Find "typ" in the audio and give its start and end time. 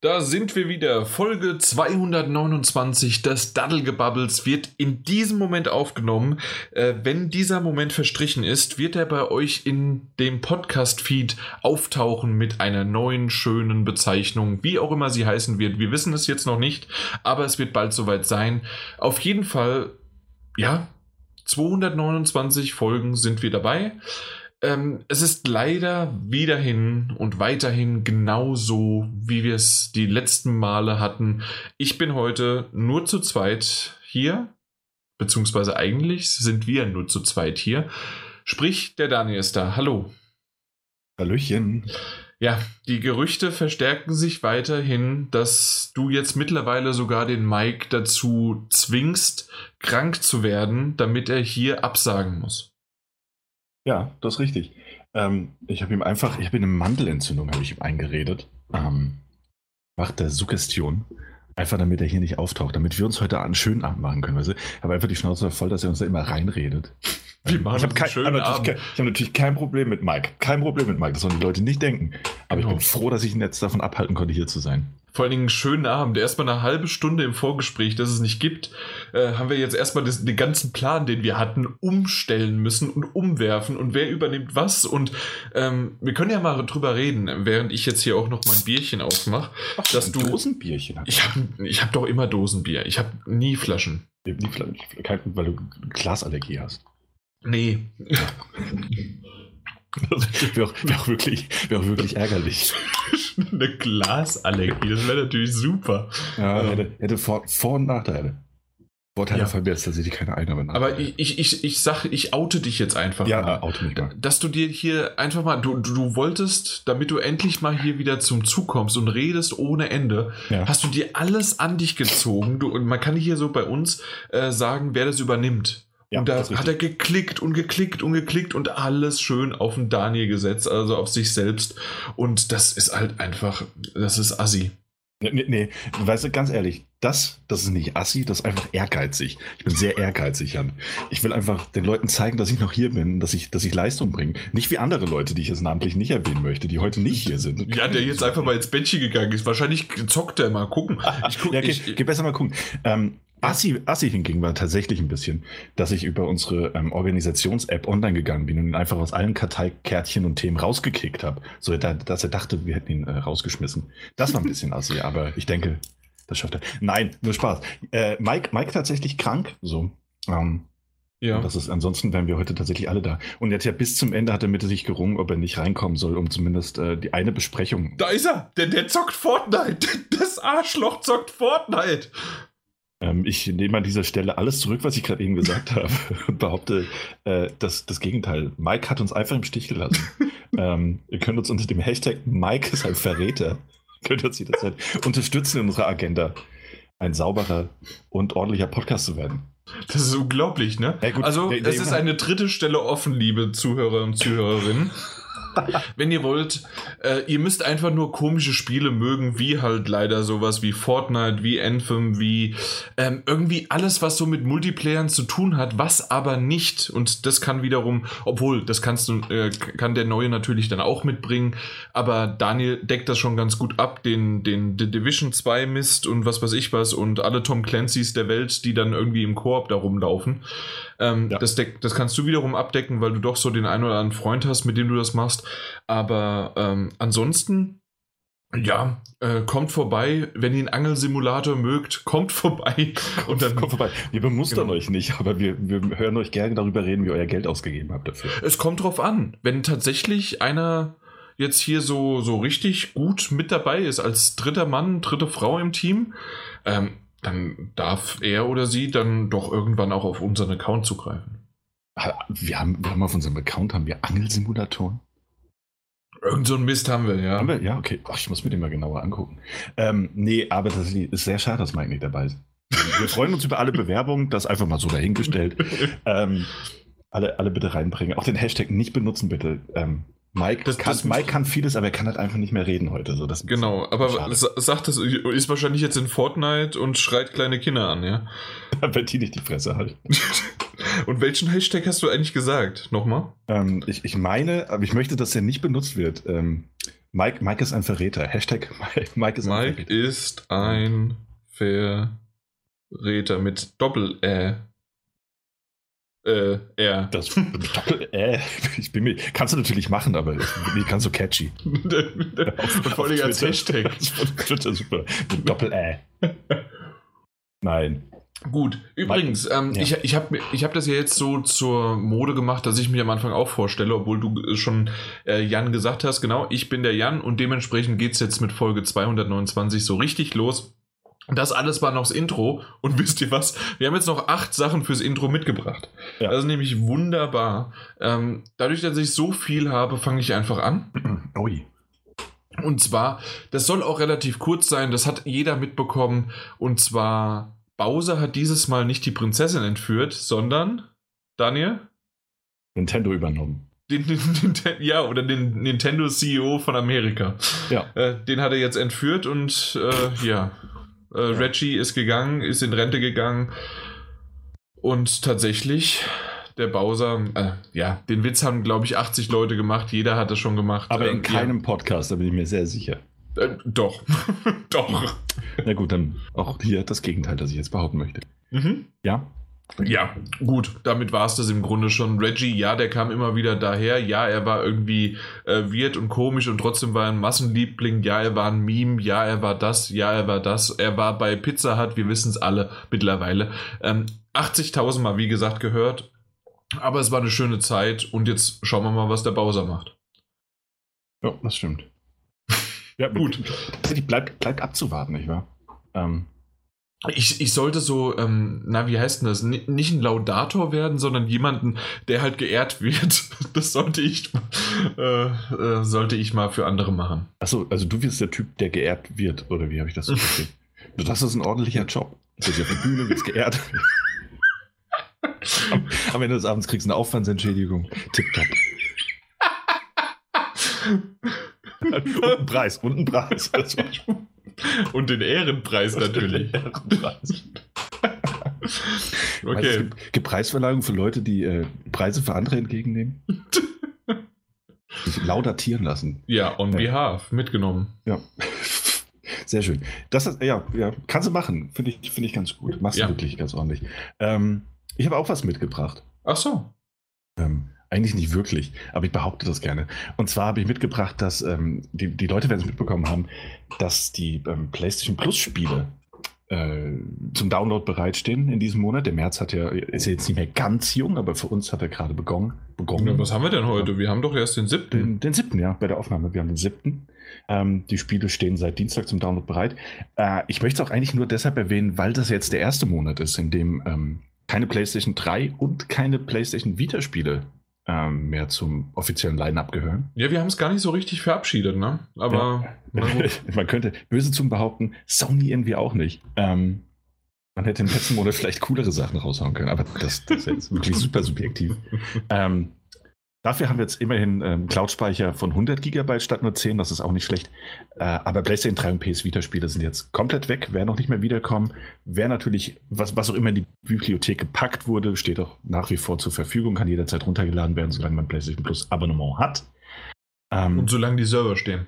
418.30-418.58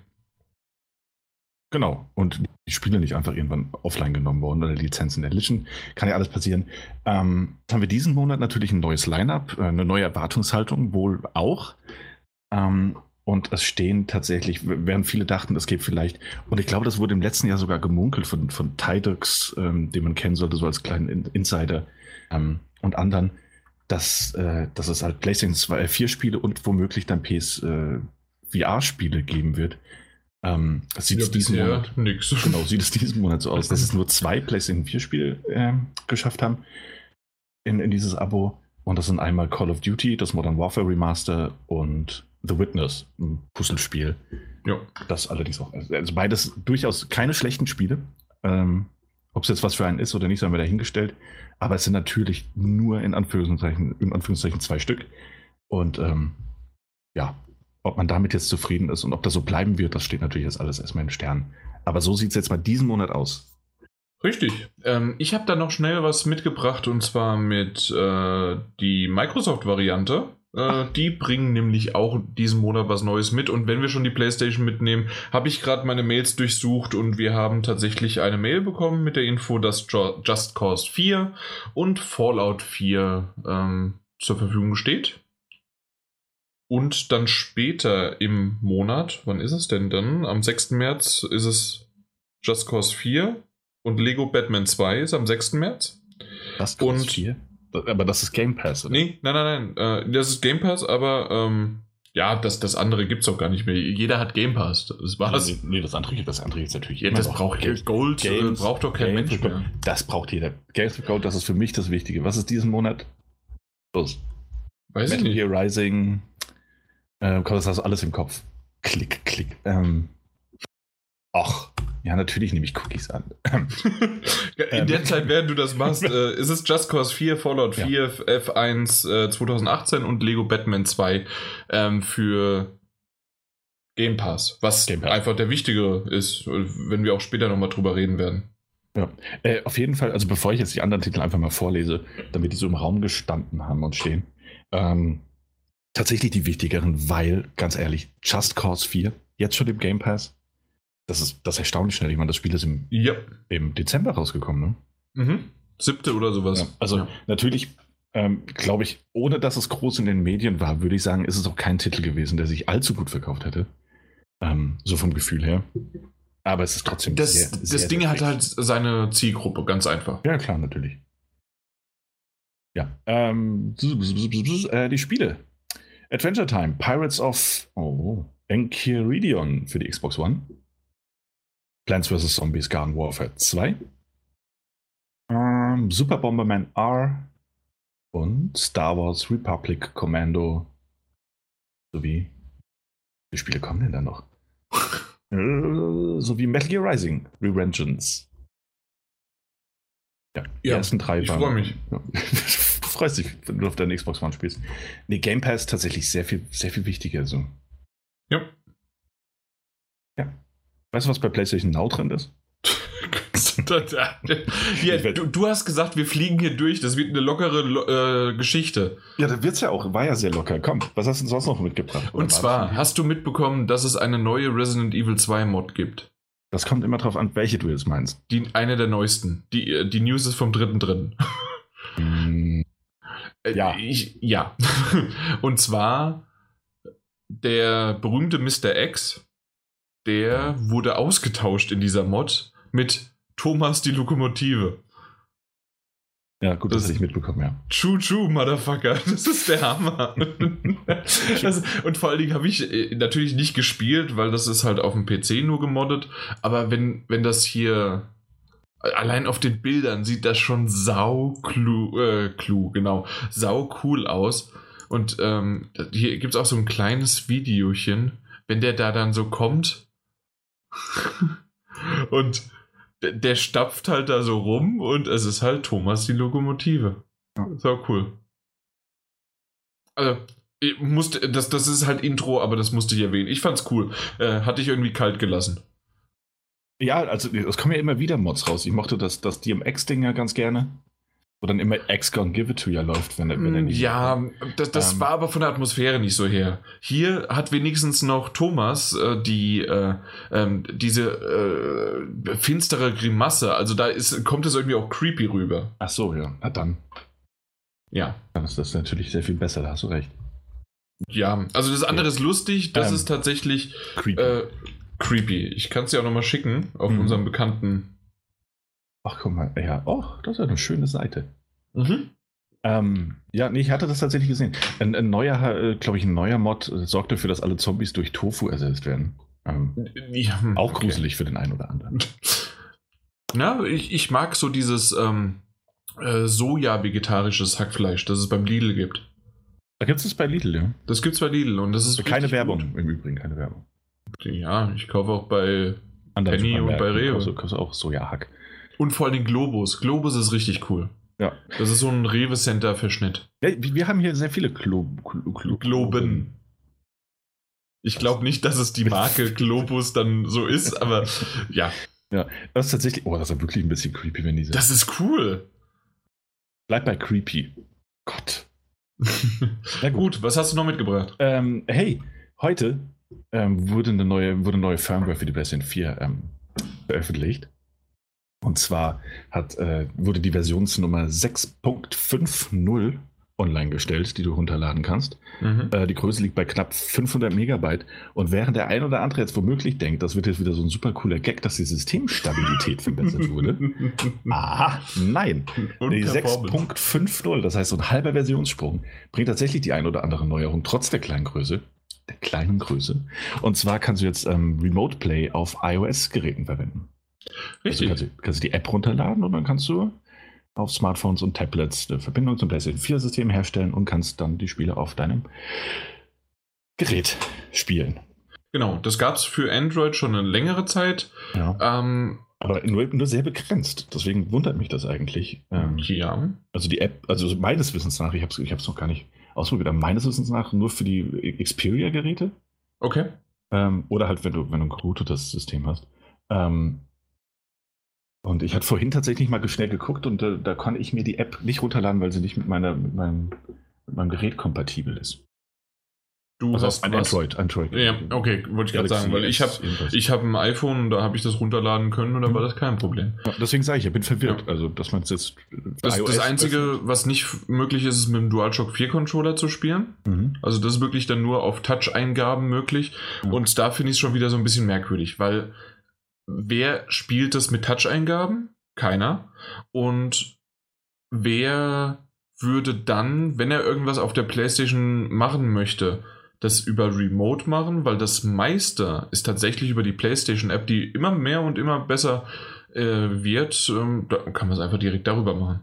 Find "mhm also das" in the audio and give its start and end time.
460.07-460.77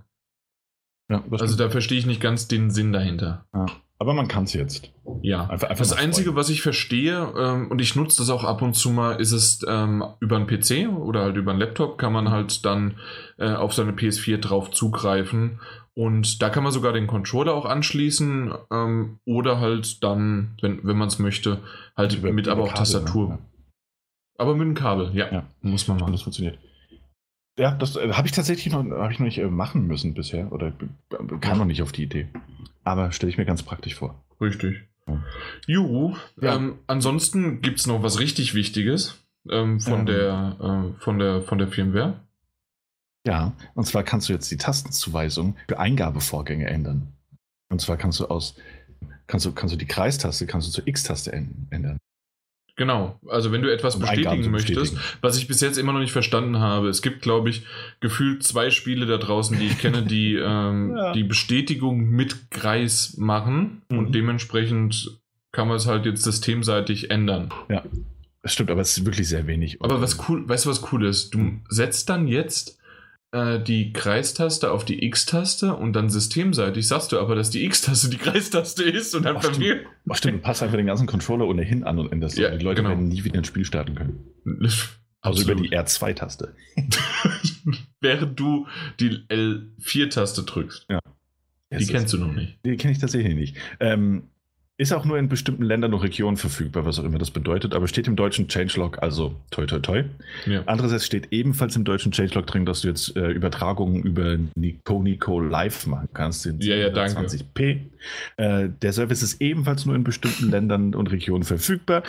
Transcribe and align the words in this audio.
Ja, 1.09 1.23
also 1.31 1.57
da 1.57 1.69
verstehe 1.69 1.97
ich 1.97 2.05
nicht 2.05 2.21
ganz 2.21 2.47
den 2.47 2.69
Sinn 2.69 2.93
dahinter. 2.93 3.45
Ja. 3.53 3.65
Aber 3.99 4.13
man 4.13 4.27
kann 4.27 4.43
es 4.43 4.53
jetzt. 4.53 4.91
Ja. 5.23 5.47
Einfach, 5.47 5.69
einfach 5.69 5.85
das 5.85 5.93
Einzige, 5.93 6.35
was 6.35 6.49
ich 6.49 6.61
verstehe, 6.61 7.33
ähm, 7.35 7.71
und 7.71 7.81
ich 7.81 7.95
nutze 7.95 8.17
das 8.17 8.29
auch 8.29 8.43
ab 8.43 8.61
und 8.61 8.75
zu 8.75 8.91
mal, 8.91 9.13
ist 9.19 9.31
es 9.31 9.65
ähm, 9.67 10.03
über 10.19 10.35
einen 10.35 10.45
PC 10.45 10.87
oder 10.89 11.23
halt 11.23 11.37
über 11.37 11.51
einen 11.51 11.59
Laptop, 11.59 11.97
kann 11.97 12.13
man 12.13 12.29
halt 12.29 12.63
dann 12.65 12.97
äh, 13.39 13.53
auf 13.53 13.73
seine 13.73 13.93
PS4 13.93 14.37
drauf 14.37 14.69
zugreifen. 14.69 15.59
Und 15.97 16.43
da 16.43 16.51
kann 16.51 16.61
man 16.61 16.71
sogar 16.71 16.93
den 16.93 17.07
Controller 17.07 17.55
auch 17.55 17.65
anschließen 17.65 18.53
ähm, 18.71 19.17
oder 19.25 19.59
halt 19.59 20.03
dann, 20.03 20.55
wenn, 20.61 20.85
wenn 20.85 20.95
man 20.95 21.07
es 21.07 21.17
möchte, 21.17 21.59
halt 21.95 22.13
über, 22.13 22.31
mit 22.31 22.47
aber 22.47 22.61
auch 22.61 22.67
Kabel, 22.67 22.77
Tastatur. 22.77 23.29
Ja. 23.29 23.39
Aber 24.37 24.53
mit 24.53 24.61
einem 24.61 24.75
Kabel, 24.75 25.09
ja. 25.15 25.31
ja. 25.31 25.43
Muss 25.63 25.87
man 25.87 25.97
machen. 25.97 26.11
Das 26.11 26.21
funktioniert. 26.21 26.59
Ja, 27.57 27.71
das 27.71 27.95
äh, 27.95 28.13
habe 28.13 28.27
ich 28.27 28.31
tatsächlich 28.31 28.71
noch, 28.71 28.85
hab 28.87 29.09
ich 29.09 29.17
noch 29.17 29.25
nicht 29.25 29.39
äh, 29.39 29.47
machen 29.47 29.87
müssen 29.87 30.13
bisher 30.13 30.51
oder 30.51 30.71
kam 31.41 31.57
noch 31.57 31.65
nicht 31.65 31.81
auf 31.81 31.93
die 31.93 32.03
Idee. 32.03 32.27
Aber 32.83 33.11
stelle 33.11 33.31
ich 33.31 33.39
mir 33.39 33.45
ganz 33.45 33.63
praktisch 33.63 33.95
vor. 33.95 34.23
Richtig. 34.39 34.83
Ja. 35.07 35.23
Juhu. 35.65 36.15
Ja. 36.39 36.57
Ähm, 36.57 36.75
ansonsten 36.85 37.63
gibt 37.63 37.79
es 37.79 37.87
noch 37.87 38.03
was 38.03 38.19
richtig 38.19 38.53
Wichtiges 38.53 39.19
ähm, 39.49 39.79
von, 39.79 40.01
ähm. 40.01 40.05
Der, 40.05 40.57
äh, 40.61 41.01
von, 41.01 41.17
der, 41.17 41.41
von 41.41 41.57
der 41.57 41.69
Firmware. 41.69 42.19
Ja, 43.25 43.53
und 43.75 43.85
zwar 43.85 44.03
kannst 44.03 44.29
du 44.29 44.33
jetzt 44.33 44.49
die 44.51 44.57
Tastenzuweisung 44.57 45.55
für 45.67 45.79
Eingabevorgänge 45.79 46.67
ändern. 46.67 47.13
Und 47.69 47.81
zwar 47.81 47.97
kannst 47.97 48.19
du 48.19 48.27
aus, 48.27 48.55
kannst 49.27 49.45
du, 49.45 49.51
kannst 49.51 49.73
du 49.73 49.77
die 49.77 49.87
Kreistaste, 49.87 50.47
kannst 50.47 50.67
du 50.67 50.71
zur 50.71 50.87
X-Taste 50.87 51.31
ändern. 51.31 51.97
Genau, 52.77 53.19
also 53.27 53.51
wenn 53.51 53.63
du 53.63 53.73
etwas 53.73 53.95
um 53.95 54.01
bestätigen 54.01 54.51
möchtest, 54.51 54.95
was 55.21 55.35
ich 55.35 55.47
bis 55.47 55.61
jetzt 55.61 55.79
immer 55.79 55.93
noch 55.93 55.99
nicht 55.99 56.11
verstanden 56.11 56.59
habe, 56.59 56.89
es 56.89 57.01
gibt, 57.01 57.23
glaube 57.23 57.49
ich, 57.49 57.65
gefühlt 58.01 58.43
zwei 58.43 58.69
Spiele 58.69 59.07
da 59.07 59.17
draußen, 59.17 59.57
die 59.57 59.65
ich 59.65 59.79
kenne, 59.79 60.03
die 60.03 60.35
ähm, 60.35 60.95
ja. 60.95 61.11
die 61.11 61.23
Bestätigung 61.23 62.07
mit 62.07 62.51
Kreis 62.51 63.17
machen 63.17 63.81
mhm. 63.89 63.97
und 63.97 64.15
dementsprechend 64.15 65.17
kann 65.51 65.67
man 65.67 65.77
es 65.77 65.87
halt 65.87 66.05
jetzt 66.05 66.23
systemseitig 66.23 67.09
ändern. 67.09 67.49
Ja, 67.67 67.83
das 68.43 68.53
stimmt, 68.53 68.69
aber 68.69 68.81
es 68.81 68.95
ist 68.95 69.05
wirklich 69.05 69.27
sehr 69.27 69.47
wenig. 69.47 69.81
Aber 69.81 69.99
was 69.99 70.29
cool, 70.29 70.47
weißt 70.47 70.65
du, 70.65 70.69
was 70.69 70.91
cool 70.91 71.03
ist? 71.03 71.33
Du 71.33 71.39
mhm. 71.39 71.61
setzt 71.69 72.09
dann 72.09 72.27
jetzt 72.27 72.76
äh, 73.31 73.59
die 73.59 73.93
Kreistaste 73.93 74.71
auf 74.71 74.85
die 74.85 75.03
X-Taste 75.05 75.75
und 75.75 75.93
dann 75.93 76.09
systemseitig 76.09 76.87
sagst 76.87 77.11
du 77.11 77.19
aber, 77.19 77.35
dass 77.35 77.49
die 77.49 77.65
X-Taste 77.65 78.09
die 78.09 78.17
Kreistaste 78.17 78.83
ist 78.83 79.15
und 79.15 79.23
dann 79.23 79.37
Ach, 79.37 79.43
stimmt. 79.43 79.85
Ach, 80.09 80.15
stimmt, 80.15 80.37
du 80.37 80.41
passt 80.41 80.63
einfach 80.63 80.77
den 80.77 80.87
ganzen 80.87 81.07
Controller 81.07 81.47
ohnehin 81.47 81.83
an 81.83 81.99
und 81.99 82.11
änderst. 82.11 82.37
Ja, 82.37 82.55
die 82.55 82.63
Leute 82.63 82.81
genau. 82.81 82.89
werden 82.89 83.07
nie 83.07 83.23
wieder 83.23 83.37
ein 83.37 83.45
Spiel 83.45 83.65
starten 83.65 83.95
können. 83.95 84.19
Also 85.19 85.43
über 85.43 85.55
die 85.55 85.71
R2-Taste. 85.71 86.55
Während 88.01 88.39
du 88.39 88.67
die 88.99 89.25
L4-Taste 89.27 90.43
drückst. 90.43 90.85
Ja. 90.89 90.99
Die 91.77 91.85
kennst 91.85 92.13
du 92.13 92.17
noch 92.17 92.31
nicht. 92.31 92.59
Die 92.63 92.77
kenne 92.77 92.93
ich 92.93 92.99
tatsächlich 92.99 93.35
nicht. 93.35 93.57
Ähm, 93.79 94.29
ist 94.79 94.93
auch 94.93 95.05
nur 95.05 95.17
in 95.17 95.27
bestimmten 95.27 95.63
Ländern 95.63 95.93
und 95.93 96.01
Regionen 96.01 96.37
verfügbar, 96.37 96.85
was 96.85 96.99
auch 96.99 97.03
immer 97.03 97.17
das 97.17 97.31
bedeutet, 97.31 97.73
aber 97.73 97.87
steht 97.87 98.07
im 98.07 98.15
deutschen 98.15 98.47
Changelog, 98.47 99.01
also 99.01 99.35
toi 99.49 99.65
toi 99.65 99.79
toi. 99.79 100.03
Ja. 100.45 100.61
Andererseits 100.67 101.05
steht 101.05 101.29
ebenfalls 101.31 101.75
im 101.75 101.83
deutschen 101.83 102.11
Changelog 102.11 102.45
drin, 102.45 102.65
dass 102.65 102.81
du 102.81 102.89
jetzt 102.89 103.15
äh, 103.15 103.31
Übertragungen 103.31 104.03
über 104.03 104.37
Nico 104.55 105.01
Nico 105.01 105.39
Live 105.39 105.87
machen 105.87 106.09
kannst 106.13 106.45
in 106.45 106.59
ja, 106.59 106.75
ja, 106.75 106.89
20p. 106.89 107.79
Äh, 108.37 108.69
der 108.81 108.93
Service 108.93 109.23
ist 109.23 109.41
ebenfalls 109.41 109.87
nur 109.87 109.95
in 109.95 110.03
bestimmten 110.03 110.51
Ländern 110.51 110.93
und 110.93 111.11
Regionen 111.11 111.43
verfügbar, 111.43 112.03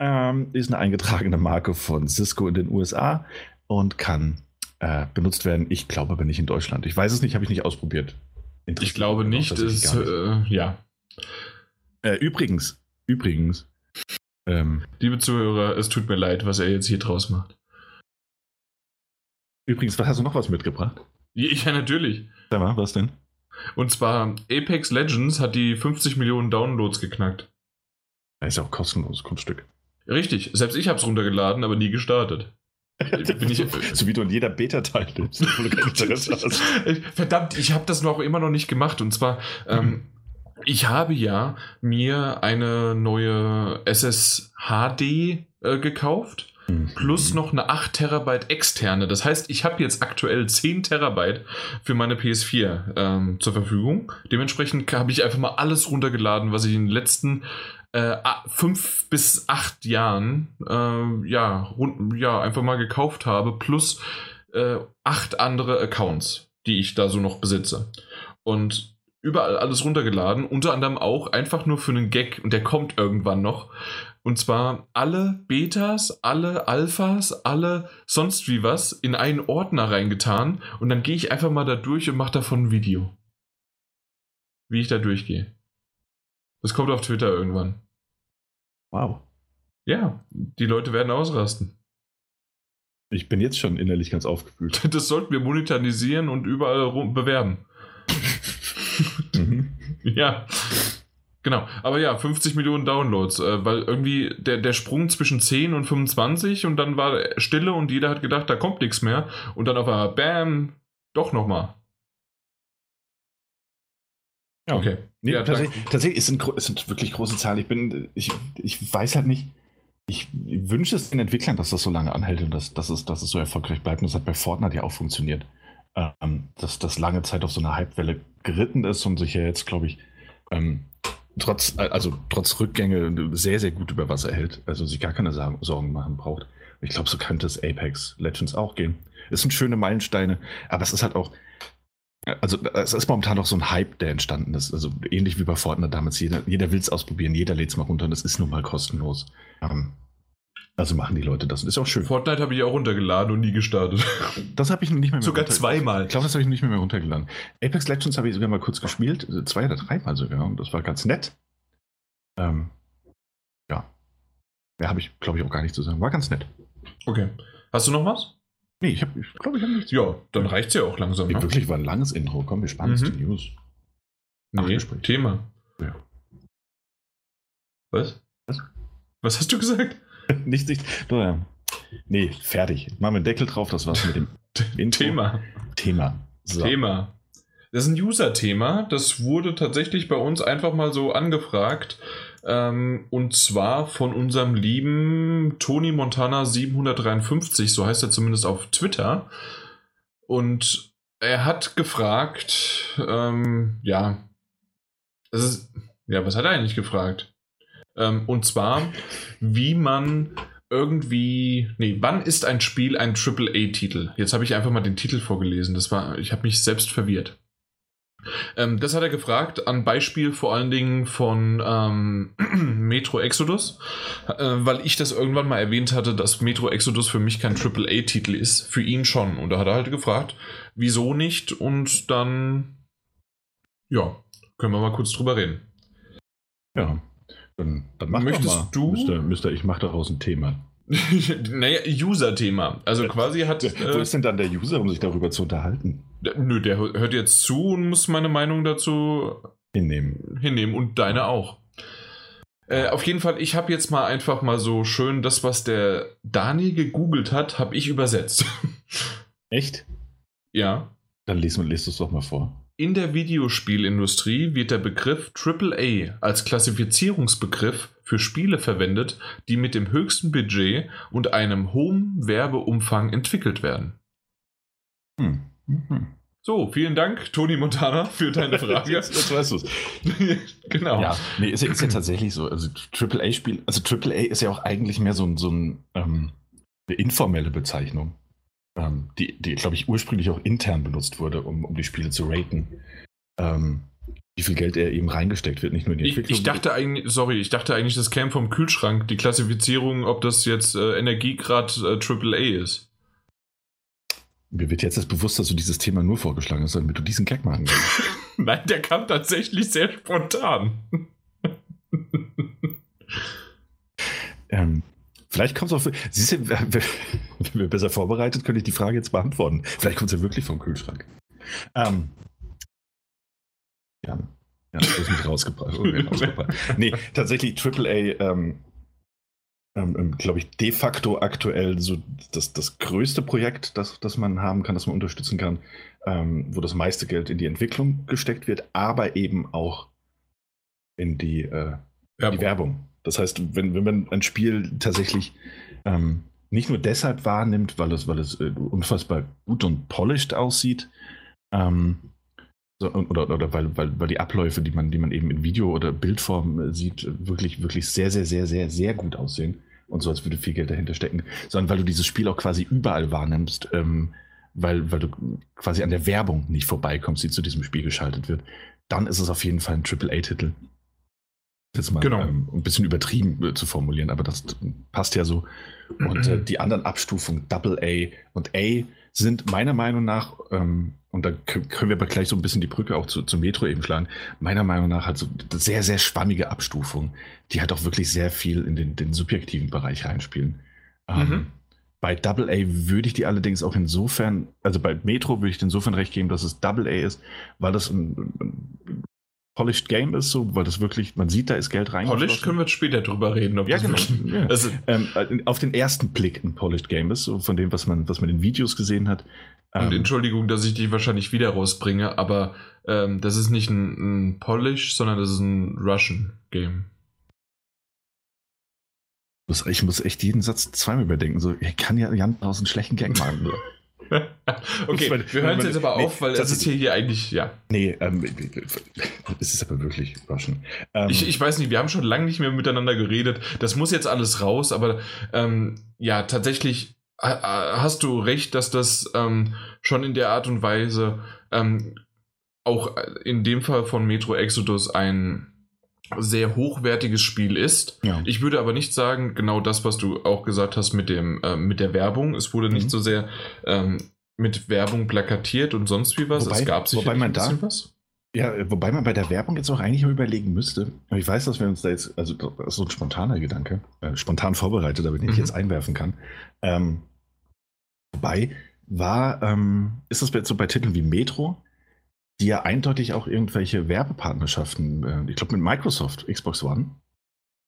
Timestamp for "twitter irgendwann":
87.00-87.80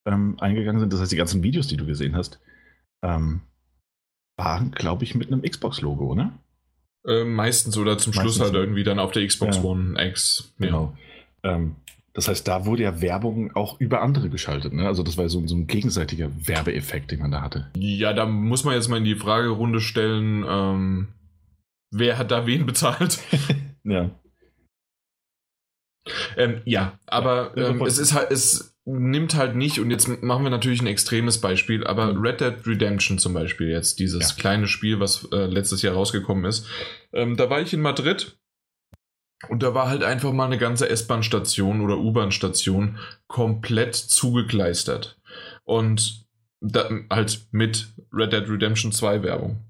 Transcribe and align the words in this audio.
ähm, 0.07 0.37
eingegangen 0.41 0.81
sind. 0.81 0.93
Das 0.93 1.01
heißt, 1.01 1.13
die 1.13 1.17
ganzen 1.17 1.43
Videos, 1.43 1.67
die 1.67 1.77
du 1.77 1.87
gesehen 1.87 2.17
hast, 2.17 2.41
ähm, 3.03 3.41
waren, 4.37 4.71
glaube 4.71 5.05
ich, 5.05 5.15
mit 5.15 5.29
einem 5.29 5.43
Xbox-Logo, 5.43 6.07
oder? 6.07 6.33
Äh, 7.07 7.25
meistens 7.25 7.77
oder 7.77 7.99
zum 7.99 8.15
meistens 8.15 8.35
Schluss 8.35 8.41
halt 8.41 8.55
irgendwie 8.55 8.85
dann 8.85 8.99
auf 8.99 9.13
der 9.13 9.27
Xbox 9.27 9.57
ja. 9.57 9.63
One 9.63 10.03
X. 10.03 10.55
Ja. 10.59 10.67
Genau. 10.67 10.97
Ähm, 11.43 11.77
das 12.13 12.29
heißt, 12.29 12.47
da 12.49 12.67
wurde 12.67 12.83
ja 12.83 13.01
Werbung 13.01 13.55
auch 13.55 13.81
über 13.81 14.03
andere 14.03 14.31
geschaltet. 14.31 14.73
Ne? 14.73 14.87
Also 14.87 15.03
das 15.03 15.17
war 15.17 15.29
so, 15.29 15.47
so, 15.47 15.55
ein 15.55 15.67
gegenseitiger 15.67 16.31
Werbeeffekt, 16.47 17.13
den 17.13 17.21
man 17.21 17.31
da 17.31 17.41
hatte. 17.41 17.71
Ja, 17.77 18.13
da 18.13 18.27
muss 18.27 18.65
man 18.65 18.75
jetzt 18.75 18.89
mal 18.89 18.97
in 18.97 19.05
die 19.05 19.15
Fragerunde 19.15 19.81
stellen, 19.81 20.45
ähm, 20.49 21.09
wer 21.91 22.19
hat 22.19 22.31
da 22.31 22.47
wen 22.47 22.67
bezahlt? 22.67 23.21
ja. 23.85 24.11
Ähm, 26.37 26.63
ja, 26.65 26.99
aber 27.07 27.57
ähm, 27.57 27.83
es 27.83 27.99
ist 27.99 28.15
halt, 28.15 28.31
es 28.31 28.75
nimmt 28.85 29.35
halt 29.35 29.55
nicht, 29.55 29.79
und 29.79 29.91
jetzt 29.91 30.09
machen 30.23 30.43
wir 30.45 30.51
natürlich 30.51 30.81
ein 30.81 30.87
extremes 30.87 31.41
Beispiel, 31.41 31.87
aber 31.87 32.13
mhm. 32.13 32.21
Red 32.21 32.41
Dead 32.41 32.67
Redemption 32.67 33.19
zum 33.19 33.35
Beispiel 33.35 33.69
jetzt, 33.69 33.99
dieses 33.99 34.31
ja. 34.31 34.37
kleine 34.37 34.67
Spiel, 34.67 35.01
was 35.01 35.29
äh, 35.33 35.47
letztes 35.47 35.83
Jahr 35.83 35.95
rausgekommen 35.95 36.45
ist. 36.45 36.67
Ähm, 37.13 37.37
da 37.37 37.51
war 37.51 37.61
ich 37.61 37.73
in 37.73 37.81
Madrid 37.81 38.39
und 39.49 39.63
da 39.63 39.75
war 39.75 39.89
halt 39.89 40.03
einfach 40.03 40.33
mal 40.33 40.47
eine 40.47 40.59
ganze 40.59 40.89
S-Bahn-Station 40.89 41.81
oder 41.81 41.99
U-Bahn-Station 41.99 42.99
komplett 43.27 43.95
zugekleistert. 43.95 45.19
Und 45.65 46.27
da, 46.61 46.91
halt 47.11 47.47
mit 47.53 47.89
Red 48.13 48.33
Dead 48.33 48.49
Redemption 48.49 48.93
2 48.93 49.23
Werbung. 49.23 49.65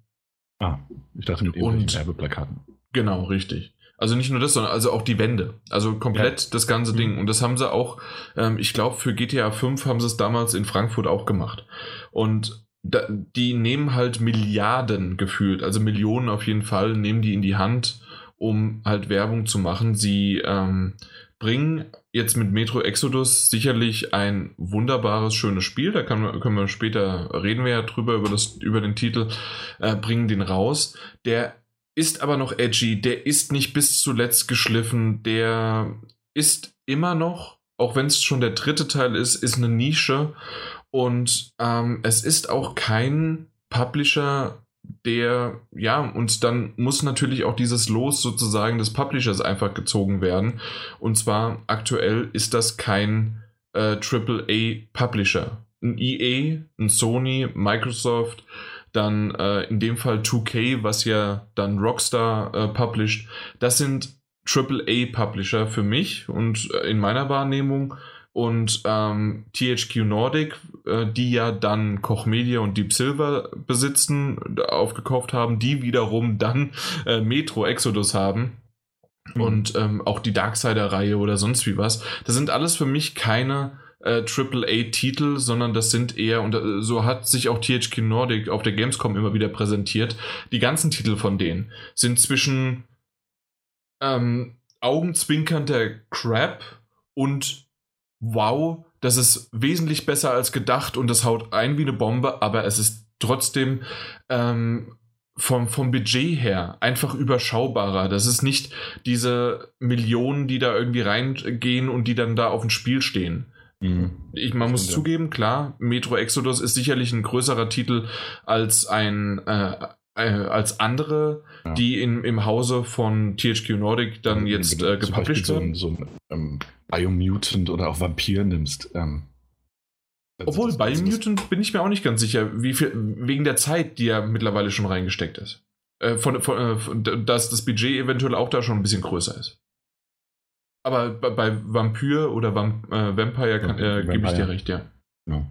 Ah, 0.59 0.79
ich 1.15 1.25
dachte 1.25 1.45
mit 1.45 1.57
irgendwelchen 1.57 1.99
Werbeplakaten. 1.99 2.61
Genau, 2.93 3.25
richtig. 3.25 3.75
Also 4.01 4.17
nicht 4.17 4.31
nur 4.31 4.41
das, 4.41 4.55
sondern 4.55 4.73
also 4.73 4.93
auch 4.93 5.03
die 5.03 5.19
Wände. 5.19 5.55
Also 5.69 5.95
komplett 5.97 6.41
ja. 6.41 6.49
das 6.53 6.67
ganze 6.67 6.95
Ding. 6.95 7.13
Mhm. 7.13 7.19
Und 7.19 7.27
das 7.27 7.43
haben 7.43 7.59
sie 7.59 7.71
auch, 7.71 8.01
ähm, 8.35 8.57
ich 8.59 8.73
glaube, 8.73 8.97
für 8.97 9.15
GTA 9.15 9.51
5 9.51 9.85
haben 9.85 10.01
sie 10.01 10.07
es 10.07 10.17
damals 10.17 10.55
in 10.55 10.65
Frankfurt 10.65 11.07
auch 11.07 11.27
gemacht. 11.27 11.67
Und 12.11 12.65
da, 12.83 13.07
die 13.11 13.53
nehmen 13.53 13.95
halt 13.95 14.21
Milliarden 14.23 15.19
gefühlt, 15.19 15.63
also 15.63 15.81
Millionen 15.81 16.31
auf 16.31 16.47
jeden 16.47 16.63
Fall, 16.63 16.97
nehmen 16.97 17.21
die 17.21 17.35
in 17.35 17.43
die 17.43 17.57
Hand, 17.57 18.01
um 18.39 18.81
halt 18.87 19.11
Werbung 19.11 19.45
zu 19.45 19.59
machen. 19.59 19.95
Sie 19.95 20.39
ähm, 20.39 20.95
bringen 21.39 21.85
jetzt 22.11 22.39
mit 22.39 22.53
Metro 22.53 22.81
Exodus 22.81 23.51
sicherlich 23.51 24.15
ein 24.15 24.55
wunderbares, 24.57 25.35
schönes 25.35 25.65
Spiel. 25.65 25.93
Da 25.93 26.03
kann, 26.03 26.41
können 26.41 26.57
wir 26.57 26.69
später 26.69 27.29
reden 27.43 27.67
wir 27.67 27.73
ja 27.73 27.83
drüber, 27.83 28.15
über, 28.15 28.31
das, 28.31 28.57
über 28.63 28.81
den 28.81 28.97
Titel, 28.97 29.29
äh, 29.79 29.95
bringen 29.95 30.27
den 30.27 30.41
raus. 30.41 30.97
Der 31.27 31.55
ist 32.01 32.23
aber 32.23 32.39
noch 32.39 32.59
edgy, 32.59 32.99
der 32.99 33.27
ist 33.27 33.53
nicht 33.53 33.75
bis 33.75 34.01
zuletzt 34.01 34.49
geschliffen, 34.49 35.23
der 35.23 35.95
ist 36.33 36.73
immer 36.87 37.15
noch, 37.15 37.59
auch 37.77 37.95
wenn 37.95 38.07
es 38.07 38.23
schon 38.23 38.41
der 38.41 38.53
dritte 38.53 38.89
Teil 38.89 39.15
ist, 39.17 39.35
ist 39.35 39.59
eine 39.59 39.69
Nische 39.69 40.33
und 40.91 41.53
ähm, 41.59 42.01
es 42.03 42.25
ist 42.25 42.49
auch 42.49 42.75
kein 42.75 43.49
Publisher, 43.69 44.65
der, 45.05 45.61
ja, 45.77 46.01
und 46.01 46.43
dann 46.43 46.73
muss 46.77 47.03
natürlich 47.03 47.45
auch 47.45 47.55
dieses 47.55 47.91
Los 47.91 48.23
sozusagen 48.23 48.79
des 48.79 48.95
Publishers 48.95 49.43
einfach 49.43 49.75
gezogen 49.75 50.23
werden. 50.23 50.61
Und 51.01 51.17
zwar 51.19 51.63
aktuell 51.67 52.31
ist 52.33 52.55
das 52.55 52.79
kein 52.79 53.43
äh, 53.75 53.99
AAA 54.01 54.87
Publisher. 54.95 55.59
Ein 55.83 55.99
EA, 55.99 56.63
ein 56.79 56.89
Sony, 56.89 57.47
Microsoft, 57.53 58.43
dann 58.93 59.35
äh, 59.35 59.63
in 59.65 59.81
dem 59.81 59.97
Fall 59.97 60.19
2K, 60.19 60.83
was 60.83 61.05
ja 61.05 61.47
dann 61.55 61.79
Rockstar 61.79 62.55
äh, 62.55 62.69
published. 62.69 63.29
Das 63.59 63.79
sind 63.79 64.21
AAA-Publisher 64.47 65.67
für 65.67 65.83
mich 65.83 66.29
und 66.29 66.71
äh, 66.73 66.91
in 66.91 66.99
meiner 66.99 67.29
Wahrnehmung. 67.29 67.95
Und 68.33 68.83
ähm, 68.85 69.47
THQ 69.55 70.05
Nordic, 70.05 70.57
äh, 70.87 71.05
die 71.05 71.33
ja 71.33 71.51
dann 71.51 72.01
Koch 72.01 72.27
Media 72.27 72.61
und 72.61 72.79
Deep 72.79 72.93
Silver 72.93 73.51
besitzen, 73.67 74.39
aufgekauft 74.69 75.33
haben, 75.33 75.59
die 75.59 75.83
wiederum 75.83 76.39
dann 76.39 76.71
äh, 77.07 77.21
Metro 77.21 77.67
Exodus 77.67 78.15
haben. 78.15 78.59
Mhm. 79.35 79.41
Und 79.43 79.75
ähm, 79.77 80.07
auch 80.07 80.21
die 80.21 80.33
Darksider-Reihe 80.33 81.19
oder 81.19 81.37
sonst 81.37 81.67
wie 81.67 81.77
was. 81.77 82.05
Das 82.25 82.37
sind 82.37 82.51
alles 82.51 82.77
für 82.77 82.87
mich 82.87 83.17
keine 83.17 83.79
äh, 84.01 84.25
AAA-Titel, 84.25 85.39
sondern 85.39 85.75
das 85.75 85.91
sind 85.91 86.17
eher, 86.17 86.43
und 86.43 86.55
äh, 86.55 86.83
so 86.83 87.05
hat 87.05 87.29
sich 87.29 87.49
auch 87.49 87.61
THQ 87.61 87.99
Nordic 87.99 88.49
auf 88.49 88.63
der 88.63 88.73
Gamescom 88.73 89.17
immer 89.17 89.35
wieder 89.35 89.49
präsentiert, 89.49 90.17
die 90.53 90.59
ganzen 90.59 90.91
Titel 90.91 91.17
von 91.17 91.39
denen 91.39 91.71
sind 91.95 92.19
zwischen 92.19 92.85
ähm, 94.01 94.57
augenzwinkernder 94.81 95.91
Crap 96.11 96.63
und 97.15 97.67
wow, 98.21 98.85
das 99.01 99.17
ist 99.17 99.49
wesentlich 99.53 100.07
besser 100.07 100.33
als 100.33 100.53
gedacht 100.53 100.97
und 100.97 101.09
das 101.09 101.25
haut 101.25 101.53
ein 101.53 101.79
wie 101.79 101.83
eine 101.83 101.93
Bombe, 101.93 102.43
aber 102.43 102.65
es 102.65 102.79
ist 102.79 103.07
trotzdem 103.19 103.83
ähm, 104.29 104.97
vom, 105.37 105.69
vom 105.69 105.91
Budget 105.91 106.39
her 106.39 106.77
einfach 106.81 107.15
überschaubarer. 107.15 108.09
Das 108.09 108.27
ist 108.27 108.43
nicht 108.43 108.73
diese 109.07 109.73
Millionen, 109.79 110.49
die 110.49 110.59
da 110.59 110.75
irgendwie 110.75 111.01
reingehen 111.01 111.89
und 111.89 112.05
die 112.05 112.15
dann 112.15 112.37
da 112.37 112.49
auf 112.49 112.61
dem 112.61 112.71
Spiel 112.71 113.01
stehen. 113.01 113.47
Mhm. 113.81 114.11
Ich, 114.33 114.55
man 114.55 114.71
muss 114.71 114.89
zugeben, 114.89 115.31
klar, 115.31 115.75
Metro 115.79 116.17
Exodus 116.17 116.61
ist 116.61 116.75
sicherlich 116.75 117.13
ein 117.13 117.23
größerer 117.23 117.69
Titel 117.69 118.07
als 118.45 118.87
ein 118.87 119.39
äh, 119.47 119.89
äh, 120.15 120.47
als 120.47 120.81
andere, 120.81 121.45
ja. 121.65 121.75
die 121.75 122.01
in, 122.03 122.25
im 122.25 122.45
Hause 122.45 122.85
von 122.85 123.37
THQ 123.37 123.71
Nordic 123.71 124.23
dann 124.23 124.47
ja, 124.47 124.57
jetzt 124.57 124.83
äh, 124.83 124.97
gepublished 124.99 125.49
werden. 125.49 125.75
So, 125.75 125.91
so 125.91 125.97
ein 125.97 126.09
ähm, 126.31 126.59
Biomutant 126.89 127.71
oder 127.71 127.89
auch 127.89 128.01
Vampir 128.01 128.45
nimmst. 128.45 128.91
Ähm, 128.95 129.23
Obwohl, 130.45 130.77
Biomutant 130.77 131.49
bin 131.49 131.61
ich 131.61 131.73
mir 131.73 131.81
auch 131.81 131.89
nicht 131.89 132.05
ganz 132.05 132.21
sicher, 132.21 132.63
wie 132.63 132.75
viel, 132.75 132.93
wegen 132.95 133.45
der 133.45 133.57
Zeit, 133.57 133.99
die 133.99 134.07
ja 134.07 134.21
mittlerweile 134.21 134.71
schon 134.71 134.87
reingesteckt 134.87 135.39
ist. 135.39 135.63
Äh, 136.01 136.17
von, 136.17 136.41
von, 136.41 137.05
äh, 137.07 137.25
dass 137.25 137.51
das 137.51 137.65
Budget 137.65 138.05
eventuell 138.05 138.35
auch 138.35 138.51
da 138.51 138.63
schon 138.63 138.79
ein 138.79 138.83
bisschen 138.83 139.03
größer 139.03 139.39
ist. 139.39 139.61
Aber 140.83 141.11
bei, 141.11 141.31
bei 141.31 141.57
Vampyr 141.65 142.33
oder 142.33 142.55
Vamp 142.55 142.91
äh, 142.93 143.17
Vampire, 143.17 143.61
kann, 143.61 143.79
äh, 143.79 144.05
gebe 144.11 144.27
ich 144.27 144.33
dir 144.33 144.49
recht, 144.49 144.69
ja. 144.69 144.83
ja. 145.29 145.47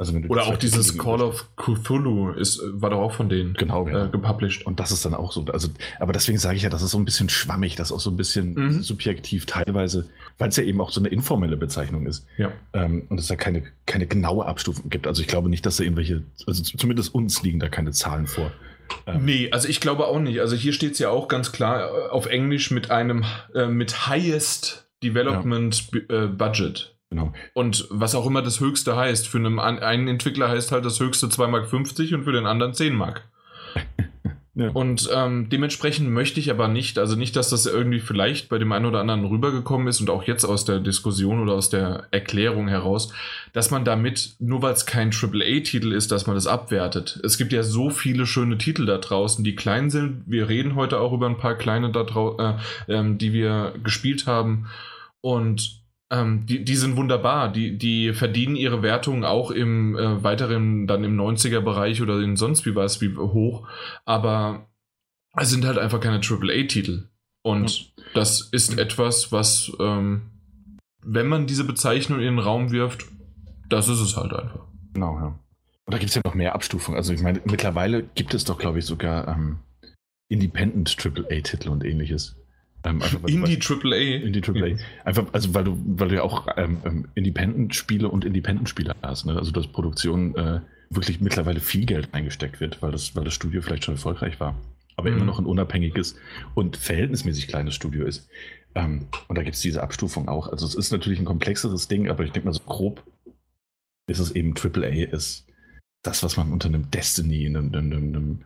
Also 0.00 0.16
Oder 0.16 0.46
auch 0.46 0.56
dieses 0.56 0.96
Call 0.96 1.20
of 1.20 1.54
Cthulhu 1.56 2.30
ist, 2.30 2.62
war 2.72 2.88
doch 2.88 3.00
auch 3.00 3.12
von 3.12 3.28
denen 3.28 3.52
genau, 3.52 3.86
ja. 3.86 4.06
äh, 4.06 4.08
gepublished. 4.08 4.64
Und 4.64 4.80
das 4.80 4.92
ist 4.92 5.04
dann 5.04 5.12
auch 5.12 5.30
so. 5.30 5.44
Also, 5.52 5.68
aber 5.98 6.14
deswegen 6.14 6.38
sage 6.38 6.56
ich 6.56 6.62
ja, 6.62 6.70
das 6.70 6.80
ist 6.80 6.92
so 6.92 6.98
ein 6.98 7.04
bisschen 7.04 7.28
schwammig, 7.28 7.76
das 7.76 7.90
ist 7.90 7.92
auch 7.92 8.00
so 8.00 8.10
ein 8.10 8.16
bisschen 8.16 8.54
mhm. 8.54 8.82
subjektiv 8.82 9.44
teilweise, 9.44 10.08
weil 10.38 10.48
es 10.48 10.56
ja 10.56 10.62
eben 10.62 10.80
auch 10.80 10.88
so 10.88 11.02
eine 11.02 11.10
informelle 11.10 11.58
Bezeichnung 11.58 12.06
ist. 12.06 12.26
Ja. 12.38 12.50
Ähm, 12.72 13.02
und 13.10 13.20
es 13.20 13.26
da 13.26 13.36
keine, 13.36 13.64
keine 13.84 14.06
genaue 14.06 14.46
Abstufung 14.46 14.88
gibt. 14.88 15.06
Also 15.06 15.20
ich 15.20 15.28
glaube 15.28 15.50
nicht, 15.50 15.66
dass 15.66 15.76
da 15.76 15.84
irgendwelche, 15.84 16.22
also 16.46 16.62
zumindest 16.62 17.14
uns 17.14 17.42
liegen 17.42 17.60
da 17.60 17.68
keine 17.68 17.90
Zahlen 17.90 18.26
vor. 18.26 18.50
Ähm. 19.06 19.24
Nee, 19.24 19.50
also 19.50 19.68
ich 19.68 19.80
glaube 19.80 20.06
auch 20.06 20.18
nicht. 20.18 20.40
Also 20.40 20.56
hier 20.56 20.72
steht 20.72 20.92
es 20.92 20.98
ja 20.98 21.10
auch 21.10 21.28
ganz 21.28 21.52
klar 21.52 21.80
äh, 21.80 22.08
auf 22.10 22.26
Englisch 22.26 22.70
mit 22.70 22.90
einem 22.90 23.24
äh, 23.54 23.66
mit 23.66 24.06
Highest 24.06 24.90
Development 25.02 25.90
ja. 25.92 26.24
Äh, 26.24 26.26
Budget. 26.28 26.94
Genau. 27.10 27.32
Und 27.54 27.88
was 27.90 28.14
auch 28.14 28.26
immer 28.26 28.40
das 28.40 28.60
höchste 28.60 28.96
heißt, 28.96 29.26
für 29.26 29.38
einen, 29.38 29.58
einen 29.58 30.06
Entwickler 30.06 30.48
heißt 30.48 30.70
halt 30.70 30.84
das 30.84 31.00
höchste 31.00 31.26
2,50 31.26 31.48
Mark 31.48 31.72
und 32.14 32.24
für 32.24 32.32
den 32.32 32.46
anderen 32.46 32.72
10 32.72 32.94
Mark. 32.94 33.28
ja. 34.54 34.70
Und 34.70 35.08
ähm, 35.14 35.48
dementsprechend 35.48 36.10
möchte 36.10 36.40
ich 36.40 36.50
aber 36.50 36.66
nicht, 36.66 36.98
also 36.98 37.14
nicht, 37.14 37.36
dass 37.36 37.50
das 37.50 37.66
irgendwie 37.66 38.00
vielleicht 38.00 38.48
bei 38.48 38.58
dem 38.58 38.72
einen 38.72 38.86
oder 38.86 38.98
anderen 38.98 39.24
rübergekommen 39.24 39.86
ist 39.86 40.00
und 40.00 40.10
auch 40.10 40.24
jetzt 40.24 40.44
aus 40.44 40.64
der 40.64 40.80
Diskussion 40.80 41.40
oder 41.40 41.52
aus 41.52 41.70
der 41.70 42.08
Erklärung 42.10 42.66
heraus, 42.66 43.12
dass 43.52 43.70
man 43.70 43.84
damit, 43.84 44.34
nur 44.40 44.60
weil 44.60 44.72
es 44.72 44.86
kein 44.86 45.12
AAA-Titel 45.12 45.92
ist, 45.92 46.10
dass 46.10 46.26
man 46.26 46.34
das 46.34 46.48
abwertet. 46.48 47.20
Es 47.22 47.38
gibt 47.38 47.52
ja 47.52 47.62
so 47.62 47.90
viele 47.90 48.26
schöne 48.26 48.58
Titel 48.58 48.86
da 48.86 48.98
draußen, 48.98 49.44
die 49.44 49.54
klein 49.54 49.88
sind. 49.88 50.24
Wir 50.26 50.48
reden 50.48 50.74
heute 50.74 50.98
auch 50.98 51.12
über 51.12 51.26
ein 51.26 51.38
paar 51.38 51.54
kleine 51.54 51.92
da 51.92 52.02
draußen, 52.02 52.44
äh, 52.88 52.92
ähm, 52.92 53.18
die 53.18 53.32
wir 53.32 53.74
gespielt 53.84 54.26
haben. 54.26 54.66
Und 55.20 55.79
ähm, 56.10 56.44
die, 56.46 56.64
die 56.64 56.76
sind 56.76 56.96
wunderbar. 56.96 57.52
Die, 57.52 57.78
die 57.78 58.12
verdienen 58.12 58.56
ihre 58.56 58.82
Wertungen 58.82 59.24
auch 59.24 59.50
im 59.50 59.96
äh, 59.96 60.22
weiteren, 60.22 60.86
dann 60.86 61.04
im 61.04 61.16
90er-Bereich 61.18 62.02
oder 62.02 62.20
in 62.20 62.36
sonst 62.36 62.66
wie 62.66 62.74
was 62.74 63.00
wie 63.00 63.16
hoch. 63.16 63.66
Aber 64.04 64.66
es 65.36 65.50
sind 65.50 65.64
halt 65.64 65.78
einfach 65.78 66.00
keine 66.00 66.20
AAA-Titel. 66.20 67.08
Und 67.42 67.78
ja. 67.96 68.04
das 68.14 68.40
ist 68.40 68.78
etwas, 68.78 69.32
was, 69.32 69.72
ähm, 69.80 70.22
wenn 71.02 71.28
man 71.28 71.46
diese 71.46 71.64
Bezeichnung 71.64 72.18
in 72.18 72.36
den 72.36 72.38
Raum 72.38 72.72
wirft, 72.72 73.06
das 73.68 73.88
ist 73.88 74.00
es 74.00 74.16
halt 74.16 74.32
einfach. 74.32 74.66
Genau, 74.92 75.16
ja. 75.16 75.26
Und 75.86 75.94
da 75.94 75.98
gibt 75.98 76.10
es 76.10 76.16
ja 76.16 76.22
noch 76.24 76.34
mehr 76.34 76.54
Abstufungen. 76.54 76.96
Also 76.96 77.12
ich 77.12 77.22
meine, 77.22 77.40
mittlerweile 77.44 78.02
gibt 78.02 78.34
es 78.34 78.44
doch, 78.44 78.58
glaube 78.58 78.80
ich, 78.80 78.84
sogar 78.84 79.28
ähm, 79.28 79.60
Independent 80.28 80.94
AAA-Titel 80.98 81.68
und 81.68 81.84
ähnliches. 81.84 82.36
Ähm, 82.84 83.02
einfach, 83.02 83.22
Indie 83.24 83.58
AAA. 83.58 84.24
Indie 84.24 84.42
AAA. 84.42 84.76
Einfach, 85.04 85.26
also 85.32 85.54
weil 85.54 85.64
du, 85.64 85.78
weil 85.86 86.08
du 86.08 86.14
ja 86.16 86.22
auch 86.22 86.46
ähm, 86.56 86.78
ähm, 86.84 87.08
Independent-Spiele 87.14 88.08
und 88.08 88.24
Independent-Spiele 88.24 88.94
hast. 89.02 89.26
Ne? 89.26 89.36
Also 89.36 89.52
dass 89.52 89.66
Produktion 89.66 90.34
äh, 90.36 90.60
wirklich 90.88 91.20
mittlerweile 91.20 91.60
viel 91.60 91.86
Geld 91.86 92.08
eingesteckt 92.12 92.60
wird, 92.60 92.80
weil 92.82 92.92
das, 92.92 93.14
weil 93.14 93.24
das 93.24 93.34
Studio 93.34 93.62
vielleicht 93.62 93.84
schon 93.84 93.94
erfolgreich 93.94 94.40
war. 94.40 94.58
Aber 94.96 95.10
mhm. 95.10 95.16
immer 95.16 95.26
noch 95.26 95.38
ein 95.38 95.46
unabhängiges 95.46 96.16
und 96.54 96.76
verhältnismäßig 96.76 97.48
kleines 97.48 97.74
Studio 97.74 98.06
ist. 98.06 98.28
Ähm, 98.74 99.06
und 99.28 99.36
da 99.36 99.42
gibt 99.42 99.56
es 99.56 99.62
diese 99.62 99.82
Abstufung 99.82 100.28
auch. 100.28 100.48
Also 100.48 100.66
es 100.66 100.74
ist 100.74 100.90
natürlich 100.90 101.18
ein 101.18 101.24
komplexeres 101.24 101.88
Ding, 101.88 102.08
aber 102.08 102.24
ich 102.24 102.32
denke 102.32 102.48
mal 102.48 102.54
so 102.54 102.60
grob 102.60 103.02
ist 104.06 104.18
es 104.18 104.32
eben 104.32 104.54
AAA 104.56 105.04
ist 105.12 105.46
das, 106.02 106.22
was 106.22 106.36
man 106.36 106.52
unter 106.52 106.68
einem 106.68 106.90
Destiny, 106.90 107.46
einem, 107.46 107.72
einem, 107.74 107.92
einem 107.92 108.44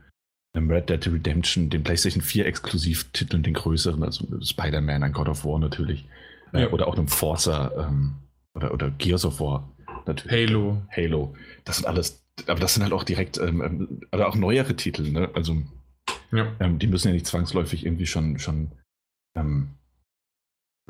einem 0.54 0.70
Red 0.70 0.88
Dead 0.88 1.06
Redemption, 1.06 1.68
den 1.68 1.82
PlayStation 1.82 2.22
4 2.22 2.46
Exklusivtiteln, 2.46 3.42
den 3.42 3.54
größeren, 3.54 4.02
also 4.02 4.26
Spider-Man, 4.40 5.02
ein 5.02 5.12
God 5.12 5.28
of 5.28 5.44
War 5.44 5.58
natürlich, 5.58 6.06
äh, 6.52 6.62
ja. 6.62 6.70
oder 6.70 6.86
auch 6.86 6.96
einem 6.96 7.08
Forza 7.08 7.72
ähm, 7.76 8.14
oder, 8.54 8.72
oder 8.72 8.90
Gears 8.90 9.24
of 9.24 9.40
War 9.40 9.68
natürlich. 10.06 10.48
Halo. 10.48 10.82
Halo. 10.96 11.34
Das 11.64 11.76
sind 11.76 11.86
alles, 11.86 12.24
aber 12.46 12.60
das 12.60 12.74
sind 12.74 12.84
halt 12.84 12.92
auch 12.92 13.04
direkt, 13.04 13.38
ähm, 13.38 13.62
ähm, 13.62 14.00
oder 14.12 14.28
auch 14.28 14.36
neuere 14.36 14.76
Titel, 14.76 15.10
ne? 15.10 15.28
Also 15.34 15.56
ja. 16.32 16.52
ähm, 16.60 16.78
die 16.78 16.86
müssen 16.86 17.08
ja 17.08 17.14
nicht 17.14 17.26
zwangsläufig 17.26 17.84
irgendwie 17.84 18.06
schon, 18.06 18.38
schon 18.38 18.70
ähm, 19.36 19.70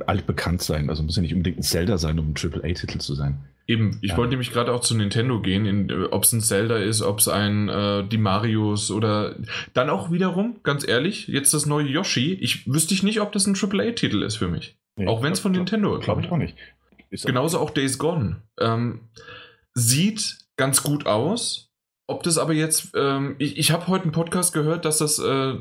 altbekannt 0.07 0.62
sein. 0.62 0.90
Also 0.90 1.02
muss 1.02 1.16
ja 1.16 1.22
nicht 1.22 1.35
unbedingt 1.35 1.59
ein 1.59 1.62
Zelda 1.62 1.98
sein, 1.98 2.18
um 2.18 2.30
ein 2.30 2.35
AAA-Titel 2.37 2.98
zu 2.98 3.14
sein. 3.14 3.44
Eben, 3.66 3.98
ich 4.02 4.11
ja. 4.11 4.16
wollte 4.16 4.30
nämlich 4.30 4.52
gerade 4.52 4.72
auch 4.72 4.80
zu 4.80 4.94
Nintendo 4.94 5.40
gehen, 5.40 5.90
ob 6.11 6.24
es 6.24 6.33
ein 6.33 6.42
Zelda 6.42 6.76
ist, 6.76 7.00
ob 7.00 7.18
es 7.18 7.28
ein 7.28 7.68
äh, 7.68 8.07
die 8.07 8.18
Marios 8.18 8.90
oder 8.90 9.37
dann 9.72 9.88
auch 9.88 10.11
wiederum, 10.11 10.61
ganz 10.62 10.87
ehrlich, 10.87 11.28
jetzt 11.28 11.54
das 11.54 11.64
neue 11.64 11.87
Yoshi. 11.87 12.35
Ich 12.35 12.70
wüsste 12.70 12.92
ich 12.92 13.02
nicht, 13.02 13.20
ob 13.20 13.33
das 13.33 13.46
ein 13.46 13.57
AAA-Titel 13.57 14.22
ist 14.22 14.37
für 14.37 14.48
mich. 14.48 14.76
Nee, 14.96 15.07
auch 15.07 15.22
wenn 15.22 15.33
es 15.33 15.40
von 15.40 15.52
Nintendo 15.52 15.96
ist. 15.96 16.04
Glaube 16.04 16.20
ich 16.20 16.30
auch 16.30 16.37
nicht. 16.37 16.57
Ist 17.11 17.26
Genauso 17.26 17.59
auch 17.59 17.70
Days 17.70 17.98
Gone. 17.98 18.42
Ähm, 18.61 19.00
sieht 19.72 20.38
ganz 20.57 20.83
gut 20.83 21.07
aus, 21.07 21.72
ob 22.07 22.23
das 22.23 22.37
aber 22.37 22.53
jetzt, 22.53 22.93
ähm, 22.95 23.35
ich, 23.38 23.57
ich 23.57 23.71
habe 23.71 23.87
heute 23.87 24.03
einen 24.03 24.12
Podcast 24.12 24.53
gehört, 24.53 24.85
dass 24.85 24.99
das 24.99 25.19
äh, 25.19 25.55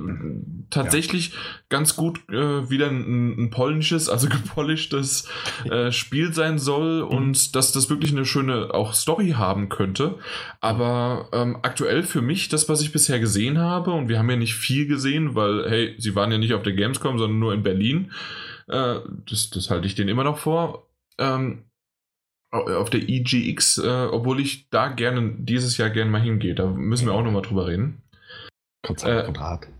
tatsächlich 0.69 1.29
ja. 1.29 1.39
ganz 1.69 1.95
gut 1.95 2.19
äh, 2.29 2.69
wieder 2.69 2.87
ein, 2.87 3.39
ein, 3.39 3.49
polnisches, 3.49 4.09
also 4.09 4.27
gepolischtes 4.29 5.29
äh, 5.69 5.91
Spiel 5.93 6.33
sein 6.33 6.59
soll 6.59 7.03
mhm. 7.03 7.07
und 7.07 7.55
dass 7.55 7.71
das 7.71 7.89
wirklich 7.89 8.11
eine 8.11 8.25
schöne 8.25 8.73
auch 8.73 8.93
Story 8.93 9.35
haben 9.37 9.69
könnte. 9.69 10.15
Aber 10.59 11.29
ähm, 11.31 11.59
aktuell 11.61 12.03
für 12.03 12.21
mich, 12.21 12.49
das, 12.49 12.67
was 12.67 12.81
ich 12.81 12.91
bisher 12.91 13.21
gesehen 13.21 13.57
habe, 13.59 13.91
und 13.91 14.09
wir 14.09 14.19
haben 14.19 14.29
ja 14.29 14.35
nicht 14.35 14.55
viel 14.55 14.85
gesehen, 14.85 15.35
weil, 15.35 15.69
hey, 15.69 15.95
sie 15.97 16.13
waren 16.13 16.31
ja 16.31 16.37
nicht 16.37 16.53
auf 16.53 16.63
der 16.63 16.73
Gamescom, 16.73 17.19
sondern 17.19 17.39
nur 17.39 17.53
in 17.53 17.63
Berlin. 17.63 18.11
Äh, 18.67 18.99
das, 19.29 19.49
das 19.49 19.69
halte 19.69 19.87
ich 19.87 19.95
denen 19.95 20.09
immer 20.09 20.25
noch 20.25 20.39
vor. 20.39 20.89
Ähm, 21.17 21.63
auf 22.53 22.89
der 22.89 23.07
EGX, 23.07 23.79
äh, 23.79 24.07
obwohl 24.11 24.39
ich 24.39 24.69
da 24.69 24.87
gerne 24.87 25.33
dieses 25.37 25.77
Jahr 25.77 25.89
gerne 25.89 26.11
mal 26.11 26.21
hingehe. 26.21 26.55
Da 26.55 26.67
müssen 26.67 27.07
wir 27.07 27.13
auch 27.13 27.23
nochmal 27.23 27.41
drüber 27.41 27.67
reden. 27.67 28.01
Konzert 28.85 29.27
äh, 29.27 29.39
Rad. 29.39 29.67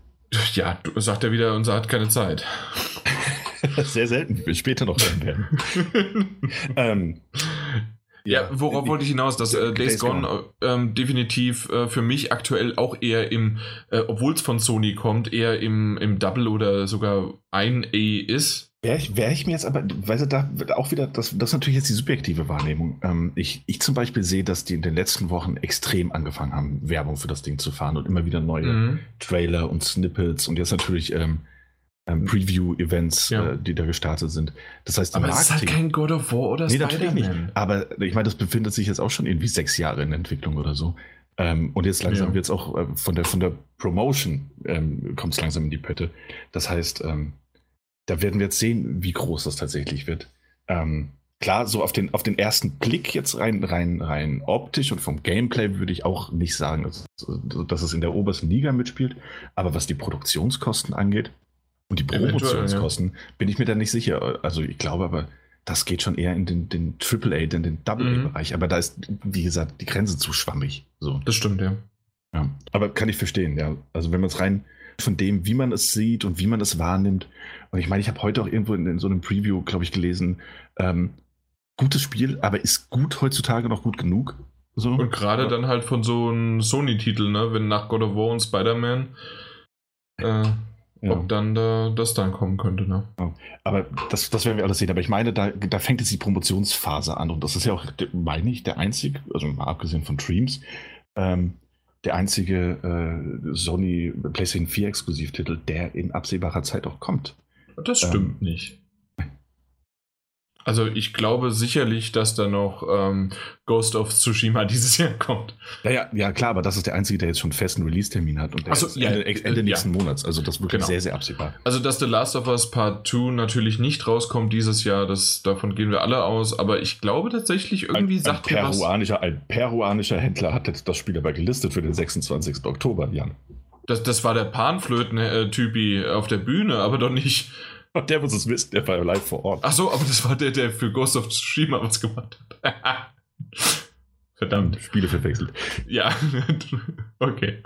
Ja, 0.54 0.80
sagt 0.96 1.22
er 1.22 1.30
wieder, 1.30 1.54
unser 1.54 1.74
hat 1.74 1.88
keine 1.88 2.08
Zeit. 2.08 2.44
Sehr 3.84 4.08
selten, 4.08 4.44
wir 4.44 4.54
später 4.54 4.84
noch 4.84 4.98
hören 4.98 5.22
werden. 5.22 6.40
ähm, 6.76 7.20
ja, 8.26 8.42
ja, 8.42 8.48
worauf 8.52 8.88
wollte 8.88 9.04
ich 9.04 9.10
hinaus? 9.10 9.36
Dass 9.36 9.54
äh, 9.54 9.72
Days 9.72 9.98
Gone 9.98 10.44
ähm, 10.62 10.94
definitiv 10.94 11.68
äh, 11.68 11.88
für 11.88 12.02
mich 12.02 12.32
aktuell 12.32 12.74
auch 12.76 12.96
eher 13.00 13.30
im, 13.30 13.58
äh, 13.90 14.00
obwohl 14.00 14.32
es 14.32 14.40
von 14.40 14.58
Sony 14.58 14.94
kommt, 14.94 15.32
eher 15.32 15.60
im, 15.60 15.98
im 15.98 16.18
Double 16.18 16.48
oder 16.48 16.86
sogar 16.86 17.34
ein 17.50 17.84
A 17.84 18.32
ist. 18.32 18.73
Wäre 18.84 18.98
ich, 18.98 19.16
wär 19.16 19.32
ich 19.32 19.46
mir 19.46 19.52
jetzt 19.52 19.64
aber, 19.64 19.82
weil 19.82 20.18
du, 20.18 20.26
da 20.26 20.46
auch 20.76 20.90
wieder, 20.90 21.06
das, 21.06 21.36
das 21.36 21.48
ist 21.48 21.52
natürlich 21.54 21.76
jetzt 21.76 21.88
die 21.88 21.94
subjektive 21.94 22.48
Wahrnehmung. 22.48 22.98
Ähm, 23.02 23.32
ich, 23.34 23.62
ich 23.64 23.80
zum 23.80 23.94
Beispiel 23.94 24.22
sehe, 24.22 24.44
dass 24.44 24.64
die 24.64 24.74
in 24.74 24.82
den 24.82 24.94
letzten 24.94 25.30
Wochen 25.30 25.56
extrem 25.56 26.12
angefangen 26.12 26.52
haben, 26.52 26.80
Werbung 26.82 27.16
für 27.16 27.26
das 27.26 27.40
Ding 27.40 27.58
zu 27.58 27.72
fahren 27.72 27.96
und 27.96 28.06
immer 28.06 28.26
wieder 28.26 28.40
neue 28.40 28.66
mhm. 28.66 28.98
Trailer 29.20 29.70
und 29.70 29.82
Snippets 29.82 30.48
und 30.48 30.58
jetzt 30.58 30.70
natürlich 30.70 31.14
ähm, 31.14 31.40
ähm, 32.06 32.26
Preview-Events, 32.26 33.30
ja. 33.30 33.52
äh, 33.52 33.58
die 33.58 33.74
da 33.74 33.86
gestartet 33.86 34.30
sind. 34.30 34.52
Das 34.84 34.98
heißt, 34.98 35.16
aber 35.16 35.28
Marketing, 35.28 35.40
es 35.40 35.62
ist 35.62 35.68
halt 35.68 35.78
kein 35.78 35.90
God 35.90 36.10
of 36.12 36.30
War 36.32 36.50
oder 36.50 36.66
nee, 36.66 36.76
natürlich 36.76 37.14
nicht. 37.14 37.30
Aber 37.54 37.86
ich 38.00 38.14
meine, 38.14 38.24
das 38.24 38.34
befindet 38.34 38.74
sich 38.74 38.86
jetzt 38.86 39.00
auch 39.00 39.10
schon 39.10 39.24
irgendwie 39.24 39.48
sechs 39.48 39.78
Jahre 39.78 40.02
in 40.02 40.12
Entwicklung 40.12 40.58
oder 40.58 40.74
so. 40.74 40.94
Ähm, 41.36 41.70
und 41.72 41.86
jetzt 41.86 42.02
langsam 42.02 42.28
ja. 42.28 42.34
wird 42.34 42.44
es 42.44 42.50
auch 42.50 42.76
äh, 42.76 42.86
von 42.94 43.14
der 43.14 43.24
von 43.24 43.40
der 43.40 43.52
Promotion 43.78 44.50
ähm, 44.66 45.16
kommt 45.16 45.32
es 45.34 45.40
langsam 45.40 45.64
in 45.64 45.70
die 45.70 45.78
Pötte. 45.78 46.10
Das 46.52 46.70
heißt, 46.70 47.02
ähm, 47.04 47.32
da 48.06 48.22
werden 48.22 48.40
wir 48.40 48.46
jetzt 48.46 48.58
sehen, 48.58 49.02
wie 49.02 49.12
groß 49.12 49.44
das 49.44 49.56
tatsächlich 49.56 50.06
wird. 50.06 50.28
Ähm, 50.68 51.10
klar, 51.40 51.66
so 51.66 51.82
auf 51.82 51.92
den, 51.92 52.12
auf 52.14 52.22
den 52.22 52.38
ersten 52.38 52.72
Blick 52.72 53.14
jetzt 53.14 53.38
rein, 53.38 53.62
rein, 53.64 54.00
rein 54.00 54.42
optisch 54.46 54.92
und 54.92 55.00
vom 55.00 55.22
Gameplay 55.22 55.78
würde 55.78 55.92
ich 55.92 56.04
auch 56.04 56.32
nicht 56.32 56.56
sagen, 56.56 56.84
dass, 56.84 57.04
dass 57.68 57.82
es 57.82 57.92
in 57.92 58.00
der 58.00 58.14
obersten 58.14 58.48
Liga 58.48 58.72
mitspielt. 58.72 59.16
Aber 59.54 59.74
was 59.74 59.86
die 59.86 59.94
Produktionskosten 59.94 60.94
angeht 60.94 61.30
und 61.88 62.00
die 62.00 62.04
Promotionskosten, 62.04 63.08
ja. 63.08 63.20
bin 63.38 63.48
ich 63.48 63.58
mir 63.58 63.66
da 63.66 63.74
nicht 63.74 63.90
sicher. 63.90 64.40
Also 64.42 64.62
ich 64.62 64.78
glaube 64.78 65.04
aber, 65.04 65.28
das 65.64 65.84
geht 65.84 66.02
schon 66.02 66.16
eher 66.16 66.34
in 66.34 66.46
den, 66.46 66.68
den 66.68 66.94
AAA, 67.00 67.36
in 67.36 67.62
den 67.62 67.84
Double-A-Bereich. 67.84 68.50
Mhm. 68.50 68.54
Aber 68.54 68.68
da 68.68 68.78
ist, 68.78 68.98
wie 69.22 69.42
gesagt, 69.42 69.80
die 69.80 69.86
Grenze 69.86 70.18
zu 70.18 70.32
schwammig. 70.32 70.84
So. 71.00 71.20
Das 71.24 71.34
stimmt, 71.34 71.60
ja. 71.60 71.74
ja. 72.34 72.50
Aber 72.72 72.92
kann 72.92 73.08
ich 73.08 73.16
verstehen, 73.16 73.56
ja. 73.58 73.76
Also 73.92 74.12
wenn 74.12 74.20
man 74.20 74.28
es 74.28 74.40
rein 74.40 74.64
von 75.00 75.16
dem, 75.16 75.46
wie 75.46 75.54
man 75.54 75.72
es 75.72 75.92
sieht 75.92 76.24
und 76.24 76.38
wie 76.38 76.46
man 76.46 76.60
es 76.60 76.78
wahrnimmt. 76.78 77.28
Und 77.70 77.78
ich 77.78 77.88
meine, 77.88 78.00
ich 78.00 78.08
habe 78.08 78.22
heute 78.22 78.42
auch 78.42 78.46
irgendwo 78.46 78.74
in, 78.74 78.86
in, 78.86 78.98
so 78.98 79.06
einem 79.06 79.20
Preview, 79.20 79.62
glaube 79.62 79.84
ich, 79.84 79.92
gelesen, 79.92 80.40
ähm, 80.78 81.14
gutes 81.76 82.02
Spiel, 82.02 82.38
aber 82.40 82.60
ist 82.62 82.90
gut 82.90 83.20
heutzutage 83.20 83.68
noch 83.68 83.82
gut 83.82 83.98
genug? 83.98 84.36
So? 84.76 84.90
Und 84.94 85.12
gerade 85.12 85.48
dann 85.48 85.66
halt 85.66 85.84
von 85.84 86.02
so 86.02 86.28
einem 86.28 86.60
Sony-Titel, 86.60 87.30
ne? 87.30 87.52
wenn 87.52 87.68
nach 87.68 87.88
God 87.88 88.02
of 88.02 88.14
War 88.14 88.28
und 88.28 88.40
Spider-Man, 88.40 89.08
äh, 90.18 90.24
ja. 90.24 90.56
ob 91.10 91.28
dann 91.28 91.54
da, 91.54 91.90
das 91.90 92.14
dann 92.14 92.32
kommen 92.32 92.56
könnte. 92.56 92.84
Ne? 92.88 93.04
Aber 93.62 93.86
das, 94.10 94.30
das 94.30 94.44
werden 94.44 94.56
wir 94.56 94.64
alles 94.64 94.78
sehen. 94.78 94.90
Aber 94.90 95.00
ich 95.00 95.08
meine, 95.08 95.32
da, 95.32 95.50
da 95.50 95.78
fängt 95.78 96.00
jetzt 96.00 96.10
die 96.10 96.16
Promotionsphase 96.16 97.16
an 97.16 97.30
und 97.30 97.42
das 97.44 97.56
ist 97.56 97.66
ja 97.66 97.72
auch, 97.72 97.84
meine 98.12 98.50
ich, 98.50 98.62
der 98.62 98.78
einzige, 98.78 99.20
also 99.32 99.46
mal 99.46 99.64
abgesehen 99.64 100.02
von 100.02 100.16
Dreams, 100.16 100.60
ähm, 101.16 101.54
der 102.04 102.14
einzige 102.14 102.78
äh, 102.82 103.54
Sony 103.54 104.12
PlayStation 104.32 104.68
4 104.68 104.88
Exklusivtitel, 104.88 105.58
der 105.68 105.94
in 105.94 106.12
absehbarer 106.12 106.62
Zeit 106.62 106.86
auch 106.86 107.00
kommt. 107.00 107.34
Das 107.84 108.00
stimmt 108.00 108.40
ähm, 108.40 108.48
nicht. 108.48 108.78
Also 110.64 110.86
ich 110.86 111.12
glaube 111.12 111.50
sicherlich, 111.50 112.12
dass 112.12 112.34
da 112.34 112.48
noch 112.48 112.86
ähm, 112.90 113.30
Ghost 113.66 113.96
of 113.96 114.12
Tsushima 114.12 114.64
dieses 114.64 114.96
Jahr 114.96 115.12
kommt. 115.12 115.54
Ja, 115.82 115.90
ja, 115.90 116.08
ja, 116.12 116.32
klar, 116.32 116.50
aber 116.50 116.62
das 116.62 116.76
ist 116.76 116.86
der 116.86 116.94
einzige, 116.94 117.18
der 117.18 117.28
jetzt 117.28 117.40
schon 117.40 117.50
einen 117.50 117.58
festen 117.58 117.82
Release-Termin 117.82 118.40
hat 118.40 118.54
und 118.54 118.66
der 118.66 118.74
so, 118.74 118.88
ja, 118.98 119.10
Ende, 119.10 119.26
Ende 119.26 119.60
ja. 119.60 119.62
nächsten 119.62 119.90
Monats. 119.90 120.24
Also 120.24 120.42
das 120.42 120.60
wird 120.60 120.70
genau. 120.70 120.86
sehr, 120.86 121.00
sehr 121.00 121.14
absehbar. 121.14 121.54
Also 121.64 121.78
dass 121.78 121.98
The 121.98 122.06
Last 122.06 122.34
of 122.34 122.48
Us 122.48 122.70
Part 122.70 123.06
2 123.06 123.32
natürlich 123.32 123.78
nicht 123.78 124.06
rauskommt 124.06 124.52
dieses 124.52 124.84
Jahr, 124.84 125.06
das, 125.06 125.42
davon 125.42 125.74
gehen 125.74 125.90
wir 125.90 126.00
alle 126.00 126.24
aus, 126.24 126.58
aber 126.58 126.80
ich 126.80 127.00
glaube 127.00 127.30
tatsächlich 127.30 127.88
irgendwie 127.88 128.16
ein, 128.16 128.22
sagt 128.22 128.50
ein 128.50 128.70
peruanischer, 128.70 129.20
Ein 129.20 129.42
peruanischer 129.46 130.18
Händler 130.18 130.54
hat 130.54 130.66
jetzt 130.66 130.88
das 130.88 130.96
Spiel 130.96 131.18
aber 131.18 131.32
gelistet 131.32 131.74
für 131.74 131.82
den 131.82 131.92
26. 131.92 132.64
Oktober, 132.64 133.08
Jan. 133.12 133.32
Das, 133.86 134.02
das 134.02 134.24
war 134.24 134.32
der 134.32 134.44
Panflöten-Typi 134.44 136.06
auf 136.06 136.26
der 136.26 136.38
Bühne, 136.38 136.76
aber 136.76 136.96
doch 136.96 137.10
nicht 137.10 137.50
der 138.02 138.20
muss 138.20 138.32
es 138.32 138.48
wissen, 138.48 138.70
der 138.72 138.86
war 138.86 139.02
live 139.04 139.24
vor 139.24 139.44
Ort. 139.44 139.60
Ach 139.62 139.72
so, 139.72 139.90
aber 139.92 140.04
das 140.04 140.24
war 140.28 140.36
der, 140.36 140.50
der 140.50 140.70
für 140.70 140.90
Ghost 140.90 141.16
of 141.16 141.28
Tsushima 141.28 141.80
was 141.80 142.00
gemacht 142.00 142.38
hat. 142.62 143.12
Verdammt. 144.34 144.80
Spiele 144.80 145.08
verwechselt. 145.08 145.52
Ja, 145.86 146.14
okay. 147.20 147.62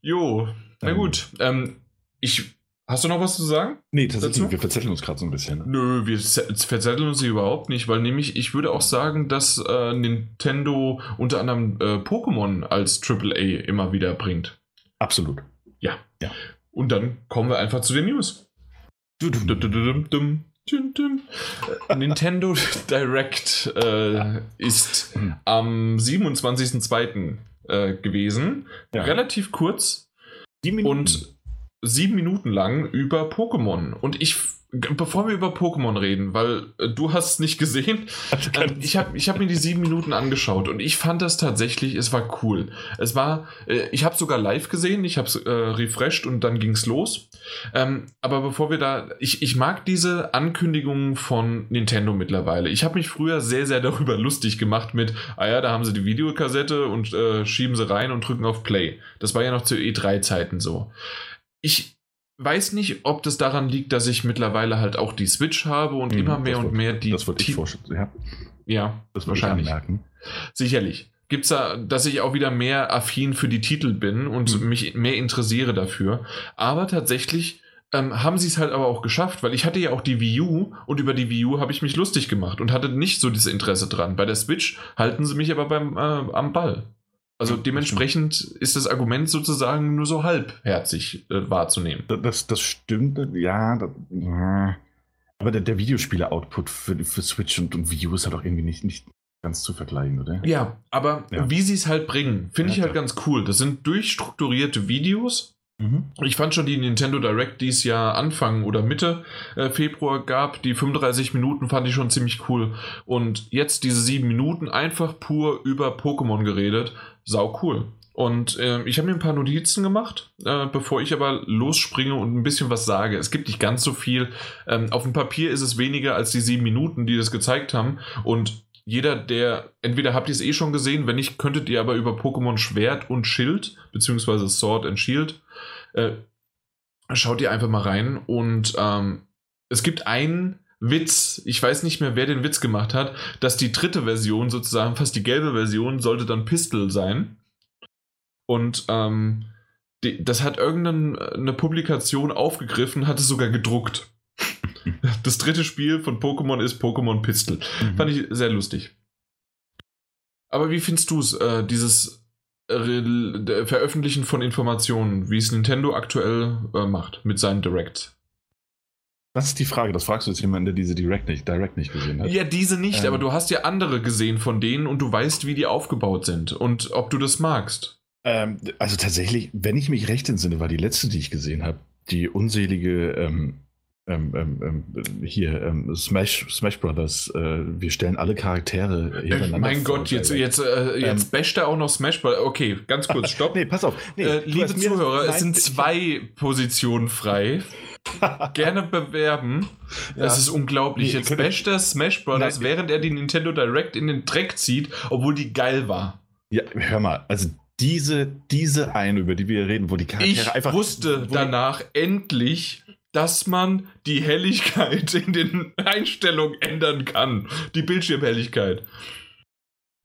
Jo, 0.00 0.48
na 0.80 0.92
gut. 0.92 1.28
Ähm, 1.40 1.82
ich, 2.20 2.54
hast 2.86 3.02
du 3.02 3.08
noch 3.08 3.20
was 3.20 3.36
zu 3.36 3.44
sagen? 3.44 3.78
Nee, 3.90 4.06
tatsächlich, 4.06 4.38
dazu? 4.38 4.50
wir 4.52 4.58
verzetteln 4.60 4.92
uns 4.92 5.02
gerade 5.02 5.18
so 5.18 5.26
ein 5.26 5.32
bisschen. 5.32 5.58
Ne? 5.58 5.64
Nö, 5.66 6.06
wir 6.06 6.18
verzetteln 6.18 7.08
uns 7.08 7.20
überhaupt 7.22 7.68
nicht, 7.68 7.88
weil 7.88 8.00
nämlich, 8.00 8.36
ich 8.36 8.54
würde 8.54 8.70
auch 8.70 8.80
sagen, 8.80 9.28
dass 9.28 9.58
äh, 9.58 9.92
Nintendo 9.92 11.00
unter 11.18 11.40
anderem 11.40 11.78
äh, 11.80 11.96
Pokémon 11.96 12.62
als 12.62 13.02
AAA 13.02 13.64
immer 13.66 13.92
wieder 13.92 14.14
bringt. 14.14 14.60
Absolut. 15.00 15.42
Ja. 15.80 15.98
ja. 16.22 16.30
Und 16.70 16.92
dann 16.92 17.18
kommen 17.28 17.50
wir 17.50 17.58
einfach 17.58 17.80
zu 17.80 17.92
den 17.92 18.06
News. 18.06 18.47
Nintendo 21.96 22.54
Direct 22.90 23.72
äh, 23.76 24.40
ist 24.58 25.18
am 25.44 25.96
27.02. 25.96 27.38
Äh, 27.68 27.96
gewesen. 27.96 28.66
Ja. 28.94 29.02
Relativ 29.02 29.52
kurz. 29.52 30.10
Und 30.64 31.36
sieben 31.82 32.14
Minuten 32.14 32.50
lang 32.50 32.86
über 32.86 33.28
Pokémon. 33.28 33.92
Und 33.92 34.22
ich 34.22 34.36
bevor 34.70 35.26
wir 35.26 35.34
über 35.34 35.48
Pokémon 35.48 35.98
reden, 35.98 36.34
weil 36.34 36.66
äh, 36.78 36.88
du 36.88 37.12
hast 37.12 37.34
es 37.34 37.38
nicht 37.38 37.58
gesehen, 37.58 38.06
äh, 38.52 38.68
ich 38.80 38.96
habe 38.96 39.16
ich 39.16 39.28
hab 39.28 39.38
mir 39.38 39.46
die 39.46 39.56
sieben 39.56 39.80
Minuten 39.80 40.12
angeschaut 40.12 40.68
und 40.68 40.80
ich 40.80 40.96
fand 40.96 41.22
das 41.22 41.38
tatsächlich, 41.38 41.94
es 41.94 42.12
war 42.12 42.42
cool. 42.42 42.68
Es 42.98 43.14
war, 43.14 43.48
äh, 43.66 43.88
ich 43.92 44.04
habe 44.04 44.16
sogar 44.16 44.36
live 44.38 44.68
gesehen, 44.68 45.04
ich 45.04 45.16
habe 45.16 45.26
es 45.26 45.36
äh, 45.36 45.50
refreshed 45.50 46.26
und 46.26 46.44
dann 46.44 46.58
ging 46.58 46.72
es 46.72 46.84
los. 46.84 47.30
Ähm, 47.74 48.06
aber 48.20 48.42
bevor 48.42 48.70
wir 48.70 48.78
da, 48.78 49.08
ich, 49.20 49.40
ich 49.40 49.56
mag 49.56 49.86
diese 49.86 50.34
Ankündigungen 50.34 51.16
von 51.16 51.66
Nintendo 51.70 52.12
mittlerweile. 52.12 52.68
Ich 52.68 52.84
habe 52.84 52.96
mich 52.96 53.08
früher 53.08 53.40
sehr, 53.40 53.66
sehr 53.66 53.80
darüber 53.80 54.18
lustig 54.18 54.58
gemacht 54.58 54.92
mit, 54.92 55.14
ah 55.36 55.46
ja, 55.46 55.60
da 55.62 55.70
haben 55.70 55.84
sie 55.84 55.94
die 55.94 56.04
Videokassette 56.04 56.86
und 56.86 57.14
äh, 57.14 57.46
schieben 57.46 57.74
sie 57.74 57.88
rein 57.88 58.12
und 58.12 58.26
drücken 58.26 58.44
auf 58.44 58.64
Play. 58.64 58.98
Das 59.18 59.34
war 59.34 59.42
ja 59.42 59.50
noch 59.50 59.62
zu 59.62 59.76
E3-Zeiten 59.76 60.60
so. 60.60 60.92
Ich, 61.60 61.97
weiß 62.38 62.72
nicht, 62.72 63.00
ob 63.02 63.22
das 63.22 63.36
daran 63.36 63.68
liegt, 63.68 63.92
dass 63.92 64.06
ich 64.06 64.24
mittlerweile 64.24 64.78
halt 64.78 64.96
auch 64.96 65.12
die 65.12 65.26
Switch 65.26 65.66
habe 65.66 65.96
und 65.96 66.12
mhm, 66.12 66.20
immer 66.20 66.38
mehr 66.38 66.58
und 66.58 66.72
mehr 66.72 66.92
die. 66.92 67.10
Das 67.10 67.26
würde 67.26 67.42
ich 67.42 67.54
vorstellen, 67.54 67.84
ja. 67.90 68.12
Ja, 68.66 69.02
das 69.14 69.26
wahrscheinlich. 69.26 69.66
merken. 69.66 70.04
Sicherlich. 70.54 71.10
Gibt 71.28 71.44
es 71.44 71.50
da, 71.50 71.76
dass 71.76 72.06
ich 72.06 72.20
auch 72.20 72.32
wieder 72.32 72.50
mehr 72.50 72.94
affin 72.94 73.34
für 73.34 73.48
die 73.48 73.60
Titel 73.60 73.92
bin 73.92 74.26
und 74.26 74.60
mhm. 74.60 74.68
mich 74.68 74.94
mehr 74.94 75.14
interessiere 75.14 75.74
dafür. 75.74 76.24
Aber 76.56 76.86
tatsächlich 76.86 77.60
ähm, 77.92 78.22
haben 78.22 78.38
sie 78.38 78.48
es 78.48 78.58
halt 78.58 78.72
aber 78.72 78.86
auch 78.86 79.02
geschafft, 79.02 79.42
weil 79.42 79.54
ich 79.54 79.64
hatte 79.64 79.78
ja 79.78 79.90
auch 79.90 80.00
die 80.00 80.20
Wii 80.20 80.40
U 80.40 80.74
und 80.86 81.00
über 81.00 81.14
die 81.14 81.30
Wii 81.30 81.44
U 81.46 81.60
habe 81.60 81.72
ich 81.72 81.82
mich 81.82 81.96
lustig 81.96 82.28
gemacht 82.28 82.60
und 82.60 82.72
hatte 82.72 82.88
nicht 82.88 83.20
so 83.20 83.30
dieses 83.30 83.46
Interesse 83.46 83.88
dran. 83.88 84.16
Bei 84.16 84.26
der 84.26 84.36
Switch 84.36 84.78
halten 84.96 85.24
sie 85.24 85.34
mich 85.34 85.50
aber 85.50 85.66
beim, 85.66 85.96
äh, 85.96 86.00
am 86.32 86.52
Ball. 86.52 86.84
Also 87.38 87.56
dementsprechend 87.56 88.40
ist 88.40 88.74
das 88.74 88.88
Argument 88.88 89.30
sozusagen 89.30 89.94
nur 89.94 90.06
so 90.06 90.24
halbherzig 90.24 91.24
äh, 91.30 91.48
wahrzunehmen. 91.48 92.02
Das, 92.22 92.48
das 92.48 92.60
stimmt, 92.60 93.18
ja. 93.34 93.76
Das, 93.76 93.90
ja. 94.10 94.76
Aber 95.38 95.52
der, 95.52 95.60
der 95.60 95.78
Videospieler-Output 95.78 96.68
für, 96.68 97.04
für 97.04 97.22
Switch 97.22 97.58
und, 97.60 97.76
und 97.76 97.90
Wii 97.92 98.08
U 98.08 98.14
ist 98.14 98.26
halt 98.26 98.34
auch 98.34 98.44
irgendwie 98.44 98.64
nicht, 98.64 98.82
nicht 98.82 99.06
ganz 99.40 99.62
zu 99.62 99.72
vergleichen, 99.72 100.18
oder? 100.18 100.44
Ja, 100.44 100.78
aber 100.90 101.26
ja. 101.30 101.48
wie 101.48 101.62
sie 101.62 101.74
es 101.74 101.86
halt 101.86 102.08
bringen, 102.08 102.50
finde 102.52 102.72
ja, 102.72 102.76
ich 102.76 102.82
halt 102.82 102.92
klar. 102.92 103.04
ganz 103.04 103.14
cool. 103.26 103.44
Das 103.44 103.58
sind 103.58 103.86
durchstrukturierte 103.86 104.88
Videos. 104.88 105.57
Mhm. 105.78 106.06
Ich 106.22 106.34
fand 106.34 106.54
schon 106.54 106.66
die 106.66 106.76
Nintendo 106.76 107.20
Direct, 107.20 107.60
die 107.60 107.68
es 107.68 107.84
ja 107.84 108.10
Anfang 108.10 108.64
oder 108.64 108.82
Mitte 108.82 109.24
äh, 109.54 109.70
Februar 109.70 110.26
gab, 110.26 110.60
die 110.62 110.74
35 110.74 111.34
Minuten 111.34 111.68
fand 111.68 111.86
ich 111.86 111.94
schon 111.94 112.10
ziemlich 112.10 112.48
cool. 112.48 112.74
Und 113.06 113.46
jetzt 113.50 113.84
diese 113.84 114.00
sieben 114.00 114.26
Minuten 114.26 114.68
einfach 114.68 115.18
pur 115.20 115.60
über 115.64 115.96
Pokémon 115.96 116.42
geredet 116.42 116.92
sau 117.24 117.60
cool. 117.62 117.86
Und 118.18 118.58
äh, 118.58 118.82
ich 118.82 118.98
habe 118.98 119.06
mir 119.06 119.14
ein 119.14 119.20
paar 119.20 119.32
Notizen 119.32 119.84
gemacht, 119.84 120.32
äh, 120.44 120.66
bevor 120.66 121.00
ich 121.00 121.12
aber 121.12 121.42
losspringe 121.46 122.16
und 122.16 122.36
ein 122.36 122.42
bisschen 122.42 122.68
was 122.68 122.84
sage. 122.84 123.16
Es 123.16 123.30
gibt 123.30 123.46
nicht 123.46 123.60
ganz 123.60 123.84
so 123.84 123.92
viel. 123.92 124.30
Ähm, 124.66 124.90
auf 124.90 125.04
dem 125.04 125.12
Papier 125.12 125.52
ist 125.52 125.60
es 125.60 125.78
weniger 125.78 126.16
als 126.16 126.32
die 126.32 126.40
sieben 126.40 126.64
Minuten, 126.64 127.06
die 127.06 127.16
das 127.16 127.30
gezeigt 127.30 127.74
haben. 127.74 128.00
Und 128.24 128.64
jeder, 128.88 129.16
der, 129.16 129.74
entweder 129.82 130.14
habt 130.14 130.30
ihr 130.30 130.32
es 130.32 130.40
eh 130.40 130.54
schon 130.54 130.72
gesehen, 130.72 131.06
wenn 131.06 131.16
nicht, 131.16 131.36
könntet 131.36 131.68
ihr 131.68 131.78
aber 131.78 131.94
über 131.94 132.12
Pokémon 132.12 132.56
Schwert 132.56 133.10
und 133.10 133.26
Schild, 133.26 133.76
beziehungsweise 133.92 134.48
Sword 134.48 134.86
and 134.86 134.98
Shield, 134.98 135.42
äh, 135.92 136.12
schaut 137.12 137.42
ihr 137.42 137.50
einfach 137.50 137.68
mal 137.68 137.82
rein. 137.82 138.16
Und 138.16 138.72
ähm, 138.78 139.26
es 139.68 139.82
gibt 139.82 140.06
einen 140.06 140.60
Witz, 140.80 141.42
ich 141.44 141.62
weiß 141.62 141.82
nicht 141.82 142.00
mehr, 142.00 142.16
wer 142.16 142.24
den 142.24 142.42
Witz 142.42 142.60
gemacht 142.62 142.94
hat, 142.94 143.14
dass 143.40 143.58
die 143.58 143.72
dritte 143.72 144.04
Version 144.04 144.48
sozusagen, 144.48 144.96
fast 144.96 145.14
die 145.14 145.22
gelbe 145.22 145.52
Version, 145.52 146.00
sollte 146.00 146.24
dann 146.24 146.46
Pistol 146.46 146.90
sein. 146.90 147.36
Und 148.46 148.86
ähm, 148.88 149.44
die, 150.02 150.24
das 150.24 150.42
hat 150.42 150.56
irgendeine 150.56 151.52
Publikation 151.52 152.32
aufgegriffen, 152.32 153.06
hat 153.06 153.18
es 153.18 153.28
sogar 153.28 153.50
gedruckt. 153.50 154.08
Das 155.22 155.38
dritte 155.38 155.64
Spiel 155.64 156.00
von 156.00 156.20
Pokémon 156.20 156.62
ist 156.62 156.82
Pokémon 156.82 157.22
Pistol. 157.22 157.58
Mhm. 157.82 157.96
Fand 157.96 158.10
ich 158.10 158.26
sehr 158.30 158.50
lustig. 158.50 158.90
Aber 160.50 160.70
wie 160.70 160.80
findest 160.80 161.10
du 161.10 161.20
es, 161.20 161.34
äh, 161.34 161.64
dieses 161.64 162.24
äh, 162.68 163.66
Veröffentlichen 163.66 164.24
von 164.24 164.42
Informationen, 164.42 165.30
wie 165.30 165.38
es 165.38 165.52
Nintendo 165.52 165.94
aktuell 165.94 166.58
äh, 166.74 166.86
macht 166.86 167.24
mit 167.24 167.38
seinen 167.38 167.62
Directs? 167.62 168.18
Das 169.34 169.46
ist 169.46 169.58
die 169.58 169.66
Frage, 169.66 169.92
das 169.92 170.04
fragst 170.04 170.26
du 170.26 170.30
jetzt 170.30 170.40
jemanden, 170.40 170.66
der 170.66 170.74
diese 170.74 170.94
Direct 170.94 171.28
nicht, 171.28 171.46
Direct 171.46 171.76
nicht 171.76 171.92
gesehen 171.92 172.20
hat. 172.20 172.30
Ja, 172.30 172.44
diese 172.44 172.80
nicht, 172.80 173.02
ähm, 173.02 173.08
aber 173.08 173.18
du 173.18 173.32
hast 173.32 173.50
ja 173.50 173.60
andere 173.60 174.00
gesehen 174.00 174.38
von 174.38 174.60
denen 174.60 174.86
und 174.86 174.98
du 174.98 175.12
weißt, 175.12 175.46
wie 175.46 175.54
die 175.54 175.66
aufgebaut 175.66 176.26
sind 176.26 176.52
und 176.52 176.90
ob 176.92 177.10
du 177.10 177.18
das 177.18 177.38
magst. 177.38 178.00
Ähm, 178.24 178.58
also 178.78 178.96
tatsächlich, 178.96 179.50
wenn 179.52 179.76
ich 179.76 179.90
mich 179.90 180.08
recht 180.08 180.28
entsinne, 180.28 180.60
war 180.60 180.68
die 180.68 180.76
letzte, 180.76 181.08
die 181.08 181.18
ich 181.18 181.30
gesehen 181.30 181.62
habe, 181.62 181.78
die 182.10 182.28
unselige 182.28 183.12
ähm, 183.12 183.60
ähm, 184.08 184.32
ähm, 184.34 184.84
ähm 184.96 185.24
hier 185.24 185.74
Smash, 185.94 186.46
Smash 186.50 186.80
Brothers. 186.80 187.30
Äh, 187.34 187.60
wir 187.80 187.90
stellen 187.90 188.16
alle 188.16 188.34
Charaktere 188.34 189.10
äh, 189.18 189.20
hintereinander. 189.22 189.58
Mein 189.58 189.82
vor, 189.84 189.98
Gott, 189.98 190.10
jetzt, 190.10 190.30
jetzt, 190.30 190.58
äh, 190.58 190.96
jetzt 190.98 191.24
ähm, 191.24 191.30
basht 191.30 191.56
er 191.56 191.68
auch 191.68 191.76
noch 191.76 191.88
Smash 191.88 192.20
Brothers. 192.22 192.40
Okay, 192.40 192.78
ganz 192.86 193.08
kurz, 193.08 193.30
stopp. 193.32 193.54
nee, 193.54 193.64
pass 193.64 193.84
auf. 193.84 193.94
Nee, 194.16 194.24
äh, 194.24 194.42
liebe 194.44 194.74
Zuhörer, 194.74 195.28
es 195.28 195.38
sind 195.38 195.56
zwei 195.60 196.20
Positionen 196.36 197.08
frei. 197.08 197.62
Gerne 198.54 198.82
bewerben. 198.82 199.68
Ja. 200.16 200.24
Das 200.24 200.38
ist 200.38 200.48
unglaublich. 200.48 201.12
Nee, 201.12 201.20
Jetzt 201.20 201.36
basht 201.36 201.66
er 201.66 201.78
Smash 201.78 202.24
Brothers, 202.24 202.56
Nein. 202.56 202.64
während 202.64 202.90
er 202.90 202.98
die 202.98 203.10
Nintendo 203.10 203.52
Direct 203.52 203.96
in 203.96 204.06
den 204.06 204.24
Dreck 204.24 204.58
zieht, 204.58 204.90
obwohl 205.10 205.34
die 205.34 205.52
geil 205.52 205.88
war. 205.88 206.20
Ja, 206.50 206.62
hör 206.74 207.00
mal, 207.00 207.24
also 207.28 207.50
diese, 207.80 208.26
diese 208.50 208.94
eine, 208.94 209.20
über 209.20 209.34
die 209.34 209.46
wir 209.48 209.68
reden, 209.68 209.90
wo 209.90 209.96
die 209.96 210.06
Charaktere 210.06 210.32
ich 210.32 210.52
einfach. 210.52 210.70
Ich 210.70 210.76
wusste 210.76 211.28
danach 211.30 211.82
endlich, 211.92 212.82
dass 213.18 213.48
man 213.48 213.88
die 214.06 214.22
Helligkeit 214.22 215.12
in 215.12 215.32
den 215.32 215.72
Einstellungen 215.76 216.56
ändern 216.62 217.04
kann. 217.04 217.48
Die 217.74 217.82
Bildschirmhelligkeit. 217.82 218.84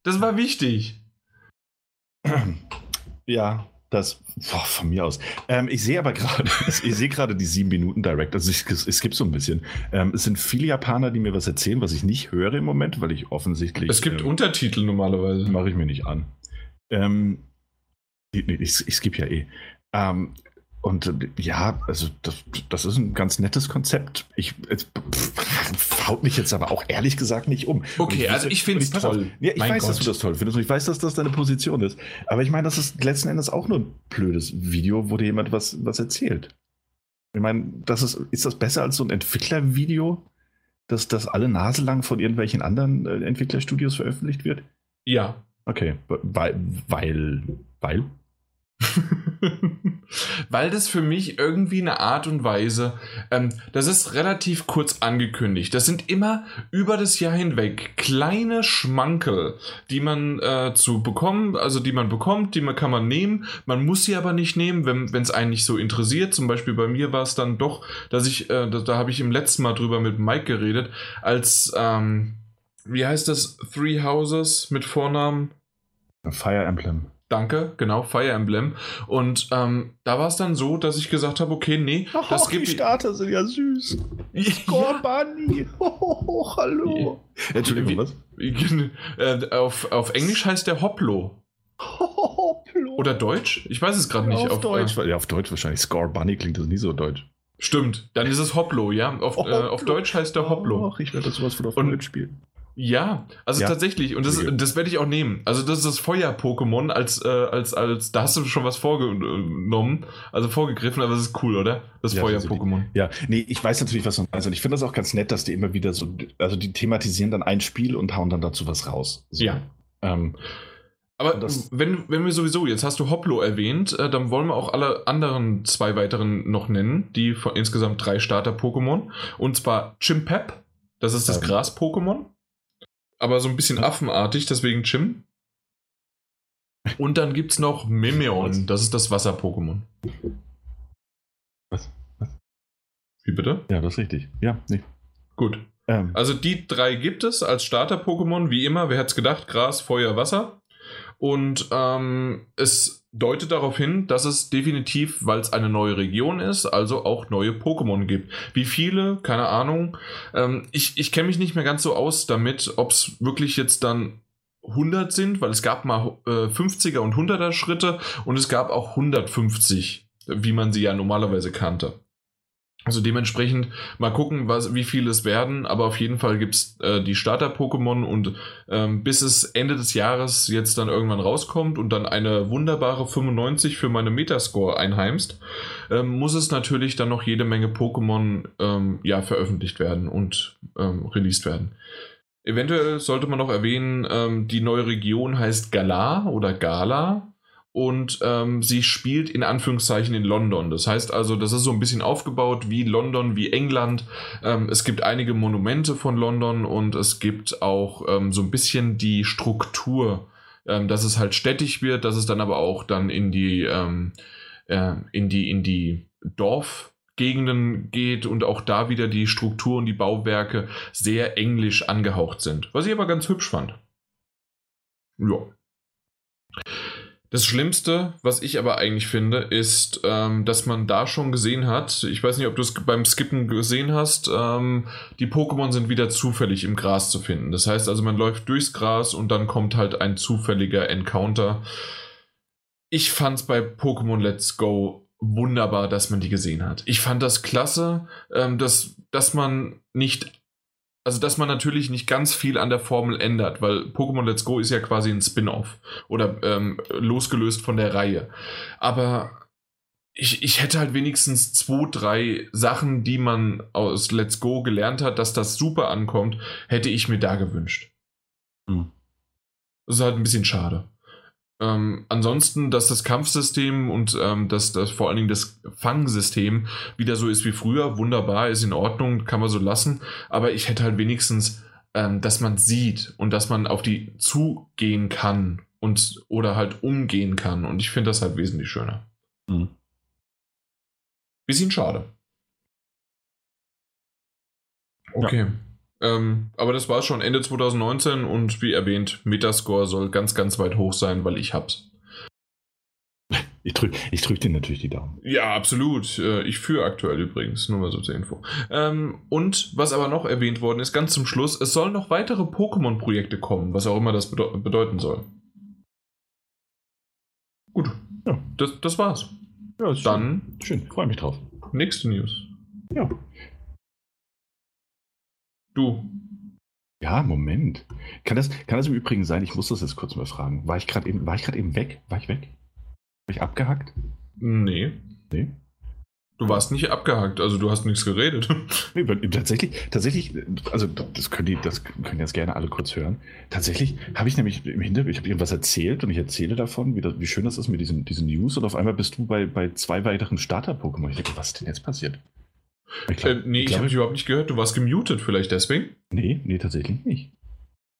Das 0.03 0.19
war 0.19 0.35
wichtig. 0.35 0.99
Ja, 3.27 3.69
das 3.91 4.15
boah, 4.51 4.65
von 4.65 4.89
mir 4.89 5.05
aus. 5.05 5.19
Ähm, 5.47 5.67
ich 5.69 5.83
sehe 5.83 5.99
aber 5.99 6.13
gerade, 6.13 6.49
ich 6.67 6.95
sehe 6.95 7.07
gerade 7.07 7.35
die 7.35 7.45
sieben 7.45 7.69
Minuten 7.69 8.01
Direct. 8.01 8.33
Also 8.33 8.49
ich, 8.49 8.65
es, 8.65 8.87
es, 8.87 8.99
gibt 8.99 9.13
so 9.13 9.25
ein 9.25 9.31
bisschen. 9.31 9.63
Ähm, 9.91 10.13
es 10.15 10.23
sind 10.23 10.39
viele 10.39 10.65
Japaner, 10.65 11.11
die 11.11 11.19
mir 11.19 11.35
was 11.35 11.45
erzählen, 11.45 11.81
was 11.81 11.93
ich 11.93 12.03
nicht 12.03 12.31
höre 12.31 12.55
im 12.55 12.65
Moment, 12.65 12.99
weil 12.99 13.11
ich 13.11 13.31
offensichtlich. 13.31 13.91
Es 13.91 14.01
gibt 14.01 14.21
ähm, 14.21 14.27
Untertitel 14.27 14.83
normalerweise. 14.83 15.47
Mache 15.51 15.69
ich 15.69 15.75
mir 15.75 15.85
nicht 15.85 16.07
an. 16.07 16.25
Ähm, 16.89 17.43
ich, 18.31 18.47
ich, 18.49 18.87
ich 18.87 18.95
skippe 18.95 19.19
ja 19.19 19.27
eh. 19.27 19.47
Und 20.83 21.13
ja, 21.39 21.79
also 21.87 22.09
das, 22.21 22.43
das 22.69 22.85
ist 22.85 22.97
ein 22.97 23.13
ganz 23.13 23.39
nettes 23.39 23.69
Konzept. 23.69 24.25
Ich 24.35 24.53
es 24.69 24.87
haut 26.07 26.23
mich 26.23 26.35
jetzt 26.35 26.53
aber 26.53 26.71
auch 26.71 26.83
ehrlich 26.87 27.15
gesagt 27.15 27.47
nicht 27.47 27.67
um. 27.67 27.83
Okay, 27.97 28.23
ich, 28.23 28.31
also 28.31 28.49
ich 28.49 28.63
finde 28.63 28.83
es 28.83 28.89
toll. 28.91 29.31
Ja, 29.39 29.53
ich 29.53 29.59
mein 29.59 29.71
weiß, 29.71 29.83
Gott. 29.83 29.89
dass 29.89 29.99
du 29.99 30.05
das 30.05 30.19
toll 30.19 30.35
findest 30.35 30.57
und 30.57 30.61
ich 30.61 30.69
weiß, 30.69 30.85
dass 30.85 30.99
das 30.99 31.13
deine 31.13 31.29
Position 31.29 31.81
ist. 31.81 31.97
Aber 32.27 32.43
ich 32.43 32.51
meine, 32.51 32.65
das 32.65 32.77
ist 32.77 33.01
letzten 33.03 33.29
Endes 33.29 33.49
auch 33.49 33.69
nur 33.69 33.79
ein 33.79 33.93
blödes 34.09 34.53
Video, 34.55 35.09
wo 35.09 35.15
dir 35.15 35.25
jemand 35.25 35.53
was, 35.53 35.83
was 35.85 35.99
erzählt. 35.99 36.53
Ich 37.33 37.41
meine, 37.41 37.63
das 37.85 38.03
ist, 38.03 38.19
ist 38.31 38.45
das 38.45 38.55
besser 38.55 38.83
als 38.83 38.97
so 38.97 39.05
ein 39.05 39.09
Entwicklervideo? 39.09 40.21
dass 40.87 41.07
das 41.07 41.27
alle 41.27 41.49
Nase 41.49 41.83
lang 41.83 42.03
von 42.03 42.19
irgendwelchen 42.19 42.61
anderen 42.61 43.05
äh, 43.05 43.25
Entwicklerstudios 43.25 43.95
veröffentlicht 43.95 44.45
wird? 44.45 44.63
Ja. 45.05 45.43
Okay, 45.65 45.95
weil, 46.07 46.55
weil, 46.87 47.43
weil? 47.79 48.03
Weil 50.49 50.69
das 50.69 50.87
für 50.87 51.01
mich 51.01 51.39
irgendwie 51.39 51.81
eine 51.81 51.99
Art 51.99 52.27
und 52.27 52.43
Weise, 52.43 52.93
ähm, 53.31 53.49
das 53.71 53.87
ist 53.87 54.13
relativ 54.13 54.67
kurz 54.67 54.97
angekündigt. 54.99 55.73
Das 55.73 55.85
sind 55.85 56.09
immer 56.09 56.45
über 56.71 56.97
das 56.97 57.19
Jahr 57.19 57.33
hinweg 57.33 57.97
kleine 57.97 58.63
Schmankel, 58.63 59.55
die 59.89 59.99
man 59.99 60.39
äh, 60.39 60.73
zu 60.75 61.03
bekommen, 61.03 61.55
also 61.55 61.79
die 61.79 61.91
man 61.91 62.09
bekommt, 62.09 62.55
die 62.55 62.61
man 62.61 62.75
kann 62.75 62.91
man 62.91 63.07
nehmen. 63.07 63.45
Man 63.65 63.85
muss 63.85 64.03
sie 64.03 64.15
aber 64.15 64.33
nicht 64.33 64.55
nehmen, 64.55 64.85
wenn 64.85 65.21
es 65.21 65.31
einen 65.31 65.51
nicht 65.51 65.65
so 65.65 65.77
interessiert. 65.77 66.33
Zum 66.33 66.47
Beispiel 66.47 66.73
bei 66.73 66.87
mir 66.87 67.11
war 67.11 67.23
es 67.23 67.35
dann 67.35 67.57
doch, 67.57 67.85
dass 68.09 68.27
ich, 68.27 68.49
äh, 68.49 68.69
da, 68.69 68.79
da 68.79 68.95
habe 68.97 69.11
ich 69.11 69.19
im 69.19 69.31
letzten 69.31 69.63
Mal 69.63 69.73
drüber 69.73 69.99
mit 69.99 70.19
Mike 70.19 70.45
geredet, 70.45 70.89
als 71.21 71.71
ähm, 71.75 72.35
wie 72.85 73.05
heißt 73.05 73.27
das? 73.27 73.57
Three 73.73 74.01
Houses 74.01 74.69
mit 74.69 74.83
Vornamen? 74.83 75.51
Fire 76.29 76.65
Emblem. 76.65 77.12
Danke, 77.29 77.73
genau, 77.77 78.03
Fire 78.03 78.29
Emblem. 78.29 78.75
Und 79.07 79.47
ähm, 79.51 79.95
da 80.03 80.19
war 80.19 80.27
es 80.27 80.35
dann 80.35 80.55
so, 80.55 80.77
dass 80.77 80.97
ich 80.97 81.09
gesagt 81.09 81.39
habe, 81.39 81.51
okay, 81.53 81.77
nee, 81.77 82.07
oh, 82.13 82.21
das 82.29 82.47
gibt... 82.49 82.67
Die 82.67 82.71
Starter 82.71 83.13
sind 83.13 83.31
ja 83.31 83.43
süß. 83.43 83.97
Ja. 84.33 85.01
Bunny. 85.01 85.67
Oh, 85.79 86.55
hallo. 86.57 87.21
Ja. 87.35 87.55
Entschuldigung, 87.55 87.97
was? 87.97 88.15
Äh, 89.17 89.49
auf, 89.51 89.91
auf 89.91 90.13
Englisch 90.13 90.45
heißt 90.45 90.67
der 90.67 90.81
Hoplo. 90.81 91.43
Hoplo. 91.79 92.95
Oder 92.97 93.13
Deutsch? 93.13 93.65
Ich 93.69 93.81
weiß 93.81 93.95
es 93.95 94.09
gerade 94.09 94.27
nicht. 94.27 94.39
Auf, 94.39 94.51
auf 94.51 94.59
Deutsch. 94.61 94.97
Äh, 94.97 95.09
ja, 95.09 95.15
auf 95.15 95.27
Deutsch 95.27 95.51
wahrscheinlich. 95.51 95.79
Score 95.79 96.09
Bunny 96.09 96.35
klingt 96.35 96.57
das 96.57 96.67
nie 96.67 96.77
so 96.77 96.93
deutsch. 96.93 97.27
Stimmt, 97.59 98.09
dann 98.13 98.27
ist 98.27 98.39
es 98.39 98.55
Hoplo, 98.55 98.91
ja. 98.91 99.17
Auf, 99.19 99.37
äh, 99.37 99.51
auf 99.51 99.85
Deutsch 99.85 100.13
heißt 100.13 100.35
der 100.35 100.49
Hoplo. 100.49 100.91
Ach, 100.91 100.99
ich 100.99 101.13
werde 101.13 101.27
das 101.27 101.37
sowas 101.37 101.53
von 101.53 101.67
auf 101.67 101.75
Deutsch 101.75 102.05
spielen. 102.05 102.41
Ja, 102.75 103.27
also 103.45 103.61
ja. 103.61 103.67
tatsächlich. 103.67 104.15
Und 104.15 104.25
das, 104.25 104.43
das 104.53 104.75
werde 104.75 104.89
ich 104.89 104.97
auch 104.97 105.05
nehmen. 105.05 105.41
Also 105.45 105.61
das 105.61 105.79
ist 105.79 105.85
das 105.85 105.99
Feuer-Pokémon 105.99 106.89
als, 106.89 107.23
äh, 107.23 107.27
als, 107.27 107.73
als, 107.73 108.11
da 108.11 108.23
hast 108.23 108.35
du 108.35 108.45
schon 108.45 108.63
was 108.63 108.77
vorgenommen, 108.77 110.05
also 110.31 110.49
vorgegriffen, 110.49 111.03
aber 111.03 111.13
das 111.13 111.21
ist 111.21 111.43
cool, 111.43 111.55
oder? 111.55 111.83
Das 112.01 112.13
ja, 112.13 112.21
Feuer-Pokémon. 112.21 112.85
Ja, 112.95 113.09
nee, 113.27 113.45
ich 113.47 113.63
weiß 113.63 113.81
natürlich, 113.81 114.05
was 114.05 114.15
du 114.15 114.25
meinst. 114.31 114.47
Und 114.47 114.53
ich 114.53 114.61
finde 114.61 114.73
das 114.73 114.83
auch 114.83 114.93
ganz 114.93 115.13
nett, 115.13 115.31
dass 115.31 115.43
die 115.43 115.53
immer 115.53 115.73
wieder 115.73 115.93
so, 115.93 116.15
also 116.39 116.55
die 116.55 116.73
thematisieren 116.73 117.31
dann 117.31 117.43
ein 117.43 117.61
Spiel 117.61 117.95
und 117.95 118.15
hauen 118.15 118.29
dann 118.29 118.41
dazu 118.41 118.65
was 118.65 118.87
raus. 118.87 119.27
So. 119.29 119.45
Ja. 119.45 119.61
Ähm, 120.01 120.35
aber 121.19 121.35
das, 121.35 121.69
wenn, 121.71 122.05
wenn 122.09 122.25
wir 122.25 122.31
sowieso, 122.31 122.65
jetzt 122.65 122.83
hast 122.83 122.99
du 122.99 123.09
Hoplo 123.09 123.39
erwähnt, 123.39 123.97
äh, 123.97 124.09
dann 124.09 124.31
wollen 124.31 124.47
wir 124.47 124.55
auch 124.55 124.73
alle 124.73 125.05
anderen 125.05 125.63
zwei 125.63 125.95
weiteren 125.95 126.49
noch 126.49 126.69
nennen, 126.69 127.09
die 127.15 127.35
von 127.35 127.55
insgesamt 127.55 128.03
drei 128.03 128.17
Starter-Pokémon. 128.17 129.09
Und 129.37 129.55
zwar 129.55 129.95
Chimpep, 129.99 130.63
das 130.99 131.13
ist 131.13 131.29
das 131.29 131.37
ähm, 131.37 131.43
Gras-Pokémon 131.43 132.25
aber 133.23 133.39
so 133.39 133.47
ein 133.47 133.55
bisschen 133.55 133.79
affenartig, 133.79 134.45
deswegen 134.45 134.83
Chim. 134.83 135.23
Und 136.97 137.17
dann 137.17 137.33
gibt 137.33 137.53
es 137.53 137.59
noch 137.59 137.87
Memeon, 137.87 138.67
das 138.67 138.81
ist 138.81 138.93
das 138.93 139.09
Wasser-Pokémon. 139.09 139.79
Was? 141.71 141.89
Was? 142.19 142.29
Wie 143.23 143.31
bitte? 143.31 143.63
Ja, 143.69 143.79
das 143.79 143.93
ist 143.93 143.99
richtig. 143.99 144.27
Ja, 144.41 144.61
nee. 144.67 144.83
Gut. 145.37 145.57
Ähm. 145.87 146.11
Also 146.13 146.33
die 146.33 146.67
drei 146.67 146.95
gibt 146.95 147.23
es 147.23 147.41
als 147.41 147.63
Starter-Pokémon, 147.63 148.49
wie 148.49 148.65
immer. 148.65 148.89
Wer 148.89 148.97
hätte 148.97 149.07
es 149.07 149.15
gedacht? 149.15 149.47
Gras, 149.47 149.79
Feuer, 149.79 150.17
Wasser. 150.17 150.61
Und 151.23 151.69
ähm, 151.71 152.47
es 152.57 153.07
deutet 153.13 153.53
darauf 153.53 153.77
hin, 153.77 154.07
dass 154.07 154.25
es 154.25 154.49
definitiv, 154.49 155.19
weil 155.21 155.39
es 155.39 155.53
eine 155.53 155.69
neue 155.69 155.95
Region 155.95 156.41
ist, 156.41 156.65
also 156.65 157.05
auch 157.05 157.29
neue 157.29 157.51
Pokémon 157.51 158.07
gibt. 158.07 158.33
Wie 158.53 158.65
viele? 158.65 159.19
Keine 159.23 159.47
Ahnung. 159.47 159.95
Ähm, 160.33 160.67
ich 160.73 160.97
ich 160.97 161.13
kenne 161.13 161.27
mich 161.27 161.37
nicht 161.39 161.55
mehr 161.55 161.63
ganz 161.63 161.81
so 161.81 161.95
aus 161.95 162.25
damit, 162.25 162.73
ob 162.75 162.91
es 162.91 163.15
wirklich 163.21 163.55
jetzt 163.55 163.85
dann 163.85 164.19
100 164.67 165.13
sind, 165.13 165.39
weil 165.39 165.51
es 165.51 165.61
gab 165.61 165.85
mal 165.85 166.17
äh, 166.27 166.47
50er 166.47 166.97
und 166.97 167.15
100er 167.15 167.53
Schritte 167.53 167.99
und 168.25 168.37
es 168.37 168.49
gab 168.49 168.69
auch 168.69 168.97
150, 168.97 170.05
wie 170.27 170.51
man 170.51 170.73
sie 170.73 170.81
ja 170.81 170.93
normalerweise 170.93 171.53
kannte. 171.53 172.02
Also 172.85 172.99
dementsprechend 172.99 173.67
mal 173.97 174.11
gucken, 174.11 174.47
was, 174.49 174.73
wie 174.73 174.83
viele 174.83 175.09
es 175.09 175.23
werden, 175.23 175.65
aber 175.65 175.85
auf 175.85 175.99
jeden 175.99 176.19
Fall 176.19 176.37
gibt's 176.37 176.77
äh, 176.81 177.01
die 177.01 177.15
Starter-Pokémon 177.15 178.03
und 178.03 178.33
ähm, 178.67 179.03
bis 179.03 179.21
es 179.21 179.45
Ende 179.45 179.75
des 179.75 179.93
Jahres 179.93 180.49
jetzt 180.49 180.77
dann 180.77 180.89
irgendwann 180.89 181.21
rauskommt 181.21 181.77
und 181.77 181.89
dann 181.89 182.05
eine 182.05 182.49
wunderbare 182.49 183.07
95 183.07 183.77
für 183.77 183.87
meine 183.87 184.09
Metascore 184.09 184.77
einheimst, 184.77 185.39
ähm, 185.89 186.19
muss 186.19 186.33
es 186.33 186.51
natürlich 186.51 186.97
dann 186.97 187.09
noch 187.09 187.23
jede 187.23 187.45
Menge 187.45 187.67
Pokémon 187.67 188.49
ähm, 188.59 188.99
ja, 189.03 189.21
veröffentlicht 189.21 189.79
werden 189.79 190.09
und 190.09 190.57
ähm, 190.77 191.05
released 191.07 191.45
werden. 191.45 191.75
Eventuell 192.43 192.99
sollte 192.99 193.27
man 193.27 193.39
noch 193.39 193.49
erwähnen, 193.49 194.05
ähm, 194.09 194.49
die 194.49 194.59
neue 194.59 194.85
Region 194.85 195.39
heißt 195.39 195.71
Galar 195.71 196.25
oder 196.25 196.53
Gala 196.53 197.32
und 197.73 198.19
ähm, 198.21 198.61
sie 198.61 198.83
spielt 198.83 199.31
in 199.31 199.41
Anführungszeichen 199.41 200.13
in 200.13 200.23
London. 200.23 200.69
Das 200.69 200.85
heißt 200.85 201.11
also, 201.11 201.35
das 201.35 201.51
ist 201.51 201.63
so 201.63 201.71
ein 201.71 201.79
bisschen 201.79 202.03
aufgebaut 202.03 202.69
wie 202.69 202.83
London, 202.83 203.35
wie 203.35 203.51
England. 203.51 204.05
Ähm, 204.43 204.69
es 204.69 204.83
gibt 204.83 205.01
einige 205.01 205.33
Monumente 205.33 205.95
von 205.95 206.15
London 206.15 206.65
und 206.65 206.93
es 206.93 207.19
gibt 207.19 207.63
auch 207.63 208.05
ähm, 208.07 208.31
so 208.31 208.43
ein 208.43 208.51
bisschen 208.51 208.99
die 208.99 209.25
Struktur, 209.25 210.29
ähm, 210.67 210.87
dass 210.87 211.03
es 211.03 211.17
halt 211.17 211.33
städtisch 211.33 211.81
wird, 211.81 212.05
dass 212.05 212.15
es 212.15 212.27
dann 212.27 212.41
aber 212.41 212.57
auch 212.57 212.83
dann 212.83 213.09
in 213.09 213.31
die 213.31 213.63
ähm, 213.63 214.13
äh, 214.67 214.93
in 215.11 215.27
die 215.27 215.49
in 215.49 215.63
die 215.63 216.05
Dorfgegenden 216.21 217.89
geht 217.89 218.27
und 218.27 218.43
auch 218.43 218.61
da 218.61 218.89
wieder 218.89 219.07
die 219.07 219.25
Struktur 219.25 219.79
und 219.79 219.87
die 219.87 219.93
Bauwerke 219.93 220.67
sehr 220.91 221.39
englisch 221.39 221.89
angehaucht 221.89 222.39
sind. 222.39 222.69
Was 222.73 222.85
ich 222.85 222.91
aber 222.91 223.07
ganz 223.07 223.27
hübsch 223.29 223.49
fand. 223.49 223.73
Ja. 225.17 225.47
Das 227.33 227.45
Schlimmste, 227.45 228.13
was 228.21 228.43
ich 228.43 228.59
aber 228.59 228.77
eigentlich 228.77 229.07
finde, 229.07 229.39
ist, 229.39 230.01
ähm, 230.03 230.45
dass 230.45 230.67
man 230.67 230.85
da 230.85 231.07
schon 231.07 231.31
gesehen 231.31 231.65
hat, 231.65 232.03
ich 232.03 232.21
weiß 232.21 232.37
nicht, 232.37 232.45
ob 232.45 232.55
du 232.55 232.61
es 232.61 232.75
beim 232.75 233.05
Skippen 233.05 233.47
gesehen 233.47 233.91
hast, 233.91 234.29
ähm, 234.31 234.87
die 235.17 235.25
Pokémon 235.25 235.71
sind 235.71 235.89
wieder 235.89 236.09
zufällig 236.09 236.63
im 236.63 236.75
Gras 236.75 237.09
zu 237.09 237.19
finden. 237.19 237.51
Das 237.51 237.65
heißt 237.65 237.89
also, 237.89 238.03
man 238.03 238.17
läuft 238.17 238.47
durchs 238.49 238.71
Gras 238.71 239.15
und 239.15 239.29
dann 239.29 239.47
kommt 239.47 239.75
halt 239.75 239.99
ein 239.99 240.15
zufälliger 240.15 240.87
Encounter. 240.91 241.63
Ich 242.91 243.11
fand 243.11 243.39
es 243.39 243.47
bei 243.47 243.61
Pokémon 243.61 244.21
Let's 244.21 244.55
Go 244.55 245.09
wunderbar, 245.19 245.89
dass 245.89 246.11
man 246.11 246.19
die 246.19 246.29
gesehen 246.29 246.63
hat. 246.63 246.83
Ich 246.85 247.01
fand 247.01 247.23
das 247.23 247.41
klasse, 247.41 248.07
ähm, 248.31 248.59
dass, 248.59 248.95
dass 249.09 249.33
man 249.33 249.79
nicht 249.93 250.31
also 251.03 251.19
dass 251.19 251.37
man 251.37 251.47
natürlich 251.47 251.89
nicht 251.89 252.07
ganz 252.07 252.33
viel 252.33 252.57
an 252.57 252.69
der 252.69 252.79
Formel 252.79 253.19
ändert, 253.19 253.61
weil 253.61 253.87
Pokémon 253.87 254.25
Let's 254.25 254.45
Go 254.45 254.59
ist 254.59 254.69
ja 254.69 254.79
quasi 254.79 255.11
ein 255.11 255.21
Spin-off 255.21 255.79
oder 256.07 256.41
ähm, 256.43 256.79
losgelöst 256.89 257.61
von 257.61 257.77
der 257.77 257.93
Reihe. 257.93 258.29
Aber 258.79 259.47
ich, 260.13 260.43
ich 260.43 260.61
hätte 260.61 260.79
halt 260.79 260.93
wenigstens 260.93 261.53
zwei, 261.53 261.89
drei 261.89 262.49
Sachen, 262.51 263.03
die 263.03 263.17
man 263.17 263.63
aus 263.73 264.11
Let's 264.11 264.39
Go 264.39 264.63
gelernt 264.63 265.01
hat, 265.01 265.19
dass 265.19 265.33
das 265.33 265.55
super 265.55 265.89
ankommt, 265.89 266.37
hätte 266.67 266.89
ich 266.89 267.09
mir 267.09 267.19
da 267.19 267.35
gewünscht. 267.35 267.91
Hm. 268.69 268.91
Das 269.85 269.97
ist 269.97 270.01
halt 270.01 270.15
ein 270.15 270.23
bisschen 270.23 270.45
schade. 270.45 270.87
Ähm, 271.63 272.05
ansonsten, 272.09 272.71
dass 272.71 272.89
das 272.89 273.05
Kampfsystem 273.05 273.89
und 273.89 274.17
ähm, 274.21 274.49
dass 274.49 274.73
das 274.73 274.91
vor 274.91 275.07
allen 275.07 275.15
Dingen 275.15 275.29
das 275.29 275.61
Fangsystem 275.77 276.67
wieder 276.97 277.15
so 277.15 277.29
ist 277.29 277.45
wie 277.45 277.53
früher, 277.53 277.97
wunderbar, 277.97 278.49
ist 278.49 278.63
in 278.63 278.73
Ordnung, 278.73 279.23
kann 279.23 279.39
man 279.39 279.47
so 279.47 279.59
lassen. 279.59 280.01
Aber 280.27 280.51
ich 280.51 280.67
hätte 280.67 280.83
halt 280.83 280.97
wenigstens, 280.97 281.63
ähm, 281.93 282.19
dass 282.19 282.41
man 282.41 282.57
sieht 282.57 283.13
und 283.15 283.31
dass 283.31 283.47
man 283.47 283.65
auf 283.65 283.81
die 283.81 284.13
zugehen 284.17 285.07
kann 285.07 285.61
und 285.79 286.21
oder 286.27 286.57
halt 286.57 286.83
umgehen 286.83 287.37
kann. 287.37 287.63
Und 287.63 287.79
ich 287.79 287.91
finde 287.91 288.09
das 288.09 288.21
halt 288.21 288.35
wesentlich 288.35 288.69
schöner. 288.69 289.07
Mhm. 289.47 289.69
Bisschen 291.45 291.71
schade. 291.71 292.03
Okay. 295.13 295.39
Ja. 295.39 295.47
Ähm, 296.03 296.51
aber 296.57 296.73
das 296.73 296.89
war 296.89 297.01
schon 297.01 297.21
Ende 297.21 297.41
2019 297.41 298.25
und 298.25 298.61
wie 298.61 298.73
erwähnt, 298.73 299.21
Metascore 299.23 299.87
soll 299.87 300.11
ganz, 300.11 300.35
ganz 300.35 300.59
weit 300.59 300.75
hoch 300.75 300.91
sein, 300.93 301.23
weil 301.23 301.37
ich 301.37 301.53
hab's. 301.53 301.89
Ich 303.65 303.73
drücke 303.75 303.95
ich 304.11 304.19
drück 304.19 304.41
dir 304.41 304.49
natürlich 304.49 304.81
die 304.81 304.89
Daumen. 304.89 305.21
Ja, 305.23 305.55
absolut. 305.55 306.19
Äh, 306.19 306.41
ich 306.41 306.59
führe 306.59 306.83
aktuell 306.83 307.21
übrigens, 307.21 307.69
nur 307.69 307.79
mal 307.79 307.93
so 307.93 308.01
zur 308.01 308.13
Info. 308.13 308.41
Ähm, 308.69 309.21
und 309.29 309.71
was 309.77 309.93
aber 309.93 310.09
noch 310.09 310.25
erwähnt 310.25 310.59
worden 310.59 310.81
ist, 310.81 310.91
ganz 310.91 311.13
zum 311.13 311.25
Schluss, 311.25 311.61
es 311.61 311.71
sollen 311.71 311.93
noch 311.93 312.09
weitere 312.09 312.41
Pokémon-Projekte 312.41 313.39
kommen, 313.39 313.73
was 313.73 313.87
auch 313.87 313.95
immer 313.95 314.11
das 314.11 314.29
bede 314.29 314.57
bedeuten 314.57 314.99
soll. 314.99 315.23
Gut. 317.71 317.89
Ja. 318.25 318.37
Das, 318.57 318.81
das 318.81 318.97
war's. 318.97 319.29
Ja, 319.79 319.93
Dann. 319.93 320.57
Schön, 320.61 320.79
schön. 320.79 320.87
freue 320.87 321.07
mich 321.07 321.17
drauf. 321.17 321.39
Nächste 321.71 322.09
News. 322.09 322.45
Ja. 322.93 323.09
Du. 325.73 326.03
Ja, 327.01 327.23
Moment. 327.23 327.85
Kann 328.23 328.37
das, 328.37 328.49
kann 328.67 328.77
das 328.77 328.87
im 328.87 328.93
Übrigen 328.93 329.25
sein, 329.25 329.43
ich 329.43 329.55
muss 329.55 329.67
das 329.67 329.81
jetzt 329.81 329.95
kurz 329.95 330.15
mal 330.15 330.25
fragen. 330.25 330.67
War 330.67 330.77
ich 330.77 330.87
gerade 330.87 331.09
eben, 331.09 331.25
war 331.25 331.35
ich 331.35 331.43
gerade 331.43 331.57
eben 331.57 331.75
weg? 331.75 332.01
War 332.07 332.17
ich 332.17 332.29
weg? 332.29 332.47
War 333.27 333.35
ich 333.35 333.41
abgehackt? 333.41 333.93
Nee. 334.35 334.93
Nee. 335.31 335.49
Du 336.39 336.49
warst 336.49 336.71
nicht 336.71 336.89
abgehakt, 336.89 337.39
also 337.39 337.57
du 337.57 337.69
hast 337.69 337.85
nichts 337.85 338.05
geredet. 338.05 338.49
Nee, 338.95 339.05
tatsächlich, 339.29 339.71
tatsächlich, 339.89 340.35
also 340.71 340.87
das 340.87 341.31
können 341.31 341.47
die, 341.47 341.57
das 341.61 341.83
können 341.83 342.19
jetzt 342.19 342.33
gerne 342.33 342.55
alle 342.55 342.67
kurz 342.67 342.95
hören. 342.95 343.17
Tatsächlich 343.49 343.95
habe 344.13 344.29
ich 344.29 344.37
nämlich 344.37 344.65
im 344.65 344.81
Hintergrund, 344.81 345.11
ich 345.11 345.17
habe 345.17 345.27
irgendwas 345.27 345.51
erzählt 345.51 346.03
und 346.03 346.09
ich 346.11 346.17
erzähle 346.17 346.55
davon, 346.55 346.95
wie, 346.95 347.01
das, 347.01 347.19
wie 347.19 347.25
schön 347.25 347.45
das 347.45 347.57
ist 347.57 347.69
mit 347.69 347.81
diesen, 347.81 348.05
diesen 348.05 348.27
News 348.27 348.57
und 348.57 348.65
auf 348.65 348.75
einmal 348.75 348.93
bist 348.93 349.17
du 349.17 349.25
bei, 349.25 349.45
bei 349.45 349.71
zwei 349.73 350.05
weiteren 350.05 350.37
Starter-Pokémon. 350.37 351.09
Ich 351.09 351.15
denke, 351.15 351.31
was 351.35 351.47
ist 351.47 351.61
denn 351.61 351.67
jetzt 351.67 351.83
passiert? 351.83 352.19
Ich 353.09 353.17
glaub, 353.17 353.37
äh, 353.37 353.41
nee, 353.45 353.63
ich, 353.63 353.75
habe 353.75 353.85
dich 353.85 353.93
überhaupt 353.93 354.13
nicht 354.13 354.25
gehört. 354.25 354.49
Du 354.49 354.57
warst 354.57 354.75
gemutet, 354.75 355.21
vielleicht 355.21 355.51
deswegen? 355.51 355.95
Nee, 356.11 356.41
nee, 356.43 356.57
tatsächlich 356.57 357.03
nicht. 357.05 357.31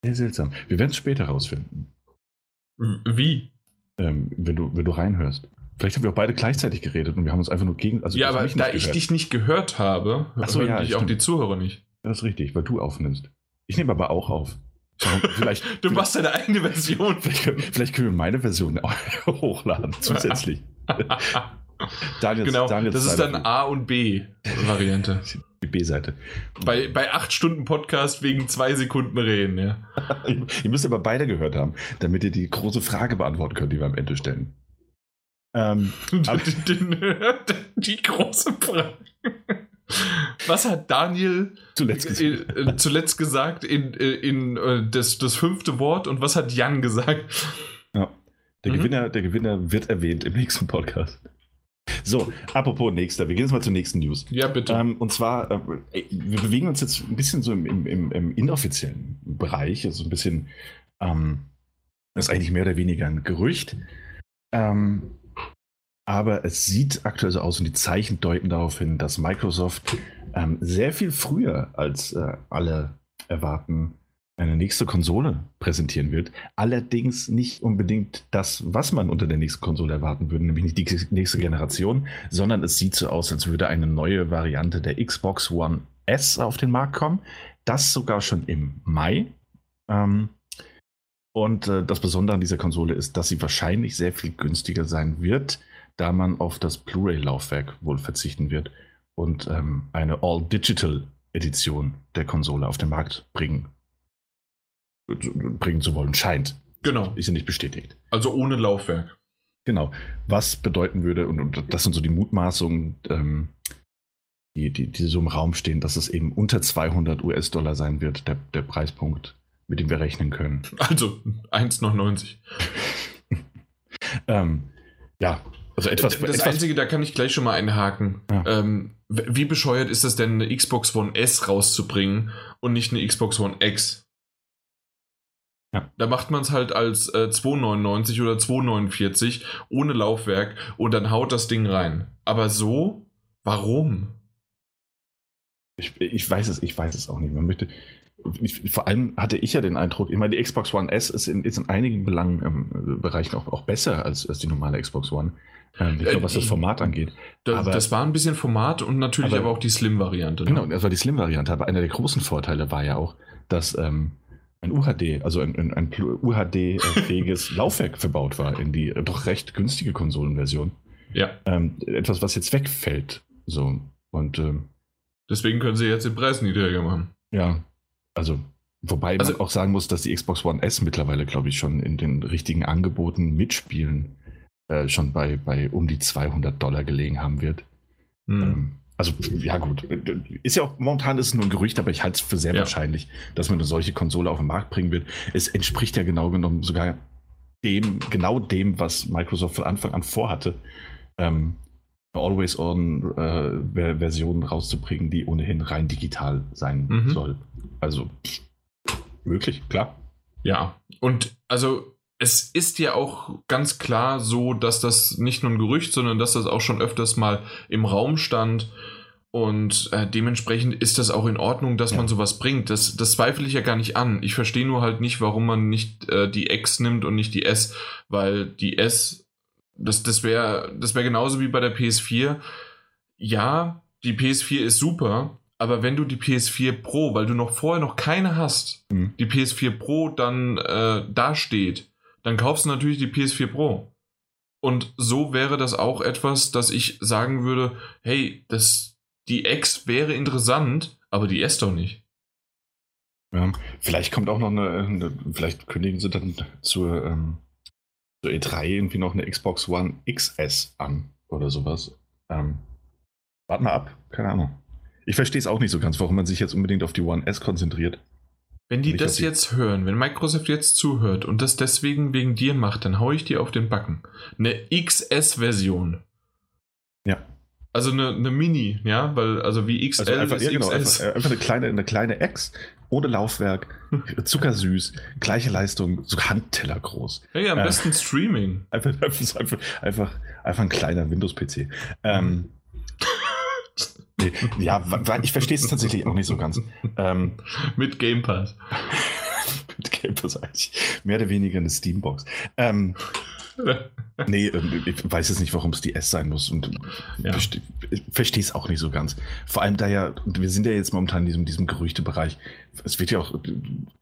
Sehr 0.03 0.15
seltsam. 0.15 0.51
Wir 0.67 0.79
werden 0.79 0.91
es 0.91 0.97
später 0.97 1.25
rausfinden. 1.25 1.93
Wie? 2.77 3.51
Ähm, 3.97 4.31
wenn, 4.37 4.55
du, 4.55 4.75
wenn 4.75 4.85
du 4.85 4.91
reinhörst. 4.91 5.49
Vielleicht 5.79 5.95
haben 5.95 6.03
wir 6.03 6.11
auch 6.11 6.15
beide 6.15 6.33
gleichzeitig 6.33 6.81
geredet 6.81 7.17
und 7.17 7.25
wir 7.25 7.31
haben 7.31 7.39
uns 7.39 7.49
einfach 7.49 7.65
nur 7.65 7.77
gegen. 7.77 8.03
Also 8.03 8.17
ja, 8.17 8.29
aber 8.29 8.45
da 8.47 8.71
ich 8.71 8.91
dich 8.91 9.11
nicht 9.11 9.29
gehört 9.29 9.79
habe, 9.79 10.27
so, 10.47 10.59
hören 10.59 10.69
ja, 10.69 10.81
dich 10.81 10.95
auch 10.95 11.05
die 11.05 11.17
Zuhörer 11.17 11.55
nicht. 11.55 11.83
Das 12.03 12.19
ist 12.19 12.23
richtig, 12.23 12.53
weil 12.53 12.63
du 12.63 12.79
aufnimmst. 12.79 13.29
Ich 13.67 13.77
nehme 13.77 13.91
aber 13.91 14.09
auch 14.09 14.29
auf. 14.29 14.57
Vielleicht, 14.97 15.63
du 15.83 15.91
machst 15.91 16.15
deine 16.15 16.33
eigene 16.33 16.61
Version. 16.61 17.17
Vielleicht, 17.21 17.73
vielleicht 17.73 17.93
können 17.93 18.09
wir 18.09 18.15
meine 18.15 18.39
Version 18.39 18.79
hochladen, 19.25 19.93
zusätzlich. 19.99 20.61
Daniels, 22.21 22.47
genau, 22.47 22.67
Daniels 22.67 22.95
das 22.95 23.05
ist 23.05 23.17
dann 23.17 23.35
A 23.35 23.63
und 23.63 23.85
B-Variante. 23.85 25.21
Die 25.63 25.67
B-Seite. 25.67 26.13
Bei, 26.65 26.89
bei 26.89 27.13
acht 27.13 27.31
Stunden 27.31 27.63
Podcast 27.63 28.21
wegen 28.21 28.49
zwei 28.49 28.73
Sekunden 28.75 29.17
reden, 29.17 29.57
ja. 29.57 29.77
ihr 30.27 30.69
müsst 30.69 30.85
aber 30.85 30.99
beide 30.99 31.25
gehört 31.25 31.55
haben, 31.55 31.75
damit 31.99 32.25
ihr 32.25 32.31
die 32.31 32.49
große 32.49 32.81
Frage 32.81 33.15
beantworten 33.15 33.55
könnt, 33.55 33.71
die 33.71 33.79
wir 33.79 33.85
am 33.85 33.95
Ende 33.95 34.17
stellen. 34.17 34.53
Ähm, 35.53 35.93
die, 37.77 38.01
große 38.01 38.57
Frage. 38.59 38.97
Was 40.47 40.65
hat 40.65 40.91
Daniel 40.91 41.53
zuletzt, 41.75 42.07
gesagt, 42.07 42.57
äh, 42.57 42.75
zuletzt 42.75 43.17
gesagt 43.17 43.63
in, 43.63 43.93
äh, 43.93 44.13
in, 44.15 44.57
in 44.57 44.57
äh, 44.57 44.89
das, 44.89 45.17
das 45.17 45.35
fünfte 45.35 45.79
Wort 45.79 46.07
und 46.07 46.21
was 46.21 46.35
hat 46.35 46.51
Jan 46.51 46.81
gesagt? 46.81 47.23
Ja. 47.93 48.11
Der, 48.63 48.71
mhm. 48.71 48.77
Gewinner, 48.77 49.09
der 49.09 49.21
Gewinner 49.21 49.71
wird 49.71 49.89
erwähnt 49.89 50.23
im 50.23 50.33
nächsten 50.33 50.67
Podcast. 50.67 51.19
So, 52.03 52.31
apropos 52.53 52.93
nächster, 52.93 53.27
wir 53.27 53.35
gehen 53.35 53.45
jetzt 53.45 53.53
mal 53.53 53.61
zur 53.61 53.71
nächsten 53.71 53.99
News. 53.99 54.25
Ja, 54.29 54.47
bitte. 54.47 54.73
Ähm, 54.73 54.97
und 54.97 55.11
zwar, 55.11 55.49
äh, 55.51 56.03
wir 56.11 56.41
bewegen 56.41 56.67
uns 56.67 56.81
jetzt 56.81 57.01
ein 57.01 57.15
bisschen 57.15 57.41
so 57.41 57.53
im, 57.53 57.65
im, 57.65 58.11
im 58.11 58.35
inoffiziellen 58.35 59.19
Bereich, 59.23 59.85
also 59.85 60.03
ein 60.03 60.09
bisschen, 60.09 60.49
ähm, 61.01 61.45
das 62.13 62.25
ist 62.25 62.31
eigentlich 62.31 62.51
mehr 62.51 62.63
oder 62.63 62.75
weniger 62.75 63.07
ein 63.07 63.23
Gerücht. 63.23 63.77
Ähm, 64.53 65.11
aber 66.05 66.43
es 66.43 66.65
sieht 66.65 67.05
aktuell 67.05 67.31
so 67.31 67.39
aus 67.39 67.59
und 67.59 67.65
die 67.65 67.73
Zeichen 67.73 68.19
deuten 68.19 68.49
darauf 68.49 68.77
hin, 68.77 68.97
dass 68.97 69.17
Microsoft 69.17 69.97
ähm, 70.33 70.57
sehr 70.59 70.91
viel 70.91 71.11
früher 71.11 71.69
als 71.73 72.13
äh, 72.13 72.37
alle 72.49 72.99
erwarten 73.29 73.93
eine 74.35 74.57
nächste 74.57 74.85
Konsole 74.85 75.43
präsentieren 75.59 76.11
wird. 76.11 76.31
Allerdings 76.55 77.29
nicht 77.29 77.61
unbedingt 77.61 78.25
das, 78.31 78.63
was 78.65 78.91
man 78.91 79.09
unter 79.09 79.27
der 79.27 79.37
nächsten 79.37 79.61
Konsole 79.61 79.93
erwarten 79.93 80.31
würde, 80.31 80.45
nämlich 80.45 80.63
nicht 80.63 80.77
die 80.77 81.07
nächste 81.11 81.37
Generation, 81.37 82.07
sondern 82.29 82.63
es 82.63 82.77
sieht 82.77 82.95
so 82.95 83.09
aus, 83.09 83.31
als 83.31 83.47
würde 83.47 83.67
eine 83.67 83.87
neue 83.87 84.31
Variante 84.31 84.81
der 84.81 85.03
Xbox 85.03 85.51
One 85.51 85.81
S 86.05 86.39
auf 86.39 86.57
den 86.57 86.71
Markt 86.71 86.93
kommen. 86.93 87.19
Das 87.65 87.93
sogar 87.93 88.21
schon 88.21 88.45
im 88.47 88.81
Mai. 88.83 89.27
Ähm, 89.87 90.29
und 91.33 91.67
äh, 91.67 91.85
das 91.85 91.99
Besondere 91.99 92.35
an 92.35 92.41
dieser 92.41 92.57
Konsole 92.57 92.93
ist, 92.93 93.17
dass 93.17 93.27
sie 93.27 93.41
wahrscheinlich 93.41 93.95
sehr 93.95 94.13
viel 94.13 94.31
günstiger 94.31 94.85
sein 94.85 95.21
wird 95.21 95.59
da 95.97 96.11
man 96.11 96.39
auf 96.39 96.59
das 96.59 96.77
Blu-ray-Laufwerk 96.77 97.75
wohl 97.81 97.97
verzichten 97.97 98.49
wird 98.49 98.71
und 99.15 99.47
ähm, 99.47 99.89
eine 99.93 100.23
All-Digital-Edition 100.23 101.93
der 102.15 102.25
Konsole 102.25 102.67
auf 102.67 102.77
den 102.77 102.89
Markt 102.89 103.25
bringen, 103.33 103.69
bringen 105.07 105.81
zu 105.81 105.95
wollen, 105.95 106.13
scheint. 106.13 106.55
Genau. 106.81 107.13
Ist 107.15 107.27
ja 107.27 107.33
nicht 107.33 107.45
bestätigt. 107.45 107.97
Also 108.11 108.33
ohne 108.33 108.55
Laufwerk. 108.55 109.17
Genau. 109.65 109.91
Was 110.27 110.55
bedeuten 110.55 111.03
würde, 111.03 111.27
und, 111.27 111.39
und 111.39 111.73
das 111.73 111.83
sind 111.83 111.93
so 111.93 112.01
die 112.01 112.09
Mutmaßungen, 112.09 112.95
ähm, 113.09 113.49
die, 114.55 114.71
die, 114.71 114.87
die 114.87 115.07
so 115.07 115.19
im 115.19 115.27
Raum 115.27 115.53
stehen, 115.53 115.79
dass 115.79 115.95
es 115.95 116.09
eben 116.09 116.31
unter 116.31 116.61
200 116.61 117.23
US-Dollar 117.23 117.75
sein 117.75 118.01
wird, 118.01 118.27
der, 118.27 118.35
der 118.53 118.61
Preispunkt, 118.61 119.35
mit 119.67 119.79
dem 119.79 119.89
wir 119.89 119.99
rechnen 119.99 120.29
können. 120.29 120.63
Also 120.77 121.21
1,99. 121.51 122.35
ähm, 124.27 124.63
ja, 125.19 125.41
also 125.75 125.89
etwas, 125.89 126.19
das 126.19 126.35
etwas 126.35 126.41
Einzige, 126.41 126.75
da 126.75 126.85
kann 126.85 127.01
ich 127.01 127.13
gleich 127.13 127.33
schon 127.33 127.45
mal 127.45 127.53
einhaken. 127.53 128.21
Ja. 128.29 128.43
Ähm, 128.45 128.91
wie 129.09 129.45
bescheuert 129.45 129.89
ist 129.89 130.03
es 130.03 130.15
denn, 130.15 130.33
eine 130.33 130.55
Xbox 130.55 130.95
One 130.95 131.15
S 131.15 131.47
rauszubringen 131.47 132.31
und 132.59 132.73
nicht 132.73 132.91
eine 132.91 133.05
Xbox 133.05 133.39
One 133.39 133.55
X? 133.59 134.02
Ja. 135.73 135.89
Da 135.97 136.07
macht 136.07 136.29
man 136.29 136.41
es 136.41 136.51
halt 136.51 136.73
als 136.73 137.09
äh, 137.09 137.29
2,99 137.31 138.21
oder 138.21 138.33
2,49 138.33 139.41
ohne 139.69 139.93
Laufwerk 139.93 140.55
und 140.77 140.93
dann 140.93 141.09
haut 141.09 141.31
das 141.31 141.47
Ding 141.47 141.65
rein. 141.65 142.07
Aber 142.25 142.49
so, 142.49 143.05
warum? 143.43 144.09
Ich, 145.75 145.99
ich 145.99 146.29
weiß 146.29 146.47
es, 146.47 146.61
ich 146.61 146.77
weiß 146.77 146.93
es 146.93 147.09
auch 147.09 147.19
nicht. 147.19 147.33
Man 147.33 147.47
möchte, 147.47 147.67
ich, 148.39 148.71
vor 148.71 148.87
allem 148.87 149.13
hatte 149.17 149.37
ich 149.37 149.53
ja 149.53 149.61
den 149.61 149.75
Eindruck, 149.75 150.11
ich 150.11 150.17
meine, 150.17 150.35
die 150.35 150.43
Xbox 150.43 150.73
One 150.75 150.91
S 150.91 151.09
ist 151.09 151.27
in, 151.27 151.43
ist 151.43 151.57
in 151.57 151.67
einigen 151.69 152.05
Belangen, 152.05 152.43
ähm, 152.45 153.01
Bereichen 153.01 153.35
auch, 153.35 153.47
auch 153.47 153.63
besser 153.63 154.05
als, 154.05 154.29
als 154.29 154.37
die 154.37 154.47
normale 154.47 154.79
Xbox 154.79 155.11
One. 155.11 155.33
Ähm, 155.79 155.97
ich 155.99 156.05
glaube, 156.05 156.23
was 156.23 156.35
das 156.35 156.45
Format 156.45 156.83
angeht. 156.83 157.11
Das, 157.45 157.55
aber, 157.55 157.71
das 157.71 157.91
war 157.91 158.05
ein 158.05 158.13
bisschen 158.13 158.35
Format 158.35 158.83
und 158.83 158.99
natürlich 158.99 159.31
aber, 159.31 159.41
aber 159.41 159.49
auch 159.49 159.57
die 159.57 159.69
Slim-Variante. 159.69 160.43
Ne? 160.43 160.49
Genau, 160.49 160.65
das 160.67 160.83
war 160.83 160.91
die 160.91 160.95
Slim-Variante. 160.95 161.51
Aber 161.51 161.67
einer 161.67 161.79
der 161.79 161.89
großen 161.89 162.21
Vorteile 162.21 162.69
war 162.69 162.83
ja 162.83 162.95
auch, 162.95 163.15
dass 163.49 163.75
ähm, 163.75 164.11
ein 164.63 164.71
UHD, 164.71 165.23
also 165.23 165.41
ein, 165.41 165.55
ein, 165.55 165.73
ein 165.73 165.91
UHD-fähiges 165.91 167.51
Laufwerk 167.55 167.97
verbaut 167.97 168.39
war 168.39 168.59
in 168.59 168.71
die 168.71 168.93
doch 169.03 169.25
recht 169.25 169.53
günstige 169.53 169.93
Konsolenversion. 169.93 170.71
Ja. 171.13 171.31
Ähm, 171.45 171.75
etwas, 171.85 172.21
was 172.21 172.35
jetzt 172.35 172.53
wegfällt. 172.53 173.21
So. 173.45 173.79
Und 174.11 174.39
ähm, 174.39 174.69
deswegen 175.29 175.59
können 175.59 175.75
sie 175.75 175.87
jetzt 175.87 176.05
den 176.05 176.15
Preis 176.15 176.41
niedriger 176.41 176.81
machen. 176.81 177.09
Ja. 177.31 177.63
Also 178.15 178.39
Wobei 178.85 179.17
also, 179.17 179.31
man 179.31 179.41
auch 179.41 179.49
sagen 179.49 179.71
muss, 179.71 179.87
dass 179.87 180.01
die 180.01 180.13
Xbox 180.13 180.43
One 180.43 180.61
S 180.61 180.81
mittlerweile, 180.81 181.25
glaube 181.25 181.47
ich, 181.47 181.57
schon 181.57 181.79
in 181.79 181.95
den 181.95 182.21
richtigen 182.21 182.65
Angeboten 182.65 183.33
mitspielen 183.33 184.17
äh, 184.67 184.89
schon 184.89 185.13
bei, 185.13 185.37
bei 185.37 185.69
um 185.69 185.87
die 185.87 185.99
200 185.99 186.61
Dollar 186.61 186.83
gelegen 186.83 187.21
haben 187.21 187.41
wird. 187.41 187.63
Mhm. 188.25 188.43
Ähm, 188.43 188.71
also, 188.97 189.13
ja, 189.39 189.57
gut. 189.57 189.83
Ist 190.43 190.55
ja 190.55 190.63
auch, 190.63 190.77
momentan 190.77 191.17
ist 191.17 191.27
es 191.27 191.33
nur 191.33 191.45
ein 191.45 191.49
Gerücht, 191.49 191.79
aber 191.79 191.89
ich 191.89 192.03
halte 192.03 192.15
es 192.15 192.21
für 192.21 192.37
sehr 192.37 192.53
ja. 192.53 192.59
wahrscheinlich, 192.59 193.07
dass 193.33 193.49
man 193.49 193.57
eine 193.57 193.65
solche 193.65 193.91
Konsole 193.91 194.29
auf 194.29 194.37
den 194.37 194.45
Markt 194.47 194.69
bringen 194.69 194.91
wird. 194.91 195.07
Es 195.33 195.47
entspricht 195.47 195.97
ja 195.97 196.03
genau 196.03 196.29
genommen 196.29 196.61
sogar 196.63 196.97
dem, 197.63 197.99
genau 198.09 198.39
dem, 198.39 198.79
was 198.79 199.07
Microsoft 199.07 199.55
von 199.55 199.65
Anfang 199.65 199.93
an 199.93 200.03
vorhatte. 200.03 200.55
Ähm, 201.17 201.55
Always-On-Versionen 202.13 204.43
äh, 204.43 204.45
rauszubringen, 204.45 205.09
die 205.09 205.25
ohnehin 205.25 205.61
rein 205.61 205.87
digital 205.87 206.43
sein 206.53 206.85
mhm. 206.87 207.09
soll. 207.09 207.35
Also, 207.79 208.11
möglich, 209.23 209.63
klar. 209.69 209.95
Ja, 210.43 210.75
und 210.99 211.35
also 211.47 211.95
es 212.19 212.49
ist 212.53 212.79
ja 212.79 212.93
auch 212.93 213.39
ganz 213.47 213.79
klar 213.79 214.19
so, 214.19 214.53
dass 214.53 214.79
das 214.79 215.17
nicht 215.17 215.43
nur 215.43 215.51
ein 215.51 215.59
Gerücht, 215.59 215.93
sondern 215.93 216.19
dass 216.19 216.33
das 216.33 216.45
auch 216.45 216.61
schon 216.61 216.81
öfters 216.81 217.17
mal 217.17 217.43
im 217.69 217.85
Raum 217.85 218.17
stand. 218.17 218.71
Und 219.31 219.89
äh, 219.91 220.07
dementsprechend 220.07 220.75
ist 220.75 220.99
das 220.99 221.09
auch 221.09 221.25
in 221.25 221.37
Ordnung, 221.37 221.75
dass 221.75 221.91
ja. 221.91 221.97
man 221.97 222.07
sowas 222.07 222.37
bringt. 222.37 222.69
Das, 222.69 222.95
das 222.95 223.13
zweifle 223.13 223.47
ich 223.47 223.53
ja 223.53 223.61
gar 223.61 223.75
nicht 223.75 223.97
an. 223.97 224.21
Ich 224.21 224.35
verstehe 224.35 224.65
nur 224.65 224.81
halt 224.81 225.01
nicht, 225.01 225.21
warum 225.21 225.47
man 225.47 225.69
nicht 225.69 226.07
äh, 226.09 226.29
die 226.29 226.51
X 226.51 226.79
nimmt 226.79 227.03
und 227.03 227.15
nicht 227.15 227.33
die 227.33 227.43
S, 227.43 227.75
weil 228.09 228.45
die 228.45 228.77
S, 228.77 229.27
das, 229.75 230.03
das 230.03 230.21
wäre 230.21 230.71
das 230.79 230.93
wär 230.93 231.01
genauso 231.01 231.39
wie 231.39 231.47
bei 231.47 231.59
der 231.59 231.75
PS4. 231.75 232.39
Ja, 233.17 233.81
die 234.03 234.13
PS4 234.13 234.59
ist 234.59 234.77
super, 234.77 235.39
aber 235.57 235.81
wenn 235.81 235.95
du 235.95 236.05
die 236.05 236.17
PS4 236.17 236.83
Pro, 236.83 237.15
weil 237.15 237.25
du 237.25 237.33
noch 237.33 237.51
vorher 237.51 237.81
noch 237.81 237.95
keine 237.95 238.35
hast, 238.35 238.85
mhm. 238.91 239.15
die 239.17 239.25
PS4 239.25 239.71
Pro 239.71 240.09
dann 240.09 240.57
äh, 240.59 241.05
dasteht 241.11 241.89
dann 242.23 242.37
kaufst 242.37 242.65
du 242.65 242.69
natürlich 242.69 242.97
die 242.97 243.07
PS4 243.07 243.47
Pro. 243.47 243.93
Und 244.61 244.93
so 244.95 245.33
wäre 245.33 245.57
das 245.57 245.73
auch 245.73 245.99
etwas, 245.99 246.51
dass 246.51 246.69
ich 246.69 246.97
sagen 247.01 247.43
würde, 247.43 247.77
hey, 248.01 248.45
das, 248.47 248.97
die 249.27 249.45
X 249.45 249.87
wäre 249.87 250.13
interessant, 250.13 250.97
aber 251.09 251.27
die 251.27 251.41
S 251.41 251.57
doch 251.57 251.73
nicht. 251.73 252.03
Ja, 253.33 253.51
vielleicht 253.79 254.13
kommt 254.13 254.29
auch 254.29 254.39
noch 254.39 254.51
eine, 254.51 254.69
eine 254.69 255.11
vielleicht 255.33 255.67
kündigen 255.67 255.99
sie 255.99 256.09
dann 256.09 256.35
zur, 256.61 257.03
ähm, 257.03 257.37
zur 258.23 258.31
E3 258.31 258.65
irgendwie 258.67 258.99
noch 258.99 259.13
eine 259.13 259.29
Xbox 259.29 259.67
One 259.67 259.95
XS 260.09 260.75
an 260.77 261.09
oder 261.27 261.49
sowas. 261.49 261.99
Ähm, 262.29 262.59
warte 263.47 263.63
mal 263.63 263.73
ab, 263.73 263.97
keine 264.11 264.29
Ahnung. 264.29 264.63
Ich 265.05 265.15
verstehe 265.15 265.39
es 265.39 265.47
auch 265.47 265.59
nicht 265.59 265.71
so 265.71 265.79
ganz, 265.79 265.99
warum 265.99 266.15
man 266.15 266.25
sich 266.25 266.39
jetzt 266.39 266.53
unbedingt 266.53 266.83
auf 266.83 266.93
die 266.93 267.01
One 267.01 267.25
S 267.25 267.41
konzentriert. 267.41 267.99
Wenn 268.73 268.81
die 268.81 268.97
das 268.97 269.19
jetzt 269.19 269.51
hören, 269.55 269.85
wenn 269.85 269.95
Microsoft 269.95 270.47
jetzt 270.47 270.77
zuhört 270.77 271.25
und 271.25 271.43
das 271.43 271.55
deswegen 271.55 272.11
wegen 272.11 272.33
dir 272.33 272.55
macht, 272.55 272.85
dann 272.85 272.99
hau 272.99 273.11
ich 273.11 273.23
dir 273.23 273.39
auf 273.39 273.51
den 273.51 273.69
Backen. 273.69 274.01
Eine 274.39 274.65
XS-Version. 274.71 276.01
Ja. 277.05 277.19
Also 277.71 277.91
eine, 277.91 278.07
eine 278.07 278.31
Mini, 278.31 278.79
ja, 278.83 279.15
weil 279.15 279.43
also 279.43 279.67
wie 279.67 279.87
XL 279.87 280.01
also 280.01 280.13
einfach, 280.19 280.41
ja, 280.41 280.49
genau, 280.49 280.69
einfach, 280.69 281.01
einfach, 281.13 281.29
eine 281.29 281.37
kleine 281.39 281.67
eine 281.67 281.83
kleine 281.83 282.19
X 282.19 282.51
ohne 282.89 283.05
Laufwerk, 283.05 283.67
zuckersüß, 284.23 284.93
gleiche 285.19 285.51
Leistung, 285.51 286.05
so 286.05 286.17
Handteller 286.17 286.79
groß. 286.79 287.21
Ja, 287.35 287.41
ja 287.41 287.51
am 287.53 287.59
äh, 287.59 287.65
besten 287.65 287.93
Streaming. 287.93 288.65
Einfach, 288.71 288.99
einfach, 289.03 289.59
einfach, 289.83 290.11
einfach 290.43 290.63
ein 290.63 290.69
kleiner 290.69 291.11
Windows-PC. 291.11 291.67
Ähm, 292.03 292.49
ja, 294.59 294.83
ich 295.21 295.31
verstehe 295.31 295.55
es 295.55 295.67
tatsächlich 295.67 296.05
auch 296.05 296.13
nicht 296.13 296.27
so 296.27 296.37
ganz. 296.37 296.59
Ähm, 296.97 297.33
Mit 297.75 297.99
Game 297.99 298.21
Pass. 298.21 298.55
mit 299.77 299.91
Game 299.91 300.15
Pass 300.15 300.37
eigentlich. 300.37 300.71
Mehr 301.03 301.17
oder 301.17 301.29
weniger 301.29 301.59
eine 301.59 301.69
Steambox. 301.69 302.25
Ähm, 302.57 302.95
nee, 304.27 304.47
ähm, 304.47 304.83
ich 304.85 305.11
weiß 305.11 305.29
jetzt 305.29 305.39
nicht, 305.39 305.53
warum 305.53 305.71
es 305.73 305.81
die 305.81 305.95
S 305.95 306.09
sein 306.09 306.29
muss 306.29 306.49
und 306.49 306.71
ja. 307.19 307.33
verstehe 308.11 308.41
es 308.41 308.55
auch 308.55 308.69
nicht 308.69 308.79
so 308.79 308.89
ganz. 308.89 309.15
Vor 309.45 309.61
allem 309.61 309.77
da 309.77 309.87
ja, 309.87 310.13
wir 310.25 310.49
sind 310.49 310.65
ja 310.65 310.71
jetzt 310.71 310.93
momentan 310.93 311.21
in 311.21 311.27
diesem, 311.27 311.45
diesem 311.45 311.67
Gerüchtebereich. 311.67 312.37
Es 312.83 312.99
wird 312.99 313.11
ja 313.11 313.19
auch 313.19 313.39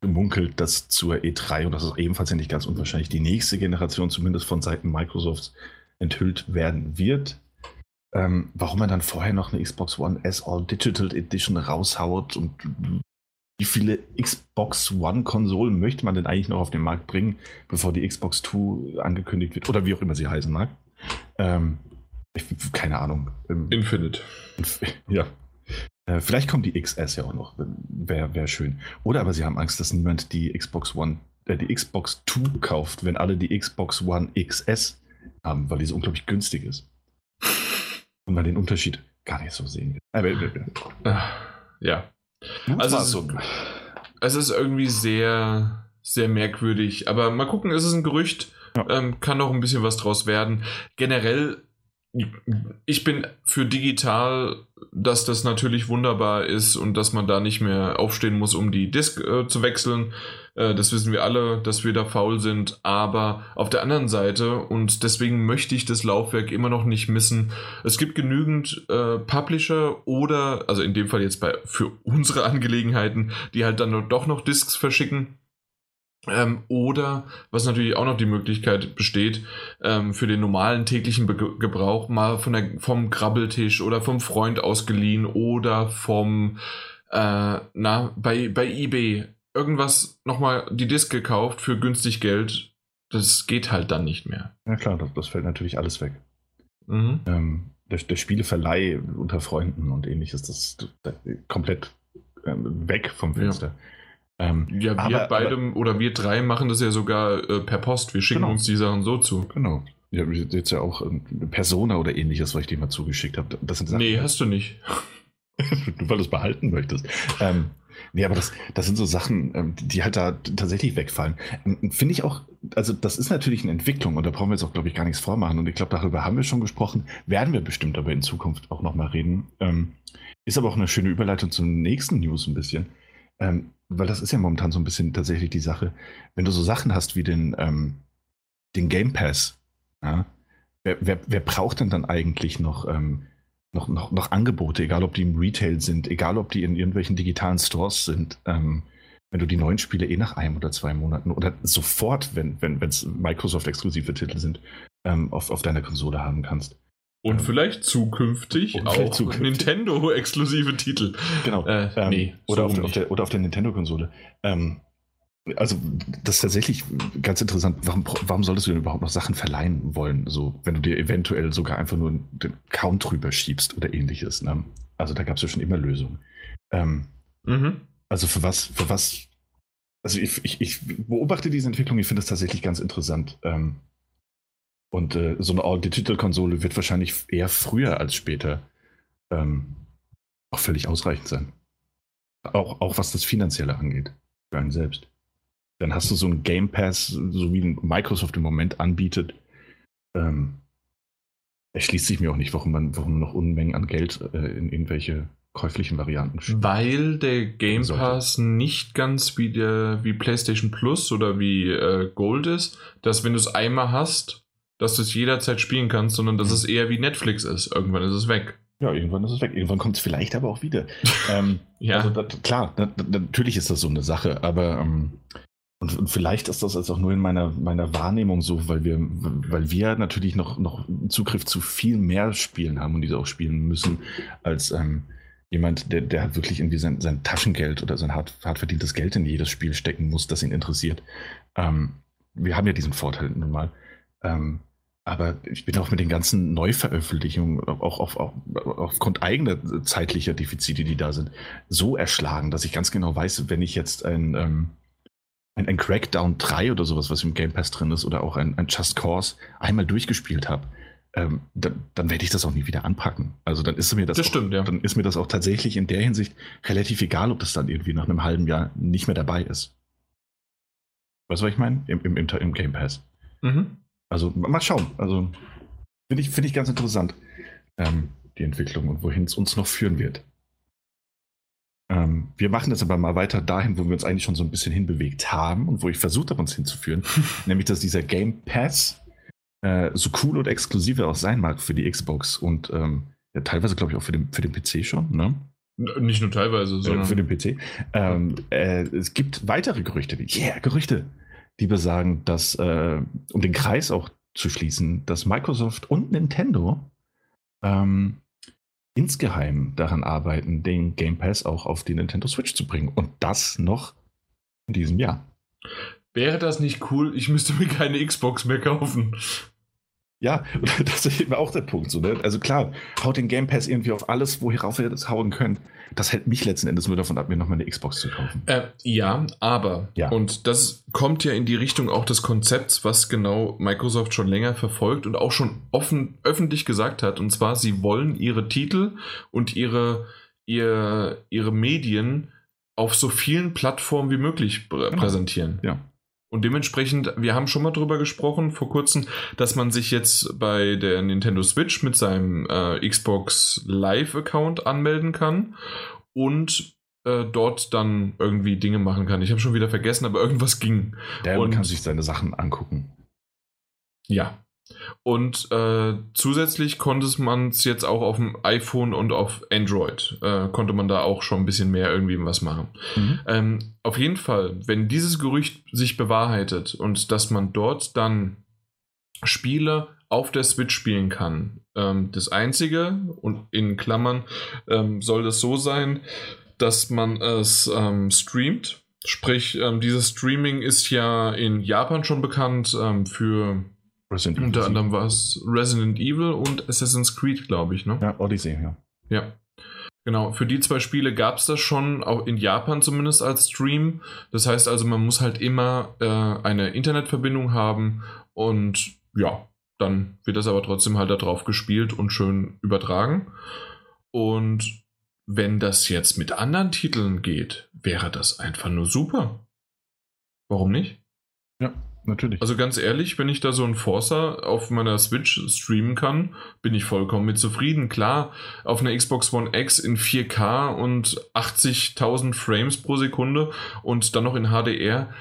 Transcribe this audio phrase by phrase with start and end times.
[0.02, 4.10] gemunkelt, dass zur E3, und das ist ebenfalls ja nicht ganz unwahrscheinlich, die nächste Generation
[4.10, 5.54] zumindest von Seiten Microsofts
[6.00, 7.38] enthüllt werden wird.
[8.14, 12.52] Ähm, warum man dann vorher noch eine Xbox One S All Digital Edition raushaut und
[13.58, 17.38] wie viele Xbox One-Konsolen möchte man denn eigentlich noch auf den Markt bringen,
[17.68, 20.70] bevor die Xbox 2 angekündigt wird oder wie auch immer sie heißen mag.
[21.38, 21.78] Ähm,
[22.34, 23.30] ich, keine Ahnung.
[23.50, 24.22] Ähm, Infinite.
[25.08, 25.28] Ja.
[26.08, 27.54] Äh, vielleicht kommt die XS ja auch noch.
[27.58, 28.80] Wäre wär schön.
[29.04, 33.06] Oder aber sie haben Angst, dass niemand die Xbox One, äh, die Xbox 2 kauft,
[33.06, 35.00] wenn alle die Xbox One XS
[35.44, 36.90] haben, weil die so unglaublich günstig ist.
[38.26, 40.24] Und man den Unterschied gar nicht so sehen kann.
[41.04, 41.20] Äh,
[41.80, 42.10] ja.
[42.78, 43.34] Also es ist,
[44.22, 47.08] es ist, irgendwie sehr, sehr merkwürdig.
[47.08, 48.52] Aber mal gucken, ist es ein Gerücht?
[48.76, 48.90] Ja.
[48.90, 50.64] Ähm, kann noch ein bisschen was draus werden.
[50.96, 51.64] Generell,
[52.86, 54.58] ich bin für digital,
[54.92, 58.92] dass das natürlich wunderbar ist und dass man da nicht mehr aufstehen muss, um die
[58.92, 60.14] Disk äh, zu wechseln.
[60.56, 62.80] Äh, das wissen wir alle, dass wir da faul sind.
[62.84, 67.52] Aber auf der anderen Seite, und deswegen möchte ich das Laufwerk immer noch nicht missen,
[67.86, 73.32] es gibt genügend äh, Publisher oder, also in dem Fall jetzt bei, für unsere Angelegenheiten,
[73.54, 75.38] die halt dann doch noch Discs verschicken.
[76.28, 79.44] Ähm, oder, was natürlich auch noch die Möglichkeit besteht,
[79.82, 84.64] ähm, für den normalen täglichen Be Gebrauch mal von der, vom Krabbeltisch oder vom Freund
[84.64, 86.60] ausgeliehen oder vom,
[87.10, 92.72] äh, na, bei, bei eBay irgendwas nochmal die Disk gekauft für günstig Geld.
[93.10, 94.56] Das geht halt dann nicht mehr.
[94.68, 96.14] Ja klar, das, das fällt natürlich alles weg.
[96.86, 97.22] Mhm.
[97.26, 101.16] Ähm, der, der, Spieleverleih unter Freunden und ähnliches, das, das
[101.48, 101.94] komplett
[102.46, 103.68] ähm, weg vom Fenster.
[103.68, 103.74] Ja.
[104.42, 107.78] Ähm, ja, wir aber, beide aber, oder wir drei machen das ja sogar äh, per
[107.78, 108.14] Post.
[108.14, 108.54] Wir schicken genau.
[108.54, 109.48] uns die Sachen so zu.
[109.54, 109.84] Genau.
[110.10, 111.20] Ja, jetzt ja auch äh,
[111.50, 113.58] Persona oder ähnliches, was ich dir mal zugeschickt habe.
[113.62, 114.80] Das sind Sachen, nee, hast du nicht.
[115.58, 117.08] weil du es behalten möchtest.
[117.40, 117.72] Ähm,
[118.14, 121.36] Nee, aber das, das sind so Sachen, ähm, die halt da tatsächlich wegfallen.
[121.66, 122.42] Ähm, finde ich auch,
[122.76, 125.06] also das ist natürlich eine Entwicklung und da brauchen wir jetzt auch, glaube ich, gar
[125.06, 125.60] nichts vormachen.
[125.60, 128.82] Und ich glaube, darüber haben wir schon gesprochen, werden wir bestimmt aber in Zukunft auch
[128.82, 129.48] nochmal reden.
[129.60, 129.94] Ähm,
[130.46, 132.88] ist aber auch eine schöne Überleitung zum nächsten News ein bisschen.
[133.90, 135.94] Weil das ist ja momentan so ein bisschen tatsächlich die Sache,
[136.36, 137.56] wenn du so Sachen hast wie den,
[138.76, 139.58] den Game Pass,
[140.02, 140.26] ja,
[140.84, 142.86] wer, wer, wer braucht denn dann eigentlich noch
[143.74, 147.16] noch, noch, noch Angebote, egal ob die im Retail sind, egal ob die in irgendwelchen
[147.16, 148.38] digitalen Stores sind.
[148.46, 148.84] Ähm,
[149.32, 153.06] wenn du die neuen Spiele eh nach einem oder zwei Monaten oder sofort, wenn es
[153.06, 154.60] wenn, Microsoft-exklusive Titel sind,
[155.06, 156.76] ähm, auf, auf deiner Konsole haben kannst.
[157.24, 161.14] Und ähm, vielleicht zukünftig auch vielleicht Nintendo-exklusive Titel.
[161.44, 161.66] Genau.
[161.68, 164.12] Äh, ähm, nee, oder, so auf, auf der, oder auf der Nintendo-Konsole.
[164.44, 164.82] Ähm,
[165.56, 165.80] also,
[166.24, 166.84] das ist tatsächlich
[167.22, 167.78] ganz interessant.
[167.84, 170.26] Warum, warum solltest du denn überhaupt noch Sachen verleihen wollen?
[170.28, 174.42] So, wenn du dir eventuell sogar einfach nur den Count drüber schiebst oder ähnliches.
[174.42, 174.64] Ne?
[174.98, 176.20] Also, da gab es ja schon immer Lösungen.
[176.72, 177.08] Ähm,
[177.44, 177.82] mhm.
[178.10, 179.28] Also, für was, für was?
[180.04, 183.40] Also, ich, ich, ich beobachte diese Entwicklung, ich finde das tatsächlich ganz interessant.
[183.44, 183.78] Ähm,
[184.92, 188.62] und äh, so eine All-Digital-Konsole wird wahrscheinlich eher früher als später
[189.32, 189.76] ähm,
[190.52, 191.54] auch völlig ausreichend sein.
[192.44, 194.14] Auch, auch was das Finanzielle angeht.
[194.52, 195.08] Für einen selbst.
[195.80, 199.34] Dann hast du so einen Game Pass, so wie Microsoft im Moment anbietet.
[200.14, 200.56] Ähm,
[201.74, 205.30] erschließt sich mir auch nicht, warum man, warum noch Unmengen an Geld äh, in irgendwelche
[205.54, 206.40] käuflichen Varianten.
[206.62, 208.50] Weil der Game Pass sollte.
[208.52, 213.40] nicht ganz wie der wie PlayStation Plus oder wie äh, Gold ist, dass wenn du
[213.40, 214.44] es einmal hast,
[214.82, 216.56] dass du es jederzeit spielen kannst, sondern dass mhm.
[216.56, 217.74] es eher wie Netflix ist.
[217.74, 218.58] Irgendwann ist es weg.
[218.80, 219.52] Ja, irgendwann ist es weg.
[219.54, 220.88] Irgendwann kommt es vielleicht aber auch wieder.
[221.32, 221.98] ähm, ja.
[221.98, 225.20] Also, da, klar, da, da, natürlich ist das so eine Sache, aber ähm,
[225.78, 228.98] und, und, vielleicht ist das jetzt auch nur in meiner, meiner Wahrnehmung so, weil wir,
[229.00, 233.68] weil wir natürlich noch, noch Zugriff zu viel mehr Spielen haben und diese auch spielen
[233.68, 234.00] müssen,
[234.42, 235.04] als ähm,
[235.52, 239.16] jemand, der, der halt wirklich irgendwie sein, sein Taschengeld oder sein hart, hart verdientes Geld
[239.16, 241.04] in jedes Spiel stecken muss, das ihn interessiert.
[241.56, 241.98] Ähm,
[242.34, 243.72] wir haben ja diesen Vorteil nun mal.
[244.24, 244.62] Ähm,
[245.04, 248.34] aber ich bin auch mit den ganzen Neuveröffentlichungen, auch, auf, auch
[248.66, 251.32] aufgrund eigener zeitlicher Defizite, die da sind,
[251.70, 254.70] so erschlagen, dass ich ganz genau weiß, wenn ich jetzt ein ähm,
[255.56, 258.58] ein, ein Crackdown 3 oder sowas, was im Game Pass drin ist, oder auch ein,
[258.58, 260.68] ein Just Cause einmal durchgespielt habe,
[261.14, 263.34] ähm, dann, dann, werde ich das auch nie wieder anpacken.
[263.44, 264.64] Also dann ist mir das, das auch, stimmt, ja.
[264.64, 266.36] dann ist mir das auch tatsächlich in der Hinsicht
[266.66, 269.76] relativ egal, ob das dann irgendwie nach einem halben Jahr nicht mehr dabei ist.
[271.28, 271.84] Weißt du, was ich meine?
[271.88, 273.04] Im, im, im, Game Pass.
[273.42, 273.78] Mhm.
[274.12, 274.88] Also mal schauen.
[274.98, 275.32] Also
[276.10, 277.16] finde ich, find ich ganz interessant,
[277.78, 280.24] ähm, die Entwicklung und wohin es uns noch führen wird.
[281.90, 284.52] Ähm, wir machen das aber mal weiter dahin, wo wir uns eigentlich schon so ein
[284.52, 287.04] bisschen hinbewegt haben und wo ich versucht habe, uns hinzuführen.
[287.46, 289.02] nämlich, dass dieser Game Pass
[289.62, 293.04] äh, so cool und exklusiv er auch sein mag für die Xbox und ähm,
[293.34, 295.36] ja, teilweise, glaube ich, auch für den, für den PC schon, ne?
[295.78, 297.58] Nicht nur teilweise, sondern für den PC.
[297.94, 301.06] Ähm, äh, es gibt weitere Gerüchte, yeah, Gerüchte,
[301.60, 306.80] die besagen, dass, äh, um den Kreis auch zu schließen, dass Microsoft und Nintendo
[307.62, 308.18] ähm,
[308.96, 312.92] insgeheim daran arbeiten, den Game Pass auch auf die Nintendo Switch zu bringen.
[312.94, 313.94] Und das noch
[314.68, 315.26] in diesem Jahr.
[316.14, 317.16] Wäre das nicht cool?
[317.16, 319.16] Ich müsste mir keine Xbox mehr kaufen.
[320.22, 320.44] Ja,
[320.86, 321.92] das ist eben auch der Punkt.
[321.92, 322.18] So, ne?
[322.24, 322.72] Also klar,
[323.04, 325.60] haut den Game Pass irgendwie auf alles, worauf ihr das hauen könnt.
[325.94, 328.44] Das hält mich letzten Endes nur davon ab, mir nochmal eine Xbox zu kaufen.
[328.46, 330.10] Äh, ja, aber, ja.
[330.10, 334.56] und das kommt ja in die Richtung auch des Konzepts, was genau Microsoft schon länger
[334.56, 337.20] verfolgt und auch schon offen öffentlich gesagt hat.
[337.20, 338.94] Und zwar, sie wollen ihre Titel
[339.32, 340.06] und ihre,
[340.46, 342.30] ihr, ihre Medien
[342.78, 344.92] auf so vielen Plattformen wie möglich genau.
[344.92, 345.60] präsentieren.
[345.62, 345.80] Ja.
[346.32, 349.06] Und dementsprechend, wir haben schon mal drüber gesprochen vor kurzem,
[349.36, 355.56] dass man sich jetzt bei der Nintendo Switch mit seinem äh, Xbox Live-Account anmelden kann
[356.14, 356.74] und
[357.04, 359.22] äh, dort dann irgendwie Dinge machen kann.
[359.22, 360.96] Ich habe schon wieder vergessen, aber irgendwas ging.
[361.26, 362.94] Der und, kann sich seine Sachen angucken.
[364.08, 364.42] Ja,
[365.04, 370.48] und äh, zusätzlich konnte man es jetzt auch auf dem iPhone und auf Android, äh,
[370.50, 372.68] konnte man da auch schon ein bisschen mehr irgendwie was machen.
[372.96, 373.20] Mhm.
[373.28, 378.38] Ähm, auf jeden Fall, wenn dieses Gerücht sich bewahrheitet und dass man dort dann
[379.24, 384.24] Spiele auf der Switch spielen kann, ähm, das Einzige, und in Klammern
[384.68, 386.02] ähm, soll das so sein,
[386.58, 388.82] dass man es ähm, streamt.
[389.04, 393.64] Sprich, ähm, dieses Streaming ist ja in Japan schon bekannt ähm, für
[394.12, 397.98] Resident Unter anderem war es Resident Evil und Assassin's Creed, glaube ich, ne?
[398.02, 398.76] Ja, Odyssey, ja.
[399.10, 399.32] Ja.
[400.04, 404.02] Genau, für die zwei Spiele gab es das schon, auch in Japan zumindest als Stream.
[404.32, 408.04] Das heißt also, man muss halt immer äh, eine Internetverbindung haben
[408.34, 409.48] und ja,
[409.78, 413.32] dann wird das aber trotzdem halt darauf gespielt und schön übertragen.
[414.12, 414.84] Und
[415.28, 419.46] wenn das jetzt mit anderen Titeln geht, wäre das einfach nur super.
[420.50, 421.00] Warum nicht?
[421.60, 421.74] Ja,
[422.06, 422.42] natürlich.
[422.42, 426.74] Also ganz ehrlich, wenn ich da so einen Forcer auf meiner Switch streamen kann, bin
[426.74, 427.90] ich vollkommen mit zufrieden.
[427.90, 428.34] Klar,
[428.64, 433.52] auf einer Xbox One X in 4K und 80.000 Frames pro Sekunde
[433.84, 435.14] und dann noch in HDR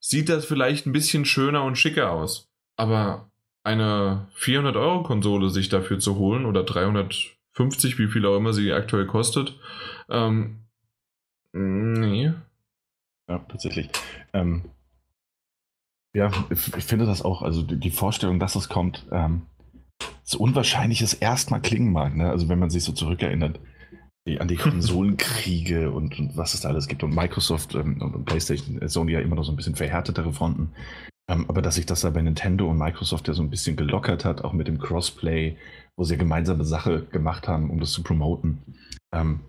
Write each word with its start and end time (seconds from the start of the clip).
sieht 0.00 0.28
das 0.28 0.44
vielleicht 0.44 0.86
ein 0.86 0.92
bisschen 0.92 1.24
schöner 1.24 1.64
und 1.64 1.76
schicker 1.76 2.10
aus. 2.10 2.48
Aber 2.76 3.30
eine 3.62 4.28
400-Euro-Konsole 4.38 5.50
sich 5.50 5.68
dafür 5.68 5.98
zu 5.98 6.16
holen 6.16 6.46
oder 6.46 6.64
350, 6.64 7.98
wie 7.98 8.08
viel 8.08 8.24
auch 8.24 8.36
immer 8.36 8.52
sie 8.52 8.72
aktuell 8.72 9.06
kostet, 9.06 9.58
ähm, 10.08 10.64
nee. 11.52 12.32
Ja, 13.28 13.38
tatsächlich. 13.48 13.90
Ähm, 14.32 14.64
ja, 16.14 16.30
ich 16.50 16.84
finde 16.84 17.06
das 17.06 17.22
auch, 17.22 17.42
also 17.42 17.62
die 17.62 17.90
Vorstellung, 17.90 18.40
dass 18.40 18.56
es 18.56 18.68
kommt, 18.68 19.06
ähm, 19.12 19.42
so 20.24 20.38
unwahrscheinlich 20.38 21.02
es 21.02 21.14
erstmal 21.14 21.60
klingen 21.60 21.92
mag, 21.92 22.16
ne? 22.16 22.30
Also 22.30 22.48
wenn 22.48 22.58
man 22.58 22.70
sich 22.70 22.84
so 22.84 22.92
zurückerinnert 22.92 23.60
an 24.38 24.48
die 24.48 24.56
Konsolenkriege 24.56 25.90
und, 25.90 26.18
und, 26.18 26.36
was 26.36 26.54
es 26.54 26.60
da 26.60 26.68
alles 26.68 26.88
gibt 26.88 27.02
und 27.02 27.14
Microsoft 27.14 27.74
ähm, 27.74 28.00
und, 28.00 28.14
und, 28.14 28.24
PlayStation, 28.24 28.80
äh, 28.80 28.88
Sony 28.88 29.12
ja 29.12 29.20
immer 29.20 29.36
noch 29.36 29.44
so 29.44 29.52
ein 29.52 29.56
bisschen 29.56 29.76
verhärtetere 29.76 30.32
Fronten. 30.32 30.72
Ähm, 31.28 31.46
aber 31.48 31.62
dass 31.62 31.76
sich 31.76 31.86
das 31.86 32.00
da 32.00 32.10
bei 32.10 32.22
Nintendo 32.22 32.68
und 32.68 32.78
Microsoft 32.78 33.28
ja 33.28 33.34
so 33.34 33.42
ein 33.42 33.50
bisschen 33.50 33.76
gelockert 33.76 34.24
hat, 34.24 34.42
auch 34.44 34.52
mit 34.52 34.68
dem 34.68 34.78
Crossplay, 34.78 35.56
wo 35.96 36.04
sie 36.04 36.16
gemeinsame 36.16 36.64
Sache 36.64 37.06
gemacht 37.06 37.48
haben, 37.48 37.70
um 37.70 37.80
das 37.80 37.92
zu 37.92 38.02
promoten. 38.02 38.58
Ähm, 39.12 39.40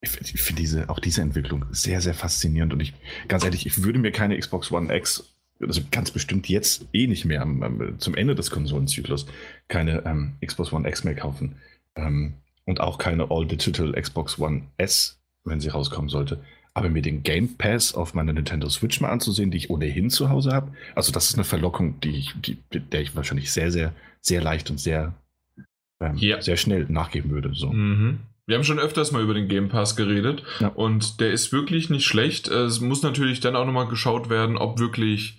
ich, 0.00 0.18
ich 0.20 0.40
finde 0.40 0.62
diese, 0.62 0.88
auch 0.88 0.98
diese 0.98 1.22
Entwicklung 1.22 1.66
sehr, 1.70 2.00
sehr 2.00 2.14
faszinierend 2.14 2.72
und 2.72 2.80
ich, 2.80 2.94
ganz 3.28 3.44
ehrlich, 3.44 3.66
ich 3.66 3.82
würde 3.82 3.98
mir 3.98 4.12
keine 4.12 4.38
Xbox 4.38 4.72
One 4.72 4.94
X 4.94 5.36
also 5.60 5.82
ganz 5.90 6.10
bestimmt 6.10 6.48
jetzt 6.48 6.86
eh 6.92 7.06
nicht 7.06 7.24
mehr 7.24 7.42
am, 7.42 7.96
zum 7.98 8.14
Ende 8.14 8.34
des 8.34 8.50
Konsolenzyklus 8.50 9.26
keine 9.68 10.04
ähm, 10.06 10.34
Xbox 10.44 10.72
One 10.72 10.88
X 10.88 11.04
mehr 11.04 11.14
kaufen. 11.14 11.56
Ähm, 11.96 12.34
und 12.66 12.80
auch 12.80 12.98
keine 12.98 13.30
All-Digital 13.30 13.92
Xbox 13.92 14.38
One 14.38 14.62
S, 14.76 15.18
wenn 15.44 15.60
sie 15.60 15.68
rauskommen 15.68 16.08
sollte. 16.08 16.42
Aber 16.72 16.88
mir 16.88 17.02
den 17.02 17.22
Game 17.24 17.56
Pass 17.56 17.94
auf 17.94 18.14
meiner 18.14 18.32
Nintendo 18.32 18.68
Switch 18.68 19.00
mal 19.00 19.10
anzusehen, 19.10 19.50
die 19.50 19.58
ich 19.58 19.70
ohnehin 19.70 20.08
zu 20.08 20.28
Hause 20.28 20.52
habe, 20.52 20.72
also 20.94 21.10
das 21.10 21.28
ist 21.28 21.34
eine 21.34 21.44
Verlockung, 21.44 21.98
die 22.00 22.10
ich, 22.10 22.34
die, 22.40 22.58
der 22.72 23.00
ich 23.00 23.16
wahrscheinlich 23.16 23.50
sehr, 23.50 23.72
sehr, 23.72 23.92
sehr 24.20 24.40
leicht 24.40 24.70
und 24.70 24.78
sehr, 24.78 25.14
ähm, 26.00 26.16
ja. 26.16 26.40
sehr 26.40 26.56
schnell 26.56 26.86
nachgeben 26.88 27.30
würde. 27.30 27.54
So. 27.54 27.72
Mhm. 27.72 28.20
Wir 28.50 28.56
haben 28.56 28.64
schon 28.64 28.80
öfters 28.80 29.12
mal 29.12 29.22
über 29.22 29.32
den 29.32 29.46
Game 29.46 29.68
Pass 29.68 29.94
geredet 29.94 30.42
ja. 30.58 30.72
und 30.74 31.20
der 31.20 31.30
ist 31.30 31.52
wirklich 31.52 31.88
nicht 31.88 32.04
schlecht. 32.04 32.48
Es 32.48 32.80
muss 32.80 33.00
natürlich 33.00 33.38
dann 33.38 33.54
auch 33.54 33.64
nochmal 33.64 33.86
geschaut 33.86 34.28
werden, 34.28 34.58
ob 34.58 34.80
wirklich 34.80 35.38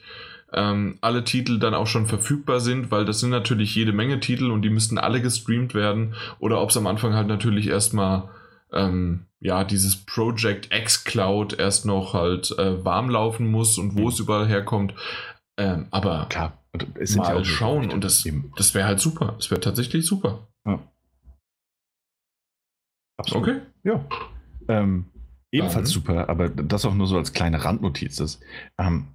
ähm, 0.53 0.97
alle 1.01 1.25
Titel 1.25 1.59
dann 1.59 1.73
auch 1.73 1.87
schon 1.87 2.05
verfügbar 2.05 2.61
sind, 2.61 2.89
weil 2.89 3.03
das 3.03 3.19
sind 3.19 3.31
natürlich 3.31 3.75
jede 3.75 3.91
Menge 3.91 4.21
Titel 4.21 4.49
und 4.49 4.61
die 4.61 4.69
müssten 4.69 4.97
alle 4.97 5.21
gestreamt 5.21 5.73
werden 5.73 6.15
oder 6.39 6.61
ob 6.61 6.69
es 6.69 6.77
am 6.77 6.87
Anfang 6.87 7.13
halt 7.13 7.27
natürlich 7.27 7.67
erstmal 7.67 8.29
ähm, 8.71 9.25
ja, 9.41 9.65
dieses 9.65 9.97
Project 10.05 10.73
X 10.73 11.03
Cloud 11.03 11.59
erst 11.59 11.85
noch 11.85 12.13
halt 12.13 12.57
äh, 12.57 12.85
warm 12.85 13.09
laufen 13.09 13.51
muss 13.51 13.77
und 13.77 13.97
wo 13.97 14.03
mhm. 14.03 14.07
es 14.07 14.19
überall 14.19 14.47
herkommt. 14.47 14.93
Ähm, 15.57 15.87
aber 15.91 16.27
klar, 16.29 16.63
es 16.97 17.09
sind 17.11 17.23
mal 17.23 17.35
ja 17.35 17.41
auch 17.41 17.43
schauen 17.43 17.91
und 17.91 18.05
das, 18.05 18.25
das 18.55 18.73
wäre 18.73 18.87
halt 18.87 19.01
super. 19.01 19.35
Es 19.37 19.51
wäre 19.51 19.59
tatsächlich 19.59 20.05
super. 20.05 20.47
Ja. 20.65 20.79
Absolut. 23.21 23.47
Okay. 23.47 23.61
Ja. 23.83 24.05
Ähm, 24.67 25.05
ebenfalls 25.51 25.89
Dann. 25.89 25.93
super, 25.93 26.29
aber 26.29 26.49
das 26.49 26.85
auch 26.85 26.93
nur 26.93 27.07
so 27.07 27.17
als 27.17 27.33
kleine 27.33 27.63
Randnotiz. 27.63 28.15
Das, 28.15 28.39
ähm, 28.77 29.07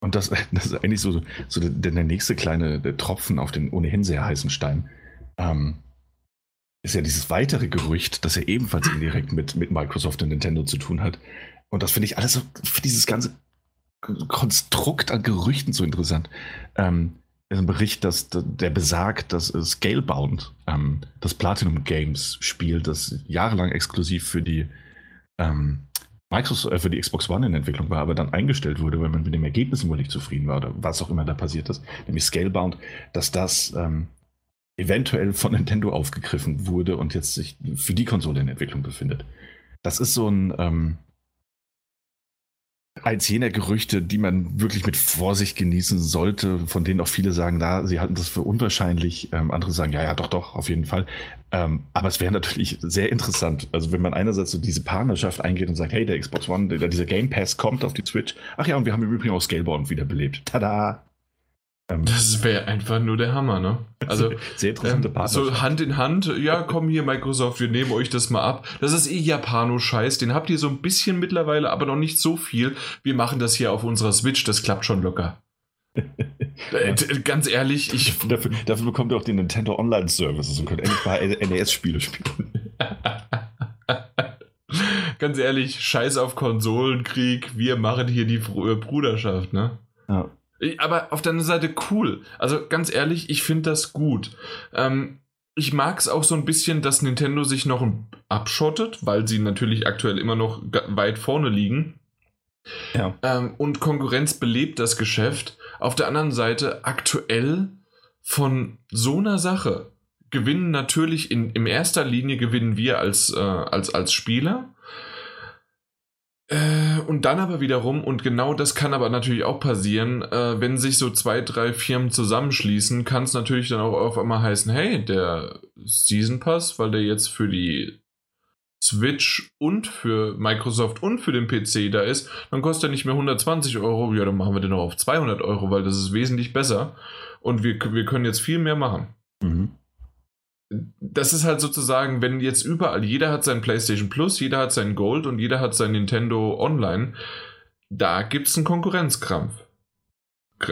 und 0.00 0.14
das, 0.14 0.30
das, 0.52 0.66
ist 0.66 0.84
eigentlich 0.84 1.00
so, 1.00 1.22
so 1.48 1.60
der, 1.60 1.70
der 1.70 2.04
nächste 2.04 2.34
kleine 2.34 2.80
der 2.80 2.96
Tropfen 2.96 3.38
auf 3.38 3.52
den 3.52 3.70
ohnehin 3.70 4.04
sehr 4.04 4.24
heißen 4.24 4.50
Stein. 4.50 4.90
Ähm, 5.36 5.76
ist 6.82 6.94
ja 6.94 7.00
dieses 7.00 7.30
weitere 7.30 7.68
Gerücht, 7.68 8.24
das 8.24 8.34
ja 8.34 8.42
ebenfalls 8.42 8.88
indirekt 8.88 9.32
mit, 9.32 9.54
mit 9.54 9.70
Microsoft 9.70 10.22
und 10.22 10.28
Nintendo 10.28 10.64
zu 10.64 10.76
tun 10.76 11.00
hat. 11.00 11.18
Und 11.70 11.82
das 11.82 11.92
finde 11.92 12.06
ich 12.06 12.18
alles 12.18 12.34
so, 12.34 12.42
für 12.62 12.82
dieses 12.82 13.06
ganze 13.06 13.34
Konstrukt 14.00 15.10
an 15.10 15.22
Gerüchten 15.22 15.72
so 15.72 15.82
interessant. 15.82 16.28
Ähm, 16.76 17.14
ein 17.58 17.66
Bericht, 17.66 18.04
dass, 18.04 18.28
der 18.30 18.70
besagt, 18.70 19.32
dass 19.32 19.48
Scalebound, 19.48 20.52
ähm, 20.66 21.00
das 21.20 21.34
Platinum 21.34 21.84
Games 21.84 22.38
Spiel, 22.40 22.80
das 22.80 23.20
jahrelang 23.26 23.70
exklusiv 23.72 24.26
für 24.26 24.42
die 24.42 24.66
ähm, 25.38 25.80
Microsoft, 26.30 26.74
äh, 26.74 26.78
für 26.78 26.90
die 26.90 27.00
Xbox 27.00 27.28
One 27.30 27.46
in 27.46 27.54
Entwicklung 27.54 27.90
war, 27.90 27.98
aber 27.98 28.14
dann 28.14 28.32
eingestellt 28.32 28.80
wurde, 28.80 29.00
weil 29.00 29.08
man 29.08 29.22
mit 29.22 29.34
dem 29.34 29.44
Ergebnis 29.44 29.86
wohl 29.86 29.96
nicht 29.96 30.10
zufrieden 30.10 30.46
war 30.46 30.58
oder 30.58 30.72
was 30.76 31.02
auch 31.02 31.10
immer 31.10 31.24
da 31.24 31.34
passiert 31.34 31.68
ist, 31.68 31.82
nämlich 32.06 32.24
Scalebound, 32.24 32.76
dass 33.12 33.30
das 33.30 33.72
ähm, 33.76 34.08
eventuell 34.76 35.32
von 35.32 35.52
Nintendo 35.52 35.90
aufgegriffen 35.90 36.66
wurde 36.66 36.96
und 36.96 37.14
jetzt 37.14 37.34
sich 37.34 37.56
für 37.76 37.94
die 37.94 38.04
Konsole 38.04 38.40
in 38.40 38.48
Entwicklung 38.48 38.82
befindet. 38.82 39.24
Das 39.82 40.00
ist 40.00 40.14
so 40.14 40.28
ein 40.28 40.98
eins 43.02 43.28
jener 43.28 43.50
Gerüchte, 43.50 44.02
die 44.02 44.18
man 44.18 44.60
wirklich 44.60 44.86
mit 44.86 44.96
Vorsicht 44.96 45.56
genießen 45.56 45.98
sollte, 45.98 46.60
von 46.66 46.84
denen 46.84 47.00
auch 47.00 47.08
viele 47.08 47.32
sagen, 47.32 47.58
da, 47.58 47.86
sie 47.86 48.00
halten 48.00 48.14
das 48.14 48.28
für 48.28 48.42
unwahrscheinlich. 48.42 49.30
Ähm, 49.32 49.50
andere 49.50 49.72
sagen, 49.72 49.92
ja, 49.92 50.02
ja, 50.02 50.14
doch, 50.14 50.28
doch, 50.28 50.54
auf 50.54 50.68
jeden 50.68 50.84
Fall. 50.84 51.06
Ähm, 51.50 51.82
aber 51.92 52.08
es 52.08 52.20
wäre 52.20 52.32
natürlich 52.32 52.78
sehr 52.80 53.10
interessant. 53.10 53.68
Also, 53.72 53.92
wenn 53.92 54.00
man 54.00 54.14
einerseits 54.14 54.52
so 54.52 54.58
diese 54.58 54.82
Partnerschaft 54.84 55.40
eingeht 55.40 55.68
und 55.68 55.74
sagt, 55.74 55.92
hey, 55.92 56.06
der 56.06 56.18
Xbox 56.18 56.48
One, 56.48 56.68
der, 56.68 56.88
dieser 56.88 57.06
Game 57.06 57.30
Pass 57.30 57.56
kommt 57.56 57.84
auf 57.84 57.94
die 57.94 58.04
Switch. 58.06 58.34
Ach 58.56 58.66
ja, 58.66 58.76
und 58.76 58.84
wir 58.84 58.92
haben 58.92 59.02
im 59.02 59.12
Übrigen 59.12 59.34
auch 59.34 59.42
Scalebound 59.42 59.90
wiederbelebt. 59.90 60.46
Tada! 60.46 61.02
Ähm, 61.88 62.04
das 62.06 62.42
wäre 62.42 62.64
einfach 62.64 62.98
nur 62.98 63.16
der 63.16 63.34
Hammer, 63.34 63.60
ne? 63.60 63.78
Also 64.06 64.32
sehr 64.56 64.70
interessante 64.70 65.12
ähm, 65.14 65.26
So 65.26 65.60
Hand 65.60 65.82
in 65.82 65.98
Hand, 65.98 66.32
ja, 66.38 66.62
komm 66.62 66.88
hier 66.88 67.02
Microsoft, 67.02 67.60
wir 67.60 67.68
nehmen 67.68 67.92
euch 67.92 68.08
das 68.08 68.30
mal 68.30 68.42
ab. 68.42 68.66
Das 68.80 68.92
ist 68.92 69.06
eh 69.06 69.18
Japano-Scheiß, 69.18 70.18
den 70.18 70.32
habt 70.32 70.48
ihr 70.48 70.58
so 70.58 70.68
ein 70.68 70.78
bisschen 70.78 71.18
mittlerweile, 71.18 71.70
aber 71.70 71.84
noch 71.84 71.96
nicht 71.96 72.18
so 72.18 72.36
viel. 72.36 72.74
Wir 73.02 73.14
machen 73.14 73.38
das 73.38 73.54
hier 73.54 73.70
auf 73.70 73.84
unserer 73.84 74.12
Switch, 74.12 74.44
das 74.44 74.62
klappt 74.62 74.86
schon 74.86 75.02
locker. 75.02 75.36
äh, 75.94 76.94
ganz 77.22 77.46
ehrlich, 77.46 77.92
ich. 77.92 78.18
Dafür, 78.28 78.50
dafür, 78.64 78.86
bekommt 78.86 79.12
ihr 79.12 79.16
auch 79.16 79.24
den 79.24 79.36
Nintendo 79.36 79.78
Online 79.78 80.08
Services 80.08 80.58
und 80.58 80.64
könnt 80.64 80.80
endlich 80.80 81.04
mal 81.04 81.20
NES-Spiele 81.48 82.00
spielen. 82.00 82.50
ganz 85.18 85.36
ehrlich, 85.36 85.80
scheiß 85.80 86.16
auf 86.16 86.34
Konsolenkrieg, 86.34 87.58
wir 87.58 87.76
machen 87.76 88.08
hier 88.08 88.24
die 88.24 88.38
Bruderschaft, 88.38 89.52
ne? 89.52 89.78
Ja. 90.08 90.30
Aber 90.78 91.12
auf 91.12 91.22
der 91.22 91.30
anderen 91.30 91.46
Seite 91.46 91.74
cool. 91.90 92.22
Also 92.38 92.66
ganz 92.68 92.92
ehrlich, 92.92 93.30
ich 93.30 93.42
finde 93.42 93.70
das 93.70 93.92
gut. 93.92 94.30
Ähm, 94.72 95.20
ich 95.54 95.72
mag 95.72 95.98
es 95.98 96.08
auch 96.08 96.24
so 96.24 96.34
ein 96.34 96.44
bisschen, 96.44 96.82
dass 96.82 97.02
Nintendo 97.02 97.44
sich 97.44 97.66
noch 97.66 97.86
abschottet, 98.28 98.98
weil 99.02 99.28
sie 99.28 99.38
natürlich 99.38 99.86
aktuell 99.86 100.18
immer 100.18 100.36
noch 100.36 100.62
weit 100.88 101.18
vorne 101.18 101.48
liegen. 101.48 102.00
Ja. 102.94 103.14
Ähm, 103.22 103.54
und 103.58 103.80
Konkurrenz 103.80 104.34
belebt 104.34 104.78
das 104.78 104.96
Geschäft. 104.96 105.58
Auf 105.78 105.94
der 105.94 106.08
anderen 106.08 106.32
Seite 106.32 106.84
aktuell 106.84 107.68
von 108.22 108.78
so 108.90 109.18
einer 109.18 109.38
Sache 109.38 109.92
gewinnen 110.30 110.70
natürlich 110.70 111.30
in, 111.30 111.50
in 111.50 111.66
erster 111.66 112.04
Linie 112.04 112.36
gewinnen 112.36 112.76
wir 112.76 112.98
als, 112.98 113.32
äh, 113.32 113.38
als, 113.40 113.94
als 113.94 114.12
Spieler. 114.12 114.73
Äh, 116.48 117.00
und 117.06 117.24
dann 117.24 117.38
aber 117.38 117.60
wiederum, 117.60 118.04
und 118.04 118.22
genau 118.22 118.52
das 118.52 118.74
kann 118.74 118.92
aber 118.92 119.08
natürlich 119.08 119.44
auch 119.44 119.60
passieren, 119.60 120.22
äh, 120.22 120.60
wenn 120.60 120.76
sich 120.76 120.98
so 120.98 121.10
zwei, 121.10 121.40
drei 121.40 121.72
Firmen 121.72 122.10
zusammenschließen, 122.10 123.04
kann 123.04 123.22
es 123.22 123.32
natürlich 123.32 123.70
dann 123.70 123.80
auch 123.80 123.94
auf 123.94 124.18
einmal 124.18 124.42
heißen, 124.42 124.70
hey, 124.70 125.02
der 125.02 125.60
Season 125.84 126.40
Pass, 126.40 126.78
weil 126.78 126.90
der 126.90 127.02
jetzt 127.02 127.28
für 127.28 127.48
die 127.48 128.00
Switch 128.82 129.50
und 129.58 129.86
für 129.86 130.36
Microsoft 130.36 131.02
und 131.02 131.20
für 131.20 131.32
den 131.32 131.46
PC 131.46 131.90
da 131.90 132.02
ist, 132.02 132.28
dann 132.50 132.60
kostet 132.60 132.90
er 132.90 132.90
nicht 132.90 133.06
mehr 133.06 133.14
120 133.14 133.78
Euro, 133.78 134.12
ja, 134.12 134.26
dann 134.26 134.36
machen 134.36 134.54
wir 134.54 134.60
den 134.60 134.70
noch 134.70 134.82
auf 134.82 134.96
200 134.98 135.40
Euro, 135.40 135.70
weil 135.70 135.82
das 135.82 135.96
ist 135.96 136.12
wesentlich 136.12 136.52
besser. 136.52 136.94
Und 137.40 137.62
wir, 137.62 137.78
wir 137.80 138.04
können 138.04 138.26
jetzt 138.26 138.40
viel 138.40 138.58
mehr 138.58 138.76
machen. 138.76 139.14
Mhm 139.42 139.70
das 141.00 141.32
ist 141.32 141.44
halt 141.44 141.60
sozusagen, 141.60 142.22
wenn 142.22 142.40
jetzt 142.40 142.64
überall, 142.64 143.04
jeder 143.04 143.30
hat 143.30 143.44
sein 143.44 143.60
PlayStation 143.60 144.08
Plus, 144.08 144.40
jeder 144.40 144.58
hat 144.58 144.72
sein 144.72 144.94
Gold 144.94 145.26
und 145.26 145.38
jeder 145.38 145.60
hat 145.60 145.74
sein 145.74 145.92
Nintendo 145.92 146.58
Online, 146.58 147.12
da 147.90 148.22
gibt 148.22 148.48
es 148.48 148.56
einen 148.56 148.64
Konkurrenzkrampf 148.64 149.63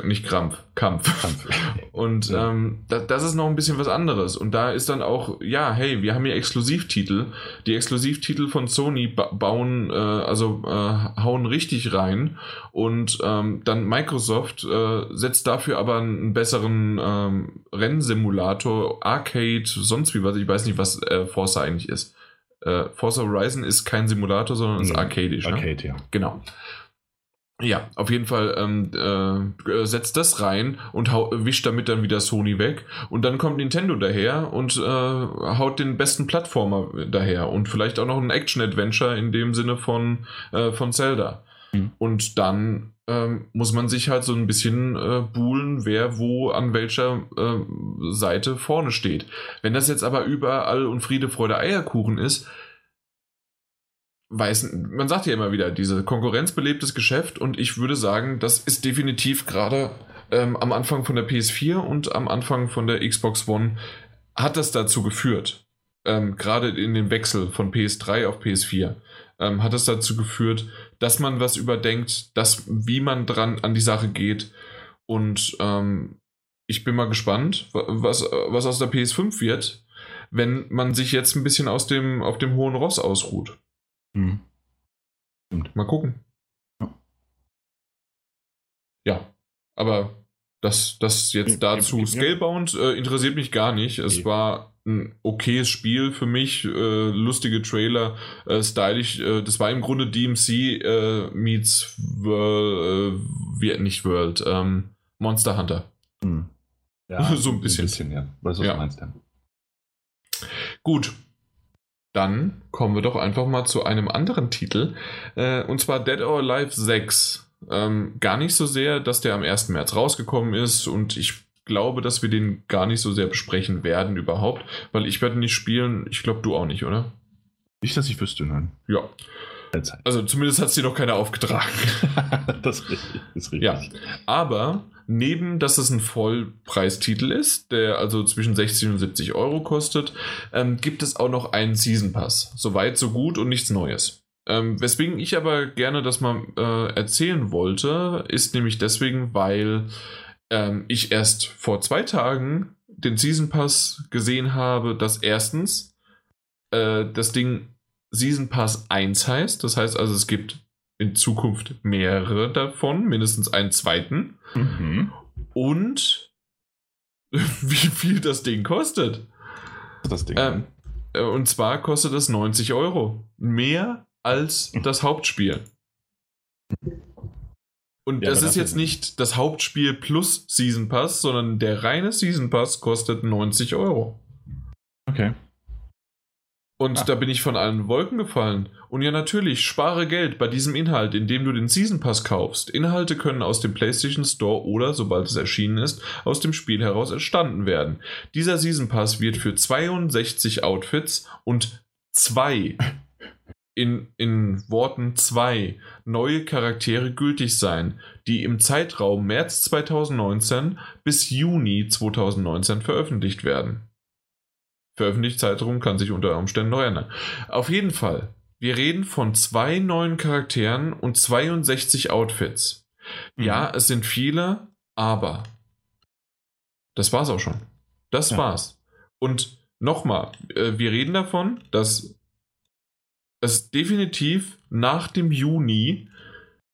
nicht 0.05 0.25
Krampf, 0.25 0.59
Kampf. 0.75 1.21
Kampf. 1.21 1.49
Und 1.93 2.31
ja. 2.31 2.51
ähm, 2.51 2.85
da, 2.89 2.99
das 2.99 3.23
ist 3.23 3.35
noch 3.35 3.47
ein 3.47 3.57
bisschen 3.57 3.79
was 3.79 3.89
anderes. 3.89 4.37
Und 4.37 4.53
da 4.53 4.71
ist 4.71 4.89
dann 4.89 5.03
auch, 5.03 5.41
ja, 5.43 5.73
hey, 5.73 6.03
wir 6.03 6.15
haben 6.15 6.25
hier 6.25 6.35
Exklusivtitel. 6.35 7.27
Die 7.67 7.75
Exklusivtitel 7.75 8.49
von 8.49 8.69
Sony 8.69 9.09
ba 9.09 9.31
bauen, 9.33 9.91
äh, 9.91 9.95
also 9.95 10.63
äh, 10.65 11.21
hauen 11.23 11.47
richtig 11.47 11.93
rein. 11.93 12.39
Und 12.71 13.19
ähm, 13.23 13.63
dann 13.65 13.87
Microsoft 13.87 14.65
äh, 14.65 15.03
setzt 15.11 15.47
dafür 15.47 15.79
aber 15.79 15.99
einen 15.99 16.33
besseren 16.33 16.99
ähm, 17.03 17.65
Rennsimulator, 17.73 19.05
Arcade, 19.05 19.65
sonst 19.67 20.15
wie 20.15 20.23
was. 20.23 20.37
Ich 20.37 20.49
weiß 20.49 20.65
nicht, 20.65 20.79
was 20.79 21.03
äh, 21.03 21.27
Forza 21.27 21.61
eigentlich 21.61 21.89
ist. 21.89 22.15
Äh, 22.65 22.85
Forza 22.95 23.23
Horizon 23.23 23.65
ist 23.65 23.85
kein 23.85 24.07
Simulator, 24.07 24.57
sondern 24.57 24.83
ist 24.83 24.95
arcadisch. 24.95 25.47
Ne? 25.47 25.55
Arcade, 25.55 25.89
ja. 25.89 25.97
Genau. 26.13 26.41
Ja, 27.63 27.89
auf 27.95 28.11
jeden 28.11 28.27
Fall 28.27 28.55
ähm, 28.59 28.91
äh, 28.93 29.87
setzt 29.87 30.17
das 30.17 30.41
rein 30.41 30.79
und 30.93 31.13
wischt 31.13 31.65
damit 31.65 31.89
dann 31.89 32.03
wieder 32.03 32.19
Sony 32.19 32.59
weg. 32.59 32.85
Und 33.09 33.25
dann 33.25 33.39
kommt 33.39 33.59
Nintendo 33.59 33.95
daher 33.95 34.53
und 34.53 34.77
äh, 34.77 34.81
haut 34.83 35.79
den 35.79 35.97
besten 35.97 36.27
Plattformer 36.27 36.89
daher. 37.09 37.51
Und 37.51 37.69
vielleicht 37.69 38.01
auch 38.01 38.07
noch 38.07 38.21
ein 38.21 38.31
Action-Adventure 38.31 39.17
in 39.17 39.31
dem 39.31 39.55
Sinne 39.55 39.77
von, 39.77 40.27
äh, 40.51 40.73
von 40.73 40.93
Zelda. 40.93 41.45
Mhm. 41.73 41.93
Und 41.99 42.39
dann 42.39 42.93
ähm, 43.09 43.47
muss 43.53 43.73
man 43.73 43.89
sich 43.89 44.09
halt 44.09 44.25
so 44.25 44.35
ein 44.35 44.47
bisschen 44.47 44.97
äh, 44.97 45.23
buhlen, 45.33 45.85
wer 45.85 46.19
wo 46.19 46.51
an 46.51 46.73
welcher 46.73 47.23
äh, 47.37 48.13
Seite 48.13 48.57
vorne 48.57 48.91
steht. 48.91 49.27
Wenn 49.63 49.75
das 49.75 49.89
jetzt 49.89 50.05
aber 50.05 50.25
überall 50.25 50.87
und 50.87 51.01
Friede, 51.01 51.29
Freude, 51.29 51.59
Eierkuchen 51.59 52.19
ist, 52.19 52.49
weiß, 54.33 54.73
man 54.73 55.09
sagt 55.09 55.27
ja 55.27 55.35
immer 55.35 55.53
wieder, 55.53 55.71
diese 55.71 56.03
konkurrenzbelebtes 56.03 56.95
Geschäft 56.95 57.39
und 57.39 57.59
ich 57.59 57.77
würde 57.77 57.97
sagen, 57.97 58.39
das 58.39 58.59
ist 58.59 58.85
definitiv 58.85 59.47
gerade 59.47 59.91
ähm, 60.31 60.57
am 60.57 60.73
Anfang 60.73 61.05
von 61.05 61.17
der 61.17 61.29
PS4 61.29 61.77
und 61.77 62.15
am 62.15 62.29
Anfang 62.29 62.69
von 62.69 62.87
der 62.87 63.07
Xbox 63.07 63.47
One 63.47 63.77
hat 64.35 64.57
das 64.57 64.73
dazu 64.73 65.03
geführt. 65.03 65.67
Ähm, 66.05 66.37
gerade 66.37 66.69
in 66.69 66.95
dem 66.95 67.11
Wechsel 67.11 67.49
von 67.53 67.73
PS3 67.73 68.27
auf 68.27 68.41
PS4 68.41 68.97
ähm, 69.39 69.63
hat 69.63 69.73
das 69.75 69.85
dazu 69.85 70.17
geführt, 70.17 70.67
dass 70.99 71.19
man 71.19 71.39
was 71.39 71.57
überdenkt, 71.57 72.37
dass, 72.37 72.65
wie 72.67 73.01
man 73.01 73.27
dran 73.27 73.61
an 73.61 73.75
die 73.75 73.81
Sache 73.81 74.09
geht 74.09 74.51
und 75.07 75.57
ähm, 75.61 76.17
ich 76.67 76.85
bin 76.85 76.95
mal 76.95 77.09
gespannt, 77.09 77.69
was, 77.73 78.23
was 78.23 78.67
aus 78.67 78.79
der 78.79 78.91
PS5 78.91 79.41
wird, 79.41 79.85
wenn 80.31 80.67
man 80.71 80.95
sich 80.95 81.13
jetzt 81.13 81.37
ein 81.37 81.45
bisschen 81.45 81.69
aus 81.69 81.87
dem, 81.87 82.23
auf 82.23 82.39
dem 82.39 82.57
hohen 82.57 82.75
Ross 82.75 82.99
ausruht. 82.99 83.59
Mhm. 84.15 84.41
Mal 85.75 85.87
gucken. 85.87 86.15
Ja. 86.81 86.95
ja, 89.05 89.35
aber 89.77 90.23
das, 90.61 90.99
das 90.99 91.33
jetzt 91.33 91.63
dazu. 91.63 92.07
Scalebound 92.07 92.75
äh, 92.75 92.93
interessiert 92.93 93.35
mich 93.35 93.51
gar 93.51 93.73
nicht. 93.73 93.99
Es 93.99 94.19
okay. 94.19 94.25
war 94.25 94.73
ein 94.85 95.15
okayes 95.23 95.69
Spiel 95.69 96.13
für 96.13 96.27
mich, 96.27 96.65
äh, 96.65 96.69
lustige 97.11 97.63
Trailer, 97.63 98.17
äh, 98.47 98.63
stylisch. 98.63 99.21
Äh, 99.21 99.43
das 99.43 99.61
war 99.61 99.71
im 99.71 99.81
Grunde 99.81 100.09
DMC 100.09 100.83
äh, 100.83 101.31
meets 101.35 101.95
World, 101.99 103.21
äh, 103.63 103.79
nicht 103.79 104.05
World, 104.05 104.43
ähm, 104.47 104.91
Monster 105.19 105.57
Hunter. 105.57 105.85
Hm. 106.25 106.47
Ja, 107.09 107.37
so 107.37 107.51
ein 107.51 107.61
bisschen. 107.61 107.83
Ein 107.83 107.87
bisschen, 107.87 108.13
ja. 108.13 108.27
Was 108.41 108.59
ja. 108.59 108.77
meinst 108.77 109.01
du? 109.01 109.07
Gut, 110.83 111.13
dann 112.13 112.63
kommen 112.71 112.95
wir 112.95 113.03
doch 113.03 113.17
einfach 113.17 113.47
mal 113.47 113.65
zu 113.65 113.85
einem 113.85 114.09
anderen 114.09 114.51
Titel. 114.51 114.95
Äh, 115.35 115.65
und 115.65 115.81
zwar 115.81 116.01
Dead 116.01 116.21
or 116.21 116.39
Alive 116.39 116.73
6. 116.73 117.49
Ähm, 117.71 118.15
gar 118.21 118.37
nicht 118.37 118.55
so 118.55 118.67
sehr, 118.67 119.01
dass 119.01 119.21
der 119.21 119.35
am 119.35 119.43
1. 119.43 119.69
März 119.69 119.95
rausgekommen 119.95 120.55
ist 120.55 120.87
und 120.87 121.17
ich 121.17 121.45
glaube, 121.65 122.03
dass 122.03 122.23
wir 122.23 122.29
den 122.29 122.65
gar 122.69 122.87
nicht 122.87 123.01
so 123.01 123.13
sehr 123.13 123.27
besprechen 123.27 123.85
werden 123.85 124.17
überhaupt, 124.17 124.65
weil 124.91 125.07
ich 125.07 125.23
werde 125.23 125.39
nicht 125.39 125.55
spielen. 125.55 126.07
Ich 126.11 126.23
glaube, 126.23 126.43
du 126.43 126.57
auch 126.57 126.67
nicht, 126.67 126.85
oder? 126.85 127.13
Nicht, 127.81 127.97
dass 127.97 128.09
ich 128.09 128.21
wüsste, 128.21 128.45
nein. 128.45 128.73
Ja. 128.89 129.09
Also 130.05 130.23
zumindest 130.23 130.61
hat 130.61 130.69
es 130.69 130.75
dir 130.75 130.83
noch 130.83 130.95
keiner 130.95 131.15
aufgetragen. 131.15 131.73
das 132.63 132.81
ist 133.35 133.53
richtig. 133.53 133.63
Ja, 133.63 133.81
aber 134.27 134.85
neben, 135.07 135.59
dass 135.59 135.79
es 135.79 135.91
ein 135.91 136.01
Vollpreistitel 136.01 137.33
ist, 137.33 137.73
der 137.73 137.99
also 137.99 138.25
zwischen 138.25 138.55
60 138.55 138.89
und 138.89 138.99
70 138.99 139.35
Euro 139.35 139.63
kostet, 139.63 140.13
ähm, 140.53 140.79
gibt 140.79 141.03
es 141.03 141.17
auch 141.17 141.29
noch 141.29 141.53
einen 141.53 141.75
Season 141.75 142.13
Pass. 142.13 142.53
Soweit, 142.57 142.99
so 142.99 143.11
gut 143.11 143.39
und 143.39 143.49
nichts 143.49 143.71
Neues. 143.71 144.25
Ähm, 144.49 144.81
weswegen 144.81 145.19
ich 145.19 145.37
aber 145.37 145.67
gerne 145.67 146.03
das 146.03 146.21
mal 146.21 146.43
äh, 146.57 146.95
erzählen 146.95 147.53
wollte, 147.53 148.25
ist 148.29 148.55
nämlich 148.55 148.79
deswegen, 148.79 149.33
weil 149.35 149.87
ähm, 150.51 150.85
ich 150.89 151.13
erst 151.13 151.47
vor 151.47 151.81
zwei 151.81 152.03
Tagen 152.03 152.75
den 152.89 153.17
Season 153.17 153.49
Pass 153.49 154.05
gesehen 154.11 154.55
habe, 154.55 154.97
dass 154.97 155.19
erstens 155.19 155.95
äh, 156.73 157.05
das 157.13 157.33
Ding 157.33 157.69
Season 158.11 158.49
Pass 158.49 158.91
1 158.91 159.29
heißt. 159.29 159.63
Das 159.65 159.77
heißt 159.77 159.99
also, 159.99 160.15
es 160.15 160.27
gibt 160.27 160.59
in 161.03 161.17
Zukunft 161.17 161.75
mehrere 161.83 162.53
davon, 162.53 163.05
mindestens 163.05 163.53
einen 163.53 163.73
zweiten. 163.73 164.39
Mhm. 164.55 165.13
Und 165.55 166.33
wie 167.31 167.75
viel 167.75 168.21
das 168.21 168.43
Ding 168.43 168.63
kostet. 168.63 169.27
Das 170.09 170.25
Ding. 170.25 170.37
Ähm, 170.39 170.65
äh, 171.13 171.23
und 171.23 171.49
zwar 171.49 171.83
kostet 171.83 172.13
es 172.13 172.29
90 172.29 172.73
Euro. 172.73 173.25
Mehr 173.37 174.07
als 174.23 174.73
das 174.83 175.03
Hauptspiel. 175.03 175.65
Und 178.05 178.23
ja, 178.23 178.31
das 178.31 178.43
ist 178.43 178.57
jetzt 178.57 178.77
nicht 178.77 179.21
das 179.21 179.37
Hauptspiel 179.37 179.95
plus 179.95 180.45
Season 180.49 180.89
Pass, 180.89 181.21
sondern 181.21 181.59
der 181.59 181.85
reine 181.85 182.13
Season 182.13 182.51
Pass 182.51 182.81
kostet 182.81 183.23
90 183.23 183.75
Euro. 183.75 184.21
Okay. 185.09 185.35
Und 186.83 186.99
Ach. 186.99 187.05
da 187.05 187.15
bin 187.15 187.29
ich 187.29 187.43
von 187.43 187.55
allen 187.55 187.87
Wolken 187.87 188.19
gefallen. 188.19 188.69
Und 188.89 189.03
ja, 189.03 189.13
natürlich, 189.13 189.65
spare 189.65 190.09
Geld 190.09 190.37
bei 190.37 190.49
diesem 190.49 190.75
Inhalt, 190.75 191.15
indem 191.15 191.45
du 191.45 191.53
den 191.53 191.69
Season 191.69 192.01
Pass 192.01 192.25
kaufst. 192.25 192.71
Inhalte 192.71 193.17
können 193.17 193.41
aus 193.41 193.61
dem 193.61 193.73
PlayStation 193.73 194.25
Store 194.25 194.65
oder, 194.65 194.93
sobald 194.93 195.29
es 195.29 195.37
erschienen 195.37 195.79
ist, 195.79 196.03
aus 196.25 196.41
dem 196.41 196.53
Spiel 196.53 196.83
heraus 196.83 197.13
erstanden 197.13 197.67
werden. 197.67 198.01
Dieser 198.35 198.59
Season 198.59 198.89
Pass 198.89 199.21
wird 199.21 199.37
für 199.37 199.55
62 199.55 200.65
Outfits 200.65 201.29
und 201.45 201.85
zwei 202.11 202.77
in, 203.77 204.09
in 204.17 204.65
Worten 204.69 205.15
zwei 205.15 205.79
neue 206.05 206.45
Charaktere 206.45 207.13
gültig 207.13 207.57
sein, 207.61 208.01
die 208.27 208.43
im 208.43 208.59
Zeitraum 208.59 209.25
März 209.25 209.63
2019 209.63 210.81
bis 211.05 211.31
Juni 211.31 211.87
2019 211.87 212.83
veröffentlicht 212.83 213.45
werden. 213.45 213.83
Veröffentlicht 215.03 215.41
Zeitraum 215.41 215.81
kann 215.81 215.99
sich 215.99 216.13
unter 216.13 216.39
Umständen 216.39 216.71
noch 216.71 216.81
ändern. 216.81 217.11
Auf 217.49 217.69
jeden 217.69 217.91
Fall, 217.91 218.33
wir 218.61 218.77
reden 218.77 219.03
von 219.03 219.35
zwei 219.35 219.81
neuen 219.81 220.17
Charakteren 220.17 220.93
und 220.93 221.17
62 221.17 222.13
Outfits. 222.13 222.87
Mhm. 223.35 223.45
Ja, 223.45 223.73
es 223.75 223.89
sind 223.89 224.07
viele, 224.07 224.69
aber 224.95 225.43
das 226.95 227.13
war's 227.13 227.31
auch 227.31 227.41
schon. 227.41 227.63
Das 228.13 228.31
ja. 228.31 228.39
war's. 228.39 228.81
Und 229.19 229.59
nochmal, 229.81 230.31
äh, 230.55 230.79
wir 230.79 230.93
reden 230.93 231.15
davon, 231.15 231.65
dass 231.73 232.15
es 233.41 233.71
definitiv 233.71 234.57
nach 234.71 235.09
dem 235.09 235.33
Juni 235.33 236.09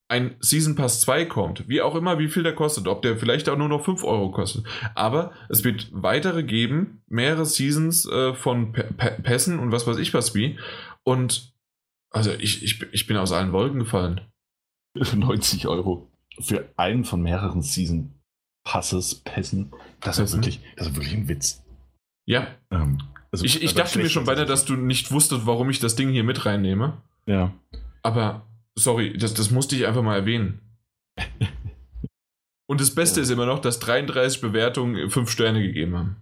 ein 0.09 0.37
Season 0.41 0.75
Pass 0.75 1.01
2 1.03 1.27
kommt. 1.27 1.69
Wie 1.69 1.83
auch 1.83 1.95
immer, 1.95 2.19
wie 2.19 2.29
viel 2.29 2.43
der 2.43 2.55
kostet. 2.55 2.89
Ob 2.89 3.03
der 3.03 3.19
vielleicht 3.19 3.49
auch 3.49 3.59
nur 3.59 3.69
noch 3.69 3.85
5 3.85 4.03
Euro 4.05 4.31
kostet. 4.31 4.65
Aber 4.95 5.33
es 5.49 5.65
wird 5.65 5.89
weitere 5.93 6.43
geben, 6.43 7.03
mehrere 7.07 7.45
Seasons 7.45 8.07
äh, 8.07 8.35
von 8.35 8.73
P 8.73 8.83
P 8.83 9.11
Pässen 9.23 9.59
und 9.59 9.71
was 9.71 9.87
weiß 9.87 9.99
ich 9.99 10.15
was 10.15 10.35
wie. 10.35 10.59
Und 11.05 11.53
also 12.11 12.33
ich, 12.33 12.63
ich, 12.63 12.83
ich 12.91 13.07
bin 13.07 13.17
aus 13.17 13.33
allen 13.33 13.53
Wolken 13.53 13.81
gefallen. 13.81 14.23
90 14.95 15.67
Euro 15.69 16.11
für 16.41 16.69
einen 16.77 17.05
von 17.05 17.23
mehreren 17.23 17.63
Season 17.63 18.15
Passes, 18.65 19.17
Pässen. 19.17 19.73
Das 20.01 20.19
ist 20.19 20.35
wirklich, 20.35 20.61
das 20.77 20.89
ist 20.89 20.97
wirklich 20.97 21.15
ein 21.15 21.29
Witz. 21.29 21.65
Ja. 22.27 22.49
Ähm, 22.71 22.99
also, 23.31 23.45
ich, 23.45 23.63
ich 23.63 23.75
dachte 23.75 23.99
mir 23.99 24.09
schon 24.09 24.25
beinahe, 24.25 24.47
dass 24.47 24.65
du 24.65 24.75
nicht 24.75 25.11
wusstest, 25.11 25.47
warum 25.47 25.71
ich 25.71 25.81
das 25.81 25.97
Ding 25.97 26.11
hier 26.11 26.25
mit 26.25 26.45
reinnehme. 26.45 26.99
Ja. 27.27 27.55
Aber, 28.03 28.47
sorry, 28.79 29.17
das, 29.17 29.35
das 29.35 29.51
musste 29.51 29.77
ich 29.77 29.87
einfach 29.87 30.03
mal 30.03 30.17
erwähnen. 30.17 30.61
Und 32.67 32.81
das 32.81 32.95
Beste 32.95 33.21
ja. 33.21 33.25
ist 33.25 33.31
immer 33.31 33.47
noch, 33.47 33.61
dass 33.61 33.79
33 33.79 34.41
Bewertungen 34.41 35.11
5 35.11 35.31
Sterne 35.31 35.63
gegeben 35.63 35.97
haben. 35.97 36.17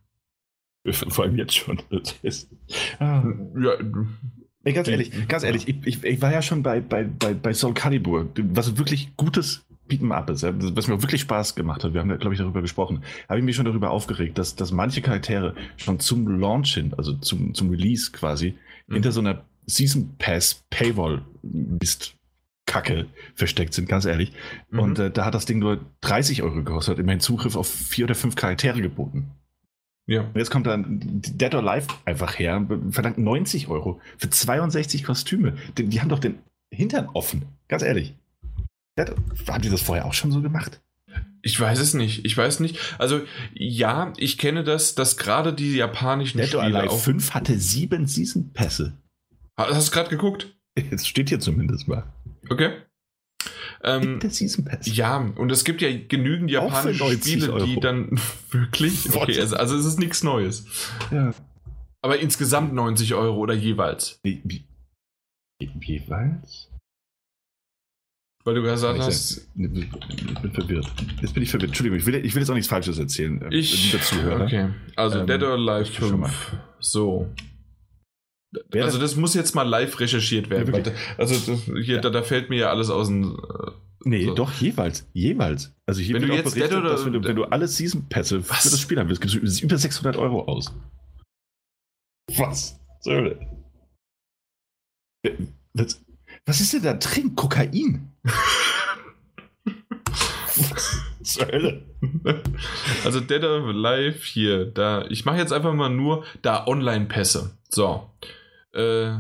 Vor 1.09 1.25
allem 1.25 1.37
jetzt 1.37 1.57
schon. 1.57 1.83
ah. 3.01 3.25
ja. 3.61 3.73
Ey, 4.65 4.73
ganz 4.73 4.89
ehrlich, 4.89 5.29
ganz 5.29 5.45
ehrlich, 5.45 5.69
ich, 5.69 5.87
ich, 5.87 6.03
ich, 6.03 6.23
war 6.23 6.33
ja 6.33 6.43
schon 6.43 6.65
bei, 6.65 6.81
bei, 6.81 7.05
bei, 7.05 7.35
bei 7.35 7.55
Soul 7.55 7.73
Calibur, 7.73 8.29
was 8.37 8.77
wirklich 8.77 9.17
gutes 9.17 9.65
Beat'em 9.89 10.11
Up 10.11 10.29
ist, 10.29 10.43
was 10.43 10.89
mir 10.89 11.01
wirklich 11.03 11.21
Spaß 11.21 11.55
gemacht 11.55 11.85
hat. 11.85 11.95
Wir 11.95 12.01
haben, 12.01 12.19
glaube 12.19 12.35
ich, 12.35 12.41
darüber 12.41 12.63
gesprochen. 12.63 13.05
Habe 13.29 13.39
ich 13.39 13.45
mich 13.45 13.55
schon 13.55 13.65
darüber 13.65 13.91
aufgeregt, 13.91 14.39
dass, 14.39 14.57
dass 14.57 14.73
manche 14.73 15.03
Charaktere 15.03 15.55
schon 15.77 16.01
zum 16.01 16.27
Launch 16.41 16.75
hin, 16.75 16.95
also 16.97 17.13
zum, 17.13 17.55
zum 17.55 17.71
Release 17.71 18.11
quasi, 18.11 18.55
mhm. 18.89 18.95
hinter 18.95 19.13
so 19.13 19.21
einer 19.21 19.45
Season 19.67 20.17
Pass 20.19 20.65
Paywall 20.71 21.23
Mist 21.43 22.16
Kacke 22.67 23.07
versteckt 23.35 23.75
sind, 23.75 23.89
ganz 23.89 24.05
ehrlich. 24.05 24.33
Mhm. 24.71 24.79
Und 24.79 24.99
äh, 24.99 25.11
da 25.11 25.25
hat 25.25 25.35
das 25.35 25.47
Ding 25.47 25.59
nur 25.59 25.81
30 26.03 26.43
Euro 26.43 26.55
gekostet, 26.55 26.99
immerhin 26.99 27.21
Zugriff 27.21 27.57
auf 27.57 27.69
vier 27.69 28.05
oder 28.05 28.15
fünf 28.15 28.35
Charaktere 28.35 28.83
geboten. 28.83 29.31
Ja. 30.07 30.23
Und 30.23 30.37
jetzt 30.37 30.51
kommt 30.51 30.67
dann 30.67 31.01
Dead 31.01 31.55
or 31.55 31.67
Alive 31.67 31.89
einfach 32.05 32.39
her, 32.39 32.65
verlangt 32.91 33.19
90 33.19 33.69
Euro 33.69 34.01
für 34.19 34.31
62 34.31 35.05
Kostüme. 35.05 35.57
Die, 35.77 35.87
die 35.87 36.01
haben 36.01 36.09
doch 36.09 36.21
den 36.21 36.39
Hintern 36.73 37.09
offen, 37.13 37.47
ganz 37.69 37.83
ehrlich. 37.83 38.15
Haben 38.99 39.63
die 39.63 39.71
das 39.71 39.83
vorher 39.83 40.07
auch 40.07 40.15
schon 40.15 40.33
so 40.33 40.41
gemacht? 40.41 40.81
Ich 41.43 41.59
weiß 41.59 41.79
es 41.79 41.95
nicht. 41.95 42.25
Ich 42.25 42.37
weiß 42.37 42.61
nicht. 42.61 42.79
Also 42.99 43.21
ja, 43.55 44.13
ich 44.17 44.39
kenne 44.39 44.65
das, 44.65 44.95
dass 44.95 45.17
gerade 45.17 45.53
die 45.53 45.77
japanischen 45.77 46.39
Dead 46.39 46.49
Spiele 46.49 46.63
Alive 46.63 46.91
auch 46.91 46.99
5 46.99 47.35
hatte 47.35 47.59
sieben 47.59 48.07
Season 48.07 48.53
Pässe. 48.53 48.95
Hast 49.57 49.89
du 49.89 49.93
gerade 49.93 50.11
geguckt? 50.11 50.57
Jetzt 50.91 51.09
steht 51.09 51.29
hier 51.29 51.41
zumindest 51.41 51.89
mal. 51.89 52.05
Okay. 52.49 52.73
Ähm, 53.83 54.21
der 54.21 54.31
Season 54.31 54.65
Pass. 54.65 54.87
Ja, 54.87 55.19
und 55.19 55.53
es 55.53 55.65
gibt 55.65 55.83
ja 55.83 55.89
genügend 55.97 56.51
japanische 56.51 57.05
Spiele, 57.13 57.53
Euro. 57.53 57.65
die 57.65 57.79
dann 57.81 58.19
wirklich. 58.51 59.15
Okay, 59.15 59.39
also, 59.41 59.57
also, 59.57 59.77
es 59.77 59.85
ist 59.85 59.99
nichts 59.99 60.23
Neues. 60.23 60.67
Ja. 61.11 61.35
Aber 62.03 62.19
insgesamt 62.19 62.73
90 62.73 63.15
Euro 63.15 63.37
oder 63.37 63.55
jeweils? 63.55 64.21
Wie, 64.23 64.41
wie, 64.45 64.65
jeweils? 65.81 66.71
Weil 68.45 68.55
du 68.55 68.63
gesagt 68.63 69.01
hast. 69.01 69.49
Ich 69.57 69.71
bin 69.73 70.53
verwirrt. 70.53 70.87
Jetzt 71.21 71.35
bin 71.35 71.43
ich 71.43 71.51
verwirrt. 71.51 71.71
Entschuldigung, 71.71 71.99
ich 71.99 72.07
will, 72.07 72.15
ich 72.25 72.33
will 72.35 72.43
jetzt 72.43 72.51
auch 72.51 72.55
nichts 72.55 72.69
Falsches 72.69 72.97
erzählen. 72.97 73.41
Ähm, 73.43 73.51
ich. 73.51 73.97
Zuhörer. 74.03 74.45
Okay. 74.45 74.69
Also 74.95 75.19
ähm, 75.19 75.27
Dead 75.27 75.43
or 75.43 75.55
Alive 75.55 75.91
5. 75.91 76.57
So. 76.79 77.29
Wer 78.71 78.85
also 78.85 78.99
das 78.99 79.17
muss 79.17 79.35
jetzt 79.35 79.55
mal 79.55 79.63
live 79.63 79.99
recherchiert 79.99 80.51
werden. 80.51 80.75
Ja, 80.75 80.93
also 81.19 81.55
hier, 81.81 81.97
ja. 81.97 82.01
da, 82.01 82.11
da, 82.11 82.23
fällt 82.23 82.51
mir 82.51 82.59
ja 82.59 82.71
alles 82.71 82.91
aus 82.91 83.09
dem. 83.09 83.37
Äh, 83.37 83.71
nee, 84.05 84.25
so. 84.27 84.35
doch, 84.35 84.53
jeweils. 84.55 85.09
Jeweils. 85.13 85.75
Also 85.87 86.01
hier 86.01 86.15
wenn 86.15 86.23
wird 86.23 86.33
du 86.33 86.37
jetzt 86.37 86.55
berichtet, 86.55 86.79
oder, 86.79 86.91
dass 86.91 87.05
wenn 87.05 87.13
du, 87.13 87.25
wenn 87.25 87.37
du 87.37 87.45
alle 87.45 87.69
Season-Pässe 87.69 88.43
für 88.43 88.71
das 88.71 88.81
Spiel 88.81 88.99
haben 88.99 89.09
willst, 89.09 89.21
gibst 89.21 89.37
du 89.37 89.65
über 89.65 89.79
600 89.79 90.17
Euro 90.17 90.45
aus. 90.45 90.75
Was? 92.37 92.79
Was, 95.75 96.05
was 96.45 96.61
ist 96.61 96.73
denn 96.73 96.83
da 96.83 96.95
drin? 96.95 97.35
Kokain? 97.35 98.13
Zur 101.23 101.47
Hölle. 101.49 101.83
Also 103.05 103.21
Dead 103.21 103.43
or 103.43 103.73
Live 103.73 104.25
hier, 104.25 104.67
da. 104.67 105.05
Ich 105.09 105.25
mache 105.25 105.39
jetzt 105.39 105.53
einfach 105.53 105.75
mal 105.75 105.89
nur 105.89 106.25
da 106.43 106.67
Online-Pässe. 106.67 107.57
So. 107.69 108.11
Äh. 108.77 109.19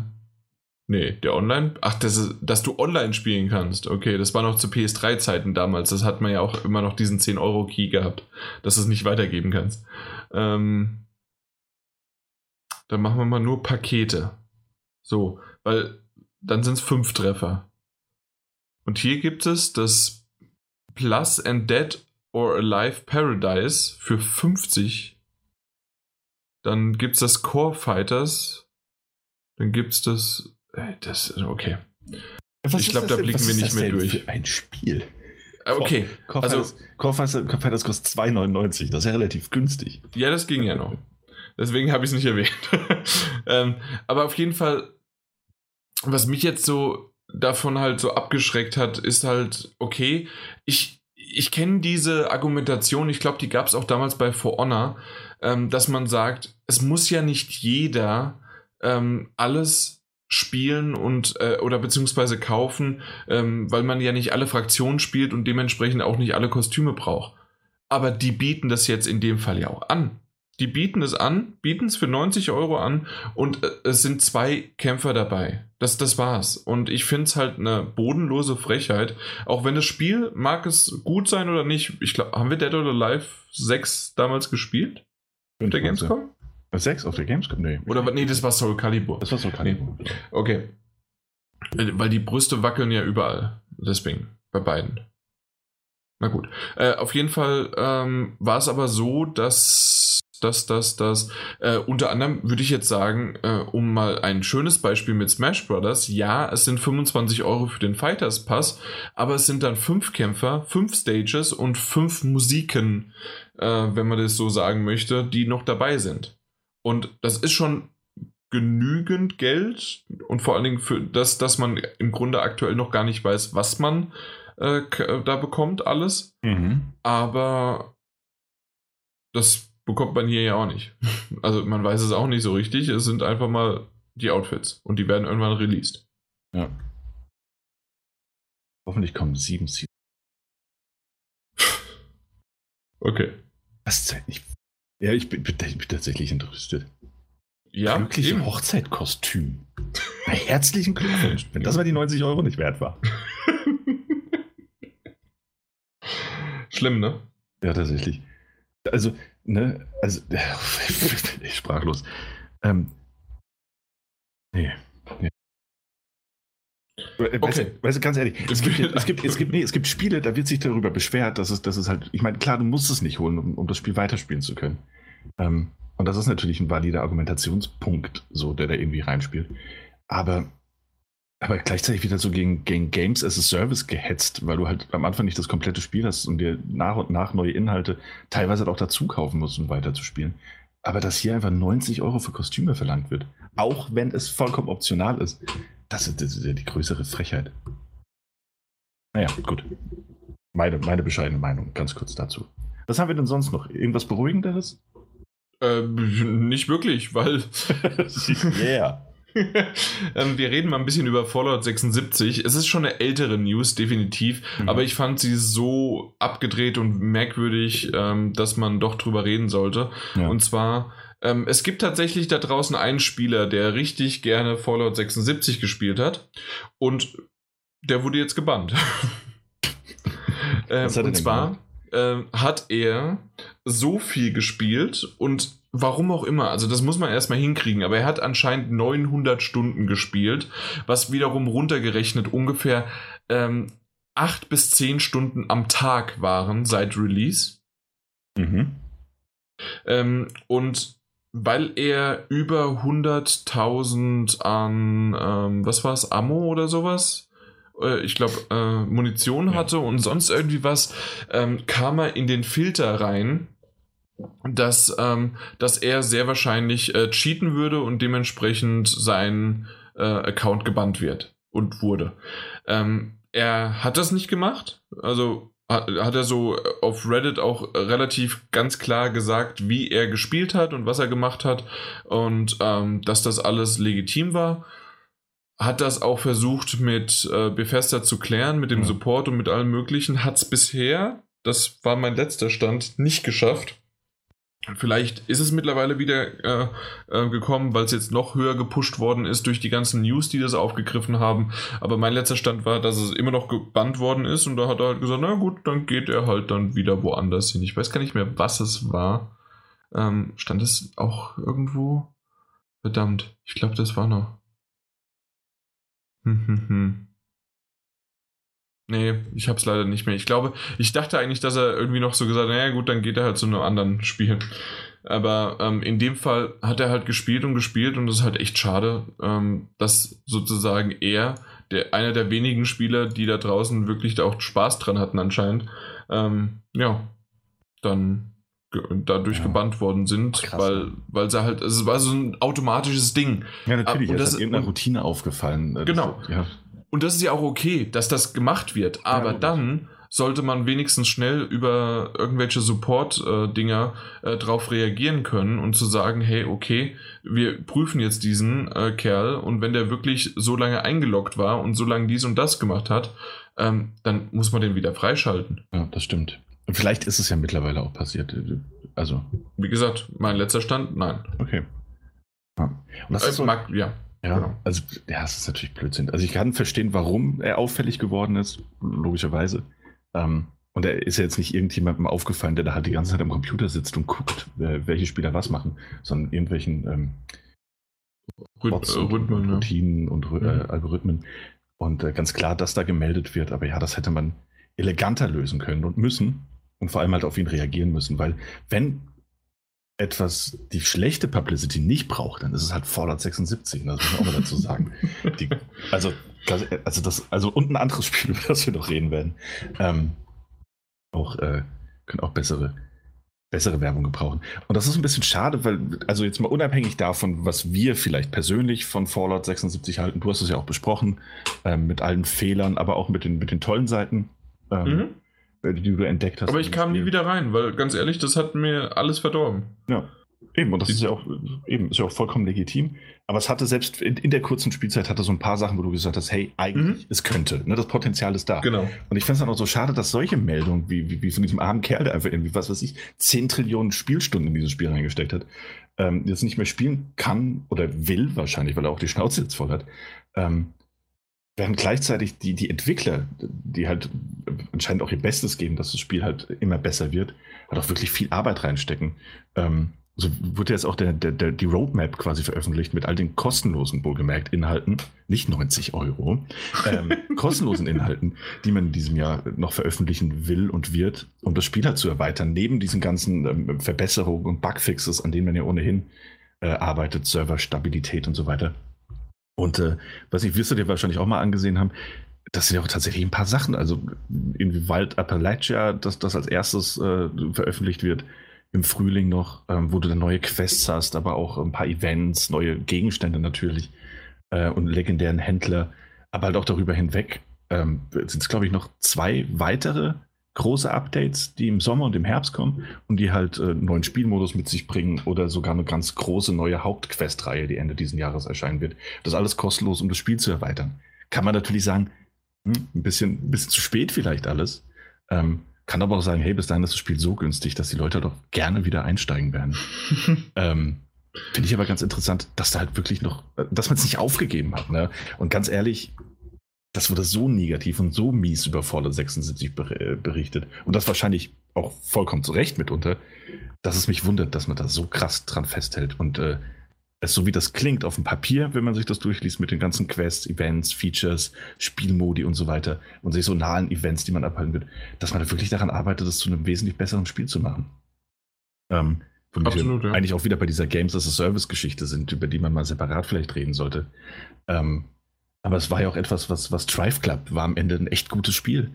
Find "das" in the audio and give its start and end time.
1.98-2.16, 4.18-4.34, 5.90-6.04, 19.72-20.28, 27.20-27.42, 30.02-30.52, 31.00-31.36, 38.90-39.00, 40.30-40.46, 68.68-68.88, 75.78-75.98, 75.98-76.16, 79.74-79.84, 88.26-88.42, 89.18-89.32, 100.40-100.66, 100.66-100.96, 100.96-101.30, 114.18-114.36, 117.20-117.38, 121.00-121.36, 129.34-129.74, 151.62-151.76, 173.66-173.76, 176.06-176.16, 185.38-185.48, 195.88-196.08, 196.20-196.36, 236.68-236.80, 273.98-274.12, 283.22-283.38, 285.80-286.02, 291.44-291.82, 300.40-300.54, 313.76-313.96, 344.18-344.34, 346.20-346.28, 347.02-347.14, 348.08-348.32, 362.36-362.58, 365.90-366.02, 373.12-373.26, 393.78-393.96, 403.84-403.96, 407.02-407.26, 408.46-408.66, 414.76-414.86, 428.18-428.36, 430.80-430.88, 437.74-437.88, 455.92-456.00, 471.54-471.66, 482.52-482.68, 486.18-486.36, 509.22-509.34, 510.08-510.18, 516.94-516.98, 526.96-527.10, 530.96-531.06, 537.52-537.74, 539.04-539.18, 546.26-546.38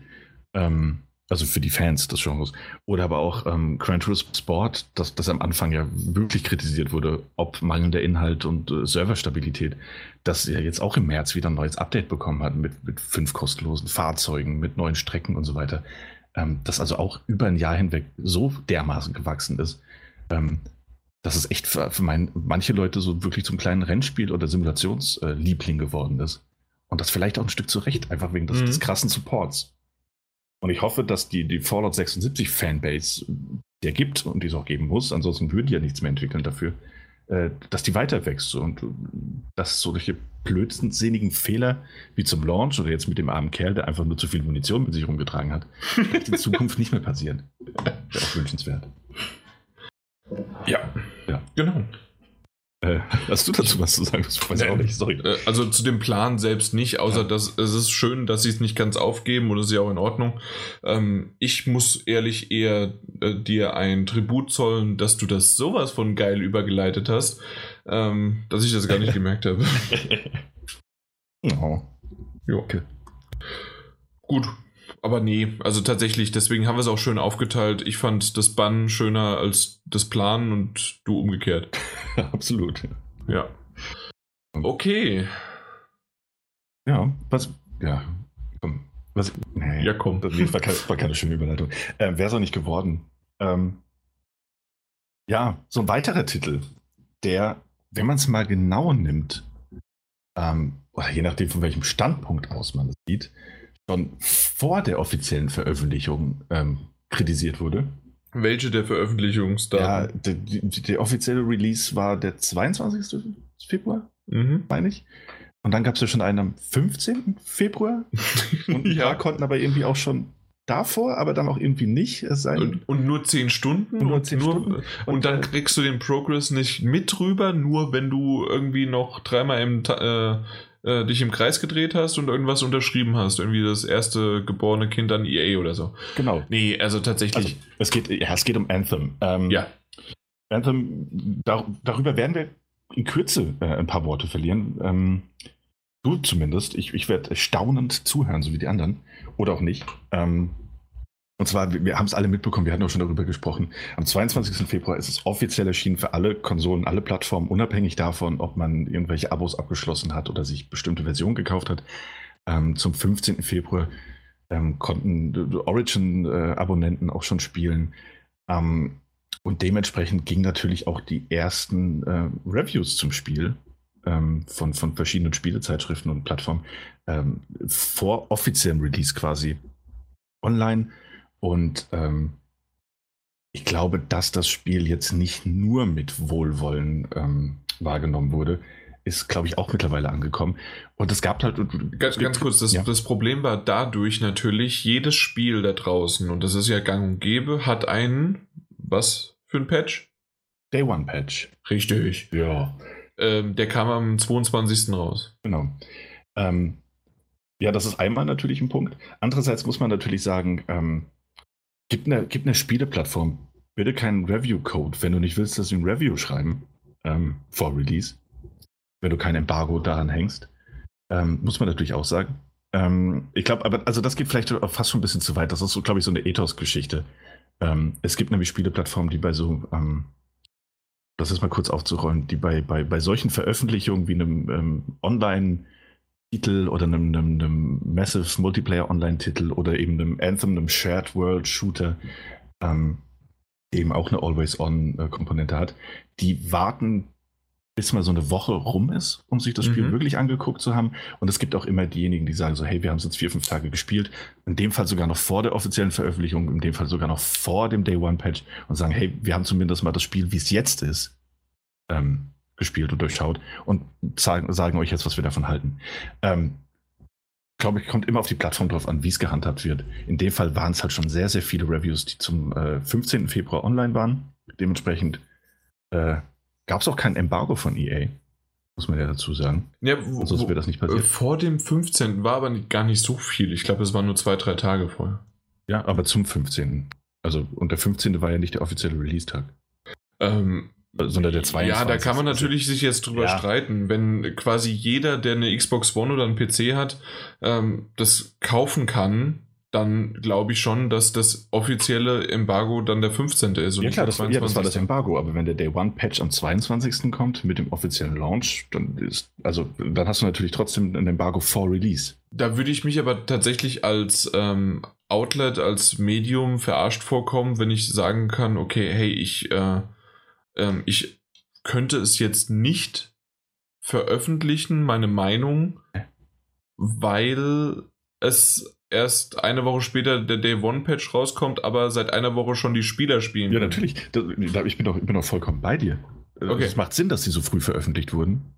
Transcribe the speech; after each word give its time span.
Ähm, 0.54 1.00
also 1.28 1.44
für 1.44 1.60
die 1.60 1.68
Fans 1.68 2.08
des 2.08 2.22
Genres. 2.22 2.52
Oder 2.86 3.04
aber 3.04 3.18
auch 3.18 3.44
ähm, 3.44 3.76
Gran 3.76 4.00
Turismo 4.00 4.32
Sport, 4.34 4.88
das, 4.94 5.14
das 5.14 5.28
am 5.28 5.42
Anfang 5.42 5.72
ja 5.72 5.86
wirklich 5.92 6.44
kritisiert 6.44 6.92
wurde, 6.92 7.24
ob 7.36 7.60
mangelnder 7.60 8.00
Inhalt 8.00 8.46
und 8.46 8.70
äh, 8.70 8.86
Serverstabilität, 8.86 9.76
das 10.24 10.46
ja 10.46 10.60
jetzt 10.60 10.80
auch 10.80 10.96
im 10.96 11.06
März 11.06 11.34
wieder 11.34 11.50
ein 11.50 11.54
neues 11.54 11.76
Update 11.76 12.08
bekommen 12.08 12.42
hat 12.42 12.56
mit, 12.56 12.84
mit 12.84 13.00
fünf 13.00 13.34
kostenlosen 13.34 13.88
Fahrzeugen, 13.88 14.58
mit 14.58 14.78
neuen 14.78 14.94
Strecken 14.94 15.36
und 15.36 15.44
so 15.44 15.54
weiter. 15.54 15.84
Ähm, 16.34 16.60
das 16.64 16.80
also 16.80 16.96
auch 16.96 17.20
über 17.26 17.46
ein 17.46 17.56
Jahr 17.56 17.76
hinweg 17.76 18.06
so 18.16 18.50
dermaßen 18.70 19.12
gewachsen 19.12 19.58
ist, 19.58 19.82
ähm, 20.30 20.60
dass 21.20 21.36
es 21.36 21.50
echt 21.50 21.66
für, 21.66 21.90
für 21.90 22.02
mein, 22.02 22.30
manche 22.32 22.72
Leute 22.72 23.02
so 23.02 23.22
wirklich 23.22 23.44
zum 23.44 23.58
kleinen 23.58 23.82
Rennspiel 23.82 24.32
oder 24.32 24.48
Simulationsliebling 24.48 25.76
äh, 25.76 25.78
geworden 25.78 26.18
ist. 26.18 26.42
Und 26.92 27.00
das 27.00 27.08
vielleicht 27.08 27.38
auch 27.38 27.44
ein 27.44 27.48
Stück 27.48 27.70
zu 27.70 27.78
Recht, 27.78 28.10
einfach 28.10 28.34
wegen 28.34 28.46
des, 28.46 28.60
mhm. 28.60 28.66
des 28.66 28.78
krassen 28.78 29.08
Supports. 29.08 29.72
Und 30.60 30.68
ich 30.68 30.82
hoffe, 30.82 31.02
dass 31.02 31.30
die, 31.30 31.48
die 31.48 31.60
Fallout 31.60 31.94
76 31.94 32.50
Fanbase, 32.50 33.24
der 33.82 33.92
gibt 33.92 34.26
und 34.26 34.42
die 34.42 34.48
es 34.48 34.52
auch 34.52 34.66
geben 34.66 34.88
muss, 34.88 35.10
ansonsten 35.10 35.50
würden 35.52 35.68
die 35.68 35.72
ja 35.72 35.80
nichts 35.80 36.02
mehr 36.02 36.10
entwickeln 36.10 36.42
dafür, 36.42 36.74
äh, 37.28 37.48
dass 37.70 37.82
die 37.82 37.94
weiter 37.94 38.26
wächst 38.26 38.54
und 38.56 38.84
dass 39.56 39.80
solche 39.80 40.18
blödsinnigen 40.44 41.30
Fehler 41.30 41.82
wie 42.14 42.24
zum 42.24 42.44
Launch 42.44 42.78
oder 42.78 42.90
jetzt 42.90 43.08
mit 43.08 43.16
dem 43.16 43.30
armen 43.30 43.50
Kerl, 43.50 43.72
der 43.72 43.88
einfach 43.88 44.04
nur 44.04 44.18
zu 44.18 44.28
viel 44.28 44.42
Munition 44.42 44.84
mit 44.84 44.92
sich 44.92 45.08
rumgetragen 45.08 45.50
hat, 45.50 45.66
in 45.96 46.34
Zukunft 46.36 46.78
nicht 46.78 46.92
mehr 46.92 47.00
passieren. 47.00 47.44
Wäre 47.58 47.96
auch 48.16 48.36
wünschenswert. 48.36 48.86
Ja, 50.66 50.92
ja. 51.26 51.40
Genau. 51.56 51.84
Äh, 52.84 52.98
hast 53.28 53.46
du 53.46 53.52
dazu 53.52 53.78
was 53.78 53.92
zu 53.92 54.02
sagen? 54.02 54.24
Das 54.24 54.50
weiß 54.50 54.60
ich 54.60 54.68
auch 54.68 54.76
nicht, 54.76 54.96
sorry. 54.96 55.14
Äh, 55.22 55.36
also 55.46 55.64
zu 55.66 55.84
dem 55.84 56.00
Plan 56.00 56.40
selbst 56.40 56.74
nicht, 56.74 56.98
außer 56.98 57.22
ja. 57.22 57.28
dass 57.28 57.56
es 57.56 57.74
ist 57.74 57.90
schön, 57.90 58.26
dass 58.26 58.42
sie 58.42 58.48
es 58.48 58.58
nicht 58.58 58.74
ganz 58.74 58.96
aufgeben 58.96 59.50
und 59.50 59.58
das 59.58 59.66
ist 59.66 59.72
ja 59.72 59.80
auch 59.80 59.90
in 59.90 59.98
Ordnung. 59.98 60.40
Ähm, 60.82 61.36
ich 61.38 61.68
muss 61.68 62.02
ehrlich 62.06 62.50
eher 62.50 62.94
äh, 63.20 63.36
dir 63.36 63.76
ein 63.76 64.04
Tribut 64.04 64.50
zollen, 64.50 64.96
dass 64.96 65.16
du 65.16 65.26
das 65.26 65.54
sowas 65.54 65.92
von 65.92 66.16
geil 66.16 66.42
übergeleitet 66.42 67.08
hast, 67.08 67.40
ähm, 67.86 68.42
dass 68.48 68.64
ich 68.64 68.72
das 68.72 68.88
gar 68.88 68.98
nicht 68.98 69.12
gemerkt 69.14 69.46
habe. 69.46 69.64
oh. 71.44 71.82
Ja. 72.48 72.56
Okay. 72.56 72.82
Gut, 74.22 74.48
aber 75.02 75.20
nee, 75.20 75.54
also 75.58 75.80
tatsächlich, 75.80 76.30
deswegen 76.30 76.66
haben 76.66 76.76
wir 76.76 76.80
es 76.80 76.86
auch 76.86 76.98
schön 76.98 77.18
aufgeteilt. 77.18 77.82
Ich 77.84 77.96
fand 77.96 78.36
das 78.36 78.54
Bann 78.54 78.88
schöner 78.88 79.36
als 79.38 79.82
das 79.84 80.08
Planen 80.08 80.52
und 80.52 81.00
du 81.04 81.18
umgekehrt. 81.18 81.76
Absolut. 82.16 82.84
Ja. 83.26 83.48
Okay. 84.52 85.26
Ja, 86.86 87.12
was, 87.30 87.50
ja, 87.80 88.04
komm. 88.60 88.84
Was, 89.14 89.32
nee, 89.54 89.84
ja, 89.84 89.92
komm. 89.92 90.20
Das 90.20 90.32
war 90.52 90.60
keine, 90.60 90.76
war 90.88 90.96
keine 90.96 91.14
schöne 91.16 91.34
Überleitung. 91.34 91.70
Äh, 91.98 92.16
Wäre 92.16 92.28
es 92.28 92.34
auch 92.34 92.38
nicht 92.38 92.54
geworden. 92.54 93.04
Ähm, 93.40 93.78
ja, 95.28 95.58
so 95.68 95.80
ein 95.80 95.88
weiterer 95.88 96.26
Titel, 96.26 96.60
der, 97.24 97.60
wenn 97.90 98.06
man 98.06 98.16
es 98.16 98.28
mal 98.28 98.46
genau 98.46 98.92
nimmt, 98.92 99.44
ähm, 100.36 100.82
oder 100.92 101.10
je 101.10 101.22
nachdem, 101.22 101.48
von 101.48 101.62
welchem 101.62 101.82
Standpunkt 101.82 102.50
aus 102.52 102.74
man 102.74 102.88
es 102.88 102.94
sieht, 103.08 103.32
schon 103.88 104.12
vor 104.18 104.82
der 104.82 104.98
offiziellen 104.98 105.48
Veröffentlichung 105.48 106.42
ähm, 106.50 106.78
kritisiert 107.10 107.60
wurde. 107.60 107.88
Welche 108.32 108.70
der 108.70 108.84
Veröffentlichungsdaten? 108.84 110.20
Ja, 110.24 110.34
der, 110.34 111.00
offizielle 111.00 111.46
Release 111.46 111.94
war 111.94 112.16
der 112.16 112.38
22. 112.38 113.34
Februar, 113.68 114.10
mhm. 114.26 114.64
meine 114.68 114.88
ich. 114.88 115.04
Und 115.62 115.72
dann 115.72 115.84
gab 115.84 115.94
es 115.94 116.00
ja 116.00 116.06
schon 116.06 116.22
einen 116.22 116.38
am 116.38 116.54
15. 116.56 117.36
Februar. 117.44 118.04
Und 118.68 118.86
ja. 118.86 119.04
da 119.04 119.14
konnten 119.14 119.42
aber 119.42 119.58
irgendwie 119.58 119.84
auch 119.84 119.96
schon 119.96 120.32
davor, 120.66 121.18
aber 121.18 121.34
dann 121.34 121.48
auch 121.48 121.58
irgendwie 121.58 121.86
nicht. 121.86 122.24
Und, 122.24 122.88
und, 122.88 123.04
nur 123.04 123.24
10 123.24 123.50
Stunden? 123.50 123.98
Und, 123.98 124.08
nur 124.08 124.22
10 124.22 124.38
nur, 124.38 124.50
Stunden. 124.50 124.74
Und, 124.74 124.84
und 125.06 125.24
dann 125.24 125.38
äh, 125.38 125.40
kriegst 125.42 125.76
du 125.76 125.82
den 125.82 125.98
Progress 125.98 126.50
nicht 126.50 126.82
mit 126.82 127.18
rüber, 127.20 127.52
nur 127.52 127.92
wenn 127.92 128.10
du 128.10 128.46
irgendwie 128.48 128.86
noch 128.86 129.20
dreimal 129.20 129.60
im 129.60 129.82
äh, 129.88 130.38
äh, 130.84 131.04
dich 131.04 131.22
im 131.22 131.30
Kreis 131.30 131.60
gedreht 131.60 131.94
hast 131.94 132.18
und 132.18 132.28
irgendwas 132.28 132.62
unterschrieben 132.62 133.16
hast. 133.16 133.38
Irgendwie 133.38 133.62
das 133.62 133.84
erste 133.84 134.44
geborene 134.44 134.88
Kind 134.88 135.12
an 135.12 135.24
EA 135.24 135.58
oder 135.58 135.74
so. 135.74 135.94
Genau. 136.16 136.42
Nee, 136.48 136.78
also 136.78 137.00
tatsächlich. 137.00 137.44
Also, 137.44 137.56
es, 137.78 137.90
geht, 137.90 138.08
ja, 138.08 138.32
es 138.32 138.44
geht 138.44 138.56
um 138.56 138.68
Anthem. 138.70 139.16
Ähm, 139.20 139.50
ja. 139.50 139.66
Anthem, 140.48 141.08
dar 141.44 141.66
darüber 141.84 142.16
werden 142.16 142.34
wir 142.34 142.48
in 142.94 143.04
Kürze 143.04 143.54
äh, 143.60 143.66
ein 143.66 143.86
paar 143.86 144.04
Worte 144.04 144.26
verlieren. 144.26 144.78
Ähm, 144.82 145.22
du 146.02 146.16
zumindest. 146.16 146.74
Ich, 146.74 146.92
ich 146.94 147.08
werde 147.08 147.36
staunend 147.36 148.06
zuhören, 148.06 148.42
so 148.42 148.52
wie 148.52 148.58
die 148.58 148.68
anderen. 148.68 149.00
Oder 149.36 149.54
auch 149.54 149.60
nicht. 149.60 149.86
Ähm, 150.10 150.50
und 151.42 151.46
zwar, 151.46 151.72
wir, 151.72 151.98
haben 151.98 152.06
es 152.06 152.14
alle 152.14 152.28
mitbekommen, 152.28 152.66
wir 152.66 152.72
hatten 152.72 152.84
auch 152.84 152.88
schon 152.88 153.00
darüber 153.00 153.24
gesprochen. 153.24 153.72
Am 153.96 154.06
22. 154.06 154.64
Februar 154.68 154.96
ist 154.96 155.08
es 155.08 155.26
offiziell 155.26 155.66
erschienen 155.66 155.96
für 155.96 156.14
alle 156.14 156.36
Konsolen, 156.36 156.86
alle 156.86 157.00
Plattformen, 157.00 157.48
unabhängig 157.48 157.96
davon, 157.96 158.40
ob 158.40 158.56
man 158.56 158.86
irgendwelche 158.86 159.32
Abos 159.32 159.58
abgeschlossen 159.58 160.14
hat 160.14 160.30
oder 160.30 160.44
sich 160.44 160.70
bestimmte 160.70 161.02
Versionen 161.02 161.34
gekauft 161.34 161.68
hat. 161.68 161.82
Ähm, 162.46 162.76
zum 162.76 162.94
15. 162.94 163.42
Februar 163.42 163.88
ähm, 164.50 164.78
konnten 164.78 165.52
Origin-Abonnenten 165.66 167.08
äh, 167.08 167.12
auch 167.12 167.24
schon 167.24 167.40
spielen. 167.40 167.92
Ähm, 168.48 169.00
und 169.42 169.62
dementsprechend 169.62 170.24
gingen 170.24 170.42
natürlich 170.42 170.86
auch 170.86 171.00
die 171.00 171.26
ersten 171.28 172.04
äh, 172.04 172.30
Reviews 172.46 172.96
zum 172.96 173.10
Spiel 173.10 173.56
ähm, 174.06 174.44
von, 174.46 174.74
von 174.74 174.94
verschiedenen 174.94 175.32
Spielezeitschriften 175.32 176.08
und 176.08 176.22
Plattformen 176.22 176.64
ähm, 177.08 177.40
vor 177.66 178.30
offiziellem 178.30 178.80
Release 178.80 179.12
quasi 179.12 179.56
online. 180.40 180.90
Und 181.42 181.88
ähm, 181.90 182.34
ich 183.50 183.64
glaube, 183.64 183.98
dass 183.98 184.30
das 184.30 184.48
Spiel 184.48 184.86
jetzt 184.86 185.12
nicht 185.12 185.44
nur 185.44 185.86
mit 185.86 186.30
Wohlwollen 186.30 187.08
ähm, 187.16 187.56
wahrgenommen 187.80 188.30
wurde, 188.30 188.60
ist, 189.04 189.28
glaube 189.28 189.48
ich, 189.48 189.58
auch 189.58 189.72
mittlerweile 189.72 190.08
angekommen. 190.08 190.56
Und 190.94 191.10
es 191.10 191.20
gab 191.20 191.42
halt. 191.42 191.56
Ganz, 191.98 192.16
ganz 192.16 192.38
kurz, 192.38 192.60
das, 192.60 192.72
ja. 192.72 192.84
das 192.84 193.02
Problem 193.02 193.42
war 193.42 193.56
dadurch 193.56 194.20
natürlich, 194.20 194.84
jedes 194.84 195.16
Spiel 195.16 195.62
da 195.62 195.72
draußen, 195.72 196.30
und 196.30 196.44
das 196.44 196.54
ist 196.54 196.68
ja 196.68 196.78
gang 196.78 197.02
und 197.02 197.20
gäbe, 197.20 197.66
hat 197.66 197.88
einen, 197.88 198.46
was 198.78 199.36
für 199.48 199.56
ein 199.56 199.66
Patch? 199.66 200.12
Day 200.72 200.84
One 200.84 201.06
Patch. 201.06 201.50
Richtig. 201.68 202.28
Ja. 202.30 202.78
Ähm, 203.18 203.56
der 203.56 203.66
kam 203.66 203.88
am 203.88 204.18
22. 204.20 204.94
raus. 204.94 205.36
Genau. 205.42 205.72
Ähm, 206.36 206.78
ja, 207.58 207.72
das 207.72 207.84
ist 207.84 207.98
einmal 207.98 208.26
natürlich 208.26 208.60
ein 208.60 208.68
Punkt. 208.68 208.96
Andererseits 209.18 209.66
muss 209.66 209.80
man 209.80 209.90
natürlich 209.90 210.22
sagen, 210.22 210.62
ähm, 210.68 211.06
Gib 211.92 212.06
eine, 212.06 212.24
gib 212.24 212.46
eine 212.46 212.54
Spieleplattform 212.54 213.36
bitte 213.74 213.92
keinen 213.92 214.24
Review-Code, 214.24 214.96
wenn 215.02 215.12
du 215.12 215.18
nicht 215.18 215.36
willst, 215.36 215.58
dass 215.58 215.68
sie 215.68 215.76
ein 215.76 215.84
Review 215.84 216.16
schreiben 216.16 216.62
ähm, 217.04 217.36
vor 217.50 217.76
Release. 217.76 218.14
Wenn 219.02 219.10
du 219.10 219.18
kein 219.18 219.34
Embargo 219.34 219.78
daran 219.78 220.08
hängst. 220.08 220.48
Ähm, 221.10 221.40
muss 221.42 221.60
man 221.60 221.68
natürlich 221.68 221.92
auch 221.92 222.06
sagen. 222.06 222.36
Ähm, 222.72 223.28
ich 223.34 223.44
glaube, 223.44 223.66
aber 223.66 223.86
also 223.86 224.00
das 224.00 224.16
geht 224.16 224.28
vielleicht 224.28 224.48
fast 224.48 224.88
schon 224.88 225.00
ein 225.00 225.02
bisschen 225.02 225.20
zu 225.20 225.36
weit. 225.36 225.52
Das 225.52 225.60
ist 225.60 225.72
so, 225.72 225.82
glaube 225.82 225.98
ich, 225.98 226.04
so 226.06 226.10
eine 226.10 226.20
Ethos-Geschichte. 226.24 227.04
Ähm, 227.60 227.98
es 228.00 228.16
gibt 228.16 228.30
nämlich 228.30 228.48
Spieleplattformen, 228.48 229.10
die 229.10 229.18
bei 229.18 229.34
so, 229.34 229.62
ähm, 229.70 230.06
das 231.18 231.30
ist 231.30 231.42
mal 231.42 231.48
kurz 231.48 231.68
aufzurollen, 231.68 232.26
die 232.26 232.36
bei, 232.36 232.62
bei, 232.62 232.84
bei 232.84 233.00
solchen 233.00 233.28
Veröffentlichungen 233.28 234.08
wie 234.08 234.14
einem 234.14 234.48
ähm, 234.48 234.82
Online- 235.02 235.66
Titel 236.32 236.68
oder 236.68 236.84
einem, 236.84 237.14
einem, 237.14 237.40
einem 237.40 237.80
Massive 237.84 238.40
Multiplayer 238.40 238.90
Online-Titel 238.90 239.52
oder 239.52 239.78
eben 239.78 240.00
einem 240.00 240.18
Anthem, 240.20 240.50
einem 240.52 240.68
Shared 240.68 241.14
World 241.14 241.46
Shooter, 241.46 241.98
ähm, 242.60 242.98
eben 243.70 243.92
auch 243.92 244.10
eine 244.10 244.22
Always-On-Komponente 244.22 245.56
hat, 245.56 245.74
die 246.20 246.50
warten, 246.50 247.08
bis 247.74 247.92
mal 247.92 248.02
so 248.02 248.10
eine 248.10 248.30
Woche 248.30 248.52
rum 248.52 248.90
ist, 248.92 249.24
um 249.28 249.40
sich 249.40 249.52
das 249.52 249.66
Spiel 249.66 249.84
mhm. 249.84 249.92
wirklich 249.92 250.16
angeguckt 250.16 250.62
zu 250.62 250.74
haben. 250.74 250.92
Und 251.20 251.28
es 251.28 251.38
gibt 251.38 251.54
auch 251.54 251.66
immer 251.66 251.86
diejenigen, 251.86 252.24
die 252.24 252.32
sagen 252.32 252.54
so, 252.54 252.64
hey, 252.64 252.82
wir 252.82 252.90
haben 252.90 252.98
es 252.98 253.04
jetzt 253.04 253.18
vier, 253.18 253.30
fünf 253.30 253.46
Tage 253.46 253.68
gespielt. 253.68 254.10
In 254.46 254.56
dem 254.56 254.72
Fall 254.72 254.86
sogar 254.86 255.06
noch 255.06 255.16
vor 255.18 255.42
der 255.42 255.54
offiziellen 255.54 255.90
Veröffentlichung, 255.90 256.50
in 256.50 256.60
dem 256.60 256.72
Fall 256.72 256.86
sogar 256.86 257.08
noch 257.08 257.18
vor 257.18 257.68
dem 257.68 257.84
Day 257.84 257.96
One 257.96 258.16
Patch 258.16 258.42
und 258.68 258.76
sagen, 258.76 258.92
hey, 258.92 259.14
wir 259.20 259.34
haben 259.34 259.44
zumindest 259.44 259.82
mal 259.82 259.92
das 259.92 260.02
Spiel, 260.02 260.32
wie 260.32 260.36
es 260.38 260.50
jetzt 260.50 260.82
ist, 260.82 261.18
ähm, 261.90 262.32
gespielt 262.62 262.92
und 262.92 263.02
durchschaut 263.02 263.40
und 263.64 263.82
sagen, 264.16 264.52
sagen 264.52 264.78
euch 264.78 264.90
jetzt, 264.90 265.04
was 265.04 265.16
wir 265.16 265.24
davon 265.24 265.48
halten. 265.48 265.78
Ähm, 266.22 266.54
glaube 267.58 267.80
ich, 267.80 267.86
kommt 267.86 268.06
immer 268.06 268.20
auf 268.20 268.26
die 268.26 268.34
Plattform 268.34 268.68
drauf 268.68 268.88
an, 268.88 269.02
wie 269.02 269.08
es 269.08 269.18
gehandhabt 269.18 269.64
wird. 269.64 269.84
In 270.06 270.16
dem 270.18 270.32
Fall 270.32 270.54
waren 270.54 270.72
es 270.72 270.82
halt 270.82 270.92
schon 270.92 271.08
sehr, 271.08 271.28
sehr 271.28 271.42
viele 271.42 271.68
Reviews, 271.68 272.04
die 272.04 272.18
zum 272.18 272.52
äh, 272.52 272.80
15. 272.80 273.28
Februar 273.28 273.64
online 273.64 273.94
waren. 273.94 274.32
Dementsprechend 274.58 275.20
äh, 275.90 276.16
gab 276.66 276.80
es 276.80 276.88
auch 276.88 276.96
kein 276.96 277.16
Embargo 277.16 277.54
von 277.54 277.76
EA, 277.76 278.08
muss 278.76 278.88
man 278.88 278.98
ja 278.98 279.06
dazu 279.06 279.34
sagen. 279.34 279.70
Ja, 279.80 279.96
wo, 280.04 280.24
sonst 280.24 280.42
wäre 280.42 280.54
das 280.54 280.66
nicht 280.66 280.80
passiert. 280.80 281.04
Vor 281.04 281.36
dem 281.36 281.60
15. 281.60 282.24
war 282.24 282.36
aber 282.36 282.50
gar 282.50 282.84
nicht 282.84 283.02
so 283.02 283.16
viel. 283.16 283.52
Ich 283.52 283.64
glaube, 283.64 283.82
es 283.82 283.94
waren 283.94 284.06
nur 284.06 284.16
zwei, 284.16 284.36
drei 284.36 284.54
Tage 284.54 284.88
vorher. 284.88 285.20
Ja, 285.68 285.84
aber 285.86 286.04
zum 286.04 286.24
15. 286.24 286.88
Also, 287.22 287.46
und 287.54 287.70
der 287.70 287.78
15. 287.78 288.20
war 288.20 288.32
ja 288.32 288.38
nicht 288.38 288.54
der 288.54 288.62
offizielle 288.62 288.98
Release-Tag. 288.98 289.44
Ähm, 290.18 290.70
sondern 290.98 291.32
der 291.32 291.42
22. 291.42 291.68
Ja, 291.68 291.84
da 291.84 291.96
kann 291.96 292.16
man 292.16 292.24
natürlich 292.24 292.66
sich 292.66 292.82
jetzt 292.82 293.06
drüber 293.06 293.24
ja. 293.24 293.38
streiten. 293.38 293.88
Wenn 293.88 294.36
quasi 294.36 294.70
jeder, 294.70 295.18
der 295.18 295.32
eine 295.32 295.56
Xbox 295.56 295.96
One 295.96 296.12
oder 296.12 296.24
einen 296.24 296.36
PC 296.36 296.74
hat, 296.74 297.00
ähm, 297.40 297.86
das 297.96 298.36
kaufen 298.40 298.86
kann, 298.86 299.40
dann 299.72 300.12
glaube 300.20 300.52
ich 300.52 300.60
schon, 300.60 300.90
dass 300.90 301.12
das 301.12 301.48
offizielle 301.50 302.28
Embargo 302.28 302.82
dann 302.82 303.00
der 303.00 303.10
15. 303.10 303.54
ist. 303.54 303.82
ja 303.82 303.88
klar, 303.88 304.04
das 304.04 304.18
war, 304.18 304.30
ja, 304.30 304.38
das 304.38 304.54
war 304.54 304.62
das 304.62 304.76
Embargo, 304.76 305.18
aber 305.18 305.34
wenn 305.34 305.46
der 305.46 305.54
Day 305.54 305.68
One 305.68 305.92
Patch 305.96 306.20
am 306.20 306.30
22. 306.30 307.10
kommt 307.10 307.42
mit 307.44 307.58
dem 307.58 307.72
offiziellen 307.72 308.16
Launch, 308.16 308.68
dann 308.70 308.98
ist, 308.98 309.30
also 309.42 309.70
dann 309.78 310.06
hast 310.06 310.20
du 310.20 310.26
natürlich 310.26 310.52
trotzdem 310.52 310.94
ein 310.94 311.06
Embargo 311.06 311.40
vor 311.40 311.70
Release. 311.70 312.14
Da 312.30 312.58
würde 312.58 312.70
ich 312.70 312.84
mich 312.84 312.98
aber 312.98 313.24
tatsächlich 313.24 313.82
als 313.82 314.30
ähm, 314.34 314.82
Outlet, 315.08 315.58
als 315.58 315.98
Medium 315.98 316.58
verarscht 316.58 317.02
vorkommen, 317.02 317.58
wenn 317.58 317.70
ich 317.70 317.88
sagen 317.88 318.28
kann, 318.28 318.58
okay, 318.58 318.92
hey, 318.92 319.10
ich 319.10 319.50
äh, 319.52 319.80
ähm, 320.56 320.82
ich 320.86 321.20
könnte 321.62 321.98
es 321.98 322.18
jetzt 322.18 322.50
nicht 322.50 323.14
veröffentlichen, 323.80 324.82
meine 324.82 325.08
Meinung, 325.08 325.80
weil 326.76 327.82
es 328.20 328.76
erst 328.90 329.42
eine 329.42 329.64
Woche 329.64 329.80
später 329.80 330.20
der 330.20 330.36
Day 330.36 330.54
One 330.54 330.80
Patch 330.80 331.12
rauskommt, 331.14 331.64
aber 331.64 331.90
seit 331.90 332.12
einer 332.12 332.34
Woche 332.34 332.54
schon 332.54 332.74
die 332.74 332.82
Spieler 332.82 333.20
spielen. 333.20 333.52
Ja, 333.52 333.60
natürlich. 333.60 333.94
Ich 333.96 334.76
bin 334.76 334.84
doch, 334.84 334.96
ich 334.96 335.06
bin 335.06 335.14
doch 335.14 335.24
vollkommen 335.24 335.60
bei 335.60 335.76
dir. 335.76 335.98
Okay. 336.40 336.64
Es 336.64 336.76
macht 336.76 336.92
Sinn, 336.92 337.08
dass 337.08 337.22
sie 337.22 337.30
so 337.30 337.40
früh 337.40 337.60
veröffentlicht 337.60 338.12
wurden, 338.12 338.54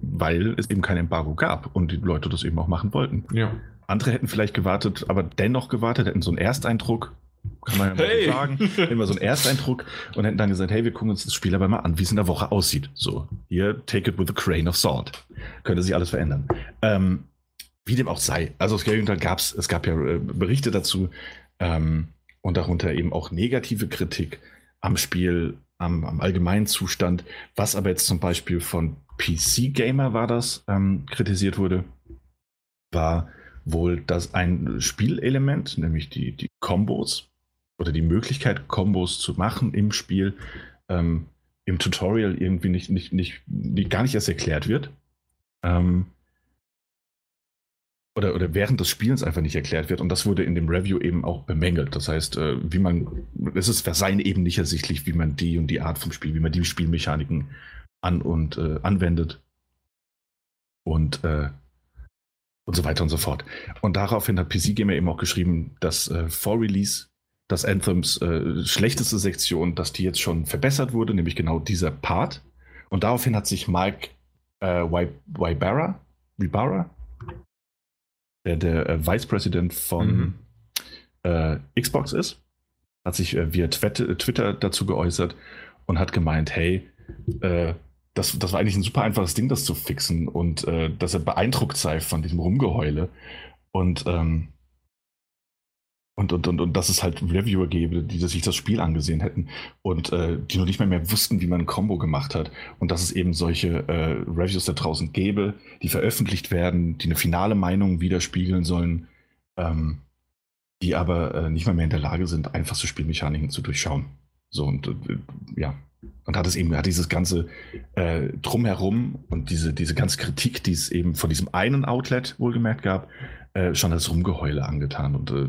weil 0.00 0.54
es 0.58 0.68
eben 0.70 0.82
kein 0.82 0.96
Embargo 0.96 1.34
gab 1.34 1.74
und 1.74 1.92
die 1.92 1.96
Leute 1.96 2.28
das 2.28 2.42
eben 2.42 2.58
auch 2.58 2.66
machen 2.66 2.92
wollten. 2.92 3.24
Ja. 3.32 3.54
Andere 3.86 4.10
hätten 4.10 4.28
vielleicht 4.28 4.54
gewartet, 4.54 5.06
aber 5.08 5.22
dennoch 5.22 5.68
gewartet, 5.68 6.06
hätten 6.06 6.22
so 6.22 6.30
einen 6.30 6.38
Ersteindruck 6.38 7.14
kann 7.68 7.78
man 7.78 7.88
ja 7.88 7.94
mal 7.94 8.06
hey. 8.06 8.24
so 8.26 8.32
sagen. 8.32 8.70
Immer 8.90 9.06
so 9.06 9.14
ein 9.14 9.20
Ersteindruck 9.20 9.84
und 10.14 10.24
hätten 10.24 10.38
dann 10.38 10.48
gesagt, 10.48 10.70
hey, 10.70 10.84
wir 10.84 10.92
gucken 10.92 11.10
uns 11.10 11.24
das 11.24 11.34
Spiel 11.34 11.54
aber 11.54 11.68
mal 11.68 11.78
an, 11.78 11.98
wie 11.98 12.02
es 12.02 12.10
in 12.10 12.16
der 12.16 12.26
Woche 12.26 12.50
aussieht. 12.50 12.90
So, 12.94 13.28
hier, 13.48 13.84
take 13.86 14.10
it 14.10 14.18
with 14.18 14.28
a 14.30 14.32
grain 14.32 14.68
of 14.68 14.76
salt. 14.76 15.12
Könnte 15.64 15.82
sich 15.82 15.94
alles 15.94 16.10
verändern. 16.10 16.48
Ähm, 16.82 17.24
wie 17.84 17.94
dem 17.94 18.08
auch 18.08 18.18
sei. 18.18 18.52
Also 18.58 18.76
es 18.76 18.84
gab 18.84 19.38
es, 19.38 19.54
es 19.54 19.68
gab 19.68 19.86
ja 19.86 19.94
äh, 19.94 20.18
Berichte 20.18 20.70
dazu 20.70 21.08
ähm, 21.58 22.08
und 22.42 22.56
darunter 22.56 22.92
eben 22.92 23.12
auch 23.12 23.30
negative 23.30 23.88
Kritik 23.88 24.40
am 24.80 24.96
Spiel, 24.96 25.56
am, 25.78 26.04
am 26.04 26.20
allgemeinen 26.20 26.66
Zustand, 26.66 27.24
was 27.56 27.76
aber 27.76 27.90
jetzt 27.90 28.06
zum 28.06 28.20
Beispiel 28.20 28.60
von 28.60 28.96
PC 29.16 29.72
Gamer 29.72 30.12
war 30.12 30.26
das, 30.26 30.64
ähm, 30.68 31.06
kritisiert 31.06 31.58
wurde, 31.58 31.84
war 32.92 33.28
wohl, 33.64 34.00
dass 34.00 34.34
ein 34.34 34.80
Spielelement, 34.80 35.78
nämlich 35.78 36.08
die, 36.08 36.32
die 36.32 36.48
Combos, 36.60 37.27
oder 37.78 37.92
die 37.92 38.02
Möglichkeit, 38.02 38.68
Kombos 38.68 39.18
zu 39.20 39.34
machen 39.34 39.72
im 39.72 39.92
Spiel, 39.92 40.34
ähm, 40.88 41.26
im 41.64 41.78
Tutorial 41.78 42.34
irgendwie 42.34 42.68
nicht, 42.68 42.90
nicht, 42.90 43.12
nicht, 43.12 43.42
nicht, 43.46 43.90
gar 43.90 44.02
nicht 44.02 44.14
erst 44.14 44.28
erklärt 44.28 44.68
wird. 44.68 44.90
Ähm, 45.62 46.06
oder, 48.16 48.34
oder 48.34 48.52
während 48.52 48.80
des 48.80 48.88
Spielens 48.88 49.22
einfach 49.22 49.42
nicht 49.42 49.54
erklärt 49.54 49.90
wird. 49.90 50.00
Und 50.00 50.08
das 50.08 50.26
wurde 50.26 50.42
in 50.42 50.56
dem 50.56 50.68
Review 50.68 50.98
eben 50.98 51.24
auch 51.24 51.44
bemängelt. 51.44 51.94
Das 51.94 52.08
heißt, 52.08 52.36
äh, 52.36 52.56
wie 52.72 52.80
man, 52.80 53.28
es 53.54 53.68
ist 53.68 53.82
für 53.82 53.94
sein 53.94 54.18
eben 54.18 54.42
nicht 54.42 54.58
ersichtlich, 54.58 55.06
wie 55.06 55.12
man 55.12 55.36
die 55.36 55.56
und 55.56 55.68
die 55.68 55.80
Art 55.80 55.98
vom 55.98 56.10
Spiel, 56.10 56.34
wie 56.34 56.40
man 56.40 56.50
die 56.50 56.64
Spielmechaniken 56.64 57.50
an 58.00 58.20
und 58.22 58.58
äh, 58.58 58.80
anwendet. 58.82 59.40
Und, 60.82 61.22
äh, 61.22 61.50
und 62.64 62.74
so 62.74 62.84
weiter 62.84 63.04
und 63.04 63.08
so 63.08 63.18
fort. 63.18 63.44
Und 63.82 63.94
daraufhin 63.94 64.38
hat 64.38 64.50
PC 64.50 64.74
Gamer 64.74 64.94
eben 64.94 65.08
auch 65.08 65.18
geschrieben, 65.18 65.76
dass 65.80 66.08
äh, 66.08 66.28
vor 66.28 66.60
Release 66.60 67.06
dass 67.48 67.64
Anthems 67.64 68.20
äh, 68.20 68.64
schlechteste 68.64 69.18
Sektion, 69.18 69.74
dass 69.74 69.92
die 69.92 70.04
jetzt 70.04 70.20
schon 70.20 70.46
verbessert 70.46 70.92
wurde, 70.92 71.14
nämlich 71.14 71.34
genau 71.34 71.58
dieser 71.58 71.90
Part. 71.90 72.42
Und 72.90 73.04
daraufhin 73.04 73.34
hat 73.34 73.46
sich 73.46 73.68
Mike 73.68 74.10
äh, 74.60 74.84
Wybara, 74.84 75.98
Wybara, 76.36 76.90
der, 78.44 78.56
der 78.56 78.88
äh, 78.88 79.06
Vice 79.06 79.26
President 79.26 79.74
von, 79.74 80.16
mhm. 80.16 80.34
äh, 81.22 81.58
Xbox 81.80 82.12
ist. 82.12 82.42
Hat 83.04 83.14
sich 83.14 83.34
äh, 83.34 83.52
via 83.52 83.68
Twitter 83.68 84.52
dazu 84.52 84.84
geäußert 84.84 85.34
und 85.86 85.98
hat 85.98 86.12
gemeint, 86.12 86.54
hey, 86.54 86.88
äh, 87.40 87.74
das, 88.14 88.38
das 88.38 88.52
war 88.52 88.60
eigentlich 88.60 88.76
ein 88.76 88.82
super 88.82 89.02
einfaches 89.02 89.34
Ding, 89.34 89.48
das 89.48 89.64
zu 89.64 89.74
fixen 89.74 90.28
und 90.28 90.66
äh, 90.66 90.90
dass 90.98 91.14
er 91.14 91.20
beeindruckt 91.20 91.76
sei 91.76 92.00
von 92.00 92.20
diesem 92.20 92.40
Rumgeheule. 92.40 93.08
Und 93.70 94.04
ähm, 94.06 94.48
und, 96.18 96.32
und, 96.32 96.48
und, 96.48 96.60
und 96.60 96.72
dass 96.72 96.88
es 96.88 97.04
halt 97.04 97.22
Reviewer 97.22 97.68
gäbe, 97.68 98.02
die 98.02 98.18
sich 98.18 98.42
das 98.42 98.56
Spiel 98.56 98.80
angesehen 98.80 99.20
hätten 99.20 99.50
und 99.82 100.12
äh, 100.12 100.36
die 100.50 100.58
noch 100.58 100.64
nicht 100.64 100.80
mehr, 100.80 100.88
mehr 100.88 101.12
wussten, 101.12 101.40
wie 101.40 101.46
man 101.46 101.60
ein 101.60 101.66
Combo 101.66 101.96
gemacht 101.96 102.34
hat. 102.34 102.50
Und 102.80 102.90
dass 102.90 103.04
es 103.04 103.12
eben 103.12 103.34
solche 103.34 103.86
äh, 103.86 104.16
Reviews 104.28 104.64
da 104.64 104.72
draußen 104.72 105.12
gäbe, 105.12 105.54
die 105.80 105.88
veröffentlicht 105.88 106.50
werden, 106.50 106.98
die 106.98 107.06
eine 107.06 107.14
finale 107.14 107.54
Meinung 107.54 108.00
widerspiegeln 108.00 108.64
sollen, 108.64 109.06
ähm, 109.56 109.98
die 110.82 110.96
aber 110.96 111.36
äh, 111.36 111.50
nicht 111.50 111.66
mehr, 111.66 111.74
mehr 111.76 111.84
in 111.84 111.90
der 111.90 112.00
Lage 112.00 112.26
sind, 112.26 112.52
einfachste 112.52 112.88
Spielmechaniken 112.88 113.50
zu 113.50 113.62
durchschauen. 113.62 114.06
So 114.50 114.64
und 114.64 114.88
äh, 114.88 115.18
ja. 115.54 115.76
Und 116.24 116.36
hat 116.36 116.48
es 116.48 116.56
eben, 116.56 116.76
hat 116.76 116.86
dieses 116.86 117.08
ganze 117.08 117.46
äh, 117.94 118.30
Drumherum 118.42 119.20
und 119.30 119.50
diese, 119.50 119.72
diese 119.72 119.94
ganze 119.94 120.18
Kritik, 120.18 120.64
die 120.64 120.72
es 120.72 120.90
eben 120.90 121.14
von 121.14 121.30
diesem 121.30 121.54
einen 121.54 121.84
Outlet 121.84 122.34
wohlgemerkt 122.38 122.82
gab, 122.82 123.08
äh, 123.58 123.74
schon 123.74 123.92
als 123.92 124.08
Rumgeheule 124.08 124.64
angetan. 124.64 125.16
Und 125.16 125.30
äh, 125.30 125.48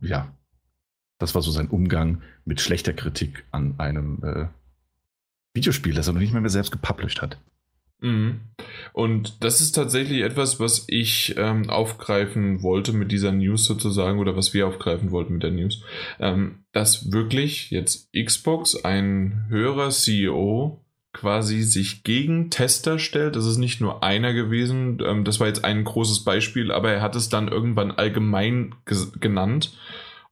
ja, 0.00 0.32
das 1.18 1.34
war 1.34 1.42
so 1.42 1.50
sein 1.50 1.68
Umgang 1.68 2.22
mit 2.46 2.60
schlechter 2.60 2.94
Kritik 2.94 3.44
an 3.50 3.74
einem 3.78 4.18
äh, 4.22 4.46
Videospiel, 5.52 5.94
das 5.94 6.06
er 6.06 6.14
noch 6.14 6.20
nicht 6.20 6.32
mehr, 6.32 6.40
mehr 6.40 6.50
selbst 6.50 6.72
gepublished 6.72 7.20
hat. 7.20 7.38
Mhm. 8.00 8.40
Und 8.94 9.44
das 9.44 9.60
ist 9.60 9.72
tatsächlich 9.72 10.22
etwas, 10.22 10.58
was 10.58 10.86
ich 10.88 11.34
ähm, 11.36 11.68
aufgreifen 11.68 12.62
wollte 12.62 12.94
mit 12.94 13.12
dieser 13.12 13.32
News 13.32 13.66
sozusagen, 13.66 14.18
oder 14.18 14.36
was 14.36 14.54
wir 14.54 14.66
aufgreifen 14.66 15.10
wollten 15.10 15.34
mit 15.34 15.42
der 15.42 15.50
News, 15.50 15.82
ähm, 16.18 16.64
dass 16.72 17.12
wirklich 17.12 17.70
jetzt 17.70 18.08
Xbox 18.14 18.84
ein 18.84 19.44
höherer 19.50 19.90
CEO 19.90 20.82
quasi 21.20 21.62
sich 21.62 22.02
gegen 22.02 22.48
Tester 22.48 22.98
stellt. 22.98 23.36
Das 23.36 23.44
ist 23.44 23.58
nicht 23.58 23.80
nur 23.80 24.02
einer 24.02 24.32
gewesen, 24.32 24.98
ähm, 25.04 25.24
das 25.24 25.38
war 25.38 25.48
jetzt 25.48 25.64
ein 25.64 25.84
großes 25.84 26.24
Beispiel, 26.24 26.72
aber 26.72 26.90
er 26.90 27.02
hat 27.02 27.14
es 27.14 27.28
dann 27.28 27.48
irgendwann 27.48 27.90
allgemein 27.90 28.74
genannt 29.20 29.78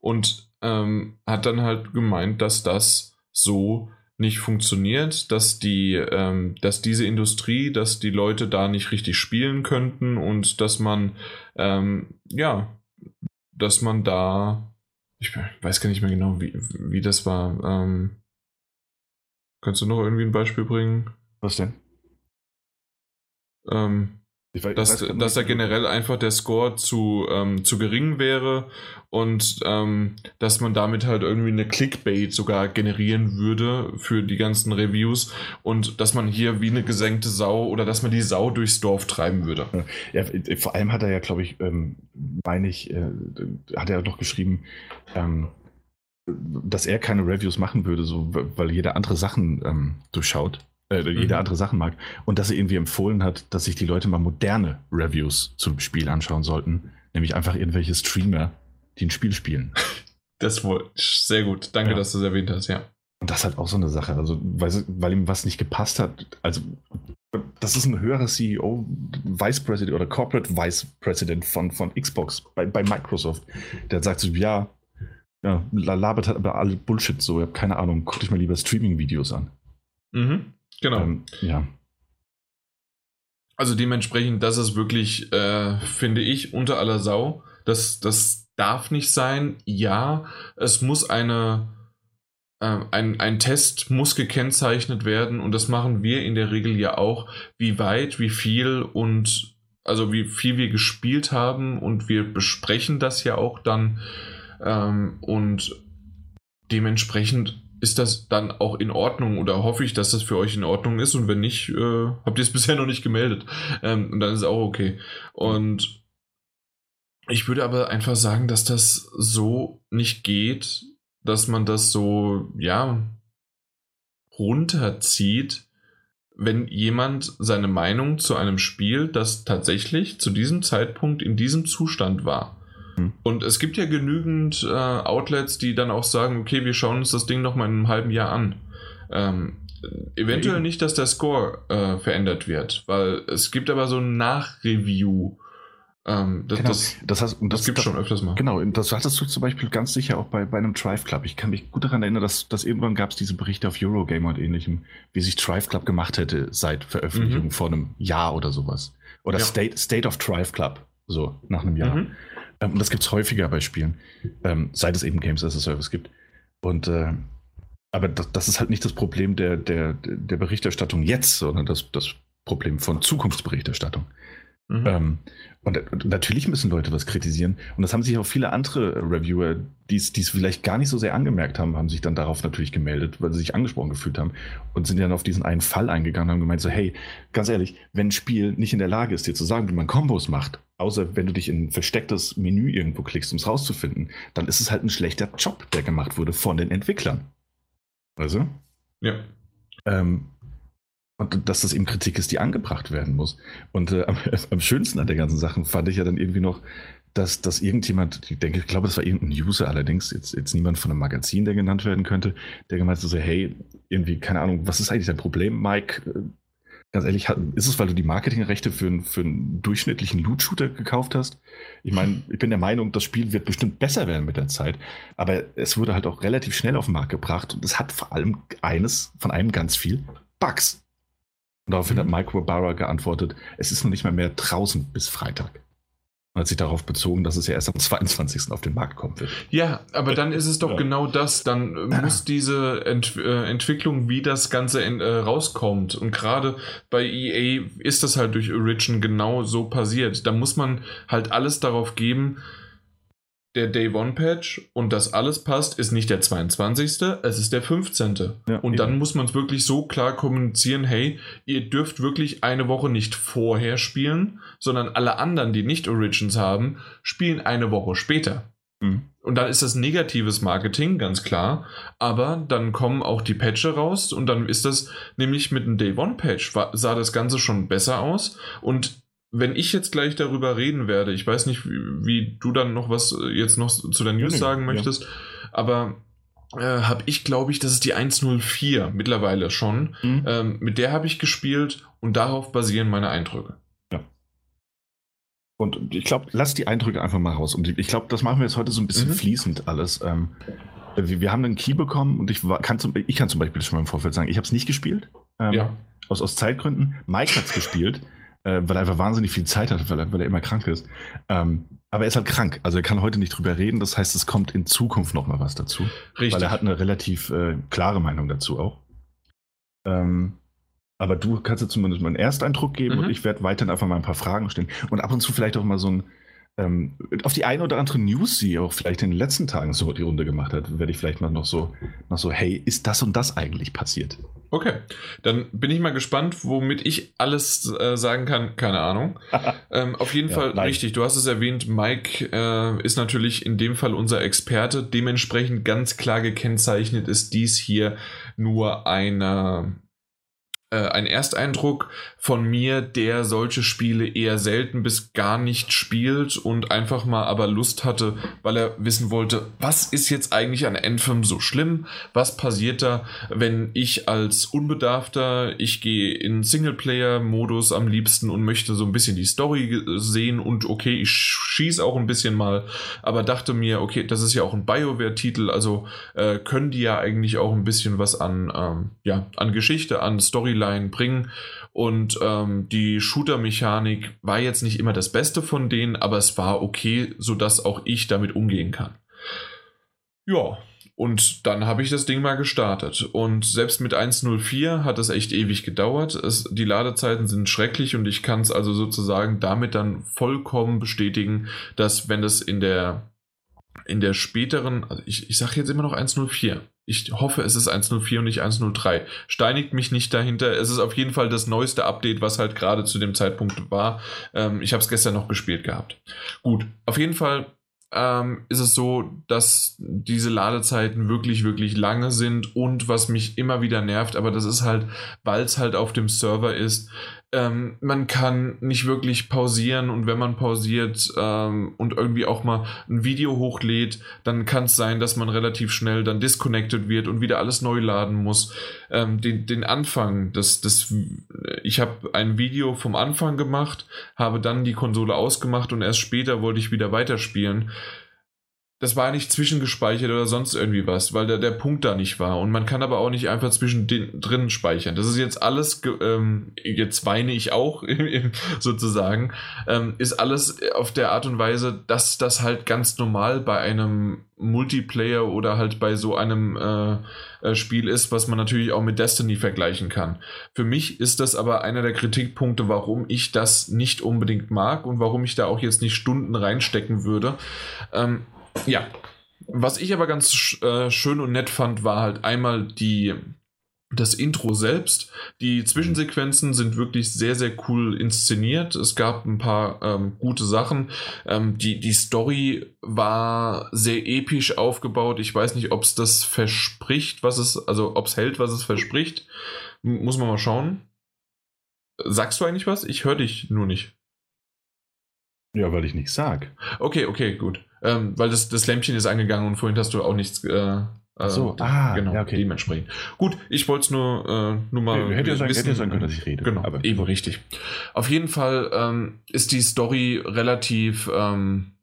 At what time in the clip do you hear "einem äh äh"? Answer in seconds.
466.15-467.55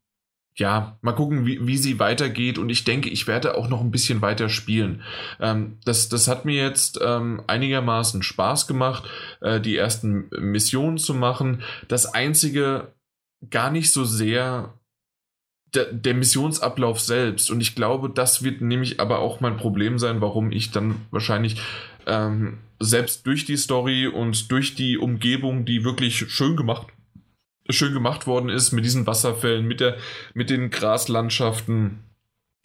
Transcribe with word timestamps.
ja, 0.58 0.96
mal 1.02 1.12
gucken, 1.12 1.44
wie, 1.44 1.66
wie 1.66 1.76
sie 1.76 1.98
weitergeht 1.98 2.56
und 2.56 2.70
ich 2.70 2.84
denke, 2.84 3.10
ich 3.10 3.26
werde 3.26 3.58
auch 3.58 3.68
noch 3.68 3.82
ein 3.82 3.90
bisschen 3.90 4.22
weiter 4.22 4.48
spielen. 4.48 5.02
Ähm, 5.38 5.76
das, 5.84 6.08
das 6.08 6.28
hat 6.28 6.46
mir 6.46 6.62
jetzt 6.62 6.98
ähm, 7.04 7.42
einigermaßen 7.46 8.22
Spaß 8.22 8.66
gemacht, 8.66 9.04
äh, 9.42 9.60
die 9.60 9.76
ersten 9.76 10.30
Missionen 10.30 10.96
zu 10.96 11.12
machen. 11.12 11.60
Das 11.88 12.06
einzige 12.06 12.88
gar 13.50 13.70
nicht 13.70 13.92
so 13.92 14.04
sehr 14.04 14.72
der, 15.76 15.92
der 15.92 16.14
Missionsablauf 16.14 17.00
selbst 17.00 17.50
und 17.50 17.60
ich 17.60 17.74
glaube, 17.74 18.10
das 18.10 18.42
wird 18.42 18.60
nämlich 18.60 19.00
aber 19.00 19.20
auch 19.20 19.40
mein 19.40 19.56
Problem 19.56 19.98
sein, 19.98 20.20
warum 20.20 20.50
ich 20.50 20.70
dann 20.70 20.96
wahrscheinlich 21.10 21.60
ähm, 22.06 22.58
selbst 22.80 23.26
durch 23.26 23.44
die 23.44 23.56
Story 23.56 24.06
und 24.06 24.50
durch 24.50 24.74
die 24.74 24.98
Umgebung, 24.98 25.64
die 25.64 25.84
wirklich 25.84 26.30
schön 26.30 26.56
gemacht 26.56 26.88
schön 27.70 27.92
gemacht 27.92 28.26
worden 28.26 28.48
ist 28.48 28.72
mit 28.72 28.84
diesen 28.84 29.06
Wasserfällen, 29.06 29.66
mit, 29.66 29.80
der, 29.80 29.96
mit 30.34 30.50
den 30.50 30.70
Graslandschaften. 30.70 31.98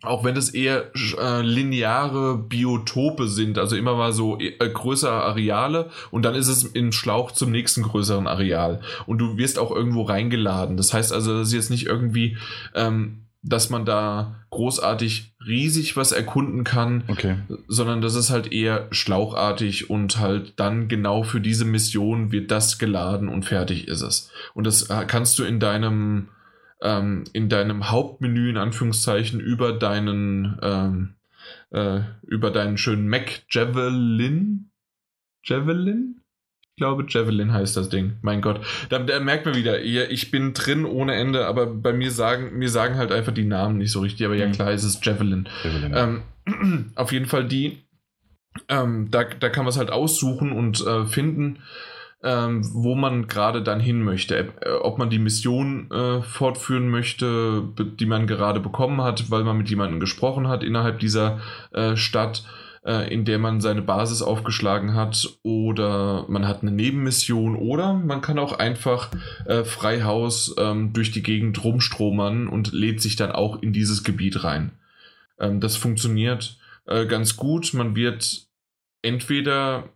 Auch 0.03 0.23
wenn 0.23 0.33
das 0.33 0.49
eher 0.49 0.91
äh, 1.19 1.41
lineare 1.41 2.37
Biotope 2.37 3.27
sind, 3.27 3.59
also 3.59 3.75
immer 3.75 3.95
mal 3.95 4.13
so 4.13 4.39
äh, 4.39 4.51
größere 4.57 5.23
Areale 5.23 5.89
und 6.09 6.23
dann 6.23 6.35
ist 6.35 6.47
es 6.47 6.63
im 6.63 6.91
Schlauch 6.91 7.31
zum 7.31 7.51
nächsten 7.51 7.83
größeren 7.83 8.27
Areal. 8.27 8.81
Und 9.05 9.19
du 9.19 9.37
wirst 9.37 9.59
auch 9.59 9.71
irgendwo 9.71 10.01
reingeladen. 10.01 10.77
Das 10.77 10.93
heißt 10.93 11.13
also, 11.13 11.37
das 11.37 11.49
ist 11.49 11.53
jetzt 11.53 11.69
nicht 11.69 11.85
irgendwie 11.85 12.37
ähm, 12.73 13.21
dass 13.43 13.69
man 13.69 13.85
da 13.85 14.35
großartig 14.51 15.33
riesig 15.45 15.97
was 15.97 16.11
erkunden 16.11 16.63
kann, 16.63 17.03
okay. 17.07 17.37
sondern 17.67 18.01
das 18.01 18.15
ist 18.15 18.29
halt 18.29 18.51
eher 18.51 18.87
schlauchartig 18.91 19.89
und 19.89 20.19
halt 20.19 20.53
dann 20.57 20.87
genau 20.87 21.23
für 21.23 21.41
diese 21.41 21.65
Mission 21.65 22.31
wird 22.31 22.51
das 22.51 22.77
geladen 22.77 23.29
und 23.29 23.45
fertig 23.45 23.87
ist 23.87 24.01
es. 24.01 24.29
Und 24.53 24.67
das 24.67 24.83
äh, 24.89 25.05
kannst 25.07 25.39
du 25.39 25.43
in 25.43 25.59
deinem 25.59 26.27
ähm, 26.81 27.23
in 27.33 27.49
deinem 27.49 27.89
Hauptmenü 27.89 28.49
in 28.49 28.57
Anführungszeichen 28.57 29.39
über 29.39 29.73
deinen 29.73 30.57
ähm, 30.61 31.15
äh, 31.71 32.01
über 32.23 32.51
deinen 32.51 32.77
schönen 32.77 33.07
Mac 33.07 33.43
Javelin 33.49 34.71
Javelin 35.43 36.21
glaube, 36.81 37.05
Javelin 37.07 37.53
heißt 37.53 37.77
das 37.77 37.89
Ding. 37.89 38.17
Mein 38.23 38.41
Gott. 38.41 38.59
Da, 38.89 38.97
da, 38.97 39.19
merkt 39.19 39.45
man 39.45 39.55
wieder, 39.55 39.79
ich 39.79 40.31
bin 40.31 40.53
drin 40.53 40.83
ohne 40.83 41.13
Ende, 41.13 41.45
aber 41.45 41.67
bei 41.67 41.93
mir 41.93 42.09
sagen, 42.09 42.57
mir 42.57 42.69
sagen 42.69 42.95
halt 42.95 43.11
einfach 43.11 43.31
die 43.31 43.45
Namen 43.45 43.77
nicht 43.77 43.91
so 43.91 43.99
richtig. 43.99 44.25
Aber 44.25 44.35
ja, 44.35 44.47
mhm. 44.47 44.53
klar 44.53 44.71
ist 44.71 44.83
es 44.83 44.99
Javelin. 45.03 45.47
Javelin. 45.63 46.23
Ähm, 46.47 46.91
auf 46.95 47.11
jeden 47.11 47.27
Fall 47.27 47.47
die. 47.47 47.85
Ähm, 48.67 49.09
da, 49.11 49.25
da 49.25 49.49
kann 49.49 49.63
man 49.63 49.69
es 49.69 49.77
halt 49.77 49.91
aussuchen 49.91 50.51
und 50.51 50.85
äh, 50.85 51.05
finden, 51.05 51.59
ähm, 52.23 52.61
wo 52.73 52.95
man 52.95 53.27
gerade 53.27 53.61
dann 53.63 53.79
hin 53.79 54.03
möchte. 54.03 54.37
Äh, 54.61 54.71
ob 54.81 54.97
man 54.97 55.09
die 55.09 55.19
Mission 55.19 55.89
äh, 55.91 56.21
fortführen 56.21 56.89
möchte, 56.89 57.63
die 57.99 58.05
man 58.05 58.27
gerade 58.27 58.59
bekommen 58.59 59.01
hat, 59.01 59.31
weil 59.31 59.43
man 59.43 59.57
mit 59.57 59.69
jemandem 59.69 59.99
gesprochen 59.99 60.47
hat 60.47 60.63
innerhalb 60.63 60.99
dieser 60.99 61.39
äh, 61.71 61.95
Stadt 61.95 62.43
äh, 62.83 63.13
in 63.13 63.25
der 63.25 63.39
man 63.39 63.61
seine 63.61 63.81
Basis 63.81 64.21
aufgeschlagen 64.21 64.95
hat 64.95 65.37
oder 65.43 66.25
man 66.27 66.47
hat 66.47 66.61
eine 66.61 66.71
Nebenmission 66.71 67.55
oder 67.55 67.93
man 67.93 68.21
kann 68.21 68.39
auch 68.39 68.53
einfach 68.53 69.11
äh, 69.45 69.63
Freihaus 69.63 70.55
ähm, 70.57 70.93
durch 70.93 71.11
die 71.11 71.23
Gegend 71.23 71.63
rumstromern 71.63 72.47
und 72.47 72.71
lädt 72.71 73.01
sich 73.01 73.15
dann 73.15 73.31
auch 73.31 73.61
in 73.61 73.73
dieses 73.73 74.03
Gebiet 74.03 74.43
rein. 74.43 74.71
Ähm, 75.39 75.59
das 75.59 75.75
funktioniert 75.75 76.57
äh, 76.85 77.05
ganz 77.05 77.37
gut. 77.37 77.73
Man 77.73 77.95
wird 77.95 78.47
entweder 79.01 79.89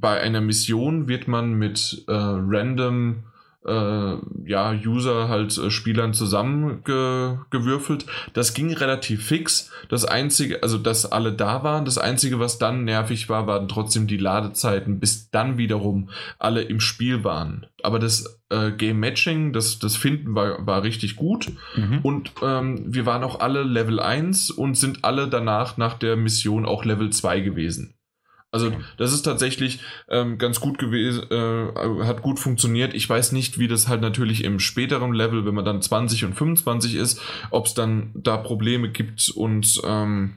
bei 0.00 0.20
einer 0.20 0.40
Mission 0.40 1.08
wird 1.08 1.28
man 1.28 1.54
mit 1.54 2.04
äh, 2.08 2.12
random 2.12 3.24
äh, 3.66 4.16
ja, 4.44 4.72
User 4.72 5.28
halt 5.28 5.56
äh, 5.56 5.70
Spielern 5.70 6.12
zusammengewürfelt. 6.12 8.06
Das 8.34 8.54
ging 8.54 8.72
relativ 8.72 9.24
fix. 9.24 9.70
Das 9.88 10.04
einzige, 10.04 10.62
also 10.62 10.78
dass 10.78 11.10
alle 11.10 11.32
da 11.32 11.62
waren, 11.62 11.84
das 11.84 11.98
einzige, 11.98 12.38
was 12.38 12.58
dann 12.58 12.84
nervig 12.84 13.28
war, 13.28 13.46
waren 13.46 13.68
trotzdem 13.68 14.06
die 14.06 14.18
Ladezeiten, 14.18 15.00
bis 15.00 15.30
dann 15.30 15.56
wiederum 15.56 16.10
alle 16.38 16.62
im 16.62 16.80
Spiel 16.80 17.24
waren. 17.24 17.66
Aber 17.82 17.98
das 17.98 18.40
äh, 18.50 18.70
Game 18.72 19.00
Matching, 19.00 19.52
das, 19.52 19.78
das 19.78 19.96
Finden 19.96 20.34
war, 20.34 20.66
war 20.66 20.82
richtig 20.82 21.16
gut. 21.16 21.50
Mhm. 21.76 22.00
Und 22.02 22.32
ähm, 22.42 22.84
wir 22.86 23.06
waren 23.06 23.24
auch 23.24 23.40
alle 23.40 23.62
Level 23.62 24.00
1 24.00 24.50
und 24.50 24.76
sind 24.76 25.04
alle 25.04 25.28
danach 25.28 25.76
nach 25.78 25.94
der 25.94 26.16
Mission 26.16 26.66
auch 26.66 26.84
Level 26.84 27.10
2 27.10 27.40
gewesen. 27.40 27.94
Also 28.54 28.72
das 28.98 29.12
ist 29.12 29.22
tatsächlich 29.22 29.80
ähm, 30.08 30.38
ganz 30.38 30.60
gut 30.60 30.78
gewesen, 30.78 31.24
äh, 31.28 32.04
hat 32.04 32.22
gut 32.22 32.38
funktioniert. 32.38 32.94
Ich 32.94 33.10
weiß 33.10 33.32
nicht, 33.32 33.58
wie 33.58 33.66
das 33.66 33.88
halt 33.88 34.00
natürlich 34.00 34.44
im 34.44 34.60
späteren 34.60 35.12
Level, 35.12 35.44
wenn 35.44 35.56
man 35.56 35.64
dann 35.64 35.82
20 35.82 36.24
und 36.26 36.34
25 36.34 36.94
ist, 36.94 37.20
ob 37.50 37.66
es 37.66 37.74
dann 37.74 38.12
da 38.14 38.36
Probleme 38.36 38.92
gibt 38.92 39.28
und 39.30 39.82
ähm, 39.84 40.36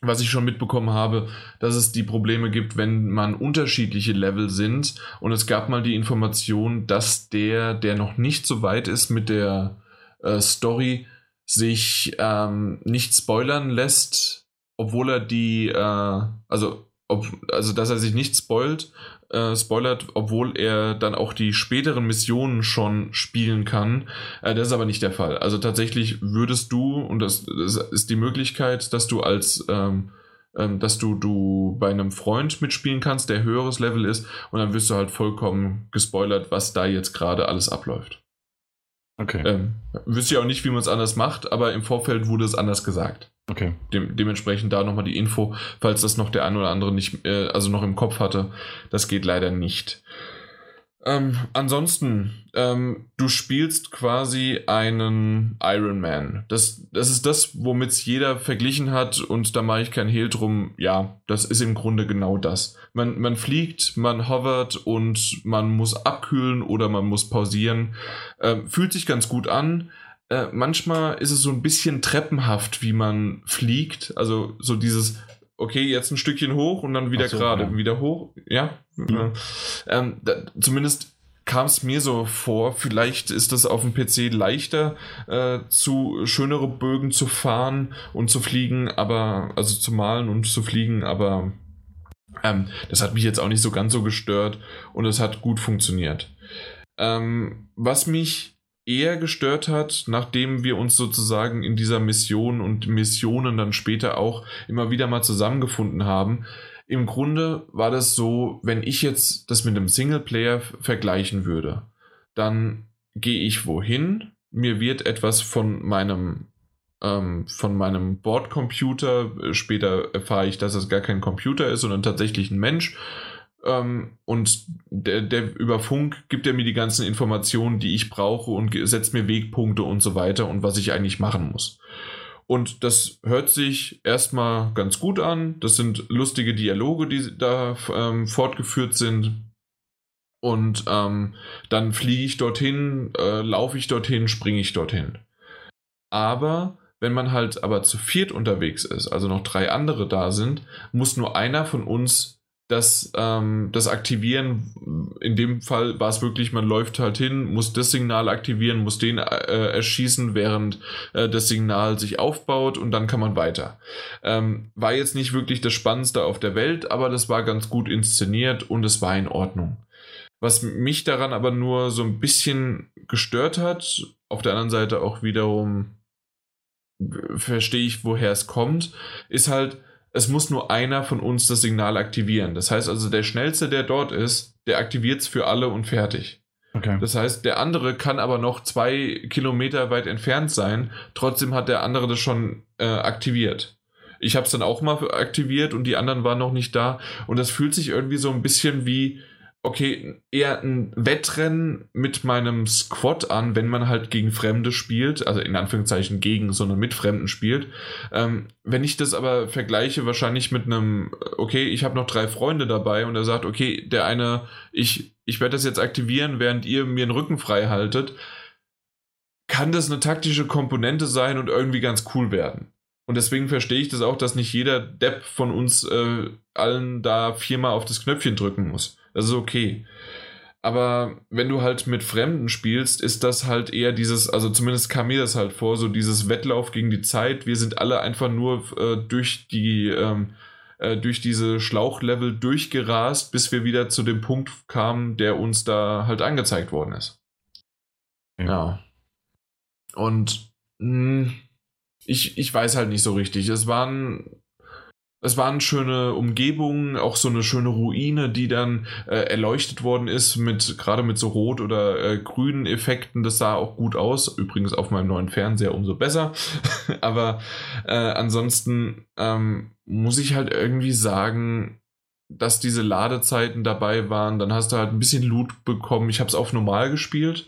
was 0.00 0.22
ich 0.22 0.30
schon 0.30 0.46
mitbekommen 0.46 0.88
habe, 0.88 1.28
dass 1.60 1.74
es 1.74 1.92
die 1.92 2.02
Probleme 2.02 2.50
gibt, 2.50 2.78
wenn 2.78 3.10
man 3.10 3.34
unterschiedliche 3.34 4.12
Level 4.12 4.48
sind. 4.48 4.94
Und 5.20 5.32
es 5.32 5.46
gab 5.46 5.68
mal 5.68 5.82
die 5.82 5.94
Information, 5.94 6.86
dass 6.86 7.28
der, 7.28 7.74
der 7.74 7.94
noch 7.94 8.16
nicht 8.16 8.46
so 8.46 8.62
weit 8.62 8.88
ist 8.88 9.10
mit 9.10 9.28
der 9.28 9.82
äh, 10.22 10.40
Story, 10.40 11.06
sich 11.44 12.16
ähm, 12.18 12.80
nicht 12.84 13.14
spoilern 13.14 13.68
lässt, 13.68 14.46
obwohl 14.78 15.10
er 15.10 15.20
die, 15.20 15.68
äh, 15.68 16.22
also 16.48 16.83
ob, 17.08 17.26
also 17.52 17.72
dass 17.72 17.90
er 17.90 17.98
sich 17.98 18.14
nicht 18.14 18.36
spoilt, 18.36 18.92
äh, 19.30 19.54
spoilert, 19.56 20.06
obwohl 20.14 20.56
er 20.56 20.94
dann 20.94 21.14
auch 21.14 21.32
die 21.32 21.52
späteren 21.52 22.06
Missionen 22.06 22.62
schon 22.62 23.12
spielen 23.12 23.64
kann. 23.64 24.08
Äh, 24.42 24.54
das 24.54 24.68
ist 24.68 24.72
aber 24.72 24.86
nicht 24.86 25.02
der 25.02 25.12
Fall. 25.12 25.38
Also 25.38 25.58
tatsächlich 25.58 26.22
würdest 26.22 26.72
du, 26.72 27.00
und 27.00 27.18
das, 27.18 27.44
das 27.46 27.76
ist 27.76 28.10
die 28.10 28.16
Möglichkeit, 28.16 28.92
dass 28.92 29.06
du 29.06 29.20
als 29.20 29.64
ähm, 29.68 30.10
ähm, 30.56 30.78
dass 30.78 30.98
du, 30.98 31.14
du 31.14 31.76
bei 31.78 31.90
einem 31.90 32.12
Freund 32.12 32.62
mitspielen 32.62 33.00
kannst, 33.00 33.28
der 33.28 33.42
höheres 33.42 33.80
Level 33.80 34.04
ist, 34.04 34.26
und 34.52 34.60
dann 34.60 34.72
wirst 34.72 34.88
du 34.90 34.94
halt 34.94 35.10
vollkommen 35.10 35.88
gespoilert, 35.90 36.50
was 36.50 36.72
da 36.72 36.86
jetzt 36.86 37.12
gerade 37.12 37.48
alles 37.48 37.68
abläuft. 37.68 38.23
Okay. 39.16 39.42
Ähm, 39.46 39.74
wüsste 40.06 40.34
ja 40.34 40.40
auch 40.40 40.46
nicht, 40.46 40.64
wie 40.64 40.70
man 40.70 40.78
es 40.78 40.88
anders 40.88 41.14
macht, 41.14 41.52
aber 41.52 41.72
im 41.72 41.82
Vorfeld 41.82 42.26
wurde 42.26 42.44
es 42.44 42.54
anders 42.54 42.82
gesagt. 42.82 43.30
Okay. 43.48 43.74
Dem, 43.92 44.16
dementsprechend 44.16 44.72
da 44.72 44.82
nochmal 44.82 45.04
die 45.04 45.16
Info, 45.16 45.54
falls 45.80 46.00
das 46.00 46.16
noch 46.16 46.30
der 46.30 46.44
ein 46.44 46.56
oder 46.56 46.70
andere 46.70 46.92
nicht, 46.92 47.24
äh, 47.24 47.48
also 47.48 47.70
noch 47.70 47.82
im 47.82 47.94
Kopf 47.94 48.18
hatte. 48.18 48.50
Das 48.90 49.06
geht 49.06 49.24
leider 49.24 49.50
nicht. 49.50 50.02
Ähm, 51.06 51.36
ansonsten, 51.52 52.32
ähm, 52.54 53.10
du 53.18 53.28
spielst 53.28 53.90
quasi 53.90 54.60
einen 54.66 55.58
Iron 55.62 56.00
Man. 56.00 56.44
Das, 56.48 56.86
das 56.92 57.10
ist 57.10 57.26
das, 57.26 57.50
womit 57.62 57.90
es 57.90 58.06
jeder 58.06 58.38
verglichen 58.38 58.90
hat 58.90 59.20
und 59.20 59.54
da 59.54 59.60
mache 59.60 59.82
ich 59.82 59.90
kein 59.90 60.08
Hehl 60.08 60.30
drum. 60.30 60.72
Ja, 60.78 61.20
das 61.26 61.44
ist 61.44 61.60
im 61.60 61.74
Grunde 61.74 62.06
genau 62.06 62.38
das. 62.38 62.76
Man, 62.94 63.20
man 63.20 63.36
fliegt, 63.36 63.98
man 63.98 64.28
hovert 64.28 64.76
und 64.76 65.44
man 65.44 65.70
muss 65.76 65.94
abkühlen 65.94 66.62
oder 66.62 66.88
man 66.88 67.04
muss 67.04 67.28
pausieren. 67.28 67.94
Ähm, 68.40 68.66
fühlt 68.68 68.94
sich 68.94 69.04
ganz 69.04 69.28
gut 69.28 69.46
an. 69.46 69.90
Äh, 70.30 70.46
manchmal 70.52 71.18
ist 71.18 71.32
es 71.32 71.42
so 71.42 71.50
ein 71.50 71.60
bisschen 71.60 72.00
treppenhaft, 72.00 72.82
wie 72.82 72.94
man 72.94 73.42
fliegt. 73.44 74.16
Also 74.16 74.56
so 74.58 74.74
dieses 74.74 75.18
okay, 75.56 75.82
jetzt 75.82 76.10
ein 76.10 76.16
Stückchen 76.16 76.54
hoch 76.54 76.82
und 76.82 76.94
dann 76.94 77.10
wieder 77.10 77.28
so, 77.28 77.38
gerade, 77.38 77.64
ja. 77.64 77.76
wieder 77.76 78.00
hoch. 78.00 78.34
Ja. 78.46 78.78
Mhm. 78.96 79.32
Ähm, 79.86 80.20
da, 80.22 80.46
zumindest 80.60 81.14
kam 81.44 81.66
es 81.66 81.82
mir 81.82 82.00
so 82.00 82.24
vor, 82.24 82.72
vielleicht 82.72 83.30
ist 83.30 83.52
das 83.52 83.66
auf 83.66 83.82
dem 83.82 83.92
PC 83.92 84.32
leichter, 84.32 84.96
äh, 85.26 85.60
zu 85.68 86.24
schönere 86.24 86.68
Bögen 86.68 87.10
zu 87.10 87.26
fahren 87.26 87.94
und 88.12 88.30
zu 88.30 88.40
fliegen, 88.40 88.88
aber, 88.88 89.52
also 89.56 89.78
zu 89.78 89.92
malen 89.92 90.28
und 90.28 90.46
zu 90.46 90.62
fliegen, 90.62 91.04
aber 91.04 91.52
ähm, 92.42 92.68
das 92.88 93.02
hat 93.02 93.14
mich 93.14 93.24
jetzt 93.24 93.38
auch 93.38 93.48
nicht 93.48 93.60
so 93.60 93.70
ganz 93.70 93.92
so 93.92 94.02
gestört 94.02 94.58
und 94.94 95.04
es 95.04 95.20
hat 95.20 95.42
gut 95.42 95.60
funktioniert. 95.60 96.34
Ähm, 96.96 97.68
was 97.76 98.06
mich 98.06 98.53
eher 98.86 99.16
gestört 99.16 99.68
hat, 99.68 100.04
nachdem 100.06 100.62
wir 100.62 100.76
uns 100.76 100.96
sozusagen 100.96 101.62
in 101.62 101.76
dieser 101.76 102.00
Mission 102.00 102.60
und 102.60 102.86
Missionen 102.86 103.56
dann 103.56 103.72
später 103.72 104.18
auch 104.18 104.44
immer 104.68 104.90
wieder 104.90 105.06
mal 105.06 105.22
zusammengefunden 105.22 106.04
haben. 106.04 106.44
Im 106.86 107.06
Grunde 107.06 107.66
war 107.72 107.90
das 107.90 108.14
so, 108.14 108.60
wenn 108.62 108.82
ich 108.82 109.00
jetzt 109.00 109.50
das 109.50 109.64
mit 109.64 109.76
einem 109.76 109.88
Singleplayer 109.88 110.60
vergleichen 110.80 111.46
würde, 111.46 111.82
dann 112.34 112.84
gehe 113.14 113.40
ich 113.40 113.66
wohin, 113.66 114.32
mir 114.50 114.80
wird 114.80 115.06
etwas 115.06 115.40
von 115.40 115.84
meinem 115.84 116.46
ähm, 117.02 117.46
von 117.48 117.76
meinem 117.76 118.20
Bordcomputer, 118.20 119.54
später 119.54 120.14
erfahre 120.14 120.46
ich, 120.46 120.58
dass 120.58 120.74
es 120.74 120.88
gar 120.88 121.00
kein 121.00 121.20
Computer 121.20 121.68
ist, 121.68 121.82
sondern 121.82 122.02
tatsächlich 122.02 122.50
ein 122.50 122.58
Mensch, 122.58 122.96
ähm, 123.64 124.18
und 124.24 124.66
der, 124.90 125.22
der, 125.22 125.58
über 125.58 125.80
Funk 125.80 126.24
gibt 126.28 126.46
er 126.46 126.52
mir 126.52 126.64
die 126.64 126.72
ganzen 126.72 127.06
Informationen, 127.06 127.78
die 127.78 127.94
ich 127.94 128.10
brauche 128.10 128.50
und 128.50 128.76
setzt 128.88 129.14
mir 129.14 129.28
Wegpunkte 129.28 129.82
und 129.82 130.00
so 130.00 130.14
weiter 130.14 130.48
und 130.48 130.62
was 130.62 130.78
ich 130.78 130.92
eigentlich 130.92 131.20
machen 131.20 131.50
muss. 131.50 131.78
Und 132.46 132.84
das 132.84 133.20
hört 133.24 133.48
sich 133.48 134.00
erstmal 134.04 134.72
ganz 134.74 135.00
gut 135.00 135.18
an. 135.18 135.58
Das 135.60 135.76
sind 135.76 136.04
lustige 136.10 136.54
Dialoge, 136.54 137.06
die 137.06 137.36
da 137.38 137.76
ähm, 137.94 138.26
fortgeführt 138.26 138.94
sind. 138.94 139.50
Und 140.42 140.84
ähm, 140.86 141.34
dann 141.70 141.94
fliege 141.94 142.22
ich 142.22 142.36
dorthin, 142.36 143.12
äh, 143.18 143.40
laufe 143.40 143.78
ich 143.78 143.86
dorthin, 143.86 144.28
springe 144.28 144.60
ich 144.60 144.74
dorthin. 144.74 145.18
Aber 146.10 146.76
wenn 147.00 147.14
man 147.14 147.32
halt 147.32 147.64
aber 147.64 147.82
zu 147.82 147.96
viert 147.96 148.30
unterwegs 148.30 148.84
ist, 148.84 149.08
also 149.08 149.26
noch 149.26 149.42
drei 149.42 149.70
andere 149.70 150.06
da 150.06 150.30
sind, 150.30 150.62
muss 150.92 151.16
nur 151.16 151.34
einer 151.34 151.64
von 151.64 151.84
uns 151.84 152.43
das, 152.68 153.12
ähm, 153.14 153.68
das 153.72 153.88
aktivieren. 153.88 155.16
In 155.20 155.36
dem 155.36 155.60
Fall 155.60 156.00
war 156.00 156.08
es 156.08 156.22
wirklich, 156.22 156.52
man 156.52 156.66
läuft 156.66 156.98
halt 156.98 157.18
hin, 157.18 157.52
muss 157.52 157.72
das 157.72 157.90
Signal 157.90 158.28
aktivieren, 158.28 158.78
muss 158.78 158.98
den 158.98 159.18
äh, 159.18 159.22
erschießen, 159.68 160.34
während 160.34 160.78
äh, 161.12 161.28
das 161.28 161.48
Signal 161.48 161.98
sich 161.98 162.18
aufbaut 162.18 162.78
und 162.78 162.90
dann 162.90 163.06
kann 163.06 163.20
man 163.20 163.36
weiter. 163.36 163.78
Ähm, 164.22 164.70
war 164.74 164.94
jetzt 164.94 165.14
nicht 165.14 165.34
wirklich 165.34 165.60
das 165.60 165.74
Spannendste 165.74 166.24
auf 166.24 166.40
der 166.40 166.54
Welt, 166.54 166.90
aber 166.90 167.10
das 167.10 167.28
war 167.28 167.42
ganz 167.42 167.68
gut 167.68 167.88
inszeniert 167.88 168.70
und 168.70 168.84
es 168.84 169.02
war 169.02 169.16
in 169.16 169.28
Ordnung. 169.28 169.76
Was 170.40 170.62
mich 170.62 171.04
daran 171.04 171.32
aber 171.32 171.50
nur 171.50 171.90
so 171.90 172.02
ein 172.02 172.18
bisschen 172.18 172.90
gestört 173.08 173.58
hat, 173.58 174.02
auf 174.28 174.42
der 174.42 174.52
anderen 174.52 174.70
Seite 174.70 175.00
auch 175.00 175.22
wiederum 175.22 175.96
verstehe 177.36 177.84
ich, 177.86 178.04
woher 178.04 178.30
es 178.30 178.46
kommt, 178.46 178.92
ist 179.28 179.48
halt, 179.48 179.78
es 180.14 180.28
muss 180.28 180.48
nur 180.48 180.70
einer 180.70 181.02
von 181.02 181.20
uns 181.20 181.46
das 181.48 181.60
Signal 181.60 181.96
aktivieren. 181.96 182.54
Das 182.54 182.70
heißt 182.70 182.88
also, 182.88 183.10
der 183.10 183.24
Schnellste, 183.24 183.68
der 183.68 183.82
dort 183.82 184.12
ist, 184.12 184.54
der 184.66 184.78
aktiviert 184.78 185.20
es 185.20 185.28
für 185.28 185.46
alle 185.46 185.68
und 185.68 185.86
fertig. 185.86 186.40
Okay. 186.72 186.98
Das 187.00 187.16
heißt, 187.16 187.44
der 187.44 187.58
andere 187.58 187.94
kann 187.94 188.18
aber 188.18 188.38
noch 188.38 188.62
zwei 188.62 189.26
Kilometer 189.28 189.90
weit 189.90 190.06
entfernt 190.06 190.50
sein, 190.50 190.92
trotzdem 191.14 191.52
hat 191.52 191.68
der 191.68 191.82
andere 191.82 192.08
das 192.08 192.20
schon 192.20 192.62
äh, 192.78 192.86
aktiviert. 192.86 193.76
Ich 194.20 194.36
habe 194.36 194.46
es 194.46 194.52
dann 194.52 194.62
auch 194.62 194.82
mal 194.82 194.98
aktiviert 195.12 195.74
und 195.74 195.84
die 195.84 195.96
anderen 195.96 196.24
waren 196.24 196.38
noch 196.38 196.52
nicht 196.52 196.74
da 196.74 196.98
und 197.26 197.38
das 197.38 197.50
fühlt 197.50 197.74
sich 197.74 197.88
irgendwie 197.88 198.16
so 198.16 198.30
ein 198.30 198.42
bisschen 198.42 198.86
wie, 198.86 199.20
okay, 199.64 200.22
eher 200.30 200.60
ein 200.62 200.92
Wettrennen 200.94 201.88
mit 201.94 202.22
meinem 202.22 202.66
Squad 202.66 203.30
an, 203.30 203.56
wenn 203.56 203.66
man 203.66 203.88
halt 203.88 204.10
gegen 204.10 204.30
Fremde 204.30 204.72
spielt, 204.72 205.26
also 205.26 205.40
in 205.40 205.56
Anführungszeichen 205.56 206.20
gegen, 206.20 206.52
sondern 206.52 206.78
mit 206.78 206.92
Fremden 206.92 207.28
spielt. 207.28 207.68
Ähm, 208.12 208.48
wenn 208.62 208.84
ich 208.84 208.98
das 208.98 209.14
aber 209.14 209.48
vergleiche, 209.48 210.04
wahrscheinlich 210.04 210.52
mit 210.52 210.66
einem, 210.66 211.12
okay, 211.38 211.64
ich 211.64 211.82
habe 211.82 211.94
noch 211.94 212.06
drei 212.06 212.28
Freunde 212.28 212.66
dabei 212.66 213.06
und 213.06 213.16
er 213.16 213.24
sagt, 213.24 213.46
okay, 213.46 213.88
der 213.88 214.04
eine, 214.04 214.46
ich, 214.70 215.16
ich 215.24 215.40
werde 215.40 215.56
das 215.56 215.64
jetzt 215.64 215.80
aktivieren, 215.80 216.38
während 216.38 216.66
ihr 216.66 216.84
mir 216.84 217.06
den 217.06 217.10
Rücken 217.10 217.38
frei 217.38 217.68
haltet, 217.68 218.14
kann 219.48 219.72
das 219.72 219.90
eine 219.90 219.98
taktische 219.98 220.46
Komponente 220.46 221.06
sein 221.06 221.38
und 221.38 221.48
irgendwie 221.48 221.80
ganz 221.80 222.04
cool 222.14 222.30
werden. 222.30 222.74
Und 223.06 223.16
deswegen 223.16 223.48
verstehe 223.48 223.80
ich 223.80 223.88
das 223.88 224.02
auch, 224.02 224.18
dass 224.18 224.34
nicht 224.34 224.52
jeder 224.52 224.80
Depp 224.80 225.22
von 225.22 225.50
uns 225.50 225.84
äh, 225.84 226.30
allen 226.52 227.02
da 227.02 227.32
viermal 227.32 227.72
auf 227.72 227.86
das 227.86 228.02
Knöpfchen 228.02 228.36
drücken 228.36 228.68
muss. 228.68 228.98
Das 229.14 229.26
ist 229.26 229.32
okay. 229.32 229.86
Aber 230.64 231.20
wenn 231.28 231.50
du 231.50 231.60
halt 231.60 231.86
mit 231.86 232.02
Fremden 232.02 232.48
spielst, 232.48 233.02
ist 233.02 233.22
das 233.22 233.46
halt 233.46 233.68
eher 233.70 233.92
dieses, 233.92 234.30
also 234.30 234.48
zumindest 234.48 234.88
kam 234.88 235.08
mir 235.08 235.20
das 235.20 235.34
halt 235.34 235.52
vor, 235.52 235.76
so 235.76 235.88
dieses 235.88 236.28
Wettlauf 236.30 236.72
gegen 236.72 236.90
die 236.90 237.02
Zeit. 237.02 237.46
Wir 237.46 237.56
sind 237.56 237.78
alle 237.78 238.00
einfach 238.00 238.30
nur 238.30 238.64
äh, 238.78 238.96
durch 238.96 239.46
die, 239.48 239.88
ähm, 239.88 240.34
äh, 240.78 240.96
durch 240.96 241.20
diese 241.20 241.60
Schlauchlevel 241.60 242.38
durchgerast, 242.38 243.30
bis 243.30 243.52
wir 243.52 243.64
wieder 243.64 243.90
zu 243.90 244.02
dem 244.02 244.22
Punkt 244.22 244.50
kamen, 244.66 245.18
der 245.18 245.38
uns 245.38 245.64
da 245.64 246.06
halt 246.06 246.22
angezeigt 246.22 246.72
worden 246.72 246.94
ist. 246.94 247.20
Ja. 248.38 248.46
ja. 248.46 248.84
Und 249.94 250.50
mh, 250.78 251.26
hm, 251.26 251.34
ich, 252.06 252.38
ich 252.38 252.52
weiß 252.52 252.76
halt 252.76 252.88
nicht 252.88 253.02
so 253.02 253.14
richtig. 253.14 253.50
Es 253.50 253.66
waren 253.66 254.30
es 255.24 255.38
waren 255.38 255.60
schöne 255.60 256.12
Umgebungen, 256.12 256.96
auch 256.96 257.16
so 257.16 257.28
eine 257.28 257.42
schöne 257.42 257.70
Ruine, 257.70 258.28
die 258.28 258.46
dann 258.46 258.86
äh, 259.06 259.16
erleuchtet 259.16 259.82
worden 259.82 260.06
ist, 260.06 260.36
mit 260.36 260.76
gerade 260.76 261.02
mit 261.02 261.16
so 261.18 261.28
rot 261.28 261.62
oder 261.62 261.98
äh, 261.98 262.18
grünen 262.18 262.66
Effekten. 262.66 263.22
Das 263.22 263.38
sah 263.38 263.54
auch 263.54 263.76
gut 263.76 263.96
aus. 263.96 264.36
Übrigens 264.36 264.74
auf 264.74 264.90
meinem 264.90 265.08
neuen 265.08 265.30
Fernseher 265.30 265.74
umso 265.74 265.94
besser. 265.94 266.32
Aber 267.00 267.40
äh, 267.86 267.94
ansonsten 267.94 269.06
ähm, 269.16 269.70
muss 269.86 270.18
ich 270.18 270.34
halt 270.34 270.52
irgendwie 270.52 270.92
sagen, 270.92 271.80
dass 272.28 272.60
diese 272.60 272.82
Ladezeiten 272.82 273.64
dabei 273.64 274.08
waren. 274.08 274.38
Dann 274.38 274.52
hast 274.52 274.72
du 274.72 274.76
halt 274.76 274.90
ein 274.90 274.98
bisschen 274.98 275.22
Loot 275.22 275.64
bekommen. 275.64 276.08
Ich 276.08 276.20
habe 276.20 276.28
es 276.28 276.34
auf 276.34 276.52
normal 276.52 276.90
gespielt, 276.90 277.46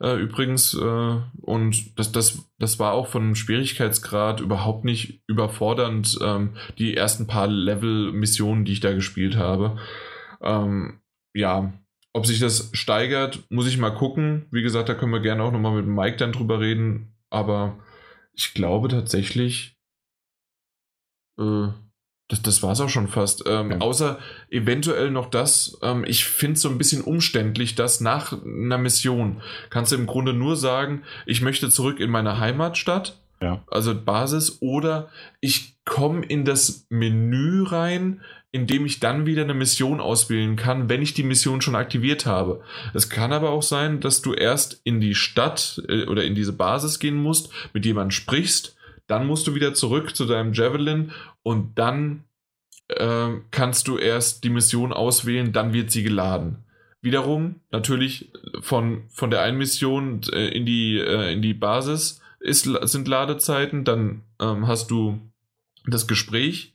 äh, 0.00 0.16
übrigens. 0.16 0.74
Äh, 0.74 1.16
und 1.40 1.98
das, 1.98 2.12
das, 2.12 2.50
das 2.58 2.78
war 2.78 2.92
auch 2.92 3.08
von 3.08 3.34
Schwierigkeitsgrad 3.34 4.40
überhaupt 4.40 4.84
nicht 4.84 5.22
überfordernd. 5.26 6.18
Ähm, 6.22 6.56
die 6.78 6.96
ersten 6.96 7.26
paar 7.26 7.46
Level-Missionen, 7.46 8.64
die 8.64 8.72
ich 8.72 8.80
da 8.80 8.92
gespielt 8.92 9.36
habe. 9.36 9.78
Ähm, 10.40 11.00
ja, 11.34 11.72
ob 12.12 12.26
sich 12.26 12.40
das 12.40 12.70
steigert, 12.74 13.42
muss 13.48 13.66
ich 13.66 13.78
mal 13.78 13.90
gucken. 13.90 14.46
Wie 14.50 14.62
gesagt, 14.62 14.88
da 14.88 14.94
können 14.94 15.12
wir 15.12 15.20
gerne 15.20 15.42
auch 15.42 15.52
nochmal 15.52 15.74
mit 15.74 15.86
Mike 15.86 16.16
dann 16.16 16.32
drüber 16.32 16.60
reden. 16.60 17.16
Aber 17.30 17.78
ich 18.34 18.54
glaube 18.54 18.88
tatsächlich, 18.88 19.76
äh, 21.38 21.68
das, 22.32 22.40
das 22.40 22.62
war 22.62 22.72
es 22.72 22.80
auch 22.80 22.88
schon 22.88 23.08
fast. 23.08 23.44
Ähm, 23.46 23.72
ja. 23.72 23.78
Außer 23.78 24.18
eventuell 24.50 25.10
noch 25.10 25.26
das, 25.26 25.78
ähm, 25.82 26.04
ich 26.06 26.24
finde 26.24 26.54
es 26.54 26.62
so 26.62 26.70
ein 26.70 26.78
bisschen 26.78 27.02
umständlich, 27.02 27.74
dass 27.74 28.00
nach 28.00 28.32
einer 28.42 28.78
Mission 28.78 29.42
kannst 29.68 29.92
du 29.92 29.96
im 29.96 30.06
Grunde 30.06 30.32
nur 30.32 30.56
sagen, 30.56 31.02
ich 31.26 31.42
möchte 31.42 31.68
zurück 31.68 32.00
in 32.00 32.10
meine 32.10 32.38
Heimatstadt, 32.38 33.18
ja. 33.42 33.62
also 33.70 33.94
Basis, 33.94 34.58
oder 34.62 35.10
ich 35.40 35.76
komme 35.84 36.24
in 36.24 36.46
das 36.46 36.86
Menü 36.88 37.64
rein, 37.64 38.22
in 38.50 38.66
dem 38.66 38.86
ich 38.86 39.00
dann 39.00 39.26
wieder 39.26 39.42
eine 39.42 39.54
Mission 39.54 40.00
auswählen 40.00 40.56
kann, 40.56 40.88
wenn 40.88 41.02
ich 41.02 41.14
die 41.14 41.22
Mission 41.22 41.60
schon 41.60 41.74
aktiviert 41.74 42.24
habe. 42.24 42.62
Es 42.94 43.08
kann 43.08 43.32
aber 43.32 43.50
auch 43.50 43.62
sein, 43.62 44.00
dass 44.00 44.22
du 44.22 44.32
erst 44.32 44.80
in 44.84 45.00
die 45.00 45.14
Stadt 45.14 45.82
äh, 45.88 46.04
oder 46.06 46.24
in 46.24 46.34
diese 46.34 46.52
Basis 46.52 46.98
gehen 46.98 47.16
musst, 47.16 47.50
mit 47.74 47.84
jemandem 47.84 48.10
sprichst, 48.10 48.76
dann 49.12 49.26
musst 49.26 49.46
du 49.46 49.54
wieder 49.54 49.74
zurück 49.74 50.16
zu 50.16 50.24
deinem 50.24 50.54
Javelin 50.54 51.12
und 51.42 51.78
dann 51.78 52.24
äh, 52.88 53.28
kannst 53.50 53.86
du 53.86 53.98
erst 53.98 54.42
die 54.42 54.48
Mission 54.48 54.90
auswählen, 54.90 55.52
dann 55.52 55.74
wird 55.74 55.90
sie 55.90 56.02
geladen. 56.02 56.64
Wiederum 57.02 57.56
natürlich 57.70 58.32
von, 58.62 59.02
von 59.10 59.30
der 59.30 59.42
einen 59.42 59.58
Mission 59.58 60.22
äh, 60.32 60.48
in, 60.48 60.64
die, 60.64 60.96
äh, 60.96 61.30
in 61.30 61.42
die 61.42 61.52
Basis 61.52 62.22
ist, 62.40 62.64
sind 62.64 63.06
Ladezeiten, 63.06 63.84
dann 63.84 64.22
ähm, 64.40 64.66
hast 64.66 64.90
du 64.90 65.20
das 65.86 66.08
Gespräch 66.08 66.72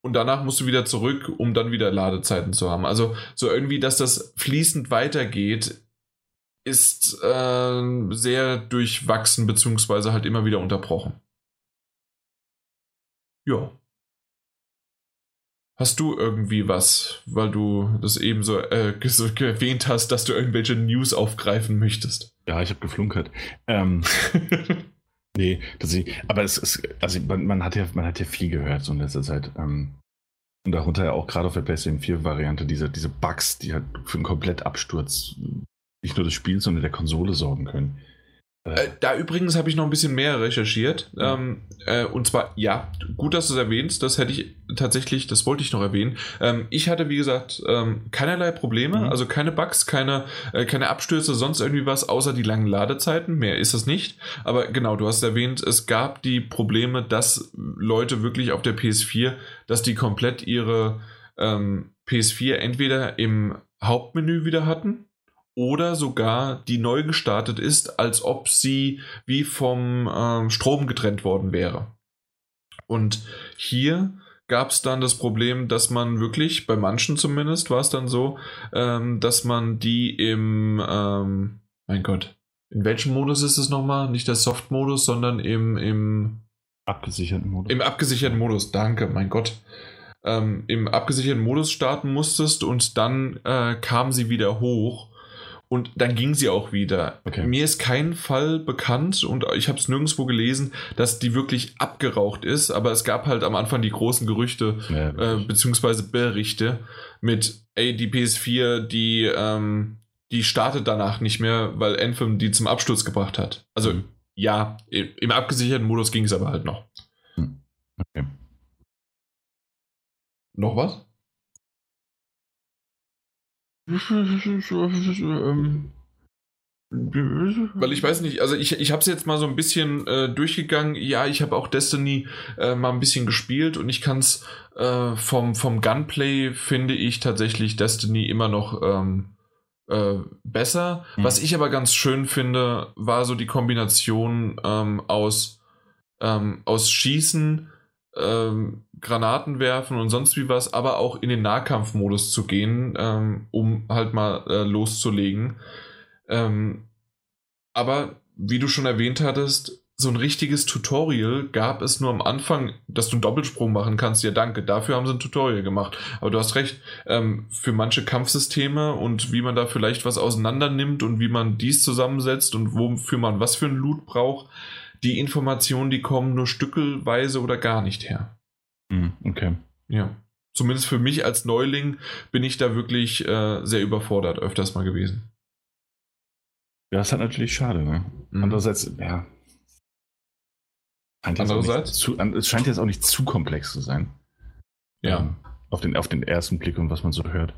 und 0.00 0.14
danach 0.14 0.42
musst 0.42 0.62
du 0.62 0.66
wieder 0.66 0.86
zurück, 0.86 1.30
um 1.36 1.52
dann 1.52 1.70
wieder 1.70 1.92
Ladezeiten 1.92 2.54
zu 2.54 2.70
haben. 2.70 2.86
Also 2.86 3.14
so 3.34 3.50
irgendwie, 3.50 3.78
dass 3.78 3.98
das 3.98 4.32
fließend 4.36 4.90
weitergeht, 4.90 5.82
ist 6.64 7.22
äh, 7.22 7.82
sehr 8.08 8.56
durchwachsen 8.56 9.46
beziehungsweise 9.46 10.14
halt 10.14 10.24
immer 10.24 10.46
wieder 10.46 10.60
unterbrochen. 10.60 11.20
Ja. 13.46 13.72
Hast 15.76 15.98
du 15.98 16.16
irgendwie 16.16 16.68
was, 16.68 17.22
weil 17.26 17.50
du 17.50 17.98
das 18.00 18.16
eben 18.16 18.44
so, 18.44 18.60
äh, 18.60 18.94
so 19.08 19.26
erwähnt 19.26 19.88
hast, 19.88 20.08
dass 20.08 20.24
du 20.24 20.32
irgendwelche 20.32 20.76
News 20.76 21.12
aufgreifen 21.12 21.78
möchtest? 21.78 22.32
Ja, 22.46 22.62
ich 22.62 22.70
habe 22.70 22.80
geflunkert. 22.80 23.30
Ähm, 23.66 24.04
nee, 25.36 25.60
das 25.80 25.92
ist, 25.92 26.08
aber 26.28 26.44
es 26.44 26.58
ist, 26.58 26.88
also 27.00 27.20
man, 27.20 27.46
man, 27.46 27.64
hat 27.64 27.74
ja, 27.74 27.86
man 27.94 28.04
hat 28.04 28.20
ja 28.20 28.26
viel 28.26 28.50
gehört 28.50 28.82
so 28.82 28.92
in 28.92 29.00
letzter 29.00 29.22
Zeit. 29.22 29.50
Ähm, 29.58 29.94
und 30.64 30.72
darunter 30.72 31.04
ja 31.04 31.12
auch 31.12 31.26
gerade 31.26 31.46
auf 31.46 31.54
der 31.54 31.62
PlayStation 31.62 32.00
4 32.00 32.24
Variante 32.24 32.64
diese, 32.64 32.88
diese 32.88 33.08
Bugs, 33.08 33.58
die 33.58 33.74
halt 33.74 33.84
für 34.04 34.16
einen 34.16 34.24
Komplettabsturz 34.24 35.34
nicht 36.02 36.16
nur 36.16 36.24
des 36.24 36.34
Spiels, 36.34 36.64
sondern 36.64 36.82
der 36.82 36.92
Konsole 36.92 37.34
sorgen 37.34 37.64
können. 37.64 37.98
Äh, 38.64 38.88
da 39.00 39.14
übrigens 39.14 39.56
habe 39.56 39.68
ich 39.68 39.76
noch 39.76 39.84
ein 39.84 39.90
bisschen 39.90 40.14
mehr 40.14 40.40
recherchiert. 40.40 41.10
Mhm. 41.12 41.22
Ähm, 41.22 41.62
äh, 41.84 42.04
und 42.06 42.26
zwar, 42.26 42.52
ja, 42.56 42.90
gut, 43.16 43.34
dass 43.34 43.48
du 43.48 43.54
es 43.54 43.58
erwähnst. 43.58 44.02
Das 44.02 44.16
hätte 44.16 44.32
ich 44.32 44.56
tatsächlich, 44.74 45.26
das 45.26 45.44
wollte 45.44 45.62
ich 45.62 45.72
noch 45.72 45.82
erwähnen. 45.82 46.16
Ähm, 46.40 46.66
ich 46.70 46.88
hatte, 46.88 47.10
wie 47.10 47.16
gesagt, 47.16 47.62
ähm, 47.68 48.06
keinerlei 48.10 48.52
Probleme, 48.52 49.00
mhm. 49.00 49.08
also 49.10 49.26
keine 49.26 49.52
Bugs, 49.52 49.84
keine, 49.84 50.24
äh, 50.54 50.64
keine 50.64 50.88
Abstürze, 50.88 51.34
sonst 51.34 51.60
irgendwie 51.60 51.84
was, 51.84 52.08
außer 52.08 52.32
die 52.32 52.42
langen 52.42 52.66
Ladezeiten. 52.66 53.36
Mehr 53.36 53.58
ist 53.58 53.74
es 53.74 53.84
nicht. 53.84 54.18
Aber 54.44 54.68
genau, 54.68 54.96
du 54.96 55.06
hast 55.06 55.22
erwähnt, 55.22 55.62
es 55.62 55.86
gab 55.86 56.22
die 56.22 56.40
Probleme, 56.40 57.02
dass 57.02 57.52
Leute 57.54 58.22
wirklich 58.22 58.52
auf 58.52 58.62
der 58.62 58.76
PS4, 58.76 59.34
dass 59.66 59.82
die 59.82 59.94
komplett 59.94 60.46
ihre 60.46 61.02
ähm, 61.36 61.90
PS4 62.08 62.54
entweder 62.54 63.18
im 63.18 63.58
Hauptmenü 63.82 64.46
wieder 64.46 64.64
hatten 64.64 65.04
oder 65.54 65.94
sogar 65.94 66.62
die 66.66 66.78
neu 66.78 67.02
gestartet 67.04 67.58
ist, 67.58 67.98
als 67.98 68.24
ob 68.24 68.48
sie 68.48 69.00
wie 69.26 69.44
vom 69.44 70.10
ähm, 70.12 70.50
Strom 70.50 70.86
getrennt 70.86 71.24
worden 71.24 71.52
wäre. 71.52 71.86
Und 72.86 73.22
hier 73.56 74.12
gab 74.46 74.70
es 74.70 74.82
dann 74.82 75.00
das 75.00 75.14
Problem, 75.14 75.68
dass 75.68 75.90
man 75.90 76.20
wirklich, 76.20 76.66
bei 76.66 76.76
manchen 76.76 77.16
zumindest 77.16 77.70
war 77.70 77.80
es 77.80 77.90
dann 77.90 78.08
so, 78.08 78.38
ähm, 78.72 79.20
dass 79.20 79.44
man 79.44 79.78
die 79.78 80.14
im, 80.14 80.82
ähm, 80.86 81.60
mein 81.86 82.02
Gott, 82.02 82.36
in 82.70 82.84
welchem 82.84 83.14
Modus 83.14 83.42
ist 83.42 83.56
es 83.56 83.68
nochmal? 83.68 84.10
Nicht 84.10 84.26
der 84.26 84.34
Soft-Modus, 84.34 85.04
sondern 85.04 85.38
im, 85.38 85.76
im 85.76 86.40
abgesicherten 86.86 87.48
Modus. 87.48 87.72
Im 87.72 87.80
abgesicherten 87.80 88.38
Modus, 88.38 88.72
danke, 88.72 89.06
mein 89.06 89.30
Gott. 89.30 89.54
Ähm, 90.24 90.64
Im 90.66 90.88
abgesicherten 90.88 91.42
Modus 91.42 91.70
starten 91.70 92.12
musstest 92.12 92.64
und 92.64 92.96
dann 92.96 93.38
äh, 93.44 93.76
kam 93.76 94.10
sie 94.10 94.28
wieder 94.28 94.58
hoch 94.58 95.13
und 95.68 95.90
dann 95.96 96.14
ging 96.14 96.34
sie 96.34 96.48
auch 96.48 96.72
wieder. 96.72 97.20
Okay. 97.24 97.46
Mir 97.46 97.64
ist 97.64 97.78
kein 97.78 98.14
Fall 98.14 98.58
bekannt 98.58 99.24
und 99.24 99.44
ich 99.56 99.68
habe 99.68 99.78
es 99.78 99.88
nirgendwo 99.88 100.24
gelesen, 100.26 100.72
dass 100.96 101.18
die 101.18 101.34
wirklich 101.34 101.74
abgeraucht 101.78 102.44
ist, 102.44 102.70
aber 102.70 102.92
es 102.92 103.04
gab 103.04 103.26
halt 103.26 103.42
am 103.42 103.54
Anfang 103.54 103.82
die 103.82 103.90
großen 103.90 104.26
Gerüchte 104.26 104.78
ja, 104.88 105.10
äh, 105.10 105.44
beziehungsweise 105.44 106.10
Berichte 106.10 106.80
mit, 107.20 107.64
ey, 107.74 107.96
die 107.96 108.08
PS4, 108.08 108.80
die, 108.80 109.24
ähm, 109.24 109.98
die 110.30 110.44
startet 110.44 110.86
danach 110.86 111.20
nicht 111.20 111.40
mehr, 111.40 111.72
weil 111.76 112.00
Anthem 112.00 112.38
die 112.38 112.50
zum 112.50 112.66
Absturz 112.66 113.04
gebracht 113.04 113.38
hat. 113.38 113.66
Also 113.74 113.94
mhm. 113.94 114.04
ja, 114.34 114.76
im 114.90 115.30
abgesicherten 115.30 115.86
Modus 115.86 116.12
ging 116.12 116.24
es 116.24 116.32
aber 116.32 116.48
halt 116.48 116.64
noch. 116.64 116.84
Hm. 117.34 117.62
Okay. 117.98 118.26
Noch 120.56 120.76
was? 120.76 121.03
Ähm, 125.20 125.92
weil 126.90 127.92
ich 127.92 128.02
weiß 128.02 128.20
nicht, 128.20 128.40
also 128.40 128.54
ich, 128.54 128.78
ich 128.78 128.92
habe 128.92 129.00
es 129.00 129.06
jetzt 129.06 129.26
mal 129.26 129.38
so 129.38 129.46
ein 129.46 129.56
bisschen 129.56 130.06
äh, 130.06 130.28
durchgegangen. 130.28 130.94
Ja, 130.94 131.26
ich 131.26 131.42
habe 131.42 131.56
auch 131.56 131.68
Destiny 131.68 132.28
äh, 132.56 132.74
mal 132.74 132.90
ein 132.90 133.00
bisschen 133.00 133.26
gespielt 133.26 133.76
und 133.76 133.88
ich 133.88 134.00
kann 134.00 134.18
es 134.18 134.46
äh, 134.76 135.16
vom, 135.16 135.54
vom 135.54 135.80
Gunplay 135.80 136.52
finde 136.52 136.94
ich 136.94 137.20
tatsächlich 137.20 137.76
Destiny 137.76 138.26
immer 138.26 138.48
noch 138.48 138.80
ähm, 138.82 139.30
äh, 139.88 140.18
besser. 140.44 141.04
Mhm. 141.16 141.24
Was 141.24 141.42
ich 141.42 141.54
aber 141.54 141.68
ganz 141.68 141.94
schön 141.94 142.26
finde, 142.26 142.92
war 142.96 143.24
so 143.24 143.34
die 143.34 143.46
Kombination 143.46 144.60
ähm, 144.64 145.02
aus, 145.08 145.60
ähm, 146.20 146.62
aus 146.64 146.90
Schießen, 146.90 147.70
ähm, 148.16 148.84
Granaten 149.04 149.60
werfen 149.60 149.98
und 149.98 150.08
sonst 150.10 150.36
wie 150.36 150.48
was, 150.48 150.72
aber 150.74 150.98
auch 150.98 151.22
in 151.22 151.28
den 151.28 151.42
Nahkampfmodus 151.42 152.32
zu 152.32 152.46
gehen, 152.46 152.94
ähm, 152.98 153.46
um 153.52 153.84
halt 153.88 154.14
mal 154.14 154.44
äh, 154.48 154.64
loszulegen. 154.64 155.56
Ähm, 156.28 156.88
aber 157.72 158.16
wie 158.36 158.58
du 158.58 158.66
schon 158.66 158.86
erwähnt 158.86 159.20
hattest, 159.20 159.84
so 159.96 160.08
ein 160.08 160.16
richtiges 160.16 160.66
Tutorial 160.66 161.48
gab 161.52 161.80
es 161.80 162.00
nur 162.00 162.10
am 162.10 162.20
Anfang, 162.20 162.74
dass 162.88 163.08
du 163.08 163.12
einen 163.12 163.22
Doppelsprung 163.22 163.72
machen 163.72 163.96
kannst. 163.96 164.24
Ja, 164.24 164.32
danke. 164.32 164.62
Dafür 164.62 164.96
haben 164.96 165.06
sie 165.06 165.12
ein 165.12 165.20
Tutorial 165.20 165.62
gemacht. 165.62 165.96
Aber 166.20 166.30
du 166.30 166.38
hast 166.38 166.56
recht, 166.56 166.80
ähm, 167.06 167.46
für 167.50 167.72
manche 167.72 168.04
Kampfsysteme 168.04 168.94
und 168.94 169.32
wie 169.32 169.42
man 169.42 169.54
da 169.54 169.66
vielleicht 169.66 170.04
was 170.04 170.18
auseinander 170.18 170.68
nimmt 170.68 171.04
und 171.04 171.20
wie 171.20 171.28
man 171.28 171.58
dies 171.58 171.84
zusammensetzt 171.84 172.56
und 172.56 172.74
wofür 172.74 173.18
man 173.18 173.38
was 173.38 173.54
für 173.54 173.66
ein 173.66 173.76
Loot 173.76 174.04
braucht, 174.04 174.48
die 175.04 175.20
Informationen, 175.20 175.90
die 175.90 176.02
kommen 176.02 176.34
nur 176.34 176.48
stückelweise 176.48 177.40
oder 177.40 177.56
gar 177.56 177.80
nicht 177.80 178.08
her. 178.08 178.36
Hm, 178.90 179.12
okay. 179.24 179.56
Ja. 179.88 180.16
Zumindest 180.54 180.86
für 180.86 180.98
mich 180.98 181.24
als 181.24 181.44
Neuling 181.44 181.98
bin 182.30 182.44
ich 182.44 182.56
da 182.56 182.74
wirklich 182.74 183.26
äh, 183.26 183.64
sehr 183.64 183.82
überfordert 183.82 184.38
öfters 184.38 184.74
mal 184.74 184.84
gewesen. 184.84 185.22
Ja, 186.92 186.98
das 186.98 187.08
ist 187.08 187.12
halt 187.12 187.22
natürlich 187.22 187.54
schade, 187.54 187.82
ne? 187.82 188.04
Mhm. 188.30 188.44
Andererseits, 188.44 188.90
ja. 188.98 189.26
Andererseits? 191.22 191.94
Zu, 191.94 192.18
es 192.18 192.46
scheint 192.46 192.66
jetzt 192.66 192.78
auch 192.78 192.84
nicht 192.84 193.02
zu 193.02 193.24
komplex 193.24 193.72
zu 193.72 193.80
sein. 193.80 194.10
Ja. 195.02 195.20
Ähm, 195.20 195.36
auf, 195.70 195.80
den, 195.80 195.96
auf 195.96 196.06
den 196.06 196.22
ersten 196.22 196.58
Blick 196.58 196.78
und 196.78 196.90
was 196.90 197.02
man 197.02 197.12
so 197.12 197.24
hört. 197.24 197.54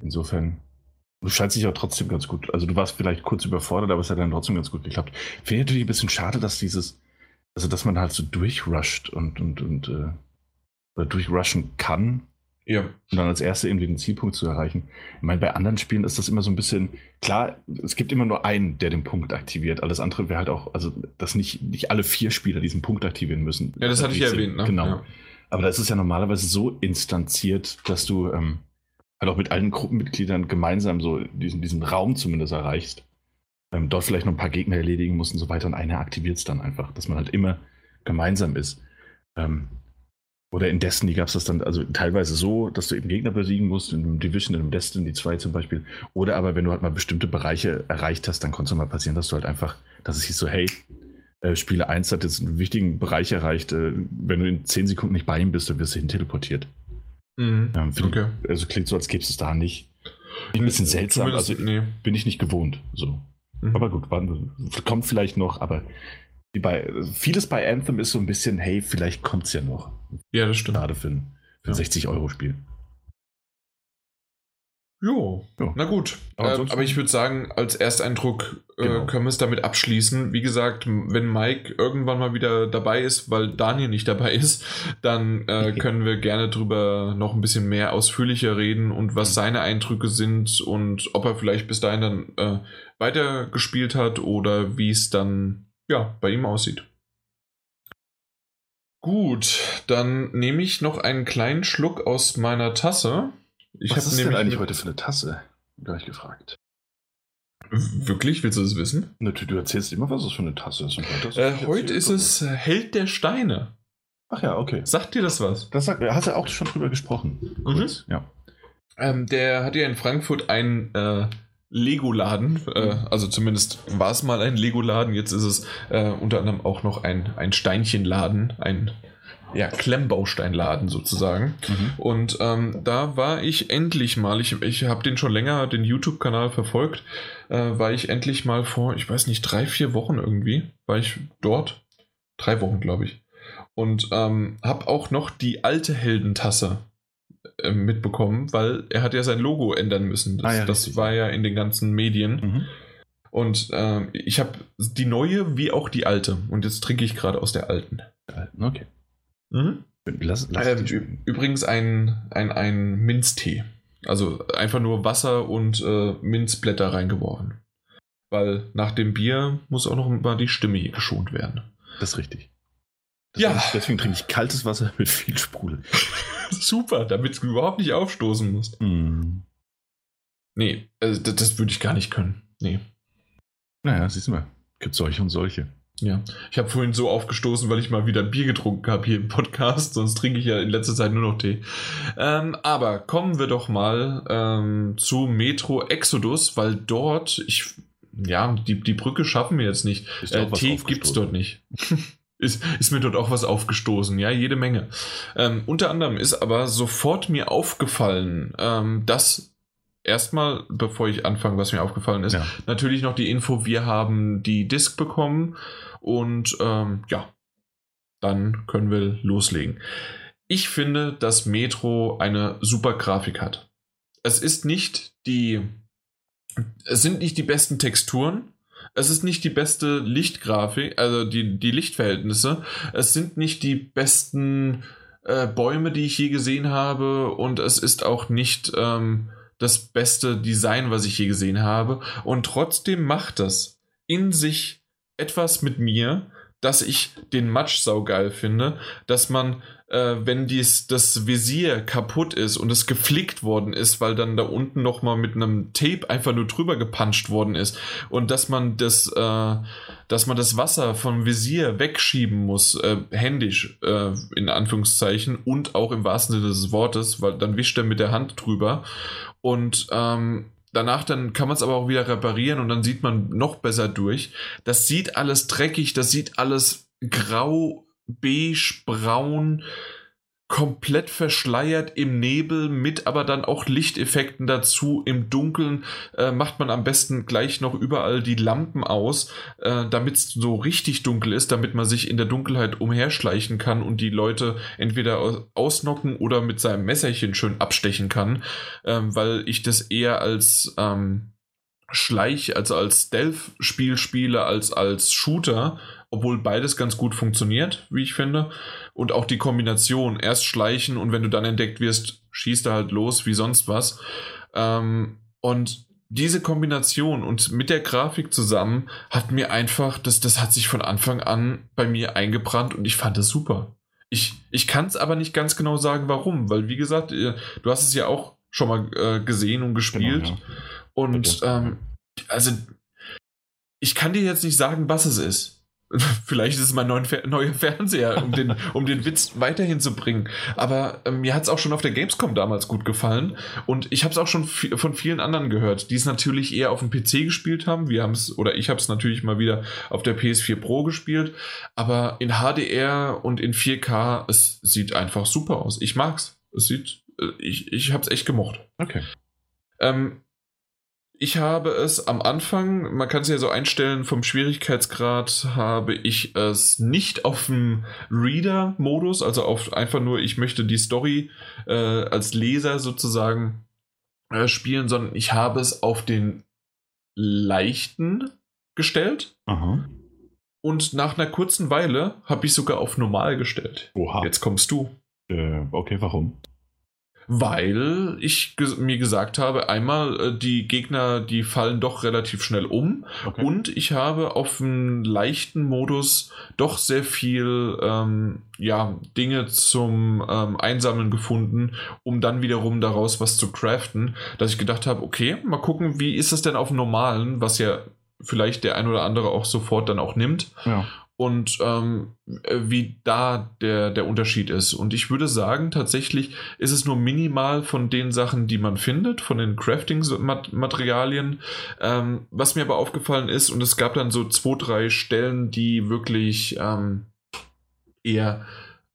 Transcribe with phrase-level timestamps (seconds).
[0.00, 0.60] Insofern.
[1.20, 2.52] Du scheinst dich auch trotzdem ganz gut.
[2.54, 5.14] Also du warst vielleicht kurz überfordert, aber es hat dann trotzdem ganz gut geklappt.
[5.44, 6.98] Finde ich natürlich ein bisschen schade, dass dieses,
[7.54, 10.14] also dass man halt so durchrusht und, und, und äh,
[11.06, 12.22] durchrushen kann.
[12.66, 12.82] Ja.
[12.82, 14.84] Und dann als erste irgendwie den Zielpunkt zu erreichen.
[15.16, 16.90] Ich meine, bei anderen Spielen ist das immer so ein bisschen,
[17.20, 19.82] klar, es gibt immer nur einen, der den Punkt aktiviert.
[19.82, 23.42] Alles andere wäre halt auch, also, dass nicht, nicht alle vier Spieler diesen Punkt aktivieren
[23.42, 23.74] müssen.
[23.78, 24.64] Ja, das hatte ich erwähnt, ne?
[24.64, 24.86] Genau.
[24.86, 25.02] Ja.
[25.48, 28.58] Aber das ist ja normalerweise so instanziert, dass du ähm,
[29.20, 33.04] halt auch mit allen Gruppenmitgliedern gemeinsam so diesen, diesen Raum zumindest erreichst.
[33.72, 36.38] Ähm, dort vielleicht noch ein paar Gegner erledigen musst und so weiter und einer aktiviert
[36.38, 37.58] es dann einfach, dass man halt immer
[38.04, 38.80] gemeinsam ist.
[39.36, 39.68] Ähm,
[40.50, 43.68] oder in Destiny gab es das dann also teilweise so, dass du eben Gegner besiegen
[43.68, 45.84] musst, in einem Division, in einem Destiny 2 zum Beispiel.
[46.12, 49.14] Oder aber wenn du halt mal bestimmte Bereiche erreicht hast, dann konnte es mal passieren,
[49.14, 50.66] dass du halt einfach, dass es hieß so, hey,
[51.40, 55.12] äh, Spiele 1 hat jetzt einen wichtigen Bereich erreicht, äh, wenn du in 10 Sekunden
[55.12, 56.66] nicht bei ihm bist, dann wirst du hin teleportiert.
[57.36, 57.70] Mhm.
[57.76, 58.26] Ähm, okay.
[58.48, 59.88] Also klingt so, als gäbe es da nicht.
[60.52, 61.82] Ein bisschen seltsam, also nee.
[62.02, 62.80] bin ich nicht gewohnt.
[62.94, 63.20] So.
[63.60, 63.76] Mhm.
[63.76, 64.08] Aber gut,
[64.84, 65.82] kommt vielleicht noch, aber
[66.58, 69.92] bei, vieles bei Anthem ist so ein bisschen, hey, vielleicht kommt es ja noch.
[70.32, 70.78] Ja, das stimmt.
[70.78, 71.84] Gerade für ein, für ein ja.
[71.84, 72.56] 60-Euro-Spiel.
[75.02, 76.18] Jo, jo, na gut.
[76.36, 79.06] Aber, äh, aber ich würde sagen, als Ersteindruck äh, genau.
[79.06, 80.34] können wir es damit abschließen.
[80.34, 84.62] Wie gesagt, wenn Mike irgendwann mal wieder dabei ist, weil Daniel nicht dabei ist,
[85.00, 89.62] dann äh, können wir gerne drüber noch ein bisschen mehr ausführlicher reden und was seine
[89.62, 92.58] Eindrücke sind und ob er vielleicht bis dahin dann äh,
[92.98, 96.84] weitergespielt hat oder wie es dann ja, bei ihm aussieht.
[99.02, 103.30] Gut, dann nehme ich noch einen kleinen Schluck aus meiner Tasse.
[103.78, 105.42] Ich Was ist denn eigentlich heute für eine Tasse?
[105.76, 106.56] Da ich gefragt.
[107.70, 108.42] Wirklich?
[108.42, 109.14] Willst du das wissen?
[109.18, 110.98] Natürlich, du erzählst immer, was es für eine Tasse ist.
[110.98, 113.76] Heute, äh, heute ist es Held der Steine.
[114.28, 114.82] Ach ja, okay.
[114.84, 115.70] Sagt dir das was?
[115.70, 117.38] Das sagt, hast du auch schon drüber gesprochen.
[117.64, 117.88] Mhm.
[118.08, 118.30] Ja.
[118.96, 121.26] Ähm, der hat ja in Frankfurt ein äh,
[121.70, 122.60] Lego-Laden.
[122.74, 125.14] Äh, also zumindest war es mal ein Lego-Laden.
[125.14, 128.90] Jetzt ist es äh, unter anderem auch noch ein, ein Steinchenladen, ein
[129.54, 131.54] ja, Klemmbausteinladen sozusagen.
[131.68, 131.92] Mhm.
[131.96, 136.50] Und ähm, da war ich endlich mal, ich, ich habe den schon länger, den YouTube-Kanal
[136.50, 137.02] verfolgt,
[137.48, 141.16] äh, war ich endlich mal vor, ich weiß nicht, drei, vier Wochen irgendwie, war ich
[141.40, 141.84] dort.
[142.36, 143.22] Drei Wochen, glaube ich.
[143.74, 146.78] Und ähm, habe auch noch die alte Heldentasse
[147.58, 150.38] äh, mitbekommen, weil er hat ja sein Logo ändern müssen.
[150.38, 152.40] Das, ah, ja, das war ja in den ganzen Medien.
[152.40, 152.66] Mhm.
[153.30, 156.38] Und äh, ich habe die neue wie auch die alte.
[156.48, 158.02] Und jetzt trinke ich gerade aus der alten.
[158.58, 158.86] Okay.
[159.50, 159.84] Mhm.
[160.04, 163.64] Lass, lass äh, übrigens ein, ein, ein Minztee.
[164.06, 167.60] Also einfach nur Wasser und äh, Minzblätter reingeworfen.
[168.30, 171.62] Weil nach dem Bier muss auch noch mal die Stimme hier geschont werden.
[172.00, 172.50] Das ist richtig.
[173.34, 173.62] Deswegen, ja.
[173.74, 175.82] Deswegen trinke ich kaltes Wasser mit viel Sprudel.
[176.60, 178.80] Super, damit du überhaupt nicht aufstoßen musst.
[178.80, 179.42] Mm.
[180.54, 182.42] Nee, also das, das würde ich gar nicht können.
[182.60, 182.80] Nee.
[183.82, 184.46] Naja, siehst du mal.
[184.78, 185.68] Gibt solche und solche.
[186.00, 189.28] Ja, ich habe vorhin so aufgestoßen, weil ich mal wieder Bier getrunken habe hier im
[189.28, 191.62] Podcast, sonst trinke ich ja in letzter Zeit nur noch Tee.
[192.16, 197.74] Ähm, aber kommen wir doch mal ähm, zu Metro Exodus, weil dort, ich,
[198.12, 200.06] ja, die, die Brücke schaffen wir jetzt nicht.
[200.30, 201.60] Äh, Tee gibt es dort nicht.
[202.40, 204.88] ist, ist mir dort auch was aufgestoßen, ja, jede Menge.
[205.36, 209.54] Ähm, unter anderem ist aber sofort mir aufgefallen, ähm, dass
[210.02, 212.46] erstmal, bevor ich anfange, was mir aufgefallen ist, ja.
[212.66, 215.56] natürlich noch die Info, wir haben die Disk bekommen
[216.00, 217.32] und ähm, ja,
[218.20, 219.80] dann können wir loslegen.
[220.48, 223.70] Ich finde, dass Metro eine super Grafik hat.
[224.22, 225.60] Es ist nicht die,
[226.84, 228.52] es sind nicht die besten Texturen,
[228.94, 232.64] es ist nicht die beste Lichtgrafik, also die, die Lichtverhältnisse.
[232.92, 234.84] Es sind nicht die besten
[235.24, 237.30] äh, Bäume, die ich je gesehen habe.
[237.32, 242.00] Und es ist auch nicht ähm, das beste Design, was ich je gesehen habe.
[242.24, 244.82] Und trotzdem macht das in sich
[245.16, 246.30] etwas mit mir,
[246.60, 252.56] dass ich den Matsch saugeil finde, dass man äh, wenn dies, das Visier kaputt ist
[252.56, 256.46] und es geflickt worden ist, weil dann da unten nochmal mit einem Tape einfach nur
[256.46, 259.56] drüber gepanscht worden ist und dass man das, äh,
[260.08, 265.92] dass man das Wasser vom Visier wegschieben muss, äh, händisch, äh, in Anführungszeichen und auch
[265.92, 268.84] im wahrsten Sinne des Wortes, weil dann wischt er mit der Hand drüber
[269.40, 273.28] und ähm, Danach dann kann man es aber auch wieder reparieren und dann sieht man
[273.30, 274.30] noch besser durch.
[274.62, 279.62] Das sieht alles dreckig, das sieht alles grau beige, braun,
[280.50, 285.02] komplett verschleiert im Nebel, mit aber dann auch Lichteffekten dazu.
[285.06, 285.84] Im Dunkeln
[286.18, 290.56] äh, macht man am besten gleich noch überall die Lampen aus, äh, damit es so
[290.56, 295.46] richtig dunkel ist, damit man sich in der Dunkelheit umherschleichen kann und die Leute entweder
[295.54, 298.42] ausnocken oder mit seinem Messerchen schön abstechen kann,
[298.84, 301.30] ähm, weil ich das eher als ähm,
[301.92, 305.78] Schleich, also als Stealth-Spiel spiele, als als Shooter
[306.10, 308.50] obwohl beides ganz gut funktioniert, wie ich finde.
[308.92, 312.90] Und auch die Kombination, erst schleichen und wenn du dann entdeckt wirst, schießt er halt
[312.90, 314.00] los wie sonst was.
[314.54, 320.52] Ähm, und diese Kombination und mit der Grafik zusammen hat mir einfach, das, das hat
[320.52, 323.76] sich von Anfang an bei mir eingebrannt und ich fand das super.
[324.08, 327.70] Ich, ich kann es aber nicht ganz genau sagen, warum, weil wie gesagt, äh, du
[327.70, 330.24] hast es ja auch schon mal äh, gesehen und gespielt.
[330.24, 330.54] Genau, ja.
[330.94, 331.78] Und ähm,
[332.26, 332.50] also
[333.78, 335.59] ich kann dir jetzt nicht sagen, was es ist.
[336.24, 340.28] Vielleicht ist es mein neuer Fernseher, um den, um den Witz weiterhin zu bringen.
[340.56, 343.36] Aber äh, mir hat es auch schon auf der Gamescom damals gut gefallen.
[343.66, 346.78] Und ich habe es auch schon von vielen anderen gehört, die es natürlich eher auf
[346.78, 347.88] dem PC gespielt haben.
[347.88, 351.34] Wir haben es, oder ich habe es natürlich mal wieder auf der PS4 Pro gespielt.
[351.74, 355.82] Aber in HDR und in 4K, es sieht einfach super aus.
[355.82, 356.40] Ich mag's.
[356.56, 358.60] Es sieht, äh, ich, ich habe es echt gemocht.
[358.78, 359.02] Okay.
[359.80, 360.22] Ähm,
[361.22, 366.34] ich habe es am Anfang, man kann es ja so einstellen, vom Schwierigkeitsgrad habe ich
[366.34, 371.30] es nicht auf dem Reader-Modus, also auf einfach nur, ich möchte die Story
[371.66, 373.66] äh, als Leser sozusagen
[374.30, 376.42] äh, spielen, sondern ich habe es auf den
[377.14, 378.30] leichten
[378.74, 379.36] gestellt.
[379.44, 379.90] Aha.
[380.62, 383.90] Und nach einer kurzen Weile habe ich sogar auf normal gestellt.
[383.94, 384.24] Oha.
[384.24, 384.88] Jetzt kommst du.
[385.28, 386.38] Äh, okay, warum?
[387.32, 392.64] Weil ich ge mir gesagt habe, einmal äh, die Gegner, die fallen doch relativ schnell
[392.64, 393.44] um okay.
[393.44, 400.56] und ich habe auf einem leichten Modus doch sehr viel ähm, ja, Dinge zum ähm,
[400.60, 405.58] Einsammeln gefunden, um dann wiederum daraus was zu craften, dass ich gedacht habe, okay, mal
[405.58, 407.78] gucken, wie ist es denn auf dem normalen, was ja
[408.20, 410.50] vielleicht der ein oder andere auch sofort dann auch nimmt.
[410.64, 410.84] Ja
[411.20, 412.12] und ähm,
[412.50, 414.72] wie da der, der Unterschied ist.
[414.72, 419.20] Und ich würde sagen, tatsächlich ist es nur minimal von den Sachen, die man findet,
[419.20, 421.40] von den Crafting-Materialien.
[421.78, 425.90] Ähm, was mir aber aufgefallen ist, und es gab dann so zwei, drei Stellen, die
[425.90, 427.04] wirklich ähm,
[428.02, 428.46] eher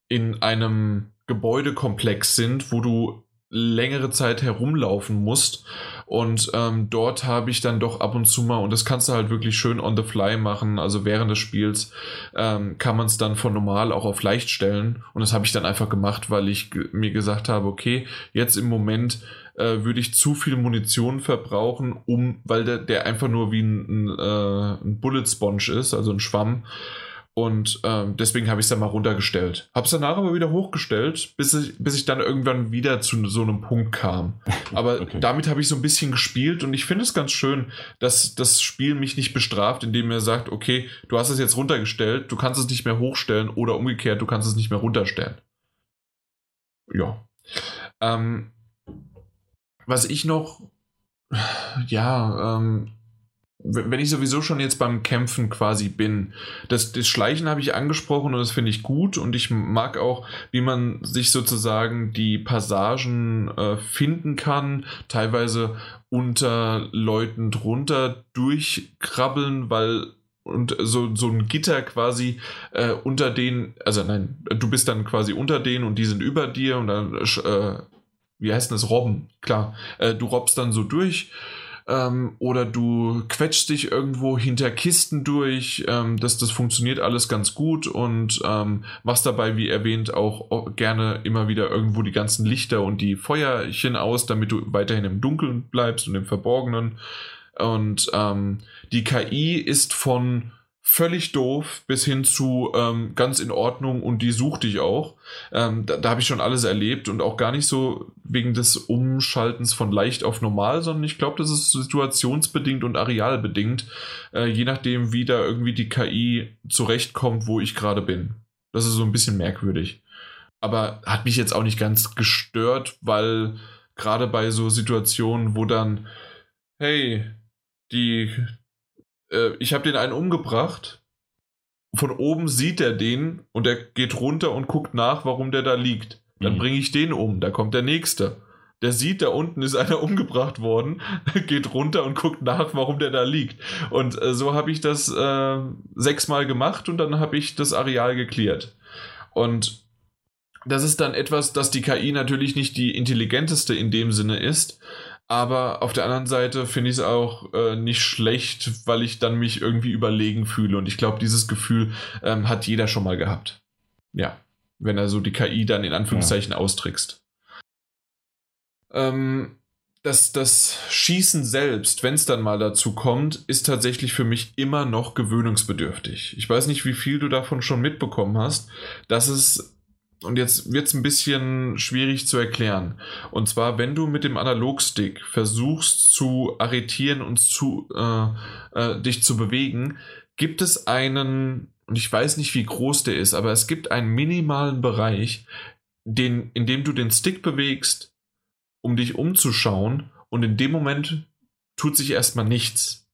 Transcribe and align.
in 0.08 0.42
einem 0.42 1.12
Gebäudekomplex 1.28 2.36
sind, 2.36 2.72
wo 2.72 2.82
du 2.82 3.24
längere 3.52 4.10
Zeit 4.10 4.42
herumlaufen 4.42 5.24
musst 5.24 5.64
und 6.06 6.52
ähm, 6.54 6.90
dort 6.90 7.24
habe 7.24 7.50
ich 7.50 7.62
dann 7.62 7.80
doch 7.80 8.00
ab 8.00 8.14
und 8.14 8.26
zu 8.26 8.44
mal, 8.44 8.58
und 8.58 8.72
das 8.72 8.86
kannst 8.86 9.10
du 9.10 9.14
halt 9.14 9.30
wirklich 9.30 9.58
schön 9.58 9.80
on 9.80 9.98
the 9.98 10.04
fly 10.04 10.38
machen, 10.38 10.78
also 10.78 11.04
während 11.04 11.32
des 11.32 11.40
Spiels 11.40 11.92
ähm, 12.36 12.78
kann 12.78 12.96
man 12.96 13.08
es 13.08 13.18
dann 13.18 13.36
von 13.36 13.54
normal 13.54 13.92
auch 13.92 14.06
auf 14.06 14.22
leicht 14.22 14.50
stellen. 14.50 15.04
Und 15.14 15.22
das 15.22 15.34
habe 15.34 15.46
ich 15.46 15.52
dann 15.52 15.66
einfach 15.66 15.90
gemacht, 15.90 16.30
weil 16.30 16.48
ich 16.48 16.70
mir 16.92 17.12
gesagt 17.12 17.50
habe, 17.50 17.68
okay, 17.68 18.06
jetzt 18.34 18.56
im 18.56 18.70
Moment 18.70 19.20
äh, 19.56 19.84
würde 19.84 20.00
ich 20.00 20.14
zu 20.14 20.36
viel 20.36 20.58
Munition 20.58 21.22
verbrauchen, 21.22 21.96
um, 22.06 22.42
weil 22.44 22.66
der, 22.66 22.78
der 22.78 23.06
einfach 23.06 23.28
nur 23.28 23.52
wie 23.52 23.62
ein, 23.62 23.86
ein, 23.88 24.20
äh, 24.20 24.86
ein 24.86 25.00
Bullet 25.00 25.26
Sponge 25.26 25.72
ist, 25.72 25.94
also 25.94 26.12
ein 26.12 26.20
Schwamm. 26.20 26.66
Und 27.38 27.82
ähm, 27.84 28.16
deswegen 28.16 28.50
habe 28.50 28.62
ich 28.62 28.66
es 28.66 28.70
dann 28.70 28.80
mal 28.80 28.86
runtergestellt. 28.86 29.70
Habe 29.76 29.84
es 29.84 29.92
danach 29.92 30.16
aber 30.16 30.34
wieder 30.34 30.52
hochgestellt, 30.52 31.36
bis 31.36 31.54
ich, 31.54 31.78
bis 31.78 31.94
ich 31.94 32.06
dann 32.06 32.22
irgendwann 32.22 32.72
wieder 32.72 33.02
zu 33.02 33.28
so 33.28 33.42
einem 33.42 33.60
Punkt 33.60 33.92
kam. 33.92 34.40
Aber 34.74 35.02
okay. 35.02 35.20
damit 35.20 35.50
habe 35.50 35.60
ich 35.60 35.68
so 35.68 35.76
ein 35.76 35.82
bisschen 35.82 36.12
gespielt 36.12 36.64
und 36.64 36.74
ich 36.74 36.86
finde 36.86 37.04
es 37.04 37.14
ganz 37.14 37.34
schön, 37.34 37.74
dass 38.00 38.36
das 38.36 38.62
Spiel 38.62 38.96
mich 38.96 39.18
nicht 39.18 39.34
bestraft, 39.34 39.84
indem 39.84 40.12
er 40.12 40.22
sagt, 40.22 40.48
okay, 40.48 40.90
du 41.10 41.20
hast 41.20 41.30
es 41.30 41.38
jetzt 41.38 41.58
runtergestellt, 41.58 42.32
du 42.32 42.38
kannst 42.38 42.58
es 42.58 42.70
nicht 42.70 42.86
mehr 42.86 43.00
hochstellen 43.00 43.50
oder 43.50 43.76
umgekehrt, 43.76 44.22
du 44.22 44.26
kannst 44.26 44.48
es 44.48 44.56
nicht 44.56 44.70
mehr 44.70 44.80
runterstellen. 44.80 45.36
Ja. 46.94 47.22
Ähm, 48.00 48.52
was 49.86 50.06
ich 50.06 50.24
noch, 50.24 50.62
ja, 51.88 52.56
ähm, 52.56 52.94
wenn 53.68 54.00
ich 54.00 54.10
sowieso 54.10 54.42
schon 54.42 54.60
jetzt 54.60 54.78
beim 54.78 55.04
Kämpfen 55.04 55.50
quasi 55.50 55.90
bin, 55.90 56.34
das, 56.70 56.92
das 56.92 57.08
Schleichen 57.08 57.50
habe 57.50 57.62
ich 57.62 57.74
angesprochen 57.74 58.34
und 58.34 58.40
das 58.40 58.52
finde 58.52 58.70
ich 58.70 58.84
gut 58.84 59.18
und 59.18 59.36
ich 59.36 59.50
mag 59.50 59.98
auch, 59.98 60.28
wie 60.52 60.62
man 60.62 61.00
sich 61.04 61.32
sozusagen 61.32 62.14
die 62.14 62.38
Passagen 62.38 63.50
äh, 63.58 63.78
finden 63.78 64.36
kann, 64.36 64.86
teilweise 65.08 65.76
unter 66.10 66.88
Leuten 66.92 67.52
drunter 67.52 68.24
durchkrabbeln, 68.34 69.70
weil 69.70 70.08
und 70.44 70.76
so, 70.80 71.16
so 71.16 71.28
ein 71.28 71.48
Gitter 71.48 71.82
quasi 71.82 72.40
äh, 72.72 72.92
unter 72.92 73.32
denen, 73.32 73.74
also 73.84 74.04
nein, 74.04 74.38
du 74.44 74.70
bist 74.70 74.88
dann 74.88 75.04
quasi 75.04 75.34
unter 75.34 75.60
denen 75.60 75.86
und 75.86 75.96
die 75.96 76.06
sind 76.06 76.22
über 76.22 76.46
dir 76.46 76.78
und 76.78 76.88
dann, 76.88 77.16
äh, 77.16 77.80
wie 78.38 78.54
heißt 78.54 78.72
das, 78.72 78.92
Robben, 78.92 79.30
klar, 79.42 79.76
äh, 79.98 80.14
du 80.14 80.28
robbst 80.28 80.56
dann 80.56 80.72
so 80.72 80.84
durch 80.84 81.32
ähm, 81.88 82.36
oder 82.40 82.66
du 82.66 83.24
quetschst 83.28 83.70
dich 83.70 83.92
irgendwo 83.92 84.38
hinter 84.38 84.72
Kisten 84.72 85.24
durch. 85.24 85.86
Ähm, 85.88 86.18
das, 86.18 86.38
das 86.38 86.52
funktioniert 86.52 87.00
alles 87.00 87.30
ganz 87.30 87.54
gut 87.54 87.88
und 87.88 88.42
ähm, 88.44 88.84
machst 89.04 89.26
dabei, 89.26 89.56
wie 89.56 89.70
erwähnt, 89.70 90.14
auch 90.14 90.76
gerne 90.76 91.22
immer 91.24 91.48
wieder 91.48 91.70
irgendwo 91.70 92.02
die 92.02 92.12
ganzen 92.12 92.46
Lichter 92.46 92.82
und 92.82 93.02
die 93.02 93.16
Feuerchen 93.16 93.96
aus, 93.96 94.26
damit 94.26 94.52
du 94.52 94.62
weiterhin 94.66 95.06
im 95.06 95.22
Dunkeln 95.22 95.64
bleibst 95.64 96.08
und 96.08 96.16
im 96.16 96.26
Verborgenen. 96.26 96.98
Und 97.58 98.10
ähm, 98.14 98.60
die 98.92 99.04
KI 99.04 99.56
ist 99.56 99.94
von 99.94 100.52
völlig 100.88 101.32
doof 101.32 101.82
bis 101.88 102.06
hin 102.06 102.24
zu 102.24 102.72
ähm, 102.76 103.16
ganz 103.16 103.40
in 103.40 103.50
Ordnung 103.50 104.04
und 104.04 104.22
die 104.22 104.32
sucht 104.32 104.64
dich 104.64 104.80
auch. 104.80 105.16
Ähm, 105.52 105.88
da, 105.88 105.98
da 105.98 106.12
habe 106.12 106.22
ich 106.22 106.28
schon 106.28 106.40
alles 106.40 106.64
erlebt 106.64 107.10
und 107.10 107.24
auch 107.24 107.38
gar 107.38 107.52
nicht 107.52 107.66
so 107.66 108.12
wegen 108.24 108.54
des 108.54 108.78
Umschaltens 108.78 109.74
von 109.74 109.92
leicht 109.92 110.24
auf 110.24 110.44
normal, 110.44 110.84
sondern 110.84 111.04
ich 111.04 111.18
glaube, 111.18 111.38
das 111.40 111.50
ist 111.50 111.72
situationsbedingt 111.72 112.84
und 112.84 112.98
arealbedingt, 112.98 113.88
äh, 114.32 114.46
je 114.46 114.64
nachdem, 114.64 115.12
wie 115.12 115.26
da 115.26 115.44
irgendwie 115.44 115.74
die 115.74 115.90
KI 115.90 116.56
zurechtkommt, 116.70 117.48
wo 117.48 117.60
ich 117.60 117.74
gerade 117.74 118.04
bin. 118.04 118.36
Das 118.72 118.86
ist 118.86 118.94
so 118.94 119.04
ein 119.04 119.12
bisschen 119.12 119.38
merkwürdig. 119.38 120.04
Aber 120.62 121.02
hat 121.04 121.26
mich 121.26 121.36
jetzt 121.36 121.56
auch 121.56 121.64
nicht 121.64 121.80
ganz 121.80 122.14
gestört, 122.14 122.96
weil 123.02 123.56
gerade 123.96 124.28
bei 124.28 124.52
so 124.52 124.70
Situationen, 124.70 125.56
wo 125.56 125.66
dann, 125.66 126.06
hey, 126.78 127.26
die, 127.92 128.30
äh, 129.32 129.52
ich 129.60 129.74
habe 129.74 129.84
den 129.84 129.96
einen 129.96 130.14
umgebracht. 130.14 131.02
Von 131.96 132.12
oben 132.12 132.48
sieht 132.48 132.82
er 132.82 132.94
den 132.94 133.44
und 133.52 133.68
er 133.68 133.76
geht 133.76 134.20
runter 134.20 134.52
und 134.52 134.68
guckt 134.68 134.94
nach, 134.94 135.24
warum 135.24 135.52
der 135.52 135.62
da 135.62 135.76
liegt. 135.76 136.22
Dann 136.40 136.56
mhm. 136.56 136.58
bringe 136.58 136.78
ich 136.78 136.92
den 136.92 137.14
um, 137.14 137.40
da 137.40 137.50
kommt 137.50 137.74
der 137.74 137.82
nächste. 137.82 138.42
Der 138.82 138.92
sieht, 138.92 139.22
da 139.22 139.30
unten 139.30 139.62
ist 139.62 139.76
einer 139.76 140.04
umgebracht 140.04 140.60
worden, 140.60 141.02
geht 141.48 141.74
runter 141.74 142.04
und 142.04 142.16
guckt 142.16 142.42
nach, 142.42 142.74
warum 142.74 143.00
der 143.00 143.12
da 143.12 143.24
liegt. 143.24 143.62
Und 143.90 144.22
äh, 144.22 144.34
so 144.34 144.54
habe 144.54 144.72
ich 144.72 144.82
das 144.82 145.10
äh, 145.10 145.58
sechsmal 145.96 146.46
gemacht 146.46 146.90
und 146.90 146.98
dann 146.98 147.20
habe 147.20 147.38
ich 147.38 147.56
das 147.56 147.74
Areal 147.74 148.16
geklärt. 148.16 148.76
Und 149.34 149.86
das 150.66 150.84
ist 150.84 151.00
dann 151.00 151.14
etwas, 151.14 151.54
dass 151.54 151.72
die 151.72 151.82
KI 151.82 152.12
natürlich 152.12 152.56
nicht 152.56 152.76
die 152.76 152.96
intelligenteste 152.96 153.76
in 153.76 153.92
dem 153.92 154.12
Sinne 154.12 154.40
ist, 154.40 154.80
aber 155.28 155.82
auf 155.82 155.94
der 155.94 156.04
anderen 156.04 156.28
Seite 156.28 156.68
finde 156.68 156.90
ich 156.90 156.98
es 156.98 157.04
auch 157.04 157.54
äh, 157.54 157.76
nicht 157.76 158.02
schlecht, 158.02 158.88
weil 158.88 159.02
ich 159.02 159.20
dann 159.20 159.36
mich 159.36 159.62
irgendwie 159.62 159.92
überlegen 159.92 160.46
fühle. 160.46 160.78
Und 160.78 160.88
ich 160.88 160.98
glaube, 160.98 161.20
dieses 161.20 161.48
Gefühl 161.48 161.94
ähm, 162.22 162.48
hat 162.48 162.68
jeder 162.68 162.88
schon 162.88 163.04
mal 163.04 163.18
gehabt. 163.18 163.62
Ja, 164.14 164.38
wenn 164.78 164.98
er 164.98 165.10
so 165.10 165.20
die 165.20 165.34
KI 165.34 165.66
dann 165.66 165.84
in 165.84 165.94
Anführungszeichen 165.94 166.52
ja. 166.52 166.58
austrickst. 166.58 167.22
Ähm, 168.92 169.58
das, 170.04 170.32
das 170.32 170.78
Schießen 170.90 171.44
selbst, 171.44 172.04
wenn 172.04 172.14
es 172.14 172.26
dann 172.26 172.42
mal 172.42 172.60
dazu 172.60 172.94
kommt, 172.94 173.44
ist 173.48 173.66
tatsächlich 173.66 174.14
für 174.14 174.24
mich 174.24 174.54
immer 174.56 174.86
noch 174.86 175.16
gewöhnungsbedürftig. 175.16 176.38
Ich 176.38 176.48
weiß 176.48 176.68
nicht, 176.68 176.86
wie 176.86 176.94
viel 176.94 177.18
du 177.18 177.28
davon 177.28 177.64
schon 177.64 177.82
mitbekommen 177.82 178.38
hast, 178.38 178.70
dass 179.08 179.28
es 179.28 179.75
und 180.24 180.38
jetzt 180.38 180.72
wird 180.72 180.88
es 180.88 180.94
ein 180.94 181.04
bisschen 181.04 181.78
schwierig 181.78 182.28
zu 182.28 182.38
erklären. 182.38 183.00
Und 183.32 183.50
zwar, 183.50 183.78
wenn 183.78 183.96
du 183.96 184.08
mit 184.08 184.24
dem 184.24 184.38
Analogstick 184.38 185.22
versuchst 185.26 186.14
zu 186.14 186.56
arretieren 186.60 187.22
und 187.22 187.40
zu, 187.40 187.90
äh, 187.96 188.28
äh, 188.74 189.02
dich 189.02 189.24
zu 189.24 189.38
bewegen, 189.38 189.98
gibt 190.38 190.62
es 190.62 190.88
einen, 190.88 191.74
und 191.86 191.98
ich 191.98 192.12
weiß 192.12 192.38
nicht, 192.38 192.54
wie 192.56 192.66
groß 192.66 193.04
der 193.04 193.18
ist, 193.18 193.34
aber 193.34 193.52
es 193.52 193.68
gibt 193.68 193.92
einen 193.92 194.10
minimalen 194.10 194.82
Bereich, 194.82 195.46
den, 196.06 196.52
in 196.54 196.66
dem 196.66 196.84
du 196.84 196.94
den 196.94 197.12
Stick 197.12 197.42
bewegst, 197.42 198.14
um 198.82 198.96
dich 198.96 199.16
umzuschauen, 199.16 200.12
und 200.30 200.44
in 200.44 200.58
dem 200.58 200.72
Moment 200.72 201.28
tut 201.78 201.96
sich 201.96 202.12
erstmal 202.12 202.46
nichts. 202.46 203.08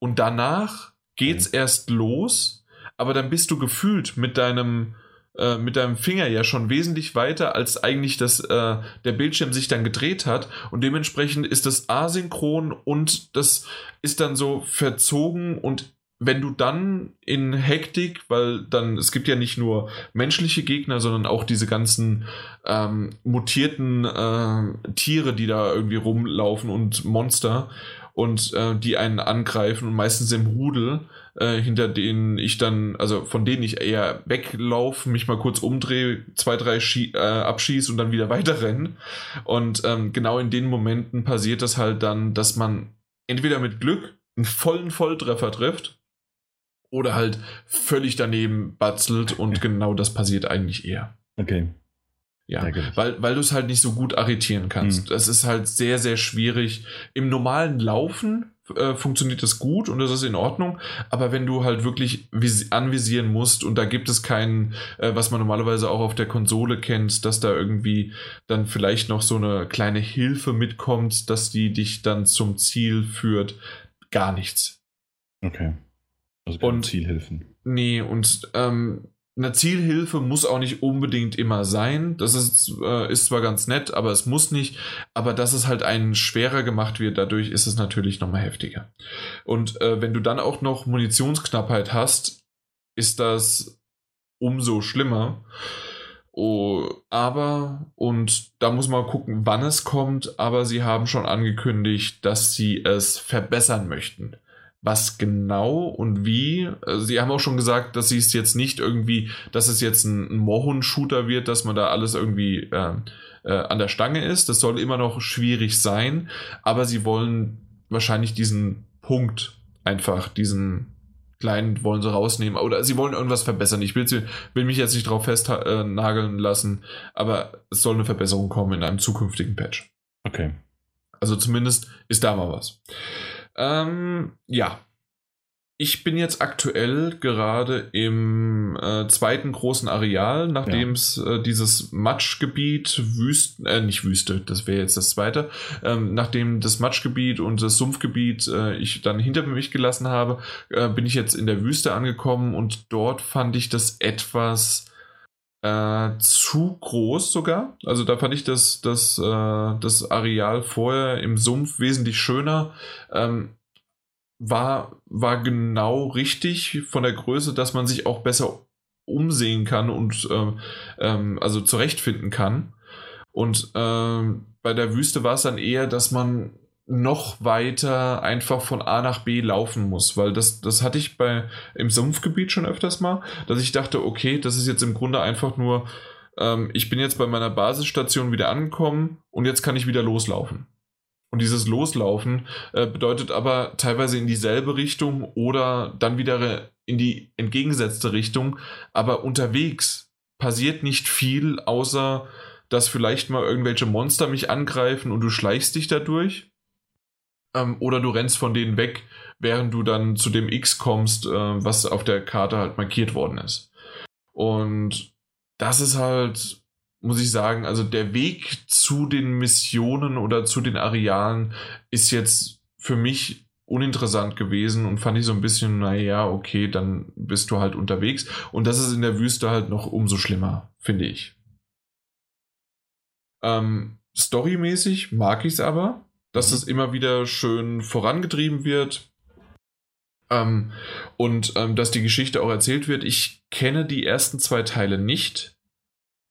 Und 0.00 0.18
danach 0.18 0.92
geht's 1.16 1.46
erst 1.46 1.90
los, 1.90 2.64
aber 2.96 3.12
dann 3.12 3.30
bist 3.30 3.50
du 3.50 3.58
gefühlt 3.58 4.16
mit 4.16 4.38
deinem 4.38 4.94
äh, 5.38 5.56
mit 5.56 5.76
deinem 5.76 5.96
Finger 5.96 6.26
ja 6.28 6.44
schon 6.44 6.68
wesentlich 6.68 7.14
weiter, 7.14 7.54
als 7.54 7.82
eigentlich 7.82 8.16
das, 8.16 8.40
äh, 8.40 8.76
der 9.04 9.12
Bildschirm 9.12 9.52
sich 9.52 9.68
dann 9.68 9.84
gedreht 9.84 10.26
hat. 10.26 10.48
Und 10.70 10.82
dementsprechend 10.82 11.46
ist 11.46 11.66
das 11.66 11.88
asynchron 11.88 12.72
und 12.72 13.34
das 13.36 13.66
ist 14.02 14.20
dann 14.20 14.36
so 14.36 14.62
verzogen 14.66 15.58
und 15.58 15.92
wenn 16.24 16.40
du 16.40 16.50
dann 16.50 17.14
in 17.24 17.52
Hektik, 17.52 18.20
weil 18.28 18.62
dann, 18.70 18.96
es 18.96 19.10
gibt 19.10 19.26
ja 19.26 19.34
nicht 19.34 19.58
nur 19.58 19.90
menschliche 20.12 20.62
Gegner, 20.62 21.00
sondern 21.00 21.26
auch 21.26 21.42
diese 21.42 21.66
ganzen 21.66 22.26
ähm, 22.64 23.10
mutierten 23.24 24.04
äh, 24.04 24.92
Tiere, 24.94 25.32
die 25.32 25.48
da 25.48 25.72
irgendwie 25.72 25.96
rumlaufen 25.96 26.70
und 26.70 27.04
Monster 27.04 27.70
und 28.12 28.52
äh, 28.54 28.76
die 28.76 28.96
einen 28.96 29.18
angreifen 29.18 29.88
und 29.88 29.94
meistens 29.94 30.30
im 30.30 30.46
Rudel, 30.46 31.00
äh, 31.38 31.60
hinter 31.60 31.88
denen 31.88 32.38
ich 32.38 32.58
dann, 32.58 32.96
also 32.96 33.24
von 33.24 33.44
denen 33.44 33.62
ich 33.62 33.80
eher 33.80 34.22
weglaufe, 34.26 35.08
mich 35.08 35.28
mal 35.28 35.38
kurz 35.38 35.60
umdrehe, 35.60 36.26
zwei, 36.34 36.56
drei 36.56 36.78
Schie 36.80 37.12
äh, 37.14 37.18
abschieße 37.18 37.90
und 37.90 37.98
dann 37.98 38.12
wieder 38.12 38.28
weiterrenne. 38.28 38.96
Und 39.44 39.82
ähm, 39.84 40.12
genau 40.12 40.38
in 40.38 40.50
den 40.50 40.66
Momenten 40.66 41.24
passiert 41.24 41.62
das 41.62 41.78
halt 41.78 42.02
dann, 42.02 42.34
dass 42.34 42.56
man 42.56 42.94
entweder 43.26 43.58
mit 43.60 43.80
Glück 43.80 44.18
einen 44.36 44.44
vollen 44.44 44.90
Volltreffer 44.90 45.50
trifft 45.50 45.98
oder 46.90 47.14
halt 47.14 47.38
völlig 47.66 48.16
daneben 48.16 48.76
batzelt 48.76 49.38
und 49.38 49.60
genau 49.60 49.94
das 49.94 50.12
passiert 50.12 50.44
eigentlich 50.46 50.86
eher. 50.86 51.16
Okay. 51.36 51.68
Ja, 52.48 52.68
weil, 52.96 53.22
weil 53.22 53.34
du 53.34 53.40
es 53.40 53.52
halt 53.52 53.68
nicht 53.68 53.80
so 53.80 53.92
gut 53.92 54.18
arretieren 54.18 54.68
kannst. 54.68 55.04
Mhm. 55.04 55.08
Das 55.08 55.28
ist 55.28 55.44
halt 55.44 55.68
sehr, 55.68 55.98
sehr 55.98 56.18
schwierig. 56.18 56.84
Im 57.14 57.30
normalen 57.30 57.78
Laufen 57.78 58.52
äh, 58.76 58.94
funktioniert 58.94 59.42
das 59.42 59.58
gut 59.58 59.88
und 59.88 59.98
das 59.98 60.10
ist 60.10 60.22
in 60.22 60.34
Ordnung. 60.34 60.78
Aber 61.10 61.32
wenn 61.32 61.46
du 61.46 61.64
halt 61.64 61.84
wirklich 61.84 62.28
anvisieren 62.70 63.32
musst 63.32 63.64
und 63.64 63.76
da 63.76 63.84
gibt 63.84 64.08
es 64.08 64.22
keinen, 64.22 64.74
äh, 64.98 65.14
was 65.14 65.30
man 65.30 65.40
normalerweise 65.40 65.90
auch 65.90 66.00
auf 66.00 66.14
der 66.14 66.26
Konsole 66.26 66.80
kennt, 66.80 67.24
dass 67.24 67.40
da 67.40 67.52
irgendwie 67.52 68.12
dann 68.46 68.66
vielleicht 68.66 69.08
noch 69.08 69.22
so 69.22 69.36
eine 69.36 69.66
kleine 69.66 70.00
Hilfe 70.00 70.52
mitkommt, 70.52 71.30
dass 71.30 71.50
die 71.50 71.72
dich 71.72 72.02
dann 72.02 72.26
zum 72.26 72.56
Ziel 72.58 73.02
führt, 73.02 73.54
gar 74.10 74.32
nichts. 74.32 74.80
Okay. 75.44 75.74
Also 76.44 76.58
und, 76.60 76.84
Zielhilfen. 76.84 77.56
Nee, 77.64 78.00
und 78.00 78.50
ähm, 78.54 79.08
eine 79.36 79.52
Zielhilfe 79.52 80.20
muss 80.20 80.44
auch 80.44 80.58
nicht 80.58 80.82
unbedingt 80.82 81.36
immer 81.36 81.64
sein. 81.64 82.16
Das 82.18 82.34
ist, 82.34 82.70
äh, 82.82 83.10
ist 83.10 83.26
zwar 83.26 83.40
ganz 83.40 83.66
nett, 83.66 83.94
aber 83.94 84.10
es 84.10 84.26
muss 84.26 84.50
nicht. 84.50 84.78
Aber 85.14 85.32
dass 85.32 85.54
es 85.54 85.66
halt 85.66 85.82
einen 85.82 86.14
schwerer 86.14 86.62
gemacht 86.62 87.00
wird, 87.00 87.16
dadurch 87.16 87.48
ist 87.50 87.66
es 87.66 87.76
natürlich 87.76 88.20
nochmal 88.20 88.42
heftiger. 88.42 88.92
Und 89.44 89.80
äh, 89.80 90.02
wenn 90.02 90.12
du 90.12 90.20
dann 90.20 90.38
auch 90.38 90.60
noch 90.60 90.84
Munitionsknappheit 90.84 91.94
hast, 91.94 92.42
ist 92.94 93.20
das 93.20 93.80
umso 94.38 94.82
schlimmer. 94.82 95.44
Oh, 96.34 96.88
aber, 97.10 97.86
und 97.94 98.52
da 98.58 98.70
muss 98.70 98.88
man 98.88 99.06
gucken, 99.06 99.46
wann 99.46 99.62
es 99.62 99.84
kommt, 99.84 100.38
aber 100.38 100.64
sie 100.64 100.82
haben 100.82 101.06
schon 101.06 101.26
angekündigt, 101.26 102.24
dass 102.24 102.54
sie 102.54 102.84
es 102.84 103.18
verbessern 103.18 103.88
möchten 103.88 104.36
was 104.82 105.16
genau 105.16 105.84
und 105.84 106.26
wie. 106.26 106.68
Also 106.84 107.04
sie 107.06 107.20
haben 107.20 107.30
auch 107.30 107.40
schon 107.40 107.56
gesagt, 107.56 107.94
dass 107.96 108.08
sie 108.08 108.18
es 108.18 108.32
jetzt 108.32 108.56
nicht 108.56 108.80
irgendwie, 108.80 109.30
dass 109.52 109.68
es 109.68 109.80
jetzt 109.80 110.04
ein, 110.04 110.36
Mohun-Shooter 110.36 111.28
wird, 111.28 111.48
dass 111.48 111.64
man 111.64 111.76
da 111.76 111.88
alles 111.88 112.14
irgendwie 112.14 112.64
äh, 112.64 112.94
äh, 113.44 113.52
an 113.52 113.78
der 113.78 113.88
Stange 113.88 114.24
ist. 114.24 114.48
Das 114.48 114.58
soll 114.58 114.80
immer 114.80 114.98
noch 114.98 115.20
schwierig 115.20 115.80
sein, 115.80 116.28
aber 116.62 116.84
sie 116.84 117.04
wollen 117.04 117.58
wahrscheinlich 117.88 118.34
diesen 118.34 118.84
Punkt 119.00 119.56
einfach, 119.84 120.28
diesen 120.28 120.88
kleinen 121.38 121.82
wollen 121.82 122.02
sie 122.02 122.10
rausnehmen 122.10 122.56
oder 122.60 122.84
sie 122.84 122.96
wollen 122.96 123.14
irgendwas 123.14 123.42
verbessern. 123.42 123.82
Ich 123.82 123.94
will, 123.94 124.06
will 124.54 124.64
mich 124.64 124.76
jetzt 124.76 124.94
nicht 124.94 125.08
drauf 125.08 125.24
festnageln 125.24 126.38
lassen, 126.38 126.84
aber 127.14 127.64
es 127.70 127.82
soll 127.82 127.94
eine 127.94 128.04
Verbesserung 128.04 128.48
kommen 128.48 128.74
in 128.74 128.84
einem 128.84 129.00
zukünftigen 129.00 129.56
Patch. 129.56 129.90
Okay. 130.24 130.52
Also 131.20 131.36
zumindest 131.36 131.88
ist 132.08 132.22
da 132.24 132.36
mal 132.36 132.48
was. 132.48 132.80
Ähm, 133.56 134.32
ja. 134.46 134.80
ich 135.78 136.04
bin 136.04 136.16
jetzt 136.16 136.40
aktuell 136.40 137.18
gerade 137.20 137.90
im 137.92 138.78
äh, 138.80 139.08
zweiten 139.08 139.52
großen 139.52 139.88
Areal, 139.88 140.48
nachdem 140.48 140.92
es 140.92 141.16
ja. 141.16 141.34
äh, 141.34 141.42
dieses 141.42 141.92
Matschgebiet, 141.92 143.02
Wüste, 143.16 143.68
äh, 143.68 143.80
nicht 143.80 144.04
Wüste, 144.04 144.40
das 144.40 144.66
wäre 144.66 144.80
jetzt 144.80 144.96
das 144.96 145.10
zweite, 145.10 145.50
ähm, 145.82 146.14
nachdem 146.14 146.60
das 146.60 146.78
Matschgebiet 146.78 147.40
und 147.40 147.60
das 147.60 147.76
Sumpfgebiet 147.76 148.48
äh, 148.48 148.76
ich 148.76 149.02
dann 149.02 149.18
hinter 149.18 149.42
mich 149.42 149.70
gelassen 149.70 150.08
habe, 150.08 150.40
äh, 150.70 150.88
bin 150.88 151.04
ich 151.04 151.14
jetzt 151.14 151.34
in 151.34 151.46
der 151.46 151.62
Wüste 151.62 151.92
angekommen 151.92 152.54
und 152.54 152.92
dort 152.92 153.20
fand 153.20 153.56
ich 153.56 153.68
das 153.68 153.96
etwas 153.98 154.86
äh, 155.62 156.18
zu 156.18 156.76
groß 156.80 157.32
sogar. 157.32 157.76
Also 157.84 158.04
da 158.04 158.16
fand 158.16 158.34
ich 158.34 158.44
das, 158.44 158.80
das, 158.80 159.16
das 159.16 160.10
Areal 160.10 160.62
vorher 160.62 161.20
im 161.22 161.38
Sumpf 161.38 161.78
wesentlich 161.78 162.18
schöner. 162.18 162.74
Ähm, 163.12 163.50
war, 164.44 165.00
war 165.06 165.42
genau 165.42 166.08
richtig 166.08 166.82
von 166.88 167.04
der 167.04 167.12
Größe, 167.12 167.54
dass 167.54 167.74
man 167.74 167.86
sich 167.86 168.06
auch 168.06 168.22
besser 168.22 168.60
umsehen 169.04 169.64
kann 169.64 169.90
und 169.90 170.28
ähm, 170.30 170.58
ähm, 170.98 171.38
also 171.40 171.60
zurechtfinden 171.60 172.30
kann. 172.30 172.72
Und 173.30 173.70
ähm, 173.74 174.46
bei 174.62 174.74
der 174.74 174.94
Wüste 174.94 175.22
war 175.22 175.34
es 175.34 175.42
dann 175.42 175.58
eher, 175.58 175.86
dass 175.86 176.10
man 176.10 176.50
noch 176.86 177.42
weiter 177.42 178.22
einfach 178.22 178.60
von 178.60 178.82
A 178.82 179.02
nach 179.02 179.20
B 179.20 179.40
laufen 179.40 179.88
muss, 179.88 180.16
weil 180.16 180.32
das, 180.32 180.60
das 180.60 180.82
hatte 180.82 180.98
ich 180.98 181.16
bei 181.16 181.44
im 181.74 181.90
Sumpfgebiet 181.90 182.50
schon 182.50 182.66
öfters 182.66 183.00
mal, 183.00 183.22
dass 183.46 183.62
ich 183.62 183.72
dachte, 183.72 184.04
okay, 184.04 184.40
das 184.40 184.56
ist 184.56 184.66
jetzt 184.66 184.82
im 184.82 184.94
Grunde 184.94 185.20
einfach 185.20 185.56
nur, 185.56 185.86
ähm, 186.38 186.70
ich 186.74 186.90
bin 186.90 186.98
jetzt 186.98 187.18
bei 187.18 187.26
meiner 187.26 187.50
Basisstation 187.50 188.32
wieder 188.32 188.48
angekommen 188.48 189.18
und 189.30 189.44
jetzt 189.44 189.62
kann 189.62 189.76
ich 189.76 189.86
wieder 189.86 190.02
loslaufen. 190.02 190.66
Und 191.30 191.40
dieses 191.40 191.66
Loslaufen 191.66 192.46
äh, 192.74 192.86
bedeutet 192.86 193.30
aber 193.30 193.74
teilweise 193.78 194.18
in 194.18 194.26
dieselbe 194.26 194.76
Richtung 194.76 195.24
oder 195.34 195.94
dann 195.98 196.18
wieder 196.18 196.70
in 196.84 196.98
die 196.98 197.32
entgegengesetzte 197.38 198.12
Richtung. 198.12 198.58
Aber 198.92 199.24
unterwegs 199.24 200.12
passiert 200.38 200.82
nicht 200.82 201.08
viel, 201.08 201.58
außer 201.60 202.26
dass 202.68 202.88
vielleicht 202.88 203.30
mal 203.30 203.44
irgendwelche 203.44 203.86
Monster 203.86 204.28
mich 204.28 204.50
angreifen 204.50 205.10
und 205.10 205.20
du 205.20 205.30
schleichst 205.30 205.74
dich 205.74 205.88
dadurch. 205.88 206.51
Ähm, 207.54 207.76
oder 207.80 208.00
du 208.00 208.10
rennst 208.10 208.38
von 208.38 208.54
denen 208.54 208.76
weg, 208.76 209.02
während 209.38 209.74
du 209.74 209.82
dann 209.82 210.16
zu 210.16 210.30
dem 210.30 210.48
X 210.48 210.78
kommst, 210.78 211.26
äh, 211.26 211.30
was 211.30 211.86
auf 211.86 212.04
der 212.04 212.24
Karte 212.24 212.56
halt 212.56 212.78
markiert 212.78 213.14
worden 213.14 213.38
ist. 213.38 213.70
Und 214.32 215.12
das 215.58 215.80
ist 215.80 215.96
halt 215.96 216.62
muss 217.02 217.20
ich 217.20 217.30
sagen, 217.30 217.66
also 217.66 217.82
der 217.82 218.14
Weg 218.14 218.62
zu 218.68 219.06
den 219.06 219.32
Missionen 219.32 220.16
oder 220.16 220.44
zu 220.44 220.60
den 220.60 220.76
Arealen 220.76 221.52
ist 221.90 222.10
jetzt 222.12 222.60
für 222.78 222.96
mich 222.96 223.48
uninteressant 223.64 224.36
gewesen 224.36 224.86
und 224.86 224.98
fand 224.98 225.18
ich 225.18 225.24
so 225.24 225.32
ein 225.32 225.40
bisschen, 225.40 225.80
naja, 225.80 226.28
okay, 226.28 226.68
dann 226.68 227.12
bist 227.16 227.50
du 227.50 227.58
halt 227.58 227.74
unterwegs. 227.74 228.26
Und 228.52 228.66
das 228.66 228.78
ist 228.78 228.92
in 228.92 229.02
der 229.02 229.18
Wüste 229.18 229.50
halt 229.50 229.68
noch 229.68 229.86
umso 229.86 230.16
schlimmer, 230.16 230.72
finde 230.78 231.06
ich. 231.06 231.34
Ähm, 233.42 233.98
storymäßig 234.16 235.10
mag 235.10 235.44
ich 235.44 235.54
es 235.54 235.60
aber, 235.60 236.04
dass 236.32 236.50
mhm. 236.50 236.56
es 236.56 236.64
immer 236.64 236.92
wieder 236.92 237.26
schön 237.26 237.82
vorangetrieben 237.82 238.64
wird. 238.64 239.10
Ähm, 240.30 240.72
und 241.16 241.52
ähm, 241.56 241.76
dass 241.76 241.90
die 241.90 242.02
Geschichte 242.02 242.42
auch 242.42 242.50
erzählt 242.50 242.88
wird. 242.88 243.04
Ich 243.04 243.42
kenne 243.50 243.84
die 243.84 244.04
ersten 244.04 244.38
zwei 244.38 244.62
Teile 244.62 244.98
nicht. 244.98 245.54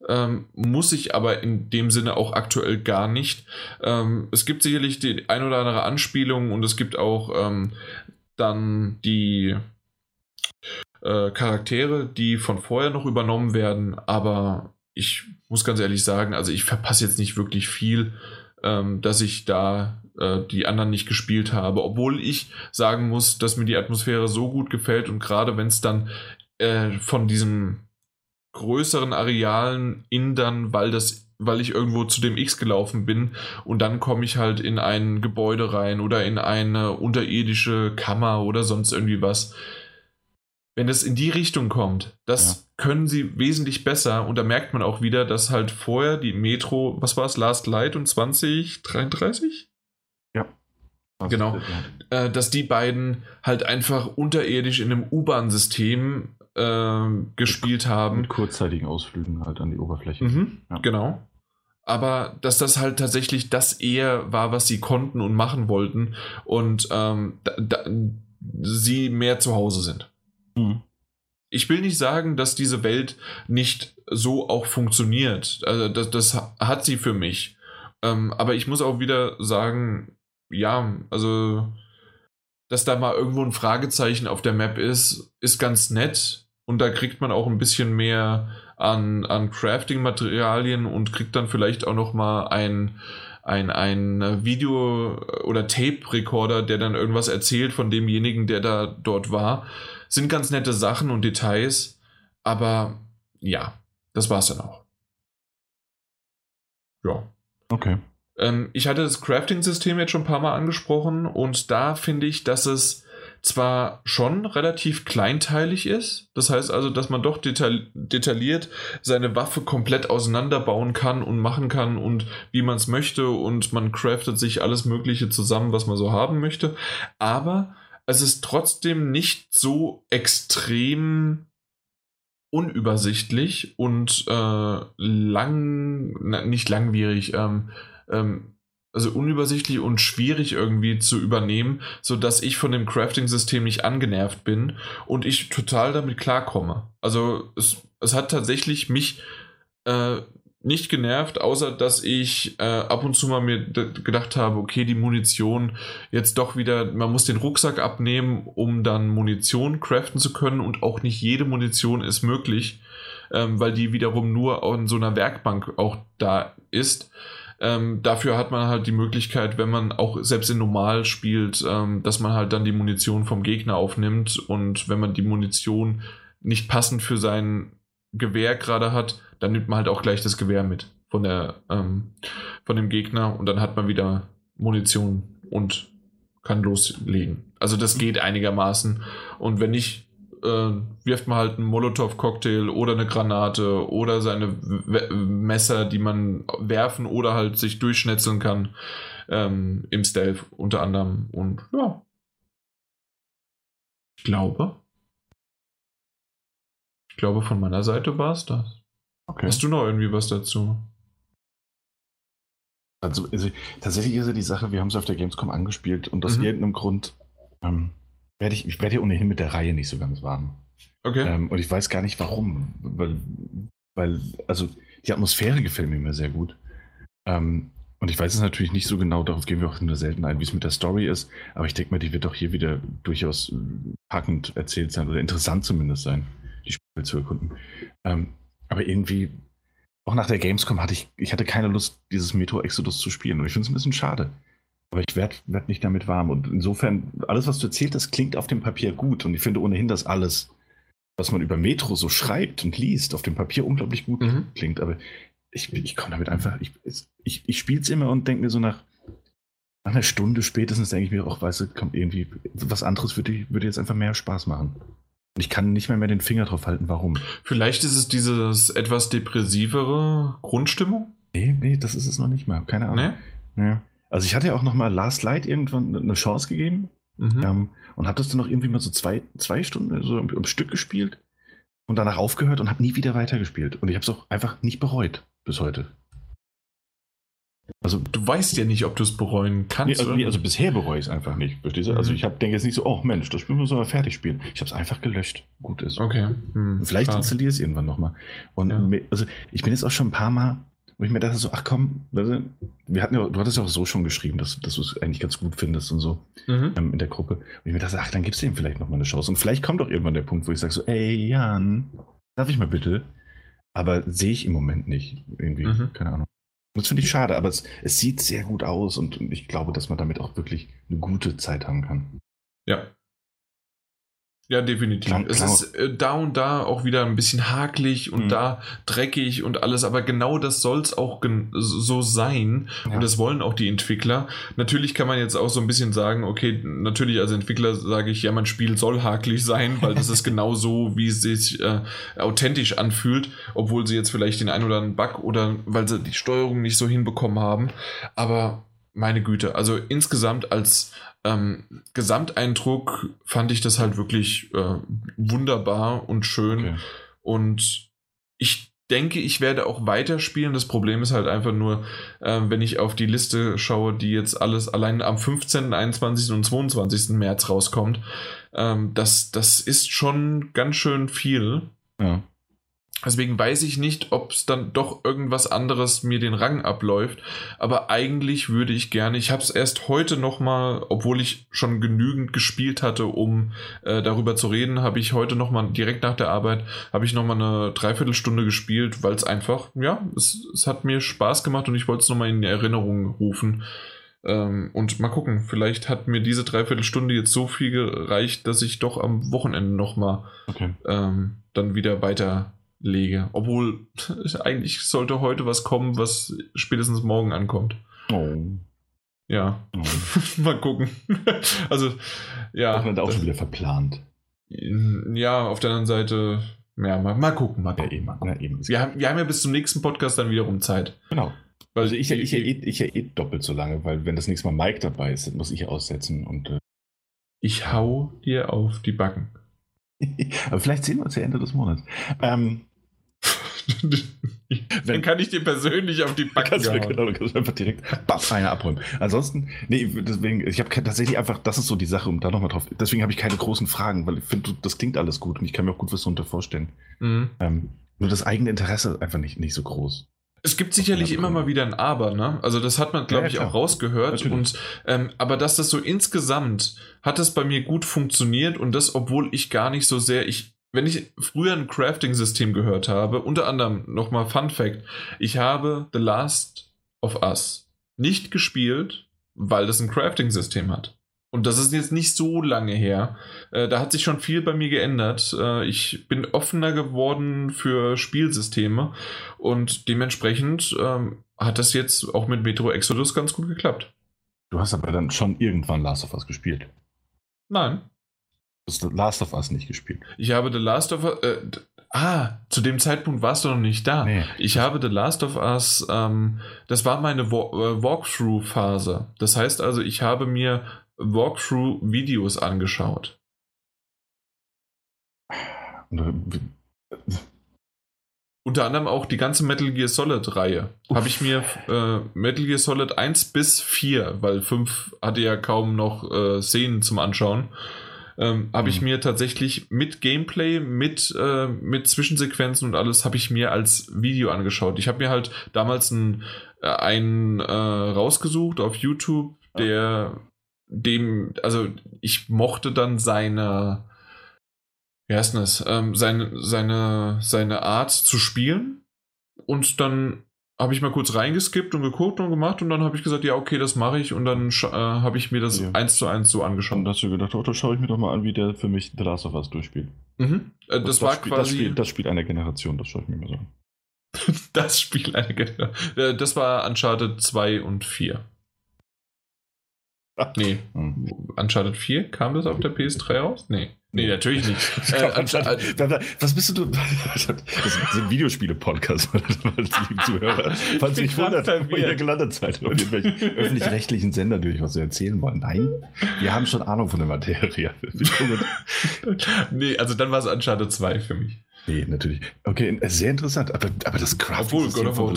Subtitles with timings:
[0.08, 3.46] Ähm, muss ich aber in dem Sinne auch aktuell gar nicht.
[3.82, 7.74] Ähm, es gibt sicherlich die ein oder andere Anspielung und es gibt auch ähm,
[8.36, 9.56] dann die
[11.02, 16.52] äh, Charaktere, die von vorher noch übernommen werden, aber ich muss ganz ehrlich sagen, also
[16.52, 18.14] ich verpasse jetzt nicht wirklich viel,
[18.64, 23.58] ähm, dass ich da äh, die anderen nicht gespielt habe, obwohl ich sagen muss, dass
[23.58, 26.10] mir die Atmosphäre so gut gefällt und gerade wenn es dann
[26.58, 27.80] äh, von diesem
[28.54, 33.32] größeren Arealen in dann, weil das weil ich irgendwo zu dem X gelaufen bin
[33.66, 38.64] und dann komme ich halt in ein Gebäude rein oder in eine unterirdische Kammer oder
[38.64, 39.56] sonst irgendwie was.
[40.76, 42.84] Wenn es in die Richtung kommt, das ja.
[42.84, 46.98] können sie wesentlich besser und da merkt man auch wieder, dass halt vorher die Metro,
[47.02, 49.70] was war es, Last Light und 2033?
[50.34, 50.48] Ja.
[51.28, 51.60] Genau,
[52.10, 58.22] äh, dass die beiden halt einfach unterirdisch in einem U-Bahn-System äh, gespielt haben.
[58.22, 60.24] Mit kurzzeitigen Ausflügen halt an die Oberfläche.
[60.24, 60.78] Mhm, ja.
[60.80, 61.22] Genau.
[61.84, 66.16] Aber dass das halt tatsächlich das eher war, was sie konnten und machen wollten
[66.46, 67.86] und ähm, da, da,
[68.62, 70.11] sie mehr zu Hause sind.
[70.56, 70.82] Mhm.
[71.50, 73.18] Ich will nicht sagen, dass diese Welt
[73.48, 75.60] nicht so auch funktioniert.
[75.66, 77.58] Also das, das hat sie für mich.
[78.02, 80.16] Ähm, aber ich muss auch wieder sagen,
[80.50, 81.68] ja, also
[82.72, 86.46] dass da mal irgendwo ein Fragezeichen auf der Map ist, ist ganz nett.
[86.64, 88.48] Und da kriegt man auch ein bisschen mehr
[88.78, 92.96] an, an Crafting-Materialien und kriegt dann vielleicht auch noch mal ein,
[93.44, 99.68] ein, ein Video- oder Tape-Recorder, der dann irgendwas erzählt von demjenigen, der da dort war.
[100.12, 101.98] Sind ganz nette Sachen und Details,
[102.44, 103.00] aber
[103.40, 103.80] ja,
[104.12, 104.84] das war's dann auch.
[107.06, 107.24] Ja.
[107.70, 107.98] Okay.
[108.38, 112.44] Ähm, ich hatte das Crafting-System jetzt schon ein paar Mal angesprochen und da finde ich,
[112.44, 113.06] dass es
[113.42, 118.68] zwar schon relativ kleinteilig ist, das heißt also, dass man doch detail detailliert
[119.02, 123.94] seine Waffe komplett auseinanderbauen kann und machen kann und wie man es möchte und man
[123.94, 126.76] craftet sich alles Mögliche zusammen, was man so haben möchte,
[127.18, 127.76] aber
[128.06, 131.48] es ist trotzdem nicht so extrem
[132.52, 137.70] unübersichtlich und äh, lang, na, nicht langwierig, ähm,
[138.10, 138.56] ähm,
[138.94, 144.78] also unübersichtlich und schwierig irgendwie zu übernehmen, sodass ich von dem Crafting-System nicht angenervt bin
[145.06, 146.92] und ich total damit klarkomme.
[147.00, 149.22] Also es, es hat tatsächlich mich
[149.86, 150.18] äh,
[150.64, 154.96] nicht genervt, außer dass ich äh, ab und zu mal mir gedacht habe, okay, die
[154.96, 155.78] Munition
[156.12, 160.84] jetzt doch wieder, man muss den Rucksack abnehmen, um dann Munition craften zu können und
[160.84, 162.80] auch nicht jede Munition ist möglich,
[163.32, 167.10] ähm, weil die wiederum nur an so einer Werkbank auch da ist.
[167.60, 172.04] Ähm, dafür hat man halt die Möglichkeit, wenn man auch selbst in Normal spielt, ähm,
[172.04, 176.02] dass man halt dann die Munition vom Gegner aufnimmt und wenn man die Munition
[176.42, 177.72] nicht passend für sein
[178.14, 182.14] Gewehr gerade hat, dann nimmt man halt auch gleich das Gewehr mit von der ähm,
[182.66, 185.92] von dem Gegner und dann hat man wieder Munition und
[186.44, 187.54] kann loslegen.
[187.60, 189.04] Also das geht einigermaßen.
[189.38, 190.08] Und wenn nicht,
[190.44, 190.72] äh,
[191.04, 197.06] wirft man halt einen Molotow-Cocktail oder eine Granate oder seine w Messer, die man werfen
[197.06, 198.70] oder halt sich durchschnetzeln kann
[199.30, 201.30] ähm, im Stealth unter anderem.
[201.32, 202.02] Und ja,
[204.18, 204.81] ich glaube,
[207.12, 208.82] ich glaube, von meiner Seite war es das.
[209.28, 209.46] Okay.
[209.46, 210.78] Hast du noch irgendwie was dazu?
[213.04, 213.50] Also, also,
[213.82, 216.44] tatsächlich ist ja die Sache, wir haben es auf der Gamescom angespielt und aus mhm.
[216.46, 217.16] irgendeinem Grund
[217.62, 217.90] ähm,
[218.40, 220.56] werde ich, ich werde ja ohnehin mit der Reihe nicht so ganz warm.
[221.04, 221.28] Okay.
[221.28, 223.18] Ähm, und ich weiß gar nicht warum, weil,
[223.96, 224.70] weil, also
[225.06, 226.56] die Atmosphäre gefällt mir immer sehr gut.
[227.26, 230.24] Ähm, und ich weiß es natürlich nicht so genau, darauf gehen wir auch nur selten
[230.26, 232.52] ein, wie es mit der Story ist, aber ich denke mal, die wird doch hier
[232.52, 233.54] wieder durchaus
[234.10, 236.26] packend erzählt sein oder interessant zumindest sein,
[236.66, 237.52] die Spiele zu erkunden.
[238.04, 238.34] Ähm,
[238.70, 239.30] aber irgendwie,
[240.06, 243.40] auch nach der Gamescom hatte ich, ich hatte keine Lust, dieses Metro Exodus zu spielen
[243.40, 244.32] und ich finde es ein bisschen schade.
[244.92, 246.30] Aber ich werde werd nicht damit warm.
[246.30, 249.26] Und insofern, alles, was du erzählt hast, klingt auf dem Papier gut.
[249.26, 250.50] Und ich finde ohnehin, dass alles,
[251.18, 254.48] was man über Metro so schreibt und liest, auf dem Papier unglaublich gut mhm.
[254.54, 254.82] klingt.
[254.82, 254.98] Aber
[255.52, 256.74] ich, ich komme damit einfach, ich,
[257.24, 258.84] ich, ich spiele es immer und denke mir so nach,
[259.86, 263.46] nach einer Stunde spätestens, denke ich mir auch, weißt du, kommt irgendwie, was anderes würde,
[263.50, 264.76] würde jetzt einfach mehr Spaß machen.
[265.36, 267.18] Und ich kann nicht mehr, mehr den Finger drauf halten, warum.
[267.44, 271.14] Vielleicht ist es dieses etwas depressivere Grundstimmung?
[271.34, 272.62] Nee, nee, das ist es noch nicht mal.
[272.66, 273.14] Keine Ahnung.
[273.56, 273.64] Nee?
[273.64, 273.82] Ja.
[274.10, 277.44] Also ich hatte ja auch noch mal Last Light irgendwann eine Chance gegeben mhm.
[277.44, 280.70] ähm, und habe das dann noch irgendwie mal so zwei, zwei Stunden so im Stück
[280.70, 281.18] gespielt
[281.86, 283.82] und danach aufgehört und habe nie wieder weitergespielt.
[283.82, 285.88] Und ich habe es auch einfach nicht bereut bis heute.
[287.84, 290.00] Also du weißt ja nicht, ob du es bereuen kannst.
[290.00, 291.60] Nee, also, nee, also, bisher bereue ich es einfach nicht.
[291.62, 291.94] Verstehst du?
[291.94, 292.18] Also mhm.
[292.18, 294.42] ich denke jetzt nicht so, oh Mensch, das Spiel muss aber fertig spielen.
[294.54, 295.46] Ich habe es einfach gelöscht.
[295.62, 296.00] Gut ist.
[296.00, 296.30] Okay.
[296.54, 296.86] Mhm.
[296.86, 298.14] Vielleicht installiere ich es irgendwann nochmal.
[298.56, 299.00] Und ja.
[299.10, 300.58] also ich bin jetzt auch schon ein paar Mal
[301.02, 303.88] wo ich mir dachte, so, ach komm, wir hatten ja, du hattest ja auch so
[303.88, 306.74] schon geschrieben, dass, dass du es eigentlich ganz gut findest und so mhm.
[306.78, 307.38] ähm, in der Gruppe.
[307.38, 309.32] Und ich mir dachte, ach, dann gibst du ihm vielleicht noch mal eine Chance.
[309.32, 311.90] Und vielleicht kommt auch irgendwann der Punkt, wo ich sage so, ey, Jan,
[312.36, 313.04] darf ich mal bitte?
[313.74, 315.26] Aber sehe ich im Moment nicht.
[315.40, 315.90] Irgendwie, mhm.
[315.94, 316.28] keine Ahnung.
[316.74, 319.74] Das finde ich schade, aber es, es sieht sehr gut aus und, und ich glaube,
[319.74, 322.20] dass man damit auch wirklich eine gute Zeit haben kann.
[322.68, 322.96] Ja,
[324.52, 325.14] ja, definitiv.
[325.14, 328.30] Klar, es ist äh, da und da auch wieder ein bisschen hakelig und mhm.
[328.30, 331.22] da dreckig und alles, aber genau das soll es auch
[331.54, 332.68] so sein.
[332.84, 332.96] Ja.
[332.96, 334.28] Und das wollen auch die Entwickler.
[334.58, 338.24] Natürlich kann man jetzt auch so ein bisschen sagen, okay, natürlich als Entwickler sage ich,
[338.24, 341.80] ja, mein Spiel soll hakelig sein, weil das ist genau so, wie es sich äh,
[342.18, 346.14] authentisch anfühlt, obwohl sie jetzt vielleicht den einen oder anderen Bug oder weil sie die
[346.14, 347.70] Steuerung nicht so hinbekommen haben.
[348.16, 350.92] Aber meine Güte, also insgesamt als
[351.24, 354.76] ähm, Gesamteindruck fand ich das halt wirklich äh,
[355.18, 356.60] wunderbar und schön.
[356.60, 356.76] Okay.
[357.22, 357.90] Und
[358.38, 360.54] ich denke, ich werde auch weiterspielen.
[360.54, 361.84] Das Problem ist halt einfach nur,
[362.20, 366.32] äh, wenn ich auf die Liste schaue, die jetzt alles allein am 15., 21.
[366.32, 367.10] und 22.
[367.10, 368.00] März rauskommt.
[368.54, 371.70] Ähm, das, das ist schon ganz schön viel.
[372.00, 372.22] Ja.
[373.04, 377.20] Deswegen weiß ich nicht, ob es dann doch irgendwas anderes mir den Rang abläuft.
[377.58, 379.18] Aber eigentlich würde ich gerne.
[379.18, 384.36] Ich habe es erst heute nochmal, obwohl ich schon genügend gespielt hatte, um äh, darüber
[384.36, 386.64] zu reden, habe ich heute nochmal direkt nach der Arbeit,
[386.94, 391.44] habe ich nochmal eine Dreiviertelstunde gespielt, weil es einfach, ja, es, es hat mir Spaß
[391.44, 393.64] gemacht und ich wollte es nochmal in Erinnerung rufen.
[394.24, 398.78] Ähm, und mal gucken, vielleicht hat mir diese Dreiviertelstunde jetzt so viel gereicht, dass ich
[398.78, 400.76] doch am Wochenende nochmal okay.
[400.86, 403.30] ähm, dann wieder weiter lege.
[403.34, 403.88] Obwohl
[404.44, 407.76] eigentlich sollte heute was kommen, was spätestens morgen ankommt.
[408.12, 408.36] Oh.
[409.28, 409.68] Ja.
[409.76, 409.82] Oh.
[410.42, 410.90] Mal gucken.
[411.70, 411.94] also,
[412.54, 412.76] ja.
[412.76, 414.02] Das wird auch schon wieder verplant.
[414.50, 416.42] Ja, auf der anderen Seite,
[416.76, 417.64] ja, mal, mal gucken.
[417.64, 417.90] Mal gucken.
[417.90, 418.68] Ja, eben, ja, eben.
[418.68, 421.00] Wir, haben, wir haben ja bis zum nächsten Podcast dann wiederum Zeit.
[421.10, 421.32] Genau.
[421.74, 424.52] Weil also ich, ich, ich, ich ja eh doppelt so lange, weil wenn das nächste
[424.52, 426.50] Mal Mike dabei ist, dann muss ich aussetzen und.
[426.50, 426.60] Äh
[427.40, 429.30] ich hau dir auf die Backen.
[430.48, 431.84] Aber vielleicht sehen wir uns ja Ende des Monats.
[432.22, 432.62] Ähm,
[434.86, 438.32] Dann kann ich dir persönlich auf die Backen kannst genau, du kannst einfach direkt baff,
[438.32, 438.84] eine abräumen.
[439.00, 442.50] Ansonsten, nee, deswegen, ich habe tatsächlich einfach, das ist so die Sache, um da nochmal
[442.50, 445.46] drauf, deswegen habe ich keine großen Fragen, weil ich finde, das klingt alles gut und
[445.46, 446.70] ich kann mir auch gut was darunter vorstellen.
[447.00, 447.30] Mhm.
[447.40, 447.70] Ähm,
[448.00, 450.08] nur das eigene Interesse einfach nicht, nicht so groß.
[450.44, 452.40] Es gibt sicherlich immer mal wieder ein Aber, ne?
[452.42, 454.26] Also das hat man, glaube ja, ich, auch rausgehört.
[454.26, 454.54] Und
[454.88, 459.30] ähm, aber dass das so insgesamt hat es bei mir gut funktioniert und das, obwohl
[459.34, 463.84] ich gar nicht so sehr, ich wenn ich früher ein Crafting-System gehört habe, unter anderem
[463.88, 464.84] nochmal Fun Fact,
[465.20, 466.72] ich habe The Last
[467.02, 470.98] of Us nicht gespielt, weil das ein Crafting-System hat.
[471.34, 473.16] Und das ist jetzt nicht so lange her.
[473.52, 475.34] Äh, da hat sich schon viel bei mir geändert.
[475.40, 478.94] Äh, ich bin offener geworden für Spielsysteme
[479.38, 483.94] und dementsprechend ähm, hat das jetzt auch mit Metro Exodus ganz gut geklappt.
[484.50, 486.68] Du hast aber dann schon irgendwann Last of Us gespielt.
[487.48, 487.82] Nein.
[488.66, 490.02] Du hast Last of Us nicht gespielt.
[490.18, 491.20] Ich habe The Last of Us.
[491.24, 491.42] Äh,
[491.90, 494.06] ah, zu dem Zeitpunkt warst du noch nicht da.
[494.06, 494.24] Nee.
[494.38, 495.86] Ich habe The Last of Us.
[495.90, 499.08] Ähm, das war meine Wa äh, Walkthrough-Phase.
[499.18, 500.64] Das heißt also, ich habe mir
[500.98, 503.20] Walkthrough-Videos angeschaut.
[508.44, 510.70] Unter anderem auch die ganze Metal Gear Solid-Reihe.
[510.90, 515.76] Habe ich mir äh, Metal Gear Solid 1 bis 4, weil 5 hatte ja kaum
[515.76, 517.50] noch äh, Szenen zum Anschauen,
[518.18, 518.70] ähm, habe mhm.
[518.70, 523.92] ich mir tatsächlich mit Gameplay, mit, äh, mit Zwischensequenzen und alles, habe ich mir als
[523.94, 524.80] Video angeschaut.
[524.80, 526.24] Ich habe mir halt damals einen,
[526.62, 530.20] äh, einen äh, rausgesucht auf YouTube, der
[530.68, 531.68] dem, also
[532.00, 533.84] ich mochte dann seine
[535.12, 538.86] wie heißt denn das, ähm, seine, seine, seine Art zu spielen.
[539.46, 540.24] Und dann
[540.62, 543.34] habe ich mal kurz reingeskippt und geguckt und gemacht und dann habe ich gesagt, ja,
[543.34, 545.72] okay, das mache ich und dann äh, habe ich mir das ja.
[545.74, 546.78] eins zu eins so angeschaut.
[546.78, 548.68] Und hast du gedacht, oh, da schaue ich mir doch mal an, wie der für
[548.68, 549.88] mich The Last of Us durchspielt.
[550.20, 550.52] Mhm.
[550.68, 551.36] Äh, das, das, war das quasi.
[551.36, 553.48] Das Spiel, das Spiel einer Generation, das schaue ich mir mal sagen.
[554.54, 555.98] das Spiel einer Generation.
[555.98, 558.24] Äh, das war Uncharted 2 und 4.
[560.38, 560.60] Nee.
[560.74, 561.08] Hm.
[561.38, 563.46] Uncharted 4, kam das auf der PS3 raus?
[563.50, 563.72] Nee.
[563.94, 564.94] Nee, natürlich nicht.
[564.94, 566.66] äh, was bist du?
[567.14, 570.56] Das ist ein Videospiele-Podcast, liebe Zuhörer.
[570.80, 575.22] Falls ihr euch wundert, wo ihr gelandet seid, auf irgendwelchen öffentlich-rechtlichen Sender durch was erzählen
[575.22, 575.40] wollen.
[575.40, 575.68] Nein,
[576.22, 577.72] wir haben schon Ahnung von der Materie.
[579.52, 581.40] nee, also dann war es Uncharted 2 für mich.
[581.68, 582.22] Nee, natürlich.
[582.44, 583.54] Okay, sehr interessant.
[583.54, 585.14] Aber, aber das Crafting-System von,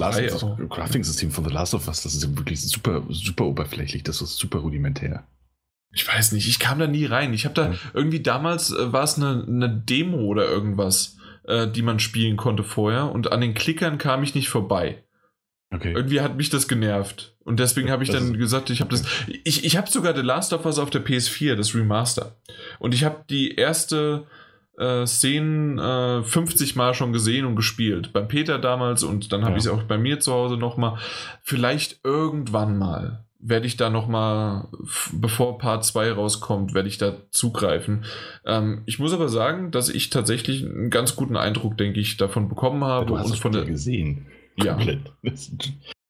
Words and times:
Crafting 0.68 1.04
von 1.04 1.44
The 1.44 1.50
Last 1.50 1.74
of 1.74 1.86
Us, 1.86 2.02
das 2.02 2.14
ist 2.14 2.36
wirklich 2.36 2.60
super, 2.60 3.02
super 3.08 3.46
oberflächlich. 3.46 4.02
Das 4.02 4.20
ist 4.20 4.36
super 4.36 4.58
rudimentär. 4.58 5.24
Ich 5.94 6.06
weiß 6.06 6.32
nicht, 6.32 6.48
ich 6.48 6.58
kam 6.58 6.78
da 6.78 6.86
nie 6.86 7.06
rein. 7.06 7.32
Ich 7.32 7.44
habe 7.44 7.54
da 7.54 7.70
ja. 7.70 7.78
irgendwie 7.92 8.20
damals 8.20 8.72
äh, 8.72 8.92
war 8.92 9.04
es 9.04 9.16
eine, 9.16 9.44
eine 9.46 9.68
Demo 9.68 10.18
oder 10.18 10.46
irgendwas, 10.46 11.16
äh, 11.44 11.68
die 11.68 11.82
man 11.82 12.00
spielen 12.00 12.36
konnte 12.36 12.64
vorher 12.64 13.10
und 13.12 13.32
an 13.32 13.40
den 13.40 13.54
Klickern 13.54 13.98
kam 13.98 14.22
ich 14.22 14.34
nicht 14.34 14.48
vorbei. 14.48 15.04
Okay. 15.70 15.92
Irgendwie 15.92 16.20
hat 16.20 16.36
mich 16.36 16.50
das 16.50 16.68
genervt. 16.68 17.36
Und 17.40 17.58
deswegen 17.58 17.90
habe 17.90 18.04
ich 18.04 18.10
das 18.10 18.20
dann 18.20 18.38
gesagt, 18.38 18.70
ich 18.70 18.80
habe 18.80 18.90
das. 18.90 19.04
Ich, 19.44 19.64
ich 19.64 19.76
habe 19.76 19.90
sogar 19.90 20.14
The 20.14 20.22
Last 20.22 20.52
of 20.52 20.64
Us 20.64 20.78
auf 20.78 20.90
der 20.90 21.04
PS4, 21.04 21.56
das 21.56 21.74
Remaster. 21.74 22.36
Und 22.78 22.94
ich 22.94 23.04
habe 23.04 23.24
die 23.28 23.56
erste 23.56 24.26
äh, 24.78 25.06
Szenen 25.06 25.78
äh, 25.78 26.22
50 26.22 26.76
Mal 26.76 26.94
schon 26.94 27.12
gesehen 27.12 27.44
und 27.44 27.56
gespielt. 27.56 28.12
Beim 28.12 28.28
Peter 28.28 28.58
damals 28.58 29.02
und 29.02 29.32
dann 29.32 29.42
habe 29.42 29.52
ja. 29.52 29.56
ich 29.58 29.64
es 29.64 29.70
auch 29.70 29.82
bei 29.82 29.98
mir 29.98 30.20
zu 30.20 30.32
Hause 30.32 30.56
nochmal. 30.56 30.98
Vielleicht 31.42 32.00
irgendwann 32.04 32.78
mal 32.78 33.23
werde 33.46 33.66
ich 33.66 33.76
da 33.76 33.90
nochmal, 33.90 34.68
bevor 35.12 35.58
Part 35.58 35.84
2 35.84 36.12
rauskommt, 36.12 36.72
werde 36.74 36.88
ich 36.88 36.98
da 36.98 37.14
zugreifen. 37.30 38.04
Ähm, 38.46 38.82
ich 38.86 38.98
muss 38.98 39.12
aber 39.12 39.28
sagen, 39.28 39.70
dass 39.70 39.90
ich 39.90 40.10
tatsächlich 40.10 40.64
einen 40.64 40.90
ganz 40.90 41.14
guten 41.14 41.36
Eindruck, 41.36 41.76
denke 41.76 42.00
ich, 42.00 42.16
davon 42.16 42.48
bekommen 42.48 42.82
habe. 42.84 43.06
Du 43.06 43.18
hast 43.18 43.30
und 43.30 43.38
von 43.38 43.52
der 43.52 43.64
gesehen. 43.64 44.26
Ja. 44.56 44.78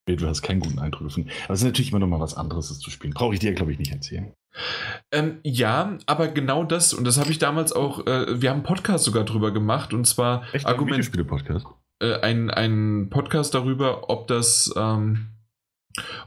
Du 0.06 0.26
hast 0.26 0.42
keinen 0.42 0.60
guten 0.60 0.78
Eindruck 0.78 1.08
davon. 1.08 1.30
Aber 1.44 1.54
es 1.54 1.60
ist 1.60 1.64
natürlich 1.64 1.90
immer 1.90 1.98
noch 1.98 2.06
mal 2.06 2.20
was 2.20 2.34
anderes, 2.34 2.68
das 2.68 2.78
zu 2.78 2.90
spielen. 2.90 3.14
Brauche 3.14 3.32
ich 3.32 3.40
dir, 3.40 3.54
glaube 3.54 3.72
ich, 3.72 3.78
nicht 3.78 3.90
erzählen. 3.90 4.34
Ähm, 5.10 5.38
ja, 5.42 5.96
aber 6.04 6.28
genau 6.28 6.62
das, 6.62 6.92
und 6.92 7.04
das 7.04 7.18
habe 7.18 7.30
ich 7.30 7.38
damals 7.38 7.72
auch, 7.72 8.06
äh, 8.06 8.40
wir 8.40 8.50
haben 8.50 8.58
einen 8.58 8.64
Podcast 8.64 9.04
sogar 9.04 9.24
drüber 9.24 9.50
gemacht, 9.50 9.94
und 9.94 10.06
zwar 10.06 10.44
Echt, 10.52 10.66
Argument. 10.66 10.98
Videospiele-Podcast? 10.98 11.66
Äh, 12.00 12.20
ein, 12.20 12.50
ein 12.50 13.08
Podcast 13.08 13.54
darüber, 13.54 14.10
ob 14.10 14.26
das, 14.26 14.74
ähm, 14.76 15.33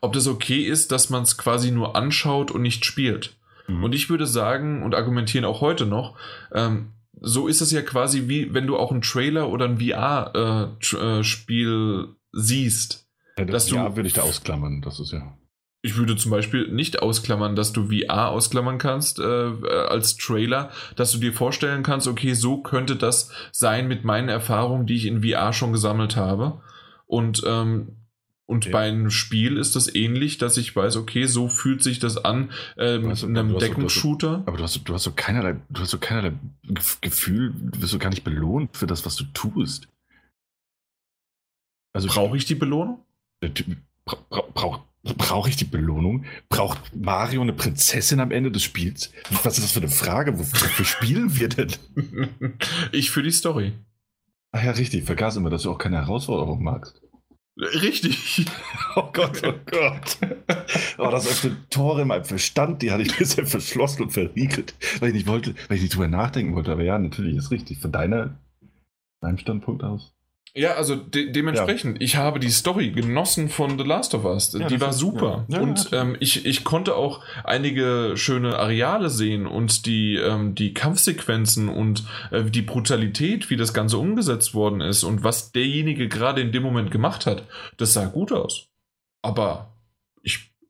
ob 0.02 0.14
das 0.14 0.27
okay 0.27 0.61
ist, 0.61 0.91
dass 0.91 1.10
man 1.10 1.23
es 1.23 1.38
quasi 1.38 1.72
nur 1.72 1.95
anschaut 1.95 2.52
und 2.52 2.61
nicht 2.61 2.85
spielt. 2.85 3.38
Mhm. 3.68 3.84
Und 3.84 3.95
ich 3.95 4.10
würde 4.10 4.26
sagen 4.26 4.84
und 4.84 4.95
argumentieren 4.95 5.45
auch 5.45 5.61
heute 5.61 5.85
noch, 5.85 6.18
ähm, 6.53 6.94
so 7.19 7.48
ist 7.48 7.61
es 7.61 7.72
ja 7.72 7.81
quasi 7.81 8.27
wie 8.27 8.53
wenn 8.53 8.68
du 8.68 8.77
auch 8.77 8.91
einen 8.91 9.02
Trailer 9.02 9.49
oder 9.49 9.65
ein 9.65 9.80
VR-Spiel 9.80 11.68
äh, 11.68 12.03
äh 12.03 12.07
siehst. 12.31 13.07
Ja, 13.38 13.45
das, 13.45 13.53
dass 13.53 13.65
du, 13.68 13.76
ja, 13.76 13.95
würde 13.95 14.07
ich 14.07 14.14
da 14.14 14.22
ausklammern, 14.23 14.81
das 14.81 14.99
ist 14.99 15.11
ja. 15.11 15.38
Ich 15.84 15.95
würde 15.95 16.15
zum 16.15 16.31
Beispiel 16.31 16.72
nicht 16.72 17.02
ausklammern, 17.02 17.56
dass 17.56 17.72
du 17.72 17.89
VR 17.89 18.30
ausklammern 18.30 18.77
kannst 18.77 19.19
äh, 19.19 19.23
als 19.23 20.18
Trailer, 20.18 20.72
dass 20.95 21.11
du 21.11 21.19
dir 21.19 21.34
vorstellen 21.34 21.84
kannst, 21.84 22.07
okay, 22.07 22.34
so 22.34 22.61
könnte 22.61 22.95
das 22.95 23.31
sein 23.52 23.88
mit 23.88 24.03
meinen 24.03 24.27
Erfahrungen, 24.27 24.88
die 24.88 24.95
ich 24.95 25.06
in 25.06 25.23
VR 25.23 25.53
schon 25.53 25.72
gesammelt 25.72 26.15
habe. 26.15 26.61
Und 27.06 27.44
ähm, 27.48 28.06
und 28.48 28.65
ja. 28.65 28.72
bei 28.72 28.88
einem 28.88 29.11
Spiel 29.11 29.57
ist 29.57 29.76
das 29.76 29.94
ähnlich, 29.94 30.38
dass 30.38 30.56
ich 30.56 30.74
weiß, 30.74 30.95
okay, 30.95 31.26
so 31.26 31.49
fühlt 31.49 31.84
sich 31.84 31.99
das 31.99 32.18
an 32.18 32.52
äh, 32.78 32.98
mit 32.98 33.22
einem 33.22 33.60
Deckungsshooter. 33.60 34.44
Aber 34.45 34.57
du 34.57 34.64
hast, 34.64 34.82
du 34.88 34.94
hast 34.94 35.03
so 35.03 35.11
keinerlei, 35.11 35.57
du 35.69 35.82
hast 35.82 35.91
so 35.91 35.99
keinerlei 35.99 36.32
Gefühl, 37.02 37.53
du 37.53 37.82
wirst 37.82 37.91
so 37.91 37.99
gar 37.99 38.10
nicht 38.10 38.24
belohnt 38.24 38.76
für 38.76 38.88
das, 38.88 39.06
was 39.06 39.18
du 39.18 39.26
tust. 39.34 39.90
Also 41.94 42.07
brauche 42.07 42.38
ich 42.38 42.45
die 42.45 42.56
Belohnung? 42.56 43.03
Brauche 44.06 44.52
brauch, 44.53 44.80
brauch 45.03 45.48
ich 45.48 45.57
die 45.57 45.65
Belohnung? 45.65 46.24
Braucht 46.48 46.95
Mario 46.95 47.41
eine 47.41 47.53
Prinzessin 47.53 48.22
am 48.22 48.32
Ende 48.32 48.49
des 48.49 48.64
Spiels? 48.64 49.11
Was 49.44 49.57
ist 49.57 49.65
das 49.65 49.72
für 49.74 49.82
eine 49.82 49.90
Frage? 49.90 50.40
Wofür 50.40 50.86
spielen 50.86 51.38
wir 51.38 51.49
denn? 51.49 51.74
Ich 52.94 53.11
für 53.11 53.24
die 53.24 53.32
Story. 53.32 53.74
Ach 54.53 54.64
ja, 54.64 54.72
richtig. 54.72 55.03
Vergaß 55.03 55.36
immer, 55.36 55.49
dass 55.49 55.64
du 55.64 55.72
auch 55.72 55.78
keine 55.78 55.98
Herausforderung 55.98 56.64
magst. 56.64 57.02
Richtig. 57.57 58.45
Oh 58.95 59.09
Gott, 59.13 59.43
oh 59.45 59.53
Gott. 59.65 60.17
Oh, 60.97 61.11
das 61.11 61.27
öffnet 61.27 61.69
Tore 61.69 62.01
in 62.01 62.07
meinem 62.07 62.23
Verstand, 62.23 62.81
die 62.81 62.91
hatte 62.91 63.03
ich 63.03 63.15
bisher 63.15 63.45
verschlossen 63.45 64.03
und 64.03 64.09
verriegelt, 64.09 64.73
weil 64.99 65.09
ich 65.09 65.15
nicht 65.15 65.27
wollte, 65.27 65.53
weil 65.67 65.77
ich 65.77 65.84
nicht 65.84 65.95
drüber 65.95 66.07
nachdenken 66.07 66.55
wollte. 66.55 66.71
Aber 66.71 66.84
ja, 66.84 66.97
natürlich 66.97 67.38
ist 67.38 67.51
richtig. 67.51 67.79
Von 67.79 67.91
deiner, 67.91 68.39
deinem 69.21 69.38
Standpunkt 69.38 69.84
aus. 69.84 70.16
Ja, 70.57 70.73
also 70.73 70.95
de 70.95 71.31
dementsprechend, 71.31 71.99
ja. 71.99 72.03
ich 72.03 72.15
habe 72.15 72.39
die 72.39 72.49
Story 72.49 72.89
genossen 72.89 73.47
von 73.47 73.77
The 73.77 73.84
Last 73.84 74.15
of 74.15 74.25
Us. 74.25 74.53
Ja, 74.53 74.67
die 74.67 74.81
war 74.81 74.91
super. 74.91 75.45
Ja. 75.49 75.59
und 75.59 75.89
ähm, 75.91 76.17
ich, 76.19 76.47
ich 76.47 76.63
konnte 76.63 76.95
auch 76.95 77.21
einige 77.43 78.13
schöne 78.15 78.57
Areale 78.57 79.11
sehen 79.11 79.45
und 79.45 79.85
die, 79.85 80.15
ähm, 80.15 80.55
die 80.55 80.73
Kampfsequenzen 80.73 81.69
und 81.69 82.05
äh, 82.31 82.43
die 82.43 82.63
Brutalität, 82.63 83.51
wie 83.51 83.55
das 83.55 83.71
Ganze 83.71 83.99
umgesetzt 83.99 84.55
worden 84.55 84.81
ist 84.81 85.03
und 85.03 85.23
was 85.23 85.51
derjenige 85.51 86.07
gerade 86.07 86.41
in 86.41 86.51
dem 86.51 86.63
Moment 86.63 86.89
gemacht 86.89 87.27
hat, 87.27 87.43
das 87.77 87.93
sah 87.93 88.05
gut 88.05 88.31
aus. 88.31 88.65
Aber 89.21 89.77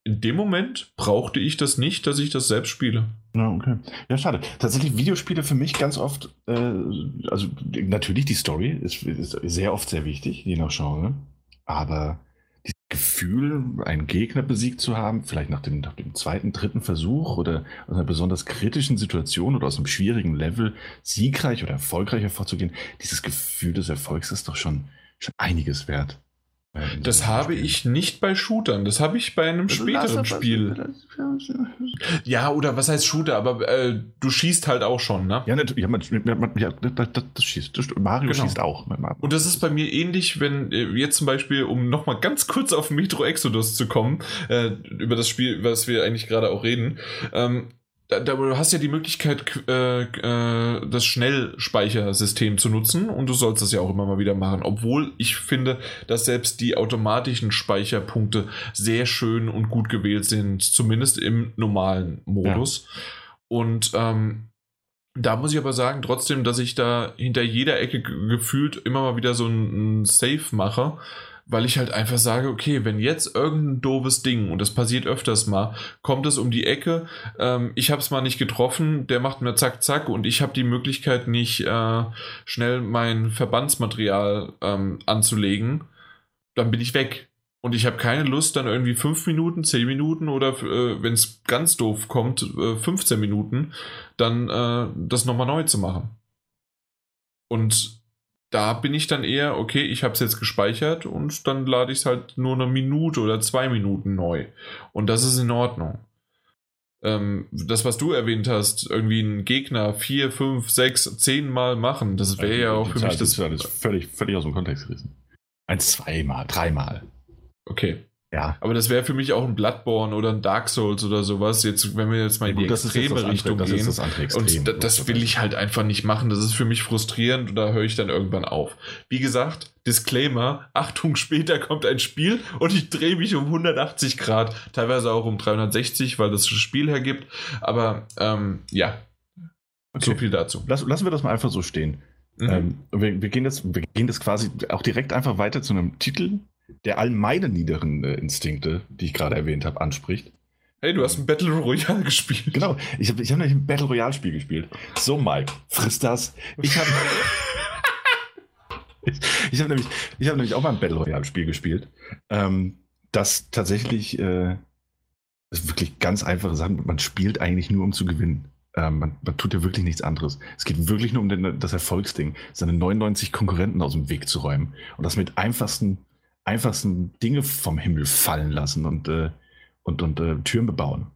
in 0.08 0.22
dem 0.22 0.38
Moment 0.38 0.94
brauchte 0.96 1.42
ich 1.42 1.58
das 1.58 1.78
nicht, 1.78 2.08
dass 2.08 2.18
ich 2.18 2.30
das 2.30 2.48
selbst 2.48 2.70
spiele. 2.70 3.10
Ja, 3.36 3.52
okay. 3.52 3.76
Ja, 4.08 4.18
schade. 4.18 4.40
Tatsächlich 4.58 4.96
Videospiele 4.96 5.44
für 5.44 5.54
mich 5.54 5.74
ganz 5.74 5.98
oft, 5.98 6.34
äh, 6.48 6.54
also 7.30 7.48
natürlich 7.84 8.24
die 8.24 8.34
Story 8.34 8.70
ist, 8.70 9.04
ist, 9.04 9.32
sehr 9.44 9.74
oft 9.74 9.90
sehr 9.90 10.06
wichtig, 10.06 10.46
je 10.46 10.56
nach 10.56 10.70
Genre. 10.70 11.14
Aber 11.66 12.20
das 12.64 12.74
Gefühl, 12.88 13.66
einen 13.84 14.08
Gegner 14.08 14.44
besiegt 14.44 14.80
zu 14.80 14.96
haben, 14.96 15.26
vielleicht 15.26 15.50
nach 15.50 15.60
dem, 15.60 15.82
nach 15.82 15.94
dem 15.94 16.16
zweiten, 16.16 16.54
dritten 16.54 16.80
Versuch 16.80 17.38
oder 17.38 17.66
aus 17.88 17.96
einer 17.96 18.06
besonders 18.06 18.46
kritischen 18.46 18.98
Situation 18.98 19.58
oder 19.58 19.68
aus 19.68 19.76
einem 19.76 19.88
schwierigen 19.88 20.36
Level 20.36 20.74
siegreich 21.04 21.64
oder 21.64 21.74
erfolgreich 21.74 22.22
hervorzugehen, 22.22 22.72
dieses 23.02 23.22
Gefühl 23.22 23.74
des 23.74 23.90
Erfolgs 23.90 24.32
ist 24.32 24.48
doch 24.48 24.56
schon, 24.56 24.86
schon 25.20 25.34
einiges 25.38 25.90
wert. 25.90 26.18
Das 27.02 27.28
habe 27.28 27.54
Spiel. 27.54 27.66
ich 27.66 27.86
nicht 27.86 28.22
bei 28.22 28.36
Shootern, 28.36 28.86
das 28.86 29.00
habe 29.00 29.18
ich 29.18 29.36
bei 29.36 29.50
einem 29.50 29.70
späteren 29.70 30.26
Spiel. 30.26 30.94
Ja, 32.24 32.52
oder 32.52 32.78
was 32.78 32.90
heißt 32.90 33.06
Shooter, 33.06 33.36
aber 33.36 33.68
äh, 33.68 34.00
du 34.20 34.30
schießt 34.30 34.68
halt 34.68 34.84
auch 34.84 35.00
schon, 35.00 35.28
ne? 35.28 35.44
Ja, 35.46 35.56
ja, 35.56 35.88
man, 35.88 36.02
man, 36.24 36.52
ja 36.58 36.72
das, 36.72 37.10
das, 37.34 37.44
schießt. 37.44 37.78
Das, 37.78 37.88
Mario 37.98 38.32
genau. 38.32 38.44
schießt 38.44 38.60
auch. 38.60 38.86
Und 39.20 39.34
das 39.34 39.46
ist 39.46 39.60
bei 39.60 39.70
mir 39.70 39.92
ähnlich, 39.92 40.40
wenn 40.40 40.72
äh, 40.72 40.86
jetzt 40.96 41.18
zum 41.18 41.28
Beispiel, 41.28 41.64
um 41.64 41.90
nochmal 41.90 42.20
ganz 42.20 42.48
kurz 42.48 42.74
auf 42.74 42.92
Metro 42.92 43.26
Exodus 43.26 43.76
zu 43.76 43.88
kommen, 43.88 44.20
äh, 44.50 44.68
über 44.90 45.16
das 45.16 45.28
Spiel, 45.28 45.64
was 45.64 45.88
wir 45.88 46.04
eigentlich 46.04 46.28
gerade 46.28 46.50
auch 46.50 46.64
reden. 46.64 47.00
Ähm, 47.34 47.70
da, 48.08 48.22
da, 48.22 48.36
du 48.36 48.58
hast 48.58 48.72
ja 48.72 48.80
die 48.80 48.88
Möglichkeit, 48.88 49.64
äh, 49.68 50.04
äh, 50.04 50.88
das 50.90 51.06
Schnellspeichersystem 51.06 52.58
zu 52.58 52.70
nutzen 52.70 53.10
und 53.10 53.28
du 53.28 53.34
sollst 53.34 53.62
das 53.62 53.74
ja 53.74 53.82
auch 53.82 53.90
immer 53.90 54.06
mal 54.06 54.18
wieder 54.18 54.34
machen. 54.34 54.64
Obwohl 54.64 55.12
ich 55.18 55.36
finde, 55.36 55.78
dass 56.08 56.26
selbst 56.26 56.62
die 56.62 56.78
automatischen 56.78 57.52
Speicherpunkte 57.52 58.48
sehr 58.74 59.06
schön 59.06 59.50
und 59.50 59.70
gut 59.70 59.90
gewählt 59.90 60.26
sind, 60.26 60.64
zumindest 60.64 61.18
im 61.18 61.52
normalen 61.58 62.22
Modus. 62.26 62.86
Ja. 62.86 63.02
Und 63.50 63.92
ähm, 63.94 64.50
da 65.14 65.36
muss 65.36 65.52
ich 65.52 65.58
aber 65.58 65.74
sagen, 65.74 66.02
trotzdem, 66.02 66.44
dass 66.44 66.60
ich 66.60 66.76
da 66.76 67.14
hinter 67.18 67.42
jeder 67.42 67.80
Ecke 67.80 68.02
gefühlt 68.02 68.78
immer 68.78 69.02
mal 69.02 69.18
wieder 69.18 69.34
so 69.34 69.48
ein, 69.48 70.02
ein 70.02 70.06
Save 70.06 70.44
mache 70.52 70.98
weil 71.50 71.66
ich 71.66 71.78
halt 71.78 71.92
einfach 71.92 72.18
sage, 72.18 72.50
okay, 72.50 72.84
wenn 72.84 73.00
jetzt 73.00 73.36
irgendein 73.36 73.82
doofes 73.82 74.22
Ding, 74.22 74.52
und 74.52 74.60
das 74.60 74.74
passiert 74.74 75.08
öfters 75.08 75.48
mal, 75.48 75.76
kommt 76.02 76.26
es 76.26 76.38
um 76.38 76.52
die 76.52 76.66
Ecke, 76.66 77.08
ähm, 77.40 77.72
ich 77.76 77.90
habe 77.90 78.02
es 78.02 78.12
mal 78.12 78.22
nicht 78.22 78.38
getroffen, 78.38 79.08
der 79.08 79.20
macht 79.20 79.42
mir 79.42 79.56
zack, 79.56 79.82
zack, 79.82 80.10
und 80.10 80.26
ich 80.26 80.42
habe 80.42 80.54
die 80.54 80.64
Möglichkeit 80.64 81.28
nicht 81.28 81.62
äh, 81.62 82.04
schnell 82.46 82.82
mein 82.82 83.32
Verbandsmaterial 83.32 84.54
ähm, 84.62 85.00
anzulegen, 85.06 85.86
dann 86.56 86.72
bin 86.72 86.82
ich 86.82 86.94
weg. 86.94 87.30
Und 87.62 87.74
ich 87.74 87.86
habe 87.86 87.98
keine 87.98 88.24
Lust, 88.24 88.56
dann 88.56 88.68
irgendwie 88.68 88.94
fünf 88.94 89.26
Minuten, 89.26 89.64
zehn 89.64 89.88
Minuten 89.88 90.30
oder 90.30 90.50
äh, 90.62 91.02
wenn 91.02 91.14
es 91.14 91.42
ganz 91.46 91.76
doof 91.76 92.08
kommt, 92.08 92.44
äh, 92.44 92.76
15 92.76 93.20
Minuten, 93.20 93.74
dann 94.16 94.50
äh, 94.50 94.88
das 94.96 95.26
nochmal 95.26 95.48
neu 95.48 95.64
zu 95.64 95.80
machen. 95.80 96.10
Und 97.48 98.00
da 98.50 98.74
bin 98.74 98.94
ich 98.94 99.08
dann 99.08 99.24
eher, 99.24 99.58
okay, 99.58 99.82
ich 99.82 100.04
habe 100.04 100.14
es 100.14 100.20
jetzt 100.20 100.40
gespeichert 100.40 101.06
und 101.06 101.48
dann 101.48 101.66
lade 101.66 101.92
ich 101.92 102.00
es 102.00 102.06
halt 102.06 102.38
nur 102.38 102.56
eine 102.56 102.68
Minute 102.68 103.20
oder 103.20 103.40
zwei 103.42 103.68
Minuten 103.68 104.16
neu. 104.16 104.46
Und 104.94 105.08
das 105.08 105.24
ist 105.24 105.38
in 105.38 105.52
Ordnung. 105.52 106.00
Ähm, 107.04 107.48
das, 107.52 107.86
was 107.86 107.98
du 107.98 108.12
erwähnt 108.12 108.48
hast, 108.48 108.90
irgendwie 108.90 109.20
einen 109.20 109.46
Gegner 109.46 109.94
vier, 109.94 110.32
fünf, 110.32 110.70
sechs, 110.70 111.18
zehn 111.18 111.50
Mal 111.50 111.76
machen, 111.76 112.18
das 112.18 112.40
wäre 112.40 112.56
ja, 112.56 112.60
ja 112.60 112.72
auch 112.72 112.90
für 112.90 113.00
Zahl 113.00 113.10
mich 113.10 113.18
das. 113.18 113.36
Das 113.36 113.52
ist 113.52 113.68
völlig, 113.68 114.08
völlig 114.08 114.36
aus 114.36 114.44
dem 114.44 114.54
Kontext 114.54 114.88
gerissen. 114.88 115.16
Ein, 115.68 115.80
zweimal, 115.80 116.46
dreimal. 116.48 117.04
Okay. 117.66 118.06
Ja. 118.38 118.56
Aber 118.62 118.76
das 118.76 118.90
wäre 118.90 119.04
für 119.04 119.16
mich 119.16 119.34
auch 119.34 119.44
ein 119.44 119.56
Bloodborne 119.56 120.16
oder 120.16 120.30
ein 120.30 120.44
Dark 120.44 120.70
Souls 120.70 121.04
oder 121.04 121.24
sowas. 121.24 121.64
Jetzt, 121.64 121.98
wenn 121.98 122.12
wir 122.12 122.22
jetzt 122.22 122.40
mal 122.40 122.52
in 122.52 122.58
die 122.58 122.66
extreme 122.66 123.28
Richtung 123.28 123.58
gehen. 123.58 123.86
Das 123.86 124.36
und 124.36 124.68
da, 124.68 124.74
das 124.74 125.08
will 125.08 125.24
ich 125.24 125.40
halt 125.40 125.56
einfach 125.56 125.84
nicht 125.84 126.04
machen. 126.04 126.30
Das 126.30 126.40
ist 126.40 126.54
für 126.54 126.66
mich 126.66 126.84
frustrierend 126.84 127.50
und 127.50 127.56
da 127.56 127.72
höre 127.72 127.84
ich 127.84 127.96
dann 127.96 128.10
irgendwann 128.10 128.46
auf. 128.46 128.78
Wie 129.10 129.18
gesagt, 129.18 129.72
Disclaimer, 129.88 130.70
Achtung, 130.74 131.16
später 131.16 131.58
kommt 131.58 131.86
ein 131.86 131.98
Spiel 131.98 132.40
und 132.60 132.74
ich 132.74 132.90
drehe 132.92 133.16
mich 133.16 133.34
um 133.36 133.46
180 133.46 134.18
Grad, 134.18 134.54
teilweise 134.72 135.12
auch 135.12 135.26
um 135.26 135.40
360, 135.40 136.20
weil 136.20 136.30
das 136.30 136.42
das 136.42 136.50
Spiel 136.50 136.90
hergibt. 136.90 137.26
Aber 137.62 138.06
ähm, 138.20 138.60
ja, 138.70 139.00
okay. 139.94 140.06
so 140.06 140.16
viel 140.16 140.30
dazu. 140.30 140.64
Lass, 140.68 140.86
lassen 140.86 141.06
wir 141.06 141.12
das 141.12 141.24
mal 141.24 141.32
einfach 141.32 141.50
so 141.50 141.64
stehen. 141.64 142.04
Mhm. 142.38 142.50
Ähm, 142.50 142.78
wir, 142.92 143.22
wir, 143.22 143.30
gehen 143.30 143.46
jetzt, 143.46 143.64
wir 143.66 143.82
gehen 143.82 144.08
jetzt 144.08 144.20
quasi 144.20 144.52
auch 144.70 144.84
direkt 144.84 145.12
einfach 145.12 145.40
weiter 145.40 145.64
zu 145.64 145.74
einem 145.74 145.98
Titel, 145.98 146.40
der 146.86 146.98
all 146.98 147.10
meine 147.10 147.50
niederen 147.50 148.04
äh, 148.04 148.14
Instinkte, 148.16 148.82
die 148.90 149.06
ich 149.06 149.14
gerade 149.14 149.36
erwähnt 149.36 149.66
habe, 149.66 149.82
anspricht. 149.82 150.32
Hey, 150.82 150.94
du 150.94 151.04
hast 151.04 151.18
ein 151.18 151.26
Battle 151.26 151.52
Royale 151.52 152.04
gespielt. 152.04 152.54
Genau, 152.54 152.78
ich 153.00 153.10
habe 153.10 153.22
ich 153.22 153.32
hab 153.32 153.40
nämlich 153.40 153.56
ein 153.56 153.66
Battle 153.66 153.88
Royale 153.88 154.14
Spiel 154.14 154.34
gespielt. 154.34 154.70
So, 154.96 155.18
Mike, 155.18 155.52
friss 155.70 156.00
das. 156.00 156.36
Ich 156.62 156.78
habe 156.78 156.88
ich, 159.04 159.20
ich 159.52 159.62
hab 159.62 159.70
nämlich, 159.70 159.88
hab 159.88 160.36
nämlich 160.36 160.54
auch 160.54 160.62
mal 160.62 160.70
ein 160.70 160.80
Battle 160.80 160.98
Royale 160.98 161.26
Spiel 161.26 161.46
gespielt, 161.46 161.88
ähm, 162.30 162.80
das 163.12 163.50
tatsächlich 163.50 164.20
äh, 164.20 164.58
das 165.50 165.68
wirklich 165.68 166.00
ganz 166.00 166.24
einfache 166.24 166.56
Sachen. 166.56 166.86
Man 166.86 167.00
spielt 167.00 167.42
eigentlich 167.42 167.72
nur, 167.72 167.84
um 167.84 167.94
zu 167.94 168.06
gewinnen. 168.06 168.50
Ähm, 168.76 169.00
man, 169.00 169.16
man, 169.24 169.38
tut 169.38 169.54
ja 169.54 169.64
wirklich 169.64 169.86
nichts 169.86 170.02
anderes. 170.02 170.40
Es 170.58 170.66
geht 170.66 170.88
wirklich 170.88 171.14
nur 171.14 171.24
um 171.24 171.30
den, 171.30 171.60
das 171.60 171.74
Erfolgsding, 171.74 172.36
seine 172.54 172.74
99 172.74 173.32
Konkurrenten 173.32 173.82
aus 173.82 173.94
dem 173.94 174.10
Weg 174.10 174.28
zu 174.28 174.40
räumen 174.40 174.74
und 174.98 175.04
das 175.04 175.18
mit 175.18 175.38
einfachsten 175.38 176.00
einfachsten 176.48 177.14
Dinge 177.20 177.44
vom 177.44 177.78
Himmel 177.78 178.06
fallen 178.06 178.52
lassen 178.52 178.86
und, 178.86 179.08
äh, 179.08 179.30
und, 179.84 180.02
und 180.02 180.20
äh, 180.20 180.38
Türen 180.44 180.66
bebauen. 180.66 181.08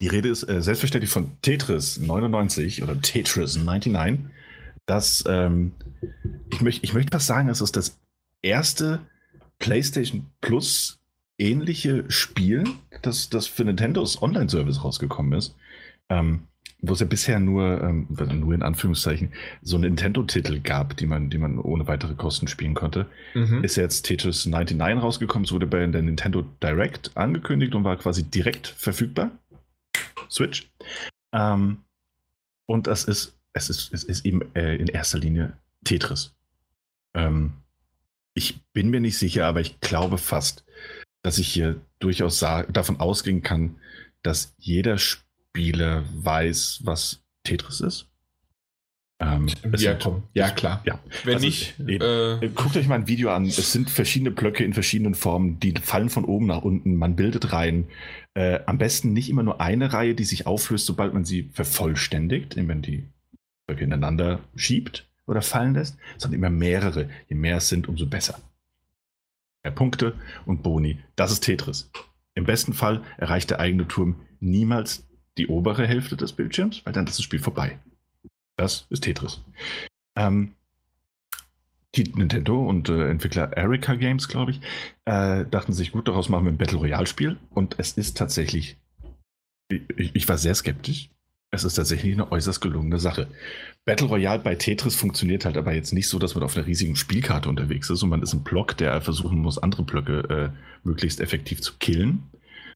Die 0.00 0.08
Rede 0.08 0.28
ist 0.28 0.48
äh, 0.48 0.60
selbstverständlich 0.60 1.10
von 1.10 1.30
Tetris 1.42 1.98
99 1.98 2.82
oder 2.82 3.00
Tetris 3.00 3.56
99. 3.56 4.20
Das, 4.86 5.24
ähm, 5.26 5.72
ich, 6.50 6.60
möcht, 6.60 6.84
ich 6.84 6.92
möchte 6.92 7.12
fast 7.12 7.26
sagen, 7.26 7.48
es 7.48 7.60
ist 7.60 7.76
das 7.76 7.98
erste 8.42 9.00
PlayStation 9.58 10.26
Plus 10.40 10.98
ähnliche 11.38 12.04
Spiel, 12.10 12.64
das, 13.02 13.30
das 13.30 13.46
für 13.46 13.64
Nintendos 13.64 14.20
Online-Service 14.20 14.84
rausgekommen 14.84 15.38
ist. 15.38 15.54
Ähm, 16.08 16.46
wo 16.82 16.94
es 16.94 17.00
ja 17.00 17.06
bisher 17.06 17.38
nur, 17.38 17.80
ähm, 17.80 18.08
nur 18.10 18.54
in 18.54 18.62
Anführungszeichen, 18.62 19.32
so 19.62 19.78
Nintendo-Titel 19.78 20.60
gab, 20.60 20.96
die 20.96 21.06
man, 21.06 21.30
die 21.30 21.38
man 21.38 21.58
ohne 21.60 21.86
weitere 21.86 22.14
Kosten 22.14 22.48
spielen 22.48 22.74
konnte, 22.74 23.06
mhm. 23.34 23.62
ist 23.62 23.76
jetzt 23.76 24.02
Tetris 24.02 24.46
99 24.46 25.02
rausgekommen. 25.02 25.44
Es 25.44 25.52
wurde 25.52 25.68
bei 25.68 25.86
der 25.86 26.02
Nintendo 26.02 26.42
Direct 26.60 27.16
angekündigt 27.16 27.76
und 27.76 27.84
war 27.84 27.96
quasi 27.96 28.24
direkt 28.24 28.66
verfügbar. 28.66 29.30
Switch. 30.28 30.68
Ähm, 31.32 31.78
und 32.66 32.88
das 32.88 33.04
ist, 33.04 33.38
es 33.52 33.70
ist, 33.70 33.94
es 33.94 34.02
ist 34.02 34.26
eben 34.26 34.42
äh, 34.56 34.74
in 34.74 34.88
erster 34.88 35.20
Linie 35.20 35.56
Tetris. 35.84 36.34
Ähm, 37.14 37.52
ich 38.34 38.60
bin 38.72 38.90
mir 38.90 39.00
nicht 39.00 39.18
sicher, 39.18 39.46
aber 39.46 39.60
ich 39.60 39.78
glaube 39.78 40.18
fast, 40.18 40.64
dass 41.22 41.38
ich 41.38 41.46
hier 41.46 41.80
durchaus 42.00 42.40
davon 42.40 42.98
ausgehen 42.98 43.42
kann, 43.42 43.76
dass 44.22 44.54
jeder 44.58 44.98
Spieler 44.98 45.22
Spieler 45.52 46.04
weiß, 46.14 46.80
was 46.84 47.22
Tetris 47.44 47.80
ist. 47.80 48.08
Ähm, 49.20 49.48
ja, 49.76 49.94
komm. 49.94 50.22
ja, 50.32 50.50
klar. 50.50 50.82
Ja. 50.84 50.98
Wenn 51.24 51.34
also, 51.34 51.46
nicht, 51.46 51.78
äh, 51.78 52.48
guckt 52.54 52.76
euch 52.76 52.88
mal 52.88 52.96
ein 52.96 53.06
Video 53.06 53.30
an. 53.30 53.44
Es 53.44 53.70
sind 53.70 53.90
verschiedene 53.90 54.30
Blöcke 54.30 54.64
in 54.64 54.72
verschiedenen 54.72 55.14
Formen, 55.14 55.60
die 55.60 55.74
fallen 55.74 56.08
von 56.08 56.24
oben 56.24 56.46
nach 56.46 56.62
unten. 56.62 56.96
Man 56.96 57.16
bildet 57.16 57.52
Reihen. 57.52 57.88
Äh, 58.34 58.60
am 58.64 58.78
besten 58.78 59.12
nicht 59.12 59.28
immer 59.28 59.42
nur 59.42 59.60
eine 59.60 59.92
Reihe, 59.92 60.14
die 60.14 60.24
sich 60.24 60.46
auflöst, 60.46 60.86
sobald 60.86 61.12
man 61.12 61.26
sie 61.26 61.50
vervollständigt, 61.52 62.56
wenn 62.56 62.66
man 62.66 62.80
die 62.80 63.06
Blöcke 63.66 63.84
ineinander 63.84 64.40
schiebt 64.56 65.06
oder 65.26 65.42
fallen 65.42 65.74
lässt, 65.74 65.98
sondern 66.16 66.38
immer 66.38 66.50
mehrere. 66.50 67.10
Je 67.28 67.36
mehr 67.36 67.58
es 67.58 67.68
sind, 67.68 67.88
umso 67.88 68.06
besser. 68.06 68.40
Mehr 69.62 69.72
Punkte 69.72 70.14
und 70.46 70.62
Boni. 70.62 70.98
Das 71.14 71.30
ist 71.30 71.40
Tetris. 71.40 71.90
Im 72.34 72.44
besten 72.44 72.72
Fall 72.72 73.02
erreicht 73.18 73.50
der 73.50 73.60
eigene 73.60 73.86
Turm 73.86 74.16
niemals 74.40 75.06
die 75.38 75.48
obere 75.48 75.86
Hälfte 75.86 76.16
des 76.16 76.32
Bildschirms, 76.32 76.84
weil 76.84 76.92
dann 76.92 77.06
ist 77.06 77.18
das 77.18 77.24
Spiel 77.24 77.40
vorbei. 77.40 77.78
Das 78.56 78.86
ist 78.90 79.04
Tetris. 79.04 79.40
Ähm, 80.16 80.54
die 81.94 82.04
Nintendo 82.04 82.66
und 82.66 82.88
äh, 82.88 83.08
Entwickler 83.08 83.54
Erika 83.56 83.94
Games, 83.94 84.28
glaube 84.28 84.52
ich, 84.52 84.60
äh, 85.04 85.44
dachten 85.44 85.72
sich, 85.72 85.92
gut, 85.92 86.08
daraus 86.08 86.28
machen 86.28 86.44
wir 86.44 86.52
ein 86.52 86.58
Battle 86.58 86.78
Royale-Spiel. 86.78 87.36
Und 87.50 87.78
es 87.78 87.92
ist 87.92 88.16
tatsächlich, 88.16 88.76
ich, 89.68 90.14
ich, 90.14 90.28
war 90.28 90.38
sehr 90.38 90.54
skeptisch, 90.54 91.10
es 91.50 91.64
ist 91.64 91.74
tatsächlich 91.74 92.14
eine 92.14 92.32
äußerst 92.32 92.62
gelungene 92.62 92.98
Sache. 92.98 93.28
Battle 93.84 94.06
Royale 94.08 94.38
bei 94.42 94.54
Tetris 94.54 94.96
funktioniert 94.96 95.44
halt 95.44 95.58
aber 95.58 95.74
jetzt 95.74 95.92
nicht 95.92 96.08
so, 96.08 96.18
dass 96.18 96.34
man 96.34 96.44
auf 96.44 96.56
einer 96.56 96.66
riesigen 96.66 96.96
Spielkarte 96.96 97.48
unterwegs 97.48 97.90
ist 97.90 98.02
und 98.02 98.08
man 98.08 98.22
ist 98.22 98.32
ein 98.32 98.44
Block, 98.44 98.76
der 98.76 99.00
versuchen 99.02 99.38
muss, 99.38 99.58
andere 99.58 99.82
Blöcke 99.82 100.52
äh, 100.54 100.86
möglichst 100.86 101.20
effektiv 101.20 101.60
zu 101.60 101.74
killen 101.78 102.22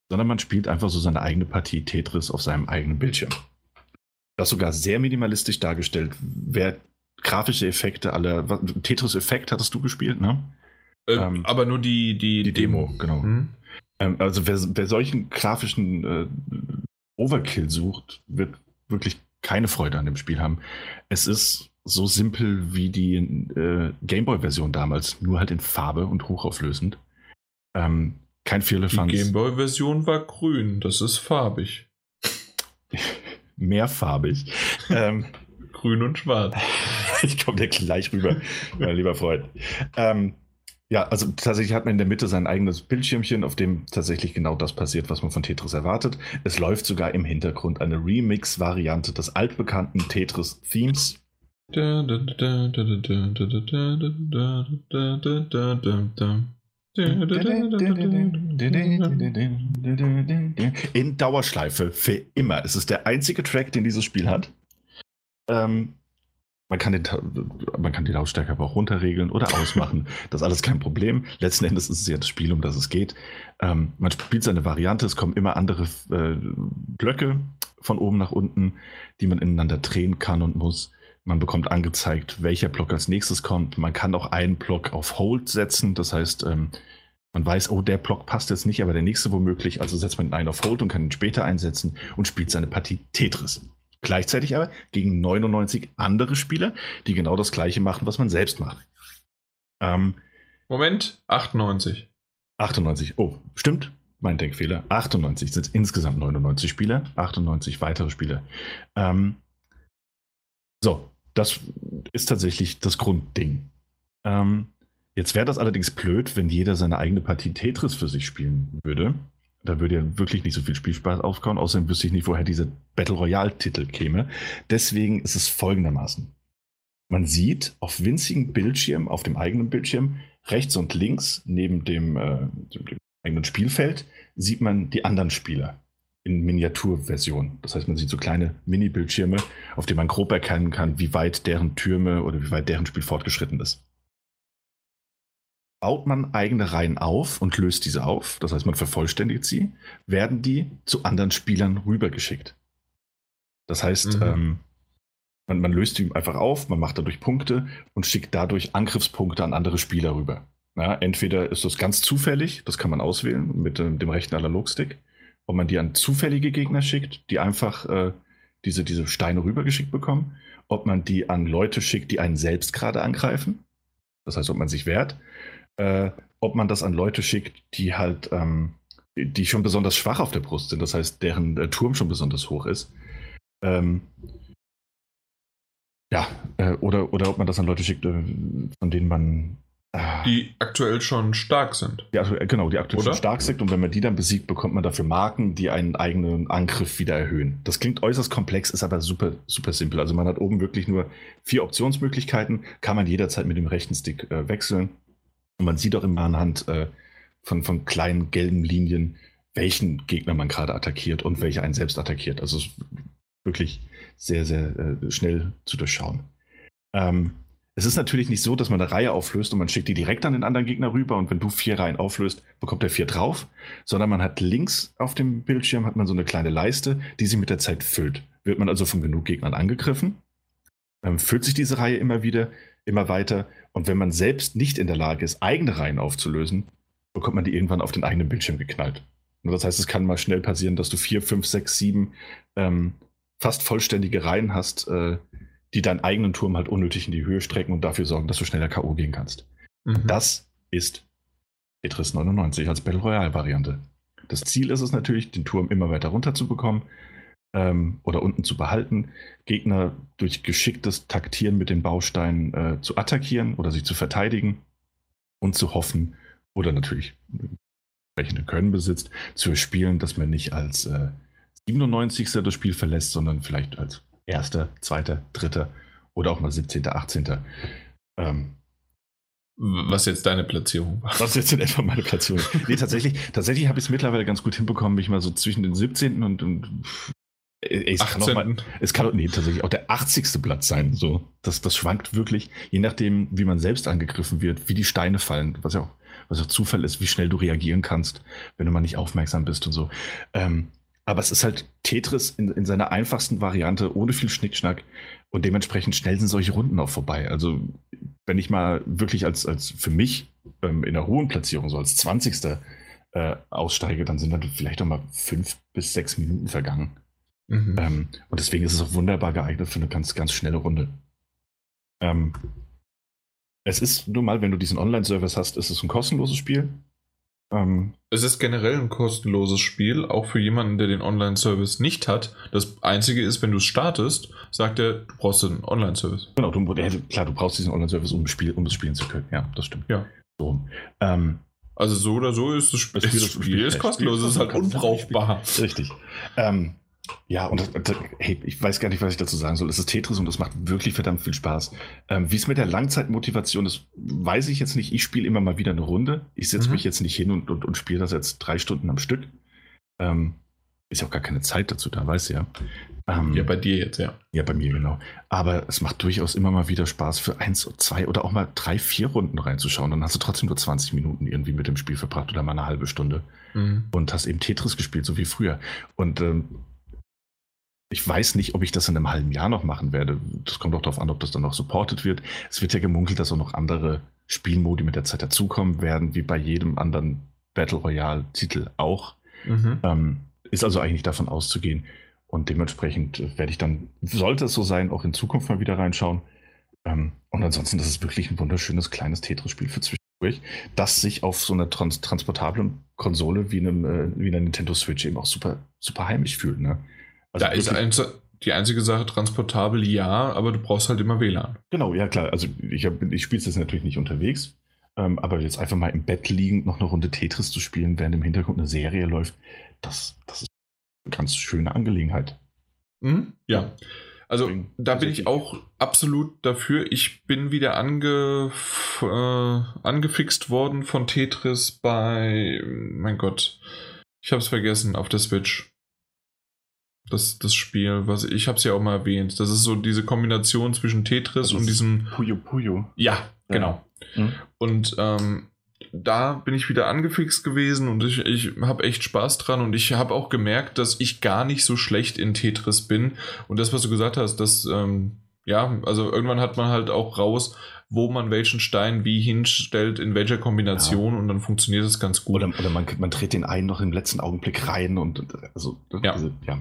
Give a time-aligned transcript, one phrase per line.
[0.09, 3.31] sondern man spielt einfach so seine eigene Partie Tetris auf seinem eigenen Bildschirm.
[4.37, 6.15] Das sogar sehr minimalistisch dargestellt.
[6.21, 6.79] Wer
[7.23, 8.47] grafische Effekte aller.
[8.83, 10.43] Tetris-Effekt hattest du gespielt, ne?
[11.09, 13.23] Äh, ähm, aber nur die, die, die Demo, genau.
[13.23, 13.49] Mhm.
[13.99, 16.27] Ähm, also wer, wer, solchen grafischen äh,
[17.17, 18.55] Overkill sucht, wird
[18.89, 20.59] wirklich keine Freude an dem Spiel haben.
[21.09, 26.99] Es ist so simpel wie die äh, Gameboy-Version damals, nur halt in Farbe und hochauflösend.
[27.75, 28.15] Ähm,
[28.47, 29.13] kein Firlefanz.
[29.13, 31.87] Die Gameboy-Version war grün, das ist farbig.
[33.57, 34.51] Mehrfarbig.
[34.89, 35.27] ähm,
[35.73, 36.57] grün und schwarz.
[37.23, 38.37] ich komme dir gleich rüber,
[38.79, 39.45] mein lieber Freund.
[39.97, 40.35] Ähm,
[40.89, 44.55] Ja, also tatsächlich hat man in der Mitte sein eigenes Bildschirmchen, auf dem tatsächlich genau
[44.55, 46.17] das passiert, was man von Tetris erwartet.
[46.45, 51.19] Es läuft sogar im Hintergrund eine Remix-Variante des altbekannten Tetris-Themes.
[60.93, 62.65] In Dauerschleife für immer.
[62.65, 64.51] Es ist der einzige Track, den dieses Spiel hat.
[65.49, 65.95] Ähm,
[66.69, 67.05] man kann, den,
[67.79, 70.09] man kann die Lautstärke aber auch runterregeln oder ausmachen.
[70.31, 71.25] das ist alles kein Problem.
[71.39, 73.15] Letzten Endes ist es ja das Spiel, um das es geht.
[73.61, 77.39] Ähm, man spielt seine Variante, es kommen immer andere äh, Blöcke
[77.81, 78.75] von oben nach unten,
[79.21, 80.93] die man ineinander drehen kann und muss.
[81.27, 83.79] Man bekommt angezeigt, welcher Block als nächstes kommt.
[83.79, 85.97] Man kann auch einen Block auf Hold setzen.
[85.97, 86.71] Das heißt, ähm,
[87.33, 89.81] man weiß, oh, der Block passt jetzt nicht, aber der nächste womöglich.
[89.81, 93.01] Also setzt man einen auf Hold und kann ihn später einsetzen und spielt seine Partie
[93.13, 93.69] Tetris.
[94.03, 96.75] Gleichzeitig aber gegen 99 andere Spieler,
[97.09, 98.79] die genau das gleiche machen, was man selbst macht.
[99.81, 100.15] Ähm,
[100.69, 102.09] Moment, 98.
[102.59, 103.91] 98, oh, stimmt,
[104.21, 104.85] mein Denkfehler.
[104.91, 108.45] 98 sind insgesamt 99 Spieler, 98 weitere Spieler.
[108.95, 109.37] Ähm,
[110.83, 111.61] so, das
[112.13, 113.69] ist tatsächlich das Grundding.
[114.25, 114.69] Ähm,
[115.15, 119.15] jetzt wäre das allerdings blöd, wenn jeder seine eigene Partie Tetris für sich spielen würde.
[119.63, 121.59] Da würde ja wirklich nicht so viel Spielspaß aufkommen.
[121.59, 124.29] Außerdem wüsste ich nicht, woher dieser Battle Royale-Titel käme.
[124.71, 126.33] Deswegen ist es folgendermaßen.
[127.09, 132.49] Man sieht auf winzigen Bildschirmen, auf dem eigenen Bildschirm, rechts und links neben dem, äh,
[132.75, 134.07] dem eigenen Spielfeld,
[134.37, 135.81] sieht man die anderen Spieler
[136.27, 137.59] in Miniaturversion.
[137.63, 139.39] Das heißt, man sieht so kleine Mini-Bildschirme,
[139.77, 143.03] auf denen man grob erkennen kann, wie weit deren Türme oder wie weit deren Spiel
[143.03, 143.83] fortgeschritten ist
[145.81, 149.71] baut man eigene Reihen auf und löst diese auf, das heißt man vervollständigt sie,
[150.07, 152.57] werden die zu anderen Spielern rübergeschickt.
[153.67, 154.23] Das heißt, mhm.
[154.23, 154.59] ähm,
[155.47, 159.53] man, man, löst die einfach auf, man macht dadurch Punkte und schickt dadurch Angriffspunkte an
[159.53, 160.43] andere Spieler rüber.
[160.77, 164.99] Ja, entweder ist das ganz zufällig, das kann man auswählen mit äh, dem rechten Analogstick,
[165.47, 168.13] ob man die an zufällige Gegner schickt, die einfach äh,
[168.65, 170.37] diese, diese Steine rübergeschickt bekommen,
[170.69, 173.65] ob man die an Leute schickt, die einen selbst gerade angreifen,
[174.25, 175.17] das heißt, ob man sich wehrt,
[175.77, 176.11] äh,
[176.41, 178.75] ob man das an Leute schickt, die halt, ähm,
[179.17, 182.51] die schon besonders schwach auf der Brust sind, das heißt, deren äh, Turm schon besonders
[182.51, 182.93] hoch ist.
[183.63, 184.03] Ähm,
[186.13, 188.23] ja, äh, oder, oder ob man das an Leute schickt, äh,
[188.79, 189.59] von denen man.
[189.97, 192.07] Äh, die aktuell schon stark sind.
[192.13, 193.13] Ja, also, genau, die aktuell oder?
[193.13, 195.97] schon stark sind und wenn man die dann besiegt, bekommt man dafür Marken, die einen
[195.97, 197.61] eigenen Angriff wieder erhöhen.
[197.65, 200.01] Das klingt äußerst komplex, ist aber super, super simpel.
[200.01, 201.11] Also man hat oben wirklich nur
[201.43, 204.91] vier Optionsmöglichkeiten, kann man jederzeit mit dem rechten Stick äh, wechseln.
[205.59, 206.89] Und man sieht auch immer anhand äh,
[207.43, 209.17] von, von kleinen gelben Linien,
[209.55, 212.41] welchen Gegner man gerade attackiert und welcher einen selbst attackiert.
[212.41, 212.77] Also es ist
[213.45, 213.81] wirklich
[214.17, 216.21] sehr, sehr äh, schnell zu durchschauen.
[216.93, 217.33] Ähm,
[217.79, 220.25] es ist natürlich nicht so, dass man eine Reihe auflöst und man schickt die direkt
[220.25, 223.47] an den anderen Gegner rüber und wenn du vier Reihen auflöst, bekommt er vier drauf,
[223.85, 227.39] sondern man hat links auf dem Bildschirm hat man so eine kleine Leiste, die sich
[227.39, 228.23] mit der Zeit füllt.
[228.45, 230.17] Wird man also von genug Gegnern angegriffen,
[231.05, 232.51] ähm, füllt sich diese Reihe immer wieder,
[232.87, 233.47] immer weiter.
[233.73, 236.69] Und wenn man selbst nicht in der Lage ist, eigene Reihen aufzulösen,
[237.13, 239.05] bekommt man die irgendwann auf den eigenen Bildschirm geknallt.
[239.43, 242.13] Und das heißt, es kann mal schnell passieren, dass du vier, fünf, sechs, sieben
[242.57, 242.95] ähm,
[243.39, 245.19] fast vollständige Reihen hast, äh,
[245.75, 248.45] die deinen eigenen Turm halt unnötig in die Höhe strecken und dafür sorgen, dass du
[248.45, 248.95] schneller K.O.
[248.95, 249.47] gehen kannst.
[249.85, 250.07] Mhm.
[250.07, 251.05] Das ist
[251.83, 253.79] Tetris 99 als Battle Royale-Variante.
[254.29, 256.83] Das Ziel ist es natürlich, den Turm immer weiter runter zu bekommen
[257.53, 259.11] ähm, oder unten zu behalten,
[259.45, 264.63] Gegner durch geschicktes Taktieren mit den Bausteinen äh, zu attackieren oder sich zu verteidigen
[265.39, 266.15] und zu hoffen
[266.55, 267.15] oder natürlich
[268.17, 271.09] entsprechende Können besitzt, zu spielen, dass man nicht als äh,
[271.69, 272.31] 97.
[272.33, 275.73] das Spiel verlässt, sondern vielleicht als erster, zweiter, dritter
[276.15, 277.39] oder auch mal 17., 18.
[278.19, 278.57] Ähm,
[279.59, 281.19] was jetzt deine Platzierung war.
[281.19, 284.55] Was jetzt in etwa meine Platzierung Nee, tatsächlich, tatsächlich habe ich es mittlerweile ganz gut
[284.55, 286.23] hinbekommen, mich mal so zwischen den 17.
[286.23, 286.83] und, und
[287.63, 290.43] es kann, auch mal, es kann nee, tatsächlich auch der 80.
[290.43, 290.95] Platz sein.
[290.95, 291.27] So.
[291.43, 295.59] Das, das schwankt wirklich, je nachdem, wie man selbst angegriffen wird, wie die Steine fallen,
[295.63, 295.91] was ja auch,
[296.29, 298.23] was auch Zufall ist, wie schnell du reagieren kannst,
[298.57, 299.89] wenn du mal nicht aufmerksam bist und so.
[300.35, 300.69] Ähm,
[301.07, 304.83] aber es ist halt Tetris in, in seiner einfachsten Variante, ohne viel Schnickschnack.
[305.31, 307.31] Und dementsprechend schnell sind solche Runden auch vorbei.
[307.31, 307.61] Also,
[308.27, 311.97] wenn ich mal wirklich als, als für mich ähm, in der hohen Platzierung, so als
[311.97, 312.59] 20.
[313.13, 316.99] Äh, aussteige, dann sind dann vielleicht auch mal fünf bis sechs Minuten vergangen.
[317.49, 317.77] Mhm.
[317.79, 320.89] Ähm, und deswegen ist es auch wunderbar geeignet für eine ganz, ganz schnelle Runde.
[322.03, 322.35] Ähm,
[323.65, 326.69] es ist nun mal, wenn du diesen Online-Service hast, ist es ein kostenloses Spiel.
[327.53, 332.35] Ähm, es ist generell ein kostenloses Spiel, auch für jemanden, der den Online-Service nicht hat.
[332.51, 336.33] Das Einzige ist, wenn du es startest, sagt er, du brauchst einen Online-Service.
[336.35, 336.65] Genau, du,
[337.09, 339.27] klar, du brauchst diesen Online-Service, um, Spiel, um es spielen zu können.
[339.31, 339.85] Ja, das stimmt.
[339.89, 340.07] Ja.
[340.39, 340.61] So.
[341.01, 341.41] Ähm,
[341.77, 344.39] also so oder so ist das, Spiel, das Spiel, das Spiel ist kostenlos, es ist
[344.39, 345.43] halt unbrauchbar.
[345.61, 345.91] Richtig.
[346.37, 346.75] Ähm,
[347.29, 347.71] ja, und
[348.19, 349.69] hey, ich weiß gar nicht, was ich dazu sagen soll.
[349.69, 351.73] Es ist Tetris und es macht wirklich verdammt viel Spaß.
[352.09, 354.93] Ähm, Wie es mit der Langzeitmotivation ist, weiß ich jetzt nicht.
[354.93, 356.27] Ich spiele immer mal wieder eine Runde.
[356.35, 356.75] Ich setze mhm.
[356.75, 359.27] mich jetzt nicht hin und, und, und spiele das jetzt drei Stunden am Stück.
[359.99, 360.35] Ähm,
[360.89, 362.47] ist ja auch gar keine Zeit dazu da, weißt du ja.
[363.09, 364.15] Ähm, ja, bei dir jetzt, ja.
[364.33, 364.99] Ja, bei mir, genau.
[365.29, 368.79] Aber es macht durchaus immer mal wieder Spaß, für eins, zwei oder auch mal drei,
[368.79, 369.93] vier Runden reinzuschauen.
[369.93, 372.67] Dann hast du trotzdem nur 20 Minuten irgendwie mit dem Spiel verbracht oder mal eine
[372.67, 373.23] halbe Stunde.
[373.55, 373.85] Mhm.
[373.93, 375.61] Und hast eben Tetris gespielt, so wie früher.
[375.95, 376.47] Und ähm,
[377.89, 380.19] ich weiß nicht, ob ich das in einem halben Jahr noch machen werde.
[380.45, 382.23] Das kommt auch darauf an, ob das dann noch supported wird.
[382.51, 386.23] Es wird ja gemunkelt, dass auch noch andere Spielmodi mit der Zeit dazukommen werden, wie
[386.23, 387.21] bei jedem anderen
[387.55, 389.15] Battle Royale-Titel auch.
[389.45, 389.79] Mhm.
[389.83, 390.17] Ähm,
[390.51, 391.85] ist also eigentlich davon auszugehen.
[392.27, 396.23] Und dementsprechend werde ich dann, sollte es so sein, auch in Zukunft mal wieder reinschauen.
[396.85, 400.43] Ähm, und ansonsten, das ist wirklich ein wunderschönes kleines Tetris-Spiel für zwischendurch,
[400.75, 405.05] das sich auf so einer trans transportablen Konsole wie, einem, äh, wie einer Nintendo Switch
[405.05, 406.59] eben auch super, super heimisch fühlt.
[406.59, 406.79] Ne?
[407.45, 407.91] Also da ist ein,
[408.43, 411.57] die einzige Sache transportabel, ja, aber du brauchst halt immer WLAN.
[411.71, 412.33] Genau, ja klar.
[412.33, 414.57] Also ich, ich spiele es jetzt natürlich nicht unterwegs,
[414.97, 418.15] ähm, aber jetzt einfach mal im Bett liegend noch eine Runde Tetris zu spielen, während
[418.15, 419.35] im Hintergrund eine Serie läuft,
[419.81, 420.49] das, das ist
[421.05, 422.39] eine ganz schöne Angelegenheit.
[423.01, 423.73] Mhm, ja.
[424.29, 426.91] Also da bin ich auch absolut dafür.
[426.91, 428.51] Ich bin wieder ange,
[429.01, 433.61] äh, angefixt worden von Tetris bei, mein Gott,
[434.21, 435.71] ich habe es vergessen, auf der Switch.
[437.11, 439.39] Das, das Spiel, was ich habe es ja auch mal erwähnt.
[439.39, 442.91] Das ist so diese Kombination zwischen Tetris und diesem Puyo Puyo.
[442.97, 443.19] Ja,
[443.49, 443.85] genau.
[444.17, 444.25] Ja.
[444.25, 444.33] Mhm.
[444.59, 445.47] Und ähm,
[445.93, 449.93] da bin ich wieder angefixt gewesen und ich, ich habe echt Spaß dran und ich
[449.93, 453.13] habe auch gemerkt, dass ich gar nicht so schlecht in Tetris bin.
[453.49, 457.19] Und das, was du gesagt hast, dass, ähm, ja, also irgendwann hat man halt auch
[457.19, 457.57] raus,
[457.89, 461.19] wo man welchen Stein wie hinstellt, in welcher Kombination ja.
[461.21, 462.43] und dann funktioniert das ganz gut.
[462.43, 466.13] Oder, oder man, man dreht den einen noch im letzten Augenblick rein und also, ja.
[466.13, 466.59] Also, ja.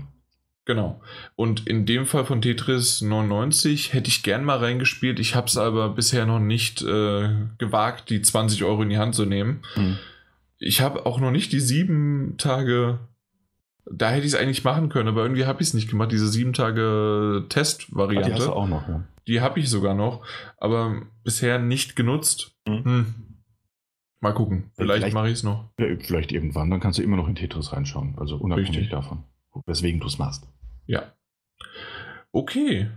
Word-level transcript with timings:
Genau. 0.66 1.00
Und 1.36 1.68
in 1.68 1.86
dem 1.86 2.08
Fall 2.08 2.26
von 2.26 2.42
Tetris 2.42 3.02
99 3.02 3.94
hätte 3.94 4.10
ich 4.10 4.24
gern 4.24 4.44
mal 4.44 4.58
reingespielt. 4.58 5.20
Ich 5.20 5.36
habe 5.36 5.48
es 5.48 5.58
aber 5.58 5.90
bisher 5.90 6.26
noch 6.26 6.40
nicht 6.40 6.82
äh, 6.82 7.30
gewagt, 7.60 8.10
die 8.10 8.22
20 8.22 8.64
Euro 8.64 8.82
in 8.82 8.90
die 8.90 8.98
Hand 8.98 9.14
zu 9.14 9.26
nehmen. 9.26 9.62
Mhm. 9.76 9.98
Ich 10.58 10.82
habe 10.82 11.06
auch 11.06 11.20
noch 11.20 11.32
nicht 11.32 11.52
die 11.52 11.60
sieben 11.60 12.36
Tage. 12.38 13.00
Da 13.92 14.10
hätte 14.10 14.26
ich 14.26 14.34
es 14.34 14.40
eigentlich 14.40 14.64
machen 14.64 14.90
können, 14.90 15.08
aber 15.08 15.22
irgendwie 15.22 15.46
habe 15.46 15.62
ich 15.62 15.68
es 15.68 15.74
nicht 15.76 15.90
gemacht. 15.90 16.12
Diese 16.12 16.28
sieben 16.28 16.54
Tage 16.54 17.46
Testvariante. 17.50 18.30
Die 18.30 18.34
hast 18.34 18.48
du 18.48 18.54
auch 18.54 18.68
noch, 18.68 18.88
ja. 18.88 19.04
Die 19.28 19.42
habe 19.42 19.60
ich 19.60 19.70
sogar 19.70 19.94
noch, 19.94 20.26
aber 20.58 21.04
bisher 21.24 21.60
nicht 21.60 21.96
genutzt. 21.96 22.56
Mhm. 22.68 22.84
Hm. 22.84 23.16
Mal 24.22 24.34
gucken. 24.34 24.72
Vielleicht, 24.76 25.02
vielleicht 25.02 25.14
mache 25.14 25.28
ich 25.28 25.34
es 25.34 25.44
noch. 25.44 25.70
Ja, 25.80 25.86
vielleicht 26.00 26.32
irgendwann. 26.32 26.72
Dann 26.72 26.80
kannst 26.80 26.98
du 26.98 27.04
immer 27.04 27.18
noch 27.18 27.28
in 27.28 27.36
Tetris 27.36 27.74
reinschauen. 27.74 28.16
Also 28.18 28.38
unabhängig 28.38 28.72
Richtig. 28.72 28.90
davon. 28.90 29.24
Weswegen 29.68 30.00
du 30.00 30.08
es 30.08 30.18
machst. 30.18 30.48
Ja. 30.88 31.14
Okay. 32.32 32.90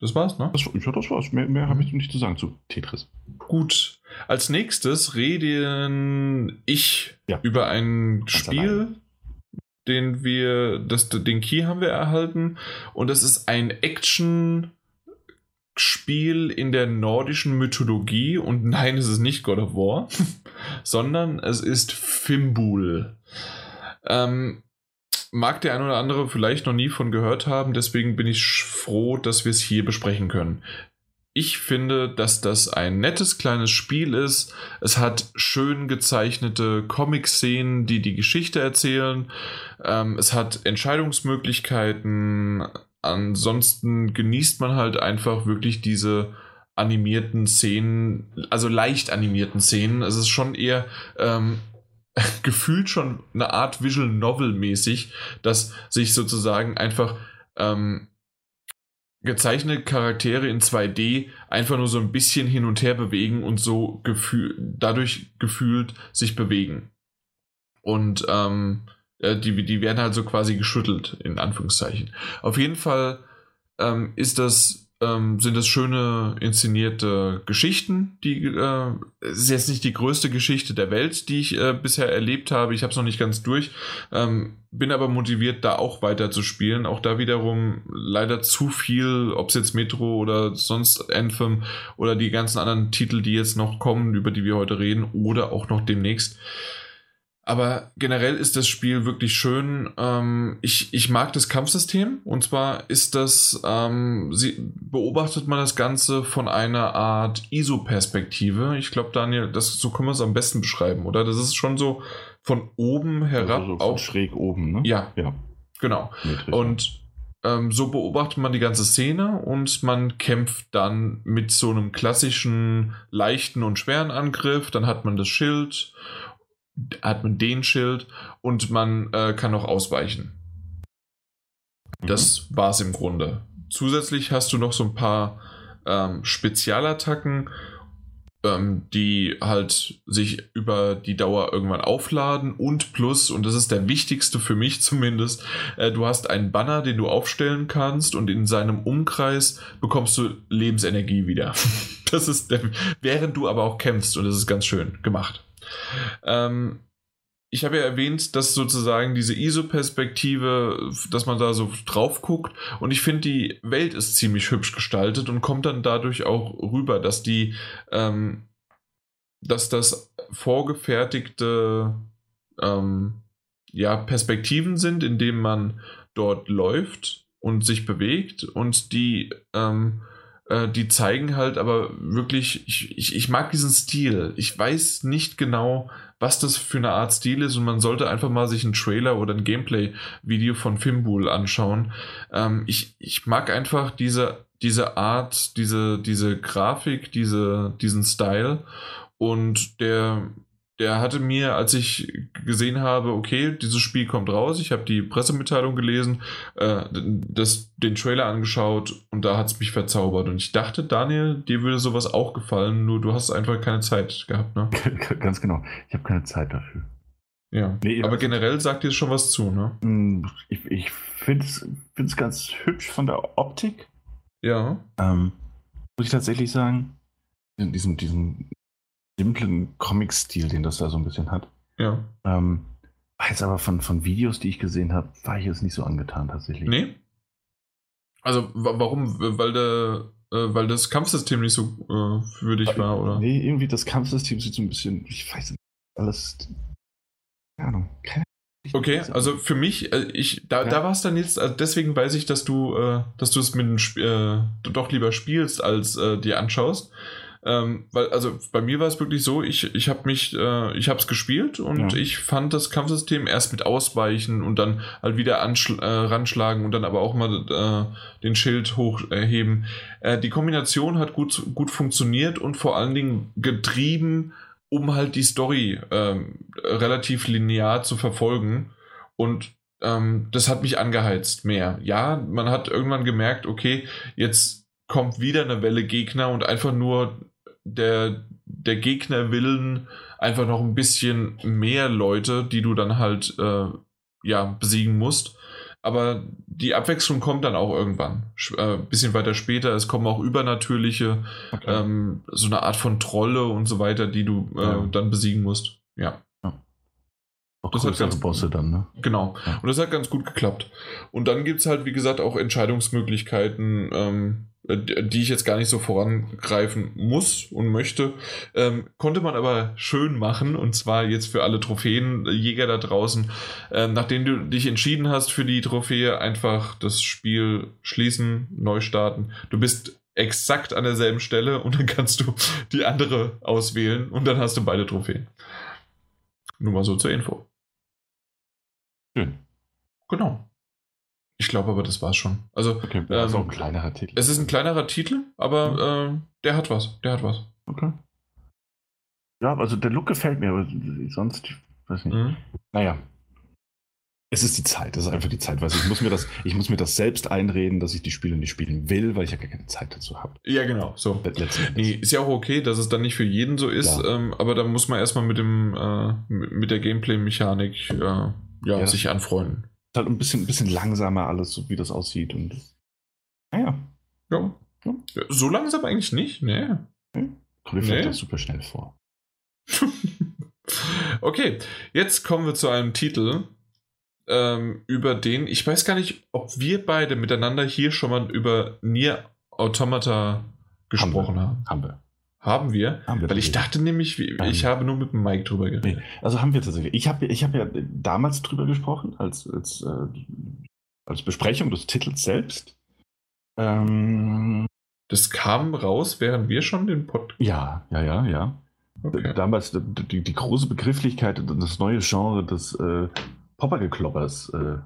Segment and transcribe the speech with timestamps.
[0.00, 0.50] Das war's, ne?
[0.52, 1.32] Das, ja, das war's.
[1.32, 3.08] Mehr, mehr habe ich nicht zu sagen zu Tetris.
[3.38, 4.00] Gut.
[4.26, 7.38] Als nächstes reden ich ja.
[7.42, 8.96] über ein Ganz Spiel, allein.
[9.86, 12.58] den wir, das, den Key haben wir erhalten.
[12.94, 14.72] Und das ist ein Action-
[15.74, 20.08] Spiel in der nordischen Mythologie und nein, es ist nicht God of War,
[20.84, 23.16] sondern es ist Fimbul.
[24.04, 24.62] Ähm,
[25.32, 29.16] mag der ein oder andere vielleicht noch nie von gehört haben, deswegen bin ich froh,
[29.16, 30.62] dass wir es hier besprechen können.
[31.34, 34.54] Ich finde, dass das ein nettes kleines Spiel ist.
[34.82, 39.30] Es hat schön gezeichnete Comic-Szenen, die die Geschichte erzählen.
[39.82, 42.68] Ähm, es hat Entscheidungsmöglichkeiten.
[43.00, 46.34] Ansonsten genießt man halt einfach wirklich diese
[46.76, 50.02] animierten Szenen, also leicht animierten Szenen.
[50.02, 50.84] Es ist schon eher
[51.18, 51.60] ähm,
[52.42, 57.16] gefühlt schon eine Art Visual Novel mäßig, dass sich sozusagen einfach
[57.56, 58.08] ähm,
[59.22, 64.00] gezeichnete Charaktere in 2D einfach nur so ein bisschen hin und her bewegen und so
[64.02, 66.90] gefühl dadurch gefühlt sich bewegen.
[67.82, 68.82] Und ähm,
[69.18, 72.14] äh, die, die werden halt so quasi geschüttelt, in Anführungszeichen.
[72.42, 73.20] Auf jeden Fall
[73.78, 78.18] ähm, ist das ähm, sind das schöne inszenierte Geschichten.
[78.24, 82.50] Die äh, ist jetzt nicht die größte Geschichte der Welt, die ich äh, bisher erlebt
[82.50, 82.74] habe.
[82.74, 83.70] Ich habe es noch nicht ganz durch.
[84.12, 86.86] Ähm, bin aber motiviert, da auch weiter zu spielen.
[86.86, 91.64] Auch da wiederum leider zu viel, ob es jetzt Metro oder sonst Anthem
[91.96, 95.52] oder die ganzen anderen Titel, die jetzt noch kommen, über die wir heute reden, oder
[95.52, 96.38] auch noch demnächst.
[97.44, 99.90] Aber generell ist das Spiel wirklich schön.
[99.96, 102.20] Ähm, ich, ich mag das Kampfsystem.
[102.24, 108.78] Und zwar ist das, ähm, sie, beobachtet man das Ganze von einer Art ISO-Perspektive.
[108.78, 111.24] Ich glaube, Daniel, das, so können wir es am besten beschreiben, oder?
[111.24, 112.02] Das ist schon so
[112.42, 113.62] von oben herab.
[113.62, 114.82] Also so auf, schräg oben, ne?
[114.84, 115.12] Ja.
[115.16, 115.34] ja.
[115.80, 116.12] Genau.
[116.52, 117.02] Und
[117.44, 122.94] ähm, so beobachtet man die ganze Szene und man kämpft dann mit so einem klassischen
[123.10, 124.70] leichten und schweren Angriff.
[124.70, 125.92] Dann hat man das Schild
[127.02, 128.06] hat man den Schild
[128.40, 130.32] und man äh, kann auch ausweichen.
[132.00, 132.06] Mhm.
[132.06, 133.42] Das war's im Grunde.
[133.70, 135.40] Zusätzlich hast du noch so ein paar
[135.86, 137.48] ähm, Spezialattacken
[138.44, 143.88] ähm, die halt sich über die Dauer irgendwann aufladen und plus, und das ist der
[143.88, 145.44] wichtigste für mich zumindest,
[145.76, 150.30] äh, du hast einen Banner, den du aufstellen kannst und in seinem Umkreis bekommst du
[150.48, 151.54] Lebensenergie wieder.
[152.10, 152.62] das ist, der,
[153.00, 155.44] während du aber auch kämpfst und das ist ganz schön gemacht.
[156.24, 156.80] Ähm,
[157.54, 162.56] ich habe ja erwähnt, dass sozusagen diese ISO-Perspektive, dass man da so drauf guckt.
[162.80, 166.98] Und ich finde, die Welt ist ziemlich hübsch gestaltet und kommt dann dadurch auch rüber,
[166.98, 167.54] dass die,
[167.90, 168.44] ähm,
[169.42, 171.94] dass das vorgefertigte
[172.62, 173.22] ähm,
[173.70, 175.80] ja, Perspektiven sind, in denen man
[176.14, 180.00] dort läuft und sich bewegt und die ähm,
[180.48, 184.32] äh, die zeigen halt aber wirklich, ich, ich, ich mag diesen Stil.
[184.36, 188.28] Ich weiß nicht genau, was das für eine Art Stil ist und man sollte einfach
[188.28, 191.92] mal sich einen Trailer oder ein Gameplay-Video von Fimbul anschauen.
[192.32, 198.64] Ähm, ich, ich mag einfach diese, diese Art, diese, diese Grafik, diese, diesen Style
[199.18, 200.30] und der,
[200.82, 202.12] der hatte mir, als ich
[202.44, 206.22] gesehen habe, okay, dieses Spiel kommt raus, ich habe die Pressemitteilung gelesen,
[206.56, 210.26] äh, das, den Trailer angeschaut und da hat es mich verzaubert.
[210.26, 214.24] Und ich dachte, Daniel, dir würde sowas auch gefallen, nur du hast einfach keine Zeit
[214.26, 214.68] gehabt, ne?
[215.20, 215.62] Ganz genau.
[215.86, 216.82] Ich habe keine Zeit dafür.
[217.52, 219.76] Ja, nee, aber generell sagt dir schon was zu, ne?
[219.82, 223.86] Mm, ich, ich finde es ganz hübsch von der Optik.
[224.40, 224.82] Ja.
[224.98, 225.30] Ähm,
[225.96, 226.96] muss ich tatsächlich sagen,
[227.56, 228.48] in diesem, diesem
[229.22, 231.48] simplen Comic-Stil, den das da so ein bisschen hat.
[231.78, 232.02] Ja.
[232.24, 232.66] Ähm,
[233.28, 236.28] jetzt aber von, von Videos, die ich gesehen habe, war ich jetzt nicht so angetan
[236.28, 236.68] tatsächlich.
[236.68, 236.96] Nee.
[238.22, 239.18] Also warum?
[239.38, 243.20] Weil der, äh, weil das Kampfsystem nicht so äh, für dich war, oder?
[243.20, 245.60] Nee, irgendwie das Kampfsystem sieht so ein bisschen, ich weiß nicht,
[245.96, 246.36] alles.
[247.56, 247.88] Keine Ahnung.
[248.02, 248.24] Keine
[248.72, 250.68] Okay, also für mich, äh, ich, da, ja.
[250.68, 253.56] da war es dann jetzt, also deswegen weiß ich, dass du, äh, dass du es
[253.56, 256.92] mit dem Sp äh, doch lieber spielst, als äh, dir anschaust.
[257.44, 260.88] Ähm, weil, also bei mir war es wirklich so, ich, ich habe mich, äh, ich
[260.88, 261.98] habe es gespielt und ja.
[261.98, 266.84] ich fand das Kampfsystem erst mit Ausweichen und dann halt wieder äh, ranschlagen und dann
[266.84, 269.64] aber auch mal äh, den Schild hochheben.
[270.00, 274.34] Äh, die Kombination hat gut, gut funktioniert und vor allen Dingen getrieben,
[274.68, 278.70] um halt die Story ähm, relativ linear zu verfolgen.
[279.16, 279.50] Und
[279.82, 281.80] ähm, das hat mich angeheizt mehr.
[281.82, 287.18] Ja, man hat irgendwann gemerkt, okay, jetzt kommt wieder eine Welle Gegner und einfach nur
[287.64, 293.66] der, der Gegnerwillen einfach noch ein bisschen mehr Leute, die du dann halt äh,
[294.22, 295.36] ja, besiegen musst.
[295.84, 298.30] Aber die Abwechslung kommt dann auch irgendwann.
[298.56, 299.74] Ein äh, bisschen weiter später.
[299.74, 301.64] Es kommen auch übernatürliche, okay.
[301.66, 304.86] ähm, so eine Art von Trolle und so weiter, die du äh, ja.
[304.92, 305.80] dann besiegen musst.
[305.96, 306.22] Ja.
[307.62, 308.86] Auch das hat ganz, Bosse dann, ne?
[309.00, 309.36] Genau.
[309.46, 309.60] Ja.
[309.62, 310.68] Und das hat ganz gut geklappt.
[311.12, 315.58] Und dann gibt es halt, wie gesagt, auch Entscheidungsmöglichkeiten, ähm, äh, die ich jetzt gar
[315.58, 318.14] nicht so vorangreifen muss und möchte,
[318.54, 323.30] ähm, konnte man aber schön machen und zwar jetzt für alle Trophäenjäger da draußen.
[323.70, 329.30] Ähm, nachdem du dich entschieden hast für die Trophäe, einfach das Spiel schließen, neu starten.
[329.50, 332.34] Du bist exakt an derselben Stelle und dann kannst du
[332.72, 335.28] die andere auswählen und dann hast du beide Trophäen.
[336.58, 337.46] Nur mal so zur Info.
[339.16, 339.38] Schön.
[340.08, 340.48] Genau.
[341.38, 342.38] Ich glaube aber, das war's schon.
[342.52, 344.14] Also, okay, das ähm, ist auch ein kleinerer Titel.
[344.16, 346.16] Es ist ein kleinerer Titel, aber mhm.
[346.16, 347.00] äh, der hat was.
[347.00, 347.44] Der hat was.
[347.66, 347.92] Okay.
[349.42, 350.66] Ja, also der Look gefällt mir, aber
[351.08, 351.56] sonst, ich
[351.88, 352.14] weiß nicht.
[352.14, 352.36] Mhm.
[352.72, 352.96] Naja.
[354.30, 356.54] Es ist die Zeit, das ist einfach die Zeit, weil ich muss mir das, ich
[356.54, 359.36] muss mir das selbst einreden, dass ich die Spiele nicht spielen will, weil ich ja
[359.36, 360.34] gar keine Zeit dazu habe.
[360.46, 360.94] Ja, genau.
[360.96, 361.22] So.
[361.74, 364.14] Nee, ist ja auch okay, dass es dann nicht für jeden so ist, ja.
[364.14, 368.28] ähm, aber da muss man erstmal mit dem, äh, mit der Gameplay-Mechanik äh,
[368.64, 372.34] ja, ja, sich anfreunden halt ein bisschen, ein bisschen langsamer alles, so wie das aussieht.
[372.34, 372.60] Und
[373.50, 373.78] naja.
[374.30, 374.54] Ja.
[374.84, 374.94] ja.
[375.28, 376.68] So langsam eigentlich nicht, nee.
[377.14, 377.36] Hm?
[377.64, 378.12] Kommt mir nee.
[378.12, 378.98] super schnell vor.
[381.20, 381.58] okay,
[381.92, 383.44] jetzt kommen wir zu einem Titel,
[384.28, 388.78] ähm, über den, ich weiß gar nicht, ob wir beide miteinander hier schon mal über
[388.82, 390.44] Nier Automata
[390.88, 391.64] gesprochen haben.
[391.68, 392.02] Haben wir.
[392.42, 393.02] Haben wir?
[393.06, 395.98] Haben wir Weil ich dachte nämlich, ich habe nur mit dem Mike drüber geredet.
[395.98, 396.92] Nee, also haben wir tatsächlich.
[396.92, 400.24] Ich habe ich hab ja damals drüber gesprochen, als, als, äh,
[401.06, 402.76] als Besprechung des Titels selbst.
[403.56, 404.66] Ähm,
[405.06, 407.36] das kam raus, während wir schon den Pod.
[407.38, 408.62] Ja, ja, ja, ja.
[409.04, 409.34] Okay.
[409.34, 413.08] Damals die, die, große Begrifflichkeit und das neue Genre des äh,
[413.56, 414.78] Poppergekloppers äh,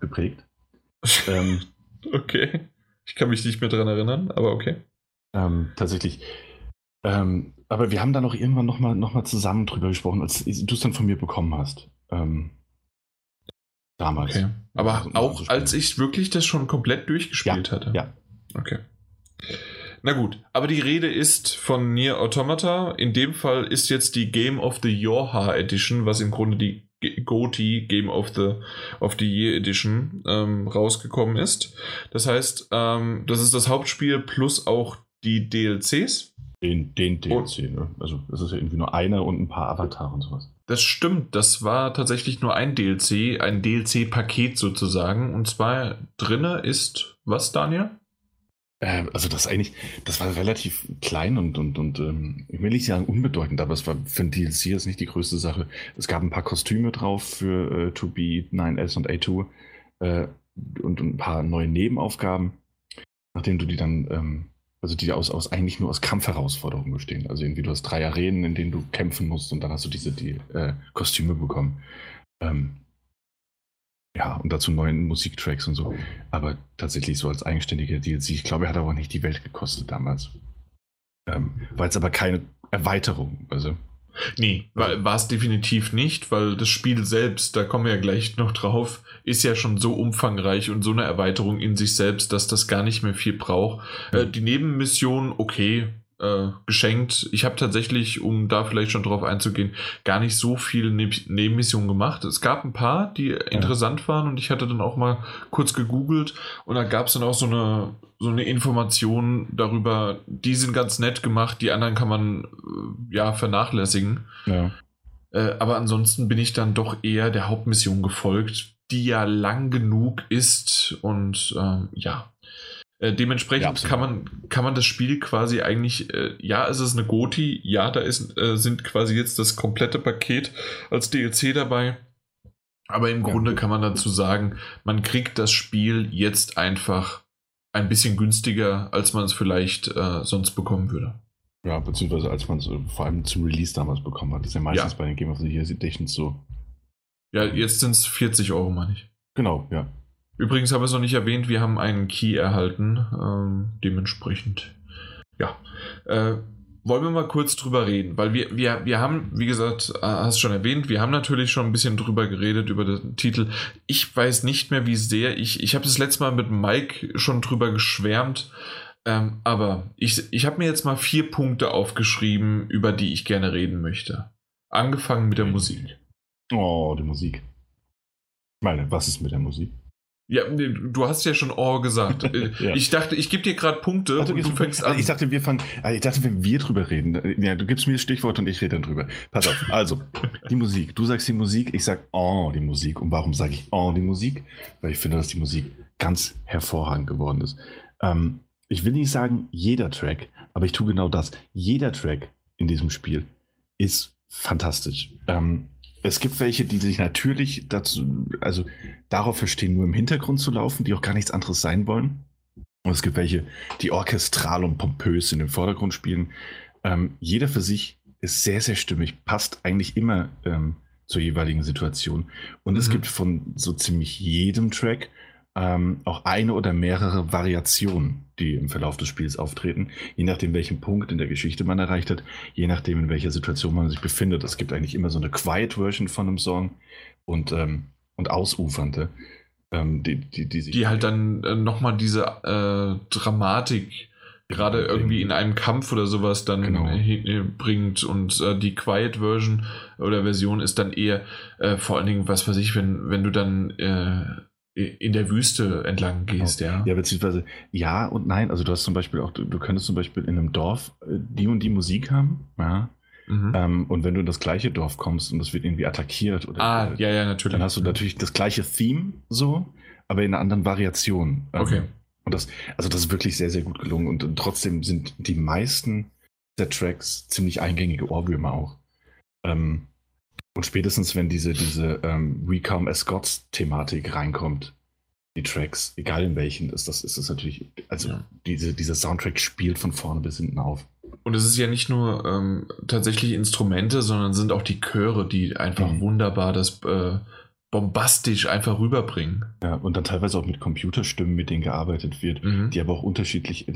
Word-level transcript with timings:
geprägt. 0.00 0.44
ähm, 1.28 1.60
okay. 2.12 2.68
Ich 3.06 3.14
kann 3.14 3.30
mich 3.30 3.42
nicht 3.42 3.62
mehr 3.62 3.70
dran 3.70 3.88
erinnern, 3.88 4.30
aber 4.30 4.52
okay. 4.52 4.76
Ähm, 5.32 5.72
tatsächlich. 5.76 6.20
Ähm, 7.04 7.54
aber 7.68 7.90
wir 7.90 8.00
haben 8.00 8.12
da 8.12 8.20
noch 8.20 8.34
irgendwann 8.34 8.66
nochmal 8.66 8.94
noch 8.94 9.14
mal 9.14 9.24
zusammen 9.24 9.66
drüber 9.66 9.88
gesprochen, 9.88 10.22
als 10.22 10.44
du 10.44 10.74
es 10.74 10.80
dann 10.80 10.92
von 10.92 11.06
mir 11.06 11.16
bekommen 11.16 11.54
hast. 11.56 11.88
Ähm, 12.10 12.50
damals. 13.96 14.36
Okay. 14.36 14.48
Aber 14.74 14.94
also, 14.94 15.10
auch 15.14 15.48
als 15.48 15.72
ich 15.72 15.98
wirklich 15.98 16.30
das 16.30 16.44
schon 16.44 16.66
komplett 16.66 17.08
durchgespielt 17.08 17.68
ja, 17.68 17.72
hatte. 17.72 17.92
Ja. 17.94 18.12
Okay. 18.54 18.78
Na 20.02 20.12
gut, 20.12 20.42
aber 20.52 20.66
die 20.66 20.80
Rede 20.80 21.12
ist 21.12 21.54
von 21.54 21.92
Nier 21.92 22.18
Automata. 22.18 22.92
In 22.92 23.12
dem 23.12 23.34
Fall 23.34 23.64
ist 23.64 23.90
jetzt 23.90 24.16
die 24.16 24.32
Game 24.32 24.58
of 24.58 24.80
the 24.82 24.88
Yorha 24.88 25.54
Edition, 25.54 26.06
was 26.06 26.20
im 26.20 26.30
Grunde 26.30 26.56
die 26.56 26.88
GOTY 27.24 27.86
Game 27.86 28.08
of 28.08 28.30
the, 28.34 28.54
of 29.00 29.16
the 29.18 29.26
Year 29.26 29.56
Edition 29.56 30.22
ähm, 30.26 30.68
rausgekommen 30.68 31.36
ist. 31.36 31.74
Das 32.10 32.26
heißt, 32.26 32.68
ähm, 32.72 33.24
das 33.26 33.40
ist 33.40 33.54
das 33.54 33.68
Hauptspiel 33.68 34.20
plus 34.20 34.66
auch 34.66 34.98
die 35.24 35.48
DLCs. 35.48 36.34
Den, 36.62 36.94
den 36.94 37.20
DLC, 37.20 37.70
ne? 37.70 37.88
Also 37.98 38.20
das 38.28 38.42
ist 38.42 38.50
ja 38.50 38.58
irgendwie 38.58 38.76
nur 38.76 38.92
einer 38.92 39.24
und 39.24 39.40
ein 39.40 39.48
paar 39.48 39.68
Avatare 39.70 40.12
und 40.12 40.20
sowas. 40.20 40.50
Das 40.66 40.82
stimmt, 40.82 41.34
das 41.34 41.62
war 41.62 41.94
tatsächlich 41.94 42.42
nur 42.42 42.54
ein 42.54 42.74
DLC, 42.74 43.40
ein 43.40 43.62
DLC-Paket 43.62 44.58
sozusagen. 44.58 45.34
Und 45.34 45.48
zwar 45.48 45.98
drinne 46.18 46.58
ist 46.58 47.16
was, 47.24 47.50
Daniel? 47.52 47.90
Äh, 48.80 49.04
also 49.12 49.28
das 49.28 49.46
eigentlich, 49.46 49.72
das 50.04 50.20
war 50.20 50.34
relativ 50.36 50.88
klein 51.00 51.38
und, 51.38 51.58
und, 51.58 51.78
und 51.78 51.98
ähm, 51.98 52.46
ich 52.48 52.60
will 52.60 52.70
nicht 52.70 52.86
sagen 52.86 53.04
unbedeutend, 53.04 53.60
aber 53.60 53.74
es 53.74 53.86
war 53.86 53.96
für 54.06 54.22
ein 54.22 54.30
DLC 54.30 54.66
jetzt 54.66 54.86
nicht 54.86 55.00
die 55.00 55.06
größte 55.06 55.38
Sache. 55.38 55.66
Es 55.96 56.08
gab 56.08 56.22
ein 56.22 56.30
paar 56.30 56.42
Kostüme 56.42 56.90
drauf 56.90 57.22
für 57.22 57.88
äh, 57.88 57.90
2B, 57.90 58.50
9S 58.50 58.96
und 58.96 59.08
A2 59.08 59.46
äh, 60.00 60.26
und, 60.82 61.00
und, 61.00 61.14
ein 61.14 61.16
paar 61.16 61.42
neue 61.42 61.68
Nebenaufgaben, 61.68 62.54
nachdem 63.34 63.58
du 63.58 63.66
die 63.66 63.76
dann, 63.76 64.08
ähm, 64.10 64.44
also 64.82 64.96
die 64.96 65.12
aus, 65.12 65.30
aus 65.30 65.52
eigentlich 65.52 65.78
nur 65.78 65.90
aus 65.90 66.00
Kampfherausforderungen 66.00 66.92
bestehen. 66.92 67.28
Also 67.28 67.42
irgendwie 67.44 67.62
du 67.62 67.70
hast 67.70 67.82
drei 67.82 68.06
Arenen, 68.06 68.44
in 68.44 68.54
denen 68.54 68.70
du 68.70 68.84
kämpfen 68.92 69.28
musst 69.28 69.52
und 69.52 69.60
dann 69.60 69.70
hast 69.70 69.84
du 69.84 69.90
diese 69.90 70.12
die, 70.12 70.40
äh, 70.54 70.72
Kostüme 70.94 71.34
bekommen. 71.34 71.82
Ähm, 72.42 72.76
ja, 74.16 74.36
und 74.36 74.52
dazu 74.52 74.70
neuen 74.70 75.06
Musiktracks 75.06 75.68
und 75.68 75.74
so. 75.74 75.94
Aber 76.30 76.56
tatsächlich 76.76 77.18
so 77.18 77.28
als 77.28 77.42
eigenständiger 77.42 77.98
DLC. 77.98 78.30
Ich 78.30 78.44
glaube, 78.44 78.64
er 78.64 78.70
hat 78.70 78.76
aber 78.76 78.88
auch 78.88 78.94
nicht 78.94 79.12
die 79.12 79.22
Welt 79.22 79.44
gekostet 79.44 79.90
damals. 79.90 80.30
Ähm, 81.28 81.68
war 81.76 81.86
jetzt 81.86 81.96
aber 81.96 82.10
keine 82.10 82.42
Erweiterung. 82.70 83.46
Also. 83.50 83.76
Nee, 84.38 84.68
war 84.74 85.14
es 85.14 85.28
definitiv 85.28 85.92
nicht, 85.92 86.30
weil 86.30 86.56
das 86.56 86.68
Spiel 86.68 87.04
selbst, 87.04 87.56
da 87.56 87.64
kommen 87.64 87.84
wir 87.84 87.94
ja 87.94 88.00
gleich 88.00 88.36
noch 88.36 88.52
drauf, 88.52 89.00
ist 89.24 89.42
ja 89.42 89.54
schon 89.54 89.78
so 89.78 89.94
umfangreich 89.94 90.70
und 90.70 90.82
so 90.82 90.92
eine 90.92 91.04
Erweiterung 91.04 91.60
in 91.60 91.76
sich 91.76 91.96
selbst, 91.96 92.32
dass 92.32 92.46
das 92.46 92.68
gar 92.68 92.82
nicht 92.82 93.02
mehr 93.02 93.14
viel 93.14 93.34
braucht. 93.34 93.86
Äh, 94.12 94.26
die 94.26 94.40
Nebenmission, 94.40 95.34
okay, 95.36 95.88
äh, 96.20 96.48
geschenkt. 96.66 97.28
Ich 97.32 97.44
habe 97.44 97.56
tatsächlich, 97.56 98.20
um 98.20 98.48
da 98.48 98.64
vielleicht 98.64 98.90
schon 98.90 99.02
drauf 99.02 99.22
einzugehen, 99.22 99.74
gar 100.04 100.20
nicht 100.20 100.36
so 100.36 100.56
viele 100.56 100.90
ne 100.90 101.10
Nebenmissionen 101.26 101.88
gemacht. 101.88 102.24
Es 102.24 102.40
gab 102.40 102.64
ein 102.64 102.72
paar, 102.72 103.12
die 103.14 103.28
ja. 103.28 103.36
interessant 103.36 104.06
waren 104.08 104.28
und 104.28 104.38
ich 104.38 104.50
hatte 104.50 104.66
dann 104.66 104.80
auch 104.80 104.96
mal 104.96 105.18
kurz 105.50 105.74
gegoogelt 105.74 106.34
und 106.64 106.74
da 106.74 106.84
gab 106.84 107.06
es 107.06 107.14
dann 107.14 107.22
auch 107.22 107.34
so 107.34 107.46
eine, 107.46 107.94
so 108.18 108.28
eine 108.28 108.44
Information 108.44 109.48
darüber, 109.50 110.20
die 110.26 110.54
sind 110.54 110.72
ganz 110.72 110.98
nett 110.98 111.22
gemacht, 111.22 111.60
die 111.60 111.72
anderen 111.72 111.94
kann 111.94 112.08
man 112.08 112.44
äh, 112.44 113.14
ja 113.14 113.32
vernachlässigen. 113.32 114.24
Ja. 114.46 114.72
Äh, 115.32 115.54
aber 115.58 115.76
ansonsten 115.76 116.28
bin 116.28 116.38
ich 116.38 116.52
dann 116.52 116.74
doch 116.74 116.98
eher 117.02 117.30
der 117.30 117.48
Hauptmission 117.48 118.02
gefolgt, 118.02 118.74
die 118.90 119.04
ja 119.04 119.24
lang 119.24 119.70
genug 119.70 120.22
ist 120.28 120.98
und 121.02 121.54
äh, 121.56 121.78
ja, 121.94 122.30
äh, 123.00 123.14
dementsprechend 123.14 123.82
ja, 123.82 123.88
kann, 123.88 124.00
man, 124.00 124.48
kann 124.50 124.62
man 124.62 124.74
das 124.74 124.84
Spiel 124.84 125.18
quasi 125.18 125.62
eigentlich, 125.62 126.12
äh, 126.12 126.36
ja, 126.38 126.68
es 126.68 126.80
ist 126.80 126.96
eine 126.96 127.06
Goti, 127.06 127.60
ja, 127.64 127.90
da 127.90 128.00
ist, 128.00 128.38
äh, 128.38 128.56
sind 128.56 128.84
quasi 128.84 129.16
jetzt 129.16 129.38
das 129.38 129.56
komplette 129.56 129.98
Paket 129.98 130.52
als 130.90 131.08
DLC 131.08 131.54
dabei. 131.54 131.96
Aber 132.88 133.10
im 133.10 133.24
ja. 133.24 133.32
Grunde 133.32 133.54
kann 133.54 133.70
man 133.70 133.80
dazu 133.80 134.10
sagen, 134.10 134.56
man 134.84 135.02
kriegt 135.02 135.38
das 135.38 135.50
Spiel 135.50 136.08
jetzt 136.12 136.58
einfach 136.58 137.22
ein 137.72 137.88
bisschen 137.88 138.16
günstiger, 138.16 138.92
als 138.92 139.14
man 139.14 139.24
es 139.24 139.32
vielleicht 139.32 139.88
äh, 139.88 140.24
sonst 140.24 140.50
bekommen 140.50 140.90
würde. 140.90 141.14
Ja, 141.64 141.78
beziehungsweise 141.78 142.30
als 142.30 142.48
man 142.48 142.58
es 142.58 142.66
äh, 142.66 142.78
vor 142.88 143.06
allem 143.06 143.24
zum 143.24 143.44
Release 143.44 143.72
damals 143.72 144.02
bekommen 144.02 144.34
hat. 144.34 144.40
Das 144.40 144.48
ist 144.48 144.54
ja 144.54 144.60
meistens 144.60 144.92
ja. 144.92 144.98
bei 144.98 145.06
den 145.06 145.16
Game 145.16 145.30
of 145.30 145.38
the 145.38 145.48
Year 145.48 145.62
Editions 145.62 146.12
so. 146.12 146.44
Ja, 147.32 147.44
jetzt 147.44 147.80
sind 147.80 147.92
es 147.92 148.04
40 148.04 148.52
Euro, 148.52 148.70
meine 148.70 148.92
ich. 148.92 149.08
Genau, 149.34 149.68
ja. 149.70 149.88
Übrigens 150.40 150.72
habe 150.72 150.84
ich 150.84 150.88
es 150.88 150.94
noch 150.94 151.00
nicht 151.00 151.12
erwähnt, 151.12 151.50
wir 151.50 151.60
haben 151.60 151.78
einen 151.78 152.08
Key 152.08 152.34
erhalten. 152.34 153.06
Ähm, 153.12 153.68
dementsprechend, 153.84 154.74
ja. 155.38 155.54
Äh, 156.06 156.36
wollen 156.82 157.02
wir 157.02 157.10
mal 157.10 157.28
kurz 157.28 157.56
drüber 157.56 157.86
reden, 157.86 158.16
weil 158.16 158.32
wir, 158.32 158.56
wir, 158.56 158.86
wir 158.86 159.00
haben, 159.00 159.30
wie 159.34 159.44
gesagt, 159.44 159.92
äh, 159.96 160.06
hast 160.06 160.40
schon 160.40 160.52
erwähnt, 160.52 160.88
wir 160.88 161.02
haben 161.02 161.12
natürlich 161.12 161.52
schon 161.52 161.66
ein 161.66 161.72
bisschen 161.72 161.98
drüber 161.98 162.26
geredet, 162.26 162.70
über 162.70 162.86
den 162.86 163.16
Titel. 163.16 163.50
Ich 163.86 164.16
weiß 164.16 164.44
nicht 164.44 164.70
mehr, 164.70 164.86
wie 164.86 164.96
sehr 164.96 165.36
ich, 165.36 165.62
ich 165.62 165.74
habe 165.74 165.84
das 165.84 165.98
letzte 165.98 166.22
Mal 166.22 166.32
mit 166.32 166.50
Mike 166.50 167.18
schon 167.18 167.42
drüber 167.42 167.70
geschwärmt, 167.70 168.50
ähm, 169.04 169.42
aber 169.44 169.90
ich, 169.96 170.22
ich 170.32 170.46
habe 170.46 170.56
mir 170.56 170.64
jetzt 170.64 170.86
mal 170.86 170.96
vier 170.96 171.30
Punkte 171.30 171.70
aufgeschrieben, 171.70 172.70
über 172.70 172.92
die 172.92 173.12
ich 173.12 173.26
gerne 173.26 173.52
reden 173.52 173.82
möchte. 173.82 174.30
Angefangen 174.70 175.28
mit 175.28 175.36
der 175.36 175.44
Musik. 175.44 175.98
Oh, 176.50 176.96
die 176.96 177.04
Musik. 177.04 177.42
Ich 177.42 178.64
meine, 178.64 178.90
was 178.90 179.06
ist 179.06 179.20
mit 179.20 179.32
der 179.32 179.38
Musik? 179.38 179.70
Ja, 180.30 180.44
du 180.48 181.08
hast 181.08 181.24
ja 181.24 181.34
schon 181.34 181.50
Oh 181.50 181.80
gesagt. 181.80 182.24
Äh, 182.30 182.52
ja. 182.60 182.76
Ich 182.76 182.90
dachte, 182.90 183.16
ich 183.16 183.28
gebe 183.28 183.42
dir 183.42 183.54
gerade 183.54 183.80
Punkte 183.80 184.20
also, 184.20 184.32
und 184.32 184.46
du 184.46 184.50
fängst 184.54 184.84
an. 184.84 184.96
Ich 184.98 185.06
dachte, 185.06 185.30
wir 185.32 185.40
fangen, 185.40 185.60
also 185.82 185.94
ich 185.96 186.00
dachte, 186.00 186.22
wenn 186.22 186.44
wir 186.44 186.60
drüber 186.60 186.88
reden, 186.88 187.42
ja, 187.42 187.56
du 187.56 187.66
gibst 187.66 187.88
mir 187.88 187.94
das 187.94 188.02
Stichwort 188.02 188.38
und 188.38 188.46
ich 188.46 188.60
rede 188.60 188.76
dann 188.76 188.82
drüber. 188.82 189.08
Pass 189.32 189.48
auf. 189.48 189.56
Also, 189.70 190.00
die 190.48 190.54
Musik. 190.54 190.94
Du 190.94 191.04
sagst 191.04 191.26
die 191.26 191.32
Musik, 191.32 191.74
ich 191.74 191.84
sag 191.84 192.04
Oh, 192.12 192.52
die 192.54 192.60
Musik. 192.60 193.00
Und 193.00 193.10
warum 193.10 193.34
sage 193.34 193.54
ich 193.54 193.66
Oh, 193.72 193.92
die 193.92 194.00
Musik? 194.00 194.44
Weil 194.80 194.92
ich 194.92 194.98
finde, 194.98 195.16
dass 195.16 195.28
die 195.28 195.38
Musik 195.38 195.72
ganz 195.98 196.36
hervorragend 196.44 197.08
geworden 197.08 197.40
ist. 197.40 197.56
Ähm, 198.00 198.40
ich 198.68 198.84
will 198.84 198.92
nicht 198.92 199.10
sagen 199.10 199.48
jeder 199.50 199.90
Track, 199.90 200.28
aber 200.54 200.66
ich 200.66 200.72
tue 200.72 200.86
genau 200.86 201.08
das. 201.08 201.32
Jeder 201.52 201.90
Track 201.92 202.28
in 202.56 202.68
diesem 202.68 202.90
Spiel 202.90 203.26
ist 203.78 204.14
fantastisch. 204.28 205.10
Ähm, 205.26 205.69
es 206.02 206.20
gibt 206.20 206.40
welche, 206.40 206.64
die 206.64 206.78
sich 206.78 206.98
natürlich 206.98 207.66
dazu, 207.68 208.26
also 208.40 208.64
darauf 209.08 209.38
verstehen, 209.38 209.74
nur 209.74 209.84
im 209.84 209.92
Hintergrund 209.92 210.40
zu 210.40 210.50
laufen, 210.50 210.84
die 210.84 210.94
auch 210.94 211.02
gar 211.02 211.14
nichts 211.14 211.30
anderes 211.30 211.60
sein 211.60 211.86
wollen. 211.86 212.24
Und 212.82 212.92
es 212.92 213.02
gibt 213.02 213.16
welche, 213.16 213.44
die 213.82 213.92
orchestral 213.92 214.64
und 214.64 214.78
pompös 214.78 215.32
in 215.32 215.38
den 215.38 215.48
Vordergrund 215.48 215.92
spielen. 215.92 216.32
Ähm, 216.82 217.16
jeder 217.20 217.48
für 217.48 217.60
sich 217.60 217.98
ist 218.20 218.42
sehr, 218.42 218.60
sehr 218.60 218.76
stimmig, 218.76 219.24
passt 219.24 219.60
eigentlich 219.62 219.96
immer 219.96 220.30
ähm, 220.44 220.76
zur 221.06 221.20
jeweiligen 221.20 221.62
Situation. 221.62 222.30
Und 222.62 222.74
mhm. 222.74 222.80
es 222.80 222.88
gibt 222.88 223.06
von 223.06 223.52
so 223.56 223.72
ziemlich 223.72 224.18
jedem 224.20 224.70
Track 224.70 225.10
ähm, 225.54 226.00
auch 226.04 226.24
eine 226.24 226.54
oder 226.54 226.72
mehrere 226.72 227.32
Variationen, 227.32 228.24
die 228.40 228.54
im 228.54 228.68
Verlauf 228.68 228.96
des 228.96 229.08
Spiels 229.08 229.38
auftreten, 229.38 229.90
je 230.16 230.24
nachdem, 230.24 230.54
welchen 230.54 230.80
Punkt 230.80 231.12
in 231.12 231.18
der 231.18 231.28
Geschichte 231.28 231.64
man 231.64 231.78
erreicht 231.78 232.10
hat, 232.10 232.24
je 232.54 232.66
nachdem, 232.66 232.98
in 232.98 233.08
welcher 233.08 233.30
Situation 233.30 233.74
man 233.74 233.90
sich 233.90 234.00
befindet. 234.00 234.42
Es 234.42 234.56
gibt 234.56 234.72
eigentlich 234.72 234.94
immer 234.94 235.10
so 235.10 235.18
eine 235.18 235.30
Quiet-Version 235.30 236.08
von 236.08 236.26
einem 236.26 236.38
Song 236.38 236.72
und, 237.24 237.52
ähm, 237.52 237.84
und 238.16 238.30
ausufernde. 238.30 239.10
Ähm, 239.70 240.02
die, 240.02 240.16
die, 240.16 240.48
die, 240.48 240.62
die, 240.62 240.86
halt 240.88 241.04
dann 241.04 241.44
äh, 241.44 241.54
nochmal 241.54 241.96
diese 241.96 242.24
äh, 242.42 243.06
Dramatik 243.10 244.10
gerade 244.48 244.82
irgendwie 244.82 245.22
in 245.22 245.30
einem 245.30 245.54
Kampf 245.54 245.92
oder 245.92 246.06
sowas 246.06 246.44
dann 246.44 246.62
genau. 246.62 246.90
bringt 247.56 248.02
und 248.02 248.40
äh, 248.40 248.58
die 248.58 248.74
Quiet 248.74 249.18
Version 249.18 249.64
oder 249.96 250.24
Version 250.24 250.60
ist 250.60 250.78
dann 250.78 250.92
eher 250.92 251.22
äh, 251.58 251.76
vor 251.76 251.98
allen 251.98 252.06
Dingen, 252.06 252.28
was 252.28 252.48
weiß 252.48 252.56
ich, 252.56 252.74
wenn, 252.74 253.08
wenn 253.08 253.22
du 253.22 253.30
dann 253.30 253.70
äh, 253.78 254.24
in 254.74 255.12
der 255.12 255.28
Wüste 255.28 255.84
entlang 255.84 256.26
gehst, 256.26 256.60
genau. 256.60 256.70
ja. 256.70 256.84
Ja, 256.86 256.94
beziehungsweise 256.94 257.44
ja 257.72 258.06
und 258.06 258.26
nein. 258.26 258.50
Also 258.50 258.64
du 258.64 258.72
hast 258.72 258.84
zum 258.84 258.94
Beispiel 258.94 259.20
auch, 259.20 259.32
du, 259.32 259.44
du 259.44 259.58
könntest 259.58 259.86
zum 259.86 259.94
Beispiel 259.94 260.24
in 260.24 260.38
einem 260.38 260.52
Dorf 260.52 260.92
äh, 261.02 261.18
die 261.18 261.48
und 261.48 261.60
die 261.60 261.70
Musik 261.70 262.10
haben, 262.10 262.48
ja. 262.58 262.88
Mhm. 263.26 263.52
Ähm, 263.54 263.86
und 263.86 264.04
wenn 264.04 264.14
du 264.14 264.20
in 264.20 264.26
das 264.26 264.40
gleiche 264.40 264.70
Dorf 264.70 264.96
kommst 264.96 265.32
und 265.32 265.40
es 265.40 265.52
wird 265.52 265.64
irgendwie 265.64 265.86
attackiert 265.86 266.48
oder 266.48 266.60
ah, 266.60 266.94
ja, 266.96 267.10
ja, 267.10 267.24
natürlich. 267.24 267.52
dann 267.52 267.62
hast 267.62 267.76
du 267.76 267.80
natürlich 267.80 268.16
das 268.16 268.32
gleiche 268.32 268.62
Theme 268.62 269.12
so, 269.28 269.72
aber 270.08 270.22
in 270.22 270.34
einer 270.34 270.40
anderen 270.40 270.64
Variation. 270.64 271.46
Ähm, 271.52 271.60
okay. 271.60 271.82
Und 272.24 272.34
das, 272.34 272.48
also 272.76 272.88
das 272.88 273.02
ist 273.02 273.12
wirklich 273.12 273.36
sehr, 273.36 273.50
sehr 273.50 273.62
gut 273.62 273.78
gelungen. 273.78 274.08
Und, 274.08 274.24
und 274.24 274.36
trotzdem 274.36 274.82
sind 274.82 275.14
die 275.18 275.34
meisten 275.34 276.10
der 276.58 276.68
Tracks 276.68 277.28
ziemlich 277.28 277.60
eingängige 277.60 278.10
Ohrwürmer 278.10 278.52
auch. 278.52 278.76
Ähm, 279.44 279.86
und 280.54 280.66
spätestens, 280.66 281.14
wenn 281.14 281.28
diese, 281.28 281.52
diese 281.52 282.00
ähm, 282.02 282.42
We 282.46 282.60
Come 282.60 282.90
as 282.90 283.06
Gods-Thematik 283.06 284.14
reinkommt, 284.14 284.74
die 285.36 285.42
Tracks, 285.44 285.92
egal 285.96 286.24
in 286.24 286.34
welchen, 286.34 286.70
ist 286.70 286.88
das, 286.88 287.04
ist 287.04 287.16
das 287.16 287.28
natürlich, 287.28 287.70
also 287.88 288.08
ja. 288.08 288.24
diese, 288.46 288.74
dieser 288.74 288.96
Soundtrack 288.96 289.38
spielt 289.38 289.78
von 289.78 289.92
vorne 289.92 290.20
bis 290.20 290.38
hinten 290.38 290.58
auf. 290.58 290.86
Und 291.22 291.34
es 291.34 291.44
ist 291.44 291.56
ja 291.56 291.66
nicht 291.66 291.88
nur 291.88 292.24
ähm, 292.24 292.66
tatsächlich 292.88 293.32
Instrumente, 293.32 294.02
sondern 294.02 294.34
sind 294.34 294.50
auch 294.50 294.62
die 294.62 294.80
Chöre, 294.80 295.28
die 295.28 295.56
einfach 295.56 295.92
mhm. 295.92 296.00
wunderbar 296.00 296.52
das 296.52 296.80
äh, 296.84 297.18
bombastisch 297.70 298.46
einfach 298.46 298.80
rüberbringen. 298.80 299.44
Ja, 299.62 299.74
und 299.74 299.96
dann 299.96 300.04
teilweise 300.04 300.38
auch 300.38 300.44
mit 300.44 300.58
Computerstimmen, 300.58 301.34
mit 301.34 301.50
denen 301.50 301.62
gearbeitet 301.62 302.20
wird, 302.22 302.42
mhm. 302.42 302.70
die 302.70 302.80
aber 302.80 302.94
auch 302.94 303.02
unterschiedlich 303.02 303.66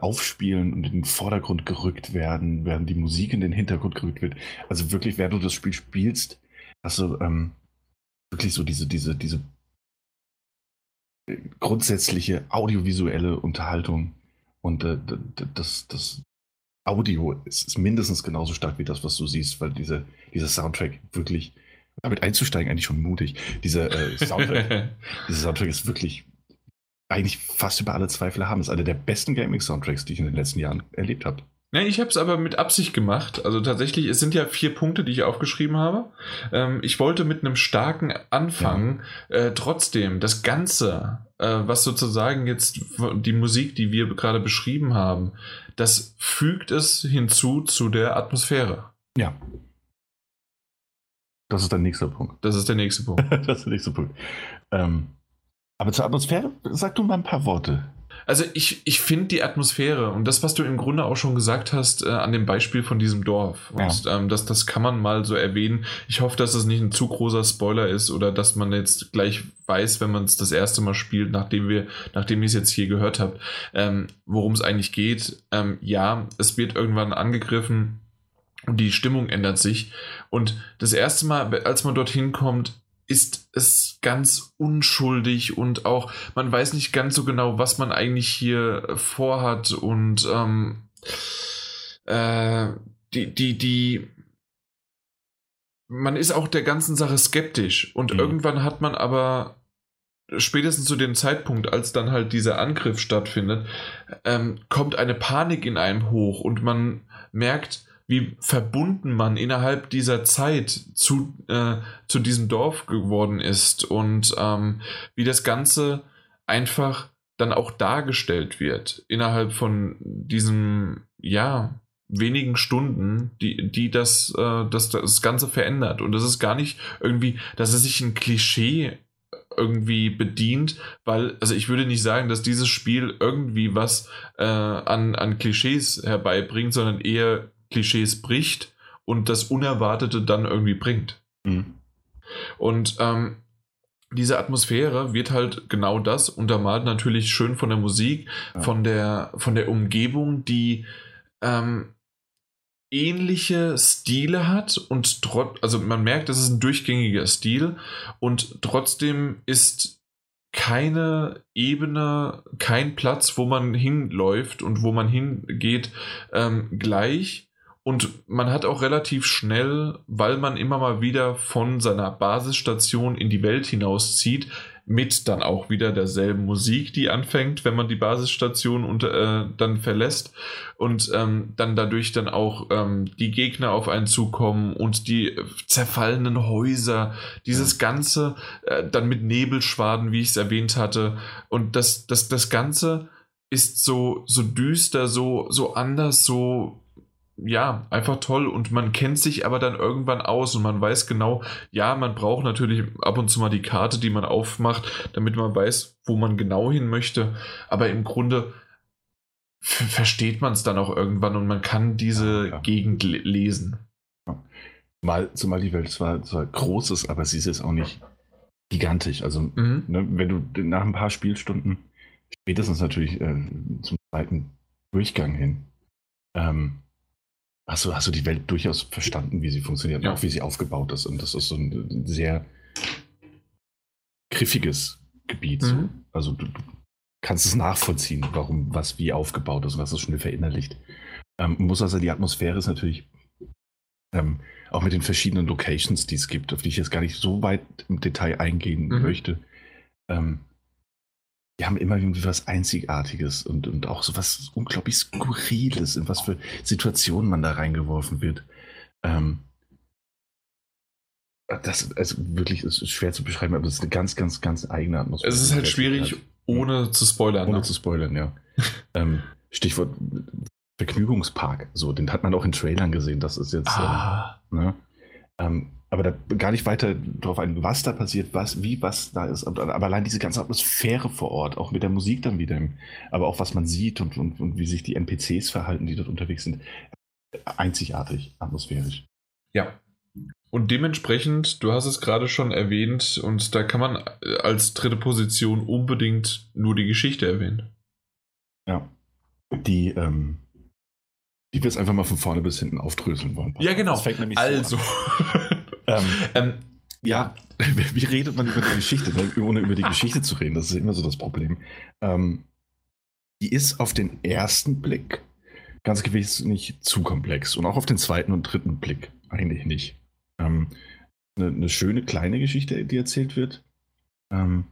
aufspielen 0.00 0.72
und 0.72 0.84
in 0.84 0.92
den 0.92 1.04
Vordergrund 1.04 1.66
gerückt 1.66 2.14
werden, 2.14 2.64
während 2.64 2.88
die 2.88 2.94
Musik 2.94 3.32
in 3.32 3.40
den 3.40 3.52
Hintergrund 3.52 3.96
gerückt 3.96 4.22
wird. 4.22 4.34
Also 4.68 4.92
wirklich, 4.92 5.18
während 5.18 5.34
du 5.34 5.38
das 5.38 5.52
Spiel 5.52 5.72
spielst, 5.72 6.38
hast 6.84 7.00
du 7.00 7.18
ähm, 7.20 7.50
wirklich 8.30 8.54
so 8.54 8.62
diese, 8.62 8.86
diese, 8.86 9.16
diese 9.16 9.40
grundsätzliche 11.60 12.44
audiovisuelle 12.48 13.38
Unterhaltung 13.38 14.12
Und 14.60 14.84
äh, 14.84 14.98
das, 15.54 15.86
das 15.88 16.22
Audio 16.84 17.32
ist, 17.44 17.66
ist, 17.68 17.78
mindestens 17.78 18.22
genauso 18.22 18.54
stark 18.54 18.78
wie 18.78 18.84
das, 18.84 19.04
was 19.04 19.16
du 19.16 19.26
siehst, 19.26 19.60
weil 19.60 19.70
diese, 19.70 20.04
dieser 20.34 20.48
Soundtrack 20.48 21.00
wirklich, 21.12 21.52
damit 22.00 22.22
einzusteigen, 22.22 22.70
eigentlich 22.70 22.84
schon 22.84 23.02
mutig. 23.02 23.36
Dieser 23.62 23.90
äh, 23.90 24.16
Soundtrack, 24.18 24.90
dieser 25.28 25.40
Soundtrack 25.40 25.68
ist 25.68 25.86
wirklich 25.86 26.24
eigentlich 27.08 27.38
fast 27.38 27.80
über 27.80 27.94
alle 27.94 28.08
Zweifel 28.08 28.48
haben. 28.48 28.60
Das 28.60 28.68
ist 28.68 28.72
einer 28.72 28.84
der 28.84 28.94
besten 28.94 29.34
Gaming-Soundtracks, 29.34 30.04
die 30.04 30.14
ich 30.14 30.18
in 30.18 30.24
den 30.24 30.34
letzten 30.34 30.58
Jahren 30.58 30.82
erlebt 30.92 31.24
habe. 31.24 31.42
Ja, 31.74 31.80
ich 31.80 32.00
habe 32.00 32.10
es 32.10 32.18
aber 32.18 32.36
mit 32.36 32.58
Absicht 32.58 32.92
gemacht. 32.92 33.46
Also 33.46 33.60
tatsächlich, 33.60 34.06
es 34.06 34.20
sind 34.20 34.34
ja 34.34 34.44
vier 34.44 34.74
Punkte, 34.74 35.04
die 35.04 35.12
ich 35.12 35.22
aufgeschrieben 35.22 35.78
habe. 35.78 36.10
Ähm, 36.52 36.80
ich 36.82 37.00
wollte 37.00 37.24
mit 37.24 37.44
einem 37.44 37.56
starken 37.56 38.12
anfangen. 38.28 39.02
Ja. 39.30 39.36
Äh, 39.36 39.54
trotzdem, 39.54 40.20
das 40.20 40.42
Ganze, 40.42 41.26
äh, 41.38 41.60
was 41.64 41.82
sozusagen 41.82 42.46
jetzt 42.46 42.78
die 42.98 43.32
Musik, 43.32 43.74
die 43.74 43.90
wir 43.90 44.14
gerade 44.14 44.40
beschrieben 44.40 44.92
haben, 44.92 45.32
das 45.76 46.14
fügt 46.18 46.70
es 46.70 47.00
hinzu 47.00 47.62
zu 47.62 47.88
der 47.88 48.18
Atmosphäre. 48.18 48.90
Ja. 49.16 49.34
Das 51.52 51.62
ist 51.62 51.72
der 51.72 51.78
nächste 51.78 52.08
Punkt. 52.08 52.44
Das 52.44 52.56
ist 52.56 52.68
der 52.68 52.76
nächste 52.76 53.04
Punkt. 53.04 53.24
das 53.46 53.58
ist 53.58 53.64
der 53.64 53.72
nächste 53.72 53.90
Punkt. 53.90 54.14
Ähm, 54.70 55.08
aber 55.78 55.92
zur 55.92 56.04
Atmosphäre 56.04 56.50
sag 56.70 56.94
du 56.94 57.02
mal 57.02 57.14
ein 57.14 57.22
paar 57.22 57.44
Worte. 57.44 57.84
Also 58.26 58.44
ich, 58.54 58.82
ich 58.84 59.00
finde 59.00 59.26
die 59.26 59.42
Atmosphäre 59.42 60.10
und 60.12 60.26
das, 60.26 60.42
was 60.42 60.54
du 60.54 60.62
im 60.62 60.76
Grunde 60.76 61.04
auch 61.04 61.16
schon 61.16 61.34
gesagt 61.34 61.72
hast, 61.72 62.04
äh, 62.04 62.10
an 62.10 62.32
dem 62.32 62.46
Beispiel 62.46 62.82
von 62.82 62.98
diesem 62.98 63.24
Dorf. 63.24 63.72
Und 63.72 64.04
ja. 64.04 64.16
ähm, 64.16 64.28
das, 64.28 64.44
das 64.44 64.66
kann 64.66 64.82
man 64.82 65.00
mal 65.00 65.24
so 65.24 65.34
erwähnen. 65.34 65.84
Ich 66.08 66.20
hoffe, 66.20 66.36
dass 66.36 66.54
es 66.54 66.64
nicht 66.64 66.80
ein 66.80 66.92
zu 66.92 67.08
großer 67.08 67.42
Spoiler 67.42 67.88
ist 67.88 68.10
oder 68.10 68.30
dass 68.30 68.54
man 68.54 68.72
jetzt 68.72 69.12
gleich 69.12 69.42
weiß, 69.66 70.00
wenn 70.00 70.12
man 70.12 70.24
es 70.24 70.36
das 70.36 70.52
erste 70.52 70.80
Mal 70.80 70.94
spielt, 70.94 71.32
nachdem 71.32 71.68
wir, 71.68 71.86
nachdem 72.14 72.42
ich 72.42 72.48
es 72.48 72.54
jetzt 72.54 72.70
hier 72.70 72.86
gehört 72.86 73.18
habe, 73.18 73.38
ähm, 73.74 74.06
worum 74.24 74.52
es 74.52 74.62
eigentlich 74.62 74.92
geht. 74.92 75.42
Ähm, 75.50 75.78
ja, 75.80 76.28
es 76.38 76.56
wird 76.56 76.76
irgendwann 76.76 77.12
angegriffen 77.12 78.00
und 78.66 78.78
die 78.78 78.92
Stimmung 78.92 79.28
ändert 79.28 79.58
sich. 79.58 79.92
Und 80.32 80.56
das 80.78 80.94
erste 80.94 81.26
Mal, 81.26 81.54
als 81.64 81.84
man 81.84 81.94
dorthin 81.94 82.32
kommt, 82.32 82.80
ist 83.06 83.50
es 83.52 83.98
ganz 84.00 84.54
unschuldig 84.56 85.58
und 85.58 85.84
auch 85.84 86.10
man 86.34 86.50
weiß 86.50 86.72
nicht 86.72 86.90
ganz 86.90 87.14
so 87.14 87.24
genau, 87.24 87.58
was 87.58 87.76
man 87.76 87.92
eigentlich 87.92 88.28
hier 88.30 88.94
vorhat 88.96 89.72
und 89.72 90.26
ähm, 90.32 90.88
äh, 92.06 92.68
die, 93.12 93.34
die, 93.34 93.58
die, 93.58 94.08
man 95.88 96.16
ist 96.16 96.30
auch 96.30 96.48
der 96.48 96.62
ganzen 96.62 96.96
Sache 96.96 97.18
skeptisch 97.18 97.94
und 97.94 98.14
mhm. 98.14 98.18
irgendwann 98.18 98.62
hat 98.62 98.80
man 98.80 98.94
aber 98.94 99.56
spätestens 100.38 100.86
zu 100.86 100.96
dem 100.96 101.14
Zeitpunkt, 101.14 101.70
als 101.70 101.92
dann 101.92 102.10
halt 102.10 102.32
dieser 102.32 102.58
Angriff 102.58 102.98
stattfindet, 102.98 103.66
ähm, 104.24 104.60
kommt 104.70 104.96
eine 104.96 105.14
Panik 105.14 105.66
in 105.66 105.76
einem 105.76 106.10
hoch 106.10 106.40
und 106.40 106.62
man 106.62 107.02
merkt, 107.32 107.84
wie 108.12 108.36
verbunden 108.40 109.14
man 109.14 109.38
innerhalb 109.38 109.88
dieser 109.88 110.22
Zeit 110.22 110.68
zu, 110.68 111.34
äh, 111.48 111.76
zu 112.08 112.18
diesem 112.18 112.46
Dorf 112.46 112.84
geworden 112.84 113.40
ist 113.40 113.84
und 113.84 114.34
ähm, 114.36 114.82
wie 115.14 115.24
das 115.24 115.44
Ganze 115.44 116.02
einfach 116.44 117.08
dann 117.38 117.54
auch 117.54 117.70
dargestellt 117.70 118.60
wird 118.60 119.02
innerhalb 119.08 119.54
von 119.54 119.96
diesem, 120.00 121.04
ja, 121.22 121.80
wenigen 122.08 122.56
Stunden, 122.56 123.30
die, 123.40 123.70
die 123.70 123.90
das, 123.90 124.34
äh, 124.36 124.64
das, 124.68 124.90
das 124.90 125.22
Ganze 125.22 125.48
verändert. 125.48 126.02
Und 126.02 126.12
das 126.12 126.22
ist 126.22 126.38
gar 126.38 126.54
nicht 126.54 126.78
irgendwie, 127.00 127.38
dass 127.56 127.72
es 127.72 127.82
sich 127.82 128.02
ein 128.02 128.12
Klischee 128.12 128.98
irgendwie 129.56 130.10
bedient, 130.10 130.76
weil, 131.06 131.38
also 131.40 131.54
ich 131.54 131.70
würde 131.70 131.86
nicht 131.86 132.02
sagen, 132.02 132.28
dass 132.28 132.42
dieses 132.42 132.68
Spiel 132.68 133.14
irgendwie 133.20 133.74
was 133.74 134.10
äh, 134.36 134.44
an, 134.44 135.14
an 135.14 135.38
Klischees 135.38 136.02
herbeibringt, 136.04 136.74
sondern 136.74 137.00
eher 137.00 137.50
Klischees 137.72 138.22
bricht 138.22 138.72
und 139.04 139.28
das 139.28 139.44
Unerwartete 139.44 140.22
dann 140.22 140.44
irgendwie 140.44 140.74
bringt. 140.74 141.20
Mhm. 141.44 141.74
Und 142.58 142.96
ähm, 143.00 143.36
diese 144.12 144.38
Atmosphäre 144.38 145.12
wird 145.12 145.30
halt 145.30 145.68
genau 145.68 145.98
das 145.98 146.28
untermalt 146.28 146.84
natürlich 146.84 147.30
schön 147.30 147.56
von 147.56 147.70
der 147.70 147.78
Musik, 147.78 148.28
ja. 148.54 148.60
von, 148.60 148.84
der, 148.84 149.32
von 149.36 149.54
der 149.54 149.68
Umgebung, 149.68 150.44
die 150.44 150.86
ähm, 151.42 151.94
ähnliche 152.90 153.76
Stile 153.78 154.48
hat 154.48 154.76
und 154.76 155.22
trotz, 155.22 155.58
also 155.62 155.78
man 155.78 156.04
merkt, 156.04 156.28
das 156.28 156.38
ist 156.38 156.50
ein 156.50 156.60
durchgängiger 156.60 157.26
Stil 157.26 157.76
und 158.20 158.60
trotzdem 158.60 159.40
ist 159.46 160.02
keine 160.52 161.42
Ebene, 161.54 162.42
kein 162.58 162.94
Platz, 162.94 163.38
wo 163.38 163.46
man 163.46 163.72
hinläuft 163.72 164.62
und 164.62 164.82
wo 164.82 164.92
man 164.92 165.08
hingeht, 165.08 165.90
ähm, 166.34 166.68
gleich, 166.78 167.48
und 167.84 168.28
man 168.28 168.50
hat 168.50 168.64
auch 168.64 168.80
relativ 168.80 169.26
schnell, 169.26 169.98
weil 170.06 170.36
man 170.36 170.56
immer 170.56 170.78
mal 170.78 171.00
wieder 171.00 171.34
von 171.34 171.80
seiner 171.80 172.10
Basisstation 172.12 173.16
in 173.16 173.28
die 173.28 173.42
Welt 173.42 173.66
hinauszieht, 173.66 174.46
mit 174.84 175.28
dann 175.28 175.42
auch 175.42 175.70
wieder 175.70 175.92
derselben 175.92 176.44
Musik, 176.44 176.92
die 176.92 177.08
anfängt, 177.08 177.64
wenn 177.64 177.74
man 177.74 177.88
die 177.88 177.96
Basisstation 177.96 178.84
unter, 178.84 179.42
äh, 179.42 179.46
dann 179.56 179.78
verlässt. 179.78 180.32
Und 180.76 181.10
ähm, 181.14 181.54
dann 181.56 181.76
dadurch 181.76 182.12
dann 182.12 182.28
auch 182.28 182.66
ähm, 182.70 183.06
die 183.16 183.30
Gegner 183.30 183.70
auf 183.70 183.88
einen 183.88 184.06
zukommen 184.06 184.74
und 184.74 185.06
die 185.06 185.36
zerfallenen 185.66 186.46
Häuser, 186.48 187.14
dieses 187.46 187.78
Ganze 187.78 188.34
äh, 188.66 188.84
dann 188.88 189.08
mit 189.08 189.22
Nebelschwaden, 189.22 190.10
wie 190.10 190.20
ich 190.20 190.30
es 190.30 190.36
erwähnt 190.36 190.76
hatte. 190.76 191.16
Und 191.48 191.76
das, 191.76 192.06
das, 192.06 192.28
das 192.28 192.50
Ganze 192.50 193.08
ist 193.50 193.84
so, 193.84 194.24
so 194.26 194.42
düster, 194.42 195.06
so, 195.06 195.46
so 195.50 195.74
anders, 195.74 196.24
so 196.24 196.81
ja, 197.36 197.86
einfach 197.90 198.20
toll 198.20 198.46
und 198.46 198.70
man 198.72 198.92
kennt 198.92 199.18
sich 199.18 199.46
aber 199.46 199.58
dann 199.58 199.74
irgendwann 199.74 200.20
aus 200.20 200.54
und 200.54 200.62
man 200.62 200.80
weiß 200.80 201.06
genau, 201.06 201.42
ja, 201.70 201.94
man 201.96 202.14
braucht 202.14 202.44
natürlich 202.44 202.84
ab 203.00 203.18
und 203.18 203.28
zu 203.28 203.40
mal 203.40 203.48
die 203.48 203.62
Karte, 203.62 203.98
die 203.98 204.10
man 204.10 204.24
aufmacht, 204.24 205.10
damit 205.14 205.36
man 205.36 205.54
weiß, 205.54 205.98
wo 206.06 206.16
man 206.16 206.36
genau 206.36 206.70
hin 206.70 206.88
möchte, 206.88 207.34
aber 207.68 207.88
im 207.88 208.04
Grunde 208.04 208.52
versteht 209.60 210.40
man 210.40 210.52
es 210.52 210.62
dann 210.62 210.78
auch 210.78 210.94
irgendwann 210.94 211.36
und 211.36 211.46
man 211.46 211.62
kann 211.62 211.96
diese 211.96 212.48
ja. 212.48 212.58
Gegend 212.58 213.02
lesen. 213.04 213.78
Mal, 215.04 215.32
zumal 215.34 215.60
die 215.60 215.72
Welt 215.72 215.90
zwar, 215.90 216.22
zwar 216.22 216.46
groß 216.46 216.92
ist, 216.92 217.08
aber 217.08 217.24
sie 217.24 217.38
ist 217.38 217.46
jetzt 217.46 217.64
auch 217.64 217.72
nicht 217.72 218.00
gigantisch. 218.68 219.22
Also, 219.22 219.40
mhm. 219.40 219.84
ne, 219.88 220.06
wenn 220.10 220.28
du 220.28 220.62
nach 220.62 220.82
ein 220.82 220.92
paar 220.92 221.10
Spielstunden, 221.10 221.78
spätestens 222.32 222.80
natürlich 222.80 223.20
äh, 223.20 223.34
zum 223.82 223.98
zweiten 224.10 224.50
Durchgang 224.92 225.34
hin, 225.34 225.64
ähm, 226.36 226.81
hast 227.68 227.84
du, 227.84 227.94
hast 227.94 228.06
du 228.06 228.10
die 228.10 228.26
Welt 228.26 228.50
durchaus 228.50 228.82
verstanden, 228.82 229.42
wie 229.42 229.50
sie 229.50 229.60
funktioniert, 229.60 230.02
ja. 230.02 230.12
auch 230.12 230.22
wie 230.22 230.28
sie 230.28 230.42
aufgebaut 230.42 230.92
ist. 230.92 231.06
Und 231.06 231.22
das 231.22 231.34
ist 231.34 231.48
so 231.48 231.56
ein 231.56 232.06
sehr 232.06 232.44
griffiges 234.32 235.00
Gebiet. 235.26 235.62
Mhm. 235.62 236.04
Also 236.12 236.32
du, 236.32 236.46
du, 236.46 236.60
kannst 237.24 237.46
es 237.46 237.54
nachvollziehen, 237.54 238.26
warum 238.32 238.74
was 238.74 238.98
wie 238.98 239.12
aufgebaut 239.12 239.64
ist 239.64 239.76
und 239.76 239.80
hast 239.80 239.92
es 239.92 240.00
schnell 240.00 240.18
verinnerlicht. 240.18 240.76
Ähm, 241.38 241.56
muss 241.58 241.80
also 241.80 242.00
die 242.00 242.10
Atmosphäre 242.10 242.58
ist 242.58 242.66
natürlich 242.66 243.08
ähm, 244.12 244.40
auch 244.70 244.82
mit 244.82 244.92
den 244.92 245.02
verschiedenen 245.02 245.46
Locations, 245.46 246.06
die 246.06 246.16
es 246.16 246.26
gibt, 246.26 246.52
auf 246.52 246.62
die 246.62 246.68
ich 246.68 246.76
jetzt 246.76 246.90
gar 246.90 247.00
nicht 247.00 247.16
so 247.16 247.42
weit 247.42 247.62
im 247.88 248.00
Detail 248.00 248.40
eingehen 248.40 248.88
mhm. 248.88 249.02
möchte. 249.02 249.38
Ähm, 250.10 250.40
die 251.60 251.66
haben 251.66 251.76
immer 251.76 251.96
irgendwie 251.96 252.24
was 252.24 252.46
Einzigartiges 252.48 253.44
und, 253.44 253.66
und 253.68 253.86
auch 253.86 254.02
so 254.02 254.16
was 254.16 254.50
unglaublich 254.54 254.96
Skurriles, 254.96 255.96
in 255.96 256.08
was 256.08 256.22
für 256.22 256.36
Situationen 256.62 257.30
man 257.30 257.42
da 257.42 257.52
reingeworfen 257.52 258.20
wird. 258.20 258.44
Ähm, 259.02 259.40
das 261.62 261.94
also 261.96 262.16
wirklich 262.18 262.64
ist 262.64 262.88
schwer 262.88 263.12
zu 263.12 263.24
beschreiben, 263.24 263.54
aber 263.54 263.66
es 263.66 263.74
ist 263.74 263.80
eine 263.80 263.90
ganz, 263.90 264.16
ganz, 264.16 264.40
ganz 264.40 264.70
eigene 264.70 265.00
Atmosphäre. 265.00 265.32
Es 265.32 265.42
ist 265.42 265.52
halt 265.52 265.68
schwierig, 265.68 266.16
ohne 266.46 266.90
zu 266.90 267.04
spoilern. 267.04 267.48
Ohne 267.48 267.58
ne? 267.58 267.62
zu 267.62 267.74
spoilern, 267.74 268.16
ja. 268.16 268.32
ähm, 268.94 269.22
Stichwort 269.50 269.94
Vergnügungspark, 270.78 271.68
so, 271.74 271.92
den 271.92 272.12
hat 272.12 272.22
man 272.22 272.34
auch 272.34 272.44
in 272.44 272.52
Trailern 272.52 272.90
gesehen. 272.90 273.20
Das 273.20 273.36
ist 273.36 273.52
jetzt. 273.52 273.68
Ah. 273.68 274.40
Äh, 274.50 274.56
ne? 274.56 274.74
ähm, 275.38 275.70
aber 275.92 276.02
da 276.04 276.34
gar 276.36 276.52
nicht 276.52 276.64
weiter 276.64 276.94
darauf 276.94 277.38
ein, 277.38 277.62
was 277.62 277.82
da 277.82 277.92
passiert, 277.92 278.32
was, 278.32 278.62
wie 278.62 278.80
was 278.80 279.12
da 279.12 279.26
ist. 279.26 279.44
Aber 279.44 279.74
allein 279.74 280.04
diese 280.04 280.18
ganze 280.18 280.40
Atmosphäre 280.40 281.10
vor 281.10 281.30
Ort, 281.30 281.58
auch 281.58 281.70
mit 281.70 281.82
der 281.82 281.90
Musik 281.90 282.22
dann 282.22 282.38
wieder, 282.38 282.58
aber 283.10 283.26
auch 283.26 283.38
was 283.38 283.52
man 283.52 283.66
sieht 283.66 284.00
und, 284.00 284.16
und, 284.16 284.40
und 284.40 284.56
wie 284.56 284.64
sich 284.64 284.82
die 284.82 284.96
NPCs 284.96 285.50
verhalten, 285.50 285.84
die 285.84 285.94
dort 285.94 286.08
unterwegs 286.08 286.44
sind, 286.44 286.62
einzigartig, 287.44 288.34
atmosphärisch. 288.38 289.04
Ja. 289.54 289.78
Und 290.48 290.70
dementsprechend, 290.70 291.62
du 291.62 291.72
hast 291.72 291.84
es 291.84 292.00
gerade 292.00 292.26
schon 292.26 292.52
erwähnt, 292.52 293.20
und 293.22 293.54
da 293.54 293.62
kann 293.62 293.80
man 293.80 294.02
als 294.42 294.72
dritte 294.72 294.96
Position 294.96 295.60
unbedingt 295.60 296.50
nur 296.54 296.74
die 296.74 296.86
Geschichte 296.86 297.26
erwähnen. 297.26 297.68
Ja. 298.66 298.88
Die, 299.52 299.88
ähm, 299.88 300.38
die 301.52 301.58
wir 301.58 301.64
jetzt 301.64 301.76
einfach 301.76 301.92
mal 301.92 302.04
von 302.04 302.16
vorne 302.16 302.40
bis 302.40 302.60
hinten 302.60 302.78
aufdröseln 302.78 303.36
wollen. 303.36 303.54
Ja, 303.60 303.74
genau. 303.74 304.02
also. 304.36 304.76
So 304.76 304.82
Ähm, 305.98 306.04
ähm, 306.34 306.54
ja, 307.04 307.34
wie 307.94 308.04
redet 308.04 308.36
man 308.36 308.46
über 308.46 308.60
die 308.60 308.76
Geschichte, 308.76 309.12
ohne 309.40 309.60
über 309.60 309.74
die 309.74 309.82
Geschichte 309.82 310.22
zu 310.22 310.36
reden? 310.36 310.54
Das 310.54 310.70
ist 310.70 310.76
immer 310.76 310.92
so 310.92 311.02
das 311.02 311.16
Problem. 311.16 311.58
Ähm, 312.00 312.44
die 313.40 313.52
ist 313.52 313.80
auf 313.80 313.92
den 313.92 314.22
ersten 314.22 314.80
Blick 314.80 315.22
ganz 315.82 316.02
gewiss 316.02 316.40
nicht 316.44 316.84
zu 316.84 317.02
komplex 317.02 317.56
und 317.56 317.66
auch 317.66 317.76
auf 317.76 317.86
den 317.86 317.98
zweiten 317.98 318.32
und 318.32 318.44
dritten 318.44 318.76
Blick 318.76 319.10
eigentlich 319.28 319.66
nicht. 319.66 319.96
Ähm, 320.38 320.68
eine, 321.34 321.48
eine, 321.48 321.68
schöne 321.68 322.02
kleine 322.02 322.38
Geschichte, 322.38 322.84
die 322.84 322.96
erzählt 322.96 323.36
wird. 323.36 323.64
Ähm, 324.30 324.64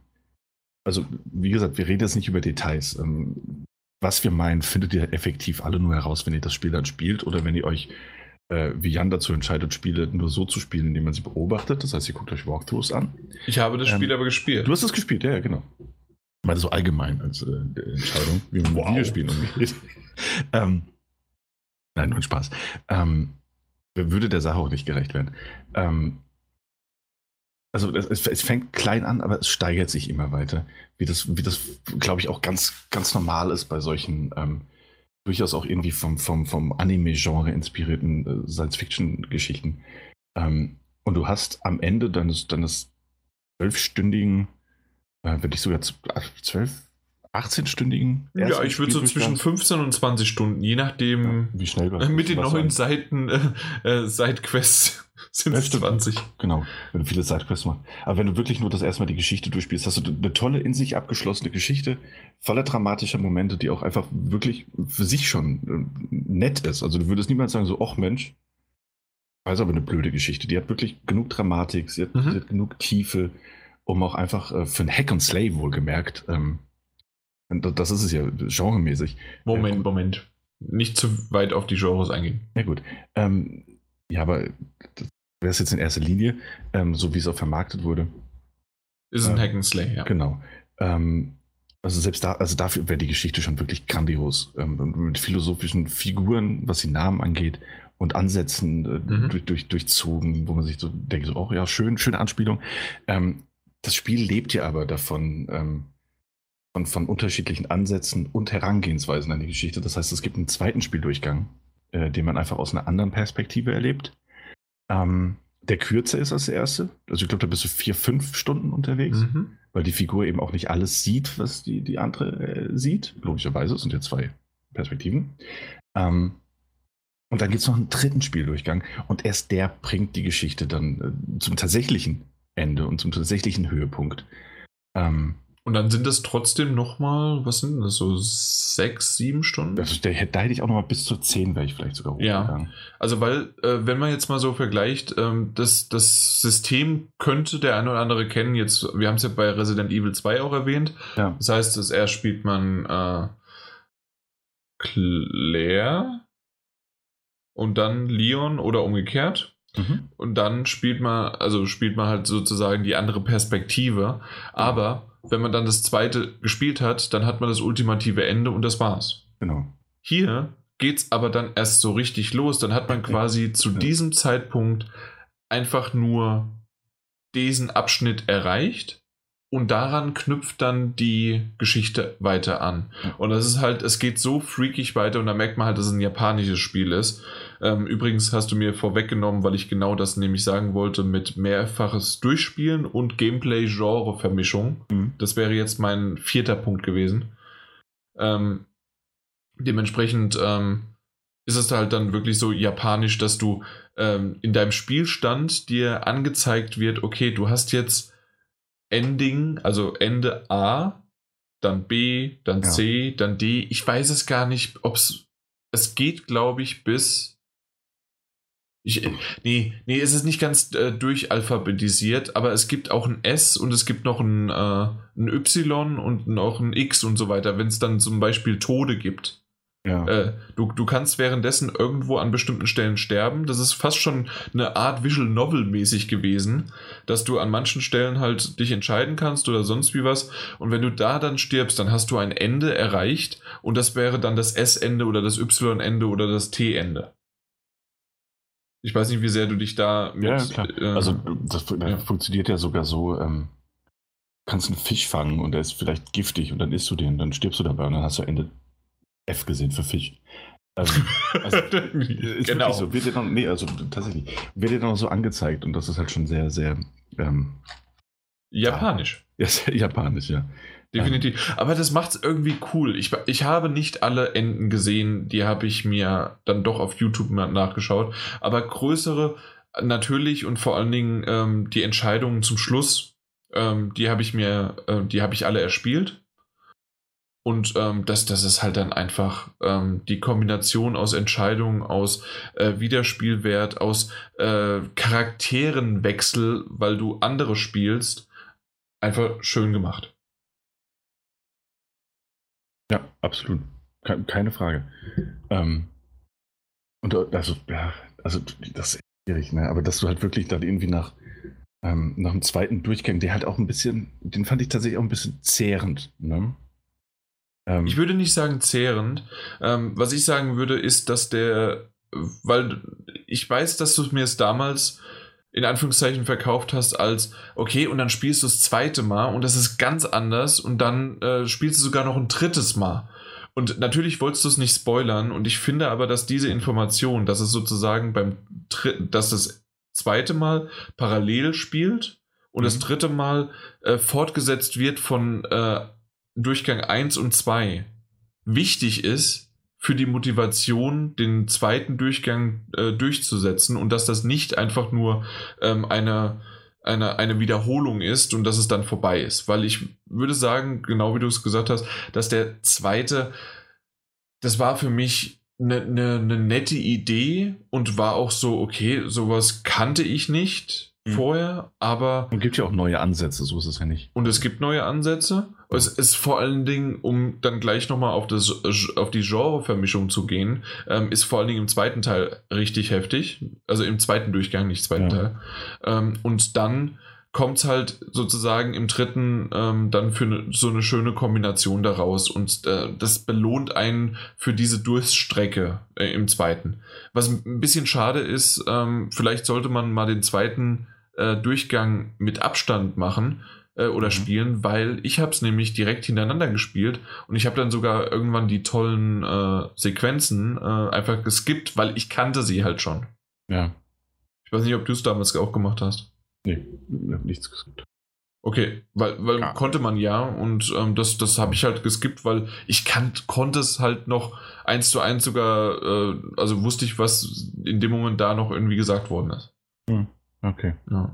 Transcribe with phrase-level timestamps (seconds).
[0.83, 2.97] also, wie gesagt, wir reden jetzt nicht über Details.
[2.97, 3.65] Ähm,
[3.99, 7.25] was wir meinen, findet ihr effektiv alle nur heraus, wenn ihr das Spiel dann spielt
[7.25, 7.89] oder wenn ihr euch,
[8.51, 11.83] äh, wie Jan dazu entscheidet, Spiele nur so zu spielen, indem man sie beobachtet.
[11.83, 13.13] Das heißt, ihr guckt euch Walkthroughs an.
[13.47, 14.67] Ich habe das Spiel ähm, aber gespielt.
[14.67, 15.63] Du hast es gespielt, ja, ja genau.
[15.79, 18.85] Ich meine, so allgemein als äh, Entscheidung, wie man wow.
[18.85, 19.75] mit Videospielen umgeht.
[20.53, 20.81] ähm,
[21.95, 22.49] nein, nur ein Spaß.
[22.89, 23.29] Ähm,
[23.95, 25.31] würde der Sache auch nicht gerecht werden.
[25.73, 26.17] Ähm,
[27.71, 30.65] also es, es, fängt klein an, aber es steigert sich immer weiter.
[30.97, 31.61] Wie das, wie das
[31.99, 34.61] glaube ich, auch ganz, ganz normal ist bei solchen ähm,
[35.23, 39.83] durchaus auch irgendwie vom, vom, vom Anime-Genre inspirierten äh, Science-Fiction-Geschichten.
[40.35, 42.91] Ähm, und du hast am Ende deines, deines
[43.57, 44.47] zwölfstündigen,
[45.23, 46.71] äh, wenn ich sogar zwölf,
[47.33, 48.27] 18-stündigen.
[48.33, 51.23] Ja, ich würde so zwischen 15 und 20 Stunden, je nachdem.
[51.23, 53.39] Ja, wie schnell Mit den neuen Seiten, äh,
[53.83, 56.15] äh, Sidequests sind es 20.
[56.37, 57.81] Genau, wenn du viele Sidequests machst.
[58.05, 60.73] Aber wenn du wirklich nur das erstmal die Geschichte durchspielst, hast du eine tolle, in
[60.73, 61.97] sich abgeschlossene Geschichte,
[62.39, 66.83] voller dramatischer Momente, die auch einfach wirklich für sich schon äh, nett ist.
[66.83, 68.35] Also du würdest niemals sagen, so, ach Mensch,
[69.45, 70.47] weiß aber eine blöde Geschichte.
[70.47, 72.31] Die hat wirklich genug Dramatik, sie hat, mhm.
[72.31, 73.31] sie hat genug Tiefe,
[73.83, 76.59] um auch einfach äh, für ein Hack and Slay wohlgemerkt ähm,
[77.59, 79.17] das ist es ja, genremäßig.
[79.45, 80.31] Moment, Moment.
[80.59, 82.41] Nicht zu weit auf die Genres eingehen.
[82.55, 82.81] Ja, gut.
[83.15, 83.63] Ähm,
[84.11, 84.49] ja, aber
[84.95, 85.07] das
[85.41, 86.35] wäre es jetzt in erster Linie,
[86.73, 88.07] ähm, so wie es auch vermarktet wurde.
[89.11, 90.03] Ist ein äh, Hack and Slay, ja.
[90.03, 90.41] Genau.
[90.79, 91.33] Ähm,
[91.81, 94.53] also selbst da, also dafür wäre die Geschichte schon wirklich grandios.
[94.57, 97.59] Ähm, mit philosophischen Figuren, was die Namen angeht
[97.97, 99.29] und Ansätzen äh, mhm.
[99.29, 102.61] durch, durch, durchzogen, wo man sich so denkt, so, oh ja, schön, schöne Anspielung.
[103.07, 103.43] Ähm,
[103.81, 105.83] das Spiel lebt ja aber davon, ähm,
[106.73, 109.81] von, von unterschiedlichen Ansätzen und Herangehensweisen an die Geschichte.
[109.81, 111.49] Das heißt, es gibt einen zweiten Spieldurchgang,
[111.91, 114.13] äh, den man einfach aus einer anderen Perspektive erlebt.
[114.89, 116.89] Ähm, der kürzer ist als der erste.
[117.09, 119.57] Also ich glaube, da bist du vier, fünf Stunden unterwegs, mhm.
[119.73, 123.15] weil die Figur eben auch nicht alles sieht, was die, die andere äh, sieht.
[123.21, 124.31] Logischerweise, es sind ja zwei
[124.73, 125.35] Perspektiven.
[125.95, 126.35] Ähm,
[127.29, 130.99] und dann gibt es noch einen dritten Spieldurchgang und erst der bringt die Geschichte dann
[131.35, 132.23] äh, zum tatsächlichen
[132.55, 134.25] Ende und zum tatsächlichen Höhepunkt.
[134.95, 139.77] Ähm, und dann sind das trotzdem nochmal, was sind das, so sechs, sieben Stunden?
[139.77, 142.65] Also der, da hätte ich auch nochmal bis zu zehn, wäre ich vielleicht sogar hochgegangen.
[142.65, 147.59] Ja, also weil, äh, wenn man jetzt mal so vergleicht, ähm, das, das System könnte
[147.59, 148.55] der eine oder andere kennen.
[148.55, 150.95] Jetzt, wir haben es ja bei Resident Evil 2 auch erwähnt.
[151.15, 151.35] Ja.
[151.37, 153.27] Das heißt, dass erst spielt man äh,
[154.79, 156.21] Claire
[157.53, 159.55] und dann Leon oder umgekehrt.
[159.77, 160.09] Mhm.
[160.17, 164.21] Und dann spielt man, also spielt man halt sozusagen die andere Perspektive.
[164.53, 168.61] Aber wenn man dann das zweite gespielt hat, dann hat man das ultimative Ende und
[168.61, 169.27] das war's.
[169.39, 169.65] Genau.
[170.01, 172.59] Hier geht's aber dann erst so richtig los.
[172.59, 173.53] Dann hat man quasi ja.
[173.53, 173.79] zu ja.
[173.79, 174.87] diesem Zeitpunkt
[175.49, 176.49] einfach nur
[177.35, 179.01] diesen Abschnitt erreicht
[179.51, 182.89] und daran knüpft dann die Geschichte weiter an.
[183.17, 185.87] Und das ist halt, es geht so freakig weiter und da merkt man halt, dass
[185.87, 187.21] es ein japanisches Spiel ist.
[187.61, 192.19] Ähm, übrigens hast du mir vorweggenommen, weil ich genau das nämlich sagen wollte, mit mehrfaches
[192.19, 194.85] Durchspielen und Gameplay-Genre-Vermischung.
[194.89, 195.13] Mhm.
[195.19, 197.33] Das wäre jetzt mein vierter Punkt gewesen.
[198.17, 198.65] Ähm,
[199.59, 200.83] dementsprechend ähm,
[201.45, 203.63] ist es halt dann wirklich so japanisch, dass du
[203.95, 208.13] ähm, in deinem Spielstand dir angezeigt wird, okay, du hast jetzt
[208.89, 211.03] Ending, also Ende A,
[211.61, 212.69] dann B, dann ja.
[212.69, 213.61] C, dann D.
[213.69, 215.27] Ich weiß es gar nicht, ob es.
[215.73, 217.30] Es geht, glaube ich, bis
[218.83, 219.07] ich,
[219.43, 223.71] nee, nee, es ist nicht ganz äh, durchalphabetisiert, aber es gibt auch ein S und
[223.73, 224.87] es gibt noch ein, äh,
[225.17, 228.97] ein Y und noch ein X und so weiter, wenn es dann zum Beispiel Tode
[228.97, 229.41] gibt.
[229.83, 230.05] Ja.
[230.07, 233.47] Äh, du, du kannst währenddessen irgendwo an bestimmten Stellen sterben.
[233.47, 236.71] Das ist fast schon eine Art Visual Novel mäßig gewesen,
[237.07, 240.29] dass du an manchen Stellen halt dich entscheiden kannst oder sonst wie was.
[240.59, 244.19] Und wenn du da dann stirbst, dann hast du ein Ende erreicht und das wäre
[244.19, 247.13] dann das S-Ende oder das Y-Ende oder das T-Ende.
[248.83, 250.29] Ich weiß nicht, wie sehr du dich da mit.
[250.29, 250.69] Ja, klar.
[250.77, 251.97] Äh, also, das ja.
[251.97, 253.49] funktioniert ja sogar so: ähm,
[254.45, 257.33] kannst einen Fisch fangen und der ist vielleicht giftig und dann isst du den, dann
[257.33, 258.49] stirbst du dabei und dann hast du Ende
[259.25, 260.19] F gesehen für Fisch.
[260.75, 261.01] Also,
[261.43, 261.57] also
[262.43, 262.71] genau.
[262.71, 262.91] So.
[262.91, 265.97] Wird dir dann, nee, also tatsächlich, wird dir dann auch so angezeigt und das ist
[265.97, 266.77] halt schon sehr, sehr
[267.17, 267.55] ähm,
[268.49, 269.25] japanisch.
[269.37, 270.45] Ja, sehr japanisch, ja.
[270.93, 271.53] Definitiv.
[271.57, 272.97] Aber das macht es irgendwie cool.
[272.97, 277.29] Ich, ich habe nicht alle Enden gesehen, die habe ich mir dann doch auf YouTube
[277.29, 278.13] nachgeschaut.
[278.41, 279.37] Aber größere
[279.81, 283.15] natürlich und vor allen Dingen ähm, die Entscheidungen zum Schluss,
[283.53, 286.21] ähm, die habe ich mir, äh, die habe ich alle erspielt.
[287.43, 292.23] Und ähm, das, das ist halt dann einfach ähm, die Kombination aus Entscheidungen, aus
[292.55, 298.27] äh, Wiederspielwert, aus äh, Charakterenwechsel, weil du andere spielst,
[298.99, 300.13] einfach schön gemacht.
[302.91, 303.61] Ja, absolut.
[304.03, 304.83] Keine Frage.
[305.49, 305.87] Ähm,
[307.01, 308.41] und äh, also, ja, also
[308.73, 309.69] das ist schwierig, ne?
[309.69, 311.13] Aber dass du halt wirklich dann irgendwie nach,
[311.83, 315.03] ähm, nach dem zweiten Durchgang, der halt auch ein bisschen, den fand ich tatsächlich auch
[315.03, 316.53] ein bisschen zehrend, ne?
[317.65, 319.25] Ähm, ich würde nicht sagen zehrend.
[319.61, 321.91] Ähm, was ich sagen würde, ist, dass der,
[322.43, 322.81] weil
[323.25, 324.99] ich weiß, dass du mir es damals
[325.51, 329.55] in Anführungszeichen verkauft hast als, okay, und dann spielst du das zweite Mal und das
[329.55, 333.09] ist ganz anders und dann äh, spielst du sogar noch ein drittes Mal.
[333.53, 337.41] Und natürlich wolltest du es nicht spoilern und ich finde aber, dass diese Information, dass
[337.41, 338.37] es sozusagen beim,
[339.09, 342.21] dass das zweite Mal parallel spielt
[342.51, 342.65] und mhm.
[342.65, 343.49] das dritte Mal
[343.81, 345.81] äh, fortgesetzt wird von äh,
[346.35, 347.85] Durchgang 1 und 2
[348.45, 349.50] wichtig ist
[349.83, 355.25] für die Motivation, den zweiten Durchgang äh, durchzusetzen und dass das nicht einfach nur
[355.59, 356.39] ähm, eine,
[356.83, 359.47] eine, eine Wiederholung ist und dass es dann vorbei ist.
[359.47, 363.33] Weil ich würde sagen, genau wie du es gesagt hast, dass der zweite,
[364.41, 369.63] das war für mich eine, eine, eine nette Idee und war auch so, okay, sowas
[369.63, 370.90] kannte ich nicht.
[371.07, 372.27] Vorher, aber.
[372.31, 374.11] Und gibt ja auch neue Ansätze, so ist es ja nicht.
[374.13, 375.47] Und es gibt neue Ansätze.
[375.69, 378.27] Es ist vor allen Dingen, um dann gleich nochmal auf,
[378.95, 383.45] auf die Genrevermischung zu gehen, ähm, ist vor allen Dingen im zweiten Teil richtig heftig.
[383.67, 385.09] Also im zweiten Durchgang, nicht zweiten ja.
[385.09, 385.39] Teil.
[385.85, 386.99] Ähm, und dann
[387.31, 392.29] kommt es halt sozusagen im dritten ähm, dann für ne, so eine schöne Kombination daraus
[392.29, 396.81] und äh, das belohnt einen für diese Durststrecke äh, im zweiten.
[397.13, 402.41] Was ein bisschen schade ist, ähm, vielleicht sollte man mal den zweiten äh, Durchgang mit
[402.41, 403.43] Abstand machen
[403.75, 404.11] äh, oder mhm.
[404.11, 408.49] spielen, weil ich habe es nämlich direkt hintereinander gespielt und ich habe dann sogar irgendwann
[408.49, 413.05] die tollen äh, Sequenzen äh, einfach geskippt, weil ich kannte sie halt schon.
[413.47, 413.71] Ja.
[414.43, 416.10] Ich weiß nicht, ob du es damals auch gemacht hast.
[416.45, 416.65] Nee,
[417.23, 417.83] nichts geskippt.
[418.43, 419.53] Okay, weil, weil ja.
[419.53, 423.59] konnte man ja und ähm, das, das habe ich halt geskippt, weil ich kann, konnte
[423.59, 428.19] es halt noch eins zu eins sogar, äh, also wusste ich, was in dem Moment
[428.19, 429.53] da noch irgendwie gesagt worden ist.
[429.87, 430.07] Hm.
[430.41, 430.73] Okay.
[430.89, 431.11] Ja.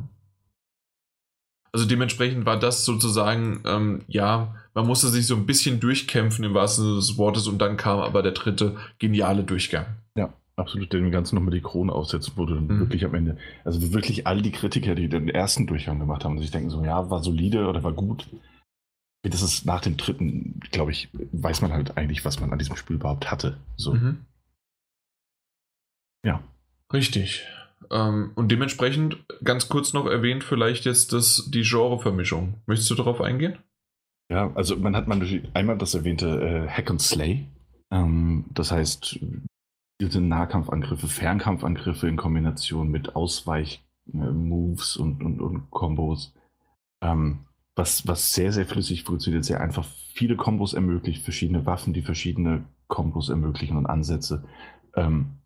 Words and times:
Also 1.73 1.85
dementsprechend 1.85 2.45
war 2.45 2.57
das 2.57 2.85
sozusagen, 2.85 3.61
ähm, 3.65 4.05
ja, 4.07 4.55
man 4.73 4.87
musste 4.87 5.09
sich 5.09 5.27
so 5.27 5.35
ein 5.35 5.45
bisschen 5.45 5.81
durchkämpfen 5.81 6.45
im 6.45 6.53
wahrsten 6.53 6.85
Sinne 6.85 6.95
des 6.95 7.17
Wortes 7.17 7.47
und 7.47 7.59
dann 7.59 7.75
kam 7.75 7.99
aber 7.99 8.23
der 8.23 8.31
dritte 8.31 8.77
geniale 8.99 9.43
Durchgang. 9.43 9.85
Absolut, 10.57 10.91
dem 10.91 11.11
Ganzen 11.11 11.35
nochmal 11.35 11.53
die 11.53 11.61
Krone 11.61 11.93
aufsetzen, 11.93 12.33
wo 12.35 12.45
du 12.45 12.55
dann 12.55 12.65
mhm. 12.65 12.79
wirklich 12.79 13.05
am 13.05 13.13
Ende, 13.13 13.37
also 13.63 13.93
wirklich 13.93 14.25
all 14.25 14.41
die 14.41 14.51
Kritiker, 14.51 14.95
die 14.95 15.07
den 15.07 15.29
ersten 15.29 15.67
Durchgang 15.67 15.99
gemacht 15.99 16.25
haben, 16.25 16.39
sich 16.39 16.49
denken 16.49 16.71
so, 16.71 16.83
ja, 16.83 17.11
war 17.11 17.21
solide 17.21 17.67
oder 17.67 17.83
war 17.83 17.93
gut. 17.93 18.27
Das 19.21 19.43
ist 19.43 19.65
nach 19.65 19.81
dem 19.81 19.97
dritten, 19.97 20.59
glaube 20.71 20.91
ich, 20.91 21.09
weiß 21.13 21.61
man 21.61 21.73
halt 21.73 21.97
eigentlich, 21.97 22.25
was 22.25 22.39
man 22.39 22.51
an 22.51 22.57
diesem 22.57 22.75
Spiel 22.75 22.95
überhaupt 22.95 23.29
hatte. 23.29 23.57
So. 23.75 23.93
Mhm. 23.93 24.25
Ja. 26.25 26.43
Richtig. 26.91 27.45
Ähm, 27.91 28.31
und 28.35 28.49
dementsprechend, 28.49 29.23
ganz 29.43 29.69
kurz 29.69 29.93
noch 29.93 30.07
erwähnt, 30.07 30.43
vielleicht 30.43 30.85
jetzt 30.85 31.13
das, 31.13 31.49
die 31.51 31.63
Genrevermischung. 31.63 32.61
Möchtest 32.65 32.89
du 32.89 32.95
darauf 32.95 33.21
eingehen? 33.21 33.59
Ja, 34.29 34.51
also 34.55 34.75
man 34.75 34.95
hat 34.95 35.07
man 35.07 35.21
einmal 35.53 35.77
das 35.77 35.93
erwähnte 35.93 36.27
äh, 36.41 36.67
Hack 36.67 36.89
and 36.89 37.01
Slay. 37.01 37.47
Ähm, 37.91 38.45
das 38.53 38.71
heißt, 38.71 39.19
diese 39.99 40.21
Nahkampfangriffe, 40.21 41.07
Fernkampfangriffe 41.07 42.07
in 42.07 42.17
Kombination 42.17 42.89
mit 42.89 43.15
Ausweich-Moves 43.15 44.95
äh, 44.95 45.01
und, 45.01 45.23
und, 45.23 45.41
und 45.41 45.71
Kombos. 45.71 46.33
Ähm, 47.01 47.45
was, 47.75 48.07
was 48.07 48.33
sehr, 48.33 48.51
sehr 48.51 48.65
flüssig 48.65 49.03
funktioniert, 49.03 49.45
sehr 49.45 49.61
einfach 49.61 49.85
viele 50.13 50.35
Kombos 50.35 50.73
ermöglicht, 50.73 51.23
verschiedene 51.23 51.65
Waffen, 51.65 51.93
die 51.93 52.01
verschiedene 52.01 52.65
Kombos 52.87 53.29
ermöglichen 53.29 53.77
und 53.77 53.85
Ansätze. 53.85 54.43
Ähm, 54.95 55.37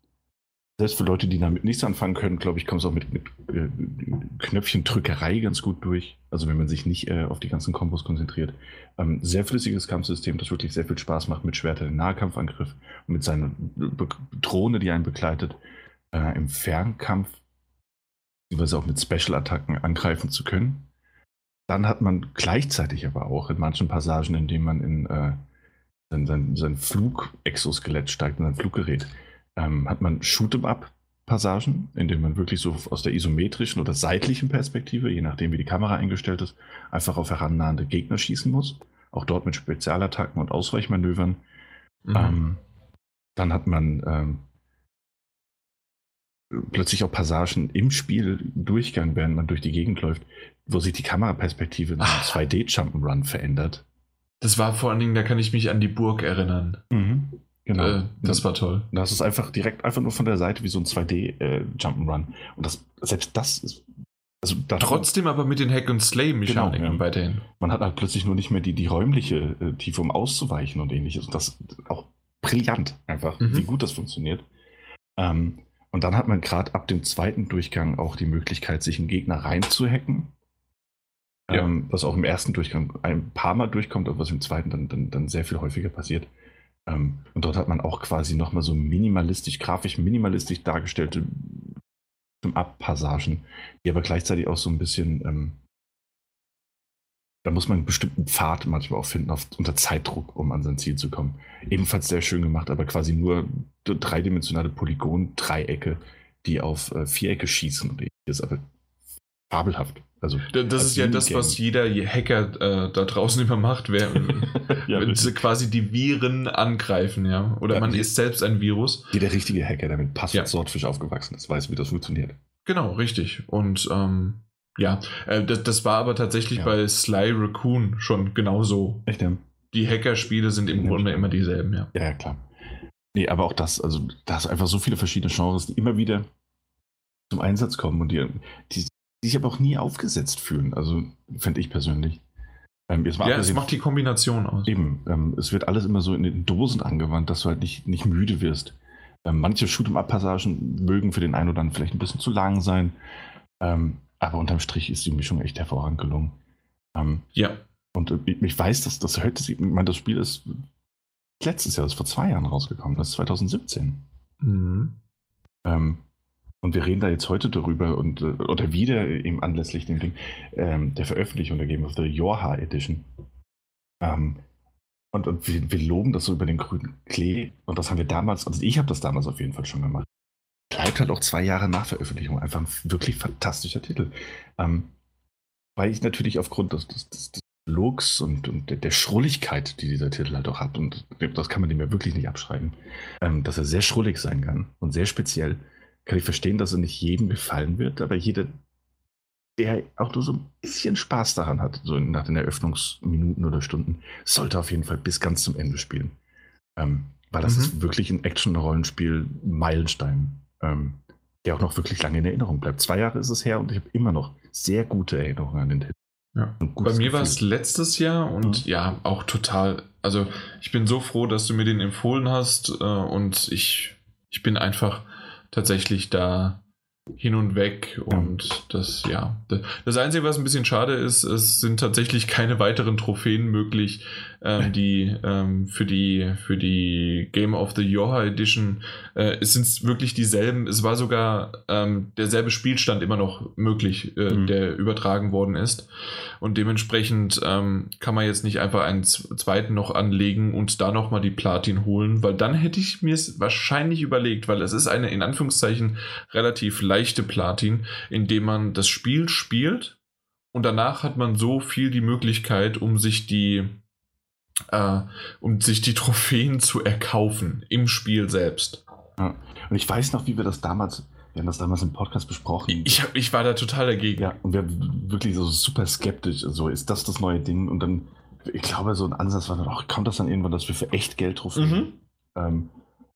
selbst 0.82 0.98
für 0.98 1.04
Leute, 1.04 1.28
die 1.28 1.38
damit 1.38 1.62
nichts 1.62 1.84
anfangen 1.84 2.14
können, 2.14 2.40
glaube 2.40 2.58
ich, 2.58 2.66
kommt 2.66 2.80
es 2.80 2.84
auch 2.84 2.92
mit, 2.92 3.12
mit 3.12 3.22
äh, 3.54 3.68
Knöpfchendrückerei 4.38 5.38
ganz 5.38 5.62
gut 5.62 5.84
durch. 5.84 6.18
Also 6.28 6.48
wenn 6.48 6.58
man 6.58 6.66
sich 6.66 6.86
nicht 6.86 7.08
äh, 7.08 7.22
auf 7.22 7.38
die 7.38 7.48
ganzen 7.48 7.72
Kombos 7.72 8.02
konzentriert. 8.02 8.52
Ähm, 8.98 9.20
sehr 9.22 9.44
flüssiges 9.44 9.86
Kampfsystem, 9.86 10.38
das 10.38 10.50
wirklich 10.50 10.72
sehr 10.72 10.84
viel 10.84 10.98
Spaß 10.98 11.28
macht 11.28 11.44
mit 11.44 11.56
Schwertern 11.56 11.86
im 11.86 11.94
Nahkampfangriff 11.94 12.74
und 13.06 13.14
mit 13.14 13.22
seiner 13.22 13.52
Be 13.56 14.08
Drohne, 14.40 14.80
die 14.80 14.90
einen 14.90 15.04
begleitet, 15.04 15.54
äh, 16.10 16.36
im 16.36 16.48
Fernkampf, 16.48 17.28
beziehungsweise 18.50 18.78
auch 18.78 18.86
mit 18.86 19.00
Special-Attacken 19.00 19.78
angreifen 19.78 20.30
zu 20.30 20.42
können. 20.42 20.88
Dann 21.68 21.86
hat 21.86 22.00
man 22.00 22.32
gleichzeitig 22.34 23.06
aber 23.06 23.26
auch 23.26 23.50
in 23.50 23.58
manchen 23.60 23.86
Passagen, 23.86 24.34
in 24.34 24.48
denen 24.48 24.64
man 24.64 24.80
in 24.80 25.06
äh, 25.06 25.32
sein, 26.10 26.26
sein, 26.26 26.56
sein 26.56 26.76
Flug-Exoskelett 26.76 28.10
steigt, 28.10 28.40
in 28.40 28.46
sein 28.46 28.56
Fluggerät, 28.56 29.06
ähm, 29.56 29.88
hat 29.88 30.00
man 30.00 30.20
Shoot'em-up-Passagen, 30.20 31.88
in 31.94 32.08
denen 32.08 32.22
man 32.22 32.36
wirklich 32.36 32.60
so 32.60 32.76
aus 32.90 33.02
der 33.02 33.14
isometrischen 33.14 33.80
oder 33.80 33.94
seitlichen 33.94 34.48
Perspektive, 34.48 35.10
je 35.10 35.20
nachdem 35.20 35.52
wie 35.52 35.58
die 35.58 35.64
Kamera 35.64 35.96
eingestellt 35.96 36.42
ist, 36.42 36.56
einfach 36.90 37.16
auf 37.16 37.30
herannahende 37.30 37.86
Gegner 37.86 38.18
schießen 38.18 38.50
muss. 38.50 38.78
Auch 39.10 39.24
dort 39.24 39.44
mit 39.44 39.56
Spezialattacken 39.56 40.40
und 40.40 40.50
Ausweichmanövern. 40.50 41.36
Mhm. 42.04 42.16
Ähm, 42.16 42.56
dann 43.34 43.52
hat 43.52 43.66
man 43.66 44.02
ähm, 44.06 44.38
plötzlich 46.72 47.04
auch 47.04 47.12
Passagen 47.12 47.70
im 47.70 47.90
Spiel 47.90 48.38
Durchgang, 48.54 49.16
während 49.16 49.36
man 49.36 49.46
durch 49.46 49.60
die 49.60 49.72
Gegend 49.72 50.00
läuft, 50.00 50.22
wo 50.66 50.80
sich 50.80 50.92
die 50.92 51.02
Kameraperspektive 51.02 51.94
in 51.94 52.00
einem 52.00 52.22
2D-Jump'n'Run 52.22 53.24
verändert. 53.24 53.84
Das 54.40 54.58
war 54.58 54.74
vor 54.74 54.90
allen 54.90 55.00
Dingen, 55.00 55.14
da 55.14 55.22
kann 55.22 55.38
ich 55.38 55.52
mich 55.52 55.70
an 55.70 55.80
die 55.80 55.88
Burg 55.88 56.22
erinnern. 56.22 56.78
Mhm. 56.90 57.28
Genau. 57.64 57.84
Äh, 57.84 58.02
das 58.22 58.44
war 58.44 58.54
toll. 58.54 58.82
Das 58.92 59.12
ist 59.12 59.22
einfach 59.22 59.50
direkt 59.50 59.84
einfach 59.84 60.02
nur 60.02 60.10
von 60.10 60.26
der 60.26 60.36
Seite 60.36 60.62
wie 60.64 60.68
so 60.68 60.78
ein 60.78 60.84
2D 60.84 61.40
äh. 61.40 61.64
Und 62.56 62.66
das, 62.66 62.84
selbst 63.00 63.36
das 63.36 63.58
ist. 63.58 63.84
Also 64.44 64.56
Trotzdem 64.66 65.28
aber 65.28 65.44
mit 65.44 65.60
den 65.60 65.70
Hack 65.70 65.88
and 65.88 66.02
Slay 66.02 66.32
Mechaniken 66.32 66.82
genau, 66.82 66.94
ja. 66.94 66.98
weiterhin. 66.98 67.42
Man 67.60 67.70
hat 67.70 67.80
halt 67.80 67.94
plötzlich 67.94 68.24
nur 68.24 68.34
nicht 68.34 68.50
mehr 68.50 68.60
die, 68.60 68.72
die 68.72 68.86
räumliche 68.86 69.54
äh, 69.60 69.72
Tiefe, 69.74 70.00
um 70.00 70.10
auszuweichen 70.10 70.80
und 70.80 70.90
ähnliches. 70.90 71.26
Und 71.26 71.34
das 71.34 71.48
ist 71.48 71.88
auch 71.88 72.06
brillant, 72.40 72.96
einfach, 73.06 73.38
mhm. 73.38 73.56
wie 73.56 73.62
gut 73.62 73.84
das 73.84 73.92
funktioniert. 73.92 74.42
Ähm, 75.16 75.60
und 75.92 76.02
dann 76.02 76.16
hat 76.16 76.26
man 76.26 76.40
gerade 76.40 76.74
ab 76.74 76.88
dem 76.88 77.04
zweiten 77.04 77.48
Durchgang 77.48 78.00
auch 78.00 78.16
die 78.16 78.26
Möglichkeit, 78.26 78.82
sich 78.82 78.98
einen 78.98 79.06
Gegner 79.06 79.36
reinzuhacken. 79.36 80.26
Ja. 81.48 81.62
Ähm, 81.62 81.86
was 81.90 82.02
auch 82.02 82.16
im 82.16 82.24
ersten 82.24 82.52
Durchgang 82.52 82.98
ein 83.02 83.30
paar 83.30 83.54
Mal 83.54 83.68
durchkommt, 83.68 84.08
aber 84.08 84.18
was 84.18 84.30
im 84.30 84.40
zweiten 84.40 84.70
dann, 84.70 84.88
dann, 84.88 85.10
dann 85.10 85.28
sehr 85.28 85.44
viel 85.44 85.60
häufiger 85.60 85.88
passiert. 85.88 86.26
Ähm, 86.88 87.18
und 87.34 87.44
dort 87.44 87.56
hat 87.56 87.68
man 87.68 87.80
auch 87.80 88.00
quasi 88.00 88.34
nochmal 88.36 88.62
so 88.62 88.74
minimalistisch, 88.74 89.58
grafisch 89.58 89.98
minimalistisch 89.98 90.62
dargestellte 90.62 91.24
Abpassagen, 92.54 93.44
die 93.84 93.90
aber 93.90 94.02
gleichzeitig 94.02 94.48
auch 94.48 94.56
so 94.56 94.68
ein 94.68 94.78
bisschen 94.78 95.24
ähm, 95.24 95.52
Da 97.44 97.50
muss 97.50 97.68
man 97.68 97.78
einen 97.78 97.86
bestimmten 97.86 98.26
Pfad 98.26 98.66
manchmal 98.66 99.00
auch 99.00 99.06
finden, 99.06 99.30
auf, 99.30 99.46
unter 99.58 99.74
Zeitdruck, 99.74 100.36
um 100.36 100.52
an 100.52 100.62
sein 100.62 100.78
Ziel 100.78 100.96
zu 100.96 101.10
kommen. 101.10 101.34
Ebenfalls 101.70 102.08
sehr 102.08 102.22
schön 102.22 102.42
gemacht, 102.42 102.70
aber 102.70 102.84
quasi 102.84 103.12
nur 103.12 103.48
dreidimensionale 103.84 104.68
Polygon-Dreiecke, 104.68 105.98
die 106.46 106.60
auf 106.60 106.92
äh, 106.92 107.06
Vierecke 107.06 107.46
schießen. 107.46 107.96
Das 108.26 108.38
ist 108.38 108.42
aber 108.42 108.58
fabelhaft. 109.52 110.02
Also, 110.22 110.38
das 110.52 110.84
ist 110.84 110.96
ja 110.96 111.08
das, 111.08 111.34
was 111.34 111.58
jeder 111.58 111.84
Hacker 111.84 112.52
äh, 112.60 112.92
da 112.92 113.04
draußen 113.04 113.42
immer 113.42 113.56
macht, 113.56 113.90
wenn, 113.90 114.44
ja, 114.86 115.00
wenn 115.00 115.16
sie 115.16 115.34
quasi 115.34 115.68
die 115.68 115.92
Viren 115.92 116.46
angreifen, 116.46 117.26
ja. 117.26 117.56
Oder 117.60 117.74
ja, 117.74 117.80
man 117.80 117.92
ist 117.92 118.14
selbst 118.14 118.40
ein 118.44 118.60
Virus. 118.60 119.04
Jeder 119.10 119.32
richtige 119.32 119.64
Hacker, 119.64 119.88
der 119.88 119.96
mit 119.96 120.14
Passwort 120.14 120.46
Swordfish 120.46 120.84
aufgewachsen 120.84 121.34
ist, 121.34 121.50
weiß, 121.50 121.72
wie 121.72 121.74
das 121.74 121.88
funktioniert. 121.88 122.36
Genau, 122.64 122.92
richtig. 122.92 123.42
Und 123.48 123.88
ähm, 123.90 124.34
ja, 124.78 125.00
äh, 125.26 125.42
das, 125.42 125.64
das, 125.64 125.84
war 125.84 125.98
aber 125.98 126.14
tatsächlich 126.14 126.60
ja. 126.60 126.64
bei 126.64 126.86
Sly 126.86 127.32
Raccoon 127.32 127.96
schon 127.98 128.32
genauso. 128.32 129.02
Echt, 129.06 129.22
ja? 129.22 129.32
Die 129.74 129.88
Hackerspiele 129.88 130.52
sind 130.52 130.70
im 130.70 130.86
Grunde 130.86 131.10
immer 131.10 131.30
dieselben, 131.30 131.72
ja. 131.74 131.90
Ja, 131.94 132.12
klar. 132.12 132.36
Nee, 133.14 133.28
aber 133.28 133.44
auch 133.44 133.52
das, 133.52 133.80
also 133.80 134.06
da 134.24 134.36
hast 134.36 134.46
einfach 134.46 134.68
so 134.68 134.78
viele 134.78 134.96
verschiedene 134.96 135.32
Genres, 135.34 135.66
die 135.66 135.74
immer 135.74 135.96
wieder 135.96 136.24
zum 137.30 137.40
Einsatz 137.40 137.76
kommen 137.76 138.00
und 138.00 138.10
die, 138.10 138.26
die, 138.72 138.86
die 139.22 139.28
sich 139.28 139.36
aber 139.36 139.48
auch 139.48 139.58
nie 139.58 139.78
aufgesetzt 139.78 140.40
fühlen. 140.40 140.74
Also 140.74 141.02
finde 141.36 141.60
ich 141.60 141.70
persönlich. 141.70 142.20
Ähm, 142.88 143.06
ja, 143.06 143.38
es 143.38 143.52
macht 143.54 143.70
die 143.70 143.78
Kombination 143.78 144.46
aus. 144.46 144.66
Eben, 144.66 145.02
ähm, 145.06 145.34
es 145.38 145.52
wird 145.52 145.68
alles 145.68 145.84
immer 145.84 146.00
so 146.00 146.14
in 146.14 146.24
den 146.24 146.44
Dosen 146.44 146.82
angewandt, 146.82 147.30
dass 147.30 147.42
du 147.42 147.48
halt 147.48 147.60
nicht, 147.60 147.86
nicht 147.86 148.04
müde 148.04 148.40
wirst. 148.40 148.74
Ähm, 149.24 149.38
manche 149.40 149.66
Shoot'em-Up-Passagen 149.66 150.84
mögen 150.84 151.12
für 151.12 151.20
den 151.20 151.34
einen 151.34 151.48
oder 151.48 151.60
anderen 151.60 151.74
vielleicht 151.74 151.94
ein 151.94 151.98
bisschen 151.98 152.20
zu 152.20 152.30
lang 152.30 152.60
sein. 152.60 152.92
Ähm, 153.60 153.98
aber 154.18 154.38
unterm 154.38 154.60
Strich 154.60 154.90
ist 154.90 155.06
die 155.06 155.12
Mischung 155.12 155.40
echt 155.40 155.58
hervorragend 155.58 156.00
gelungen. 156.00 156.32
Ähm, 156.96 157.22
ja. 157.32 157.56
Und 157.94 158.10
äh, 158.10 158.18
ich 158.26 158.58
weiß, 158.58 158.82
dass 158.82 158.98
das 158.98 159.22
heute, 159.22 159.52
ich 159.52 159.60
meine, 159.60 159.86
das 159.86 159.96
Spiel 159.96 160.18
ist 160.18 160.42
letztes 161.42 161.76
Jahr, 161.76 161.84
das 161.84 161.92
ist 161.92 161.96
vor 161.96 162.06
zwei 162.06 162.30
Jahren 162.30 162.46
rausgekommen, 162.46 162.96
das 162.96 163.10
ist 163.10 163.14
2017. 163.14 164.02
Mhm. 164.40 164.94
Ähm, 165.64 165.98
und 166.62 166.74
wir 166.74 166.86
reden 166.86 167.00
da 167.00 167.08
jetzt 167.08 167.28
heute 167.28 167.50
darüber 167.50 167.98
und 167.98 168.22
äh, 168.22 168.24
oder 168.24 168.72
wieder 168.72 169.06
eben 169.06 169.42
anlässlich 169.42 169.86
dem 169.86 169.98
Ding 169.98 170.14
ähm, 170.54 170.94
der 170.94 171.04
Veröffentlichung 171.04 171.58
der 171.58 171.66
Game 171.66 171.84
of 171.84 171.94
the 171.94 172.02
Yorha 172.02 172.56
Edition. 172.56 173.04
Ähm, 174.00 174.36
und, 175.14 175.26
und 175.26 175.46
wir, 175.46 175.70
wir, 175.70 175.78
loben 175.78 176.12
das 176.12 176.24
so 176.24 176.32
über 176.32 176.46
den 176.46 176.56
grünen 176.56 176.94
Klee. 177.04 177.52
Und 177.66 177.78
das 177.78 177.90
haben 177.90 177.98
wir 177.98 178.06
damals, 178.06 178.46
also 178.46 178.62
ich 178.62 178.78
habe 178.78 178.88
das 178.88 179.00
damals 179.00 179.26
auf 179.26 179.40
jeden 179.40 179.52
Fall 179.52 179.66
schon 179.66 179.82
gemacht. 179.82 180.06
Bleibt 180.70 181.00
halt 181.00 181.10
auch 181.10 181.20
zwei 181.20 181.42
Jahre 181.42 181.68
nach 181.68 181.84
Veröffentlichung 181.84 182.38
einfach 182.38 182.60
ein 182.60 182.68
wirklich 182.84 183.16
fantastischer 183.16 183.82
Titel. 183.82 184.10
Ähm, 184.56 184.84
weil 185.76 185.90
ich 185.90 186.02
natürlich 186.02 186.38
aufgrund 186.38 186.72
des, 186.72 186.86
des, 186.88 187.08
des 187.10 187.40
Looks 187.66 188.20
und, 188.20 188.48
und 188.48 188.82
der, 188.82 188.90
Schrulligkeit, 188.90 189.80
die 189.82 189.88
dieser 189.88 190.10
Titel 190.10 190.34
halt 190.34 190.48
auch 190.48 190.60
hat, 190.60 190.78
und 190.78 191.06
das 191.34 191.48
kann 191.48 191.60
man 191.60 191.68
dem 191.68 191.80
ja 191.80 191.90
wirklich 191.90 192.14
nicht 192.14 192.28
abschreiben, 192.28 192.72
ähm, 193.20 193.44
dass 193.44 193.58
er 193.58 193.64
sehr 193.64 193.82
schrullig 193.82 194.18
sein 194.18 194.40
kann 194.40 194.66
und 194.80 194.92
sehr 194.92 195.06
speziell, 195.06 195.58
kann 196.04 196.18
ich 196.18 196.24
verstehen, 196.24 196.58
dass 196.58 196.72
er 196.72 196.78
nicht 196.78 197.00
jedem 197.00 197.28
gefallen 197.28 197.78
wird, 197.78 198.00
aber 198.00 198.16
jeder, 198.16 198.46
der 199.58 199.82
auch 199.96 200.14
nur 200.14 200.22
so 200.22 200.34
ein 200.34 200.46
bisschen 200.60 200.94
Spaß 200.96 201.34
daran 201.34 201.60
hat, 201.60 201.80
so 201.84 201.98
nach 201.98 202.24
den 202.24 202.36
Eröffnungsminuten 202.36 203.44
oder 203.44 203.60
Stunden, 203.62 204.02
sollte 204.24 204.58
auf 204.58 204.70
jeden 204.70 204.84
Fall 204.84 204.96
bis 204.96 205.20
ganz 205.20 205.42
zum 205.42 205.56
Ende 205.56 205.76
spielen. 205.78 206.12
Ähm, 206.76 207.04
weil 207.30 207.42
das 207.42 207.56
mhm. 207.56 207.62
ist 207.62 207.82
wirklich 207.82 208.10
ein 208.10 208.24
Action-Rollenspiel-Meilenstein, 208.24 210.30
ähm, 210.62 210.94
der 211.44 211.54
auch 211.54 211.60
noch 211.60 211.76
wirklich 211.76 212.02
lange 212.02 212.18
in 212.18 212.24
Erinnerung 212.24 212.60
bleibt. 212.60 212.80
Zwei 212.80 212.98
Jahre 212.98 213.18
ist 213.18 213.30
es 213.30 213.44
her 213.44 213.60
und 213.60 213.70
ich 213.70 213.76
habe 213.78 213.90
immer 213.92 214.12
noch 214.12 214.32
sehr 214.50 214.84
gute 214.84 215.18
Erinnerungen 215.18 215.62
an 215.62 215.68
den 215.68 215.80
Titel. 215.80 215.92
Ja. 216.34 216.56
Bei 216.58 216.94
mir 216.94 217.12
war 217.12 217.20
es 217.20 217.42
letztes 217.42 217.98
Jahr 217.98 218.32
und 218.32 218.64
mhm. 218.64 218.70
ja, 218.70 218.98
auch 219.02 219.24
total. 219.24 219.82
Also 220.00 220.26
ich 220.60 220.72
bin 220.72 220.86
so 220.86 221.00
froh, 221.00 221.26
dass 221.26 221.46
du 221.46 221.54
mir 221.54 221.64
den 221.64 221.80
empfohlen 221.80 222.28
hast 222.28 222.70
äh, 222.80 222.84
und 222.84 223.48
ich, 223.52 223.96
ich 224.30 224.42
bin 224.42 224.56
einfach 224.56 225.02
tatsächlich 225.52 226.10
da 226.10 226.62
hin 227.16 227.34
und 227.34 227.54
weg 227.54 228.00
und 228.04 228.64
das, 228.68 229.02
ja. 229.08 229.36
Das 229.84 229.96
Einzige, 229.96 230.24
was 230.24 230.38
ein 230.38 230.44
bisschen 230.44 230.64
schade 230.64 230.94
ist, 230.94 231.24
es 231.24 231.60
sind 231.60 231.80
tatsächlich 231.80 232.26
keine 232.26 232.58
weiteren 232.58 232.96
Trophäen 232.96 233.46
möglich, 233.46 234.04
ähm, 234.44 234.72
die 234.72 235.16
ähm, 235.22 235.66
für 235.68 235.86
die 235.86 236.32
für 236.46 236.56
die 236.56 237.28
Game 237.32 237.54
of 237.54 237.72
the 237.76 237.82
Yoha 237.82 238.24
Edition 238.24 238.82
äh, 239.14 239.36
es 239.40 239.52
sind 239.52 239.86
wirklich 239.86 240.14
dieselben. 240.14 240.66
Es 240.66 240.82
war 240.82 240.96
sogar 240.96 241.64
ähm, 241.68 242.12
derselbe 242.16 242.50
Spielstand 242.50 243.02
immer 243.02 243.16
noch 243.16 243.56
möglich, 243.56 244.16
äh, 244.16 244.34
mhm. 244.34 244.46
der 244.46 244.76
übertragen 244.76 245.32
worden 245.32 245.54
ist. 245.54 245.88
Und 246.40 246.58
dementsprechend 246.58 247.40
ähm, 247.44 247.90
kann 248.00 248.14
man 248.14 248.26
jetzt 248.26 248.44
nicht 248.44 248.60
einfach 248.60 248.82
einen 248.82 249.04
zweiten 249.04 249.74
noch 249.74 249.94
anlegen 249.94 250.54
und 250.54 250.80
da 250.80 250.92
nochmal 250.92 251.20
die 251.20 251.30
Platin 251.30 251.84
holen, 251.84 252.22
weil 252.22 252.34
dann 252.34 252.54
hätte 252.54 252.80
ich 252.80 253.02
mir 253.02 253.14
es 253.14 253.38
wahrscheinlich 253.38 254.02
überlegt, 254.02 254.48
weil 254.48 254.62
es 254.62 254.72
ist 254.72 254.88
eine 254.88 255.10
in 255.10 255.22
Anführungszeichen 255.22 255.98
relativ 256.32 256.82
leichte 256.82 257.22
Platin, 257.22 257.86
indem 258.10 258.44
man 258.44 258.74
das 258.74 258.88
Spiel 258.88 259.28
spielt 259.28 259.98
und 260.52 260.64
danach 260.64 261.02
hat 261.02 261.16
man 261.16 261.36
so 261.36 261.60
viel 261.60 261.90
die 261.90 262.02
Möglichkeit, 262.02 262.76
um 262.76 262.98
sich 262.98 263.26
die 263.26 263.68
äh, 264.70 265.00
um 265.40 265.60
sich 265.60 265.80
die 265.80 265.94
Trophäen 265.94 266.60
zu 266.60 266.84
erkaufen 266.84 267.64
im 267.68 267.88
Spiel 267.88 268.28
selbst. 268.30 268.84
Ja. 269.18 269.34
Und 269.70 269.76
ich 269.76 269.88
weiß 269.88 270.12
noch, 270.12 270.26
wie 270.26 270.36
wir 270.36 270.44
das 270.44 270.60
damals, 270.60 271.06
wir 271.32 271.40
haben 271.40 271.46
das 271.46 271.58
damals 271.58 271.82
im 271.82 271.92
Podcast 271.92 272.28
besprochen. 272.28 272.82
Ich, 272.84 273.02
hab, 273.02 273.14
ich 273.16 273.32
war 273.32 273.44
da 273.44 273.54
total 273.54 273.86
dagegen. 273.86 274.22
Ja, 274.22 274.34
und 274.42 274.52
wir 274.52 274.64
wirklich 275.10 275.34
so 275.34 275.44
super 275.46 275.86
skeptisch. 275.86 276.40
So, 276.40 276.68
ist 276.68 276.90
das 276.90 277.04
das 277.04 277.20
neue 277.20 277.40
Ding? 277.40 277.68
Und 277.68 277.80
dann, 277.80 278.08
ich 278.52 278.62
glaube, 278.62 278.94
so 278.94 279.06
ein 279.06 279.12
Ansatz 279.12 279.48
war 279.48 279.56
dann 279.56 279.68
auch, 279.68 279.88
kommt 279.88 280.06
das 280.08 280.16
dann 280.16 280.28
irgendwann, 280.28 280.52
dass 280.52 280.68
wir 280.68 280.74
für 280.74 280.92
echt 280.92 281.16
Geld 281.16 281.38
Trophäen. 281.38 281.70
Mhm. 281.70 281.92
Ähm, 282.36 282.68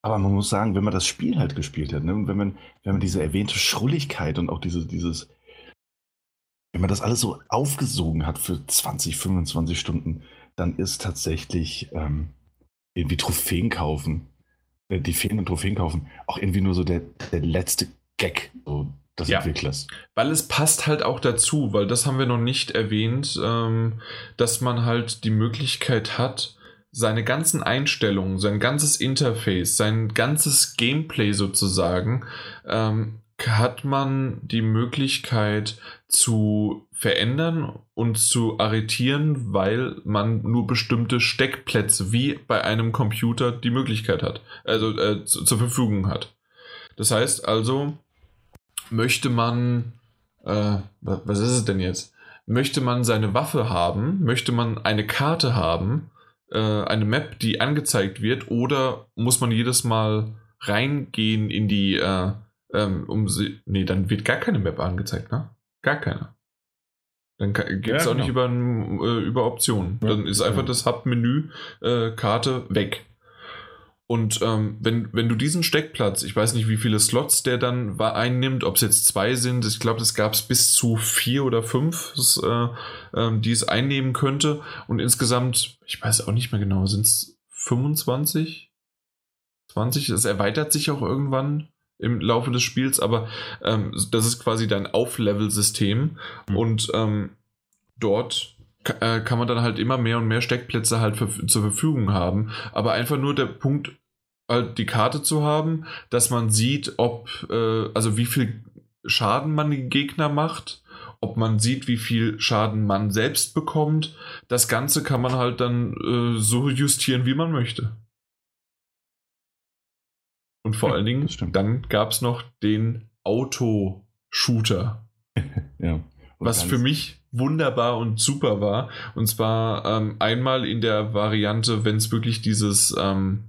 aber 0.07 0.19
man 0.19 0.33
muss 0.33 0.49
sagen, 0.49 0.77
wenn 0.77 0.85
man 0.85 0.95
das 0.95 1.05
Spiel 1.05 1.37
halt 1.37 1.57
gespielt 1.57 1.93
hat, 1.93 2.05
ne, 2.05 2.15
und 2.15 2.29
wenn 2.29 2.37
man, 2.37 2.59
wenn 2.85 2.93
man 2.93 3.01
diese 3.01 3.21
erwähnte 3.21 3.59
Schrulligkeit 3.59 4.39
und 4.39 4.51
auch 4.51 4.61
diese, 4.61 4.87
dieses, 4.87 5.29
wenn 6.73 6.81
man 6.81 6.89
das 6.89 7.01
alles 7.01 7.21
so 7.21 7.41
aufgesogen 7.49 8.25
hat 8.25 8.39
für 8.39 8.65
20, 8.65 9.17
25 9.17 9.81
Stunden, 9.81 10.23
dann 10.57 10.77
ist 10.77 11.03
tatsächlich 11.03 11.91
ähm, 11.93 12.31
irgendwie 12.95 13.17
Trophäen 13.17 13.71
kaufen, 13.71 14.27
äh, 14.89 15.01
die 15.01 15.13
fehlenden 15.13 15.47
Trophäen 15.47 15.75
kaufen, 15.75 16.09
auch 16.27 16.39
irgendwie 16.39 16.63
nur 16.63 16.75
so 16.75 16.83
der, 16.83 17.03
der 17.31 17.41
letzte 17.41 17.87
Gag 18.17 18.51
so 18.65 18.93
des 19.19 19.29
ja, 19.29 19.39
Entwicklers. 19.39 19.87
Weil 20.15 20.31
es 20.31 20.49
passt 20.49 20.87
halt 20.87 21.03
auch 21.03 21.21
dazu, 21.21 21.73
weil 21.73 21.87
das 21.87 22.07
haben 22.07 22.19
wir 22.19 22.27
noch 22.27 22.39
nicht 22.39 22.73
erwähnt, 22.73 23.39
ähm, 23.43 24.01
dass 24.37 24.61
man 24.61 24.85
halt 24.85 25.25
die 25.25 25.31
Möglichkeit 25.31 26.19
hat, 26.19 26.57
seine 26.93 27.25
ganzen 27.25 27.63
Einstellungen, 27.63 28.39
sein 28.39 28.59
ganzes 28.59 28.97
Interface, 28.97 29.77
sein 29.77 30.15
ganzes 30.15 30.77
Gameplay 30.77 31.33
sozusagen 31.33 32.25
ähm, 32.67 33.21
hat 33.45 33.85
man 33.85 34.41
die 34.43 34.63
Möglichkeit 34.63 35.79
zu 36.09 36.87
verändern 36.93 37.79
und 37.95 38.17
zu 38.19 38.59
arretieren, 38.59 39.53
weil 39.53 39.97
man 40.05 40.43
nur 40.43 40.67
bestimmte 40.67 41.21
Steckplätze 41.21 42.13
wie 42.13 42.39
bei 42.47 42.65
einem 42.65 42.93
Computer 42.93 43.53
die 43.53 43.71
Möglichkeit 43.71 44.23
hat, 44.23 44.41
also 44.65 44.99
äh, 44.99 45.25
zu, 45.25 45.45
zur 45.45 45.59
Verfügung 45.59 46.09
hat. 46.09 46.35
Das 46.97 47.11
heißt 47.11 47.47
also, 47.47 47.99
möchte 48.91 49.29
man, 49.29 49.93
äh, 50.45 50.79
was 51.03 51.39
ist 51.39 51.51
es 51.51 51.65
denn 51.65 51.81
jetzt? 51.81 52.15
Möchte 52.47 52.81
man 52.81 53.05
seine 53.05 53.35
Waffe 53.35 53.69
haben? 53.69 54.23
Möchte 54.25 54.53
man 54.53 54.79
eine 54.79 55.07
Karte 55.07 55.55
haben? 55.55 56.11
Äh, 56.51 56.59
eine 56.59 57.05
Map, 57.05 57.39
die 57.41 57.61
angezeigt 57.61 58.23
wird? 58.23 58.51
Oder 58.51 59.09
muss 59.15 59.41
man 59.41 59.51
jedes 59.51 59.85
Mal 59.85 60.35
reingehen 60.61 61.51
in 61.51 61.69
die 61.69 61.97
äh, 61.97 62.33
ähm, 62.73 63.05
um 63.09 63.29
sie. 63.29 63.61
Nee, 63.67 63.85
dann 63.85 64.11
wird 64.11 64.25
gar 64.25 64.37
keine 64.37 64.59
Map 64.59 64.81
angezeigt, 64.81 65.33
ne? 65.33 65.51
Gar 65.83 65.97
keine. 65.97 66.35
Dann 67.39 67.53
gibt 67.53 67.89
es 67.89 68.05
ja, 68.05 68.11
auch 68.11 68.15
genau. 68.15 68.15
nicht 68.15 68.29
über, 68.29 68.47
äh, 68.47 69.23
über 69.25 69.47
Optionen. 69.47 69.99
Ja, 70.03 70.09
dann 70.09 70.27
ist 70.27 70.41
einfach 70.41 70.63
ja. 70.63 70.67
das 70.67 70.87
Hub-Menü 70.87 71.51
äh, 71.83 72.11
Karte 72.13 72.65
weg. 72.71 73.05
Und 74.09 74.41
ähm, 74.41 74.79
wenn, 74.81 75.13
wenn 75.13 75.29
du 75.29 75.35
diesen 75.35 75.65
Steckplatz, 75.65 76.23
ich 76.23 76.35
weiß 76.35 76.55
nicht, 76.55 76.69
wie 76.69 76.77
viele 76.77 77.01
Slots 77.01 77.43
der 77.43 77.59
dann 77.59 78.01
einnimmt, 78.01 78.63
ob 78.63 78.77
es 78.77 78.81
jetzt 78.81 79.07
zwei 79.07 79.35
sind, 79.35 79.65
ich 79.65 79.81
glaube, 79.81 79.99
das 79.99 80.15
gab 80.15 80.33
es 80.33 80.43
bis 80.43 80.73
zu 80.73 80.97
vier 80.97 81.45
oder 81.45 81.65
fünf, 81.65 82.13
das, 82.15 82.41
äh, 82.43 82.69
äh, 83.21 83.39
die 83.41 83.51
es 83.51 83.67
einnehmen 83.67 84.13
könnte. 84.13 84.63
Und 84.87 85.01
insgesamt, 85.01 85.79
ich 85.87 86.01
weiß 86.01 86.27
auch 86.27 86.33
nicht 86.33 86.53
mehr 86.53 86.61
genau, 86.61 86.87
sind 86.87 87.05
es 87.05 87.37
25? 87.51 88.71
20? 89.73 90.07
Das 90.07 90.25
erweitert 90.25 90.73
sich 90.73 90.91
auch 90.91 91.03
irgendwann 91.03 91.69
im 91.99 92.21
Laufe 92.21 92.51
des 92.51 92.63
Spiels, 92.63 93.01
aber 93.01 93.29
ähm, 93.63 93.93
das 94.11 94.27
ist 94.27 94.43
quasi 94.43 94.67
dein 94.67 94.87
Auflevel-System 94.87 96.19
mhm. 96.49 96.57
und 96.57 96.89
ähm, 96.95 97.31
dort 97.99 98.55
äh, 99.01 99.21
kann 99.21 99.39
man 99.39 99.49
dann 99.49 99.63
halt 99.63 99.79
immer 99.79 99.99
mehr 99.99 100.19
und 100.19 100.29
mehr 100.29 100.43
Steckplätze 100.43 101.01
halt 101.01 101.17
für, 101.17 101.29
zur 101.47 101.63
Verfügung 101.63 102.13
haben, 102.13 102.51
aber 102.73 102.93
einfach 102.93 103.19
nur 103.19 103.35
der 103.35 103.47
Punkt, 103.47 103.93
halt 104.49 104.79
die 104.79 104.87
Karte 104.87 105.23
zu 105.23 105.43
haben, 105.43 105.87
dass 106.11 106.31
man 106.31 106.51
sieht, 106.51 106.95
ob, 106.99 107.29
äh, 107.51 107.89
also 107.95 108.17
wie 108.17 108.27
viel 108.27 108.63
Schaden 109.05 109.55
man 109.55 109.71
den 109.71 109.91
Gegner 109.91 110.29
macht, 110.29 110.83
ob 111.21 111.37
man 111.37 111.59
sieht, 111.59 111.89
wie 111.89 111.97
viel 111.97 112.39
Schaden 112.41 112.87
man 112.87 113.11
selbst 113.11 113.55
bekommt. 113.55 114.15
Das 114.49 114.69
Ganze 114.69 115.03
kann 115.03 115.21
man 115.21 115.33
halt 115.33 115.61
dann 115.61 115.95
äh, 115.95 116.41
so 116.41 116.69
justieren, 116.69 117.27
wie 117.27 117.35
man 117.35 117.53
möchte. 117.53 117.97
Und 120.67 120.75
vor 120.75 120.93
allen 120.93 121.07
Dingen, 121.07 121.29
dann 121.53 121.83
gab 121.89 122.11
es 122.11 122.23
noch 122.23 122.43
den 122.61 123.09
Auto-Shooter. 123.23 125.07
ja. 125.79 126.01
Was 126.41 126.65
für 126.65 126.79
mich 126.79 127.23
wunderbar 127.31 127.99
und 127.99 128.19
super 128.19 128.61
war. 128.61 128.89
Und 129.15 129.29
zwar 129.29 129.85
ähm, 129.85 130.17
einmal 130.19 130.67
in 130.67 130.81
der 130.81 131.15
Variante, 131.15 131.85
wenn 131.85 131.99
es 131.99 132.11
wirklich 132.11 132.43
dieses, 132.43 132.93
ähm, 132.99 133.45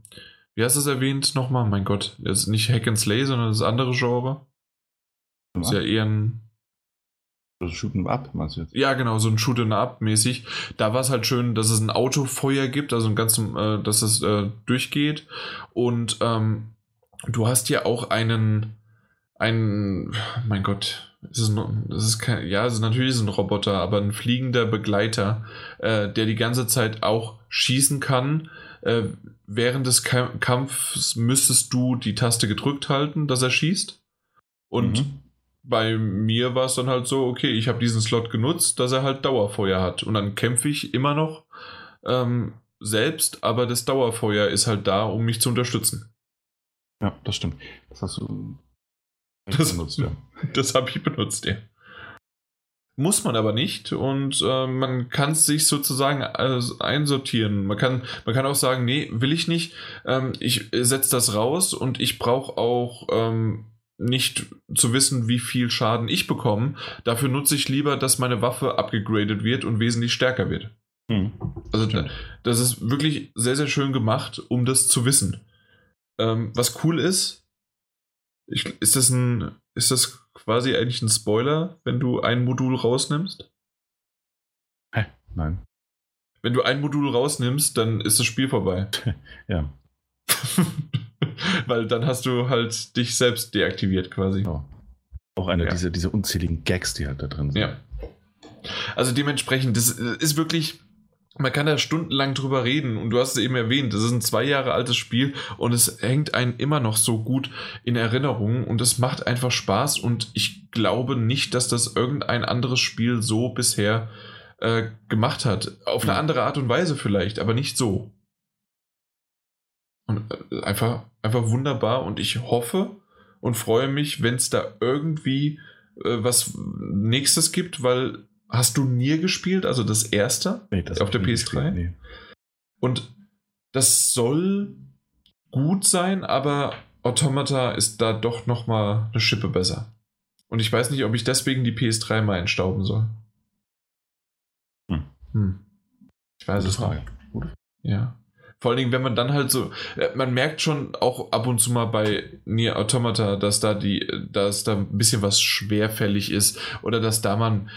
wie 0.53 0.63
hast 0.63 0.75
du 0.75 0.79
es 0.79 0.85
erwähnt 0.85 1.33
nochmal? 1.33 1.67
Mein 1.67 1.85
Gott, 1.85 2.15
das 2.19 2.41
ist 2.41 2.47
nicht 2.49 2.69
Hack 2.69 2.87
and 2.87 2.99
Slay, 2.99 3.25
sondern 3.25 3.47
das 3.47 3.63
andere 3.63 3.93
Genre. 3.93 4.45
Das 5.55 5.69
ist 5.69 5.73
ja 5.73 5.81
eher 5.81 6.05
ein. 6.05 6.41
Also 7.59 7.73
Shooten 7.73 8.05
Up, 8.05 8.35
meinst 8.35 8.57
du 8.57 8.61
jetzt? 8.61 8.75
Ja, 8.75 8.93
genau, 8.93 9.17
so 9.17 9.29
ein 9.29 9.39
Shooten 9.39 9.73
Up 9.73 10.01
mäßig. 10.01 10.45
Da 10.77 10.93
war 10.93 11.01
es 11.01 11.09
halt 11.09 11.25
schön, 11.25 11.55
dass 11.55 11.71
es 11.71 11.79
ein 11.79 11.89
Autofeuer 11.89 12.67
gibt, 12.67 12.93
also 12.93 13.09
ein 13.09 13.15
ganz, 13.15 13.39
äh, 13.39 13.81
dass 13.81 14.03
es 14.03 14.21
äh, 14.21 14.51
durchgeht. 14.67 15.25
Und 15.73 16.19
ähm, 16.21 16.75
du 17.25 17.47
hast 17.47 17.69
ja 17.69 17.85
auch 17.85 18.09
einen, 18.09 18.77
einen, 19.35 20.15
mein 20.47 20.63
Gott, 20.63 21.15
ist 21.29 21.39
es, 21.39 21.51
ist 21.89 22.19
kein, 22.19 22.47
ja, 22.47 22.65
es 22.65 22.75
ist 22.75 22.79
natürlich 22.79 23.19
ein 23.19 23.27
Roboter, 23.27 23.75
aber 23.75 23.97
ein 23.97 24.11
fliegender 24.11 24.65
Begleiter, 24.65 25.45
äh, 25.79 26.09
der 26.09 26.25
die 26.25 26.35
ganze 26.35 26.67
Zeit 26.67 27.03
auch 27.03 27.39
schießen 27.49 27.99
kann. 27.99 28.49
Äh, 28.81 29.03
während 29.47 29.87
des 29.87 30.03
Kampfs 30.03 31.15
müsstest 31.15 31.73
du 31.73 31.95
die 31.95 32.15
Taste 32.15 32.47
gedrückt 32.47 32.89
halten, 32.89 33.27
dass 33.27 33.41
er 33.41 33.49
schießt. 33.49 34.01
Und 34.69 34.99
mhm. 34.99 35.19
bei 35.63 35.97
mir 35.97 36.53
war 36.53 36.65
es 36.65 36.75
dann 36.75 36.87
halt 36.87 37.07
so, 37.07 37.25
okay, 37.25 37.51
ich 37.51 37.67
habe 37.67 37.79
diesen 37.79 38.01
Slot 38.01 38.29
genutzt, 38.29 38.79
dass 38.79 38.91
er 38.91 39.03
halt 39.03 39.25
Dauerfeuer 39.25 39.81
hat. 39.81 40.03
Und 40.03 40.13
dann 40.13 40.35
kämpfe 40.35 40.69
ich 40.69 40.93
immer 40.93 41.15
noch 41.15 41.45
ähm, 42.05 42.53
selbst, 42.79 43.43
aber 43.43 43.65
das 43.65 43.85
Dauerfeuer 43.85 44.47
ist 44.49 44.67
halt 44.67 44.85
da, 44.85 45.03
um 45.05 45.23
mich 45.23 45.41
zu 45.41 45.49
unterstützen. 45.49 46.13
Ja, 47.01 47.17
das 47.23 47.35
stimmt. 47.35 47.61
Das 47.89 48.01
hast 48.01 48.17
du 48.17 48.57
das, 49.45 49.71
benutzt, 49.71 49.99
ja. 49.99 50.11
Das 50.53 50.75
habe 50.75 50.89
ich 50.89 51.01
benutzt, 51.03 51.45
ja. 51.45 51.55
Muss 52.99 53.23
man 53.23 53.35
aber 53.35 53.53
nicht 53.53 53.93
und 53.93 54.41
äh, 54.43 54.65
man 54.65 55.09
kann 55.09 55.33
es 55.33 55.45
sich 55.45 55.67
sozusagen 55.67 56.23
also 56.23 56.79
einsortieren. 56.79 57.67
Man 57.67 57.77
kann, 57.77 58.01
man 58.25 58.33
kann 58.33 58.47
auch 58.47 58.55
sagen, 58.55 58.85
nee, 58.85 59.07
will 59.11 59.31
ich 59.31 59.47
nicht. 59.47 59.73
Ähm, 60.03 60.33
ich 60.39 60.69
setze 60.71 61.11
das 61.11 61.35
raus 61.35 61.75
und 61.75 61.99
ich 61.99 62.17
brauche 62.17 62.57
auch 62.57 63.07
ähm, 63.11 63.65
nicht 63.99 64.47
zu 64.73 64.93
wissen, 64.93 65.27
wie 65.27 65.37
viel 65.37 65.69
Schaden 65.69 66.09
ich 66.09 66.25
bekomme. 66.25 66.73
Dafür 67.03 67.29
nutze 67.29 67.53
ich 67.53 67.69
lieber, 67.69 67.97
dass 67.97 68.17
meine 68.17 68.41
Waffe 68.41 68.79
abgegradet 68.79 69.43
wird 69.43 69.63
und 69.63 69.79
wesentlich 69.79 70.13
stärker 70.13 70.49
wird. 70.49 70.71
Hm. 71.11 71.33
Also 71.71 71.87
das 72.43 72.59
ist 72.59 72.89
wirklich 72.89 73.31
sehr, 73.35 73.55
sehr 73.55 73.67
schön 73.67 73.93
gemacht, 73.93 74.41
um 74.49 74.65
das 74.65 74.87
zu 74.87 75.05
wissen. 75.05 75.41
Ähm, 76.19 76.51
was 76.55 76.83
cool 76.83 76.99
ist, 76.99 77.45
ich, 78.47 78.65
ist 78.81 78.95
das 78.95 79.09
ein, 79.09 79.55
ist 79.75 79.91
das 79.91 80.29
quasi 80.33 80.75
eigentlich 80.75 81.01
ein 81.01 81.09
Spoiler, 81.09 81.79
wenn 81.83 81.99
du 81.99 82.21
ein 82.21 82.45
Modul 82.45 82.75
rausnimmst? 82.75 83.51
Hä? 84.93 85.05
Nein. 85.35 85.61
Wenn 86.41 86.53
du 86.53 86.63
ein 86.63 86.81
Modul 86.81 87.09
rausnimmst, 87.09 87.77
dann 87.77 88.01
ist 88.01 88.19
das 88.19 88.25
Spiel 88.25 88.47
vorbei. 88.47 88.87
ja. 89.47 89.73
Weil 91.67 91.87
dann 91.87 92.05
hast 92.05 92.25
du 92.25 92.49
halt 92.49 92.95
dich 92.95 93.15
selbst 93.15 93.53
deaktiviert 93.53 94.11
quasi. 94.11 94.45
Oh. 94.47 94.63
Auch 95.35 95.47
einer 95.47 95.65
ja. 95.65 95.71
dieser, 95.71 95.89
dieser 95.89 96.13
unzähligen 96.13 96.63
Gags, 96.63 96.93
die 96.93 97.05
halt 97.05 97.21
da 97.21 97.27
drin 97.27 97.51
sind. 97.51 97.61
Ja. 97.61 97.79
Also 98.95 99.11
dementsprechend, 99.11 99.77
das 99.77 99.89
ist 99.89 100.37
wirklich 100.37 100.79
man 101.39 101.53
kann 101.53 101.65
da 101.65 101.77
stundenlang 101.77 102.33
drüber 102.33 102.63
reden 102.63 102.97
und 102.97 103.09
du 103.09 103.19
hast 103.19 103.33
es 103.33 103.43
eben 103.43 103.55
erwähnt, 103.55 103.93
das 103.93 104.03
ist 104.03 104.11
ein 104.11 104.21
zwei 104.21 104.43
Jahre 104.43 104.73
altes 104.73 104.95
Spiel 104.95 105.33
und 105.57 105.73
es 105.73 106.01
hängt 106.01 106.33
einen 106.33 106.57
immer 106.57 106.79
noch 106.79 106.97
so 106.97 107.23
gut 107.23 107.49
in 107.83 107.95
Erinnerung 107.95 108.63
und 108.63 108.81
es 108.81 108.97
macht 108.97 109.27
einfach 109.27 109.51
Spaß 109.51 109.99
und 109.99 110.29
ich 110.33 110.71
glaube 110.71 111.15
nicht, 111.15 111.53
dass 111.53 111.67
das 111.67 111.95
irgendein 111.95 112.45
anderes 112.45 112.79
Spiel 112.79 113.21
so 113.21 113.49
bisher 113.49 114.09
äh, 114.59 114.89
gemacht 115.09 115.45
hat. 115.45 115.77
Auf 115.85 116.03
eine 116.03 116.15
andere 116.15 116.43
Art 116.43 116.57
und 116.57 116.69
Weise 116.69 116.95
vielleicht, 116.95 117.39
aber 117.39 117.53
nicht 117.53 117.77
so. 117.77 118.11
Und 120.07 120.31
äh, 120.51 120.61
einfach, 120.61 121.03
einfach 121.21 121.49
wunderbar 121.49 122.03
und 122.03 122.19
ich 122.19 122.41
hoffe 122.41 122.95
und 123.41 123.55
freue 123.55 123.87
mich, 123.87 124.23
wenn 124.23 124.35
es 124.35 124.49
da 124.49 124.75
irgendwie 124.79 125.59
äh, 126.03 126.23
was 126.23 126.57
nächstes 126.57 127.51
gibt, 127.51 127.83
weil 127.83 128.26
Hast 128.49 128.77
du 128.77 128.85
Nier 128.85 129.17
gespielt, 129.17 129.65
also 129.65 129.83
das 129.83 130.03
erste 130.03 130.67
nee, 130.71 130.81
das 130.81 131.01
auf 131.01 131.09
der 131.09 131.21
PS3? 131.21 131.71
Nee. 131.71 131.93
Und 132.79 133.13
das 133.73 134.13
soll 134.13 134.75
gut 135.51 135.85
sein, 135.85 136.23
aber 136.23 136.73
Automata 137.03 137.71
ist 137.71 138.01
da 138.01 138.13
doch 138.13 138.47
noch 138.47 138.67
mal 138.67 139.09
eine 139.11 139.19
Schippe 139.19 139.49
besser. 139.49 139.93
Und 140.49 140.59
ich 140.59 140.71
weiß 140.71 140.91
nicht, 140.91 141.03
ob 141.03 141.13
ich 141.13 141.23
deswegen 141.23 141.63
die 141.63 141.73
PS3 141.73 142.21
mal 142.21 142.37
entstauben 142.37 142.85
soll. 142.85 143.05
Hm. 144.89 145.03
Hm. 145.33 145.59
Ich 146.39 146.47
weiß 146.47 146.65
es 146.65 146.79
nicht. 146.79 147.01
Ja. 147.81 148.17
Vor 148.59 148.71
allen 148.71 148.77
Dingen, 148.77 148.91
wenn 148.91 149.03
man 149.03 149.15
dann 149.15 149.33
halt 149.33 149.51
so, 149.51 149.71
äh, 149.97 150.09
man 150.15 150.33
merkt 150.33 150.61
schon 150.61 150.95
auch 150.95 151.31
ab 151.31 151.45
und 151.45 151.59
zu 151.59 151.71
mal 151.71 151.85
bei 151.85 152.23
Nier 152.45 152.77
Automata, 152.77 153.35
dass 153.35 153.59
da 153.59 153.75
die, 153.75 154.09
dass 154.31 154.63
da 154.63 154.77
ein 154.77 154.97
bisschen 154.97 155.21
was 155.21 155.39
schwerfällig 155.39 156.31
ist 156.31 156.59
oder 156.81 156.99
dass 156.99 157.21
da 157.21 157.35
man 157.35 157.69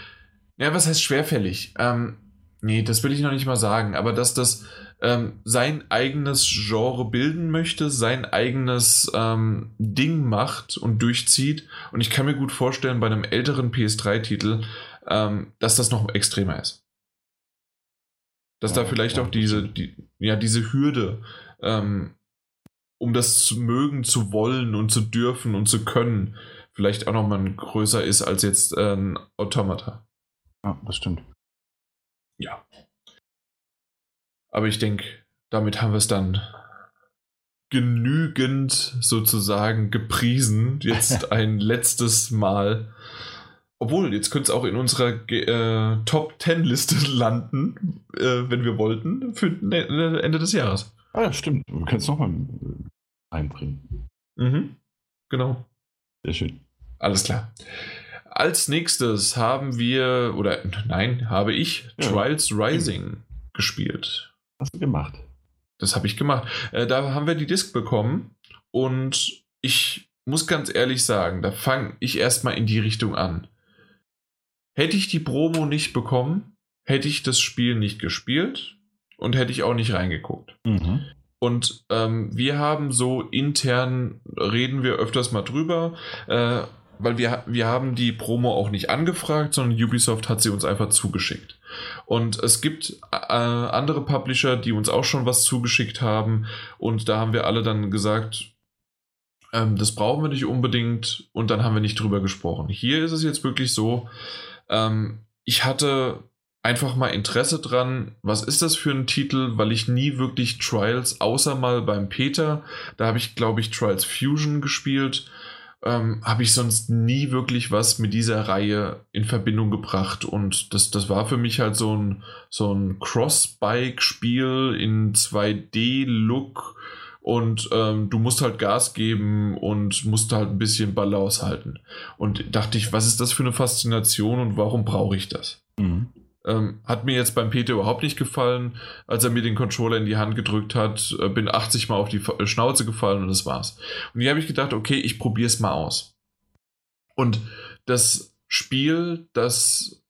ja, 0.61 0.73
was 0.75 0.85
heißt 0.85 1.01
schwerfällig? 1.01 1.73
Ähm, 1.79 2.17
nee, 2.61 2.83
das 2.83 3.03
will 3.03 3.11
ich 3.11 3.21
noch 3.21 3.31
nicht 3.31 3.47
mal 3.47 3.55
sagen, 3.55 3.95
aber 3.95 4.13
dass 4.13 4.35
das 4.35 4.63
ähm, 5.01 5.39
sein 5.43 5.89
eigenes 5.89 6.47
Genre 6.47 7.09
bilden 7.09 7.49
möchte, 7.49 7.89
sein 7.89 8.25
eigenes 8.25 9.11
ähm, 9.15 9.71
Ding 9.79 10.23
macht 10.23 10.77
und 10.77 10.99
durchzieht. 10.99 11.67
Und 11.91 12.01
ich 12.01 12.11
kann 12.11 12.27
mir 12.27 12.35
gut 12.35 12.51
vorstellen, 12.51 12.99
bei 12.99 13.07
einem 13.07 13.23
älteren 13.23 13.71
PS3-Titel, 13.71 14.61
ähm, 15.07 15.53
dass 15.57 15.77
das 15.77 15.89
noch 15.89 16.13
extremer 16.13 16.61
ist. 16.61 16.85
Dass 18.59 18.75
ja, 18.75 18.83
da 18.83 18.87
vielleicht 18.87 19.17
ja, 19.17 19.23
auch 19.23 19.31
diese, 19.31 19.67
die, 19.67 19.95
ja, 20.19 20.35
diese 20.35 20.71
Hürde, 20.71 21.23
ähm, 21.63 22.13
um 22.99 23.13
das 23.13 23.43
zu 23.43 23.59
mögen, 23.59 24.03
zu 24.03 24.31
wollen 24.31 24.75
und 24.75 24.91
zu 24.91 25.01
dürfen 25.01 25.55
und 25.55 25.67
zu 25.67 25.83
können, 25.83 26.35
vielleicht 26.73 27.07
auch 27.07 27.13
nochmal 27.13 27.51
größer 27.51 28.03
ist 28.03 28.21
als 28.21 28.43
jetzt 28.43 28.77
äh, 28.77 28.93
ein 28.93 29.17
Automata. 29.37 30.05
Ja, 30.63 30.79
das 30.85 30.95
stimmt. 30.95 31.23
Ja. 32.39 32.65
Aber 34.51 34.67
ich 34.67 34.79
denke, 34.79 35.05
damit 35.49 35.81
haben 35.81 35.91
wir 35.91 35.97
es 35.97 36.07
dann 36.07 36.41
genügend 37.71 38.71
sozusagen 38.71 39.91
gepriesen. 39.91 40.79
Jetzt 40.81 41.31
ein 41.31 41.59
letztes 41.59 42.31
Mal. 42.31 42.93
Obwohl, 43.79 44.13
jetzt 44.13 44.29
könnte 44.29 44.51
es 44.51 44.55
auch 44.55 44.65
in 44.65 44.75
unserer 44.75 45.27
äh, 45.31 46.03
Top 46.05 46.35
10 46.39 46.63
Liste 46.63 46.95
landen, 47.11 48.03
äh, 48.15 48.49
wenn 48.49 48.63
wir 48.63 48.77
wollten, 48.77 49.33
für 49.33 49.49
ne, 49.49 50.21
Ende 50.21 50.37
des 50.37 50.51
Jahres. 50.51 50.93
Ah, 51.13 51.23
ja, 51.23 51.33
stimmt. 51.33 51.63
Wir 51.67 51.85
können 51.85 51.97
es 51.97 52.07
nochmal 52.07 52.31
einbringen. 53.31 54.07
Mhm. 54.35 54.75
Genau. 55.29 55.65
Sehr 56.23 56.33
schön. 56.33 56.59
Alles 56.99 57.23
klar. 57.23 57.51
Als 58.41 58.67
nächstes 58.69 59.37
haben 59.37 59.77
wir, 59.77 60.33
oder 60.35 60.63
nein, 60.87 61.29
habe 61.29 61.53
ich 61.53 61.85
ja. 61.99 62.09
Trials 62.09 62.51
Rising 62.51 63.17
gespielt. 63.53 64.33
Hast 64.59 64.73
du 64.73 64.79
gemacht? 64.79 65.13
Das 65.77 65.95
habe 65.95 66.07
ich 66.07 66.17
gemacht. 66.17 66.47
Äh, 66.71 66.87
da 66.87 67.13
haben 67.13 67.27
wir 67.27 67.35
die 67.35 67.45
Disc 67.45 67.71
bekommen 67.71 68.33
und 68.71 69.43
ich 69.61 70.09
muss 70.25 70.47
ganz 70.47 70.73
ehrlich 70.73 71.05
sagen, 71.05 71.43
da 71.43 71.51
fange 71.51 71.95
ich 71.99 72.17
erstmal 72.17 72.57
in 72.57 72.65
die 72.65 72.79
Richtung 72.79 73.13
an. 73.13 73.45
Hätte 74.75 74.97
ich 74.97 75.07
die 75.07 75.19
Promo 75.19 75.67
nicht 75.67 75.93
bekommen, 75.93 76.55
hätte 76.83 77.07
ich 77.07 77.21
das 77.21 77.39
Spiel 77.39 77.75
nicht 77.75 77.99
gespielt 77.99 78.75
und 79.17 79.35
hätte 79.35 79.51
ich 79.51 79.61
auch 79.61 79.75
nicht 79.75 79.93
reingeguckt. 79.93 80.57
Mhm. 80.65 81.05
Und 81.37 81.85
ähm, 81.91 82.35
wir 82.35 82.57
haben 82.57 82.91
so 82.91 83.21
intern, 83.21 84.19
reden 84.35 84.81
wir 84.81 84.95
öfters 84.95 85.31
mal 85.31 85.43
drüber, 85.43 85.95
äh, 86.25 86.63
weil 87.03 87.17
wir, 87.17 87.43
wir 87.45 87.67
haben 87.67 87.95
die 87.95 88.11
Promo 88.11 88.53
auch 88.53 88.69
nicht 88.69 88.89
angefragt, 88.89 89.53
sondern 89.53 89.81
Ubisoft 89.81 90.29
hat 90.29 90.41
sie 90.41 90.49
uns 90.49 90.65
einfach 90.65 90.89
zugeschickt. 90.89 91.57
Und 92.05 92.39
es 92.39 92.61
gibt 92.61 92.97
äh, 93.11 93.17
andere 93.35 94.03
Publisher, 94.03 94.57
die 94.57 94.71
uns 94.71 94.89
auch 94.89 95.03
schon 95.03 95.25
was 95.25 95.43
zugeschickt 95.43 96.01
haben. 96.01 96.45
Und 96.77 97.09
da 97.09 97.17
haben 97.17 97.33
wir 97.33 97.45
alle 97.45 97.63
dann 97.63 97.91
gesagt, 97.91 98.51
ähm, 99.53 99.77
das 99.77 99.95
brauchen 99.95 100.23
wir 100.23 100.29
nicht 100.29 100.45
unbedingt. 100.45 101.29
Und 101.31 101.51
dann 101.51 101.63
haben 101.63 101.75
wir 101.75 101.81
nicht 101.81 101.99
drüber 101.99 102.21
gesprochen. 102.21 102.69
Hier 102.69 103.03
ist 103.03 103.11
es 103.11 103.23
jetzt 103.23 103.43
wirklich 103.43 103.73
so, 103.73 104.09
ähm, 104.69 105.19
ich 105.43 105.63
hatte 105.63 106.23
einfach 106.63 106.95
mal 106.95 107.07
Interesse 107.07 107.59
dran, 107.59 108.15
was 108.21 108.43
ist 108.43 108.61
das 108.61 108.75
für 108.75 108.91
ein 108.91 109.07
Titel, 109.07 109.53
weil 109.55 109.71
ich 109.71 109.87
nie 109.87 110.17
wirklich 110.17 110.59
Trials, 110.59 111.19
außer 111.19 111.55
mal 111.55 111.81
beim 111.81 112.09
Peter, 112.09 112.63
da 112.97 113.07
habe 113.07 113.17
ich, 113.17 113.35
glaube 113.35 113.61
ich, 113.61 113.71
Trials 113.71 114.05
Fusion 114.05 114.61
gespielt 114.61 115.25
ähm, 115.83 116.21
habe 116.23 116.43
ich 116.43 116.53
sonst 116.53 116.89
nie 116.89 117.31
wirklich 117.31 117.71
was 117.71 117.97
mit 117.97 118.13
dieser 118.13 118.47
Reihe 118.47 119.01
in 119.11 119.23
Verbindung 119.23 119.71
gebracht. 119.71 120.25
Und 120.25 120.73
das, 120.73 120.91
das 120.91 121.09
war 121.09 121.27
für 121.27 121.37
mich 121.37 121.59
halt 121.59 121.75
so 121.75 121.95
ein, 121.95 122.23
so 122.49 122.73
ein 122.73 122.99
Cross-Bike-Spiel 122.99 124.77
in 124.79 125.13
2D-Look. 125.13 126.75
Und 127.21 127.69
ähm, 127.71 128.09
du 128.09 128.17
musst 128.17 128.41
halt 128.41 128.57
Gas 128.57 128.93
geben 128.93 129.57
und 129.57 130.05
musst 130.05 130.31
halt 130.33 130.49
ein 130.49 130.57
bisschen 130.57 130.95
Balance 130.95 131.45
halten. 131.45 131.79
Und 132.17 132.55
dachte 132.55 132.77
ich, 132.77 132.93
was 132.93 133.05
ist 133.05 133.19
das 133.19 133.31
für 133.31 133.43
eine 133.43 133.53
Faszination 133.53 134.39
und 134.39 134.57
warum 134.57 134.85
brauche 134.85 135.15
ich 135.15 135.29
das? 135.29 135.63
Mhm. 135.77 136.07
Ähm, 136.45 136.79
hat 136.85 137.05
mir 137.05 137.15
jetzt 137.15 137.35
beim 137.35 137.51
Peter 137.51 137.73
überhaupt 137.73 138.01
nicht 138.01 138.17
gefallen. 138.17 138.77
Als 139.05 139.23
er 139.23 139.29
mir 139.29 139.43
den 139.43 139.55
Controller 139.55 139.97
in 139.97 140.05
die 140.05 140.17
Hand 140.17 140.35
gedrückt 140.35 140.73
hat, 140.73 141.15
äh, 141.19 141.29
bin 141.29 141.53
80 141.53 141.89
Mal 141.89 141.95
auf 141.95 142.09
die 142.09 142.21
äh, 142.39 142.47
Schnauze 142.47 142.85
gefallen 142.85 143.21
und 143.21 143.27
das 143.27 143.45
war's. 143.45 143.77
Und 144.13 144.21
hier 144.21 144.31
habe 144.31 144.39
ich 144.39 144.47
gedacht, 144.47 144.73
okay, 144.73 144.99
ich 144.99 145.19
probiere 145.19 145.47
es 145.47 145.59
mal 145.59 145.71
aus. 145.71 146.17
Und 147.15 147.39
das 147.85 148.35
Spiel, 148.47 149.27
das 149.33 150.01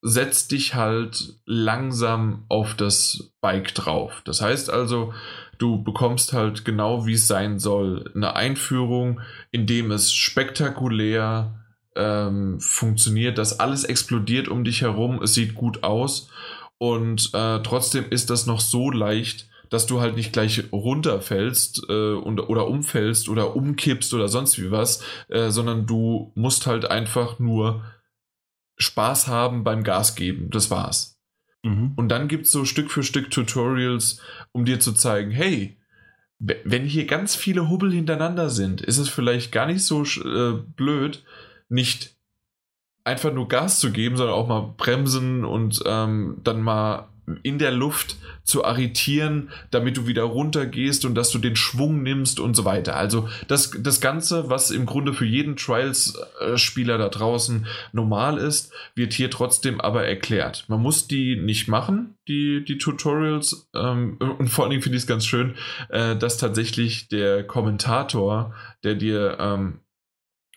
setzt 0.00 0.52
dich 0.52 0.74
halt 0.74 1.34
langsam 1.46 2.44
auf 2.48 2.74
das 2.74 3.32
Bike 3.40 3.74
drauf. 3.74 4.22
Das 4.24 4.42
heißt 4.42 4.68
also, 4.68 5.14
du 5.58 5.82
bekommst 5.82 6.32
halt 6.34 6.64
genau, 6.64 7.06
wie 7.06 7.14
es 7.14 7.26
sein 7.26 7.58
soll, 7.58 8.10
eine 8.14 8.36
Einführung, 8.36 9.20
in 9.50 9.66
dem 9.66 9.90
es 9.90 10.12
spektakulär 10.12 11.63
ähm, 11.96 12.60
funktioniert, 12.60 13.38
dass 13.38 13.60
alles 13.60 13.84
explodiert 13.84 14.48
um 14.48 14.64
dich 14.64 14.82
herum, 14.82 15.22
es 15.22 15.34
sieht 15.34 15.54
gut 15.54 15.82
aus 15.82 16.28
und 16.78 17.30
äh, 17.34 17.60
trotzdem 17.62 18.06
ist 18.10 18.30
das 18.30 18.46
noch 18.46 18.60
so 18.60 18.90
leicht, 18.90 19.48
dass 19.70 19.86
du 19.86 20.00
halt 20.00 20.16
nicht 20.16 20.32
gleich 20.32 20.64
runterfällst 20.72 21.86
äh, 21.88 22.12
und, 22.12 22.40
oder 22.40 22.68
umfällst 22.68 23.28
oder 23.28 23.56
umkippst 23.56 24.12
oder 24.14 24.28
sonst 24.28 24.60
wie 24.60 24.70
was, 24.70 25.02
äh, 25.28 25.50
sondern 25.50 25.86
du 25.86 26.32
musst 26.34 26.66
halt 26.66 26.90
einfach 26.90 27.38
nur 27.38 27.84
Spaß 28.76 29.28
haben 29.28 29.64
beim 29.64 29.82
Gas 29.84 30.14
geben. 30.14 30.50
Das 30.50 30.70
war's. 30.70 31.18
Mhm. 31.62 31.92
Und 31.96 32.08
dann 32.08 32.28
gibt 32.28 32.46
es 32.46 32.52
so 32.52 32.64
Stück 32.64 32.90
für 32.90 33.02
Stück 33.02 33.30
Tutorials, 33.30 34.20
um 34.52 34.64
dir 34.64 34.80
zu 34.80 34.92
zeigen, 34.92 35.30
hey, 35.30 35.78
wenn 36.38 36.84
hier 36.84 37.06
ganz 37.06 37.34
viele 37.34 37.70
Hubbel 37.70 37.92
hintereinander 37.92 38.50
sind, 38.50 38.82
ist 38.82 38.98
es 38.98 39.08
vielleicht 39.08 39.52
gar 39.52 39.66
nicht 39.66 39.84
so 39.84 40.02
äh, 40.02 40.52
blöd, 40.76 41.24
nicht 41.68 42.16
einfach 43.04 43.32
nur 43.32 43.48
Gas 43.48 43.80
zu 43.80 43.92
geben, 43.92 44.16
sondern 44.16 44.34
auch 44.34 44.48
mal 44.48 44.74
bremsen 44.76 45.44
und 45.44 45.82
ähm, 45.86 46.40
dann 46.42 46.62
mal 46.62 47.08
in 47.42 47.58
der 47.58 47.70
Luft 47.70 48.16
zu 48.42 48.64
arretieren, 48.64 49.50
damit 49.70 49.96
du 49.96 50.06
wieder 50.06 50.24
runtergehst 50.24 51.04
und 51.06 51.14
dass 51.14 51.30
du 51.30 51.38
den 51.38 51.56
Schwung 51.56 52.02
nimmst 52.02 52.38
und 52.38 52.54
so 52.54 52.66
weiter. 52.66 52.96
Also 52.96 53.28
das, 53.48 53.70
das 53.78 54.02
Ganze, 54.02 54.50
was 54.50 54.70
im 54.70 54.84
Grunde 54.84 55.14
für 55.14 55.24
jeden 55.24 55.56
Trials-Spieler 55.56 56.98
da 56.98 57.08
draußen 57.08 57.66
normal 57.92 58.36
ist, 58.36 58.72
wird 58.94 59.14
hier 59.14 59.30
trotzdem 59.30 59.80
aber 59.80 60.06
erklärt. 60.06 60.66
Man 60.68 60.82
muss 60.82 61.08
die 61.08 61.36
nicht 61.36 61.68
machen, 61.68 62.16
die, 62.28 62.62
die 62.64 62.76
Tutorials. 62.76 63.70
Ähm, 63.74 64.18
und 64.18 64.48
vor 64.48 64.64
allen 64.64 64.70
Dingen 64.70 64.82
finde 64.82 64.96
ich 64.96 65.04
es 65.04 65.08
ganz 65.08 65.24
schön, 65.24 65.54
äh, 65.88 66.16
dass 66.16 66.36
tatsächlich 66.36 67.08
der 67.08 67.44
Kommentator, 67.46 68.54
der 68.82 68.96
dir 68.96 69.38
ähm, 69.40 69.80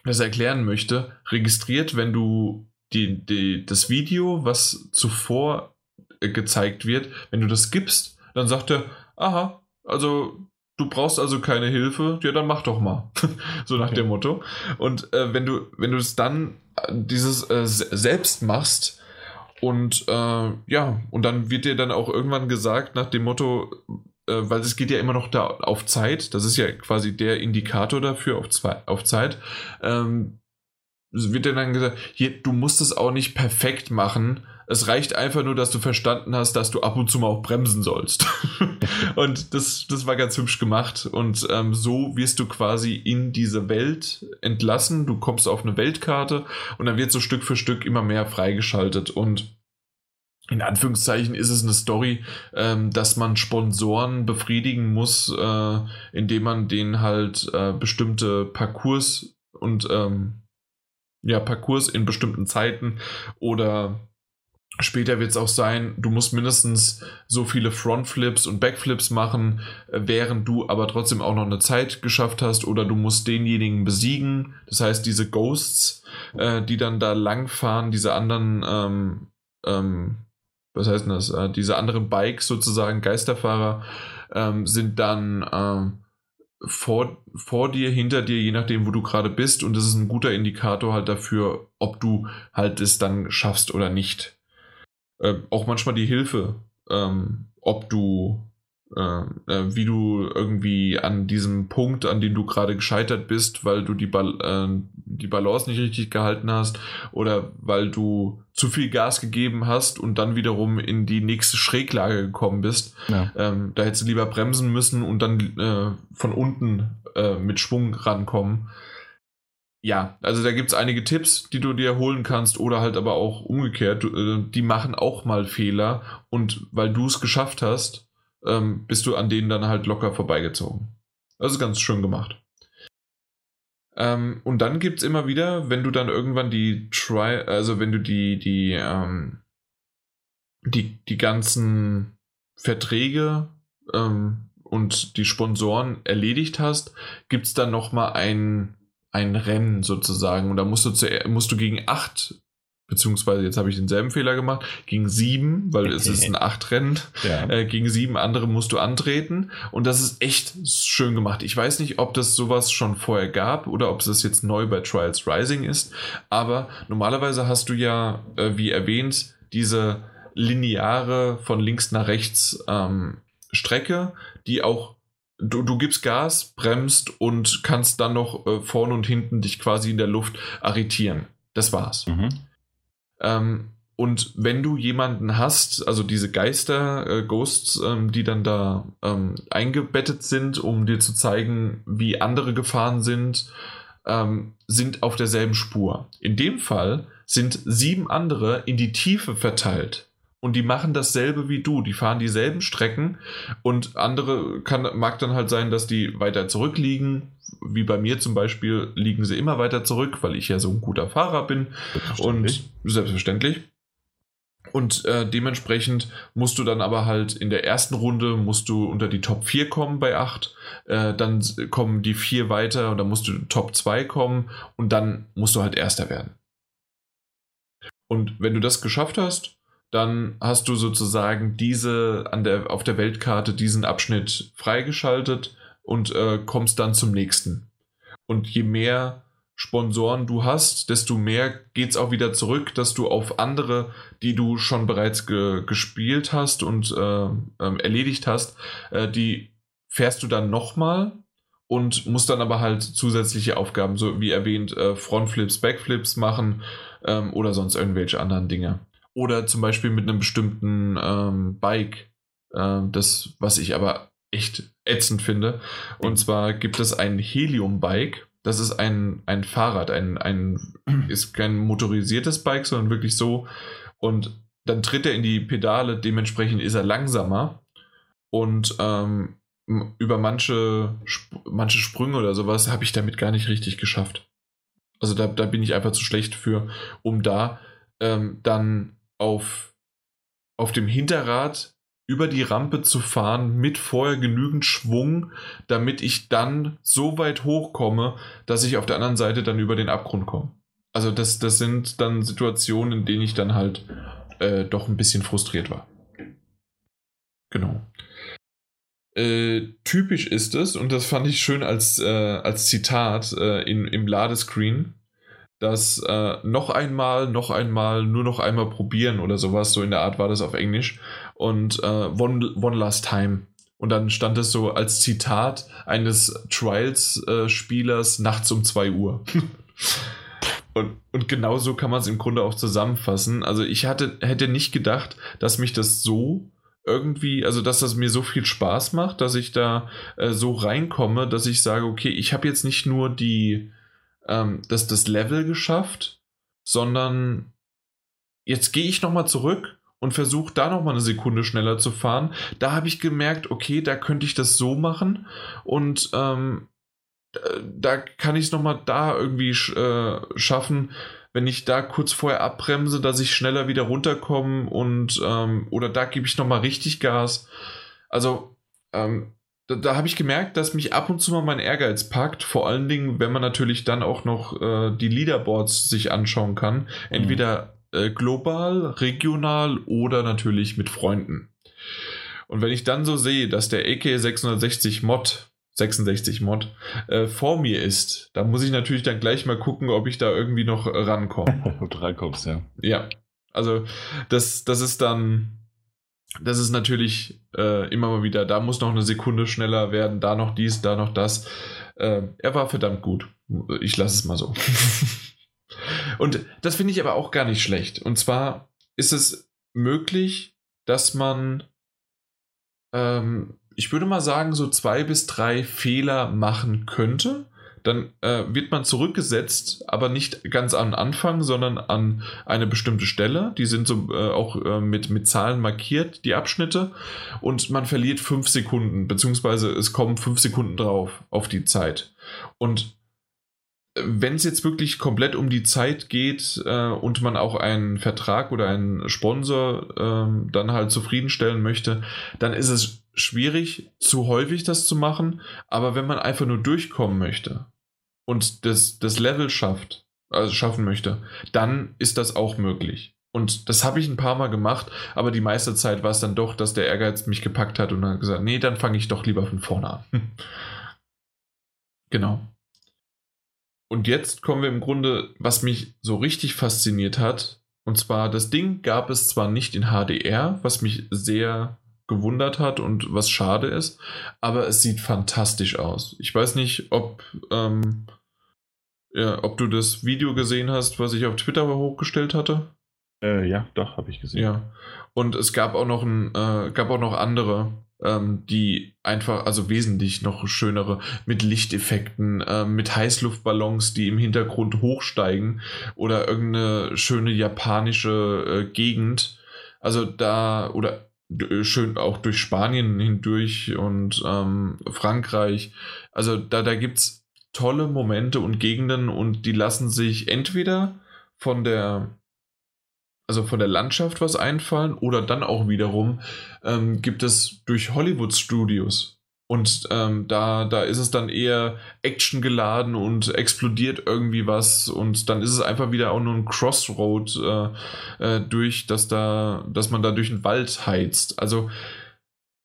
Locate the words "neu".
164.44-164.68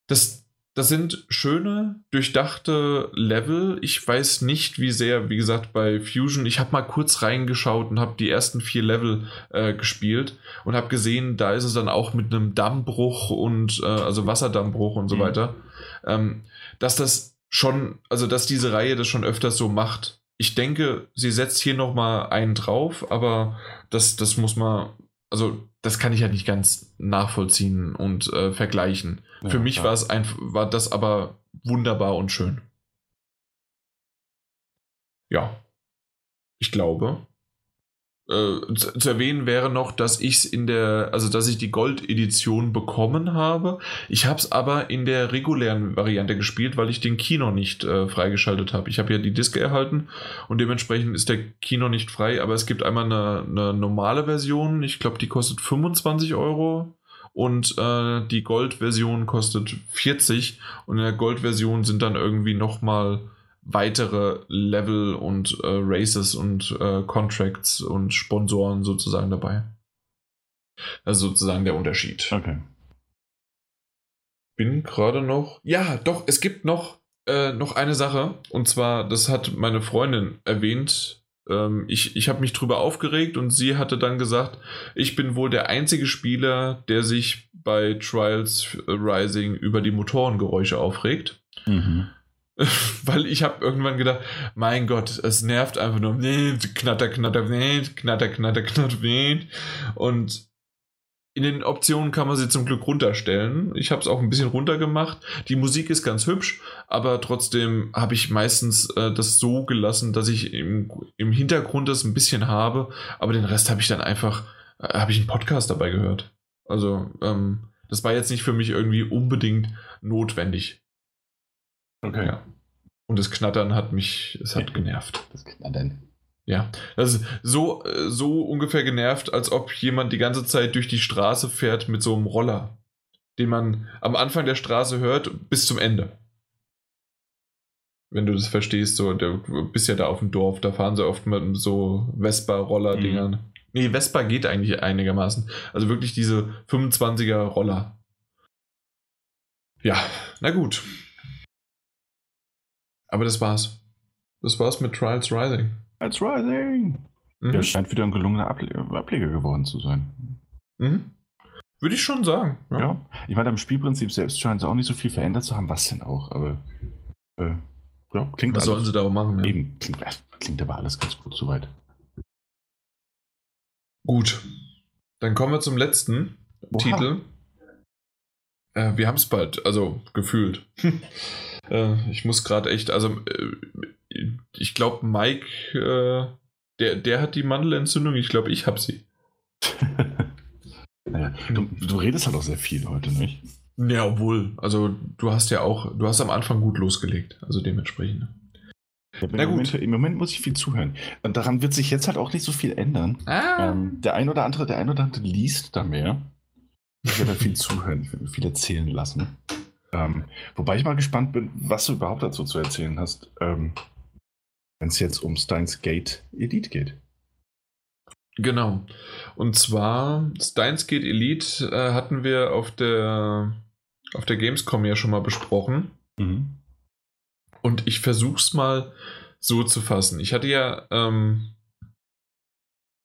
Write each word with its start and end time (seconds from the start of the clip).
das, 0.07 0.42
das 0.75 0.89
sind 0.89 1.26
schöne, 1.28 1.97
durchdachte 2.10 3.10
Level. 3.12 3.78
Ich 3.83 4.07
weiß 4.07 4.41
nicht, 4.41 4.78
wie 4.78 4.91
sehr, 4.91 5.28
wie 5.28 5.36
gesagt, 5.36 5.75
bei 5.75 6.01
Fusion. 6.01 6.47
Ich 6.47 6.59
habe 6.59 6.73
mal 6.73 6.83
kurz 6.83 7.20
reingeschaut 7.20 7.91
und 7.91 8.01
habe 8.01 8.15
die 8.18 8.31
ersten 8.31 8.62
vier 8.62 8.83
Level 8.83 9.28
äh, 9.51 9.75
gespielt 9.75 10.39
und 10.65 10.75
habe 10.75 10.89
gesehen, 10.89 11.36
da 11.36 11.52
ist 11.52 11.65
es 11.65 11.75
dann 11.75 11.91
auch 11.91 12.15
mit 12.15 12.34
einem 12.34 12.55
Dammbruch 12.55 13.28
und 13.28 13.81
äh, 13.83 13.86
also 13.86 14.26
Wasserdammbruch 14.26 14.97
und 14.97 15.09
so 15.09 15.17
mhm. 15.17 15.20
weiter. 15.20 15.55
Ähm, 16.07 16.44
dass 16.78 16.97
das 16.97 17.36
schon, 17.51 17.99
also 18.09 18.26
dass 18.26 18.47
diese 18.47 18.73
Reihe 18.73 18.97
das 18.97 19.09
schon 19.09 19.25
öfters 19.25 19.59
so 19.59 19.68
macht. 19.68 20.23
Ich 20.39 20.55
denke, 20.55 21.09
sie 21.15 21.31
setzt 21.31 21.60
hier 21.60 21.75
nochmal 21.75 22.31
einen 22.31 22.55
drauf, 22.55 23.10
aber 23.10 23.60
das, 23.91 24.17
das 24.17 24.39
muss 24.39 24.57
man, 24.57 24.89
also 25.28 25.68
das 25.83 25.99
kann 25.99 26.12
ich 26.12 26.20
ja 26.20 26.28
nicht 26.28 26.47
ganz 26.47 26.94
nachvollziehen 26.99 27.94
und 27.94 28.33
äh, 28.33 28.52
vergleichen. 28.52 29.20
Ja, 29.43 29.51
Für 29.51 29.59
mich 29.59 29.83
war 29.83 29.93
es 29.93 30.09
einfach, 30.09 30.36
war 30.41 30.70
das 30.70 30.93
aber 30.93 31.39
wunderbar 31.65 32.17
und 32.17 32.31
schön. 32.31 32.62
Ja. 35.28 35.61
Ich 36.61 36.70
glaube. 36.70 37.27
Äh, 38.33 38.75
zu, 38.75 38.99
zu, 38.99 39.09
erwähnen 39.09 39.47
wäre 39.47 39.69
noch, 39.69 39.93
dass 39.93 40.20
ich 40.20 40.52
in 40.52 40.67
der, 40.67 41.11
also 41.12 41.28
dass 41.28 41.49
ich 41.49 41.59
die 41.59 41.70
Gold-Edition 41.70 42.73
bekommen 42.73 43.35
habe. 43.35 43.78
Ich 44.09 44.27
habe 44.27 44.39
es 44.39 44.51
aber 44.51 44.91
in 44.91 45.05
der 45.05 45.33
regulären 45.33 45.97
Variante 45.97 46.36
gespielt, 46.36 46.77
weil 46.77 46.89
ich 46.89 47.01
den 47.01 47.17
Kino 47.17 47.51
nicht 47.51 47.85
äh, 47.85 48.09
freigeschaltet 48.09 48.73
habe. 48.73 48.89
Ich 48.89 48.99
habe 48.99 49.12
ja 49.12 49.19
die 49.19 49.35
Diske 49.35 49.61
erhalten 49.61 50.09
und 50.49 50.59
dementsprechend 50.59 51.15
ist 51.15 51.28
der 51.28 51.39
Kino 51.61 51.89
nicht 51.89 52.11
frei, 52.11 52.43
aber 52.43 52.55
es 52.55 52.67
gibt 52.67 52.83
einmal 52.83 53.05
eine, 53.05 53.44
eine 53.49 53.75
normale 53.75 54.25
Version. 54.25 54.83
Ich 54.83 54.99
glaube, 54.99 55.19
die 55.19 55.28
kostet 55.28 55.61
25 55.61 56.35
Euro 56.35 56.97
und 57.35 57.77
äh, 57.78 58.27
die 58.28 58.43
Gold-Version 58.43 59.27
kostet 59.27 59.77
40 59.91 60.59
und 60.86 60.99
in 60.99 61.05
der 61.05 61.12
Gold-Version 61.12 61.85
sind 61.85 62.02
dann 62.02 62.15
irgendwie 62.15 62.55
nochmal 62.55 63.20
weitere 63.63 64.41
Level 64.49 65.15
und 65.15 65.59
äh, 65.63 65.67
Races 65.67 66.35
und 66.35 66.77
äh, 66.81 67.03
Contracts 67.03 67.81
und 67.81 68.13
Sponsoren 68.13 68.85
sozusagen 68.85 69.31
dabei. 69.31 69.63
Also 71.05 71.29
sozusagen 71.29 71.65
der 71.65 71.77
Unterschied. 71.77 72.31
Okay. 72.33 72.59
Bin 74.57 74.83
gerade 74.83 75.23
noch. 75.23 75.61
Ja, 75.63 75.97
doch, 75.97 76.25
es 76.27 76.41
gibt 76.41 76.65
noch, 76.65 76.99
äh, 77.27 77.53
noch 77.53 77.77
eine 77.77 77.95
Sache. 77.95 78.35
Und 78.51 78.69
zwar, 78.69 79.09
das 79.09 79.29
hat 79.29 79.57
meine 79.57 79.81
Freundin 79.81 80.41
erwähnt. 80.45 81.23
Ähm, 81.49 81.85
ich 81.89 82.17
ich 82.17 82.29
habe 82.29 82.41
mich 82.41 82.53
drüber 82.53 82.79
aufgeregt 82.79 83.37
und 83.37 83.51
sie 83.51 83.77
hatte 83.77 83.97
dann 83.97 84.19
gesagt, 84.19 84.59
ich 84.95 85.17
bin 85.17 85.35
wohl 85.35 85.51
der 85.51 85.69
einzige 85.69 86.07
Spieler, 86.07 86.85
der 86.89 87.03
sich 87.03 87.49
bei 87.53 87.95
Trials 87.95 88.77
Rising 88.87 89.55
über 89.55 89.81
die 89.81 89.93
Motorengeräusche 89.93 90.79
aufregt. 90.79 91.43
Mhm. 91.67 92.09
Weil 93.05 93.27
ich 93.27 93.43
habe 93.43 93.65
irgendwann 93.65 93.99
gedacht, 93.99 94.21
mein 94.55 94.87
Gott, 94.87 95.19
es 95.23 95.43
nervt 95.43 95.79
einfach 95.79 96.01
nur. 96.01 96.19
Knatter, 96.75 97.09
knatter, 97.09 97.43
knatter, 97.95 98.29
knatter, 98.29 98.63
knatter. 98.63 99.39
Und 99.95 100.53
in 101.35 101.45
den 101.45 101.63
Optionen 101.63 102.11
kann 102.11 102.29
man 102.29 102.37
sie 102.37 102.49
zum 102.49 102.67
Glück 102.67 102.87
runterstellen. 102.87 103.75
Ich 103.75 103.91
habe 103.91 104.03
es 104.03 104.07
auch 104.07 104.21
ein 104.21 104.29
bisschen 104.29 104.49
runtergemacht. 104.49 105.19
Die 105.49 105.57
Musik 105.57 105.89
ist 105.89 106.03
ganz 106.03 106.27
hübsch, 106.27 106.61
aber 106.89 107.21
trotzdem 107.23 107.91
habe 107.95 108.13
ich 108.15 108.31
meistens 108.31 108.91
äh, 108.97 109.13
das 109.13 109.39
so 109.39 109.65
gelassen, 109.65 110.13
dass 110.13 110.29
ich 110.29 110.53
im, 110.53 110.91
im 111.17 111.33
Hintergrund 111.33 111.89
das 111.89 112.05
ein 112.05 112.13
bisschen 112.13 112.49
habe, 112.49 112.91
aber 113.19 113.33
den 113.33 113.47
Rest 113.47 113.71
habe 113.71 113.81
ich 113.81 113.89
dann 113.89 114.03
einfach, 114.03 114.45
äh, 114.79 114.99
habe 114.99 115.13
ich 115.13 115.19
einen 115.19 115.27
Podcast 115.27 115.71
dabei 115.71 115.91
gehört. 115.91 116.35
Also, 116.67 117.11
ähm, 117.23 117.71
das 117.89 118.05
war 118.05 118.13
jetzt 118.13 118.31
nicht 118.31 118.43
für 118.43 118.53
mich 118.53 118.69
irgendwie 118.69 119.03
unbedingt 119.03 119.69
notwendig. 120.03 120.83
Okay. 122.03 122.27
Ja. 122.27 122.43
Und 123.13 123.19
das 123.19 123.31
Knattern 123.31 123.75
hat 123.75 123.93
mich, 123.93 124.39
es 124.43 124.57
hat 124.57 124.73
genervt. 124.73 125.23
Das 125.33 125.45
Knattern. 125.45 126.09
Ja, 126.47 126.71
das 126.97 127.13
ist 127.13 127.27
so, 127.43 127.85
so 128.09 128.41
ungefähr 128.41 128.85
genervt, 128.85 129.35
als 129.35 129.53
ob 129.53 129.71
jemand 129.75 130.15
die 130.15 130.19
ganze 130.19 130.47
Zeit 130.47 130.75
durch 130.75 130.89
die 130.89 130.99
Straße 130.99 131.51
fährt 131.51 131.91
mit 131.91 132.03
so 132.03 132.17
einem 132.17 132.25
Roller, 132.25 132.79
den 133.39 133.51
man 133.51 133.87
am 134.01 134.17
Anfang 134.17 134.47
der 134.47 134.55
Straße 134.55 134.99
hört 134.99 135.51
bis 135.51 135.67
zum 135.67 135.79
Ende. 135.79 136.17
Wenn 138.09 138.25
du 138.25 138.33
das 138.33 138.47
verstehst, 138.47 138.97
so, 138.97 139.13
du 139.13 139.71
bist 139.71 139.89
ja 139.89 139.95
da 139.95 140.07
auf 140.07 140.21
dem 140.21 140.31
Dorf, 140.31 140.63
da 140.63 140.73
fahren 140.73 140.97
sie 140.97 141.07
oft 141.07 141.27
mit 141.27 141.59
so 141.59 142.15
Vespa-Roller-Dingern. 142.19 143.33
Mhm. 143.33 143.39
Nee, 143.75 143.91
Vespa 143.91 144.23
geht 144.23 144.47
eigentlich 144.47 144.83
einigermaßen. 144.83 145.51
Also 145.75 145.91
wirklich 145.91 146.15
diese 146.15 146.65
25er 146.67 147.43
Roller. 147.43 147.99
Ja, 149.83 150.03
na 150.41 150.51
gut. 150.51 150.83
Aber 153.13 153.25
das 153.25 153.41
war's. 153.41 153.79
Das 154.41 154.59
war's 154.59 154.81
mit 154.81 154.95
Trials 154.95 155.31
Rising. 155.31 155.71
Trials 155.99 156.23
Rising! 156.23 156.99
Mhm. 157.41 157.53
Der 157.53 157.63
scheint 157.63 157.91
wieder 157.91 158.05
ein 158.05 158.11
gelungener 158.11 158.49
Able 158.49 158.69
Ableger 158.97 159.29
geworden 159.29 159.67
zu 159.67 159.79
sein. 159.81 160.41
Mhm. 160.79 161.11
Würde 161.81 161.95
ich 161.95 162.03
schon 162.03 162.25
sagen. 162.25 162.59
Ja. 162.71 162.79
ja. 162.81 163.07
Ich 163.29 163.37
meine, 163.37 163.51
am 163.51 163.59
Spielprinzip 163.59 164.11
selbst 164.11 164.41
scheint 164.41 164.63
es 164.63 164.67
auch 164.67 164.75
nicht 164.75 164.87
so 164.87 164.95
viel 164.95 165.11
verändert 165.11 165.45
zu 165.45 165.55
haben. 165.55 165.69
Was 165.69 165.89
denn 165.89 166.01
auch? 166.01 166.31
Aber 166.31 166.57
äh, 167.37 167.55
ja, 168.15 168.33
klingt 168.37 168.57
Was 168.57 168.65
sollen 168.65 168.85
sie 168.85 168.93
da 168.93 169.03
auch 169.03 169.11
machen? 169.11 169.39
Ja. 169.41 169.45
Eben, 169.45 169.79
klingt, 169.79 170.03
klingt 170.41 170.63
aber 170.63 170.77
alles 170.77 170.99
ganz 170.99 171.19
gut 171.19 171.35
soweit. 171.35 171.69
Gut. 174.07 174.43
Dann 175.21 175.35
kommen 175.35 175.53
wir 175.53 175.61
zum 175.61 175.77
letzten 175.77 176.39
Oha. 176.63 176.79
Titel. 176.79 177.21
Äh, 178.75 178.97
wir 178.97 179.07
haben 179.07 179.17
es 179.17 179.27
bald, 179.27 179.65
also 179.67 180.01
gefühlt. 180.15 180.67
Äh, 181.71 182.11
ich 182.11 182.25
muss 182.25 182.45
gerade 182.45 182.71
echt, 182.71 182.91
also 182.91 183.19
äh, 183.27 184.27
ich 184.53 184.75
glaube, 184.75 185.07
Mike, 185.07 185.47
äh, 185.75 186.27
der, 186.79 186.97
der 186.97 187.21
hat 187.21 187.35
die 187.35 187.43
Mandelentzündung, 187.43 188.15
ich 188.15 188.29
glaube, 188.29 188.51
ich 188.51 188.67
habe 188.67 188.81
sie. 188.81 189.05
naja, 191.09 191.35
du, 191.53 191.69
du, 191.81 191.97
redest 191.97 192.27
halt 192.27 192.37
auch 192.37 192.43
sehr 192.43 192.59
viel 192.59 192.87
heute, 192.87 193.13
nicht? 193.13 193.43
Ja, 193.77 194.05
obwohl, 194.05 194.53
also 194.57 194.95
du 195.17 195.31
hast 195.31 195.51
ja 195.51 195.61
auch, 195.61 195.97
du 195.97 196.07
hast 196.07 196.21
am 196.21 196.31
Anfang 196.31 196.61
gut 196.61 196.79
losgelegt, 196.79 197.39
also 197.43 197.61
dementsprechend. 197.61 198.29
Ja, 199.21 199.29
Na 199.31 199.45
gut. 199.45 199.53
Moment, 199.53 199.75
Im 199.75 199.91
Moment 199.91 200.17
muss 200.17 200.33
ich 200.33 200.41
viel 200.41 200.55
zuhören. 200.55 200.97
Und 201.23 201.37
daran 201.37 201.63
wird 201.63 201.75
sich 201.75 201.91
jetzt 201.91 202.07
halt 202.07 202.17
auch 202.17 202.33
nicht 202.33 202.45
so 202.45 202.53
viel 202.53 202.73
ändern. 202.73 203.19
Ah. 203.27 203.71
Ähm, 203.71 204.01
der 204.01 204.15
ein 204.15 204.29
oder 204.29 204.45
andere, 204.45 204.67
der 204.67 204.79
ein 204.79 204.89
oder 204.89 205.05
andere 205.05 205.23
liest 205.23 205.77
da 205.77 205.85
mehr. 205.85 206.21
Ich 207.03 207.19
werde 207.19 207.35
viel 207.35 207.53
zuhören, 207.55 208.03
ich 208.03 208.13
werde 208.13 208.27
viel 208.27 208.45
erzählen 208.45 208.89
lassen. 208.89 209.37
Ähm, 209.93 210.25
wobei 210.57 210.77
ich 210.77 210.85
mal 210.85 210.97
gespannt 210.97 211.33
bin, 211.33 211.51
was 211.55 211.87
du 211.87 211.93
überhaupt 211.93 212.23
dazu 212.23 212.45
zu 212.45 212.59
erzählen 212.59 212.99
hast, 212.99 213.31
ähm, 213.41 213.73
wenn 214.81 214.89
es 214.89 214.99
jetzt 214.99 215.19
um 215.19 215.37
Steins 215.37 215.83
Gate 215.83 216.25
Elite 216.33 216.71
geht. 216.71 216.97
Genau. 218.37 218.85
Und 219.37 219.57
zwar 219.57 220.31
Steins 220.41 220.87
Gate 220.87 221.05
Elite 221.05 221.71
äh, 221.71 221.93
hatten 221.93 222.25
wir 222.25 222.53
auf 222.53 222.71
der, 222.71 223.53
auf 224.15 224.25
der 224.25 224.39
Gamescom 224.39 224.85
ja 224.85 224.97
schon 224.97 225.11
mal 225.11 225.21
besprochen. 225.21 225.91
Mhm. 226.19 226.57
Und 227.61 227.87
ich 227.87 228.01
versuche 228.01 228.37
es 228.37 228.55
mal 228.55 228.93
so 229.39 229.62
zu 229.62 229.81
fassen. 229.81 230.19
Ich 230.21 230.33
hatte 230.33 230.49
ja, 230.49 230.87
ähm, 230.91 231.51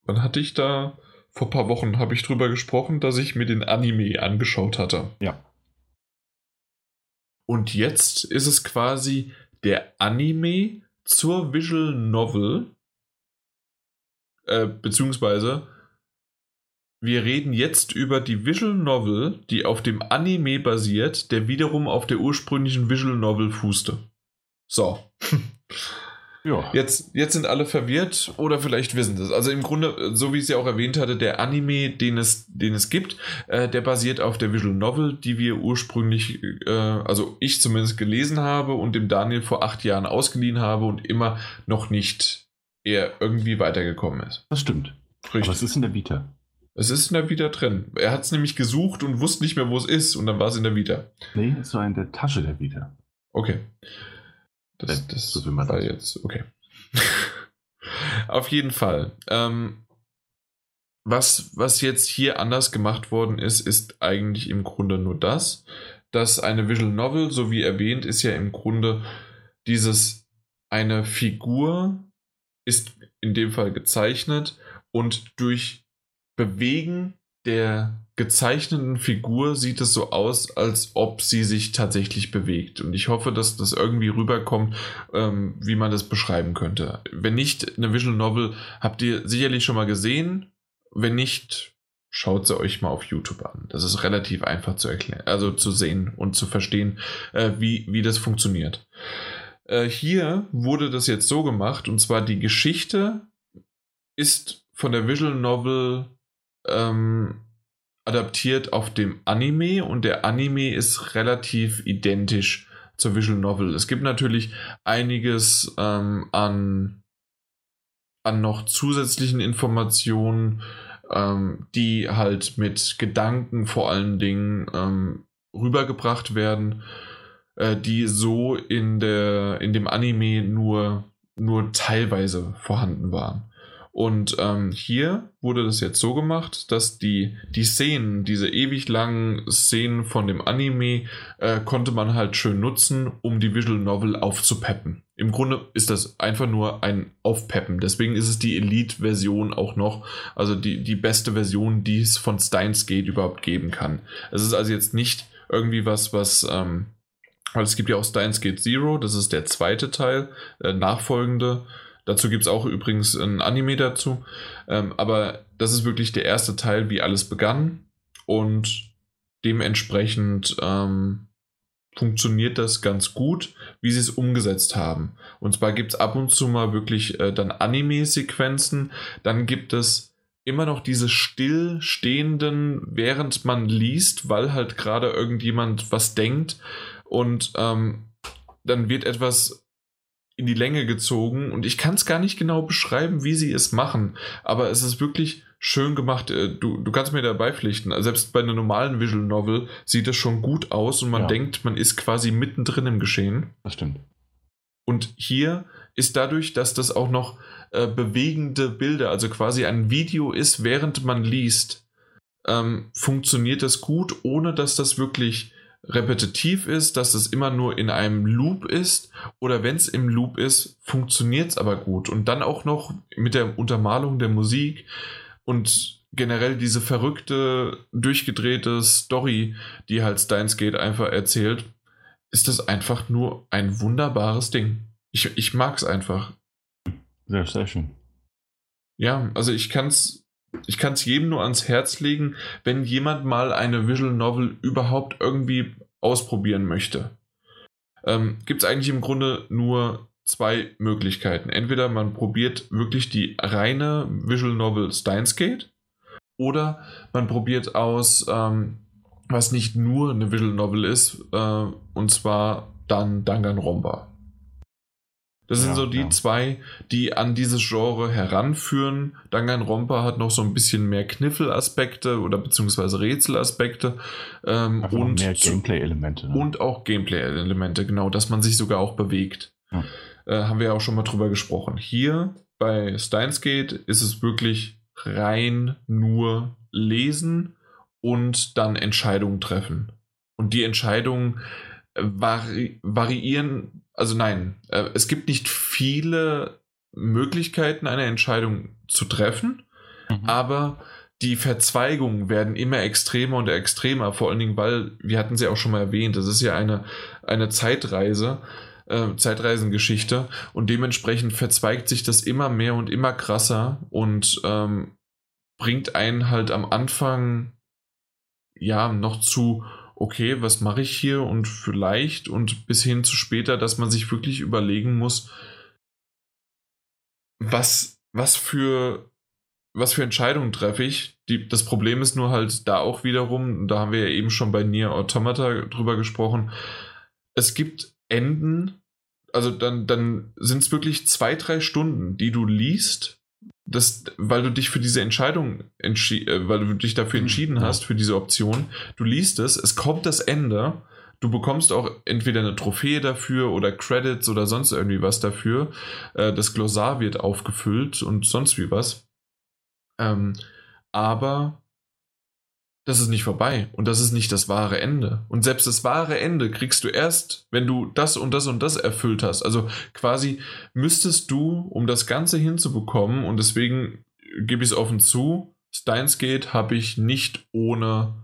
wann 0.03 0.23
hatte 0.23 0.39
ich 0.39 0.53
da? 0.53 0.97
Vor 1.31 1.47
ein 1.47 1.51
paar 1.51 1.67
Wochen 1.67 1.99
habe 1.99 2.15
ich 2.15 2.23
drüber 2.23 2.49
gesprochen, 2.49 2.99
dass 2.99 3.17
ich 3.17 3.35
mir 3.35 3.45
den 3.45 3.63
Anime 3.63 4.19
angeschaut 4.21 4.79
hatte. 4.79 5.09
Ja. 5.19 5.43
Und 7.47 7.73
jetzt 7.73 8.25
ist 8.25 8.45
es 8.45 8.63
quasi 8.63 9.31
der 9.63 9.93
Anime 9.99 10.81
zur 11.05 11.53
Visual 11.53 11.93
Novel, 11.93 12.75
äh, 14.45 14.67
beziehungsweise 14.67 15.67
wir 16.99 17.23
reden 17.23 17.53
jetzt 17.53 17.93
über 17.93 18.19
die 18.21 18.45
Visual 18.45 18.73
Novel, 18.73 19.39
die 19.49 19.65
auf 19.65 19.83
dem 19.83 20.01
Anime 20.01 20.59
basiert, 20.59 21.31
der 21.31 21.47
wiederum 21.47 21.87
auf 21.87 22.07
der 22.07 22.17
ursprünglichen 22.17 22.89
Visual 22.89 23.15
Novel 23.15 23.51
fußte. 23.51 23.97
So. 24.67 24.99
Ja. 26.47 26.69
Jetzt, 26.73 27.11
jetzt 27.13 27.33
sind 27.33 27.45
alle 27.45 27.65
verwirrt 27.65 28.33
oder 28.37 28.59
vielleicht 28.59 28.95
wissen 28.95 29.17
das. 29.17 29.31
Also 29.31 29.51
im 29.51 29.61
Grunde, 29.61 30.15
so 30.15 30.33
wie 30.33 30.37
ich 30.37 30.43
es 30.43 30.49
ja 30.49 30.57
auch 30.57 30.65
erwähnt 30.65 30.97
hatte, 30.97 31.17
der 31.17 31.41
Anime, 31.41 31.89
den 31.89 32.17
es, 32.17 32.45
den 32.47 32.73
es 32.73 32.89
gibt, 32.89 33.17
äh, 33.47 33.67
der 33.67 33.81
basiert 33.81 34.21
auf 34.21 34.37
der 34.37 34.53
Visual 34.53 34.73
Novel, 34.73 35.13
die 35.13 35.37
wir 35.37 35.57
ursprünglich, 35.57 36.41
äh, 36.65 36.71
also 36.71 37.35
ich 37.41 37.61
zumindest 37.61 37.97
gelesen 37.97 38.39
habe 38.39 38.73
und 38.73 38.95
dem 38.95 39.09
Daniel 39.09 39.41
vor 39.41 39.61
acht 39.63 39.83
Jahren 39.83 40.05
ausgeliehen 40.05 40.59
habe 40.59 40.85
und 40.85 41.05
immer 41.05 41.37
noch 41.65 41.89
nicht 41.89 42.47
eher 42.85 43.11
irgendwie 43.19 43.59
weitergekommen 43.59 44.21
ist. 44.21 44.45
Das 44.49 44.61
stimmt. 44.61 44.95
Richtig. 45.25 45.43
Aber 45.43 45.49
was 45.49 45.63
ist 45.63 45.75
in 45.75 45.81
der 45.81 45.93
Vita? 45.93 46.33
Es 46.75 46.89
ist 46.91 47.11
in 47.11 47.15
der 47.15 47.29
Vita 47.29 47.49
drin. 47.49 47.85
Er 47.95 48.11
hat 48.11 48.21
es 48.21 48.31
nämlich 48.31 48.55
gesucht 48.55 49.03
und 49.03 49.19
wusste 49.19 49.43
nicht 49.43 49.55
mehr, 49.57 49.67
wo 49.67 49.77
es 49.77 49.85
ist 49.85 50.15
und 50.15 50.27
dann 50.27 50.39
war 50.39 50.47
es 50.47 50.55
in 50.55 50.63
der 50.63 50.75
Vita. 50.75 51.05
Nee, 51.33 51.55
es 51.59 51.73
war 51.73 51.85
in 51.85 51.95
der 51.95 52.11
Tasche 52.11 52.41
der 52.41 52.59
Vita. 52.59 52.95
Okay. 53.33 53.59
Das, 54.77 54.99
äh, 54.99 55.03
das 55.09 55.31
so 55.31 55.55
war 55.55 55.65
das. 55.65 55.83
jetzt, 55.83 56.23
okay. 56.23 56.43
Auf 58.27 58.49
jeden 58.49 58.71
Fall. 58.71 59.15
Ähm, 59.29 59.85
was, 61.05 61.51
was 61.55 61.81
jetzt 61.81 62.05
hier 62.05 62.39
anders 62.39 62.71
gemacht 62.71 63.11
worden 63.11 63.39
ist, 63.39 63.61
ist 63.61 64.01
eigentlich 64.01 64.49
im 64.49 64.63
Grunde 64.63 64.97
nur 64.97 65.17
das, 65.17 65.63
dass 66.11 66.39
eine 66.39 66.67
Visual 66.67 66.91
Novel, 66.91 67.31
so 67.31 67.49
wie 67.49 67.61
erwähnt, 67.61 68.05
ist 68.05 68.23
ja 68.23 68.35
im 68.35 68.51
Grunde 68.51 69.05
dieses, 69.67 70.27
eine 70.69 71.05
Figur 71.05 72.03
ist 72.65 72.91
in 73.21 73.33
dem 73.33 73.51
Fall 73.51 73.71
gezeichnet 73.71 74.57
und 74.91 75.39
durch 75.39 75.85
Bewegen 76.35 77.13
der 77.47 78.05
gezeichneten 78.17 78.97
Figur 78.97 79.55
sieht 79.55 79.79
es 79.79 79.93
so 79.93 80.11
aus, 80.11 80.55
als 80.57 80.91
ob 80.95 81.21
sie 81.21 81.43
sich 81.43 81.71
tatsächlich 81.71 82.31
bewegt. 82.31 82.81
Und 82.81 82.93
ich 82.93 83.07
hoffe, 83.07 83.31
dass 83.31 83.57
das 83.57 83.73
irgendwie 83.73 84.09
rüberkommt, 84.09 84.75
ähm, 85.13 85.55
wie 85.59 85.75
man 85.75 85.91
das 85.91 86.03
beschreiben 86.03 86.53
könnte. 86.53 86.99
Wenn 87.11 87.35
nicht, 87.35 87.77
eine 87.77 87.93
Visual 87.93 88.15
Novel 88.15 88.53
habt 88.81 89.01
ihr 89.01 89.27
sicherlich 89.27 89.63
schon 89.63 89.75
mal 89.75 89.85
gesehen. 89.85 90.51
Wenn 90.91 91.15
nicht, 91.15 91.75
schaut 92.09 92.47
sie 92.47 92.59
euch 92.59 92.81
mal 92.81 92.89
auf 92.89 93.03
YouTube 93.03 93.45
an. 93.45 93.67
Das 93.69 93.83
ist 93.83 94.03
relativ 94.03 94.43
einfach 94.43 94.75
zu 94.75 94.89
erklären, 94.89 95.23
also 95.25 95.51
zu 95.51 95.71
sehen 95.71 96.11
und 96.15 96.35
zu 96.35 96.47
verstehen, 96.47 96.99
äh, 97.33 97.51
wie, 97.59 97.85
wie 97.89 98.01
das 98.01 98.17
funktioniert. 98.17 98.87
Äh, 99.65 99.87
hier 99.87 100.47
wurde 100.51 100.89
das 100.89 101.05
jetzt 101.05 101.27
so 101.27 101.43
gemacht, 101.43 101.87
und 101.87 101.99
zwar 101.99 102.23
die 102.23 102.39
Geschichte 102.39 103.27
ist 104.15 104.65
von 104.73 104.91
der 104.91 105.07
Visual 105.07 105.35
Novel 105.35 106.16
ähm, 106.69 107.41
adaptiert 108.05 108.71
auf 108.73 108.93
dem 108.93 109.19
Anime 109.25 109.83
und 109.83 110.05
der 110.05 110.23
Anime 110.23 110.73
ist 110.73 111.15
relativ 111.15 111.85
identisch 111.85 112.67
zur 112.95 113.15
Visual 113.15 113.37
Novel. 113.37 113.75
Es 113.75 113.87
gibt 113.87 114.01
natürlich 114.01 114.53
einiges 114.83 115.73
ähm, 115.77 116.27
an, 116.31 117.03
an 118.23 118.41
noch 118.41 118.65
zusätzlichen 118.65 119.39
Informationen, 119.39 120.61
ähm, 121.11 121.67
die 121.75 122.09
halt 122.09 122.57
mit 122.57 122.95
Gedanken 122.97 123.67
vor 123.67 123.91
allen 123.91 124.19
Dingen 124.19 124.67
ähm, 124.73 125.25
rübergebracht 125.53 126.33
werden, 126.33 126.83
äh, 127.55 127.75
die 127.75 128.07
so 128.07 128.55
in, 128.55 128.99
der, 128.99 129.61
in 129.61 129.73
dem 129.73 129.87
Anime 129.87 130.43
nur, 130.43 131.03
nur 131.35 131.71
teilweise 131.71 132.55
vorhanden 132.61 133.11
waren. 133.11 133.43
Und 133.97 134.35
ähm, 134.37 134.71
hier 134.73 135.31
wurde 135.41 135.63
das 135.63 135.79
jetzt 135.79 135.99
so 135.99 136.13
gemacht, 136.13 136.71
dass 136.71 136.99
die, 136.99 137.35
die 137.49 137.63
Szenen, 137.63 138.25
diese 138.25 138.47
ewig 138.47 138.87
langen 138.89 139.49
Szenen 139.49 140.05
von 140.05 140.27
dem 140.27 140.39
Anime, 140.39 141.05
äh, 141.39 141.59
konnte 141.65 141.91
man 141.91 142.13
halt 142.13 142.35
schön 142.35 142.59
nutzen, 142.59 143.11
um 143.23 143.39
die 143.39 143.55
Visual 143.55 143.79
Novel 143.79 144.15
aufzupeppen. 144.15 145.01
Im 145.15 145.31
Grunde 145.31 145.71
ist 145.73 145.89
das 145.89 146.19
einfach 146.19 146.45
nur 146.45 146.83
ein 146.83 147.09
Aufpeppen. 147.23 147.79
Deswegen 147.79 148.15
ist 148.15 148.29
es 148.29 148.37
die 148.37 148.55
Elite-Version 148.57 149.51
auch 149.51 149.75
noch, 149.75 150.05
also 150.35 150.53
die, 150.53 150.83
die 150.83 150.95
beste 150.95 151.31
Version, 151.31 151.83
die 151.83 152.01
es 152.01 152.19
von 152.19 152.37
Steins 152.37 152.85
Gate 152.85 153.07
überhaupt 153.07 153.41
geben 153.41 153.71
kann. 153.71 154.01
Es 154.31 154.43
ist 154.43 154.53
also 154.53 154.71
jetzt 154.71 154.93
nicht 154.93 155.25
irgendwie 155.51 155.87
was, 155.87 156.13
was, 156.13 156.47
ähm, 156.47 156.85
weil 157.53 157.63
es 157.63 157.75
gibt 157.75 157.89
ja 157.89 157.95
auch 157.95 158.05
Steins 158.05 158.41
Gate 158.41 158.61
Zero, 158.61 158.99
das 158.99 159.15
ist 159.15 159.33
der 159.33 159.45
zweite 159.45 159.89
Teil, 159.89 160.29
äh, 160.61 160.71
nachfolgende. 160.71 161.65
Dazu 162.07 162.29
gibt 162.29 162.43
es 162.43 162.47
auch 162.47 162.65
übrigens 162.65 163.15
ein 163.15 163.41
Anime 163.41 163.75
dazu. 163.75 164.23
Ähm, 164.69 164.93
aber 164.95 165.45
das 165.57 165.73
ist 165.73 165.83
wirklich 165.83 166.13
der 166.13 166.23
erste 166.23 166.55
Teil, 166.55 166.89
wie 166.89 167.01
alles 167.01 167.25
begann. 167.25 167.83
Und 168.25 168.93
dementsprechend 169.43 170.55
ähm, 170.61 171.27
funktioniert 171.97 172.57
das 172.57 172.81
ganz 172.81 173.13
gut, 173.13 173.53
wie 173.81 173.91
sie 173.91 173.99
es 173.99 174.09
umgesetzt 174.09 174.77
haben. 174.77 175.17
Und 175.41 175.55
zwar 175.55 175.73
gibt 175.73 175.93
es 175.93 175.99
ab 175.99 176.15
und 176.15 176.31
zu 176.31 176.47
mal 176.47 176.71
wirklich 176.71 177.19
äh, 177.19 177.33
dann 177.33 177.51
Anime-Sequenzen. 177.51 178.93
Dann 179.23 179.45
gibt 179.45 179.73
es 179.73 180.15
immer 180.45 180.65
noch 180.65 180.79
diese 180.79 181.09
stillstehenden, 181.09 182.83
während 182.89 183.43
man 183.43 183.67
liest, 183.67 184.29
weil 184.29 184.53
halt 184.53 184.77
gerade 184.77 185.09
irgendjemand 185.09 185.91
was 185.91 186.15
denkt. 186.15 186.57
Und 187.03 187.51
ähm, 187.57 188.05
dann 188.63 188.87
wird 188.87 189.03
etwas 189.03 189.66
in 190.37 190.45
die 190.45 190.53
Länge 190.53 190.85
gezogen 190.85 191.51
und 191.51 191.65
ich 191.65 191.77
kann 191.77 191.95
es 191.95 192.05
gar 192.05 192.19
nicht 192.19 192.37
genau 192.37 192.61
beschreiben, 192.61 193.23
wie 193.23 193.33
sie 193.33 193.51
es 193.51 193.71
machen, 193.73 194.17
aber 194.43 194.69
es 194.69 194.83
ist 194.83 195.01
wirklich 195.01 195.43
schön 195.59 195.95
gemacht. 195.95 196.29
Äh, 196.29 196.55
du, 196.55 196.77
du 196.77 196.91
kannst 196.91 197.11
mir 197.11 197.23
dabei 197.23 197.51
pflichten. 197.51 197.91
Also 197.91 198.03
selbst 198.03 198.31
bei 198.31 198.41
einer 198.41 198.53
normalen 198.53 198.99
Visual 198.99 199.23
Novel 199.23 199.67
sieht 199.83 200.07
es 200.07 200.15
schon 200.15 200.41
gut 200.41 200.71
aus 200.71 201.01
und 201.01 201.09
man 201.09 201.23
ja. 201.23 201.27
denkt, 201.27 201.65
man 201.65 201.75
ist 201.75 201.97
quasi 201.97 202.31
mittendrin 202.31 202.85
im 202.85 202.99
Geschehen. 202.99 203.47
Das 203.63 203.73
stimmt. 203.73 203.99
Und 204.85 205.13
hier 205.17 205.65
ist 205.95 206.15
dadurch, 206.15 206.53
dass 206.53 206.73
das 206.73 206.95
auch 206.95 207.09
noch 207.09 207.39
äh, 207.71 207.87
bewegende 207.87 208.69
Bilder, 208.69 209.09
also 209.09 209.27
quasi 209.29 209.65
ein 209.65 209.89
Video 209.89 210.31
ist, 210.31 210.63
während 210.63 211.03
man 211.03 211.23
liest, 211.23 211.85
ähm, 212.47 212.91
funktioniert 212.93 213.63
das 213.63 213.81
gut, 213.81 214.15
ohne 214.23 214.53
dass 214.53 214.75
das 214.75 214.97
wirklich 214.97 215.51
repetitiv 215.83 216.67
ist, 216.67 216.97
dass 216.97 217.13
es 217.13 217.27
immer 217.27 217.49
nur 217.49 217.77
in 217.77 217.89
einem 217.89 218.25
Loop 218.25 218.65
ist 218.65 219.11
oder 219.39 219.63
wenn 219.63 219.75
es 219.75 219.87
im 219.87 220.09
Loop 220.09 220.37
ist, 220.37 220.77
funktioniert 220.81 221.51
es 221.51 221.57
aber 221.57 221.77
gut 221.77 222.09
und 222.09 222.25
dann 222.25 222.43
auch 222.43 222.65
noch 222.65 222.93
mit 223.15 223.33
der 223.33 223.57
Untermalung 223.57 224.19
der 224.19 224.29
Musik 224.29 224.85
und 225.45 225.97
generell 226.13 226.57
diese 226.57 226.81
verrückte, 226.81 227.85
durchgedrehte 227.91 228.81
Story, 228.81 229.55
die 229.87 230.03
halt 230.03 230.19
Steins 230.19 230.57
Gate 230.57 230.75
einfach 230.75 231.11
erzählt, 231.11 231.65
ist 232.31 232.47
das 232.47 232.67
einfach 232.67 233.09
nur 233.09 233.47
ein 233.49 233.79
wunderbares 233.79 234.49
Ding. 234.49 234.81
Ich, 235.11 235.37
ich 235.37 235.53
mag 235.53 235.77
es 235.77 235.83
einfach. 235.83 236.33
Sehr, 237.27 237.45
sehr 237.45 237.67
schön. 237.67 237.91
Ja, 238.97 239.31
also 239.35 239.51
ich 239.51 239.69
kann 239.69 239.87
es 239.87 240.26
ich 240.65 240.77
kann 240.77 240.93
es 240.93 241.05
jedem 241.05 241.29
nur 241.29 241.43
ans 241.43 241.67
Herz 241.67 241.99
legen, 241.99 242.35
wenn 242.63 242.83
jemand 242.83 243.25
mal 243.25 243.53
eine 243.53 243.87
Visual 243.87 244.13
Novel 244.13 244.57
überhaupt 244.61 245.17
irgendwie 245.19 245.75
ausprobieren 246.01 246.65
möchte. 246.65 247.11
Ähm, 248.05 248.37
Gibt 248.45 248.63
es 248.63 248.69
eigentlich 248.69 248.89
im 248.89 249.01
Grunde 249.01 249.45
nur 249.49 250.07
zwei 250.23 250.75
Möglichkeiten. 250.77 251.49
Entweder 251.49 251.89
man 251.89 252.13
probiert 252.13 252.67
wirklich 252.69 253.09
die 253.09 253.37
reine 253.39 254.07
Visual 254.09 254.53
Novel 254.53 254.91
Steins 254.91 255.35
Gate 255.35 255.71
oder 256.37 256.83
man 257.13 257.27
probiert 257.27 257.75
aus, 257.75 258.25
ähm, 258.29 258.77
was 259.29 259.51
nicht 259.51 259.75
nur 259.75 260.11
eine 260.11 260.31
Visual 260.31 260.53
Novel 260.53 260.85
ist, 260.85 261.25
äh, 261.31 261.65
und 261.93 262.11
zwar 262.11 262.67
dann 262.87 263.25
Danganronpa. 263.25 264.07
Das 265.47 265.59
sind 265.59 265.69
ja, 265.69 265.75
so 265.75 265.85
die 265.85 265.99
ja. 265.99 266.09
zwei, 266.09 266.57
die 266.91 267.13
an 267.13 267.33
dieses 267.33 267.67
Genre 267.67 268.11
heranführen. 268.11 269.15
Danganronpa 269.29 270.03
hat 270.03 270.17
noch 270.17 270.31
so 270.31 270.41
ein 270.41 270.53
bisschen 270.53 270.87
mehr 270.89 271.07
Kniffelaspekte 271.07 272.19
oder 272.19 272.37
beziehungsweise 272.37 272.99
Rätselaspekte. 272.99 273.97
Ähm, 274.45 274.83
und 274.83 275.19
mehr 275.19 275.33
Gameplay-Elemente. 275.33 276.27
Ne? 276.27 276.37
Und 276.37 276.59
auch 276.59 276.83
Gameplay-Elemente, 276.83 277.85
genau, 277.85 278.09
dass 278.09 278.29
man 278.29 278.41
sich 278.41 278.57
sogar 278.57 278.79
auch 278.79 278.95
bewegt. 278.97 279.53
Ja. 279.71 279.83
Äh, 280.25 280.43
haben 280.43 280.59
wir 280.59 280.67
ja 280.67 280.73
auch 280.73 280.81
schon 280.81 280.95
mal 280.95 281.03
drüber 281.03 281.29
gesprochen. 281.29 281.77
Hier 281.77 282.35
bei 282.59 282.97
Steins 282.97 283.39
Gate 283.39 283.71
ist 283.71 284.01
es 284.01 284.21
wirklich 284.21 284.81
rein 284.95 285.77
nur 285.87 286.57
lesen 286.71 287.55
und 288.01 288.57
dann 288.57 288.75
Entscheidungen 288.75 289.39
treffen. 289.39 289.91
Und 290.35 290.53
die 290.53 290.63
Entscheidungen 290.63 291.39
vari 291.97 292.79
variieren, 292.83 293.83
also 293.93 294.15
nein, 294.15 294.61
äh, 294.69 294.89
es 294.93 295.07
gibt 295.07 295.27
nicht 295.27 295.49
viele 295.49 296.61
Möglichkeiten, 296.93 297.87
eine 297.87 298.05
Entscheidung 298.05 298.77
zu 298.87 299.05
treffen, 299.05 299.63
mhm. 300.09 300.25
aber 300.25 300.79
die 301.21 301.35
Verzweigungen 301.35 302.29
werden 302.29 302.55
immer 302.55 302.79
extremer 302.81 303.37
und 303.37 303.47
extremer, 303.47 304.13
vor 304.13 304.29
allen 304.29 304.39
Dingen, 304.39 304.57
weil, 304.57 304.91
wir 304.99 305.17
hatten 305.17 305.35
sie 305.35 305.47
auch 305.47 305.57
schon 305.57 305.71
mal 305.71 305.81
erwähnt, 305.81 306.15
das 306.15 306.27
ist 306.27 306.41
ja 306.41 306.55
eine, 306.55 306.85
eine 307.23 307.49
Zeitreise, 307.49 308.41
äh, 308.85 309.15
Zeitreisengeschichte 309.15 310.27
und 310.53 310.69
dementsprechend 310.69 311.33
verzweigt 311.33 311.89
sich 311.89 312.03
das 312.03 312.21
immer 312.21 312.49
mehr 312.49 312.75
und 312.75 312.89
immer 312.89 313.13
krasser 313.13 313.79
und 313.89 314.41
ähm, 314.43 314.95
bringt 315.57 315.95
einen 315.95 316.29
halt 316.29 316.51
am 316.51 316.65
Anfang 316.65 317.53
ja 318.59 318.91
noch 318.91 319.19
zu, 319.19 319.65
okay, 319.99 320.41
was 320.41 320.61
mache 320.61 320.81
ich 320.81 320.97
hier 320.97 321.23
und 321.23 321.47
vielleicht 321.47 322.29
und 322.29 322.67
bis 322.67 322.83
hin 322.83 323.03
zu 323.03 323.15
später, 323.15 323.57
dass 323.57 323.77
man 323.77 323.91
sich 323.91 324.11
wirklich 324.11 324.39
überlegen 324.39 324.97
muss, 324.97 325.31
was, 327.39 327.99
was 328.13 328.35
für 328.35 329.11
was 329.77 329.93
für 329.93 330.01
Entscheidungen 330.01 330.51
treffe 330.51 330.83
ich? 330.83 331.19
Die, 331.29 331.47
das 331.47 331.63
Problem 331.63 332.01
ist 332.01 332.15
nur 332.15 332.31
halt 332.31 332.67
da 332.67 332.79
auch 332.79 333.03
wiederum, 333.03 333.67
da 333.67 333.77
haben 333.77 333.91
wir 333.91 334.09
ja 334.09 334.15
eben 334.15 334.31
schon 334.31 334.51
bei 334.51 334.63
Nier 334.63 334.91
Automata 334.91 335.65
drüber 335.65 335.95
gesprochen, 335.95 336.51
es 337.35 337.53
gibt 337.53 337.93
Enden, 338.09 338.81
also 339.33 339.51
dann, 339.51 339.85
dann 339.85 340.33
sind 340.35 340.63
es 340.63 340.71
wirklich 340.71 341.07
zwei, 341.07 341.35
drei 341.35 341.59
Stunden, 341.59 342.17
die 342.17 342.31
du 342.31 342.45
liest, 342.45 343.16
das, 343.67 344.05
weil 344.17 344.41
du 344.43 344.49
dich 344.49 344.69
für 344.69 344.79
diese 344.79 345.01
Entscheidung 345.01 345.65
äh, 345.79 346.47
weil 346.47 346.59
du 346.59 346.73
dich 346.73 346.93
dafür 346.93 347.19
mhm. 347.19 347.25
entschieden 347.25 347.61
hast, 347.61 347.85
für 347.85 347.95
diese 347.95 348.15
Option. 348.15 348.65
Du 348.95 349.03
liest 349.03 349.39
es, 349.39 349.57
es 349.57 349.75
kommt 349.75 350.05
das 350.05 350.21
Ende, 350.21 350.81
du 351.19 351.29
bekommst 351.29 351.71
auch 351.73 351.91
entweder 352.05 352.39
eine 352.39 352.55
Trophäe 352.55 353.01
dafür 353.01 353.51
oder 353.51 353.71
Credits 353.73 354.29
oder 354.29 354.47
sonst 354.47 354.71
irgendwie 354.71 355.01
was 355.01 355.19
dafür. 355.19 355.71
Äh, 356.13 356.33
das 356.33 356.53
Glossar 356.53 356.99
wird 356.99 357.19
aufgefüllt 357.19 358.01
und 358.01 358.25
sonst 358.25 358.57
wie 358.57 358.71
was. 358.71 359.07
Ähm, 359.99 360.33
aber 360.93 361.61
das 362.87 363.01
ist 363.01 363.09
nicht 363.09 363.25
vorbei 363.25 363.67
und 363.73 363.85
das 363.85 363.99
ist 363.99 364.13
nicht 364.13 364.31
das 364.31 364.47
wahre 364.47 364.79
Ende. 364.79 365.25
Und 365.27 365.43
selbst 365.43 365.67
das 365.67 365.83
wahre 365.83 366.21
Ende 366.21 366.49
kriegst 366.49 366.85
du 366.85 366.87
erst, 366.87 367.45
wenn 367.51 367.67
du 367.67 367.87
das 367.87 368.15
und 368.15 368.33
das 368.33 368.47
und 368.47 368.63
das 368.63 368.77
erfüllt 368.77 369.23
hast. 369.23 369.43
Also 369.43 369.67
quasi 369.93 370.39
müsstest 370.73 371.29
du, 371.29 371.67
um 371.69 371.85
das 371.85 372.07
Ganze 372.07 372.37
hinzubekommen, 372.37 373.25
und 373.25 373.35
deswegen 373.35 374.05
gebe 374.39 374.63
ich 374.63 374.71
es 374.71 374.77
offen 374.77 375.01
zu, 375.01 375.53
Steins 375.69 376.17
Gate 376.17 376.53
habe 376.53 376.75
ich 376.75 376.97
nicht 376.97 377.45
ohne 377.51 378.23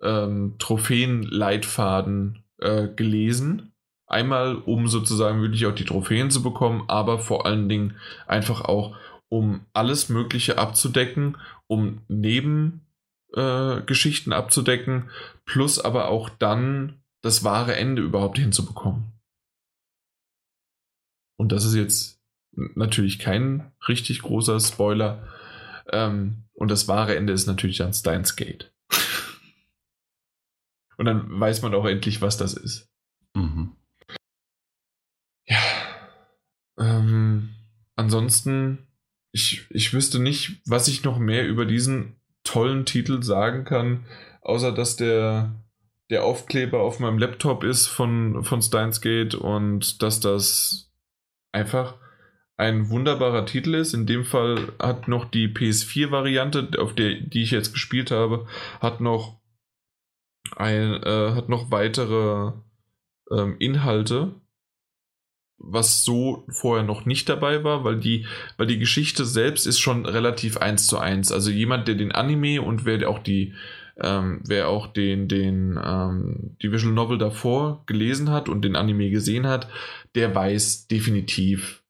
ähm, 0.00 0.54
Trophäenleitfaden 0.60 2.44
äh, 2.60 2.86
gelesen. 2.86 3.72
Einmal, 4.06 4.54
um 4.54 4.86
sozusagen 4.86 5.42
wirklich 5.42 5.66
auch 5.66 5.74
die 5.74 5.86
Trophäen 5.86 6.30
zu 6.30 6.40
bekommen, 6.40 6.84
aber 6.86 7.18
vor 7.18 7.46
allen 7.46 7.68
Dingen 7.68 7.96
einfach 8.28 8.60
auch, 8.60 8.96
um 9.28 9.62
alles 9.72 10.08
Mögliche 10.08 10.56
abzudecken, 10.56 11.36
um 11.66 12.02
Nebengeschichten 12.06 12.84
äh, 13.34 14.32
abzudecken, 14.32 15.10
plus 15.44 15.78
aber 15.78 16.08
auch 16.08 16.28
dann 16.28 17.02
das 17.22 17.44
wahre 17.44 17.76
Ende 17.76 18.02
überhaupt 18.02 18.38
hinzubekommen. 18.38 19.12
Und 21.36 21.52
das 21.52 21.64
ist 21.64 21.74
jetzt 21.74 22.20
natürlich 22.52 23.18
kein 23.18 23.72
richtig 23.88 24.22
großer 24.22 24.60
Spoiler. 24.60 25.28
Ähm, 25.90 26.44
und 26.52 26.70
das 26.70 26.86
wahre 26.86 27.16
Ende 27.16 27.32
ist 27.32 27.46
natürlich 27.46 27.78
dann 27.78 27.92
Steins 27.92 28.36
Gate. 28.36 28.72
und 30.96 31.06
dann 31.06 31.40
weiß 31.40 31.62
man 31.62 31.74
auch 31.74 31.86
endlich, 31.86 32.22
was 32.22 32.36
das 32.36 32.54
ist. 32.54 32.88
Mhm. 33.34 33.74
Ja. 35.46 35.60
Ähm, 36.78 37.54
ansonsten 37.96 38.86
ich, 39.34 39.66
ich 39.70 39.92
wüsste 39.92 40.20
nicht, 40.20 40.62
was 40.64 40.86
ich 40.86 41.02
noch 41.02 41.18
mehr 41.18 41.46
über 41.46 41.66
diesen 41.66 42.14
tollen 42.44 42.84
Titel 42.84 43.22
sagen 43.22 43.64
kann, 43.64 44.04
außer 44.42 44.72
dass 44.72 44.96
der, 44.96 45.54
der 46.10 46.24
Aufkleber 46.24 46.80
auf 46.80 47.00
meinem 47.00 47.18
Laptop 47.18 47.64
ist 47.64 47.86
von, 47.86 48.44
von 48.44 48.62
Steins 48.62 49.00
Gate 49.00 49.34
und 49.34 50.02
dass 50.02 50.20
das 50.20 50.92
einfach 51.52 51.96
ein 52.56 52.88
wunderbarer 52.90 53.46
Titel 53.46 53.74
ist. 53.74 53.94
In 53.94 54.06
dem 54.06 54.24
Fall 54.24 54.72
hat 54.78 55.08
noch 55.08 55.24
die 55.24 55.48
PS4-Variante, 55.48 56.78
auf 56.78 56.94
der 56.94 57.14
die 57.14 57.42
ich 57.42 57.50
jetzt 57.50 57.72
gespielt 57.72 58.10
habe, 58.10 58.46
hat 58.80 59.00
noch 59.00 59.40
ein, 60.56 61.02
äh, 61.02 61.32
hat 61.34 61.48
noch 61.48 61.70
weitere 61.70 62.52
ähm, 63.30 63.56
Inhalte, 63.58 64.40
was 65.66 66.04
so 66.04 66.44
vorher 66.48 66.84
noch 66.84 67.06
nicht 67.06 67.28
dabei 67.28 67.64
war, 67.64 67.84
weil 67.84 67.98
die, 67.98 68.26
weil 68.56 68.66
die 68.66 68.78
Geschichte 68.78 69.24
selbst 69.24 69.66
ist 69.66 69.80
schon 69.80 70.06
relativ 70.06 70.58
eins 70.58 70.86
zu 70.86 70.98
eins. 70.98 71.32
Also 71.32 71.50
jemand, 71.50 71.88
der 71.88 71.94
den 71.94 72.12
Anime 72.12 72.62
und 72.62 72.84
wer 72.84 73.08
auch 73.08 73.18
die, 73.18 73.54
ähm, 74.00 74.40
wer 74.46 74.68
auch 74.68 74.88
den, 74.88 75.28
den, 75.28 75.78
ähm, 75.82 76.56
die 76.62 76.72
Visual 76.72 76.92
Novel 76.92 77.18
davor 77.18 77.82
gelesen 77.86 78.30
hat 78.30 78.48
und 78.48 78.62
den 78.62 78.76
Anime 78.76 79.10
gesehen 79.10 79.46
hat, 79.46 79.68
der 80.14 80.34
weiß 80.34 80.88
definitiv, 80.88 81.82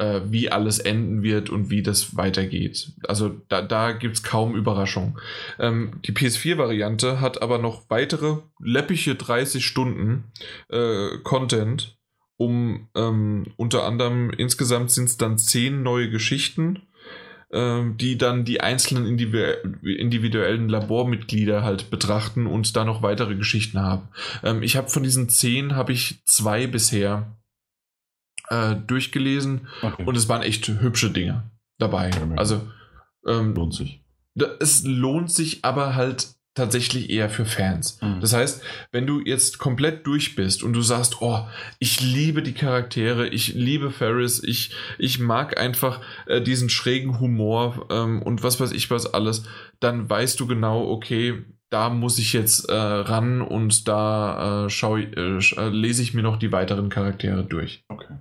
äh, 0.00 0.22
wie 0.24 0.50
alles 0.50 0.78
enden 0.78 1.22
wird 1.22 1.50
und 1.50 1.70
wie 1.70 1.82
das 1.82 2.16
weitergeht. 2.16 2.92
Also 3.06 3.36
da, 3.48 3.60
da 3.62 3.92
gibt 3.92 4.16
es 4.16 4.22
kaum 4.22 4.56
Überraschung. 4.56 5.18
Ähm, 5.58 6.00
die 6.04 6.12
PS4-Variante 6.12 7.20
hat 7.20 7.42
aber 7.42 7.58
noch 7.58 7.84
weitere 7.90 8.38
läppische 8.58 9.14
30 9.14 9.64
Stunden 9.64 10.24
äh, 10.70 11.18
Content 11.22 11.99
um 12.40 12.88
ähm, 12.94 13.48
unter 13.56 13.84
anderem 13.84 14.30
insgesamt 14.30 14.90
sind 14.90 15.04
es 15.04 15.18
dann 15.18 15.36
zehn 15.36 15.82
neue 15.82 16.08
Geschichten, 16.08 16.80
ähm, 17.52 17.98
die 17.98 18.16
dann 18.16 18.46
die 18.46 18.62
einzelnen 18.62 19.04
individuellen 19.06 20.70
Labormitglieder 20.70 21.62
halt 21.62 21.90
betrachten 21.90 22.46
und 22.46 22.74
da 22.76 22.86
noch 22.86 23.02
weitere 23.02 23.34
Geschichten 23.34 23.78
haben. 23.78 24.08
Ähm, 24.42 24.62
ich 24.62 24.78
habe 24.78 24.88
von 24.88 25.02
diesen 25.02 25.28
zehn 25.28 25.76
habe 25.76 25.92
ich 25.92 26.24
zwei 26.24 26.66
bisher 26.66 27.36
äh, 28.48 28.74
durchgelesen 28.74 29.68
okay. 29.82 30.04
und 30.06 30.16
es 30.16 30.30
waren 30.30 30.40
echt 30.40 30.66
hübsche 30.66 31.10
Dinge 31.10 31.50
dabei. 31.76 32.10
Also 32.36 32.66
ähm, 33.26 33.54
lohnt 33.54 33.74
sich. 33.74 34.02
Es 34.60 34.82
lohnt 34.84 35.30
sich 35.30 35.62
aber 35.62 35.94
halt 35.94 36.36
tatsächlich 36.54 37.10
eher 37.10 37.30
für 37.30 37.44
Fans. 37.44 38.00
Mhm. 38.02 38.20
Das 38.20 38.32
heißt, 38.32 38.62
wenn 38.92 39.06
du 39.06 39.20
jetzt 39.20 39.58
komplett 39.58 40.06
durch 40.06 40.34
bist 40.34 40.62
und 40.62 40.72
du 40.72 40.82
sagst, 40.82 41.22
oh, 41.22 41.46
ich 41.78 42.00
liebe 42.00 42.42
die 42.42 42.54
Charaktere, 42.54 43.28
ich 43.28 43.54
liebe 43.54 43.90
Ferris, 43.90 44.42
ich, 44.42 44.74
ich 44.98 45.18
mag 45.20 45.58
einfach 45.58 46.00
äh, 46.26 46.40
diesen 46.40 46.68
schrägen 46.68 47.20
Humor 47.20 47.86
ähm, 47.90 48.22
und 48.22 48.42
was 48.42 48.60
weiß 48.60 48.72
ich 48.72 48.90
was 48.90 49.12
alles, 49.12 49.44
dann 49.78 50.10
weißt 50.10 50.40
du 50.40 50.46
genau, 50.46 50.88
okay, 50.90 51.44
da 51.70 51.88
muss 51.88 52.18
ich 52.18 52.32
jetzt 52.32 52.68
äh, 52.68 52.74
ran 52.74 53.42
und 53.42 53.86
da 53.86 54.66
äh, 54.66 54.70
schau, 54.70 54.96
äh, 54.96 55.04
äh, 55.06 55.68
lese 55.68 56.02
ich 56.02 56.14
mir 56.14 56.22
noch 56.22 56.36
die 56.36 56.50
weiteren 56.50 56.88
Charaktere 56.88 57.44
durch. 57.44 57.84
Okay. 57.88 58.18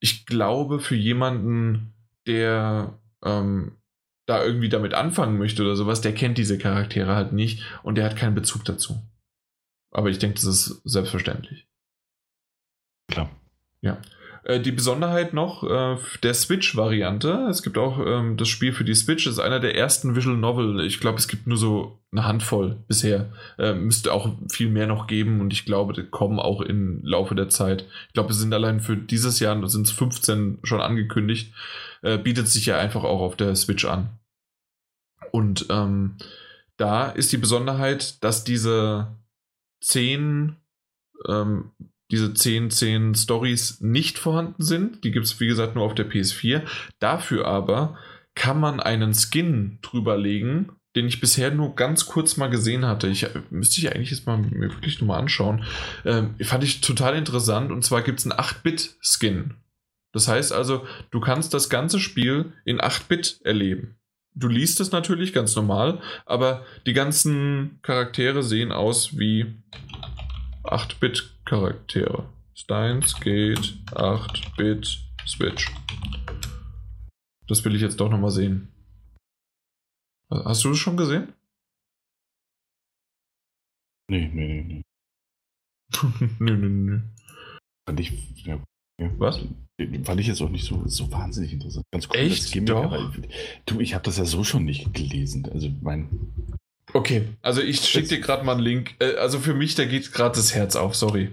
Ich 0.00 0.26
glaube, 0.26 0.78
für 0.78 0.94
jemanden, 0.94 1.94
der 2.26 2.98
ähm, 3.24 3.72
da 4.26 4.44
irgendwie 4.44 4.68
damit 4.68 4.92
anfangen 4.92 5.38
möchte 5.38 5.62
oder 5.62 5.76
sowas, 5.76 6.00
der 6.00 6.12
kennt 6.12 6.36
diese 6.38 6.58
Charaktere 6.58 7.14
halt 7.14 7.32
nicht 7.32 7.62
und 7.82 7.96
der 7.96 8.04
hat 8.04 8.16
keinen 8.16 8.34
Bezug 8.34 8.64
dazu. 8.64 9.00
Aber 9.92 10.10
ich 10.10 10.18
denke, 10.18 10.34
das 10.34 10.44
ist 10.44 10.82
selbstverständlich. 10.84 11.66
Klar. 13.08 13.30
Ja. 13.80 13.98
Äh, 14.42 14.60
die 14.60 14.72
Besonderheit 14.72 15.32
noch 15.32 15.62
äh, 15.64 15.96
der 16.22 16.34
Switch-Variante. 16.34 17.46
Es 17.50 17.62
gibt 17.62 17.78
auch 17.78 17.98
ähm, 18.04 18.36
das 18.36 18.48
Spiel 18.48 18.72
für 18.72 18.84
die 18.84 18.94
Switch. 18.94 19.26
Ist 19.26 19.38
einer 19.38 19.60
der 19.60 19.76
ersten 19.76 20.16
Visual 20.16 20.36
Novel. 20.36 20.84
Ich 20.84 21.00
glaube, 21.00 21.18
es 21.18 21.28
gibt 21.28 21.46
nur 21.46 21.56
so 21.56 21.98
eine 22.12 22.24
Handvoll 22.24 22.76
bisher. 22.88 23.32
Äh, 23.58 23.74
müsste 23.74 24.12
auch 24.12 24.30
viel 24.50 24.68
mehr 24.68 24.86
noch 24.86 25.06
geben 25.06 25.40
und 25.40 25.52
ich 25.52 25.64
glaube, 25.64 25.92
die 25.92 26.04
kommen 26.04 26.38
auch 26.38 26.60
im 26.60 27.00
Laufe 27.04 27.34
der 27.34 27.48
Zeit. 27.48 27.86
Ich 28.08 28.14
glaube, 28.14 28.30
es 28.30 28.38
sind 28.38 28.52
allein 28.52 28.80
für 28.80 28.96
dieses 28.96 29.40
Jahr 29.40 29.68
sind 29.68 29.86
es 29.86 29.92
15 29.92 30.58
schon 30.62 30.80
angekündigt 30.80 31.52
äh, 32.06 32.18
bietet 32.18 32.48
sich 32.48 32.66
ja 32.66 32.78
einfach 32.78 33.02
auch 33.02 33.20
auf 33.20 33.36
der 33.36 33.56
Switch 33.56 33.84
an. 33.84 34.10
Und 35.32 35.66
ähm, 35.70 36.16
da 36.76 37.10
ist 37.10 37.32
die 37.32 37.36
Besonderheit, 37.36 38.22
dass 38.22 38.44
diese 38.44 39.08
10, 39.82 40.56
ähm, 41.28 41.72
diese 42.12 42.32
10, 42.32 42.70
10 42.70 43.14
Stories 43.16 43.80
nicht 43.80 44.18
vorhanden 44.18 44.62
sind. 44.62 45.02
Die 45.02 45.10
gibt 45.10 45.26
es, 45.26 45.40
wie 45.40 45.48
gesagt, 45.48 45.74
nur 45.74 45.84
auf 45.84 45.94
der 45.94 46.08
PS4. 46.08 46.62
Dafür 47.00 47.46
aber 47.46 47.98
kann 48.36 48.60
man 48.60 48.78
einen 48.78 49.12
Skin 49.12 49.78
drüberlegen, 49.82 50.70
den 50.94 51.08
ich 51.08 51.20
bisher 51.20 51.50
nur 51.50 51.74
ganz 51.74 52.06
kurz 52.06 52.36
mal 52.36 52.50
gesehen 52.50 52.86
hatte. 52.86 53.08
Ich 53.08 53.26
müsste 53.50 53.80
ich 53.80 53.92
eigentlich 53.92 54.12
jetzt 54.12 54.26
mal 54.26 54.38
mir 54.38 54.70
wirklich 54.70 55.00
nur 55.00 55.08
mal 55.08 55.18
anschauen. 55.18 55.64
Ähm, 56.04 56.36
fand 56.40 56.62
ich 56.62 56.82
total 56.82 57.16
interessant. 57.16 57.72
Und 57.72 57.82
zwar 57.82 58.02
gibt 58.02 58.20
es 58.20 58.30
einen 58.30 58.38
8-Bit-Skin 58.38 59.54
das 60.12 60.28
heißt 60.28 60.52
also, 60.52 60.86
du 61.10 61.20
kannst 61.20 61.54
das 61.54 61.68
ganze 61.68 62.00
Spiel 62.00 62.52
in 62.64 62.80
8-Bit 62.80 63.40
erleben. 63.44 63.98
Du 64.34 64.48
liest 64.48 64.80
es 64.80 64.92
natürlich 64.92 65.32
ganz 65.32 65.56
normal, 65.56 66.00
aber 66.26 66.64
die 66.84 66.92
ganzen 66.92 67.78
Charaktere 67.82 68.42
sehen 68.42 68.70
aus 68.70 69.18
wie 69.18 69.54
8-Bit-Charaktere. 70.64 72.28
Steins 72.54 73.18
Gate 73.20 73.78
8-Bit 73.92 74.98
Switch. 75.26 75.72
Das 77.48 77.64
will 77.64 77.74
ich 77.74 77.82
jetzt 77.82 78.00
doch 78.00 78.10
nochmal 78.10 78.30
sehen. 78.30 78.68
Hast 80.30 80.64
du 80.64 80.72
es 80.72 80.78
schon 80.78 80.96
gesehen? 80.96 81.32
Nee, 84.08 84.28
nee, 84.32 84.62
nee, 84.62 84.62
nee. 84.62 84.82
nö, 86.38 86.56
nö. 86.56 87.00
Fand 87.86 88.00
ich, 88.00 88.12
ja, 88.44 88.62
Ja. 89.00 89.10
Was? 89.18 89.40
Den 89.78 90.04
fand 90.04 90.20
ich 90.20 90.26
jetzt 90.26 90.40
auch 90.40 90.48
nicht 90.48 90.64
so, 90.64 90.82
so 90.86 91.12
wahnsinnig 91.12 91.52
interessant. 91.52 91.84
Ganz 91.92 92.08
cool. 92.08 92.16
Echt? 92.16 92.52
Gimmick, 92.52 92.68
Doch. 92.68 92.84
Aber, 92.84 93.12
du, 93.66 93.80
ich 93.80 93.94
habe 93.94 94.04
das 94.04 94.16
ja 94.16 94.24
so 94.24 94.42
schon 94.42 94.64
nicht 94.64 94.94
gelesen. 94.94 95.46
Also 95.52 95.70
mein. 95.82 96.08
Okay, 96.94 97.28
also 97.42 97.60
ich 97.60 97.80
schicke 97.80 98.08
dir 98.08 98.20
gerade 98.20 98.44
mal 98.44 98.52
einen 98.52 98.62
Link. 98.62 98.94
Äh, 99.00 99.16
also 99.16 99.38
für 99.38 99.52
mich, 99.52 99.74
da 99.74 99.84
geht 99.84 100.12
gerade 100.12 100.36
das 100.36 100.54
Herz 100.54 100.76
auf, 100.76 100.96
sorry. 100.96 101.30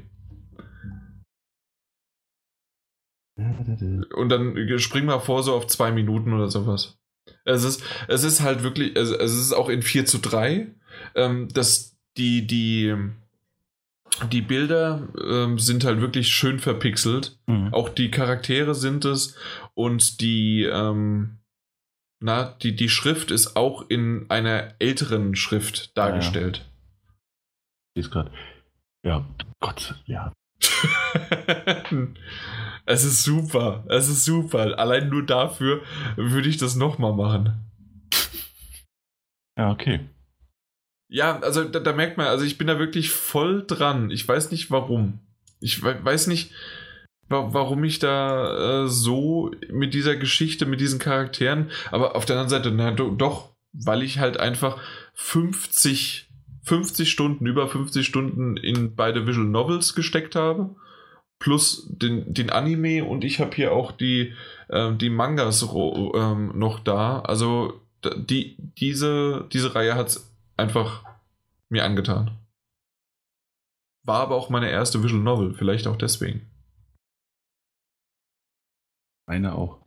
Und 3.36 4.30
dann 4.30 4.80
spring 4.80 5.06
mal 5.06 5.20
vor, 5.20 5.42
so 5.42 5.54
auf 5.54 5.68
zwei 5.68 5.92
Minuten 5.92 6.34
oder 6.34 6.50
sowas. 6.50 6.98
Es 7.46 7.64
ist, 7.64 7.84
es 8.08 8.24
ist 8.24 8.42
halt 8.42 8.64
wirklich, 8.64 8.96
es, 8.96 9.10
es 9.10 9.34
ist 9.34 9.54
auch 9.54 9.70
in 9.70 9.82
4 9.82 10.06
zu 10.06 10.20
3. 10.20 10.68
Ähm, 11.16 11.48
das, 11.54 11.98
die, 12.18 12.46
die, 12.46 12.94
die 14.32 14.42
Bilder 14.42 15.08
ähm, 15.22 15.60
sind 15.60 15.84
halt 15.84 16.02
wirklich 16.02 16.30
schön 16.30 16.60
verpixelt. 16.60 17.38
Mhm. 17.48 17.74
Auch 17.74 17.90
die 17.90 18.12
Charaktere 18.12 18.76
sind 18.76 19.06
es. 19.06 19.36
Und 19.74 20.22
die, 20.22 20.64
ähm, 20.64 21.40
na, 22.20 22.56
die, 22.62 22.76
die 22.76 22.90
Schrift 22.90 23.32
ist 23.32 23.56
auch 23.56 23.90
in 23.90 24.30
einer 24.30 24.76
älteren 24.80 25.36
Schrift 25.36 25.98
dargestellt. 25.98 26.58
Ja, 26.58 26.64
ja. 27.96 28.02
ist 28.02 28.12
gerade. 28.12 28.32
Ja, 29.06 29.26
Gott, 29.60 29.96
ja. 30.06 30.32
es 32.86 33.04
ist 33.04 33.24
super. 33.24 33.84
Es 33.90 34.08
ist 34.08 34.24
super. 34.24 34.78
Allein 34.78 35.10
nur 35.10 35.26
dafür 35.26 35.82
würde 36.16 36.48
ich 36.50 36.58
das 36.58 36.76
nochmal 36.76 37.14
machen. 37.14 37.70
Ja, 39.58 39.72
okay. 39.72 40.00
Ja, 41.14 41.40
also 41.42 41.64
da, 41.64 41.80
da, 41.80 41.94
merkt 41.94 42.18
man, 42.18 42.26
also 42.26 42.44
ich 42.44 42.58
bin 42.58 42.66
da 42.66 42.80
wirklich 42.80 43.12
voll 43.12 43.66
dran. 43.68 44.10
Ich 44.10 44.28
weiß 44.28 44.50
nicht 44.50 44.72
warum. 44.72 45.20
Ich 45.60 45.84
weiß 45.84 46.26
nicht, 46.26 46.52
warum 47.30 47.84
ich 47.84 48.00
da 48.00 48.86
äh, 48.86 48.88
so 48.88 49.52
mit 49.70 49.94
dieser 49.94 50.16
Geschichte, 50.16 50.66
mit 50.66 50.82
diesen 50.82 50.98
Charakteren, 50.98 51.70
aber 51.92 52.16
auf 52.16 52.26
der 52.26 52.40
anderen 52.40 52.50
Seite, 52.50 52.72
na 52.76 52.90
doch, 52.90 53.52
weil 53.74 54.02
ich 54.02 54.18
halt 54.18 54.40
einfach 54.40 54.80
50, 55.14 56.30
50 56.64 57.12
Stunden, 57.12 57.46
über 57.46 57.68
50 57.68 58.08
Stunden 58.08 58.58
in 58.58 58.96
beide 58.96 59.28
Visual 59.28 59.46
Novels 59.46 59.94
gesteckt 59.94 60.36
habe, 60.36 60.76
plus 61.38 61.88
den, 61.90 62.34
den 62.34 62.50
Anime 62.50 63.06
und 63.06 63.24
ich 63.24 63.40
habe 63.40 63.56
hier 63.56 63.72
auch 63.72 63.92
die, 63.92 64.34
äh, 64.68 64.92
die 64.96 65.12
Mangas 65.12 65.62
äh, 65.62 65.66
noch 65.68 66.80
da. 66.84 67.20
Also 67.20 67.82
die, 68.04 68.58
diese, 68.80 69.46
diese 69.54 69.76
Reihe 69.76 69.94
hat 69.94 70.08
es 70.08 70.33
einfach 70.58 71.04
mir 71.70 71.84
angetan. 71.84 72.38
War 74.06 74.20
aber 74.22 74.36
auch 74.36 74.50
meine 74.50 74.70
erste 74.70 75.04
Visual 75.04 75.22
Novel, 75.22 75.54
vielleicht 75.54 75.88
auch 75.88 75.96
deswegen. 75.96 76.50
Meine 79.28 79.56
auch. 79.56 79.84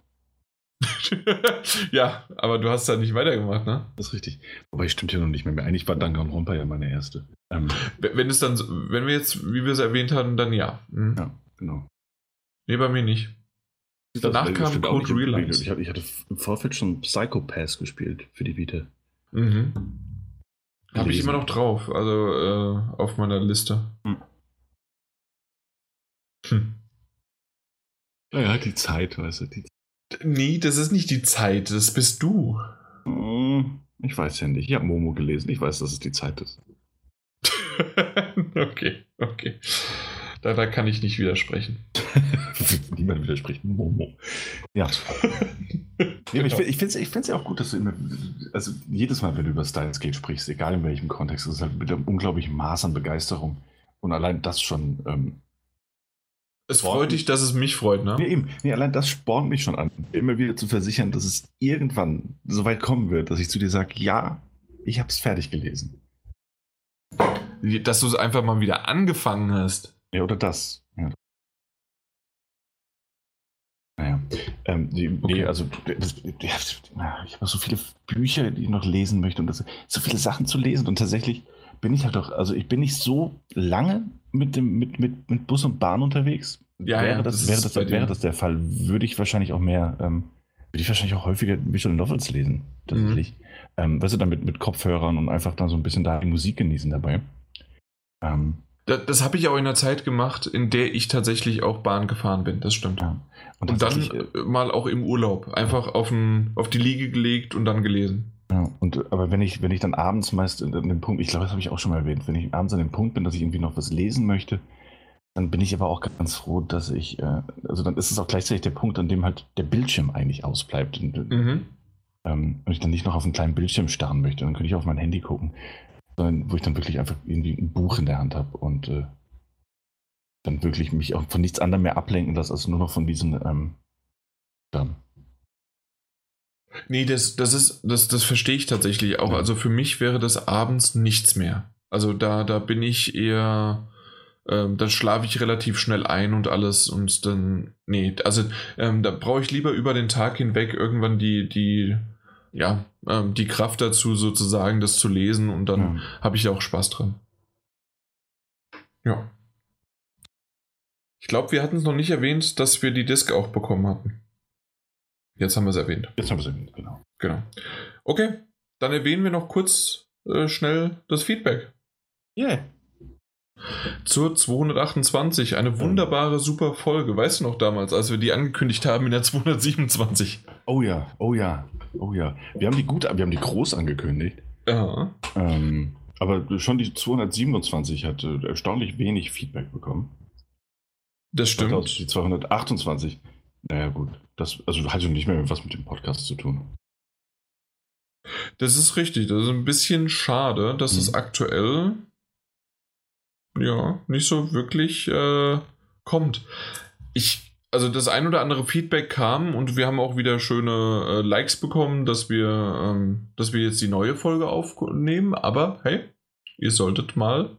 ja, 1.93 2.27
aber 2.37 2.59
du 2.59 2.69
hast 2.69 2.89
da 2.89 2.97
nicht 2.97 3.15
weitergemacht, 3.15 3.67
ne? 3.67 3.87
Das 3.97 4.09
ist 4.09 4.13
richtig. 4.13 4.41
Wobei 4.71 4.89
stimmt 4.89 5.13
ja 5.13 5.19
noch 5.19 5.27
nicht 5.27 5.45
mehr. 5.45 5.65
Eigentlich 5.65 5.89
war 5.89 5.97
Danganronpa 5.97 6.55
ja 6.55 6.65
meine 6.65 6.91
erste. 6.91 7.27
Ähm, 7.51 7.69
wenn 7.99 8.29
es 8.29 8.41
dann, 8.41 8.59
wenn 8.91 9.07
wir 9.07 9.15
jetzt, 9.15 9.45
wie 9.45 9.65
wir 9.65 9.73
es 9.73 9.79
erwähnt 9.79 10.13
haben, 10.13 10.37
dann 10.37 10.53
ja. 10.53 10.81
Mhm. 10.89 11.15
Ja, 11.17 11.35
genau. 11.57 11.87
Nee, 12.67 12.77
bei 12.77 12.89
mir 12.89 13.03
nicht. 13.03 13.31
Danach 14.21 14.53
kam 14.55 14.81
Code 14.81 15.15
Realize. 15.15 15.63
Ich, 15.63 15.71
ich 15.71 15.89
hatte 15.89 16.03
im 16.31 16.39
Vorfeld 16.39 16.75
schon 16.75 17.03
Psychopass 17.03 17.79
gespielt 17.79 18.27
für 18.33 18.45
die 18.45 18.57
Vita. 18.57 18.87
Mhm. 19.33 20.06
Habe 20.97 21.13
ich 21.13 21.21
immer 21.21 21.33
noch 21.33 21.47
drauf, 21.47 21.91
also 21.91 22.33
äh, 22.33 23.03
auf 23.03 23.17
meiner 23.19 23.41
Liste. 23.41 23.91
Hm. 24.05 24.17
Hm. 26.47 26.75
Ja, 28.33 28.59
die 28.59 28.75
Zeit, 28.75 29.19
weißt 29.19 29.43
du. 29.43 29.47
Die 29.47 29.65
Nee, 30.23 30.59
das 30.59 30.77
ist 30.77 30.93
nicht 30.93 31.11
die 31.11 31.23
Zeit, 31.23 31.71
das 31.71 31.93
bist 31.93 32.23
du. 32.23 32.61
Hm, 33.05 33.81
ich 33.99 34.17
weiß 34.17 34.41
ja 34.41 34.49
nicht. 34.49 34.69
Ich 34.69 34.75
habe 34.75 34.85
Momo 34.85 35.13
gelesen. 35.13 35.51
Ich 35.51 35.61
weiß, 35.61 35.81
dass 35.81 35.93
es 35.93 35.99
die 35.99 36.13
Zeit 36.13 36.41
ist. 36.41 36.61
okay, 38.55 39.05
okay. 39.19 39.61
Da, 40.47 40.55
da 40.55 40.67
kann 40.67 40.87
ich 40.87 41.03
nicht 41.03 41.19
widersprechen. 41.19 41.79
Niemand 42.97 43.25
widerspricht. 43.25 43.65
Momo. 43.65 44.15
Ja. 44.75 44.87
genau. 45.99 46.45
Ich, 46.45 46.55
finde 46.55 46.87
es 46.87 46.95
ich 46.95 47.17
ich 47.17 47.27
ja 47.27 47.35
auch 47.35 47.43
gut, 47.43 47.59
dass 47.59 47.73
du 47.73 47.79
immer, 47.79 47.95
also 48.53 48.71
jedes 48.89 49.23
Mal, 49.23 49.37
wenn 49.37 49.47
du 49.47 49.51
über 49.51 49.65
Styles 49.65 49.99
Gate 49.99 50.15
sprichst, 50.15 50.49
egal 50.49 50.75
in 50.75 50.85
welchem 50.85 51.09
Kontext, 51.09 51.49
ist 51.49 51.55
es 51.55 51.63
halt 51.63 51.77
mit 51.77 51.91
einem 51.91 52.05
unglaublichen 52.05 52.55
Maß 52.55 52.85
an 52.85 52.95
Begeisterung. 52.95 53.57
Und 53.99 54.13
allein 54.13 54.41
das 54.41 54.63
schon. 54.63 55.01
Ähm, 55.05 55.41
es 56.69 56.83
freut 56.83 57.11
dich, 57.11 57.25
dass 57.25 57.43
es 57.43 57.53
mich 57.53 57.75
freut, 57.75 58.05
ne? 58.05 58.15
Nee, 58.17 58.29
eben. 58.29 58.49
Nee, 58.63 58.73
allein 58.73 58.93
das 58.93 59.09
spornt 59.09 59.49
mich 59.49 59.65
schon 59.65 59.75
an, 59.75 59.91
immer 60.13 60.39
wieder 60.39 60.55
zu 60.55 60.69
versichern, 60.69 61.11
dass 61.11 61.25
es 61.25 61.49
irgendwann 61.59 62.37
so 62.45 62.65
weit 62.65 62.81
kommen 62.81 63.11
wird, 63.11 63.33
dass 63.33 63.41
ich 63.41 63.51
zu 63.51 63.59
dir 63.59 63.69
sage, 63.71 63.95
ja, 63.97 64.41
ich 64.85 65.01
habe 65.01 65.09
es 65.09 65.19
fertig 65.19 65.51
gelesen. 65.51 66.01
Dass 67.83 67.99
du 67.99 68.07
es 68.07 68.15
einfach 68.15 68.45
mal 68.45 68.61
wieder 68.61 68.89
angefangen 68.89 69.53
hast. 69.53 69.96
Ja, 70.17 70.23
oder 70.23 70.37
das. 70.37 70.83
Ja. 70.97 71.11
Naja. 73.99 74.21
Ähm, 74.65 74.91
die, 74.91 75.09
okay. 75.09 75.35
Nee, 75.35 75.45
also 75.45 75.67
das, 75.99 76.15
ich 76.25 77.35
habe 77.35 77.47
so 77.47 77.59
viele 77.59 77.79
Bücher, 78.07 78.51
die 78.51 78.63
ich 78.63 78.69
noch 78.69 78.85
lesen 78.85 79.21
möchte 79.21 79.43
und 79.43 79.47
das, 79.47 79.65
so 79.89 80.01
viele 80.01 80.19
Sachen 80.19 80.47
zu 80.47 80.59
lesen 80.59 80.87
und 80.87 80.99
tatsächlich 80.99 81.45
bin 81.83 81.93
ich 81.93 82.05
halt 82.05 82.17
doch, 82.17 82.31
also 82.33 82.55
ich 82.55 82.67
bin 82.67 82.81
nicht 82.81 82.97
so 82.97 83.39
lange 83.53 84.05
mit 84.33 84.57
dem 84.57 84.79
mit, 84.79 84.99
mit, 84.99 85.31
mit 85.31 85.47
Bus 85.47 85.65
und 85.65 85.79
Bahn 85.79 86.03
unterwegs. 86.03 86.65
Ja, 86.79 87.03
wäre, 87.03 87.17
ja, 87.19 87.23
das, 87.23 87.47
das 87.47 87.49
wäre, 87.49 87.61
das, 87.61 87.91
wäre 87.93 88.07
das 88.07 88.21
der 88.21 88.33
Fall, 88.33 88.59
würde 88.61 89.05
ich 89.05 89.19
wahrscheinlich 89.19 89.53
auch 89.53 89.61
mehr, 89.61 89.97
ähm, 90.01 90.25
würde 90.73 90.83
ich 90.83 90.89
wahrscheinlich 90.89 91.15
auch 91.15 91.27
häufiger 91.27 91.59
Visual 91.63 91.95
Novels 91.95 92.31
lesen, 92.31 92.63
tatsächlich. 92.87 93.33
Mhm. 93.39 93.45
Ähm, 93.77 94.03
weißt 94.03 94.15
du, 94.15 94.19
dann 94.19 94.31
mit, 94.31 94.45
mit 94.45 94.59
Kopfhörern 94.59 95.19
und 95.19 95.29
einfach 95.29 95.55
dann 95.55 95.69
so 95.69 95.77
ein 95.77 95.83
bisschen 95.83 96.05
da 96.05 96.21
die 96.21 96.27
Musik 96.27 96.57
genießen 96.57 96.91
dabei. 96.91 97.21
Ähm, 98.23 98.63
das, 98.87 99.05
das 99.05 99.25
habe 99.25 99.37
ich 99.37 99.49
auch 99.49 99.57
in 99.57 99.65
der 99.65 99.75
Zeit 99.75 100.05
gemacht, 100.05 100.47
in 100.47 100.71
der 100.71 100.95
ich 100.95 101.09
tatsächlich 101.09 101.63
auch 101.63 101.79
Bahn 101.79 102.07
gefahren 102.07 102.45
bin, 102.45 102.61
das 102.61 102.73
stimmt. 102.73 103.01
Ja. 103.01 103.17
Und, 103.59 103.71
und 103.71 103.83
dann 103.83 104.01
äh, 104.01 104.39
mal 104.45 104.71
auch 104.71 104.87
im 104.87 105.05
Urlaub, 105.05 105.53
einfach 105.55 105.89
auf, 105.89 106.11
ein, 106.11 106.53
auf 106.55 106.71
die 106.71 106.79
Liege 106.79 107.11
gelegt 107.11 107.55
und 107.55 107.65
dann 107.65 107.83
gelesen. 107.83 108.33
Ja, 108.51 108.71
und 108.79 109.13
aber 109.13 109.33
wenn 109.33 109.43
ich, 109.43 109.61
wenn 109.61 109.73
ich 109.73 109.81
dann 109.81 109.95
abends 109.95 110.33
meist 110.33 110.63
an 110.63 110.71
dem 110.71 111.01
Punkt, 111.01 111.21
ich 111.21 111.29
glaube, 111.29 111.45
das 111.45 111.51
habe 111.51 111.61
ich 111.61 111.71
auch 111.71 111.81
schon 111.81 111.91
mal 111.91 111.99
erwähnt, 111.99 112.29
wenn 112.29 112.37
ich 112.37 112.55
abends 112.55 112.73
an 112.73 112.79
dem 112.79 112.91
Punkt 112.91 113.15
bin, 113.15 113.25
dass 113.25 113.35
ich 113.35 113.43
irgendwie 113.43 113.59
noch 113.59 113.77
was 113.77 113.91
lesen 113.91 114.25
möchte, 114.25 114.61
dann 115.35 115.51
bin 115.51 115.61
ich 115.61 115.75
aber 115.75 115.89
auch 115.89 116.01
ganz 116.01 116.37
froh, 116.37 116.61
dass 116.61 116.91
ich, 116.91 117.19
äh, 117.19 117.43
also 117.69 117.83
dann 117.83 117.97
ist 117.97 118.13
es 118.13 118.19
auch 118.21 118.29
gleichzeitig 118.29 118.63
der 118.63 118.71
Punkt, 118.71 119.01
an 119.01 119.09
dem 119.09 119.25
halt 119.25 119.47
der 119.57 119.65
Bildschirm 119.65 120.11
eigentlich 120.11 120.45
ausbleibt. 120.45 121.01
Und, 121.01 121.29
mhm. 121.29 121.67
ähm, 122.25 122.61
und 122.65 122.73
ich 122.73 122.79
dann 122.79 122.91
nicht 122.91 123.05
noch 123.05 123.17
auf 123.17 123.25
einen 123.25 123.33
kleinen 123.33 123.57
Bildschirm 123.57 123.89
starren 123.89 124.21
möchte, 124.21 124.45
dann 124.45 124.55
könnte 124.55 124.69
ich 124.69 124.77
auf 124.77 124.85
mein 124.85 124.97
Handy 124.97 125.21
gucken 125.21 125.51
sondern 126.17 126.51
wo 126.51 126.57
ich 126.57 126.63
dann 126.63 126.77
wirklich 126.77 126.99
einfach 126.99 127.17
irgendwie 127.27 127.53
ein 127.53 127.73
Buch 127.73 127.99
in 127.99 128.07
der 128.07 128.19
Hand 128.19 128.35
habe 128.35 128.57
und 128.57 128.89
äh, 128.89 129.07
dann 130.43 130.63
wirklich 130.63 130.93
mich 130.93 131.15
auch 131.15 131.29
von 131.29 131.41
nichts 131.41 131.59
anderem 131.59 131.83
mehr 131.83 131.97
ablenken 131.97 132.35
lasse, 132.35 132.53
als 132.53 132.67
nur 132.69 132.79
noch 132.79 132.91
von 132.91 133.07
diesen 133.07 133.35
ähm, 133.35 133.75
dann. 134.71 134.97
Nee, 136.89 137.05
das, 137.05 137.37
das 137.37 137.53
ist, 137.53 137.81
das, 137.83 138.09
das 138.09 138.25
verstehe 138.25 138.57
ich 138.57 138.67
tatsächlich 138.67 139.19
auch. 139.19 139.31
Ja. 139.31 139.37
Also 139.37 139.55
für 139.55 139.69
mich 139.69 140.01
wäre 140.01 140.19
das 140.19 140.49
abends 140.49 140.95
nichts 140.95 141.37
mehr. 141.37 141.71
Also 141.91 142.13
da, 142.13 142.45
da 142.45 142.59
bin 142.59 142.83
ich 142.83 143.15
eher, 143.15 143.89
ähm, 144.49 144.77
dann 144.77 144.91
schlafe 144.91 145.27
ich 145.27 145.41
relativ 145.41 145.79
schnell 145.79 146.07
ein 146.07 146.35
und 146.35 146.49
alles 146.49 146.89
und 146.89 147.25
dann, 147.25 147.75
nee, 147.87 148.15
also 148.25 148.45
ähm, 148.77 149.03
da 149.03 149.11
brauche 149.11 149.41
ich 149.41 149.51
lieber 149.51 149.71
über 149.71 149.95
den 149.95 150.09
Tag 150.09 150.37
hinweg 150.37 150.75
irgendwann 150.75 151.19
die, 151.19 151.49
die, 151.49 151.97
ja, 152.53 152.85
ähm, 153.09 153.35
die 153.35 153.47
Kraft 153.47 153.81
dazu, 153.81 154.15
sozusagen 154.15 154.81
das 154.81 154.99
zu 154.99 155.09
lesen 155.09 155.51
und 155.51 155.67
dann 155.67 155.97
ja. 155.97 156.03
habe 156.21 156.37
ich 156.37 156.43
da 156.43 156.51
auch 156.51 156.63
Spaß 156.63 156.91
dran. 156.91 157.15
Ja. 159.05 159.31
Ich 161.21 161.29
glaube, 161.29 161.53
wir 161.53 161.63
hatten 161.63 161.77
es 161.77 161.85
noch 161.85 161.95
nicht 161.95 162.11
erwähnt, 162.11 162.59
dass 162.59 162.83
wir 162.83 162.91
die 162.91 163.05
Disc 163.05 163.33
auch 163.33 163.49
bekommen 163.49 163.87
hatten. 163.87 164.21
Jetzt 165.39 165.57
haben 165.57 165.65
wir 165.65 165.71
es 165.71 165.77
erwähnt. 165.77 166.09
Jetzt 166.17 166.31
haben 166.31 166.39
wir 166.39 166.47
es 166.47 166.47
erwähnt, 166.47 166.73
genau. 166.75 167.05
Genau. 167.19 167.43
Okay, 168.05 168.41
dann 168.79 168.93
erwähnen 168.93 169.25
wir 169.25 169.31
noch 169.31 169.49
kurz 169.49 170.07
äh, 170.25 170.49
schnell 170.49 171.03
das 171.09 171.23
Feedback. 171.23 171.73
Yeah. 172.39 172.65
Zur 174.05 174.35
228, 174.35 175.57
eine 175.57 175.79
wunderbare, 175.81 176.39
super 176.39 176.75
Folge. 176.75 177.17
Weißt 177.17 177.41
du 177.41 177.45
noch 177.45 177.57
damals, 177.57 177.93
als 177.93 178.11
wir 178.11 178.19
die 178.19 178.33
angekündigt 178.33 178.85
haben 178.85 179.07
in 179.07 179.13
der 179.13 179.23
227? 179.23 180.45
Oh 180.67 180.83
ja, 180.83 181.07
oh 181.19 181.33
ja, 181.33 181.69
oh 182.01 182.13
ja. 182.13 182.37
Wir 182.55 182.67
haben 182.67 182.77
die 182.77 182.85
gut, 182.85 183.05
wir 183.05 183.23
haben 183.23 183.31
die 183.31 183.37
groß 183.37 183.75
angekündigt. 183.75 184.43
Ja. 184.69 185.15
Ähm, 185.35 185.97
aber 186.19 186.59
schon 186.59 186.79
die 186.79 186.93
227 186.93 188.05
hat 188.05 188.25
äh, 188.25 188.47
erstaunlich 188.47 188.99
wenig 188.99 189.31
Feedback 189.31 189.73
bekommen. 189.73 190.11
Das 191.33 191.51
stimmt. 191.51 191.99
Die 191.99 192.07
228, 192.07 193.21
naja 193.63 193.89
gut, 193.89 194.09
das 194.37 194.63
also 194.67 194.93
hat 194.93 195.03
ja 195.03 195.09
nicht 195.09 195.27
mehr 195.27 195.49
was 195.51 195.65
mit 195.65 195.75
dem 195.75 195.85
Podcast 195.85 196.27
zu 196.27 196.35
tun. 196.35 196.77
Das 198.59 198.77
ist 198.77 198.97
richtig. 198.97 199.29
Das 199.29 199.45
ist 199.45 199.51
ein 199.51 199.65
bisschen 199.65 200.09
schade, 200.09 200.77
dass 200.77 200.95
mhm. 200.95 200.99
es 200.99 201.15
aktuell 201.15 201.93
ja 203.59 204.01
nicht 204.09 204.27
so 204.27 204.53
wirklich 204.53 205.09
äh, 205.09 205.59
kommt. 206.05 206.45
Ich 207.13 207.53
also 207.77 207.91
das 207.91 208.09
ein 208.09 208.27
oder 208.27 208.41
andere 208.41 208.65
Feedback 208.65 209.11
kam 209.11 209.55
und 209.55 209.77
wir 209.77 209.87
haben 209.87 210.01
auch 210.01 210.17
wieder 210.17 210.41
schöne 210.41 211.05
äh, 211.07 211.21
Likes 211.21 211.57
bekommen, 211.57 212.07
dass 212.07 212.31
wir, 212.31 212.49
ähm, 212.49 213.29
dass 213.37 213.53
wir 213.53 213.61
jetzt 213.61 213.83
die 213.83 213.89
neue 213.89 214.15
Folge 214.15 214.49
aufnehmen. 214.49 215.35
Aber 215.35 215.81
hey, 215.83 216.01
ihr 216.57 216.71
solltet 216.71 217.17
mal 217.17 217.59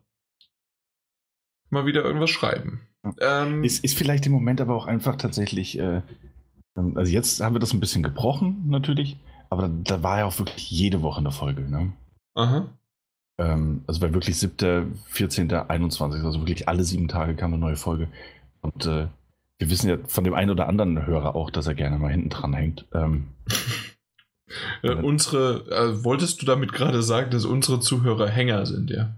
mal 1.69 1.85
wieder 1.85 2.03
irgendwas 2.03 2.31
schreiben. 2.31 2.81
Ähm, 3.21 3.63
ist, 3.63 3.83
ist 3.83 3.95
vielleicht 3.95 4.25
im 4.25 4.31
Moment 4.31 4.59
aber 4.59 4.75
auch 4.75 4.87
einfach 4.87 5.17
tatsächlich, 5.17 5.77
äh, 5.77 6.01
ähm, 6.75 6.97
also 6.97 7.11
jetzt 7.11 7.39
haben 7.39 7.53
wir 7.53 7.59
das 7.59 7.73
ein 7.73 7.79
bisschen 7.79 8.01
gebrochen 8.01 8.63
natürlich, 8.69 9.17
aber 9.51 9.67
da, 9.67 9.67
da 9.67 10.01
war 10.01 10.17
ja 10.17 10.25
auch 10.25 10.39
wirklich 10.39 10.71
jede 10.71 11.03
Woche 11.03 11.19
eine 11.19 11.31
Folge. 11.31 11.61
Ne? 11.61 11.93
Aha. 12.33 12.73
Ähm, 13.37 13.83
also 13.85 14.01
war 14.01 14.15
wirklich 14.15 14.39
7., 14.39 14.99
14., 15.09 15.51
21., 15.53 16.23
also 16.23 16.39
wirklich 16.39 16.67
alle 16.67 16.83
sieben 16.83 17.07
Tage 17.07 17.35
kam 17.35 17.53
eine 17.53 17.61
neue 17.61 17.75
Folge. 17.75 18.07
Und 18.61 18.87
äh, 18.87 19.09
wir 19.59 19.69
wissen 19.69 19.89
ja 19.89 19.97
von 20.05 20.23
dem 20.23 20.33
einen 20.33 20.51
oder 20.51 20.67
anderen 20.67 21.05
Hörer 21.05 21.35
auch, 21.35 21.49
dass 21.49 21.67
er 21.67 21.73
gerne 21.73 21.97
mal 21.97 22.11
hinten 22.11 22.29
dran 22.29 22.53
hängt. 22.53 22.85
Ähm, 22.93 23.29
äh, 24.83 24.93
unsere, 24.93 25.65
äh, 25.71 26.03
wolltest 26.03 26.41
du 26.41 26.45
damit 26.45 26.73
gerade 26.73 27.01
sagen, 27.01 27.31
dass 27.31 27.45
unsere 27.45 27.79
Zuhörer 27.79 28.29
Hänger 28.29 28.65
sind, 28.65 28.89
ja? 28.89 29.15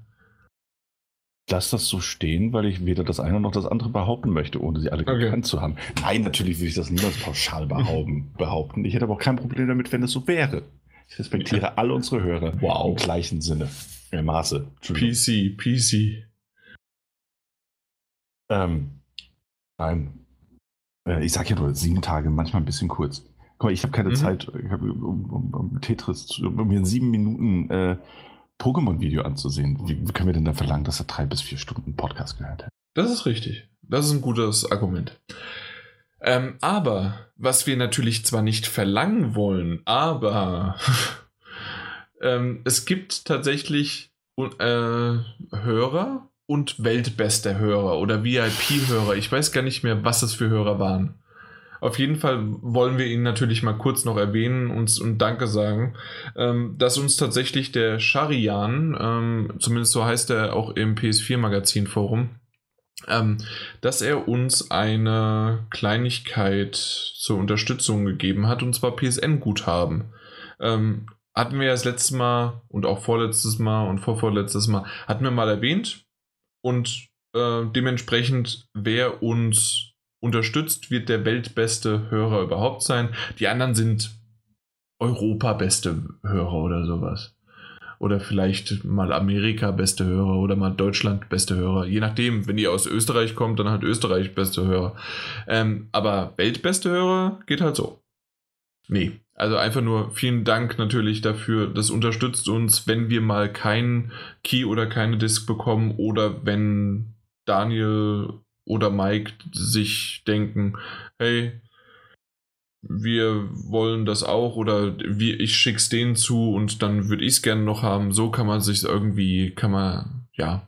Lass 1.52 1.72
das 1.72 1.88
so 1.88 2.00
stehen, 2.00 2.54
weil 2.54 2.66
ich 2.66 2.86
weder 2.86 3.04
das 3.04 3.20
eine 3.20 3.40
noch 3.40 3.52
das 3.52 3.66
andere 3.66 3.90
behaupten 3.90 4.30
möchte, 4.30 4.62
ohne 4.62 4.80
sie 4.80 4.92
alle 4.92 5.02
okay. 5.02 5.18
gekannt 5.18 5.48
zu 5.48 5.60
haben. 5.60 5.78
Nein, 6.00 6.22
natürlich 6.22 6.60
will 6.60 6.68
ich 6.68 6.76
das 6.76 6.92
niemals 6.92 7.18
pauschal 7.18 7.66
behaupten. 8.38 8.86
Ich 8.86 8.94
hätte 8.94 9.06
aber 9.06 9.16
auch 9.16 9.20
kein 9.20 9.36
Problem 9.36 9.68
damit, 9.68 9.92
wenn 9.92 10.04
es 10.04 10.12
so 10.12 10.28
wäre. 10.28 10.62
Ich 11.08 11.18
respektiere 11.18 11.62
ja. 11.62 11.74
alle 11.76 11.94
unsere 11.94 12.22
Hörer 12.22 12.62
wow. 12.62 12.90
im 12.90 12.96
gleichen 13.04 13.42
Sinne. 13.42 13.68
Im 14.12 14.26
Maße. 14.26 14.68
PC, 14.82 15.58
PC. 15.58 16.24
Ähm, 18.52 19.02
nein, 19.80 20.19
äh, 21.08 21.24
ich 21.24 21.34
sag 21.34 21.50
ja 21.50 21.56
nur, 21.56 21.74
sieben 21.76 22.02
Tage, 22.02 22.30
manchmal 22.30 22.62
ein 22.62 22.66
bisschen 22.66 22.88
kurz. 22.88 23.26
Guck 23.58 23.66
mal, 23.66 23.74
ich 23.74 23.84
habe 23.84 23.92
keine 23.92 24.10
mhm. 24.10 24.16
Zeit, 24.16 24.52
hab, 24.70 24.82
um, 24.82 25.26
um, 25.26 25.54
um, 25.54 25.82
Tetris, 25.82 26.40
um 26.40 26.68
mir 26.68 26.80
ein 26.80 26.86
sieben 26.86 27.12
Minuten 27.12 27.70
äh, 27.70 27.98
Pokémon-Video 28.60 29.24
anzusehen. 29.24 29.80
Wie, 29.88 30.00
wie, 30.00 30.12
können 30.14 30.28
wir 30.28 30.34
denn 30.34 30.46
da 30.46 30.54
verlangen, 30.54 30.84
dass 30.84 31.00
er 31.00 31.06
drei 31.06 31.26
bis 31.26 31.42
vier 31.42 31.58
Stunden 31.58 31.96
Podcast 31.96 32.38
gehört 32.38 32.64
hat? 32.64 32.70
Das 32.94 33.12
ist 33.12 33.26
richtig. 33.26 33.68
Das 33.82 34.06
ist 34.06 34.12
ein 34.12 34.22
gutes 34.22 34.72
Argument. 34.72 35.20
Ähm, 36.22 36.58
aber, 36.62 37.28
was 37.38 37.66
wir 37.66 37.78
natürlich 37.78 38.26
zwar 38.26 38.42
nicht 38.42 38.68
verlangen 38.68 39.36
wollen, 39.36 39.82
aber 39.86 40.76
ähm, 42.22 42.62
es 42.66 42.86
gibt 42.86 43.26
tatsächlich 43.26 44.12
äh, 44.38 45.18
Hörer, 45.52 46.30
und 46.50 46.84
weltbeste 46.84 47.60
Hörer 47.60 48.00
oder 48.00 48.24
VIP-Hörer. 48.24 49.16
Ich 49.16 49.32
weiß 49.32 49.52
gar 49.52 49.62
nicht 49.62 49.84
mehr, 49.84 50.04
was 50.04 50.24
es 50.24 50.34
für 50.34 50.50
Hörer 50.50 50.80
waren. 50.80 51.14
Auf 51.80 52.00
jeden 52.00 52.16
Fall 52.16 52.40
wollen 52.44 52.98
wir 52.98 53.06
ihn 53.06 53.22
natürlich 53.22 53.62
mal 53.62 53.78
kurz 53.78 54.04
noch 54.04 54.18
erwähnen 54.18 54.72
und, 54.72 55.00
und 55.00 55.20
Danke 55.20 55.46
sagen, 55.46 55.94
ähm, 56.36 56.74
dass 56.80 56.98
uns 56.98 57.18
tatsächlich 57.18 57.72
der 57.72 58.00
Sharian, 58.00 58.98
ähm, 59.00 59.54
zumindest 59.60 59.92
so 59.92 60.04
heißt 60.04 60.32
er 60.32 60.56
auch 60.56 60.72
im 60.72 60.96
PS4-Magazin-Forum, 60.96 62.30
ähm, 63.08 63.38
dass 63.82 64.02
er 64.02 64.28
uns 64.28 64.72
eine 64.72 65.68
Kleinigkeit 65.70 66.76
zur 66.76 67.38
Unterstützung 67.38 68.06
gegeben 68.06 68.48
hat, 68.48 68.64
und 68.64 68.74
zwar 68.74 68.96
PSN-Guthaben. 68.96 70.16
Ähm, 70.60 71.06
hatten 71.36 71.60
wir 71.60 71.68
das 71.68 71.86
letzte 71.86 72.16
Mal 72.16 72.64
und 72.70 72.88
auch 72.88 73.04
vorletztes 73.04 73.60
Mal 73.60 73.88
und 73.88 74.00
vorvorletztes 74.00 74.68
Mal, 74.68 74.86
hatten 75.08 75.24
wir 75.24 75.32
mal 75.32 75.48
erwähnt, 75.48 76.09
und 76.62 77.08
äh, 77.34 77.66
dementsprechend, 77.76 78.68
wer 78.74 79.22
uns 79.24 79.94
unterstützt, 80.22 80.92
wird 80.92 81.10
der 81.10 81.26
weltbeste 81.26 82.10
Hörer 82.10 82.42
überhaupt 82.42 82.84
sein. 82.84 83.10
Die 83.40 83.48
anderen 83.48 83.76
sind 83.76 84.12
Europa-beste 85.00 86.04
Hörer 86.24 86.54
oder 86.54 86.86
sowas. 86.86 87.36
Oder 88.00 88.20
vielleicht 88.22 88.86
mal 88.86 89.12
Amerika 89.12 89.72
beste 89.72 90.06
Hörer 90.06 90.40
oder 90.40 90.56
mal 90.56 90.72
Deutschland 90.72 91.28
beste 91.30 91.56
Hörer. 91.56 91.86
Je 91.86 92.00
nachdem, 92.00 92.48
wenn 92.48 92.58
ihr 92.58 92.72
aus 92.72 92.86
Österreich 92.86 93.36
kommt, 93.36 93.60
dann 93.60 93.70
halt 93.70 93.84
Österreich 93.84 94.36
beste 94.36 94.66
Hörer. 94.66 94.96
Ähm, 95.48 95.90
aber 95.92 96.34
weltbeste 96.38 96.90
Hörer 96.90 97.40
geht 97.46 97.62
halt 97.62 97.76
so. 97.76 98.02
Nee, 98.88 99.20
also 99.40 99.56
einfach 99.56 99.82
nur 99.82 100.12
vielen 100.12 100.44
Dank 100.44 100.78
natürlich 100.78 101.22
dafür. 101.22 101.68
Das 101.68 101.90
unterstützt 101.90 102.50
uns, 102.50 102.88
wenn 102.88 103.10
wir 103.10 103.22
mal 103.22 103.52
keinen 103.52 104.12
Key 104.44 104.66
oder 104.66 104.86
keine 104.86 105.18
Disk 105.18 105.48
bekommen 105.48 105.96
oder 105.98 106.46
wenn 106.46 107.14
Daniel 107.46 108.34
oder 108.66 108.90
Mike 108.90 109.32
sich 109.54 110.24
denken, 110.28 110.78
hey, 111.18 111.54
wir 112.82 113.50
wollen 113.54 114.06
das 114.06 114.24
auch 114.24 114.58
oder 114.58 114.98
wir, 114.98 115.40
ich 115.40 115.56
schick's 115.56 115.88
denen 115.88 116.18
zu 116.18 116.52
und 116.52 116.82
dann 116.82 117.08
würde 117.08 117.24
ich 117.24 117.36
es 117.36 117.42
gerne 117.42 117.64
noch 117.64 117.82
haben. 117.82 118.12
So 118.12 118.32
kann 118.32 118.46
man 118.46 118.60
sich 118.60 118.84
irgendwie, 118.84 119.52
kann 119.52 119.72
man, 119.72 120.28
ja, 120.34 120.68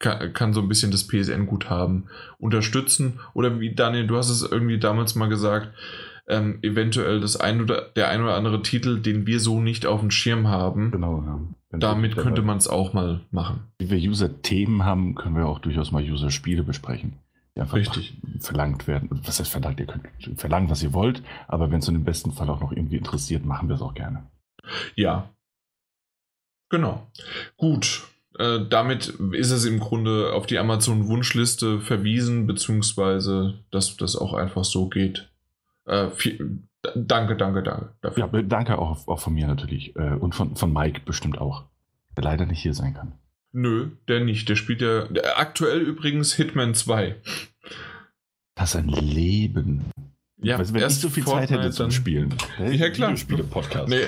kann, 0.00 0.32
kann 0.32 0.52
so 0.52 0.60
ein 0.60 0.68
bisschen 0.68 0.90
das 0.90 1.06
PSN-Guthaben 1.06 2.08
unterstützen. 2.38 3.20
Oder 3.32 3.60
wie 3.60 3.74
Daniel, 3.76 4.08
du 4.08 4.16
hast 4.16 4.30
es 4.30 4.42
irgendwie 4.42 4.78
damals 4.78 5.14
mal 5.14 5.28
gesagt, 5.28 5.72
ähm, 6.30 6.58
eventuell 6.62 7.20
das 7.20 7.36
ein 7.36 7.60
oder 7.60 7.82
der 7.96 8.08
ein 8.08 8.22
oder 8.22 8.34
andere 8.34 8.62
Titel, 8.62 9.00
den 9.00 9.26
wir 9.26 9.40
so 9.40 9.60
nicht 9.60 9.84
auf 9.84 10.00
dem 10.00 10.10
Schirm 10.10 10.48
haben. 10.48 10.90
Genau, 10.90 11.22
ja. 11.26 11.40
Damit 11.78 12.16
könnte 12.16 12.42
man 12.42 12.58
es 12.58 12.66
auch 12.66 12.92
mal 12.92 13.20
machen. 13.30 13.60
Wie 13.78 13.90
wir 13.90 13.98
User-Themen 13.98 14.84
haben, 14.84 15.14
können 15.14 15.36
wir 15.36 15.46
auch 15.46 15.60
durchaus 15.60 15.92
mal 15.92 16.02
User-Spiele 16.02 16.64
besprechen. 16.64 17.18
Die 17.54 17.60
einfach 17.60 17.76
Richtig. 17.76 18.16
verlangt 18.40 18.86
werden. 18.86 19.20
Was 19.24 19.38
heißt 19.38 19.50
verlangt? 19.50 19.78
Ihr 19.78 19.86
könnt 19.86 20.08
verlangen, 20.36 20.70
was 20.70 20.82
ihr 20.82 20.92
wollt, 20.92 21.22
aber 21.48 21.70
wenn 21.70 21.78
es 21.78 21.88
in 21.88 21.94
dem 21.94 22.04
besten 22.04 22.32
Fall 22.32 22.48
auch 22.48 22.60
noch 22.60 22.72
irgendwie 22.72 22.96
interessiert, 22.96 23.44
machen 23.44 23.68
wir 23.68 23.76
es 23.76 23.82
auch 23.82 23.94
gerne. 23.94 24.24
Ja. 24.96 25.30
Genau. 26.70 27.06
Gut. 27.56 28.02
Äh, 28.38 28.60
damit 28.68 29.08
ist 29.32 29.50
es 29.50 29.64
im 29.64 29.80
Grunde 29.80 30.32
auf 30.32 30.46
die 30.46 30.58
Amazon-Wunschliste 30.58 31.80
verwiesen, 31.80 32.46
beziehungsweise 32.46 33.58
dass 33.70 33.96
das 33.96 34.16
auch 34.16 34.34
einfach 34.34 34.64
so 34.64 34.88
geht. 34.88 35.29
Äh, 35.90 36.10
viel, 36.10 36.62
danke, 36.94 37.36
danke, 37.36 37.64
danke 37.64 37.92
dafür. 38.00 38.30
Ja, 38.32 38.42
danke 38.42 38.78
auch, 38.78 39.08
auch 39.08 39.20
von 39.20 39.34
mir 39.34 39.48
natürlich. 39.48 39.96
Äh, 39.96 40.14
und 40.14 40.36
von, 40.36 40.54
von 40.54 40.72
Mike 40.72 41.00
bestimmt 41.04 41.38
auch. 41.38 41.64
Der 42.16 42.22
leider 42.22 42.46
nicht 42.46 42.62
hier 42.62 42.74
sein 42.74 42.94
kann. 42.94 43.14
Nö, 43.52 43.90
der 44.06 44.20
nicht. 44.20 44.48
Der 44.48 44.54
spielt 44.54 44.82
ja 44.82 45.06
der, 45.06 45.40
aktuell 45.40 45.80
übrigens 45.80 46.32
Hitman 46.34 46.74
2. 46.74 47.16
Das 48.54 48.74
ist 48.74 48.76
ein 48.76 48.88
Leben. 48.88 49.86
Ja, 50.40 50.58
weißt, 50.60 50.72
wenn 50.72 50.86
ich 50.86 51.00
so 51.00 51.10
viel 51.10 51.24
Fortnite 51.24 51.54
Zeit 51.54 51.64
hätte 51.64 51.70
zum 51.72 51.90
Spielen. 51.90 52.36
Ja, 52.58 52.88
klar. 52.90 53.10
Videospiele-Podcast. 53.10 53.88
Nee, 53.88 54.04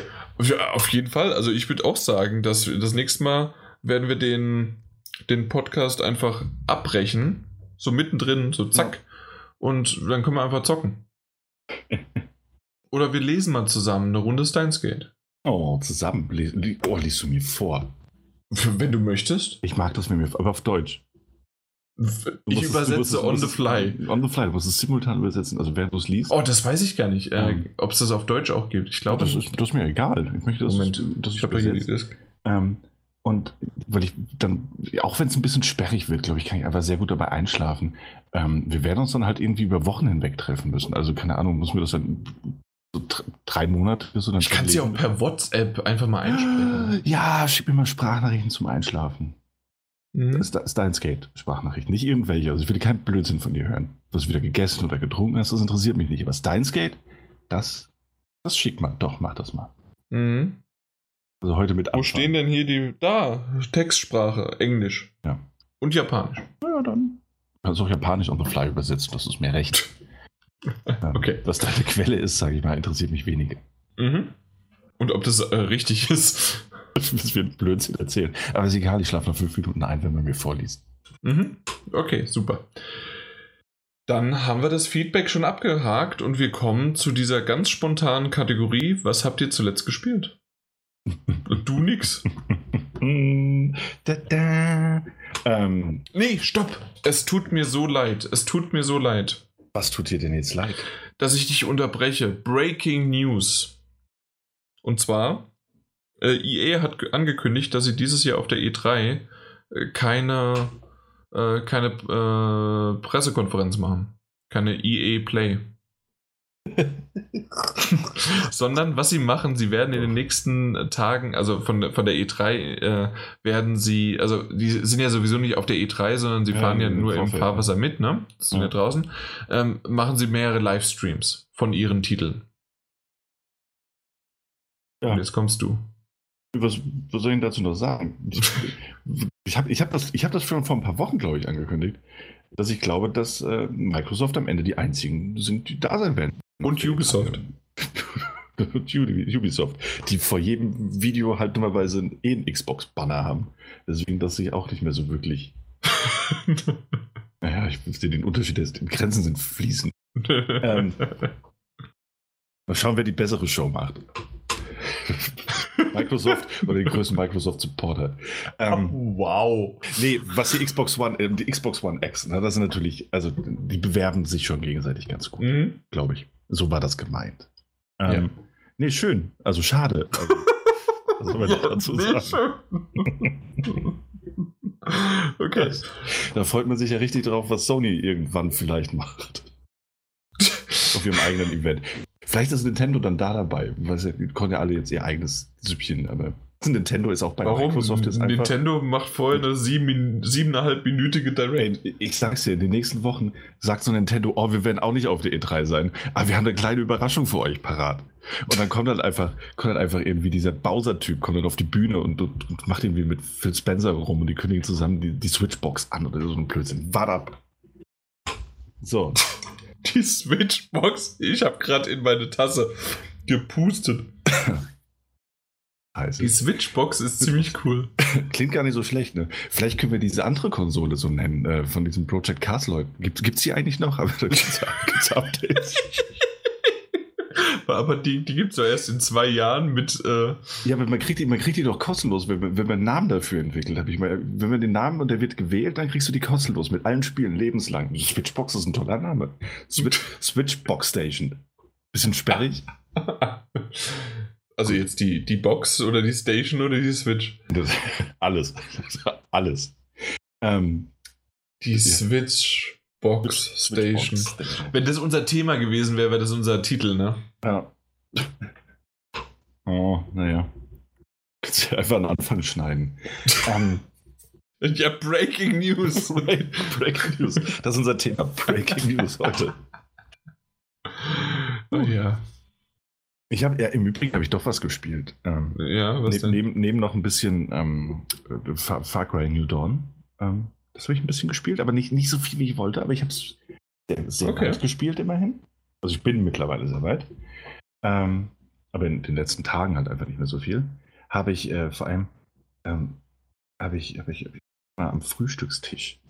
auf 0.72 0.88
jeden 0.88 1.08
Fall. 1.08 1.32
Also 1.32 1.50
ich 1.50 1.68
würde 1.68 1.84
auch 1.84 1.96
sagen, 1.96 2.42
dass 2.42 2.64
das 2.64 2.94
nächste 2.94 3.24
Mal 3.24 3.54
werden 3.82 4.08
wir 4.08 4.16
den, 4.16 4.84
den 5.28 5.48
Podcast 5.48 6.00
einfach 6.00 6.44
abbrechen. 6.68 7.44
So 7.76 7.90
mittendrin, 7.90 8.52
so 8.52 8.66
zack. 8.66 8.94
Ja. 8.94 9.00
Und 9.58 10.00
dann 10.08 10.22
können 10.22 10.36
wir 10.36 10.44
einfach 10.44 10.62
zocken. 10.62 11.06
Oder 12.90 13.12
wir 13.12 13.20
lesen 13.20 13.52
mal 13.52 13.66
zusammen 13.66 14.08
eine 14.08 14.18
Runde 14.18 14.44
Steins 14.44 14.82
Gate. 14.82 15.14
Oh, 15.44 15.78
zusammen. 15.80 16.28
Oh, 16.88 16.96
liest 16.96 17.22
du 17.22 17.26
mir 17.26 17.40
vor. 17.40 17.92
Wenn 18.50 18.92
du 18.92 18.98
möchtest. 18.98 19.58
Ich 19.62 19.76
mag 19.76 19.94
das 19.94 20.10
mit 20.10 20.18
mir, 20.18 20.28
aber 20.38 20.50
auf 20.50 20.60
Deutsch. 20.60 21.02
Ich 22.46 22.62
übersetze 22.62 23.00
es, 23.00 23.16
on 23.16 23.36
the 23.36 23.46
fly. 23.46 23.94
On 24.08 24.22
the 24.22 24.28
fly, 24.28 24.46
du 24.46 24.52
musst 24.52 24.66
es 24.66 24.78
simultan 24.78 25.18
übersetzen, 25.18 25.58
also 25.58 25.76
während 25.76 25.92
du 25.92 25.98
es 25.98 26.08
liest. 26.08 26.30
Oh, 26.30 26.42
das 26.42 26.64
weiß 26.64 26.82
ich 26.82 26.96
gar 26.96 27.08
nicht, 27.08 27.32
äh, 27.32 27.54
um, 27.54 27.66
ob 27.76 27.92
es 27.92 27.98
das 27.98 28.10
auf 28.10 28.26
Deutsch 28.26 28.50
auch 28.50 28.70
gibt. 28.70 28.88
Ich 28.88 29.00
glaube, 29.00 29.24
das, 29.24 29.34
ist, 29.34 29.50
das 29.58 29.68
ist 29.68 29.74
mir 29.74 29.84
egal. 29.84 30.32
Ich 30.36 30.44
möchte, 30.44 30.64
dass, 30.64 30.74
Moment, 30.74 31.02
dass 31.16 31.34
ich, 31.34 31.42
ich 31.42 31.50
hier 31.60 31.72
die 31.72 31.84
Disk. 31.84 32.16
Ähm, 32.44 32.78
und 33.22 33.54
weil 33.86 34.04
ich 34.04 34.14
dann, 34.38 34.68
auch 35.02 35.20
wenn 35.20 35.28
es 35.28 35.36
ein 35.36 35.42
bisschen 35.42 35.62
sperrig 35.62 36.08
wird, 36.08 36.24
glaube 36.24 36.40
ich, 36.40 36.46
kann 36.46 36.58
ich 36.58 36.64
einfach 36.64 36.82
sehr 36.82 36.96
gut 36.96 37.10
dabei 37.10 37.28
einschlafen. 37.30 37.94
Ähm, 38.34 38.64
wir 38.66 38.82
werden 38.82 39.00
uns 39.00 39.12
dann 39.12 39.24
halt 39.26 39.40
irgendwie 39.40 39.64
über 39.64 39.84
Wochen 39.86 40.08
hinweg 40.08 40.38
treffen 40.38 40.70
müssen. 40.70 40.94
Also 40.94 41.14
keine 41.14 41.36
Ahnung, 41.38 41.58
muss 41.58 41.74
mir 41.74 41.80
das 41.80 41.90
dann 41.90 42.24
so 42.94 43.02
drei 43.46 43.66
Monate 43.66 44.08
bis 44.12 44.24
so 44.24 44.32
dann. 44.32 44.40
Ich 44.40 44.50
kann 44.50 44.68
sie 44.68 44.80
auch 44.80 44.92
per 44.92 45.20
WhatsApp 45.20 45.80
einfach 45.86 46.06
mal 46.06 46.20
einsprechen. 46.20 47.00
Ja, 47.04 47.46
schick 47.48 47.68
mir 47.68 47.74
mal 47.74 47.86
Sprachnachrichten 47.86 48.50
zum 48.50 48.66
Einschlafen. 48.66 49.34
Mhm. 50.14 50.32
Das 50.38 50.50
ist 50.50 50.78
dein 50.78 50.92
Skate, 50.92 51.30
Sprachnachrichten, 51.34 51.92
nicht 51.92 52.04
irgendwelche. 52.04 52.50
Also 52.50 52.62
ich 52.64 52.68
will 52.68 52.78
keinen 52.78 53.00
Blödsinn 53.00 53.40
von 53.40 53.54
dir 53.54 53.68
hören. 53.68 53.90
Du 54.10 54.18
hast 54.18 54.28
wieder 54.28 54.40
gegessen 54.40 54.84
oder 54.84 54.98
getrunken 54.98 55.38
hast, 55.38 55.52
das 55.52 55.60
interessiert 55.60 55.96
mich 55.96 56.10
nicht. 56.10 56.22
Aber 56.22 56.36
dein 56.42 56.64
Skate, 56.64 56.98
das, 57.48 57.90
das 58.42 58.56
schick 58.56 58.80
mal. 58.80 58.94
Doch, 58.98 59.20
mach 59.20 59.34
das 59.34 59.54
mal. 59.54 59.70
Mhm. 60.10 60.56
Also 61.42 61.56
heute 61.56 61.74
mit 61.74 61.86
Wo 61.88 61.90
Anfang. 61.98 62.04
stehen 62.04 62.32
denn 62.34 62.46
hier 62.46 62.66
die. 62.66 62.94
Da, 63.00 63.42
Textsprache, 63.72 64.60
Englisch. 64.60 65.12
Ja. 65.24 65.38
Und 65.80 65.94
Japanisch. 65.94 66.38
Ja, 66.62 66.82
dann. 66.82 67.21
Kannst 67.62 67.80
auch 67.80 67.88
Japanisch 67.88 68.28
on 68.28 68.42
the 68.42 68.50
fly 68.50 68.68
übersetzen, 68.68 69.12
das 69.12 69.26
ist 69.26 69.40
mir 69.40 69.52
recht. 69.52 69.88
okay. 71.14 71.40
Was 71.44 71.58
deine 71.58 71.84
Quelle 71.84 72.16
ist, 72.16 72.38
sage 72.38 72.56
ich 72.56 72.64
mal, 72.64 72.76
interessiert 72.76 73.10
mich 73.10 73.26
weniger. 73.26 73.56
Mhm. 73.96 74.28
Und 74.98 75.12
ob 75.12 75.24
das 75.24 75.40
äh, 75.40 75.56
richtig 75.56 76.10
ist. 76.10 76.64
das 76.94 77.34
wird 77.34 77.58
Blödsinn 77.58 77.94
erzählen. 77.96 78.34
Aber 78.54 78.66
ist 78.66 78.74
egal, 78.74 79.00
ich 79.00 79.08
schlafe 79.08 79.30
noch 79.30 79.36
fünf 79.36 79.56
Minuten 79.56 79.82
ein, 79.82 80.02
wenn 80.02 80.14
man 80.14 80.24
mir 80.24 80.34
vorliest. 80.34 80.84
Mhm. 81.22 81.58
Okay, 81.92 82.26
super. 82.26 82.66
Dann 84.06 84.46
haben 84.46 84.62
wir 84.62 84.68
das 84.68 84.88
Feedback 84.88 85.30
schon 85.30 85.44
abgehakt 85.44 86.22
und 86.22 86.38
wir 86.38 86.50
kommen 86.50 86.96
zu 86.96 87.12
dieser 87.12 87.40
ganz 87.40 87.70
spontanen 87.70 88.30
Kategorie. 88.30 88.98
Was 89.04 89.24
habt 89.24 89.40
ihr 89.40 89.50
zuletzt 89.50 89.86
gespielt? 89.86 90.40
du 91.64 91.78
nix. 91.78 92.24
Da, 94.04 94.14
da. 94.14 95.04
Ähm, 95.44 96.04
nee, 96.12 96.38
stopp. 96.38 96.80
Es 97.04 97.24
tut 97.24 97.50
mir 97.50 97.64
so 97.64 97.86
leid. 97.86 98.28
Es 98.30 98.44
tut 98.44 98.72
mir 98.72 98.84
so 98.84 98.98
leid. 98.98 99.46
Was 99.72 99.90
tut 99.90 100.10
dir 100.10 100.18
denn 100.18 100.34
jetzt 100.34 100.54
leid? 100.54 100.76
Dass 101.18 101.34
ich 101.34 101.46
dich 101.46 101.64
unterbreche. 101.64 102.28
Breaking 102.28 103.10
News. 103.10 103.82
Und 104.82 105.00
zwar, 105.00 105.50
äh, 106.20 106.36
EA 106.36 106.80
hat 106.80 107.12
angekündigt, 107.12 107.74
dass 107.74 107.84
sie 107.84 107.96
dieses 107.96 108.24
Jahr 108.24 108.38
auf 108.38 108.48
der 108.48 108.58
E3 108.58 109.20
äh, 109.70 109.86
keine 109.92 110.70
äh, 111.32 111.60
keine 111.62 111.88
äh, 111.88 113.00
Pressekonferenz 113.02 113.78
machen. 113.78 114.14
Keine 114.50 114.84
EA 114.84 115.24
Play. 115.24 115.58
Sondern 118.50 118.96
was 118.96 119.10
sie 119.10 119.18
machen, 119.18 119.56
sie 119.56 119.70
werden 119.70 119.92
in 119.94 120.00
den 120.00 120.14
nächsten 120.14 120.88
Tagen, 120.90 121.34
also 121.34 121.60
von, 121.60 121.92
von 121.92 122.06
der 122.06 122.14
E3, 122.14 122.52
äh, 122.54 123.10
werden 123.42 123.76
sie, 123.76 124.18
also 124.20 124.42
die 124.44 124.70
sind 124.70 125.00
ja 125.00 125.10
sowieso 125.10 125.38
nicht 125.38 125.56
auf 125.56 125.66
der 125.66 125.76
E3, 125.76 126.16
sondern 126.16 126.44
sie 126.44 126.52
fahren 126.52 126.80
ja, 126.80 126.88
ja 126.88 126.94
nur 126.94 127.14
im 127.14 127.28
Fahrwasser 127.28 127.76
mit, 127.76 128.00
ne? 128.00 128.24
Sind 128.38 128.60
ja, 128.60 128.66
ja 128.66 128.70
draußen. 128.70 129.10
Ähm, 129.50 129.80
machen 129.88 130.16
sie 130.16 130.26
mehrere 130.26 130.60
Livestreams 130.60 131.48
von 131.52 131.72
ihren 131.72 132.02
Titeln. 132.02 132.42
Ja. 135.02 135.12
Und 135.12 135.18
jetzt 135.18 135.32
kommst 135.32 135.60
du. 135.62 135.78
Was, 136.54 136.80
was 137.10 137.22
soll 137.22 137.32
ich 137.32 137.40
dazu 137.40 137.62
noch 137.62 137.74
sagen? 137.74 138.16
Ich 139.44 139.56
habe 139.56 139.70
ich 139.70 139.80
hab 139.80 139.90
das, 139.90 140.12
hab 140.12 140.32
das 140.32 140.44
schon 140.44 140.64
vor 140.64 140.76
ein 140.76 140.82
paar 140.82 140.98
Wochen, 140.98 141.18
glaube 141.18 141.38
ich, 141.38 141.48
angekündigt, 141.48 141.98
dass 142.52 142.70
ich 142.70 142.80
glaube, 142.80 143.08
dass 143.08 143.40
äh, 143.40 143.66
Microsoft 143.68 144.36
am 144.36 144.48
Ende 144.48 144.62
die 144.62 144.76
einzigen 144.76 145.36
sind, 145.38 145.68
die 145.68 145.80
da 145.80 145.98
sein 145.98 146.16
werden. 146.16 146.41
Und 146.64 146.84
Ubisoft. 146.84 147.40
Und 148.58 148.94
Ubisoft, 148.94 149.76
die 150.08 150.18
vor 150.18 150.38
jedem 150.38 151.02
Video 151.02 151.38
halt 151.38 151.56
dummerweise 151.56 152.10
eh 152.22 152.32
einen 152.32 152.46
Xbox-Banner 152.46 153.24
haben. 153.24 153.48
Deswegen, 153.86 154.18
dass 154.18 154.38
ich 154.38 154.52
auch 154.52 154.70
nicht 154.70 154.82
mehr 154.82 154.92
so 154.92 155.08
wirklich. 155.08 155.54
naja, 157.40 157.66
ich 157.68 157.80
sehe 157.98 158.10
den 158.10 158.24
Unterschied, 158.24 158.58
die 158.58 158.84
Grenzen 158.84 159.22
sind 159.22 159.38
fließend. 159.38 159.92
ähm, 160.28 160.92
mal 162.66 162.74
schauen, 162.74 162.96
wer 162.96 163.04
die 163.04 163.12
bessere 163.12 163.48
Show 163.48 163.68
macht. 163.68 164.00
Microsoft 165.94 166.48
oder 166.64 166.74
den 166.74 166.86
größten 166.86 167.16
Microsoft 167.16 167.60
Support 167.60 167.98
hat. 167.98 168.18
Ähm, 168.58 169.16
wow. 169.16 169.80
Nee, 170.00 170.20
was 170.24 170.52
die 170.52 170.64
Xbox 170.64 170.98
One, 170.98 171.18
äh, 171.18 171.28
die 171.28 171.46
Xbox 171.46 171.82
One 171.82 172.00
X, 172.02 172.26
ne, 172.26 172.40
das 172.40 172.54
sind 172.54 172.62
natürlich, 172.62 173.08
also 173.10 173.30
die 173.30 173.78
bewerben 173.78 174.24
sich 174.24 174.46
schon 174.46 174.60
gegenseitig 174.60 175.08
ganz 175.08 175.30
gut, 175.30 175.44
mhm. 175.44 175.80
glaube 175.90 176.14
ich. 176.14 176.28
So 176.48 176.70
war 176.70 176.80
das 176.80 176.96
gemeint. 176.98 177.50
Ähm, 177.98 178.12
ja. 178.12 178.30
Nee, 178.78 178.90
schön. 178.90 179.32
Also 179.44 179.62
schade. 179.62 180.08
Also, 180.18 180.34
was 181.18 181.26
soll 181.26 181.38
man 181.38 181.50
ja, 181.62 181.68
dazu 181.68 181.96
sagen? 181.96 182.54
okay. 185.38 185.72
Da 186.34 186.44
freut 186.44 186.66
man 186.66 186.76
sich 186.76 186.90
ja 186.90 186.98
richtig 186.98 187.24
drauf, 187.24 187.50
was 187.50 187.66
Sony 187.66 187.98
irgendwann 188.00 188.50
vielleicht 188.50 188.92
macht. 188.92 189.44
Auf 190.40 191.06
ihrem 191.06 191.18
eigenen 191.20 191.52
Event. 191.52 191.82
Vielleicht 192.24 192.52
ist 192.52 192.64
Nintendo 192.64 192.98
dann 192.98 193.18
da 193.18 193.34
dabei, 193.34 193.74
weil 193.78 193.98
sie 193.98 194.12
konnten 194.28 194.52
ja 194.52 194.60
alle 194.60 194.74
jetzt 194.74 194.90
ihr 194.90 195.04
eigenes 195.04 195.54
Süppchen, 195.60 196.08
aber 196.08 196.32
Nintendo 196.66 197.10
ist 197.10 197.22
auch 197.22 197.34
bei 197.34 197.44
Warum? 197.44 197.68
Microsoft 197.68 198.06
jetzt 198.06 198.20
einfach. 198.20 198.36
Nintendo 198.36 198.80
macht 198.82 199.08
vorher 199.08 199.42
eine 199.42 199.56
sieben, 199.56 200.22
siebeneinhalb-minütige 200.22 201.32
Direct. 201.32 201.80
Ich 201.98 202.16
sag's 202.16 202.44
dir, 202.44 202.54
in 202.54 202.60
den 202.60 202.70
nächsten 202.70 203.02
Wochen 203.02 203.32
sagt 203.58 203.84
so 203.84 203.92
Nintendo, 203.92 204.32
oh, 204.36 204.52
wir 204.52 204.64
werden 204.64 204.78
auch 204.78 204.92
nicht 204.92 205.06
auf 205.06 205.22
der 205.22 205.32
E3 205.32 205.64
sein, 205.66 205.92
aber 206.14 206.28
wir 206.28 206.36
haben 206.36 206.46
eine 206.46 206.54
kleine 206.54 206.80
Überraschung 206.80 207.26
für 207.26 207.38
euch 207.38 207.62
parat. 207.62 208.02
Und 208.42 208.58
dann 208.58 208.68
kommt 208.68 208.88
dann 208.88 209.00
einfach, 209.00 209.32
kommt 209.56 209.74
dann 209.74 209.82
einfach 209.82 210.00
irgendwie 210.00 210.30
dieser 210.30 210.52
Bowser-Typ, 210.52 211.20
kommt 211.20 211.38
dann 211.38 211.44
auf 211.44 211.56
die 211.56 211.64
Bühne 211.64 211.98
und, 211.98 212.20
und, 212.20 212.48
und, 212.48 212.68
macht 212.68 212.84
irgendwie 212.84 213.04
mit 213.04 213.20
Phil 213.22 213.54
Spencer 213.54 213.90
rum 213.90 214.20
und 214.20 214.28
die 214.28 214.34
kündigen 214.34 214.62
zusammen 214.62 215.00
die, 215.00 215.12
die 215.12 215.28
Switchbox 215.28 215.88
an 215.90 216.06
oder 216.06 216.20
so 216.20 216.34
ein 216.34 216.46
Blödsinn. 216.46 216.94
Wart 216.94 217.08
ab. 217.08 217.42
So. 218.80 219.12
Die 219.86 220.02
Switchbox, 220.02 221.16
ich 221.18 221.42
habe 221.42 221.58
gerade 221.58 221.90
in 221.90 222.02
meine 222.02 222.30
Tasse 222.30 222.70
gepustet. 223.26 224.04
Also. 225.94 226.22
Die 226.22 226.28
Switchbox 226.28 227.00
ist 227.00 227.20
ziemlich 227.20 227.52
cool. 227.64 227.88
Klingt 228.32 228.52
gar 228.52 228.62
nicht 228.62 228.72
so 228.72 228.82
schlecht, 228.82 229.14
ne? 229.14 229.28
Vielleicht 229.50 229.78
können 229.78 229.92
wir 229.92 229.98
diese 229.98 230.24
andere 230.24 230.48
Konsole 230.48 230.96
so 230.96 231.08
nennen, 231.08 231.44
äh, 231.44 231.64
von 231.66 231.84
diesem 231.84 232.06
Project 232.06 232.40
Cars 232.40 232.66
Leuten. 232.66 232.94
Gibt 232.98 233.36
es 233.36 233.42
die 233.42 233.52
eigentlich 233.52 233.78
noch? 233.78 233.98
Aber 233.98 234.10
da 234.18 234.28
gibt 234.28 234.60
es 235.00 235.12
Updates. 235.12 235.76
aber 237.66 237.96
die, 237.96 238.24
die 238.24 238.34
gibt 238.34 238.52
es 238.52 238.56
ja 238.56 238.64
erst 238.64 238.88
in 238.88 239.00
zwei 239.00 239.26
Jahren 239.26 239.74
mit. 239.74 240.02
Äh 240.06 240.34
ja, 240.64 240.76
aber 240.76 240.86
man 240.86 240.98
kriegt, 240.98 241.18
die, 241.18 241.26
man 241.26 241.38
kriegt 241.38 241.58
die 241.58 241.62
doch 241.62 241.78
kostenlos, 241.78 242.26
wenn 242.26 242.40
man, 242.40 242.56
wenn 242.56 242.66
man 242.66 242.76
einen 242.76 242.84
Namen 242.84 243.08
dafür 243.10 243.40
entwickelt. 243.40 243.76
Hab 243.78 243.88
ich 243.88 243.98
mal, 243.98 244.18
wenn 244.22 244.48
man 244.48 244.62
den 244.62 244.72
Namen 244.72 245.00
und 245.00 245.10
der 245.10 245.20
wird 245.20 245.36
gewählt, 245.36 245.76
dann 245.76 245.88
kriegst 245.88 246.08
du 246.08 246.12
die 246.12 246.20
kostenlos 246.20 246.70
mit 246.70 246.86
allen 246.86 247.02
Spielen 247.02 247.36
lebenslang. 247.36 247.94
Switchbox 247.94 248.54
ist 248.54 248.66
ein 248.66 248.72
toller 248.72 248.98
Name. 248.98 249.34
Switch, 249.70 250.00
Switchbox 250.22 250.88
Station. 250.88 251.36
Bisschen 251.92 252.14
sperrig. 252.14 252.62
Also 254.62 254.74
jetzt 254.74 255.00
die, 255.00 255.24
die 255.24 255.38
Box 255.38 255.80
oder 255.80 256.02
die 256.02 256.12
Station 256.12 256.60
oder 256.60 256.80
die 256.80 256.92
Switch? 256.92 257.40
Das, 257.48 257.68
alles. 258.20 258.54
alles. 259.32 259.74
Ähm, 260.40 260.92
die 261.64 261.72
ja. 261.72 261.78
Switch 261.78 262.78
Box 263.00 263.50
Station. 263.56 264.20
Wenn 264.70 264.84
das 264.84 264.98
unser 264.98 265.26
Thema 265.26 265.56
gewesen 265.56 265.96
wäre, 265.96 266.12
wäre 266.12 266.20
das 266.20 266.30
unser 266.30 266.62
Titel, 266.62 266.94
ne? 266.94 267.16
Ja. 267.42 267.72
Oh, 269.64 270.04
naja. 270.14 270.48
Kannst 271.40 271.72
du 271.72 271.78
einfach 271.78 271.96
an 271.96 272.06
Anfang 272.06 272.42
schneiden. 272.42 272.96
ähm. 273.48 273.80
ja, 274.60 274.90
Breaking 274.90 275.58
News. 275.58 276.06
Breaking 276.78 277.16
News. 277.18 277.34
Das 277.64 277.74
ist 277.74 277.78
unser 277.78 277.98
Thema. 277.98 278.22
Breaking 278.46 278.94
News 278.94 279.18
heute. 279.18 279.54
Oh 281.72 281.80
ja. 281.80 282.20
Ich 283.32 283.44
habe 283.44 283.60
ja 283.62 283.68
im 283.68 283.86
Übrigen 283.86 284.12
habe 284.12 284.22
ich 284.22 284.28
doch 284.28 284.44
was 284.44 284.60
gespielt. 284.60 285.16
Ähm, 285.24 285.54
ja, 285.56 286.02
was 286.02 286.16
neb, 286.16 286.20
denn? 286.20 286.30
Neben, 286.32 286.60
neben 286.60 286.78
noch 286.78 286.94
ein 286.94 287.00
bisschen 287.00 287.48
ähm, 287.50 288.02
Far, 288.56 288.84
Far, 288.84 289.06
Cry 289.06 289.26
New 289.30 289.46
Dawn. 289.46 289.84
Ähm, 290.20 290.48
das 290.74 290.84
habe 290.84 290.92
ich 290.92 291.00
ein 291.00 291.06
bisschen 291.06 291.30
gespielt, 291.30 291.58
aber 291.58 291.72
nicht, 291.72 291.92
nicht 291.92 292.10
so 292.10 292.18
viel, 292.18 292.38
wie 292.38 292.50
ich 292.50 292.58
wollte. 292.58 292.82
Aber 292.82 292.92
ich 292.92 293.00
habe 293.00 293.08
es 293.08 293.38
sehr, 293.88 294.10
sehr 294.10 294.28
okay. 294.28 294.48
weit 294.48 294.60
gespielt 294.60 295.00
immerhin. 295.00 295.40
Also 295.80 295.94
ich 295.94 296.02
bin 296.02 296.22
mittlerweile 296.24 296.68
sehr 296.68 296.82
weit. 296.82 297.06
Ähm, 297.82 298.28
aber 298.70 298.86
in 298.86 299.02
den 299.02 299.16
letzten 299.16 299.44
Tagen 299.44 299.76
halt 299.76 299.88
einfach 299.88 300.06
nicht 300.06 300.18
mehr 300.18 300.26
so 300.26 300.38
viel. 300.38 300.64
Habe 301.08 301.32
ich 301.32 301.50
äh, 301.50 301.70
vor 301.70 301.86
allem 301.86 302.08
ähm, 302.64 302.98
habe 303.58 303.78
ich, 303.78 303.98
hab 303.98 304.08
ich, 304.08 304.26
hab 304.26 304.34
ich 304.34 304.42
am 304.76 305.00
Frühstückstisch 305.00 306.01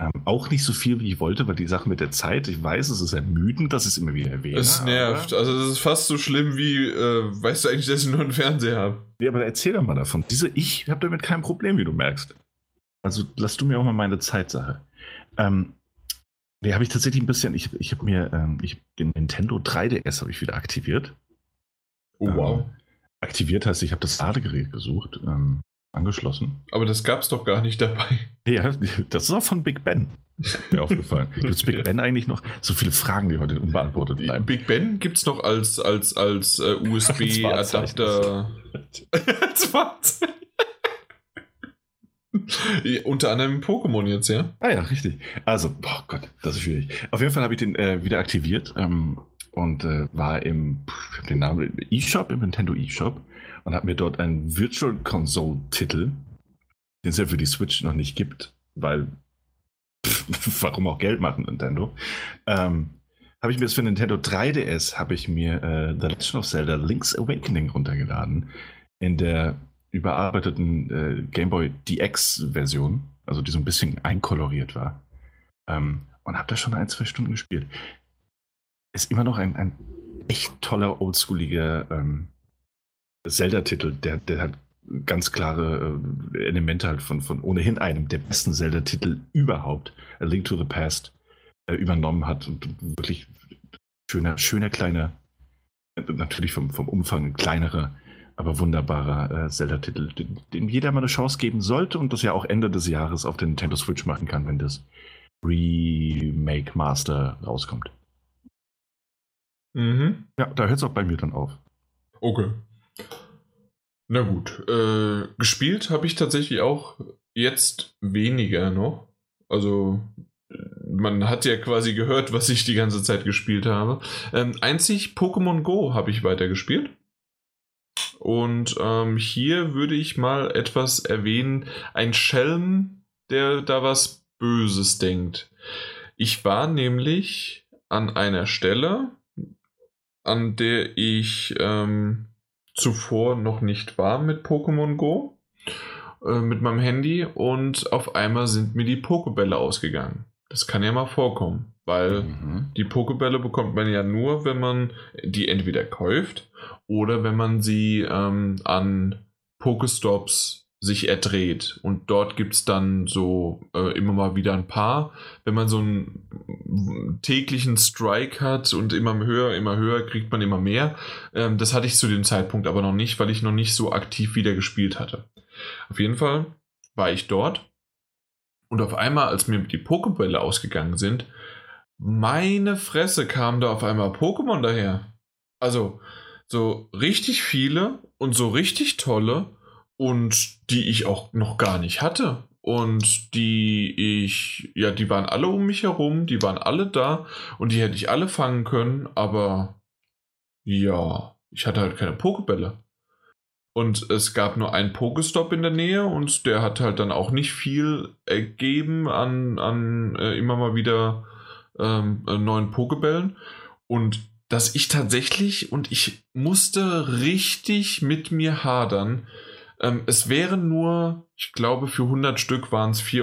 ähm, 0.00 0.12
auch 0.24 0.48
nicht 0.50 0.64
so 0.64 0.72
viel, 0.72 1.00
wie 1.00 1.08
ich 1.12 1.20
wollte, 1.20 1.48
weil 1.48 1.56
die 1.56 1.66
Sache 1.66 1.88
mit 1.88 1.98
der 1.98 2.12
Zeit, 2.12 2.46
ich 2.46 2.62
weiß, 2.62 2.88
es 2.90 3.00
ist 3.00 3.12
ermüdend, 3.12 3.72
dass 3.72 3.84
es 3.84 3.98
immer 3.98 4.14
wieder 4.14 4.30
erwähnt. 4.30 4.58
Es 4.58 4.82
nervt. 4.84 5.32
Also, 5.32 5.58
das 5.58 5.70
ist 5.72 5.78
fast 5.80 6.06
so 6.06 6.16
schlimm 6.16 6.56
wie, 6.56 6.88
äh, 6.88 7.42
weißt 7.42 7.64
du 7.64 7.68
eigentlich, 7.68 7.86
dass 7.86 8.04
ich 8.04 8.08
nur 8.08 8.20
einen 8.20 8.32
Fernseher 8.32 8.76
habe? 8.76 9.02
Ja, 9.20 9.30
aber 9.30 9.44
erzähl 9.44 9.72
doch 9.72 9.82
mal 9.82 9.96
davon. 9.96 10.24
Diese, 10.30 10.48
ich 10.54 10.88
habe 10.88 11.00
damit 11.00 11.22
kein 11.22 11.42
Problem, 11.42 11.78
wie 11.78 11.84
du 11.84 11.92
merkst. 11.92 12.34
Also 13.02 13.24
lass 13.36 13.56
du 13.56 13.66
mir 13.66 13.78
auch 13.78 13.84
mal 13.84 13.92
meine 13.92 14.20
Zeitsache. 14.20 14.80
Ähm, 15.36 15.72
nee, 16.60 16.72
habe 16.72 16.84
ich 16.84 16.90
tatsächlich 16.90 17.22
ein 17.22 17.26
bisschen, 17.26 17.54
ich, 17.54 17.70
ich 17.80 17.90
habe 17.92 18.04
mir, 18.04 18.32
ähm, 18.32 18.58
ich, 18.62 18.80
den 19.00 19.10
Nintendo 19.16 19.56
3DS 19.56 20.20
habe 20.20 20.30
ich 20.30 20.40
wieder 20.40 20.54
aktiviert. 20.54 21.14
Oh, 22.18 22.34
wow. 22.34 22.60
Ähm, 22.60 22.64
aktiviert 23.20 23.66
heißt, 23.66 23.82
ich 23.82 23.90
habe 23.90 24.00
das 24.00 24.18
Ladegerät 24.18 24.70
gesucht, 24.70 25.18
ähm, 25.24 25.60
angeschlossen. 25.98 26.62
Aber 26.70 26.86
das 26.86 27.04
gab 27.04 27.20
es 27.20 27.28
doch 27.28 27.44
gar 27.44 27.60
nicht 27.60 27.80
dabei. 27.80 28.06
Ja, 28.46 28.72
das 29.10 29.24
ist 29.24 29.30
auch 29.30 29.42
von 29.42 29.62
Big 29.62 29.84
Ben. 29.84 30.08
Mir 30.70 30.82
aufgefallen. 30.82 31.28
Gibt 31.34 31.50
es 31.50 31.62
Big 31.64 31.84
Ben 31.84 32.00
eigentlich 32.00 32.28
noch? 32.28 32.42
So 32.60 32.72
viele 32.72 32.92
Fragen, 32.92 33.28
die 33.28 33.38
heute 33.38 33.60
unbeantwortet 33.60 34.18
bleiben. 34.18 34.46
Big 34.46 34.66
Ben 34.66 34.98
gibt 35.00 35.18
es 35.18 35.26
noch 35.26 35.42
als, 35.42 35.78
als, 35.80 36.16
als 36.16 36.58
äh, 36.60 36.74
USB-Adapter. 36.88 38.50
Wahrzeichen. 39.72 40.34
Unter 43.04 43.30
anderem 43.30 43.60
Pokémon 43.60 44.06
jetzt, 44.06 44.28
ja? 44.28 44.54
Ah 44.60 44.70
ja, 44.70 44.80
richtig. 44.82 45.18
Also, 45.44 45.74
oh 45.84 46.00
Gott, 46.06 46.30
das 46.42 46.56
ist 46.56 46.62
schwierig. 46.62 46.88
Auf 47.10 47.20
jeden 47.20 47.32
Fall 47.32 47.42
habe 47.42 47.54
ich 47.54 47.58
den 47.58 47.74
äh, 47.74 48.04
wieder 48.04 48.18
aktiviert 48.18 48.74
ähm, 48.76 49.20
und 49.52 49.84
äh, 49.84 50.08
war 50.12 50.44
im, 50.44 50.84
ich 51.20 51.26
den 51.26 51.40
Namen, 51.40 51.76
eShop, 51.90 52.30
im 52.30 52.40
Nintendo 52.40 52.74
eShop 52.74 53.20
und 53.68 53.74
habe 53.74 53.84
mir 53.84 53.94
dort 53.94 54.18
einen 54.18 54.56
Virtual 54.56 54.94
Console-Titel, 55.04 56.10
den 57.04 57.10
es 57.10 57.18
ja 57.18 57.26
für 57.26 57.36
die 57.36 57.44
Switch 57.44 57.82
noch 57.82 57.92
nicht 57.92 58.16
gibt, 58.16 58.54
weil, 58.74 59.08
pff, 60.06 60.62
warum 60.62 60.86
auch 60.86 60.96
Geld 60.96 61.20
machen, 61.20 61.44
Nintendo, 61.44 61.94
ähm, 62.46 62.88
habe 63.42 63.52
ich 63.52 63.58
mir 63.58 63.66
jetzt 63.66 63.74
für 63.74 63.82
Nintendo 63.82 64.14
3DS, 64.14 64.96
habe 64.96 65.12
ich 65.12 65.28
mir 65.28 65.62
äh, 65.62 65.94
The 66.00 66.06
Legend 66.06 66.34
of 66.36 66.46
Zelda 66.46 66.76
Link's 66.76 67.14
Awakening 67.14 67.68
runtergeladen 67.68 68.48
in 69.00 69.18
der 69.18 69.56
überarbeiteten 69.90 70.90
äh, 70.90 71.22
Game 71.30 71.50
Boy 71.50 71.70
DX-Version, 71.86 73.02
also 73.26 73.42
die 73.42 73.50
so 73.50 73.58
ein 73.58 73.66
bisschen 73.66 74.02
einkoloriert 74.02 74.74
war. 74.74 75.02
Ähm, 75.66 76.06
und 76.24 76.38
habe 76.38 76.48
da 76.48 76.56
schon 76.56 76.72
ein, 76.72 76.88
zwei 76.88 77.04
Stunden 77.04 77.32
gespielt. 77.32 77.66
Ist 78.94 79.10
immer 79.10 79.24
noch 79.24 79.36
ein, 79.36 79.56
ein 79.56 79.72
echt 80.26 80.52
toller, 80.62 81.02
oldschooliger 81.02 81.86
ähm, 81.90 82.28
Zelda-Titel, 83.28 83.92
der, 83.92 84.18
der 84.18 84.40
hat 84.40 84.58
ganz 85.06 85.32
klare 85.32 86.00
äh, 86.34 86.38
Elemente 86.46 86.88
halt 86.88 87.02
von, 87.02 87.20
von 87.20 87.40
ohnehin 87.40 87.78
einem 87.78 88.08
der 88.08 88.18
besten 88.18 88.54
Zelda-Titel 88.54 89.20
überhaupt, 89.32 89.92
A 90.20 90.24
Link 90.24 90.44
to 90.46 90.56
the 90.56 90.64
Past, 90.64 91.12
äh, 91.66 91.74
übernommen 91.74 92.26
hat 92.26 92.48
und 92.48 92.66
wirklich 92.80 93.26
schöner, 94.10 94.38
schöner 94.38 94.70
kleiner, 94.70 95.12
natürlich 95.96 96.52
vom, 96.52 96.70
vom 96.70 96.88
Umfang 96.88 97.34
kleinerer, 97.34 97.94
aber 98.36 98.58
wunderbarer 98.58 99.46
äh, 99.46 99.50
Zelda-Titel, 99.50 100.12
den, 100.14 100.40
den, 100.52 100.68
jeder 100.68 100.92
mal 100.92 101.00
eine 101.00 101.08
Chance 101.08 101.38
geben 101.38 101.60
sollte 101.60 101.98
und 101.98 102.12
das 102.12 102.22
ja 102.22 102.32
auch 102.32 102.44
Ende 102.44 102.70
des 102.70 102.86
Jahres 102.86 103.26
auf 103.26 103.36
den 103.36 103.50
Nintendo 103.50 103.76
Switch 103.76 104.06
machen 104.06 104.26
kann, 104.26 104.46
wenn 104.46 104.58
das 104.58 104.84
Remake 105.44 106.72
Master 106.74 107.38
rauskommt. 107.44 107.90
Mhm. 109.74 110.24
Ja, 110.38 110.46
da 110.46 110.66
hört 110.66 110.78
es 110.78 110.82
auch 110.82 110.92
bei 110.92 111.04
mir 111.04 111.16
dann 111.16 111.32
auf. 111.32 111.56
Okay. 112.20 112.50
Na 114.08 114.22
gut. 114.22 114.64
Äh, 114.68 115.28
gespielt 115.38 115.90
habe 115.90 116.06
ich 116.06 116.14
tatsächlich 116.14 116.60
auch 116.60 116.96
jetzt 117.34 117.94
weniger 118.00 118.70
noch. 118.70 119.06
Also 119.48 120.00
man 120.86 121.28
hat 121.28 121.44
ja 121.44 121.56
quasi 121.56 121.94
gehört, 121.94 122.32
was 122.32 122.48
ich 122.48 122.64
die 122.64 122.74
ganze 122.74 123.02
Zeit 123.02 123.24
gespielt 123.24 123.66
habe. 123.66 124.00
Ähm, 124.32 124.56
einzig 124.60 125.14
Pokémon 125.14 125.62
Go 125.62 125.94
habe 125.94 126.10
ich 126.10 126.24
weiter 126.24 126.48
gespielt. 126.48 126.90
Und 128.18 128.76
ähm, 128.80 129.16
hier 129.16 129.74
würde 129.74 129.94
ich 129.94 130.16
mal 130.16 130.50
etwas 130.50 131.00
erwähnen. 131.00 131.66
Ein 131.94 132.14
Schelm, 132.14 133.04
der 133.30 133.62
da 133.62 133.82
was 133.82 134.26
Böses 134.38 134.98
denkt. 134.98 135.50
Ich 136.16 136.44
war 136.44 136.66
nämlich 136.66 137.66
an 137.88 138.16
einer 138.16 138.46
Stelle, 138.46 139.12
an 140.24 140.56
der 140.56 140.96
ich 140.96 141.54
ähm, 141.58 142.26
zuvor 142.78 143.36
noch 143.36 143.60
nicht 143.60 143.98
war 143.98 144.18
mit 144.18 144.46
Pokémon 144.46 144.96
Go, 144.96 145.38
äh, 146.24 146.40
mit 146.40 146.62
meinem 146.62 146.78
Handy 146.78 147.24
und 147.24 147.92
auf 147.92 148.14
einmal 148.14 148.46
sind 148.46 148.74
mir 148.74 148.84
die 148.84 148.96
Pokebälle 148.96 149.56
ausgegangen. 149.56 150.24
Das 150.48 150.66
kann 150.66 150.82
ja 150.82 150.92
mal 150.92 151.06
vorkommen, 151.06 151.74
weil 151.84 152.22
mhm. 152.22 152.70
die 152.76 152.84
Pokebälle 152.84 153.38
bekommt 153.38 153.74
man 153.74 153.88
ja 153.90 154.02
nur, 154.02 154.44
wenn 154.44 154.60
man 154.60 154.92
die 155.22 155.48
entweder 155.48 155.84
kauft 155.84 156.48
oder 156.86 157.22
wenn 157.22 157.36
man 157.36 157.60
sie 157.60 158.00
ähm, 158.00 158.56
an 158.64 159.26
Pokestops 159.58 160.67
sich 160.80 161.08
erdreht. 161.08 161.80
Und 161.82 162.08
dort 162.08 162.36
gibt 162.36 162.54
es 162.54 162.64
dann 162.64 163.06
so 163.06 163.60
äh, 163.74 163.96
immer 163.98 164.12
mal 164.12 164.36
wieder 164.36 164.52
ein 164.52 164.68
paar. 164.68 165.12
Wenn 165.44 165.54
man 165.54 165.68
so 165.68 165.78
einen 165.78 167.18
täglichen 167.22 167.76
Strike 167.76 168.40
hat 168.40 168.72
und 168.72 168.92
immer 168.92 169.16
höher, 169.16 169.54
immer 169.54 169.76
höher, 169.76 170.06
kriegt 170.06 170.30
man 170.30 170.40
immer 170.40 170.60
mehr. 170.60 170.94
Ähm, 171.34 171.58
das 171.58 171.74
hatte 171.74 171.86
ich 171.86 171.96
zu 171.96 172.06
dem 172.06 172.22
Zeitpunkt 172.22 172.66
aber 172.66 172.82
noch 172.82 172.92
nicht, 172.92 173.18
weil 173.18 173.30
ich 173.30 173.42
noch 173.42 173.52
nicht 173.52 173.74
so 173.74 173.92
aktiv 173.92 174.36
wieder 174.36 174.54
gespielt 174.54 175.00
hatte. 175.00 175.24
Auf 175.88 175.98
jeden 175.98 176.16
Fall 176.16 176.46
war 176.94 177.10
ich 177.10 177.26
dort. 177.26 177.68
Und 178.68 178.80
auf 178.80 178.94
einmal, 178.94 179.28
als 179.28 179.48
mir 179.48 179.58
die 179.58 179.78
Pokébälle 179.78 180.36
ausgegangen 180.36 180.96
sind, 180.96 181.26
meine 181.96 182.76
Fresse 182.76 183.26
kam 183.26 183.60
da 183.60 183.72
auf 183.72 183.82
einmal 183.82 184.10
Pokémon 184.10 184.62
daher. 184.62 185.12
Also, 185.58 186.00
so 186.46 186.88
richtig 186.92 187.42
viele 187.42 187.98
und 188.18 188.36
so 188.36 188.48
richtig 188.48 188.96
tolle 188.96 189.57
und 189.98 190.70
die 190.70 190.88
ich 190.88 191.04
auch 191.04 191.32
noch 191.34 191.58
gar 191.58 191.78
nicht 191.78 192.00
hatte. 192.00 192.44
Und 192.62 193.34
die 193.34 194.24
ich, 194.24 194.70
ja, 194.74 194.90
die 194.90 195.10
waren 195.10 195.26
alle 195.26 195.48
um 195.48 195.66
mich 195.66 195.82
herum, 195.82 196.26
die 196.26 196.40
waren 196.42 196.58
alle 196.58 196.86
da 196.86 197.26
und 197.58 197.72
die 197.72 197.80
hätte 197.80 197.96
ich 197.96 198.08
alle 198.08 198.28
fangen 198.28 198.64
können, 198.64 199.08
aber 199.14 199.80
ja, 200.64 201.34
ich 201.50 201.66
hatte 201.66 201.80
halt 201.80 201.96
keine 201.96 202.12
Pokebälle. 202.12 202.78
Und 203.72 204.10
es 204.10 204.34
gab 204.34 204.56
nur 204.56 204.74
einen 204.74 204.92
Pokestop 204.92 205.52
in 205.52 205.62
der 205.62 205.70
Nähe 205.70 206.04
und 206.04 206.46
der 206.46 206.62
hat 206.62 206.80
halt 206.80 206.98
dann 206.98 207.12
auch 207.12 207.30
nicht 207.30 207.52
viel 207.52 208.10
ergeben 208.26 209.08
an, 209.08 209.58
an 209.58 210.16
äh, 210.16 210.34
immer 210.36 210.56
mal 210.56 210.74
wieder 210.74 211.24
ähm, 211.78 212.24
äh, 212.26 212.38
neuen 212.38 212.70
Pokebällen. 212.70 213.36
Und 213.86 214.20
dass 214.48 214.74
ich 214.74 214.88
tatsächlich, 214.88 215.70
und 215.70 215.92
ich 215.92 216.24
musste 216.32 217.20
richtig 217.20 218.02
mit 218.02 218.32
mir 218.32 218.64
hadern, 218.64 219.26
ähm, 219.80 220.02
es 220.06 220.28
wären 220.28 220.68
nur, 220.68 221.28
ich 221.36 221.52
glaube, 221.52 221.86
für 221.86 222.04
100 222.04 222.40
Stück 222.40 222.72
waren 222.72 222.90
es 222.90 223.02
4,50 223.02 223.22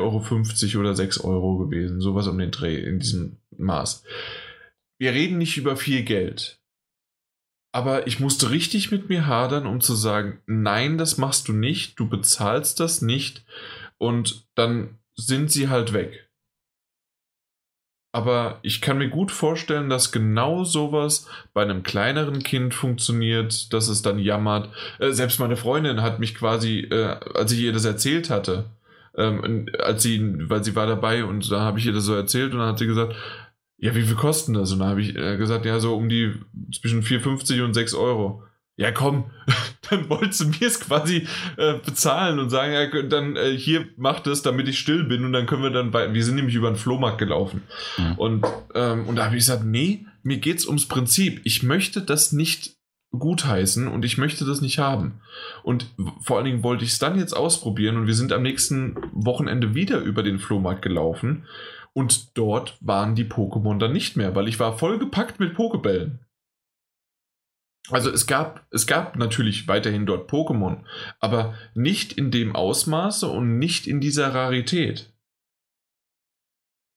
Euro 0.76 0.80
oder 0.82 0.96
6 0.96 1.20
Euro 1.22 1.58
gewesen. 1.58 2.02
Sowas 2.02 2.28
um 2.28 2.38
den 2.38 2.52
Dreh 2.52 2.80
in 2.82 3.00
diesem 3.00 3.38
Maß. 3.58 4.04
Wir 4.98 5.14
reden 5.14 5.38
nicht 5.38 5.58
über 5.58 5.76
viel 5.76 6.04
Geld. 6.04 6.62
Aber 7.74 8.08
ich 8.08 8.22
musste 8.22 8.52
richtig 8.52 8.90
mit 8.92 9.10
mir 9.10 9.28
hadern, 9.28 9.66
um 9.66 9.82
zu 9.82 9.96
sagen, 9.96 10.40
nein, 10.46 10.98
das 10.98 11.18
machst 11.18 11.50
du 11.50 11.54
nicht, 11.54 12.00
du 12.00 12.08
bezahlst 12.08 12.80
das 12.80 13.02
nicht 13.02 13.44
und 13.98 14.48
dann 14.56 14.98
sind 15.16 15.52
sie 15.52 15.68
halt 15.68 15.92
weg. 15.92 16.25
Aber 18.16 18.60
ich 18.62 18.80
kann 18.80 18.98
mir 18.98 19.10
gut 19.10 19.30
vorstellen, 19.30 19.90
dass 19.90 20.14
genau 20.14 20.64
sowas 20.64 21.28
bei 21.54 21.64
einem 21.64 21.84
kleineren 21.84 22.44
Kind 22.44 22.74
funktioniert, 22.74 23.74
dass 23.74 23.90
es 23.90 24.04
dann 24.04 24.20
jammert. 24.20 24.70
Äh, 25.00 25.12
selbst 25.12 25.38
meine 25.38 25.58
Freundin 25.58 26.02
hat 26.02 26.18
mich 26.20 26.34
quasi, 26.34 26.80
äh, 26.90 27.18
als 27.34 27.52
ich 27.52 27.60
ihr 27.60 27.74
das 27.74 27.84
erzählt 27.84 28.30
hatte, 28.30 28.68
ähm, 29.18 29.68
als 29.84 30.02
sie, 30.04 30.50
weil 30.50 30.64
sie 30.64 30.78
war 30.78 30.88
dabei 30.88 31.26
und 31.26 31.52
da 31.52 31.60
habe 31.60 31.78
ich 31.78 31.88
ihr 31.88 31.92
das 31.92 32.06
so 32.06 32.16
erzählt 32.16 32.54
und 32.54 32.60
dann 32.60 32.70
hat 32.70 32.80
sie 32.80 32.88
gesagt, 32.88 33.18
ja, 33.80 33.94
wie 33.96 34.04
viel 34.04 34.16
kosten 34.16 34.54
das? 34.54 34.72
Und 34.72 34.80
dann 34.80 34.92
habe 34.92 35.02
ich 35.02 35.14
äh, 35.18 35.36
gesagt, 35.36 35.66
ja, 35.66 35.82
so 35.82 35.94
um 35.98 36.08
die 36.08 36.36
zwischen 36.74 37.04
4,50 37.04 37.66
und 37.66 37.74
6 37.74 37.96
Euro 37.96 38.44
ja 38.78 38.92
komm, 38.92 39.26
dann 39.90 40.10
wolltest 40.10 40.42
du 40.42 40.48
mir 40.48 40.68
es 40.68 40.80
quasi 40.80 41.28
äh, 41.58 41.76
bezahlen 41.86 42.40
und 42.40 42.50
sagen, 42.50 42.74
ja, 42.74 43.02
dann 43.04 43.36
äh, 43.36 43.58
hier 43.58 43.86
mach 43.98 44.20
das, 44.20 44.42
damit 44.42 44.68
ich 44.68 44.80
still 44.80 45.04
bin 45.04 45.26
und 45.26 45.34
dann 45.34 45.46
können 45.46 45.64
wir 45.64 45.70
dann 45.70 45.92
bei, 45.92 46.14
wir 46.14 46.24
sind 46.24 46.36
nämlich 46.36 46.56
über 46.56 46.70
den 46.70 46.78
Flohmarkt 46.78 47.18
gelaufen. 47.18 47.64
Mhm. 47.98 48.14
Und, 48.18 48.46
ähm, 48.74 49.08
und 49.08 49.16
da 49.16 49.26
habe 49.26 49.36
ich 49.36 49.46
gesagt, 49.46 49.66
nee, 49.66 50.06
mir 50.24 50.38
geht's 50.38 50.66
ums 50.66 50.88
Prinzip. 50.88 51.42
Ich 51.44 51.64
möchte 51.64 52.02
das 52.02 52.32
nicht 52.32 52.76
gutheißen 53.12 53.88
und 53.88 54.04
ich 54.04 54.18
möchte 54.18 54.46
das 54.46 54.62
nicht 54.62 54.80
haben. 54.80 55.22
Und 55.64 55.88
vor 56.22 56.38
allen 56.38 56.46
Dingen 56.46 56.64
wollte 56.64 56.84
ich 56.84 56.92
es 56.92 57.00
dann 57.00 57.18
jetzt 57.18 57.34
ausprobieren 57.34 57.98
und 57.98 58.08
wir 58.08 58.14
sind 58.14 58.34
am 58.34 58.44
nächsten 58.44 58.98
Wochenende 59.14 59.74
wieder 59.74 60.00
über 60.00 60.24
den 60.24 60.40
Flohmarkt 60.40 60.82
gelaufen 60.82 61.46
und 61.94 62.38
dort 62.38 62.78
waren 62.82 63.16
die 63.16 63.24
Pokémon 63.24 63.80
dann 63.80 63.94
nicht 63.94 64.18
mehr, 64.18 64.36
weil 64.36 64.50
ich 64.50 64.60
war 64.60 64.78
vollgepackt 64.78 65.40
mit 65.40 65.54
Pokebällen. 65.54 66.20
Also 67.92 68.10
es 68.10 68.26
gab, 68.26 68.66
es 68.72 68.88
gab 68.88 69.16
natürlich 69.16 69.68
weiterhin 69.68 70.06
dort 70.06 70.30
Pokémon, 70.30 70.84
aber 71.20 71.56
nicht 71.74 72.14
in 72.14 72.32
dem 72.32 72.56
Ausmaße 72.56 73.28
und 73.28 73.60
nicht 73.60 73.88
in 73.88 74.02
dieser 74.02 74.34
Rarität. 74.34 75.14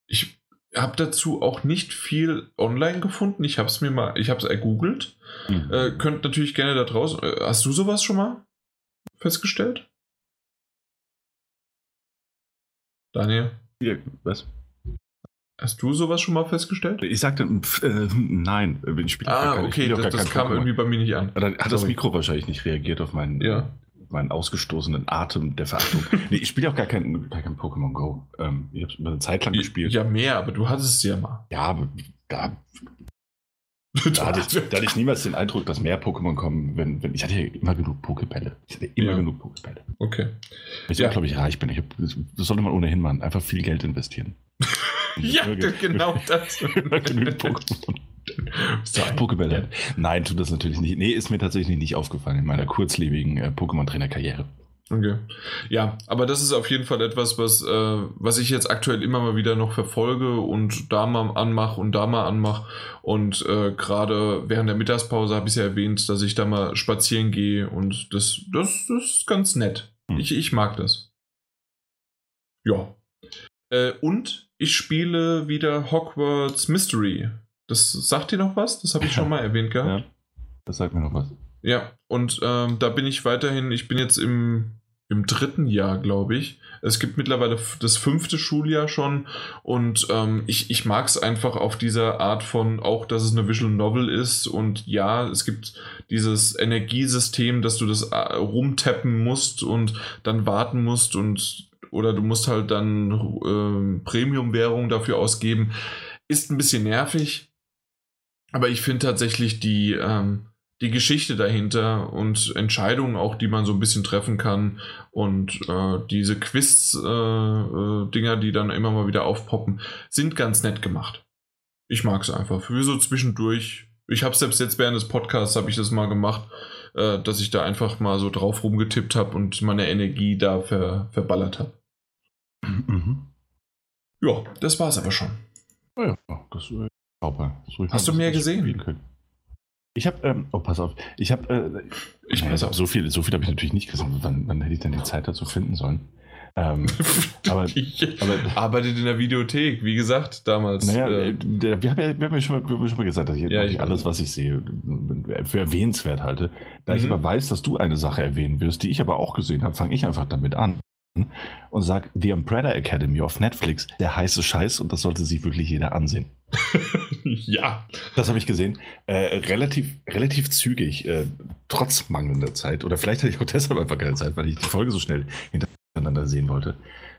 Ich 0.06 0.38
habe 0.74 0.96
dazu 0.96 1.42
auch 1.42 1.64
nicht 1.64 1.92
viel 1.92 2.50
online 2.56 3.00
gefunden. 3.00 3.44
Ich 3.44 3.58
habe 3.58 3.68
es 3.68 3.80
mir 3.80 3.90
mal, 3.90 4.18
ich 4.18 4.30
habe 4.30 4.38
es 4.38 4.44
ergoogelt. 4.44 5.16
Mhm. 5.48 5.72
Äh, 5.72 5.90
könnt 5.92 6.24
natürlich 6.24 6.54
gerne 6.54 6.74
da 6.74 6.84
draußen. 6.84 7.22
Äh, 7.22 7.36
hast 7.40 7.64
du 7.64 7.72
sowas 7.72 8.02
schon 8.02 8.16
mal 8.16 8.46
festgestellt? 9.16 9.88
Daniel? 13.12 13.52
Ja, 13.82 13.96
was? 14.22 14.46
Hast 15.60 15.82
du 15.82 15.92
sowas 15.92 16.20
schon 16.20 16.34
mal 16.34 16.44
festgestellt? 16.44 17.02
Ich 17.02 17.18
sagte 17.18 17.42
äh, 17.42 18.08
nein. 18.16 18.80
Ich 19.04 19.12
spiele 19.12 19.32
ah, 19.32 19.56
keine, 19.56 19.66
okay, 19.66 19.88
das, 19.88 20.14
das 20.14 20.30
kam 20.30 20.52
irgendwie 20.52 20.72
bei 20.72 20.84
mir 20.84 20.98
nicht 21.00 21.14
an. 21.16 21.32
Dann 21.34 21.54
hat 21.54 21.62
Sorry. 21.62 21.70
das 21.70 21.86
Mikro 21.86 22.12
wahrscheinlich 22.14 22.46
nicht 22.46 22.64
reagiert 22.64 23.00
auf 23.00 23.12
meinen, 23.12 23.40
ja. 23.40 23.68
meinen 24.08 24.30
ausgestoßenen 24.30 25.04
Atem 25.08 25.56
der 25.56 25.66
Verachtung. 25.66 26.04
nee, 26.30 26.36
ich 26.36 26.48
spiele 26.48 26.70
auch 26.70 26.76
gar 26.76 26.86
kein, 26.86 27.28
gar 27.28 27.42
kein 27.42 27.56
Pokémon 27.56 27.92
Go. 27.92 28.24
Ähm, 28.38 28.68
ich 28.72 28.84
habe 28.84 28.92
es 28.92 29.04
eine 29.04 29.18
Zeit 29.18 29.44
lang 29.44 29.54
gespielt. 29.54 29.92
Ja, 29.92 30.04
mehr, 30.04 30.36
aber 30.36 30.52
du 30.52 30.68
hattest 30.68 30.98
es 30.98 31.02
ja 31.02 31.16
mal. 31.16 31.44
Ja, 31.50 31.62
aber 31.62 31.88
da, 32.28 32.56
da, 34.14 34.26
hatte 34.26 34.38
ich, 34.38 34.46
da 34.46 34.76
hatte 34.76 34.84
ich 34.84 34.94
niemals 34.94 35.24
den 35.24 35.34
Eindruck, 35.34 35.66
dass 35.66 35.80
mehr 35.80 36.00
Pokémon 36.00 36.36
kommen, 36.36 36.76
wenn, 36.76 37.02
wenn 37.02 37.14
ich 37.14 37.24
hatte 37.24 37.34
ja 37.34 37.52
immer 37.52 37.74
genug 37.74 38.00
Pokebälle. 38.00 38.54
Ich 38.68 38.76
hatte 38.76 38.86
immer 38.94 39.10
ja. 39.10 39.16
genug 39.16 39.40
Pokebälle. 39.40 39.80
Okay. 39.98 40.28
Ich 40.88 40.98
ja. 40.98 41.08
glaube 41.08 41.26
ich, 41.26 41.36
reich 41.36 41.58
bin. 41.58 41.68
Ich 41.70 41.78
hab, 41.78 41.84
das 41.98 42.46
sollte 42.46 42.62
man 42.62 42.72
ohnehin 42.72 43.00
machen. 43.00 43.22
Einfach 43.22 43.42
viel 43.42 43.62
Geld 43.62 43.82
investieren. 43.82 44.36
ja, 45.20 45.44
genau 45.80 46.20
das. 46.26 46.58
genügend 47.04 47.42
Pokémon. 47.42 47.98
Pokebälle. 49.16 49.68
Nein, 49.96 50.24
tut 50.24 50.38
das 50.38 50.50
natürlich 50.50 50.80
nicht. 50.80 50.98
Nee, 50.98 51.10
ist 51.10 51.30
mir 51.30 51.38
tatsächlich 51.38 51.78
nicht 51.78 51.94
aufgefallen 51.94 52.38
in 52.38 52.44
meiner 52.44 52.66
kurzlebigen 52.66 53.38
äh, 53.38 53.50
Pokémon-Trainer-Karriere. 53.54 54.44
Okay. 54.90 55.16
Ja, 55.68 55.98
aber 56.06 56.24
das 56.24 56.42
ist 56.42 56.52
auf 56.52 56.70
jeden 56.70 56.84
Fall 56.84 57.02
etwas, 57.02 57.36
was, 57.36 57.62
äh, 57.62 57.68
was 57.68 58.38
ich 58.38 58.48
jetzt 58.48 58.70
aktuell 58.70 59.02
immer 59.02 59.20
mal 59.20 59.36
wieder 59.36 59.54
noch 59.54 59.72
verfolge 59.72 60.40
und 60.40 60.90
da 60.90 61.06
mal 61.06 61.30
anmache 61.32 61.78
und 61.80 61.92
da 61.92 62.06
mal 62.06 62.26
anmache. 62.26 62.66
Und 63.02 63.44
äh, 63.46 63.72
gerade 63.72 64.48
während 64.48 64.68
der 64.68 64.76
Mittagspause 64.76 65.34
habe 65.34 65.48
ich 65.48 65.56
ja 65.56 65.64
erwähnt, 65.64 66.08
dass 66.08 66.22
ich 66.22 66.34
da 66.34 66.46
mal 66.46 66.74
spazieren 66.74 67.30
gehe 67.32 67.68
und 67.68 68.14
das, 68.14 68.40
das, 68.52 68.86
das 68.88 69.04
ist 69.04 69.26
ganz 69.26 69.56
nett. 69.56 69.94
Hm. 70.10 70.18
Ich, 70.18 70.34
ich 70.34 70.52
mag 70.52 70.76
das. 70.76 71.12
Ja. 72.64 72.94
Äh, 73.70 73.92
und 74.00 74.47
ich 74.58 74.76
spiele 74.76 75.48
wieder 75.48 75.90
Hogwarts 75.90 76.68
Mystery. 76.68 77.30
Das 77.68 77.92
sagt 77.92 78.32
dir 78.32 78.38
noch 78.38 78.56
was? 78.56 78.82
Das 78.82 78.94
habe 78.94 79.06
ich 79.06 79.12
schon 79.12 79.28
mal 79.28 79.38
erwähnt 79.38 79.70
gehabt. 79.70 80.04
Ja, 80.36 80.44
das 80.64 80.76
sagt 80.76 80.94
mir 80.94 81.00
noch 81.00 81.14
was. 81.14 81.32
Ja, 81.62 81.92
und 82.08 82.40
ähm, 82.42 82.78
da 82.78 82.88
bin 82.90 83.06
ich 83.06 83.24
weiterhin, 83.24 83.72
ich 83.72 83.88
bin 83.88 83.98
jetzt 83.98 84.18
im, 84.18 84.72
im 85.08 85.26
dritten 85.26 85.66
Jahr, 85.66 85.98
glaube 85.98 86.36
ich. 86.36 86.60
Es 86.82 87.00
gibt 87.00 87.16
mittlerweile 87.16 87.58
das 87.80 87.96
fünfte 87.96 88.38
Schuljahr 88.38 88.86
schon 88.86 89.26
und 89.62 90.06
ähm, 90.10 90.44
ich, 90.46 90.70
ich 90.70 90.84
mag 90.84 91.06
es 91.06 91.18
einfach 91.18 91.56
auf 91.56 91.76
dieser 91.76 92.20
Art 92.20 92.42
von, 92.42 92.80
auch 92.80 93.06
dass 93.06 93.22
es 93.22 93.32
eine 93.32 93.48
Visual 93.48 93.72
Novel 93.72 94.08
ist 94.08 94.46
und 94.46 94.86
ja, 94.86 95.26
es 95.28 95.44
gibt 95.44 95.74
dieses 96.10 96.58
Energiesystem, 96.58 97.62
dass 97.62 97.78
du 97.78 97.86
das 97.86 98.02
äh, 98.02 98.16
rumtappen 98.16 99.24
musst 99.24 99.62
und 99.62 99.94
dann 100.22 100.46
warten 100.46 100.84
musst 100.84 101.16
und 101.16 101.67
oder 101.90 102.12
du 102.12 102.22
musst 102.22 102.48
halt 102.48 102.70
dann 102.70 103.10
äh, 103.12 104.00
Premium-Währung 104.04 104.88
dafür 104.88 105.18
ausgeben. 105.18 105.72
Ist 106.28 106.50
ein 106.50 106.58
bisschen 106.58 106.84
nervig, 106.84 107.50
aber 108.52 108.68
ich 108.68 108.80
finde 108.80 109.06
tatsächlich 109.06 109.60
die, 109.60 109.92
ähm, 109.92 110.46
die 110.80 110.90
Geschichte 110.90 111.36
dahinter 111.36 112.12
und 112.12 112.54
Entscheidungen 112.54 113.16
auch, 113.16 113.34
die 113.34 113.48
man 113.48 113.64
so 113.64 113.72
ein 113.72 113.80
bisschen 113.80 114.04
treffen 114.04 114.36
kann 114.38 114.80
und 115.10 115.60
äh, 115.68 115.98
diese 116.10 116.38
Quiz-Dinger, 116.38 118.32
äh, 118.32 118.40
die 118.40 118.52
dann 118.52 118.70
immer 118.70 118.90
mal 118.90 119.06
wieder 119.06 119.24
aufpoppen, 119.24 119.80
sind 120.08 120.36
ganz 120.36 120.62
nett 120.62 120.82
gemacht. 120.82 121.24
Ich 121.88 122.04
mag 122.04 122.22
es 122.22 122.30
einfach. 122.30 122.62
Für 122.62 122.82
so 122.84 122.98
zwischendurch. 122.98 123.88
Ich 124.06 124.22
habe 124.22 124.34
selbst 124.34 124.60
jetzt 124.60 124.78
während 124.78 124.96
des 124.96 125.08
Podcasts 125.08 125.56
habe 125.56 125.68
ich 125.68 125.76
das 125.76 125.90
mal 125.90 126.06
gemacht, 126.06 126.48
äh, 126.94 127.18
dass 127.18 127.40
ich 127.40 127.50
da 127.50 127.62
einfach 127.62 127.98
mal 128.00 128.18
so 128.18 128.30
drauf 128.30 128.62
rumgetippt 128.62 129.16
habe 129.16 129.36
und 129.36 129.60
meine 129.62 129.88
Energie 129.88 130.38
da 130.38 130.60
ver, 130.60 131.08
verballert 131.12 131.58
habe. 131.58 131.77
Mhm. 132.86 133.26
Ja, 134.20 134.42
das 134.60 134.80
war's 134.80 134.98
aber 134.98 135.12
schon. 135.12 135.30
Ja, 135.96 136.16
das 136.50 136.70
äh, 136.70 136.88
Hast 137.90 138.08
du 138.08 138.12
mehr 138.12 138.32
gesehen? 138.32 139.00
Ich 139.94 140.06
habe, 140.06 140.26
ähm, 140.26 140.46
oh, 140.52 140.60
pass 140.60 140.78
auf, 140.78 140.94
ich 141.16 141.32
habe, 141.32 141.52
äh, 141.52 142.32
ich 142.32 142.44
pass 142.44 142.62
auf, 142.62 142.74
so 142.74 142.86
viel, 142.86 143.10
so 143.10 143.22
viel 143.22 143.34
habe 143.34 143.42
ich 143.42 143.50
natürlich 143.50 143.72
nicht 143.72 143.90
gesehen. 143.90 144.18
Wann, 144.22 144.46
wann 144.46 144.60
hätte 144.60 144.74
ich 144.74 144.80
denn 144.80 144.92
die 144.92 145.02
Zeit 145.02 145.26
dazu 145.26 145.44
finden 145.44 145.74
sollen? 145.74 146.00
Ähm, 146.54 146.86
aber, 147.48 147.66
aber, 148.20 148.56
arbeitet 148.56 148.96
in 148.96 149.04
der 149.04 149.18
Videothek, 149.18 149.82
wie 149.84 149.94
gesagt, 149.94 150.46
damals. 150.46 150.86
Naja, 150.86 151.08
äh, 151.08 151.34
der, 151.34 151.82
wir, 151.82 151.90
haben 151.90 152.00
ja, 152.00 152.18
wir 152.18 152.26
haben 152.26 152.34
ja 152.34 152.40
schon, 152.40 152.60
mal, 152.60 152.68
wir 152.68 152.76
haben 152.76 152.88
schon 152.88 152.98
mal 152.98 153.04
gesagt, 153.04 153.28
dass 153.28 153.36
ich, 153.36 153.50
ja, 153.50 153.64
ich 153.64 153.80
alles, 153.80 154.04
was 154.04 154.20
ich 154.20 154.30
sehe, 154.30 154.62
für 155.44 155.58
erwähnenswert 155.58 156.22
halte. 156.22 156.50
Da 156.84 156.92
mhm. 156.92 156.98
ich 156.98 157.04
aber 157.06 157.22
weiß, 157.22 157.48
dass 157.48 157.62
du 157.62 157.76
eine 157.76 157.96
Sache 157.96 158.22
erwähnen 158.22 158.60
wirst, 158.60 158.82
die 158.82 158.90
ich 158.90 159.00
aber 159.00 159.18
auch 159.18 159.34
gesehen 159.34 159.62
habe, 159.62 159.74
fange 159.74 159.94
ich 159.94 160.06
einfach 160.06 160.26
damit 160.26 160.54
an 160.54 160.80
und 161.70 161.82
sage, 161.82 162.10
The 162.14 162.32
Umbrella 162.32 162.72
Academy 162.72 163.20
auf 163.20 163.40
Netflix, 163.40 163.86
der 163.98 164.16
heiße 164.16 164.42
Scheiß 164.42 164.80
und 164.80 164.92
das 164.92 165.02
sollte 165.02 165.24
sich 165.24 165.44
wirklich 165.44 165.68
jeder 165.68 165.92
ansehen. 165.94 166.26
ja. 167.24 167.86
Das 168.16 168.28
habe 168.28 168.38
ich 168.38 168.46
gesehen. 168.46 168.78
Äh, 169.06 169.38
relativ, 169.38 169.94
relativ 170.08 170.50
zügig, 170.50 171.06
äh, 171.06 171.26
trotz 171.68 172.08
mangelnder 172.08 172.54
Zeit. 172.54 172.84
Oder 172.84 172.96
vielleicht 172.96 173.22
hatte 173.22 173.30
ich 173.30 173.40
auch 173.40 173.44
deshalb 173.44 173.78
einfach 173.78 173.98
keine 173.98 174.14
Zeit, 174.14 174.36
weil 174.36 174.48
ich 174.48 174.56
die 174.56 174.66
Folge 174.66 174.90
so 174.90 174.98
schnell 174.98 175.26
hintereinander 175.50 176.26
sehen 176.26 176.48
wollte. 176.48 176.76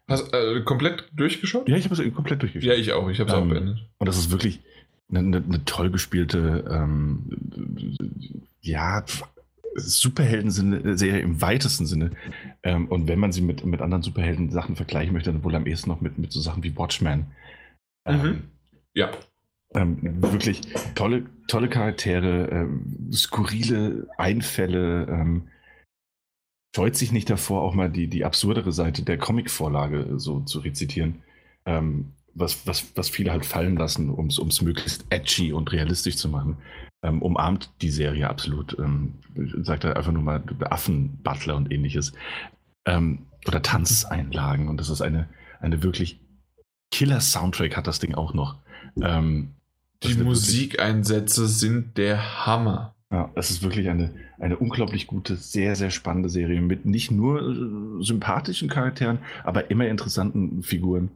Hast 0.07 0.33
du 0.33 0.37
äh, 0.37 0.61
komplett 0.61 1.09
durchgeschaut? 1.13 1.69
Ja, 1.69 1.77
ich 1.77 1.85
habe 1.85 2.01
es 2.01 2.13
komplett 2.13 2.41
durchgeschaut. 2.41 2.67
Ja, 2.67 2.75
ich 2.75 2.91
auch. 2.93 3.09
Ich 3.09 3.19
habe 3.19 3.29
es 3.29 3.37
ähm, 3.37 3.43
auch 3.43 3.49
beendet. 3.49 3.77
Und 3.99 4.07
das 4.07 4.17
ist 4.17 4.31
wirklich 4.31 4.61
eine, 5.09 5.19
eine, 5.19 5.37
eine 5.37 5.65
toll 5.65 5.91
gespielte, 5.91 6.65
ähm, 6.69 7.29
ja, 8.61 9.05
Superhelden-Serie 9.75 11.21
im 11.21 11.41
weitesten 11.41 11.85
Sinne. 11.85 12.11
Ähm, 12.63 12.87
und 12.87 13.07
wenn 13.07 13.19
man 13.19 13.31
sie 13.31 13.41
mit, 13.41 13.65
mit 13.65 13.81
anderen 13.81 14.03
Superhelden-Sachen 14.03 14.75
vergleichen 14.75 15.13
möchte, 15.13 15.31
dann 15.31 15.43
wohl 15.43 15.55
am 15.55 15.65
ehesten 15.65 15.89
noch 15.89 16.01
mit, 16.01 16.17
mit 16.17 16.31
so 16.31 16.41
Sachen 16.41 16.63
wie 16.63 16.75
Watchmen. 16.75 17.27
Ähm, 18.05 18.21
mhm. 18.21 18.43
Ja. 18.93 19.11
Ähm, 19.73 20.21
wirklich 20.21 20.61
tolle, 20.95 21.25
tolle 21.47 21.69
Charaktere, 21.69 22.49
ähm, 22.49 23.11
skurrile 23.13 24.07
Einfälle. 24.17 25.07
Ähm, 25.07 25.47
scheut 26.75 26.95
sich 26.95 27.11
nicht 27.11 27.29
davor, 27.29 27.61
auch 27.61 27.73
mal 27.73 27.89
die, 27.89 28.07
die 28.07 28.25
absurdere 28.25 28.71
Seite 28.71 29.03
der 29.03 29.17
Comic-Vorlage 29.17 30.19
so 30.19 30.41
zu 30.41 30.59
rezitieren. 30.59 31.23
Ähm, 31.65 32.13
was, 32.33 32.65
was, 32.67 32.91
was 32.95 33.09
viele 33.09 33.31
halt 33.31 33.45
fallen 33.45 33.75
lassen, 33.75 34.09
um 34.09 34.27
es 34.27 34.61
möglichst 34.61 35.05
edgy 35.09 35.51
und 35.51 35.71
realistisch 35.71 36.17
zu 36.17 36.29
machen 36.29 36.57
ähm, 37.01 37.21
umarmt 37.21 37.71
die 37.81 37.91
Serie 37.91 38.29
absolut. 38.29 38.77
Ähm, 38.79 39.15
sagt 39.61 39.83
er 39.83 39.95
einfach 39.95 40.11
nur 40.11 40.23
mal 40.23 40.43
Affen-Butler 40.69 41.55
und 41.55 41.71
ähnliches. 41.71 42.13
Ähm, 42.85 43.25
oder 43.47 43.61
Tanzeinlagen. 43.61 44.67
Und 44.67 44.79
das 44.79 44.89
ist 44.89 45.01
eine, 45.01 45.27
eine 45.59 45.83
wirklich 45.83 46.19
Killer-Soundtrack 46.91 47.77
hat 47.77 47.87
das 47.87 47.99
Ding 47.99 48.15
auch 48.15 48.33
noch. 48.33 48.57
Ähm, 49.01 49.51
die 50.03 50.15
Musikeinsätze 50.15 51.47
sind 51.47 51.97
der 51.97 52.45
Hammer. 52.45 52.95
Ja, 53.11 53.31
es 53.35 53.49
ist 53.49 53.63
wirklich 53.63 53.89
eine, 53.89 54.13
eine 54.39 54.57
unglaublich 54.57 55.07
gute, 55.07 55.35
sehr, 55.35 55.75
sehr 55.75 55.89
spannende 55.89 56.29
Serie 56.29 56.61
mit 56.61 56.85
nicht 56.85 57.11
nur 57.11 57.41
äh, 57.41 58.03
sympathischen 58.03 58.69
Charakteren, 58.69 59.19
aber 59.43 59.71
immer 59.71 59.87
interessanten 59.87 60.63
Figuren. 60.63 61.11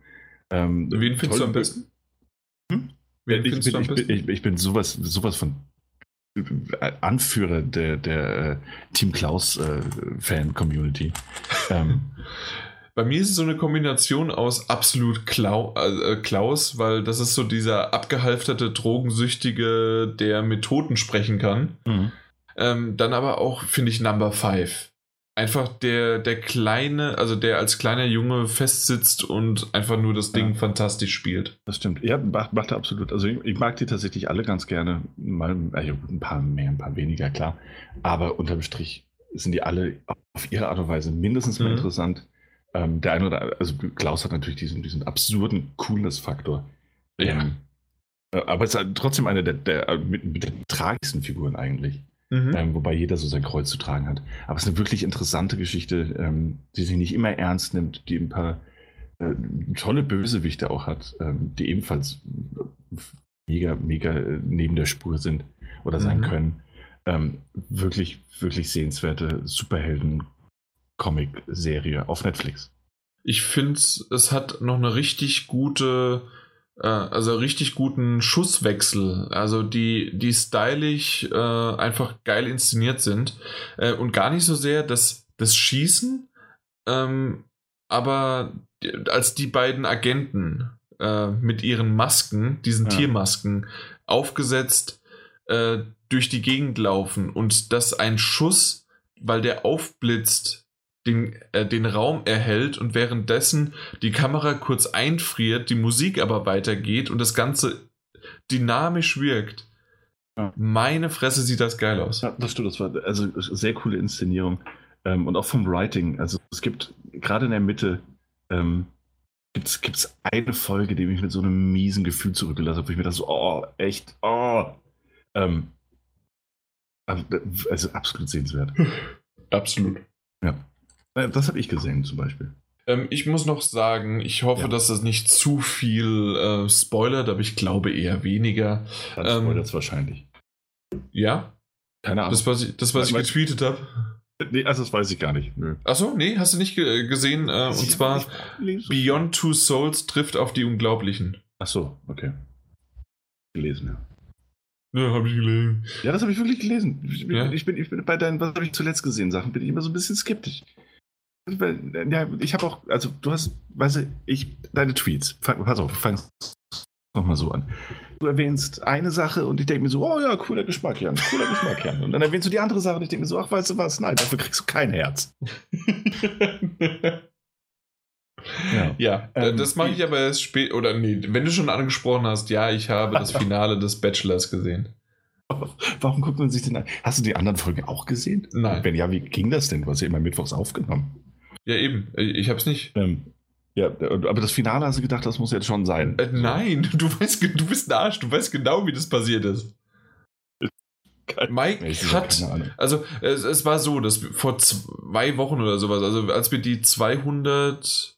Ähm, 0.50 0.92
Wen 0.92 1.18
findest 1.18 1.40
du 1.40 1.46
am 1.46 1.54
besten? 1.54 1.86
Hm? 2.72 2.90
Wen 3.26 3.46
ich, 3.46 3.52
bin, 3.52 3.82
ich, 3.82 3.88
bin, 3.88 4.10
ich, 4.10 4.28
ich, 4.28 4.42
bin 4.42 4.58
sowas, 4.58 4.94
sowas 4.94 5.36
von 5.36 5.56
Anführer 7.02 7.62
der, 7.62 7.98
der 7.98 8.38
äh, 8.38 8.58
Team 8.94 9.12
Klaus-Fan-Community. 9.12 11.12
Äh, 11.70 11.74
ähm, 11.74 12.02
Bei 12.96 13.04
mir 13.04 13.20
ist 13.20 13.32
es 13.32 13.36
so 13.36 13.42
eine 13.42 13.58
Kombination 13.58 14.30
aus 14.30 14.70
absolut 14.70 15.26
Klau 15.26 15.74
äh, 15.76 16.16
Klaus, 16.18 16.78
weil 16.78 17.04
das 17.04 17.20
ist 17.20 17.34
so 17.34 17.44
dieser 17.44 17.92
abgehalfterte 17.92 18.70
Drogensüchtige, 18.70 20.08
der 20.08 20.44
mit 20.44 20.64
Toten 20.64 20.96
sprechen 20.96 21.40
kann. 21.40 21.78
Mhm. 21.86 22.12
Ähm, 22.56 22.98
dann 22.98 23.14
aber 23.14 23.40
auch, 23.40 23.64
finde 23.64 23.90
ich, 23.90 24.00
Number 24.00 24.32
Five 24.32 24.92
einfach 25.36 25.68
der, 25.68 26.20
der 26.20 26.40
kleine, 26.40 27.18
also 27.18 27.36
der 27.36 27.58
als 27.58 27.78
kleiner 27.78 28.06
Junge 28.06 28.48
festsitzt 28.48 29.24
und 29.24 29.74
einfach 29.74 30.00
nur 30.00 30.14
das 30.14 30.32
Ding 30.32 30.50
ja. 30.50 30.56
fantastisch 30.56 31.14
spielt. 31.14 31.60
Das 31.66 31.78
stimmt. 31.78 32.04
Ja, 32.04 32.18
macht, 32.18 32.54
macht 32.54 32.72
er 32.72 32.78
absolut. 32.78 33.12
Also 33.12 33.28
ich, 33.28 33.44
ich, 33.44 33.58
mag 33.58 33.76
die 33.78 33.86
tatsächlich 33.86 34.30
alle 34.30 34.44
ganz 34.44 34.68
gerne. 34.68 35.02
Mal 35.18 35.56
also 35.72 35.94
ein 36.10 36.20
paar 36.20 36.42
mehr, 36.42 36.70
ein 36.70 36.78
paar 36.78 36.96
weniger, 36.96 37.30
klar. 37.30 37.58
Aber 38.04 38.40
unterm 38.40 38.62
Strich 38.62 39.06
sind 39.34 39.54
die 39.54 39.64
alle 39.64 39.98
auf 40.34 40.52
ihre 40.52 40.68
Art 40.70 40.80
und 40.80 40.88
Weise 40.88 41.12
mindestens 41.12 41.60
mal 41.60 41.70
mhm. 41.70 41.78
interessant. 41.78 42.28
Ähm, 42.76 43.02
der 43.02 43.14
eine 43.14 43.28
oder 43.28 43.56
also 43.60 43.74
Klaus 43.96 44.24
hat 44.24 44.32
natürlich 44.32 44.60
diesen, 44.60 44.84
diesen 44.84 45.04
absurden 45.04 45.72
Coolness-Faktor. 45.78 46.66
Ja. 47.20 47.42
Ähm, 47.42 47.56
äh, 48.32 48.42
aber 48.46 48.66
es 48.66 48.72
ist 48.72 48.76
halt 48.76 48.96
trotzdem 48.96 49.28
eine 49.28 49.44
der, 49.44 49.54
der 49.54 49.98
mit, 49.98 50.24
mit 50.24 50.44
den 50.44 50.64
tragischsten 50.68 51.24
Figuren 51.24 51.56
eigentlich. 51.56 52.02
Mhm. 52.30 52.56
Ähm, 52.56 52.74
wobei 52.74 52.94
jeder 52.94 53.18
so 53.18 53.28
sein 53.28 53.44
Kreuz 53.44 53.70
zu 53.70 53.78
tragen 53.78 54.08
hat. 54.08 54.22
Aber 54.48 54.58
es 54.58 54.64
ist 54.64 54.70
eine 54.70 54.78
wirklich 54.78 55.04
interessante 55.04 55.58
Geschichte, 55.58 56.16
ähm, 56.18 56.60
die 56.76 56.84
sich 56.84 56.98
nicht 56.98 57.14
immer 57.14 57.30
ernst 57.30 57.74
nimmt, 57.74 58.08
die 58.10 58.18
ein 58.18 58.30
paar 58.30 58.60
äh, 59.20 59.34
tolle 59.76 60.04
Bösewichte 60.04 60.72
auch 60.72 60.88
hat, 60.88 61.16
ähm, 61.20 61.54
die 61.58 61.70
ebenfalls 61.70 62.22
mega, 63.48 63.76
mega 63.76 64.14
äh, 64.14 64.40
neben 64.44 64.76
der 64.76 64.86
Spur 64.86 65.18
sind 65.18 65.46
oder 65.84 66.00
sein 66.00 66.20
mhm. 66.20 66.24
können. 66.24 66.62
Ähm, 67.06 67.40
wirklich, 67.54 68.22
wirklich 68.40 68.72
sehenswerte 68.72 69.42
Superhelden-Comic-Serie 69.46 72.08
auf 72.08 72.24
Netflix. 72.24 72.72
Ich 73.24 73.42
finde, 73.42 73.74
es 73.74 74.32
hat 74.32 74.62
noch 74.62 74.76
eine 74.76 74.96
richtig 74.96 75.48
gute 75.48 76.22
also 76.82 77.36
richtig 77.36 77.76
guten 77.76 78.22
Schusswechsel, 78.22 79.28
also 79.30 79.62
die, 79.62 80.12
die 80.18 80.34
stylisch 80.34 81.26
äh, 81.32 81.36
einfach 81.36 82.16
geil 82.24 82.48
inszeniert 82.48 83.02
sind 83.02 83.36
äh, 83.78 83.94
und 83.94 84.12
gar 84.12 84.32
nicht 84.32 84.44
so 84.44 84.56
sehr 84.56 84.82
das, 84.84 85.28
das 85.38 85.56
Schießen, 85.56 86.28
ähm, 86.88 87.44
aber 87.90 88.54
als 89.08 89.36
die 89.36 89.48
beiden 89.48 89.86
Agenten 89.86 90.72
äh, 91.00 91.28
mit 91.28 91.64
ihren 91.64 91.96
Masken, 91.96 92.62
diesen 92.64 92.88
ja. 92.88 92.98
Tiermasken, 92.98 93.68
aufgesetzt 94.06 95.00
äh, 95.46 95.80
durch 96.10 96.30
die 96.30 96.42
Gegend 96.42 96.78
laufen 96.78 97.30
und 97.30 97.72
dass 97.72 97.94
ein 97.94 98.18
Schuss, 98.18 98.88
weil 99.20 99.42
der 99.42 99.66
aufblitzt, 99.66 100.63
den, 101.06 101.36
äh, 101.52 101.66
den 101.66 101.86
Raum 101.86 102.22
erhält 102.26 102.78
und 102.78 102.94
währenddessen 102.96 103.74
die 104.02 104.12
Kamera 104.12 104.54
kurz 104.54 104.88
einfriert, 104.88 105.70
die 105.70 105.76
Musik 105.76 106.22
aber 106.22 106.46
weitergeht 106.46 107.10
und 107.10 107.20
das 107.20 107.34
Ganze 107.34 107.90
dynamisch 108.52 109.20
wirkt. 109.20 109.68
Ja. 110.38 110.54
Meine 110.56 111.10
Fresse 111.10 111.42
sieht 111.42 111.60
das 111.60 111.78
geil 111.78 112.00
aus. 112.00 112.22
Ja, 112.22 112.36
das 112.38 112.52
stimmt, 112.52 112.68
das 112.68 112.80
war 112.80 112.92
also 113.04 113.28
sehr 113.38 113.74
coole 113.74 113.98
Inszenierung. 113.98 114.60
Ähm, 115.06 115.28
und 115.28 115.36
auch 115.36 115.46
vom 115.46 115.66
Writing. 115.68 116.20
Also 116.20 116.40
es 116.52 116.62
gibt 116.62 116.94
gerade 117.12 117.46
in 117.46 117.52
der 117.52 117.60
Mitte 117.60 118.02
ähm, 118.50 118.88
gibt 119.54 119.68
es 119.96 120.18
eine 120.24 120.54
Folge, 120.54 120.96
die 120.96 121.06
mich 121.06 121.22
mit 121.22 121.32
so 121.32 121.40
einem 121.40 121.72
miesen 121.72 122.04
Gefühl 122.04 122.34
zurückgelassen 122.34 122.80
hat, 122.80 122.88
wo 122.88 122.92
ich 122.92 122.98
mir 122.98 123.04
dachte 123.04 123.18
so, 123.18 123.28
oh, 123.28 123.66
echt, 123.78 124.16
oh. 124.22 124.72
Ähm, 125.36 125.68
also 127.06 127.92
absolut 127.92 128.30
sehenswert. 128.30 128.72
Absolut. 129.50 130.00
Ja. 130.44 130.56
Äh, 131.16 131.30
das 131.30 131.48
habe 131.48 131.60
ich 131.60 131.70
gesehen 131.70 132.04
zum 132.04 132.18
Beispiel. 132.18 132.54
Ähm, 132.86 133.08
ich 133.10 133.26
muss 133.26 133.46
noch 133.46 133.62
sagen, 133.62 134.20
ich 134.20 134.44
hoffe, 134.44 134.64
ja. 134.64 134.68
dass 134.68 134.88
das 134.88 135.04
nicht 135.04 135.30
zu 135.30 135.60
viel 135.60 136.36
äh, 136.36 136.70
spoilert, 136.70 137.30
aber 137.30 137.40
ich 137.40 137.56
glaube 137.56 137.92
eher 137.92 138.24
weniger. 138.24 138.86
Dann 139.16 139.26
ähm, 139.26 139.44
spoilert 139.44 139.66
es 139.66 139.74
wahrscheinlich. 139.74 140.28
Ja? 141.12 141.54
Keine 142.02 142.22
Ahnung. 142.22 142.32
Das, 142.32 142.46
was 142.46 142.64
ich, 142.64 142.76
das, 142.76 142.94
was 142.94 143.10
ich 143.10 143.16
getweetet 143.16 143.62
habe. 143.62 143.78
Nee, 144.52 144.66
also 144.66 144.84
das 144.84 144.92
weiß 144.92 145.10
ich 145.12 145.20
gar 145.20 145.32
nicht. 145.32 145.56
Nö. 145.58 145.76
Achso, 145.86 146.16
nee, 146.18 146.38
hast 146.38 146.54
du 146.54 146.58
nicht 146.58 146.76
gesehen? 146.76 147.48
Äh, 147.48 147.68
und 147.68 147.90
zwar 147.90 148.26
Beyond 148.90 149.36
Two 149.36 149.54
Souls 149.54 150.06
trifft 150.06 150.36
auf 150.36 150.52
die 150.52 150.66
Unglaublichen. 150.66 151.38
Achso, 151.60 151.98
okay. 152.08 152.34
Gelesen, 153.54 153.88
ja. 153.88 154.06
Ja, 154.96 155.12
habe 155.12 155.28
ich 155.28 155.36
gelesen. 155.36 155.86
Ja, 156.04 156.12
das 156.12 156.22
habe 156.22 156.32
ich 156.32 156.38
wirklich 156.38 156.60
gelesen. 156.60 157.00
Ich 157.10 157.26
bin, 157.26 157.36
ja? 157.36 157.52
ich, 157.52 157.66
bin, 157.66 157.78
ich 157.78 157.90
bin 157.90 158.04
bei 158.06 158.18
deinen, 158.18 158.40
was 158.40 158.50
habe 158.50 158.66
ich 158.66 158.74
zuletzt 158.74 159.02
gesehen, 159.02 159.32
Sachen, 159.32 159.52
bin 159.52 159.64
ich 159.64 159.70
immer 159.70 159.82
so 159.82 159.90
ein 159.90 159.94
bisschen 159.94 160.16
skeptisch. 160.16 160.64
Ja, 161.50 162.28
ich 162.40 162.54
habe 162.54 162.66
auch, 162.66 162.88
also 162.88 163.10
du 163.22 163.32
hast, 163.32 163.58
weißt 163.76 163.96
du, 163.98 164.08
ich, 164.26 164.58
deine 164.72 164.94
Tweets, 164.94 165.38
fang, 165.42 165.64
pass 165.66 165.80
auf, 165.80 165.92
fang 165.92 166.20
nochmal 167.16 167.36
so 167.36 167.52
an. 167.52 167.70
Du 168.20 168.28
erwähnst 168.28 168.84
eine 168.84 169.12
Sache 169.12 169.46
und 169.46 169.60
ich 169.60 169.66
denke 169.66 169.84
mir 169.84 169.90
so, 169.90 170.06
oh 170.06 170.20
ja, 170.20 170.36
cooler 170.38 170.64
Geschmack, 170.64 171.02
Jan, 171.02 171.16
cooler 171.16 171.48
Geschmack, 171.48 171.86
Jan. 171.86 172.04
Und 172.04 172.12
dann 172.12 172.22
erwähnst 172.22 172.46
du 172.48 172.50
die 172.50 172.60
andere 172.60 172.80
Sache 172.80 172.96
und 172.96 173.04
ich 173.04 173.10
denke 173.10 173.22
mir 173.22 173.28
so, 173.28 173.38
ach, 173.40 173.52
weißt 173.52 173.72
du 173.72 173.78
was, 173.78 174.00
nein, 174.00 174.16
dafür 174.16 174.38
kriegst 174.38 174.62
du 174.62 174.66
kein 174.66 174.92
Herz. 174.92 175.36
Ja, 178.74 178.96
ja 178.98 179.30
ähm, 179.36 179.58
das 179.58 179.76
mache 179.76 179.92
ich 179.92 180.04
aber 180.04 180.20
erst 180.20 180.44
spät. 180.44 180.74
Oder 180.74 180.98
nee, 180.98 181.18
wenn 181.30 181.46
du 181.46 181.52
schon 181.52 181.70
angesprochen 181.70 182.26
hast, 182.26 182.50
ja, 182.50 182.72
ich 182.72 182.90
habe 182.90 183.18
das 183.18 183.32
Finale 183.38 183.80
des 183.80 184.02
Bachelors 184.02 184.50
gesehen. 184.50 184.90
Warum 186.02 186.22
guckt 186.22 186.40
man 186.40 186.50
sich 186.50 186.64
denn 186.64 186.76
an? 186.76 186.86
Hast 187.04 187.20
du 187.20 187.24
die 187.24 187.36
anderen 187.36 187.58
Folgen 187.58 187.84
auch 187.84 188.06
gesehen? 188.06 188.48
Nein. 188.54 188.84
Wenn 188.84 188.96
ja, 188.96 189.12
wie 189.12 189.20
ging 189.20 189.50
das 189.50 189.70
denn? 189.70 189.84
Du 189.84 189.92
hast 189.92 190.02
ja 190.02 190.08
immer 190.08 190.20
mittwochs 190.20 190.52
aufgenommen. 190.52 191.24
Ja, 191.66 191.76
eben. 191.76 192.08
Ich 192.18 192.50
habe 192.50 192.60
es 192.60 192.66
nicht. 192.66 192.96
Ähm, 192.96 193.26
ja, 193.76 193.88
aber 193.88 194.42
das 194.42 194.52
Finale 194.52 194.86
hast 194.86 194.98
du 194.98 195.02
gedacht, 195.02 195.26
das 195.26 195.40
muss 195.40 195.52
jetzt 195.52 195.66
schon 195.66 195.86
sein. 195.86 196.18
Äh, 196.20 196.30
nein, 196.32 196.90
du 196.94 197.08
weißt, 197.20 197.42
du 197.42 197.66
bist 197.66 197.92
ein 197.92 197.98
Arsch, 197.98 198.20
du 198.20 198.30
weißt 198.30 198.52
genau, 198.52 198.86
wie 198.86 198.94
das 198.94 199.08
passiert 199.08 199.46
ist. 199.46 199.74
Mike 201.50 201.86
hat, 202.12 202.44
also 202.78 203.06
es, 203.22 203.44
es, 203.44 203.66
war 203.66 203.80
so, 203.80 204.00
dass 204.00 204.18
vor 204.18 204.60
zwei 204.60 205.36
Wochen 205.38 205.62
oder 205.62 205.80
sowas, 205.80 206.04
also 206.04 206.32
als 206.32 206.52
wir 206.52 206.60
die 206.60 206.82
200 206.82 208.14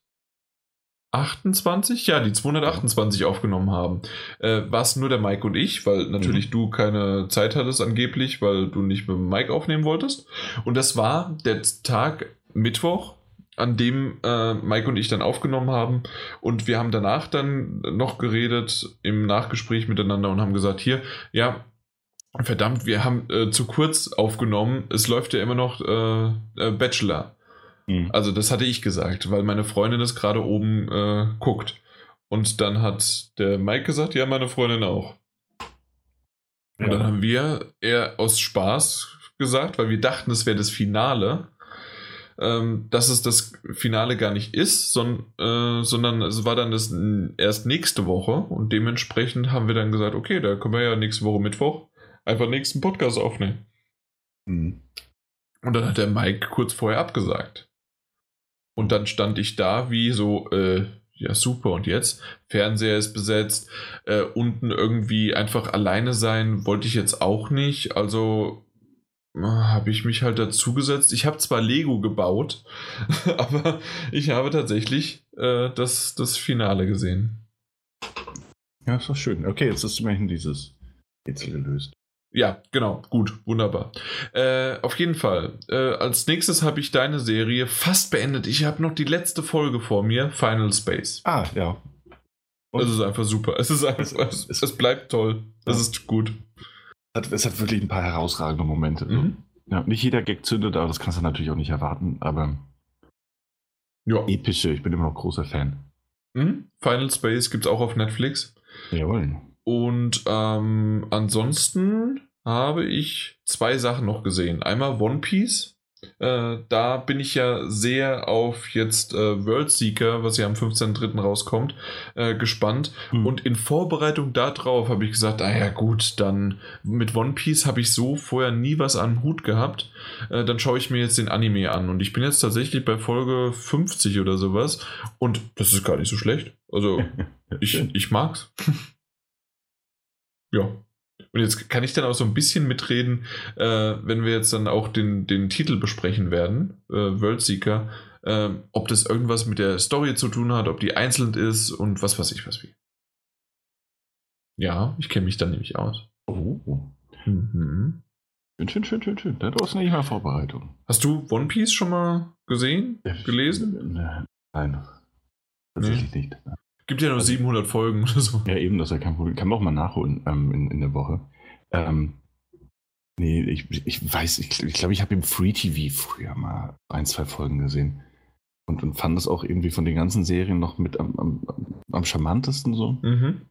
28, 1.15 2.07
ja, 2.07 2.19
die 2.19 2.33
228 2.33 3.23
aufgenommen 3.23 3.71
haben, 3.71 4.01
äh, 4.39 4.63
war 4.69 4.81
es 4.81 4.95
nur 4.95 5.07
der 5.07 5.19
Mike 5.19 5.47
und 5.47 5.55
ich, 5.55 5.85
weil 5.85 6.07
natürlich 6.07 6.47
mhm. 6.47 6.51
du 6.51 6.69
keine 6.69 7.27
Zeit 7.29 7.55
hattest 7.55 7.81
angeblich, 7.81 8.41
weil 8.41 8.67
du 8.67 8.81
nicht 8.81 9.07
mit 9.07 9.17
dem 9.17 9.29
Mike 9.29 9.53
aufnehmen 9.53 9.85
wolltest. 9.85 10.27
Und 10.65 10.75
das 10.75 10.97
war 10.97 11.37
der 11.45 11.61
Tag 11.83 12.35
Mittwoch, 12.53 13.15
an 13.55 13.77
dem 13.77 14.17
äh, 14.23 14.53
Mike 14.53 14.87
und 14.87 14.97
ich 14.97 15.07
dann 15.07 15.21
aufgenommen 15.21 15.69
haben. 15.69 16.03
Und 16.41 16.67
wir 16.67 16.77
haben 16.77 16.91
danach 16.91 17.27
dann 17.27 17.81
noch 17.81 18.17
geredet 18.17 18.89
im 19.01 19.25
Nachgespräch 19.25 19.87
miteinander 19.87 20.29
und 20.29 20.41
haben 20.41 20.53
gesagt, 20.53 20.79
hier, 20.79 21.01
ja, 21.31 21.65
verdammt, 22.41 22.85
wir 22.85 23.03
haben 23.03 23.27
äh, 23.29 23.49
zu 23.49 23.65
kurz 23.65 24.11
aufgenommen. 24.11 24.83
Es 24.89 25.07
läuft 25.07 25.33
ja 25.33 25.41
immer 25.41 25.55
noch 25.55 25.81
äh, 25.81 26.27
äh 26.57 26.71
Bachelor. 26.71 27.35
Mhm. 27.87 28.09
Also 28.11 28.31
das 28.31 28.51
hatte 28.51 28.65
ich 28.65 28.81
gesagt, 28.81 29.31
weil 29.31 29.43
meine 29.43 29.63
Freundin 29.63 29.99
das 29.99 30.15
gerade 30.15 30.43
oben 30.43 30.91
äh, 30.91 31.27
guckt. 31.39 31.75
Und 32.27 32.59
dann 32.59 32.81
hat 32.81 33.37
der 33.37 33.57
Mike 33.57 33.85
gesagt, 33.85 34.15
ja, 34.15 34.25
meine 34.25 34.49
Freundin 34.49 34.83
auch. 34.83 35.15
Und 36.77 36.91
dann 36.91 37.03
haben 37.03 37.21
wir 37.21 37.71
eher 37.79 38.15
aus 38.19 38.39
Spaß 38.39 39.17
gesagt, 39.37 39.77
weil 39.77 39.89
wir 39.89 40.01
dachten, 40.01 40.31
es 40.31 40.45
wäre 40.45 40.57
das 40.57 40.69
Finale, 40.69 41.47
ähm, 42.39 42.87
dass 42.89 43.09
es 43.09 43.21
das 43.21 43.53
Finale 43.73 44.17
gar 44.17 44.31
nicht 44.31 44.53
ist, 44.53 44.91
son, 44.91 45.25
äh, 45.37 45.83
sondern 45.83 46.21
es 46.21 46.43
war 46.45 46.55
dann 46.55 46.71
das 46.71 46.93
erst 47.37 47.65
nächste 47.65 48.05
Woche 48.05 48.31
und 48.33 48.73
dementsprechend 48.73 49.51
haben 49.51 49.67
wir 49.67 49.75
dann 49.75 49.91
gesagt, 49.91 50.15
okay, 50.15 50.41
da 50.41 50.55
können 50.55 50.73
wir 50.73 50.81
ja 50.81 50.95
nächste 50.95 51.25
Woche 51.25 51.41
Mittwoch 51.41 51.87
einfach 52.25 52.49
nächsten 52.49 52.81
Podcast 52.81 53.17
aufnehmen. 53.17 53.65
Mhm. 54.45 54.81
Und 55.61 55.73
dann 55.73 55.85
hat 55.85 55.97
der 55.97 56.07
Mike 56.07 56.47
kurz 56.49 56.73
vorher 56.73 56.99
abgesagt. 56.99 57.69
Und 58.75 58.91
dann 58.91 59.07
stand 59.07 59.39
ich 59.39 59.55
da 59.55 59.89
wie 59.89 60.11
so, 60.11 60.49
äh, 60.51 60.85
ja 61.13 61.33
super, 61.33 61.71
und 61.71 61.87
jetzt? 61.87 62.21
Fernseher 62.47 62.97
ist 62.97 63.13
besetzt, 63.13 63.69
äh, 64.05 64.21
unten 64.21 64.69
irgendwie 64.69 65.33
einfach 65.33 65.71
alleine 65.71 66.13
sein 66.13 66.65
wollte 66.65 66.87
ich 66.87 66.93
jetzt 66.93 67.21
auch 67.21 67.49
nicht. 67.49 67.95
Also 67.95 68.64
habe 69.43 69.91
ich 69.91 70.05
mich 70.05 70.23
halt 70.23 70.39
dazugesetzt. 70.39 71.11
Ich 71.13 71.25
habe 71.25 71.37
zwar 71.37 71.61
Lego 71.61 71.99
gebaut, 71.99 72.63
aber 73.37 73.79
ich 74.11 74.29
habe 74.29 74.49
tatsächlich 74.49 75.25
äh, 75.37 75.69
das, 75.69 76.15
das 76.15 76.37
Finale 76.37 76.87
gesehen. 76.87 77.45
Ja, 78.85 78.97
ist 78.97 79.09
doch 79.09 79.15
schön. 79.15 79.45
Okay, 79.45 79.67
jetzt 79.67 79.83
ist 79.83 79.99
immerhin 79.99 80.27
dieses 80.27 80.75
Rätsel 81.27 81.51
gelöst. 81.51 81.93
Ja, 82.31 82.61
genau, 82.71 83.01
gut, 83.09 83.33
wunderbar. 83.45 83.93
Äh, 84.33 84.77
auf 84.81 84.99
jeden 84.99 85.15
Fall. 85.15 85.57
Äh, 85.69 85.75
als 85.75 86.27
nächstes 86.27 86.63
habe 86.63 86.81
ich 86.81 86.91
deine 86.91 87.19
Serie 87.19 87.65
fast 87.65 88.11
beendet. 88.11 88.45
Ich 88.45 88.65
habe 88.65 88.81
noch 88.81 88.93
die 88.93 89.05
letzte 89.05 89.41
Folge 89.41 89.79
vor 89.79 90.03
mir, 90.03 90.31
Final 90.31 90.73
Space. 90.73 91.21
Ah, 91.23 91.45
ja. 91.55 91.77
Und 92.71 92.83
es 92.83 92.89
ist 92.89 92.99
einfach 92.99 93.23
super. 93.23 93.55
Es 93.57 93.69
ist 93.71 93.85
einfach, 93.85 94.01
es, 94.27 94.49
es, 94.49 94.61
es 94.61 94.75
bleibt 94.75 95.11
toll. 95.11 95.43
Es 95.65 95.75
ja. 95.75 95.81
ist 95.81 96.07
gut. 96.07 96.33
Es 97.31 97.45
hat 97.45 97.59
wirklich 97.59 97.81
ein 97.81 97.87
paar 97.87 98.03
herausragende 98.03 98.63
Momente. 98.63 99.05
Mhm. 99.05 99.37
Ja, 99.67 99.83
nicht 99.83 100.03
jeder 100.03 100.21
Gag 100.21 100.45
zündet, 100.45 100.75
aber 100.75 100.87
das 100.87 100.99
kannst 100.99 101.17
du 101.17 101.23
natürlich 101.23 101.49
auch 101.49 101.55
nicht 101.55 101.69
erwarten. 101.69 102.17
Aber 102.19 102.57
ja. 104.05 104.27
epische, 104.27 104.71
ich 104.71 104.83
bin 104.83 104.93
immer 104.93 105.05
noch 105.05 105.15
großer 105.15 105.45
Fan. 105.45 105.77
Mhm. 106.33 106.67
Final 106.81 107.09
Space 107.09 107.49
gibt 107.49 107.65
es 107.65 107.71
auch 107.71 107.79
auf 107.79 107.95
Netflix. 107.95 108.53
Jawohl. 108.91 109.37
Und 109.63 110.23
ähm, 110.27 111.07
ansonsten 111.09 112.21
habe 112.43 112.85
ich 112.85 113.39
zwei 113.45 113.77
Sachen 113.77 114.05
noch 114.05 114.21
gesehen. 114.23 114.61
Einmal 114.61 115.01
One 115.01 115.19
Piece. 115.19 115.74
Äh, 116.19 116.57
da 116.69 116.97
bin 116.97 117.19
ich 117.19 117.35
ja 117.35 117.69
sehr 117.69 118.27
auf 118.27 118.69
jetzt 118.69 119.13
äh, 119.13 119.45
World 119.45 119.71
Seeker, 119.71 120.23
was 120.23 120.37
ja 120.37 120.45
am 120.45 120.53
15.03. 120.53 121.19
rauskommt, 121.19 121.75
äh, 122.15 122.35
gespannt. 122.35 122.91
Hm. 123.09 123.25
Und 123.25 123.45
in 123.45 123.55
Vorbereitung 123.55 124.33
darauf 124.33 124.89
habe 124.89 125.05
ich 125.05 125.11
gesagt, 125.11 125.41
ah 125.41 125.57
ja 125.57 125.69
gut, 125.69 126.19
dann 126.19 126.59
mit 126.83 127.15
One 127.15 127.33
Piece 127.33 127.65
habe 127.65 127.81
ich 127.81 127.91
so 127.91 128.15
vorher 128.15 128.51
nie 128.51 128.79
was 128.79 128.95
am 128.95 129.23
Hut 129.23 129.43
gehabt. 129.43 129.91
Äh, 130.29 130.45
dann 130.45 130.59
schaue 130.59 130.77
ich 130.77 130.89
mir 130.89 130.99
jetzt 130.99 131.17
den 131.17 131.29
Anime 131.29 131.71
an. 131.71 131.89
Und 131.89 132.01
ich 132.01 132.13
bin 132.13 132.23
jetzt 132.23 132.39
tatsächlich 132.39 132.85
bei 132.85 132.97
Folge 132.97 133.53
50 133.53 134.19
oder 134.19 134.37
sowas. 134.37 134.85
Und 135.17 135.41
das 135.55 135.73
ist 135.73 135.83
gar 135.83 135.97
nicht 135.97 136.09
so 136.09 136.17
schlecht. 136.17 136.53
Also 136.71 137.03
ich, 137.59 137.75
ich 137.93 138.11
mag's. 138.11 138.51
Ja. 140.51 140.84
Und 141.35 141.41
jetzt 141.41 141.69
kann 141.69 141.83
ich 141.83 141.91
dann 141.91 142.05
auch 142.05 142.13
so 142.13 142.23
ein 142.23 142.33
bisschen 142.33 142.65
mitreden, 142.65 143.25
äh, 143.57 143.65
wenn 143.65 144.23
wir 144.23 144.31
jetzt 144.31 144.53
dann 144.53 144.69
auch 144.69 144.87
den, 144.87 145.27
den 145.27 145.49
Titel 145.49 145.75
besprechen 145.75 146.31
werden, 146.31 146.81
äh, 146.89 146.95
Worldseeker, 146.95 147.89
äh, 148.23 148.51
ob 148.71 148.87
das 148.87 149.05
irgendwas 149.05 149.45
mit 149.45 149.59
der 149.59 149.77
Story 149.79 150.15
zu 150.15 150.29
tun 150.29 150.53
hat, 150.53 150.69
ob 150.69 150.79
die 150.79 150.95
einzeln 150.95 151.33
ist 151.33 151.71
und 151.71 152.01
was 152.01 152.17
weiß 152.17 152.31
ich 152.31 152.47
was 152.47 152.63
wie. 152.63 152.73
Ja, 154.55 154.95
ich 154.97 155.09
kenne 155.09 155.25
mich 155.25 155.35
dann 155.35 155.51
nämlich 155.51 155.75
aus. 155.75 156.07
Oh. 156.25 156.61
Mhm. 157.25 158.01
Schön, 158.57 158.69
schön, 158.69 158.83
schön, 158.85 159.03
schön, 159.03 159.17
schön. 159.17 159.39
Da 159.39 159.51
hast 159.61 159.73
du 159.73 159.79
nicht 159.79 159.91
mal 159.91 160.03
Vorbereitung. 160.03 160.77
Hast 160.87 161.03
du 161.03 161.27
One 161.31 161.47
Piece 161.47 161.73
schon 161.73 161.89
mal 161.89 162.33
gesehen? 162.47 163.01
Gelesen? 163.25 163.91
Nein. 164.53 164.87
Tatsächlich 165.73 166.13
nee. 166.13 166.21
nicht. 166.21 166.35
Gibt 166.87 167.01
ja 167.01 167.09
nur 167.09 167.17
also, 167.17 167.27
700 167.27 167.65
Folgen 167.65 168.03
oder 168.03 168.19
so. 168.19 168.41
Ja, 168.45 168.57
eben, 168.57 168.77
das 168.77 168.89
ist 168.89 168.97
ja 168.97 168.99
kein 168.99 169.15
Problem. 169.15 169.35
Kann 169.35 169.47
man 169.47 169.57
auch 169.57 169.63
mal 169.63 169.71
nachholen 169.71 170.21
ähm, 170.27 170.51
in, 170.53 170.71
in 170.71 170.79
der 170.81 170.93
Woche. 170.93 171.19
Ähm, 171.71 172.13
nee, 173.19 173.41
ich, 173.43 173.69
ich 173.85 174.13
weiß, 174.13 174.39
ich 174.39 174.49
glaube, 174.49 174.69
ich, 174.69 174.73
glaub, 174.75 174.91
ich 174.91 175.01
habe 175.01 175.13
im 175.13 175.23
Free 175.23 175.53
TV 175.53 175.93
früher 175.93 176.35
mal 176.35 176.77
ein, 176.89 177.05
zwei 177.05 177.25
Folgen 177.25 177.59
gesehen. 177.59 178.01
Und, 178.67 178.81
und 178.83 178.95
fand 178.95 179.15
das 179.15 179.27
auch 179.27 179.43
irgendwie 179.43 179.71
von 179.71 179.85
den 179.85 179.95
ganzen 179.95 180.25
Serien 180.25 180.59
noch 180.59 180.77
mit 180.77 180.99
am, 180.99 181.15
am, 181.17 181.47
am 181.91 182.05
charmantesten 182.05 182.73
so. 182.73 182.93
Mhm. 183.01 183.41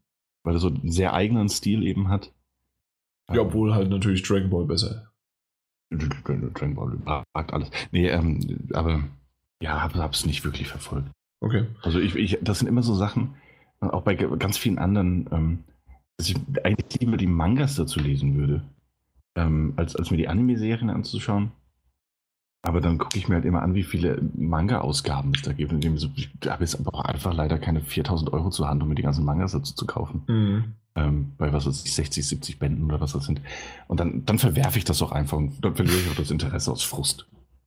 Weil 0.44 0.54
er 0.56 0.60
so 0.60 0.68
einen 0.68 0.90
sehr 0.90 1.14
eigenen 1.14 1.48
Stil 1.48 1.84
eben 1.84 2.08
hat. 2.08 2.32
Ja, 3.32 3.40
obwohl 3.40 3.74
halt 3.74 3.88
natürlich 3.90 4.22
Dragon 4.22 4.50
Ball 4.50 4.66
besser. 4.66 5.10
Dragon 5.90 6.74
Ball 6.74 7.24
fragt 7.32 7.52
alles. 7.52 7.70
Nee, 7.90 8.08
ähm, 8.08 8.68
aber 8.72 9.04
ja, 9.62 9.80
habe 9.80 10.12
es 10.12 10.26
nicht 10.26 10.44
wirklich 10.44 10.68
verfolgt. 10.68 11.10
Okay. 11.44 11.66
Also 11.82 12.00
ich, 12.00 12.16
ich, 12.16 12.38
das 12.40 12.60
sind 12.60 12.68
immer 12.68 12.82
so 12.82 12.94
Sachen, 12.94 13.34
auch 13.80 14.02
bei 14.02 14.14
ganz 14.14 14.56
vielen 14.56 14.78
anderen, 14.78 15.28
ähm, 15.30 15.58
dass 16.16 16.30
ich 16.30 16.36
eigentlich 16.62 17.00
lieber 17.00 17.18
die 17.18 17.26
Mangas 17.26 17.74
dazu 17.74 18.00
lesen 18.00 18.38
würde, 18.38 18.62
ähm, 19.36 19.74
als, 19.76 19.94
als 19.94 20.10
mir 20.10 20.16
die 20.16 20.28
Anime-Serien 20.28 20.88
anzuschauen. 20.88 21.52
Aber 22.62 22.80
dann 22.80 22.96
gucke 22.96 23.18
ich 23.18 23.28
mir 23.28 23.34
halt 23.34 23.44
immer 23.44 23.60
an, 23.60 23.74
wie 23.74 23.82
viele 23.82 24.22
Manga-Ausgaben 24.34 25.32
es 25.34 25.42
da 25.42 25.52
gibt. 25.52 25.70
Und 25.70 25.84
ich 25.84 26.30
habe 26.46 26.64
jetzt 26.64 26.80
aber 26.80 26.94
auch 26.94 27.04
einfach 27.04 27.34
leider 27.34 27.58
keine 27.58 27.82
4000 27.82 28.32
Euro 28.32 28.48
zur 28.48 28.68
Hand, 28.68 28.82
um 28.82 28.88
mir 28.88 28.94
die 28.94 29.02
ganzen 29.02 29.26
Mangas 29.26 29.52
dazu 29.52 29.74
zu 29.74 29.84
kaufen. 29.84 30.22
Mhm. 30.26 30.64
Ähm, 30.96 31.32
bei 31.36 31.52
was 31.52 31.66
weiß 31.66 31.84
ich, 31.84 31.92
60, 31.92 32.26
70 32.26 32.58
Bänden 32.58 32.86
oder 32.86 33.02
was 33.02 33.12
das 33.12 33.26
sind. 33.26 33.42
Und 33.86 34.00
dann, 34.00 34.24
dann 34.24 34.38
verwerfe 34.38 34.78
ich 34.78 34.84
das 34.84 35.02
auch 35.02 35.12
einfach 35.12 35.36
und 35.36 35.62
dann 35.62 35.76
verliere 35.76 35.98
ich 35.98 36.10
auch 36.10 36.16
das 36.16 36.30
Interesse 36.30 36.72
aus 36.72 36.82
Frust. 36.82 37.26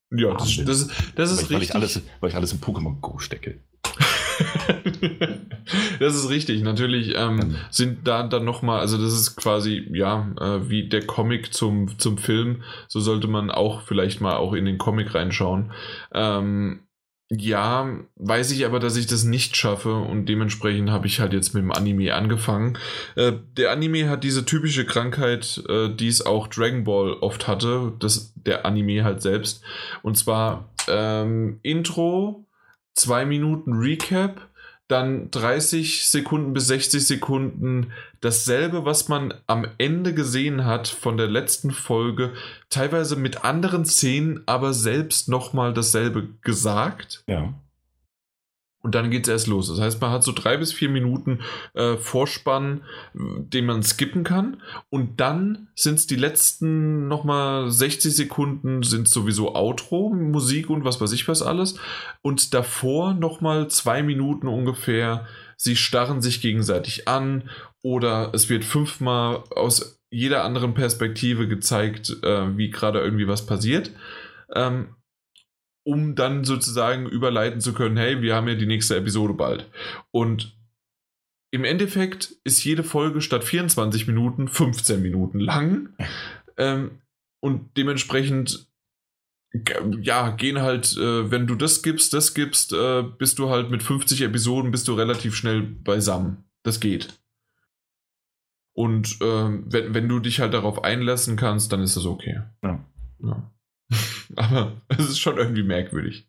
Ja, 0.10 0.34
das, 0.34 0.56
das, 0.66 0.88
das 1.16 1.32
ist 1.32 1.52
weil 1.52 1.58
richtig. 1.58 1.70
Ich 1.70 1.76
alles, 1.76 2.02
weil 2.22 2.30
ich 2.30 2.36
alles 2.36 2.54
in 2.54 2.60
Pokémon 2.60 3.00
Go 3.02 3.20
stecke. 3.20 3.60
das 6.00 6.16
ist 6.16 6.30
richtig. 6.30 6.64
Natürlich 6.64 7.14
ähm, 7.16 7.56
sind 7.70 8.08
da 8.08 8.24
dann 8.24 8.46
nochmal, 8.46 8.80
also 8.80 8.98
das 8.98 9.14
ist 9.14 9.36
quasi, 9.36 9.88
ja, 9.92 10.32
äh, 10.40 10.70
wie 10.70 10.88
der 10.88 11.06
Comic 11.06 11.54
zum, 11.54 12.00
zum 12.00 12.18
Film. 12.18 12.64
So 12.88 13.00
sollte 13.00 13.28
man 13.28 13.52
auch 13.52 13.82
vielleicht 13.82 14.22
mal 14.22 14.36
auch 14.36 14.54
in 14.54 14.66
den 14.66 14.78
Comic 14.78 15.14
reinschauen. 15.14 15.72
Ähm, 16.14 16.88
ja, 17.30 18.00
weiß 18.16 18.52
ich 18.52 18.66
aber, 18.66 18.80
dass 18.80 18.96
ich 18.96 19.06
das 19.06 19.26
nicht 19.26 19.58
schaffe 19.58 19.94
und 19.94 20.28
dementsprechend 20.28 20.92
habe 20.92 21.08
ich 21.08 21.20
halt 21.20 21.34
jetzt 21.34 21.54
mit 21.54 21.62
dem 21.62 21.74
Anime 21.74 22.16
angefangen. 22.16 22.78
Äh, 23.16 23.34
der 23.58 23.72
Anime 23.72 24.08
hat 24.08 24.24
diese 24.24 24.46
typische 24.46 24.86
Krankheit, 24.86 25.62
äh, 25.68 25.94
die 25.94 26.08
es 26.08 26.26
auch 26.26 26.48
Dragon 26.48 26.86
Ball 26.86 27.14
oft 27.20 27.48
hatte, 27.48 27.92
das, 28.00 28.34
der 28.36 28.66
Anime 28.66 29.04
halt 29.04 29.22
selbst. 29.22 29.62
Und 30.04 30.18
zwar 30.18 30.70
ähm, 30.88 31.60
Intro, 31.64 32.47
zwei 32.98 33.26
Minuten 33.26 33.74
Recap, 33.74 34.48
dann 34.88 35.30
30 35.32 36.08
Sekunden 36.08 36.54
bis 36.54 36.68
60 36.68 37.06
Sekunden 37.06 37.92
dasselbe, 38.22 38.86
was 38.86 39.10
man 39.10 39.34
am 39.46 39.68
Ende 39.78 40.14
gesehen 40.14 40.66
hat 40.66 40.88
von 40.88 41.18
der 41.18 41.28
letzten 41.28 41.72
Folge, 41.72 42.34
teilweise 42.70 43.18
mit 43.18 43.44
anderen 43.44 43.86
Szenen, 43.86 44.44
aber 44.46 44.74
selbst 44.74 45.28
nochmal 45.28 45.74
dasselbe 45.74 46.30
gesagt. 46.42 47.24
Ja. 47.28 47.54
Und 48.88 48.96
dann 48.96 49.12
geht 49.12 49.28
es 49.28 49.30
erst 49.30 49.48
los. 49.48 49.68
Das 49.68 49.82
heißt, 49.82 50.00
man 50.00 50.12
hat 50.12 50.24
so 50.24 50.32
drei 50.32 50.56
bis 50.56 50.72
vier 50.72 50.88
Minuten 50.88 51.42
äh, 51.74 51.98
Vorspann, 51.98 52.86
den 53.14 53.66
man 53.66 53.84
skippen 53.84 54.24
kann. 54.24 54.62
Und 54.90 55.20
dann 55.20 55.68
sind 55.76 55.96
es 55.96 56.08
die 56.08 56.16
letzten 56.16 57.10
nochmal 57.10 57.70
60 57.70 58.16
Sekunden, 58.16 58.84
sind 58.84 59.10
sowieso 59.10 59.56
Outro, 59.56 60.10
Musik 60.12 60.70
und 60.70 60.86
was 60.86 61.02
weiß 61.02 61.12
ich 61.12 61.28
was 61.28 61.42
alles. 61.42 61.76
Und 62.22 62.54
davor 62.54 63.14
nochmal 63.14 63.68
zwei 63.68 64.04
Minuten 64.04 64.48
ungefähr. 64.48 65.28
Sie 65.58 65.76
starren 65.76 66.22
sich 66.22 66.40
gegenseitig 66.40 67.10
an 67.10 67.50
oder 67.82 68.32
es 68.34 68.48
wird 68.48 68.64
fünfmal 68.64 69.44
aus 69.54 70.00
jeder 70.10 70.46
anderen 70.46 70.76
Perspektive 70.76 71.50
gezeigt, 71.50 72.24
äh, 72.24 72.56
wie 72.58 72.70
gerade 72.70 73.02
irgendwie 73.02 73.28
was 73.28 73.46
passiert. 73.46 73.92
Ähm, 74.56 74.96
um 75.88 76.16
dann 76.16 76.44
sozusagen 76.44 77.08
überleiten 77.08 77.62
zu 77.62 77.74
können, 77.74 77.96
hey, 77.96 78.22
wir 78.22 78.36
haben 78.36 78.50
ja 78.50 78.56
die 78.56 78.66
nächste 78.66 78.98
Episode 78.98 79.34
bald. 79.34 79.72
Und 80.12 80.54
im 81.50 81.64
Endeffekt 81.64 82.34
ist 82.44 82.62
jede 82.66 82.84
Folge 82.84 83.22
statt 83.22 83.46
24 83.46 84.06
Minuten 84.06 84.50
15 84.50 85.02
Minuten 85.02 85.40
lang. 85.40 85.96
Ähm, 86.58 87.00
und 87.40 87.78
dementsprechend, 87.78 88.68
ja, 90.02 90.32
gehen 90.32 90.60
halt, 90.60 90.98
äh, 90.98 91.32
wenn 91.32 91.48
du 91.48 91.56
das 91.56 91.82
gibst, 91.84 92.14
das 92.14 92.34
gibst, 92.34 92.74
äh, 92.74 93.04
bist 93.04 93.40
du 93.40 93.50
halt 93.50 93.72
mit 93.72 93.82
50 93.82 94.24
Episoden, 94.24 94.72
bist 94.72 94.90
du 94.90 94.94
relativ 94.94 95.38
schnell 95.38 95.62
beisammen. 95.62 96.44
Das 96.64 96.82
geht. 96.82 97.18
Und 98.74 99.22
äh, 99.22 99.50
wenn, 99.72 99.94
wenn 99.94 100.10
du 100.10 100.20
dich 100.20 100.42
halt 100.42 100.54
darauf 100.54 100.84
einlassen 100.84 101.38
kannst, 101.38 101.72
dann 101.72 101.82
ist 101.82 101.96
das 101.96 102.06
okay. 102.06 102.42
Ja. 102.62 102.86
ja. 103.24 103.52
Aber 104.36 104.82
es 104.90 105.10
ist 105.10 105.20
schon 105.20 105.38
irgendwie 105.38 105.64
merkwürdig. 105.64 106.28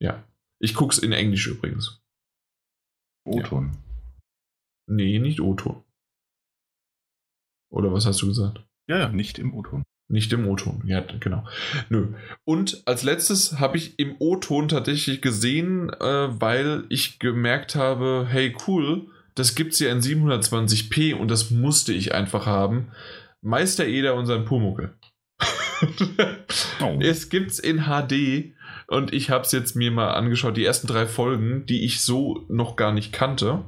Ja. 0.00 0.24
Ich 0.58 0.74
guck's 0.74 0.98
in 0.98 1.12
Englisch 1.12 1.46
übrigens. 1.46 2.00
O-Ton. 3.26 3.72
Ja. 3.72 3.78
Nee, 4.88 5.18
nicht 5.18 5.40
O-Ton. 5.40 5.82
Oder 7.70 7.92
was 7.92 8.06
hast 8.06 8.22
du 8.22 8.28
gesagt? 8.28 8.64
Ja, 8.88 8.98
ja, 8.98 9.08
nicht 9.08 9.38
im 9.38 9.52
O-Ton. 9.54 9.82
Nicht 10.08 10.32
im 10.32 10.46
O-Ton, 10.46 10.84
ja, 10.86 11.00
genau. 11.00 11.44
Nö. 11.88 12.14
Und 12.44 12.86
als 12.86 13.02
letztes 13.02 13.58
habe 13.58 13.76
ich 13.76 13.98
im 13.98 14.14
O-Ton 14.20 14.68
tatsächlich 14.68 15.20
gesehen, 15.20 15.90
äh, 15.90 16.40
weil 16.40 16.84
ich 16.88 17.18
gemerkt 17.18 17.74
habe, 17.74 18.24
hey, 18.28 18.56
cool, 18.68 19.08
das 19.34 19.56
gibt's 19.56 19.80
ja 19.80 19.90
in 19.90 20.00
720p 20.00 21.14
und 21.14 21.28
das 21.28 21.50
musste 21.50 21.92
ich 21.92 22.14
einfach 22.14 22.46
haben. 22.46 22.92
Meister 23.42 23.86
Eder 23.86 24.14
und 24.14 24.26
sein 24.26 24.44
Pumuckel 24.44 24.94
oh. 26.80 26.98
Es 27.00 27.28
gibt's 27.28 27.58
in 27.58 27.84
HD 27.84 28.54
und 28.86 29.12
ich 29.12 29.30
habe 29.30 29.44
es 29.44 29.52
jetzt 29.52 29.76
mir 29.76 29.90
mal 29.90 30.12
angeschaut, 30.12 30.56
die 30.56 30.64
ersten 30.64 30.86
drei 30.86 31.06
Folgen, 31.06 31.66
die 31.66 31.84
ich 31.84 32.00
so 32.00 32.44
noch 32.48 32.76
gar 32.76 32.92
nicht 32.92 33.12
kannte. 33.12 33.64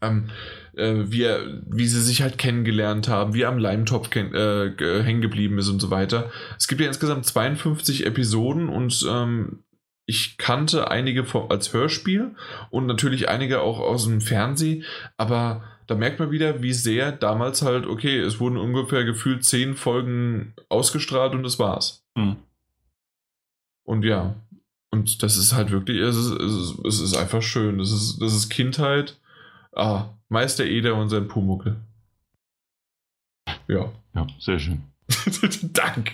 Ähm, 0.00 0.30
äh, 0.74 1.04
wie, 1.06 1.26
wie 1.66 1.86
sie 1.86 2.00
sich 2.00 2.22
halt 2.22 2.38
kennengelernt 2.38 3.08
haben, 3.08 3.34
wie 3.34 3.42
er 3.42 3.48
am 3.48 3.58
Leimtopf 3.58 4.14
äh, 4.16 5.02
hängen 5.02 5.20
geblieben 5.20 5.58
ist 5.58 5.68
und 5.68 5.80
so 5.80 5.90
weiter. 5.90 6.30
Es 6.58 6.66
gibt 6.66 6.80
ja 6.80 6.88
insgesamt 6.88 7.26
52 7.26 8.06
Episoden 8.06 8.68
und 8.68 9.06
ähm, 9.08 9.64
ich 10.06 10.36
kannte 10.36 10.90
einige 10.90 11.24
als 11.48 11.72
Hörspiel 11.72 12.34
und 12.70 12.86
natürlich 12.86 13.28
einige 13.28 13.60
auch 13.60 13.78
aus 13.78 14.04
dem 14.04 14.20
Fernsehen, 14.20 14.84
aber 15.16 15.62
da 15.86 15.94
merkt 15.94 16.18
man 16.18 16.30
wieder, 16.30 16.62
wie 16.62 16.72
sehr 16.72 17.12
damals 17.12 17.62
halt, 17.62 17.86
okay, 17.86 18.18
es 18.18 18.40
wurden 18.40 18.56
ungefähr 18.56 19.04
gefühlt 19.04 19.44
zehn 19.44 19.74
Folgen 19.74 20.54
ausgestrahlt 20.68 21.34
und 21.34 21.42
das 21.42 21.58
war's. 21.58 22.04
Mhm. 22.14 22.36
Und 23.84 24.04
ja, 24.04 24.34
und 24.90 25.22
das 25.22 25.36
ist 25.36 25.54
halt 25.54 25.70
wirklich, 25.70 25.98
es 25.98 26.16
ist, 26.16 26.30
es 26.30 26.52
ist, 26.52 26.84
es 26.84 27.00
ist 27.00 27.16
einfach 27.16 27.42
schön. 27.42 27.78
Das 27.78 27.90
ist, 27.90 28.20
das 28.20 28.34
ist 28.34 28.50
Kindheit. 28.50 29.18
Ah, 29.74 30.10
Meister 30.28 30.66
Eder 30.66 30.94
und 30.96 31.08
sein 31.08 31.28
Pumuckel. 31.28 31.76
Ja. 33.68 33.90
Ja, 34.14 34.26
sehr 34.38 34.58
schön. 34.58 34.82
Dank. 35.72 36.12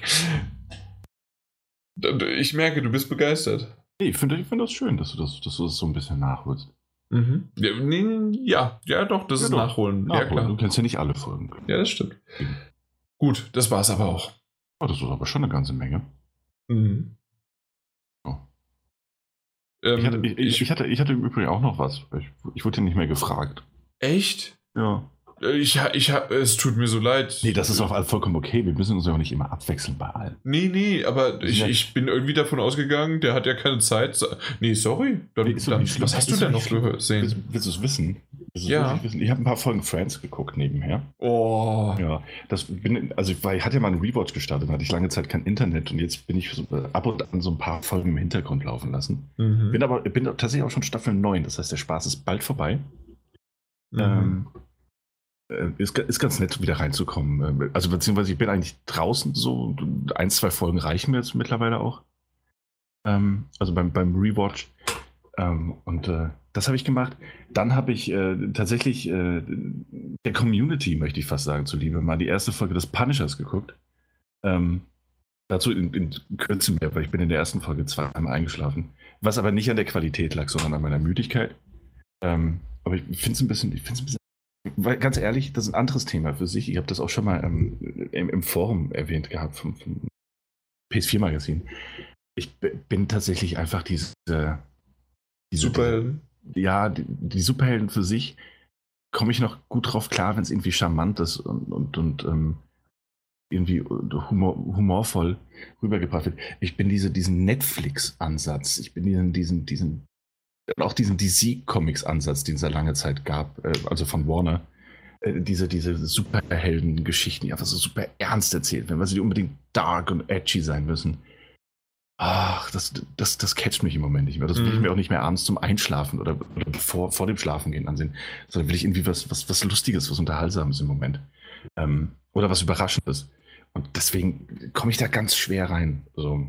Ich 2.39 2.55
merke, 2.55 2.81
du 2.81 2.91
bist 2.91 3.09
begeistert. 3.09 3.67
Nee, 4.01 4.11
ich 4.11 4.17
finde 4.17 4.37
ich 4.37 4.47
find 4.47 4.61
das 4.61 4.71
schön, 4.71 4.97
dass 4.97 5.13
du 5.13 5.19
das, 5.19 5.41
dass 5.41 5.57
du 5.57 5.65
das 5.65 5.77
so 5.77 5.87
ein 5.87 5.93
bisschen 5.93 6.21
nachholst. 6.21 6.69
Mhm. 7.11 7.49
Ja, 7.57 7.71
nee, 7.81 8.39
ja, 8.45 8.81
ja, 8.85 9.05
doch, 9.05 9.27
das 9.27 9.41
ja, 9.41 9.47
ist. 9.47 9.53
Nachholen. 9.53 10.05
Nachholen. 10.05 10.27
Ja, 10.27 10.31
klar. 10.31 10.47
Du 10.49 10.57
kennst 10.57 10.77
ja 10.77 10.83
nicht 10.83 10.99
alle 10.99 11.15
Folgen. 11.15 11.51
Ja, 11.67 11.79
das 11.79 11.89
stimmt. 11.89 12.17
Mhm. 12.39 12.57
Gut, 13.17 13.51
das 13.53 13.71
war's 13.71 13.91
aber 13.91 14.07
auch. 14.07 14.33
Oh, 14.81 14.87
das 14.87 14.99
ist 14.99 15.03
aber 15.03 15.27
schon 15.27 15.43
eine 15.43 15.53
ganze 15.53 15.73
Menge. 15.73 16.03
Mhm. 16.69 17.17
Oh. 18.25 18.37
Ähm, 19.83 19.99
ich, 19.99 20.07
hatte, 20.07 20.27
ich, 20.27 20.63
ich, 20.63 20.71
hatte, 20.71 20.87
ich 20.87 21.01
hatte 21.01 21.13
im 21.15 21.25
Übrigen 21.25 21.49
auch 21.49 21.61
noch 21.61 21.79
was. 21.79 22.05
Ich, 22.19 22.31
ich 22.55 22.65
wurde 22.65 22.79
ja 22.79 22.85
nicht 22.85 22.97
mehr 22.97 23.07
gefragt. 23.07 23.65
Echt? 23.99 24.59
Ja. 24.77 25.11
Ich, 25.41 25.79
ich, 25.93 26.13
es 26.31 26.57
tut 26.57 26.77
mir 26.77 26.89
so 26.89 26.99
leid. 26.99 27.41
Nee, 27.43 27.53
das 27.53 27.71
ist 27.71 27.81
auch 27.81 28.05
vollkommen 28.05 28.37
okay. 28.37 28.65
Wir 28.65 28.73
müssen 28.73 28.97
uns 28.97 29.07
ja 29.07 29.13
auch 29.13 29.19
nicht 29.19 29.33
immer 29.33 29.53
abwechseln 29.53 29.97
bei 29.99 30.07
allen. 30.07 30.37
Nee, 30.45 30.69
nee, 30.73 31.05
aber 31.05 31.43
ich, 31.43 31.63
ich 31.63 31.95
bin 31.95 32.09
irgendwie 32.09 32.35
davon 32.35 32.61
ausgegangen, 32.61 33.21
der 33.21 33.35
hat 33.35 33.47
ja 33.47 33.55
keine 33.55 33.79
Zeit. 33.79 34.19
Nee, 34.61 34.75
sorry. 34.75 35.21
Dann, 35.35 35.47
nee, 35.47 35.57
dann, 35.67 35.83
was 36.01 36.17
hast 36.17 36.31
du 36.31 36.37
denn 36.37 36.53
noch 36.53 36.69
gesehen? 36.69 37.23
Willst, 37.23 37.37
willst 37.51 37.67
du 37.67 37.71
es 37.71 37.83
wissen? 37.83 38.17
ja. 38.55 39.03
wissen? 39.03 39.21
Ich 39.23 39.31
habe 39.31 39.41
ein 39.41 39.45
paar 39.45 39.57
Folgen 39.57 39.83
Friends 39.83 40.21
geguckt 40.21 40.57
nebenher. 40.57 41.03
Oh. 41.19 41.95
Ja, 41.99 42.23
das 42.49 42.65
bin, 42.65 43.13
also 43.17 43.33
ich, 43.33 43.43
war, 43.45 43.55
ich 43.55 43.65
hatte 43.65 43.77
ja 43.77 43.81
mal 43.81 43.93
einen 43.93 44.01
Rewatch 44.01 44.33
gestartet, 44.33 44.69
hatte 44.69 44.83
ich 44.83 44.91
lange 44.91 45.09
Zeit 45.09 45.29
kein 45.29 45.45
Internet 45.45 45.91
und 45.91 45.99
jetzt 45.99 46.27
bin 46.27 46.37
ich 46.37 46.51
so, 46.51 46.63
äh, 46.75 46.89
ab 46.93 47.07
und 47.07 47.33
an 47.33 47.41
so 47.41 47.51
ein 47.51 47.59
paar 47.59 47.83
Folgen 47.83 48.11
im 48.11 48.17
Hintergrund 48.17 48.65
laufen 48.65 48.93
lassen. 48.93 49.31
Mhm. 49.37 49.73
Bin 49.73 49.83
aber 49.83 50.01
bin 50.01 50.25
tatsächlich 50.25 50.63
auch 50.63 50.71
schon 50.71 50.83
Staffel 50.83 51.15
9, 51.15 51.45
das 51.45 51.59
heißt, 51.59 51.73
der 51.73 51.77
Spaß 51.77 52.07
ist 52.07 52.25
bald 52.25 52.43
vorbei. 52.43 52.79
Mhm. 53.91 54.01
Ähm, 54.01 54.47
äh, 54.55 54.59
ist, 55.49 55.99
ist 55.99 56.19
ganz 56.19 56.41
nett, 56.41 56.61
wieder 56.61 56.75
reinzukommen. 56.75 57.63
Äh, 57.63 57.71
also 57.73 57.91
beziehungsweise 57.91 58.33
ich 58.33 58.39
bin 58.39 58.49
eigentlich 58.49 58.77
draußen 58.87 59.35
so, 59.35 59.75
ein, 60.15 60.31
zwei 60.31 60.51
Folgen 60.51 60.79
reichen 60.79 61.11
mir 61.11 61.19
jetzt 61.19 61.35
mittlerweile 61.35 61.81
auch. 61.81 62.03
Ähm, 63.05 63.47
also 63.59 63.75
beim, 63.75 63.93
beim 63.93 64.15
Rewatch. 64.15 64.69
Ähm, 65.39 65.77
und 65.85 66.09
äh, 66.09 66.29
das 66.53 66.67
habe 66.67 66.77
ich 66.77 66.85
gemacht. 66.85 67.17
Dann 67.51 67.75
habe 67.75 67.93
ich 67.93 68.11
äh, 68.11 68.53
tatsächlich 68.53 69.09
äh, 69.09 69.43
der 70.25 70.33
Community, 70.33 70.97
möchte 70.97 71.21
ich 71.21 71.27
fast 71.27 71.45
sagen, 71.45 71.67
zuliebe, 71.67 72.01
mal 72.01 72.19
die 72.19 72.27
erste 72.27 72.53
Folge 72.53 72.75
des 72.75 72.87
Punishers 72.87 73.39
geguckt. 73.39 73.75
Ähm, 74.43 74.83
dazu 75.49 75.71
in, 75.73 75.95
in 75.95 76.11
Kürze 76.37 76.73
mehr, 76.73 76.95
weil 76.95 77.05
ich 77.05 77.11
bin 77.11 77.21
in 77.21 77.29
der 77.29 77.39
ersten 77.39 77.61
Folge 77.61 77.87
zweimal 77.87 78.33
eingeschlafen. 78.33 78.91
Was 79.21 79.39
aber 79.39 79.51
nicht 79.51 79.71
an 79.71 79.77
der 79.77 79.85
Qualität 79.85 80.35
lag, 80.35 80.49
sondern 80.49 80.75
an 80.75 80.83
meiner 80.83 80.99
Müdigkeit. 80.99 81.55
Ähm, 82.21 82.61
aber 82.85 82.97
ich 82.97 83.23
finde 83.23 83.33
es 83.33 83.41
ein 83.41 83.49
bisschen, 83.49 83.73
ich 83.73 83.83
finde 83.83 83.95
es 83.95 84.01
ein 84.01 84.05
bisschen 84.07 84.19
weil 84.77 84.99
ganz 84.99 85.17
ehrlich, 85.17 85.53
das 85.53 85.67
ist 85.67 85.75
ein 85.75 85.81
anderes 85.81 86.05
Thema 86.05 86.35
für 86.35 86.47
sich. 86.47 86.71
Ich 86.71 86.77
habe 86.77 86.87
das 86.87 87.01
auch 87.01 87.09
schon 87.09 87.25
mal 87.25 87.43
ähm, 87.45 87.79
im, 88.13 88.29
im, 88.29 88.43
Forum 88.43 88.93
erwähnt 88.93 89.31
gehabt 89.31 89.57
vom, 89.57 89.75
vom 89.77 90.09
PS4-Magazin. 90.93 91.69
Ich 92.37 92.57
bin 92.59 93.09
tatsächlich 93.09 93.59
einfach 93.59 93.83
diese, 93.83 94.13
diese 95.53 95.63
Superhelden. 95.63 96.23
ja, 96.55 96.89
die, 96.89 97.05
die, 97.07 97.41
Superhelden 97.41 97.89
für 97.89 98.05
sich 98.05 98.37
komme 99.13 99.33
ich 99.33 99.41
noch 99.41 99.59
gut 99.69 99.93
drauf 99.93 100.09
klar, 100.09 100.37
wenn 100.37 100.43
es 100.43 100.51
irgendwie 100.51 100.73
charmant 100.73 101.21
ist 101.21 101.39
und, 101.39 101.73
und, 101.73 101.97
und 101.99 102.25
ähm, 102.25 102.59
irgendwie 103.51 103.83
humor, 103.83 104.57
humorvoll 104.57 105.39
rübergebracht 105.83 106.27
wird. 106.27 106.39
Ich 106.61 106.77
bin 106.77 106.89
diese, 106.89 107.11
diesen 107.11 107.45
Netflix-Ansatz, 107.45 108.79
ich 108.79 108.93
bin 108.93 109.05
diesen, 109.05 109.33
diesen, 109.33 109.67
diesen 109.67 110.08
auch 110.79 110.93
diesen 110.93 111.17
DC-Comics-Ansatz, 111.17 112.45
den 112.45 112.57
es 112.57 112.63
ja 112.63 112.69
lange 112.69 112.95
Zeit 112.95 113.25
gab, 113.25 113.65
äh, 113.65 113.73
also 113.89 114.05
von 114.05 114.27
Warner, 114.27 114.63
äh, 115.21 115.41
diese, 115.41 115.69
diese 115.69 115.97
Superhelden-Geschichten, 115.97 117.47
die 117.47 117.53
einfach 117.53 117.67
so 117.67 117.77
super 117.77 118.07
ernst 118.19 118.55
erzählt 118.55 118.89
werden, 118.89 119.01
weil 119.01 119.07
sie 119.07 119.21
unbedingt 119.21 119.53
dark 119.73 120.11
und 120.11 120.29
edgy 120.29 120.61
sein 120.61 120.87
müssen. 120.87 121.19
ach, 122.21 122.71
das, 122.73 122.93
das, 123.17 123.39
das 123.39 123.55
catcht 123.55 123.85
mich 123.85 123.95
im 123.95 124.01
Moment 124.01 124.27
nicht 124.27 124.39
mehr. 124.41 124.49
Das 124.49 124.59
will 124.59 124.69
ich 124.69 124.75
mhm. 124.75 124.83
mir 124.83 124.91
auch 124.91 124.97
nicht 124.97 125.11
mehr 125.11 125.23
abends 125.23 125.45
zum 125.45 125.57
Einschlafen 125.57 126.21
oder, 126.21 126.37
oder 126.57 126.79
vor, 126.79 127.13
vor 127.13 127.29
dem 127.29 127.37
Schlafengehen 127.37 127.87
ansehen, 127.87 128.17
sondern 128.49 128.69
will 128.69 128.77
ich 128.77 128.85
irgendwie 128.85 129.07
was, 129.07 129.31
was, 129.31 129.49
was 129.49 129.63
Lustiges, 129.65 130.11
was 130.11 130.19
Unterhaltsames 130.19 130.81
im 130.81 130.89
Moment. 130.89 131.21
Ähm, 131.77 132.13
oder 132.33 132.51
was 132.51 132.63
Überraschendes. 132.63 133.31
Und 133.73 133.89
deswegen 133.95 134.73
komme 134.73 134.91
ich 134.91 134.99
da 134.99 135.07
ganz 135.07 135.37
schwer 135.37 135.71
rein. 135.71 136.03
So. 136.17 136.49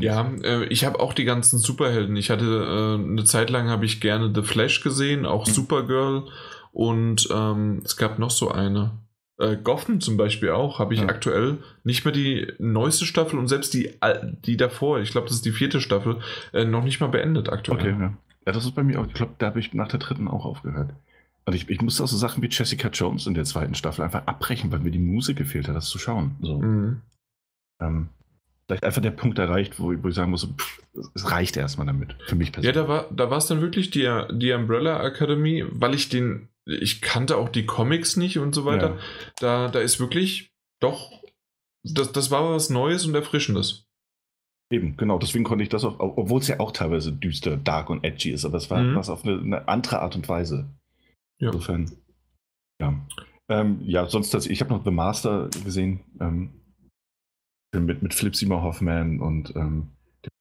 Ja, 0.00 0.30
äh, 0.42 0.64
ich 0.66 0.84
habe 0.84 1.00
auch 1.00 1.12
die 1.12 1.24
ganzen 1.24 1.58
Superhelden. 1.58 2.16
Ich 2.16 2.30
hatte 2.30 2.44
äh, 2.44 3.02
eine 3.02 3.24
Zeit 3.24 3.50
lang 3.50 3.68
habe 3.68 3.86
ich 3.86 4.00
gerne 4.00 4.32
The 4.34 4.42
Flash 4.42 4.82
gesehen, 4.82 5.26
auch 5.26 5.46
mhm. 5.46 5.52
Supergirl 5.52 6.24
und 6.72 7.28
ähm, 7.32 7.82
es 7.84 7.96
gab 7.96 8.18
noch 8.18 8.30
so 8.30 8.50
eine. 8.50 8.92
Äh, 9.40 9.56
Gotham 9.56 10.00
zum 10.00 10.16
Beispiel 10.16 10.50
auch, 10.50 10.78
habe 10.78 10.94
ich 10.94 11.00
ja. 11.00 11.06
aktuell 11.06 11.58
nicht 11.84 12.04
mehr 12.04 12.12
die 12.12 12.52
neueste 12.58 13.04
Staffel 13.04 13.38
und 13.38 13.48
selbst 13.48 13.72
die, 13.72 13.94
die 14.44 14.56
davor, 14.56 15.00
ich 15.00 15.10
glaube, 15.10 15.28
das 15.28 15.36
ist 15.36 15.44
die 15.44 15.52
vierte 15.52 15.80
Staffel, 15.80 16.18
äh, 16.52 16.64
noch 16.64 16.82
nicht 16.82 17.00
mal 17.00 17.06
beendet 17.06 17.48
aktuell. 17.48 17.78
Okay, 17.78 17.90
ja. 17.90 18.14
ja 18.46 18.52
das 18.52 18.64
ist 18.64 18.74
bei 18.74 18.82
mir 18.82 19.00
auch, 19.00 19.06
ich 19.06 19.14
glaube, 19.14 19.34
da 19.38 19.46
habe 19.46 19.60
ich 19.60 19.72
nach 19.74 19.88
der 19.88 20.00
dritten 20.00 20.28
auch 20.28 20.44
aufgehört. 20.44 20.90
Und 21.46 21.54
ich, 21.54 21.70
ich 21.70 21.80
musste 21.80 22.04
auch 22.04 22.08
so 22.08 22.16
Sachen 22.16 22.42
wie 22.42 22.48
Jessica 22.48 22.88
Jones 22.88 23.26
in 23.26 23.34
der 23.34 23.44
zweiten 23.44 23.74
Staffel 23.74 24.02
einfach 24.02 24.26
abbrechen, 24.26 24.70
weil 24.70 24.80
mir 24.80 24.90
die 24.90 24.98
Musik 24.98 25.38
gefehlt 25.38 25.66
hat, 25.68 25.76
das 25.76 25.88
zu 25.88 25.98
schauen. 25.98 26.36
So. 26.42 26.58
Mhm. 26.60 27.00
Ähm, 27.80 28.08
vielleicht 28.68 28.84
einfach 28.84 29.02
der 29.02 29.10
Punkt 29.10 29.38
erreicht, 29.38 29.80
wo, 29.80 29.94
wo 30.02 30.08
ich 30.08 30.14
sagen 30.14 30.30
muss, 30.30 30.46
pff, 30.46 30.82
es 31.14 31.30
reicht 31.30 31.56
erstmal 31.56 31.86
damit, 31.86 32.14
für 32.26 32.36
mich 32.36 32.52
persönlich. 32.52 32.76
Ja, 32.76 32.82
da 32.82 32.88
war 32.88 33.06
da 33.10 33.34
es 33.36 33.46
dann 33.46 33.62
wirklich 33.62 33.90
die, 33.90 34.08
die 34.32 34.52
Umbrella 34.52 35.02
Academy, 35.02 35.64
weil 35.70 35.94
ich 35.94 36.10
den, 36.10 36.48
ich 36.66 37.00
kannte 37.00 37.38
auch 37.38 37.48
die 37.48 37.64
Comics 37.64 38.16
nicht 38.16 38.38
und 38.38 38.54
so 38.54 38.66
weiter. 38.66 38.90
Ja. 38.90 38.98
Da, 39.40 39.68
da 39.68 39.80
ist 39.80 40.00
wirklich 40.00 40.50
doch, 40.80 41.22
das, 41.82 42.12
das 42.12 42.30
war 42.30 42.50
was 42.50 42.68
Neues 42.68 43.06
und 43.06 43.14
Erfrischendes. 43.14 43.86
Eben, 44.70 44.98
genau, 44.98 45.18
deswegen 45.18 45.44
konnte 45.44 45.62
ich 45.62 45.70
das 45.70 45.84
auch, 45.84 45.98
obwohl 45.98 46.40
es 46.40 46.48
ja 46.48 46.60
auch 46.60 46.72
teilweise 46.72 47.10
düster, 47.10 47.56
dark 47.56 47.88
und 47.88 48.04
edgy 48.04 48.32
ist, 48.32 48.44
aber 48.44 48.58
es 48.58 48.70
war 48.70 48.82
mhm. 48.82 48.96
was 48.96 49.08
auf 49.08 49.24
eine, 49.24 49.40
eine, 49.40 49.68
andere 49.68 50.02
Art 50.02 50.14
und 50.14 50.28
Weise. 50.28 50.68
Ja. 51.40 51.48
Insofern, 51.48 51.90
ja. 52.82 52.94
Ähm, 53.50 53.80
ja, 53.80 54.06
sonst, 54.06 54.34
ich 54.34 54.60
habe 54.60 54.74
noch 54.74 54.84
The 54.84 54.90
Master 54.90 55.48
gesehen. 55.64 56.00
Ähm, 56.20 56.50
mit, 57.72 58.02
mit 58.02 58.14
Philip 58.14 58.34
Seymour 58.34 58.62
Hoffman 58.62 59.20
und 59.20 59.54
ähm, 59.56 59.88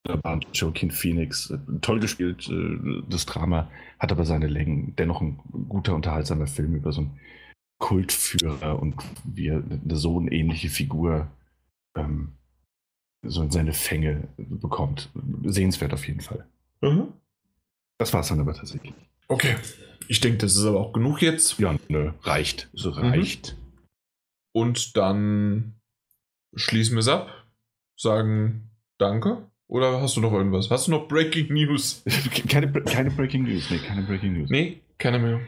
dem 0.07 0.41
Joaquin 0.53 0.91
Phoenix. 0.91 1.53
Toll 1.81 1.99
gespielt, 1.99 2.49
äh, 2.49 3.03
das 3.09 3.25
Drama, 3.25 3.69
hat 3.99 4.11
aber 4.11 4.25
seine 4.25 4.47
Längen. 4.47 4.95
Dennoch 4.95 5.21
ein 5.21 5.37
guter, 5.69 5.95
unterhaltsamer 5.95 6.47
Film 6.47 6.75
über 6.75 6.91
so 6.91 7.01
einen 7.01 7.19
Kultführer 7.79 8.79
und 8.79 8.95
wie 9.23 9.47
er 9.47 9.57
eine 9.57 9.95
so 9.95 10.25
ähnliche 10.29 10.69
Figur 10.69 11.29
ähm, 11.95 12.33
so 13.23 13.41
in 13.43 13.51
seine 13.51 13.73
Fänge 13.73 14.27
bekommt. 14.37 15.09
Sehenswert 15.43 15.93
auf 15.93 16.07
jeden 16.07 16.21
Fall. 16.21 16.47
Mhm. 16.81 17.13
Das 17.97 18.13
war 18.13 18.21
es 18.21 18.27
dann 18.27 18.39
aber 18.39 18.53
tatsächlich. 18.53 18.93
Okay. 19.27 19.55
Ich 20.07 20.21
denke, 20.21 20.37
das 20.37 20.55
ist 20.55 20.63
aber 20.65 20.79
auch 20.79 20.93
genug 20.93 21.21
jetzt. 21.21 21.59
Ja, 21.59 21.75
nö, 21.89 22.11
reicht. 22.21 22.69
So 22.73 22.91
reicht. 22.91 23.57
Mhm. 23.57 23.67
Und 24.53 24.97
dann 24.97 25.76
schließen 26.55 26.95
wir 26.95 26.99
es 27.01 27.07
ab, 27.07 27.29
sagen 27.95 28.67
Danke. 28.97 29.49
Oder 29.67 30.01
hast 30.01 30.15
du 30.15 30.21
noch 30.21 30.31
irgendwas? 30.31 30.71
Hast 30.71 30.87
du 30.87 30.91
noch 30.91 31.07
Breaking 31.07 31.53
News? 31.53 32.03
keine, 32.47 32.71
keine 32.71 33.11
Breaking 33.11 33.43
News, 33.43 33.69
nee, 33.69 33.79
keine 33.79 34.03
Breaking 34.03 34.33
News. 34.33 34.49
Nee, 34.49 34.81
keine 34.97 35.19
mehr. 35.19 35.41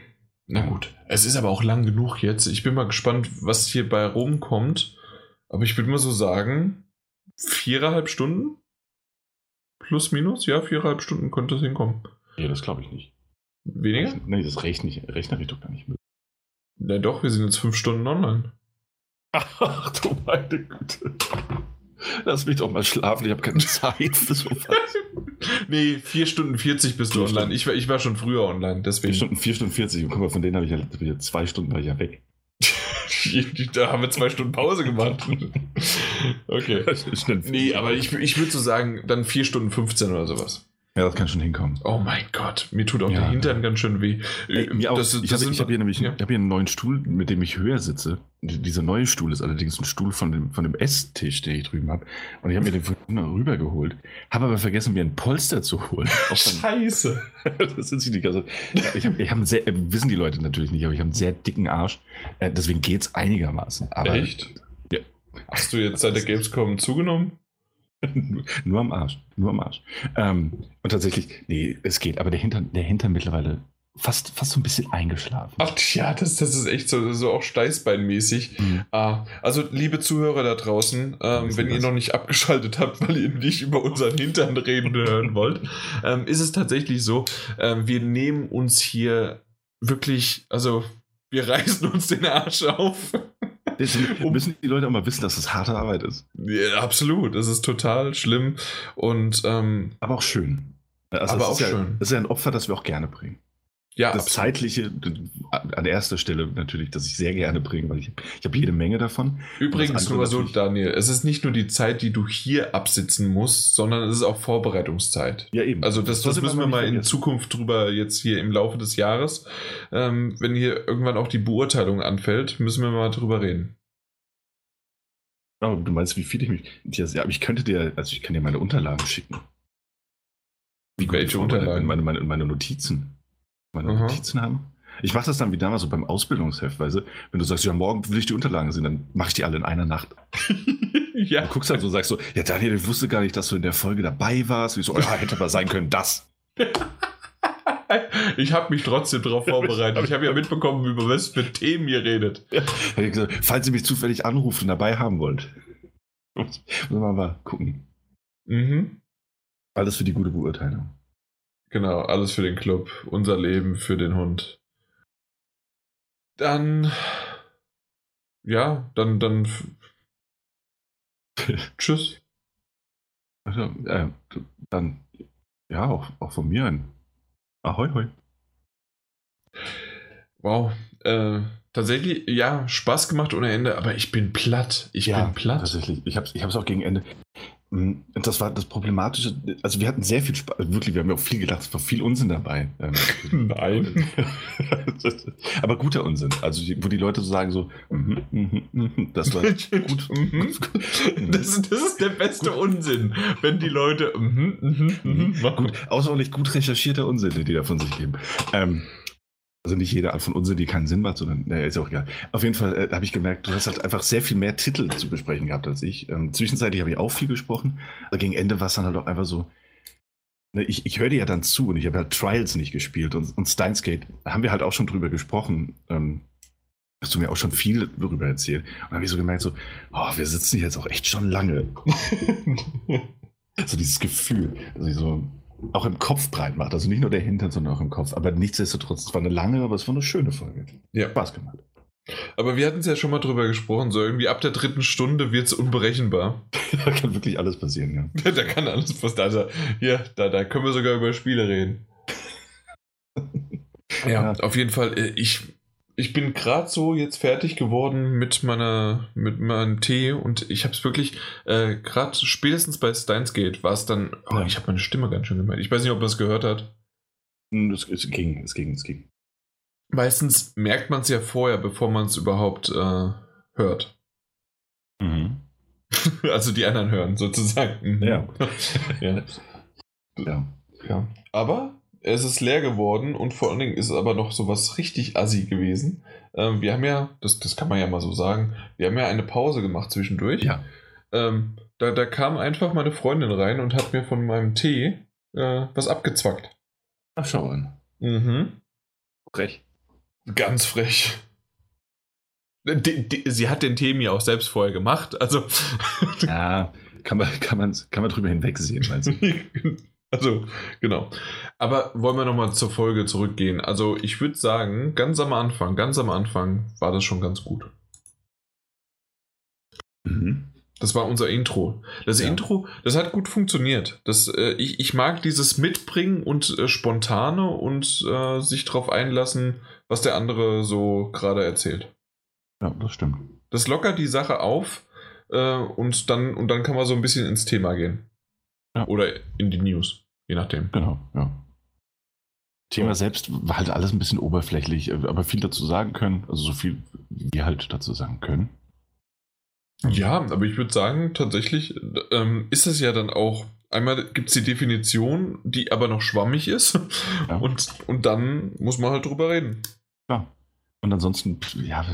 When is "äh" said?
59.68-59.72, 62.40-62.50, 173.86-174.08, 181.04-181.40, 212.76-212.88, 254.98-255.12, 261.44-261.76, 272.70-273.12, 295.34-295.66, 324.28-324.52, 326.58-326.68, 328.10-328.40, 335.28-335.56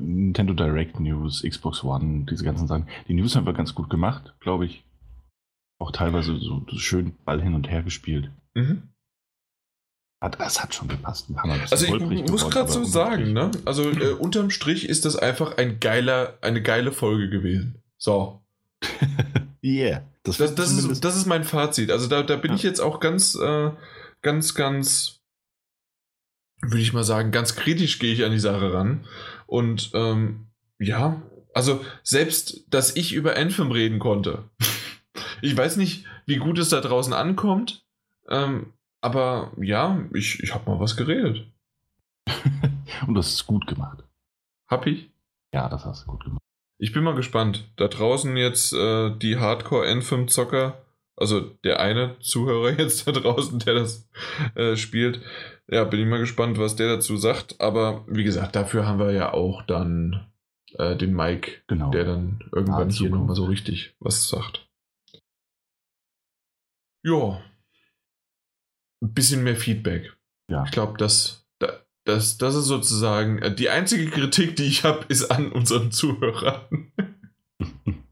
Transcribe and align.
Nintendo 0.00 0.54
Direct 0.54 0.98
News, 0.98 1.42
Xbox 1.46 1.84
One, 1.84 2.24
diese 2.28 2.44
ganzen 2.44 2.66
Sachen. 2.66 2.88
Die 3.06 3.14
News 3.14 3.36
haben 3.36 3.46
wir 3.46 3.52
ganz 3.52 3.74
gut 3.74 3.90
gemacht, 3.90 4.34
glaube 4.40 4.64
ich 4.64 4.84
auch 5.78 5.92
teilweise 5.92 6.38
so 6.38 6.64
schön 6.76 7.16
Ball 7.24 7.42
hin 7.42 7.54
und 7.54 7.68
her 7.68 7.82
gespielt. 7.82 8.30
Mhm. 8.54 8.94
Das 10.38 10.62
hat 10.62 10.74
schon 10.74 10.88
gepasst. 10.88 11.28
Also 11.70 11.96
ich 11.96 12.30
muss 12.30 12.48
gerade 12.48 12.72
so 12.72 12.84
sagen, 12.84 13.32
ne? 13.34 13.50
Also 13.66 13.90
äh, 13.90 14.12
unterm 14.12 14.50
Strich 14.50 14.88
ist 14.88 15.04
das 15.04 15.16
einfach 15.16 15.58
ein 15.58 15.80
geiler, 15.80 16.38
eine 16.40 16.62
geile 16.62 16.92
Folge 16.92 17.28
gewesen. 17.28 17.82
So. 17.98 18.42
yeah. 19.62 20.02
Das, 20.22 20.38
das, 20.38 20.54
das 20.54 20.72
ist, 20.72 21.04
das 21.04 21.16
ist 21.16 21.26
mein 21.26 21.44
Fazit. 21.44 21.90
Also 21.90 22.06
da, 22.06 22.22
da 22.22 22.36
bin 22.36 22.52
ja. 22.52 22.56
ich 22.56 22.62
jetzt 22.62 22.80
auch 22.80 23.00
ganz, 23.00 23.34
äh, 23.34 23.70
ganz, 24.22 24.54
ganz, 24.54 25.20
würde 26.62 26.80
ich 26.80 26.94
mal 26.94 27.04
sagen, 27.04 27.30
ganz 27.30 27.54
kritisch 27.54 27.98
gehe 27.98 28.14
ich 28.14 28.24
an 28.24 28.32
die 28.32 28.38
Sache 28.38 28.72
ran. 28.72 29.06
Und 29.46 29.90
ähm, 29.92 30.46
ja, 30.78 31.20
also 31.52 31.84
selbst, 32.02 32.64
dass 32.70 32.96
ich 32.96 33.12
über 33.12 33.36
Anthem 33.36 33.70
reden 33.70 33.98
konnte. 33.98 34.44
Ich 35.44 35.54
weiß 35.54 35.76
nicht, 35.76 36.06
wie 36.24 36.36
gut 36.36 36.58
es 36.58 36.70
da 36.70 36.80
draußen 36.80 37.12
ankommt, 37.12 37.84
ähm, 38.30 38.72
aber 39.02 39.52
ja, 39.60 40.02
ich, 40.14 40.42
ich 40.42 40.54
habe 40.54 40.70
mal 40.70 40.80
was 40.80 40.96
geredet. 40.96 41.46
Und 43.06 43.14
das 43.14 43.28
ist 43.28 43.46
gut 43.46 43.66
gemacht. 43.66 44.02
Hab 44.68 44.86
ich? 44.86 45.10
Ja, 45.52 45.68
das 45.68 45.84
hast 45.84 46.06
du 46.06 46.12
gut 46.12 46.24
gemacht. 46.24 46.40
Ich 46.78 46.94
bin 46.94 47.04
mal 47.04 47.14
gespannt. 47.14 47.70
Da 47.76 47.88
draußen 47.88 48.34
jetzt 48.38 48.72
äh, 48.72 49.14
die 49.18 49.36
Hardcore-N5-Zocker, 49.36 50.78
also 51.14 51.40
der 51.62 51.78
eine 51.78 52.18
Zuhörer 52.20 52.70
jetzt 52.78 53.06
da 53.06 53.12
draußen, 53.12 53.58
der 53.58 53.74
das 53.74 54.08
äh, 54.54 54.76
spielt. 54.76 55.20
Ja, 55.68 55.84
bin 55.84 56.00
ich 56.00 56.06
mal 56.06 56.20
gespannt, 56.20 56.58
was 56.58 56.74
der 56.74 56.88
dazu 56.88 57.18
sagt. 57.18 57.60
Aber 57.60 58.02
wie 58.06 58.24
gesagt, 58.24 58.56
dafür 58.56 58.86
haben 58.86 58.98
wir 58.98 59.12
ja 59.12 59.34
auch 59.34 59.60
dann 59.60 60.26
äh, 60.78 60.96
den 60.96 61.14
Mike, 61.14 61.52
genau. 61.66 61.90
der 61.90 62.04
dann 62.04 62.42
irgendwann 62.50 62.88
hier 62.88 63.10
nochmal 63.10 63.36
so 63.36 63.44
richtig 63.44 63.94
was 64.00 64.26
sagt. 64.26 64.63
Ja. 67.04 67.42
Ein 69.02 69.12
bisschen 69.12 69.44
mehr 69.44 69.56
Feedback. 69.56 70.16
Ja. 70.50 70.64
Ich 70.64 70.70
glaube, 70.70 70.96
das, 70.98 71.46
das, 72.04 72.38
das 72.38 72.54
ist 72.54 72.66
sozusagen 72.66 73.38
äh, 73.40 73.54
die 73.54 73.70
einzige 73.70 74.10
Kritik, 74.10 74.56
die 74.56 74.64
ich 74.64 74.84
habe, 74.84 75.04
ist 75.08 75.30
an 75.30 75.52
unseren 75.52 75.90
Zuhörern. 75.90 76.92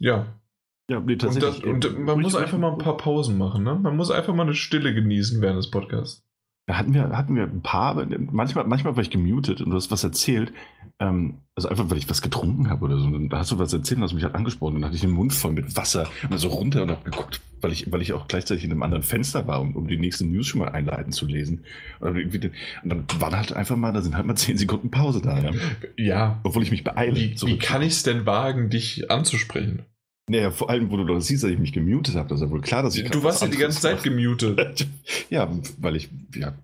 ja. 0.00 0.38
Ja, 0.90 1.00
nee, 1.00 1.16
tatsächlich. 1.16 1.64
Und, 1.64 1.84
das, 1.84 1.92
und 1.92 2.04
man 2.04 2.20
muss 2.20 2.34
einfach 2.34 2.58
mal 2.58 2.72
ein 2.72 2.78
paar 2.78 2.96
Pausen 2.98 3.38
machen. 3.38 3.62
Ne? 3.64 3.74
Man 3.76 3.96
muss 3.96 4.10
einfach 4.10 4.34
mal 4.34 4.42
eine 4.42 4.54
Stille 4.54 4.92
genießen 4.94 5.40
während 5.40 5.58
des 5.58 5.70
Podcasts. 5.70 6.22
Da 6.66 6.78
hatten 6.78 6.94
wir, 6.94 7.10
hatten 7.10 7.34
wir 7.34 7.42
ein 7.42 7.62
paar, 7.62 8.06
manchmal, 8.30 8.64
manchmal 8.66 8.94
war 8.94 9.02
ich 9.02 9.10
gemutet 9.10 9.60
und 9.60 9.70
du 9.70 9.76
hast 9.76 9.90
was 9.90 10.04
erzählt. 10.04 10.52
Ähm, 11.00 11.38
also 11.56 11.68
einfach, 11.68 11.90
weil 11.90 11.98
ich 11.98 12.08
was 12.08 12.22
getrunken 12.22 12.70
habe 12.70 12.84
oder 12.84 12.98
so. 12.98 13.06
Und 13.06 13.30
da 13.30 13.38
hast 13.38 13.50
du 13.50 13.58
was 13.58 13.72
erzählt 13.72 13.98
und 13.98 14.04
hast 14.04 14.12
mich 14.14 14.22
halt 14.22 14.36
angesprochen. 14.36 14.76
Und 14.76 14.82
dann 14.82 14.88
hatte 14.88 14.94
ich 14.94 15.00
den 15.00 15.10
Mund 15.10 15.32
voll 15.32 15.52
mit 15.52 15.76
Wasser 15.76 16.08
und 16.22 16.30
dann 16.30 16.38
so 16.38 16.48
runter 16.48 16.84
und 16.84 16.90
habe 16.90 17.02
geguckt, 17.02 17.40
weil 17.60 17.72
ich, 17.72 17.90
weil 17.90 18.00
ich 18.00 18.12
auch 18.12 18.28
gleichzeitig 18.28 18.64
in 18.64 18.70
einem 18.70 18.84
anderen 18.84 19.02
Fenster 19.02 19.48
war, 19.48 19.60
um, 19.60 19.74
um 19.74 19.88
die 19.88 19.98
nächste 19.98 20.24
News 20.24 20.46
schon 20.46 20.60
mal 20.60 20.68
einleiten 20.68 21.10
zu 21.10 21.26
lesen. 21.26 21.64
Und 21.98 22.14
dann 22.84 23.06
war 23.18 23.32
halt 23.32 23.52
einfach 23.52 23.76
mal, 23.76 23.92
da 23.92 24.00
sind 24.00 24.14
halt 24.14 24.26
mal 24.26 24.36
zehn 24.36 24.56
Sekunden 24.56 24.92
Pause 24.92 25.20
da. 25.20 25.40
Ja. 25.40 25.50
ja. 25.96 26.40
Obwohl 26.44 26.62
ich 26.62 26.70
mich 26.70 26.84
beeile. 26.84 27.16
Wie, 27.16 27.34
wie 27.42 27.58
kann 27.58 27.82
ich 27.82 27.94
es 27.94 28.02
denn 28.04 28.24
wagen, 28.24 28.70
dich 28.70 29.10
anzusprechen? 29.10 29.82
Naja, 30.32 30.50
vor 30.50 30.70
allem, 30.70 30.90
wo 30.90 30.96
du 30.96 31.04
doch 31.04 31.20
siehst, 31.20 31.44
dass 31.44 31.50
ich 31.50 31.58
mich 31.58 31.74
gemutet 31.74 32.14
habe, 32.14 32.26
das 32.30 32.40
ist 32.40 32.46
ja 32.46 32.50
wohl 32.50 32.62
klar, 32.62 32.82
dass 32.82 32.96
ich. 32.96 33.06
Du 33.10 33.22
warst 33.22 33.42
ja 33.42 33.48
die 33.48 33.58
ganze 33.58 33.82
Zeit 33.82 34.02
gemutet. 34.02 34.86
ja, 35.28 35.46
weil 35.76 35.96
ich, 35.96 36.08
ja. 36.34 36.54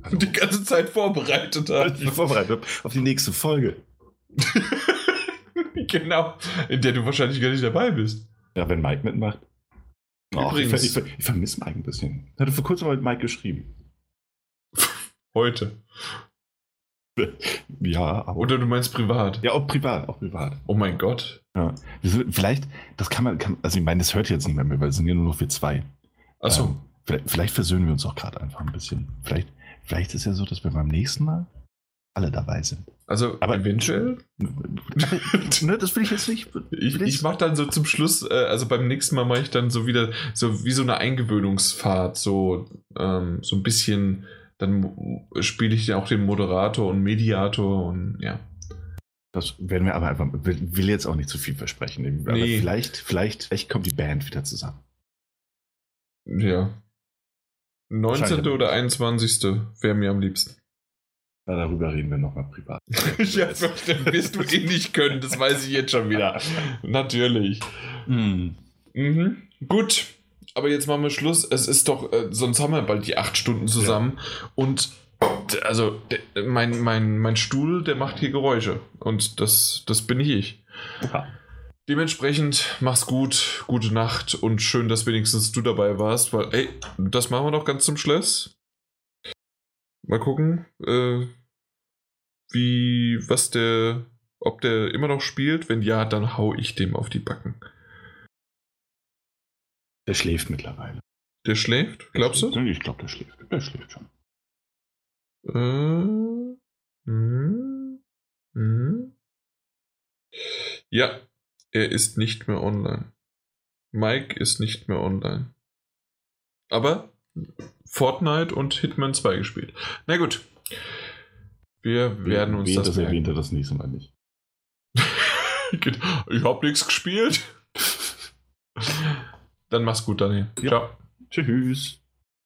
Also, 0.00 0.16
die 0.16 0.32
ganze 0.32 0.64
Zeit 0.64 0.88
vorbereitet 0.88 1.68
habe. 1.68 1.94
vorbereitet 2.10 2.50
habe 2.50 2.62
auf 2.84 2.94
die 2.94 3.02
nächste 3.02 3.34
Folge. 3.34 3.76
genau, 5.74 6.38
in 6.70 6.80
der 6.80 6.92
du 6.92 7.04
wahrscheinlich 7.04 7.38
gar 7.42 7.50
nicht 7.50 7.62
dabei 7.62 7.90
bist. 7.90 8.26
Ja, 8.56 8.66
wenn 8.66 8.80
Mike 8.80 9.02
mitmacht. 9.04 9.40
Oh, 10.34 10.48
Übrigens. 10.48 10.82
Ich, 10.82 10.96
ich, 10.96 11.18
ich 11.18 11.24
vermisse 11.24 11.60
Mike 11.60 11.78
ein 11.78 11.82
bisschen. 11.82 12.28
Ich 12.34 12.40
hatte 12.40 12.52
vor 12.52 12.64
kurzem 12.64 12.88
mal 12.88 12.94
mit 12.96 13.04
Mike 13.04 13.20
geschrieben. 13.20 13.74
Heute. 15.34 15.72
Ja, 17.80 18.26
aber. 18.26 18.36
Oder 18.36 18.58
du 18.58 18.66
meinst 18.66 18.92
privat? 18.92 19.40
Ja, 19.42 19.52
auch 19.52 19.66
privat, 19.66 20.08
auch 20.08 20.18
privat. 20.18 20.56
Oh 20.66 20.74
mein 20.74 20.98
Gott. 20.98 21.42
Ja. 21.54 21.74
Vielleicht, 22.30 22.66
das 22.96 23.08
kann 23.10 23.24
man, 23.24 23.38
kann, 23.38 23.56
also 23.62 23.78
ich 23.78 23.84
meine, 23.84 23.98
das 23.98 24.14
hört 24.14 24.30
jetzt 24.30 24.46
nicht 24.46 24.56
mehr, 24.56 24.64
mehr 24.64 24.80
weil 24.80 24.88
es 24.88 24.96
sind 24.96 25.06
ja 25.06 25.14
nur 25.14 25.24
noch 25.24 25.38
wir 25.40 25.48
zwei. 25.48 25.84
Achso. 26.40 26.64
Ähm, 26.64 26.76
vielleicht, 27.04 27.30
vielleicht 27.30 27.54
versöhnen 27.54 27.86
wir 27.86 27.92
uns 27.92 28.04
auch 28.04 28.14
gerade 28.14 28.40
einfach 28.40 28.60
ein 28.60 28.72
bisschen. 28.72 29.08
Vielleicht, 29.22 29.48
vielleicht 29.84 30.14
ist 30.14 30.24
ja 30.24 30.32
so, 30.32 30.44
dass 30.44 30.64
wir 30.64 30.70
beim 30.70 30.88
nächsten 30.88 31.24
Mal 31.24 31.46
alle 32.14 32.30
dabei 32.30 32.62
sind. 32.62 32.80
Also, 33.06 33.38
aber 33.40 33.56
eventuell? 33.56 34.18
ne, 34.38 35.78
das 35.78 35.96
will 35.96 36.02
ich 36.02 36.10
jetzt 36.10 36.28
nicht. 36.28 36.48
Ich, 36.70 37.00
ich 37.00 37.22
mache 37.22 37.38
dann 37.38 37.56
so 37.56 37.64
zum 37.66 37.84
Schluss, 37.84 38.22
äh, 38.22 38.34
also 38.34 38.66
beim 38.66 38.86
nächsten 38.86 39.16
Mal 39.16 39.24
mache 39.24 39.40
ich 39.40 39.50
dann 39.50 39.70
so 39.70 39.86
wieder, 39.86 40.10
so 40.34 40.64
wie 40.64 40.72
so 40.72 40.82
eine 40.82 40.98
Eingewöhnungsfahrt, 40.98 42.16
so, 42.16 42.68
ähm, 42.96 43.38
so 43.42 43.56
ein 43.56 43.62
bisschen, 43.62 44.26
dann 44.58 45.26
spiele 45.40 45.74
ich 45.74 45.86
ja 45.86 45.96
auch 45.96 46.08
den 46.08 46.24
Moderator 46.24 46.88
und 46.88 47.02
Mediator 47.02 47.86
und 47.86 48.18
ja. 48.20 48.40
Das 49.32 49.54
werden 49.58 49.86
wir 49.86 49.94
aber 49.94 50.08
einfach, 50.08 50.26
will, 50.32 50.58
will 50.76 50.88
jetzt 50.88 51.06
auch 51.06 51.14
nicht 51.14 51.28
zu 51.28 51.38
viel 51.38 51.54
versprechen. 51.54 52.24
Aber 52.26 52.36
nee. 52.36 52.58
vielleicht, 52.58 52.96
vielleicht, 52.96 53.44
vielleicht 53.44 53.68
kommt 53.68 53.86
die 53.86 53.94
Band 53.94 54.26
wieder 54.26 54.42
zusammen. 54.42 54.80
Ja. 56.24 56.70
19. 57.90 58.46
oder 58.48 58.70
21. 58.70 59.44
wäre 59.80 59.94
mir 59.94 60.10
am 60.10 60.20
liebsten. 60.20 60.56
Na, 61.46 61.56
darüber 61.56 61.94
reden 61.94 62.10
wir 62.10 62.18
nochmal 62.18 62.44
privat. 62.50 62.82
ja, 63.18 63.46
dann 63.86 64.12
wirst 64.12 64.36
du 64.36 64.42
eh 64.54 64.66
nicht 64.66 64.92
können, 64.92 65.20
das 65.20 65.38
weiß 65.38 65.66
ich 65.66 65.72
jetzt 65.72 65.92
schon 65.92 66.10
wieder. 66.10 66.40
Natürlich. 66.82 67.60
Mm. 68.06 68.50
Mhm. 68.92 69.42
Gut, 69.66 70.06
aber 70.58 70.68
jetzt 70.68 70.86
machen 70.86 71.02
wir 71.02 71.10
Schluss. 71.10 71.44
Es 71.44 71.68
ist 71.68 71.88
doch, 71.88 72.12
äh, 72.12 72.28
sonst 72.30 72.60
haben 72.60 72.72
wir 72.72 72.82
bald 72.82 73.06
die 73.06 73.16
acht 73.16 73.36
Stunden 73.36 73.68
zusammen. 73.68 74.18
Ja. 74.18 74.50
Und 74.54 74.90
also, 75.62 76.00
mein, 76.44 76.80
mein, 76.80 77.18
mein 77.18 77.36
Stuhl, 77.36 77.82
der 77.82 77.96
macht 77.96 78.18
hier 78.18 78.30
Geräusche. 78.30 78.80
Und 78.98 79.40
das, 79.40 79.84
das 79.86 80.02
bin 80.02 80.20
ich 80.20 80.28
ich. 80.28 80.64
Ja. 81.02 81.26
Dementsprechend 81.88 82.76
mach's 82.80 83.06
gut, 83.06 83.64
gute 83.66 83.92
Nacht 83.94 84.34
und 84.34 84.60
schön, 84.60 84.88
dass 84.88 85.06
wenigstens 85.06 85.52
du 85.52 85.62
dabei 85.62 85.98
warst, 85.98 86.34
weil, 86.34 86.54
ey, 86.54 86.68
das 86.98 87.30
machen 87.30 87.46
wir 87.46 87.52
doch 87.52 87.64
ganz 87.64 87.84
zum 87.84 87.96
Schluss. 87.96 88.58
Mal 90.06 90.20
gucken, 90.20 90.66
äh, 90.86 91.26
wie, 92.50 93.18
was 93.28 93.50
der, 93.50 94.04
ob 94.38 94.60
der 94.60 94.92
immer 94.92 95.08
noch 95.08 95.22
spielt. 95.22 95.68
Wenn 95.68 95.82
ja, 95.82 96.04
dann 96.04 96.36
hau 96.36 96.54
ich 96.54 96.74
dem 96.74 96.94
auf 96.94 97.08
die 97.08 97.18
Backen. 97.18 97.54
Der 100.08 100.14
schläft 100.14 100.48
mittlerweile. 100.48 101.00
Der 101.46 101.54
schläft? 101.54 102.10
Glaubst 102.14 102.42
du? 102.42 102.58
Ich 102.64 102.80
glaube, 102.80 103.02
der 103.02 103.08
schläft. 103.08 103.36
Der 103.52 103.60
schläft 103.60 103.92
schon. 103.92 104.08
Äh, 105.44 106.40
hm, 107.04 108.02
hm. 108.54 109.12
Ja, 110.88 111.20
er 111.72 111.92
ist 111.92 112.16
nicht 112.16 112.48
mehr 112.48 112.62
online. 112.62 113.12
Mike 113.92 114.40
ist 114.40 114.60
nicht 114.60 114.88
mehr 114.88 114.98
online. 114.98 115.54
Aber 116.70 117.12
Fortnite 117.84 118.54
und 118.54 118.72
Hitman 118.72 119.12
2 119.12 119.36
gespielt. 119.36 119.74
Na 120.06 120.16
gut. 120.16 120.40
Wir 121.82 122.24
werden 122.24 122.54
uns 122.54 122.74
das. 122.74 122.86
Das 122.86 122.96
erwähnt 122.96 123.28
er 123.28 123.34
das 123.34 123.52
nächste 123.52 123.74
Mal 123.74 123.88
nicht. 123.88 124.14
ich 125.70 126.44
habe 126.44 126.66
nichts 126.66 126.86
gespielt. 126.86 127.42
Dann 129.70 129.84
mach's 129.84 130.04
gut, 130.04 130.20
Daniel. 130.20 130.48
Ja. 130.60 130.68
Ciao. 130.68 130.90
Tschüss. 131.30 132.00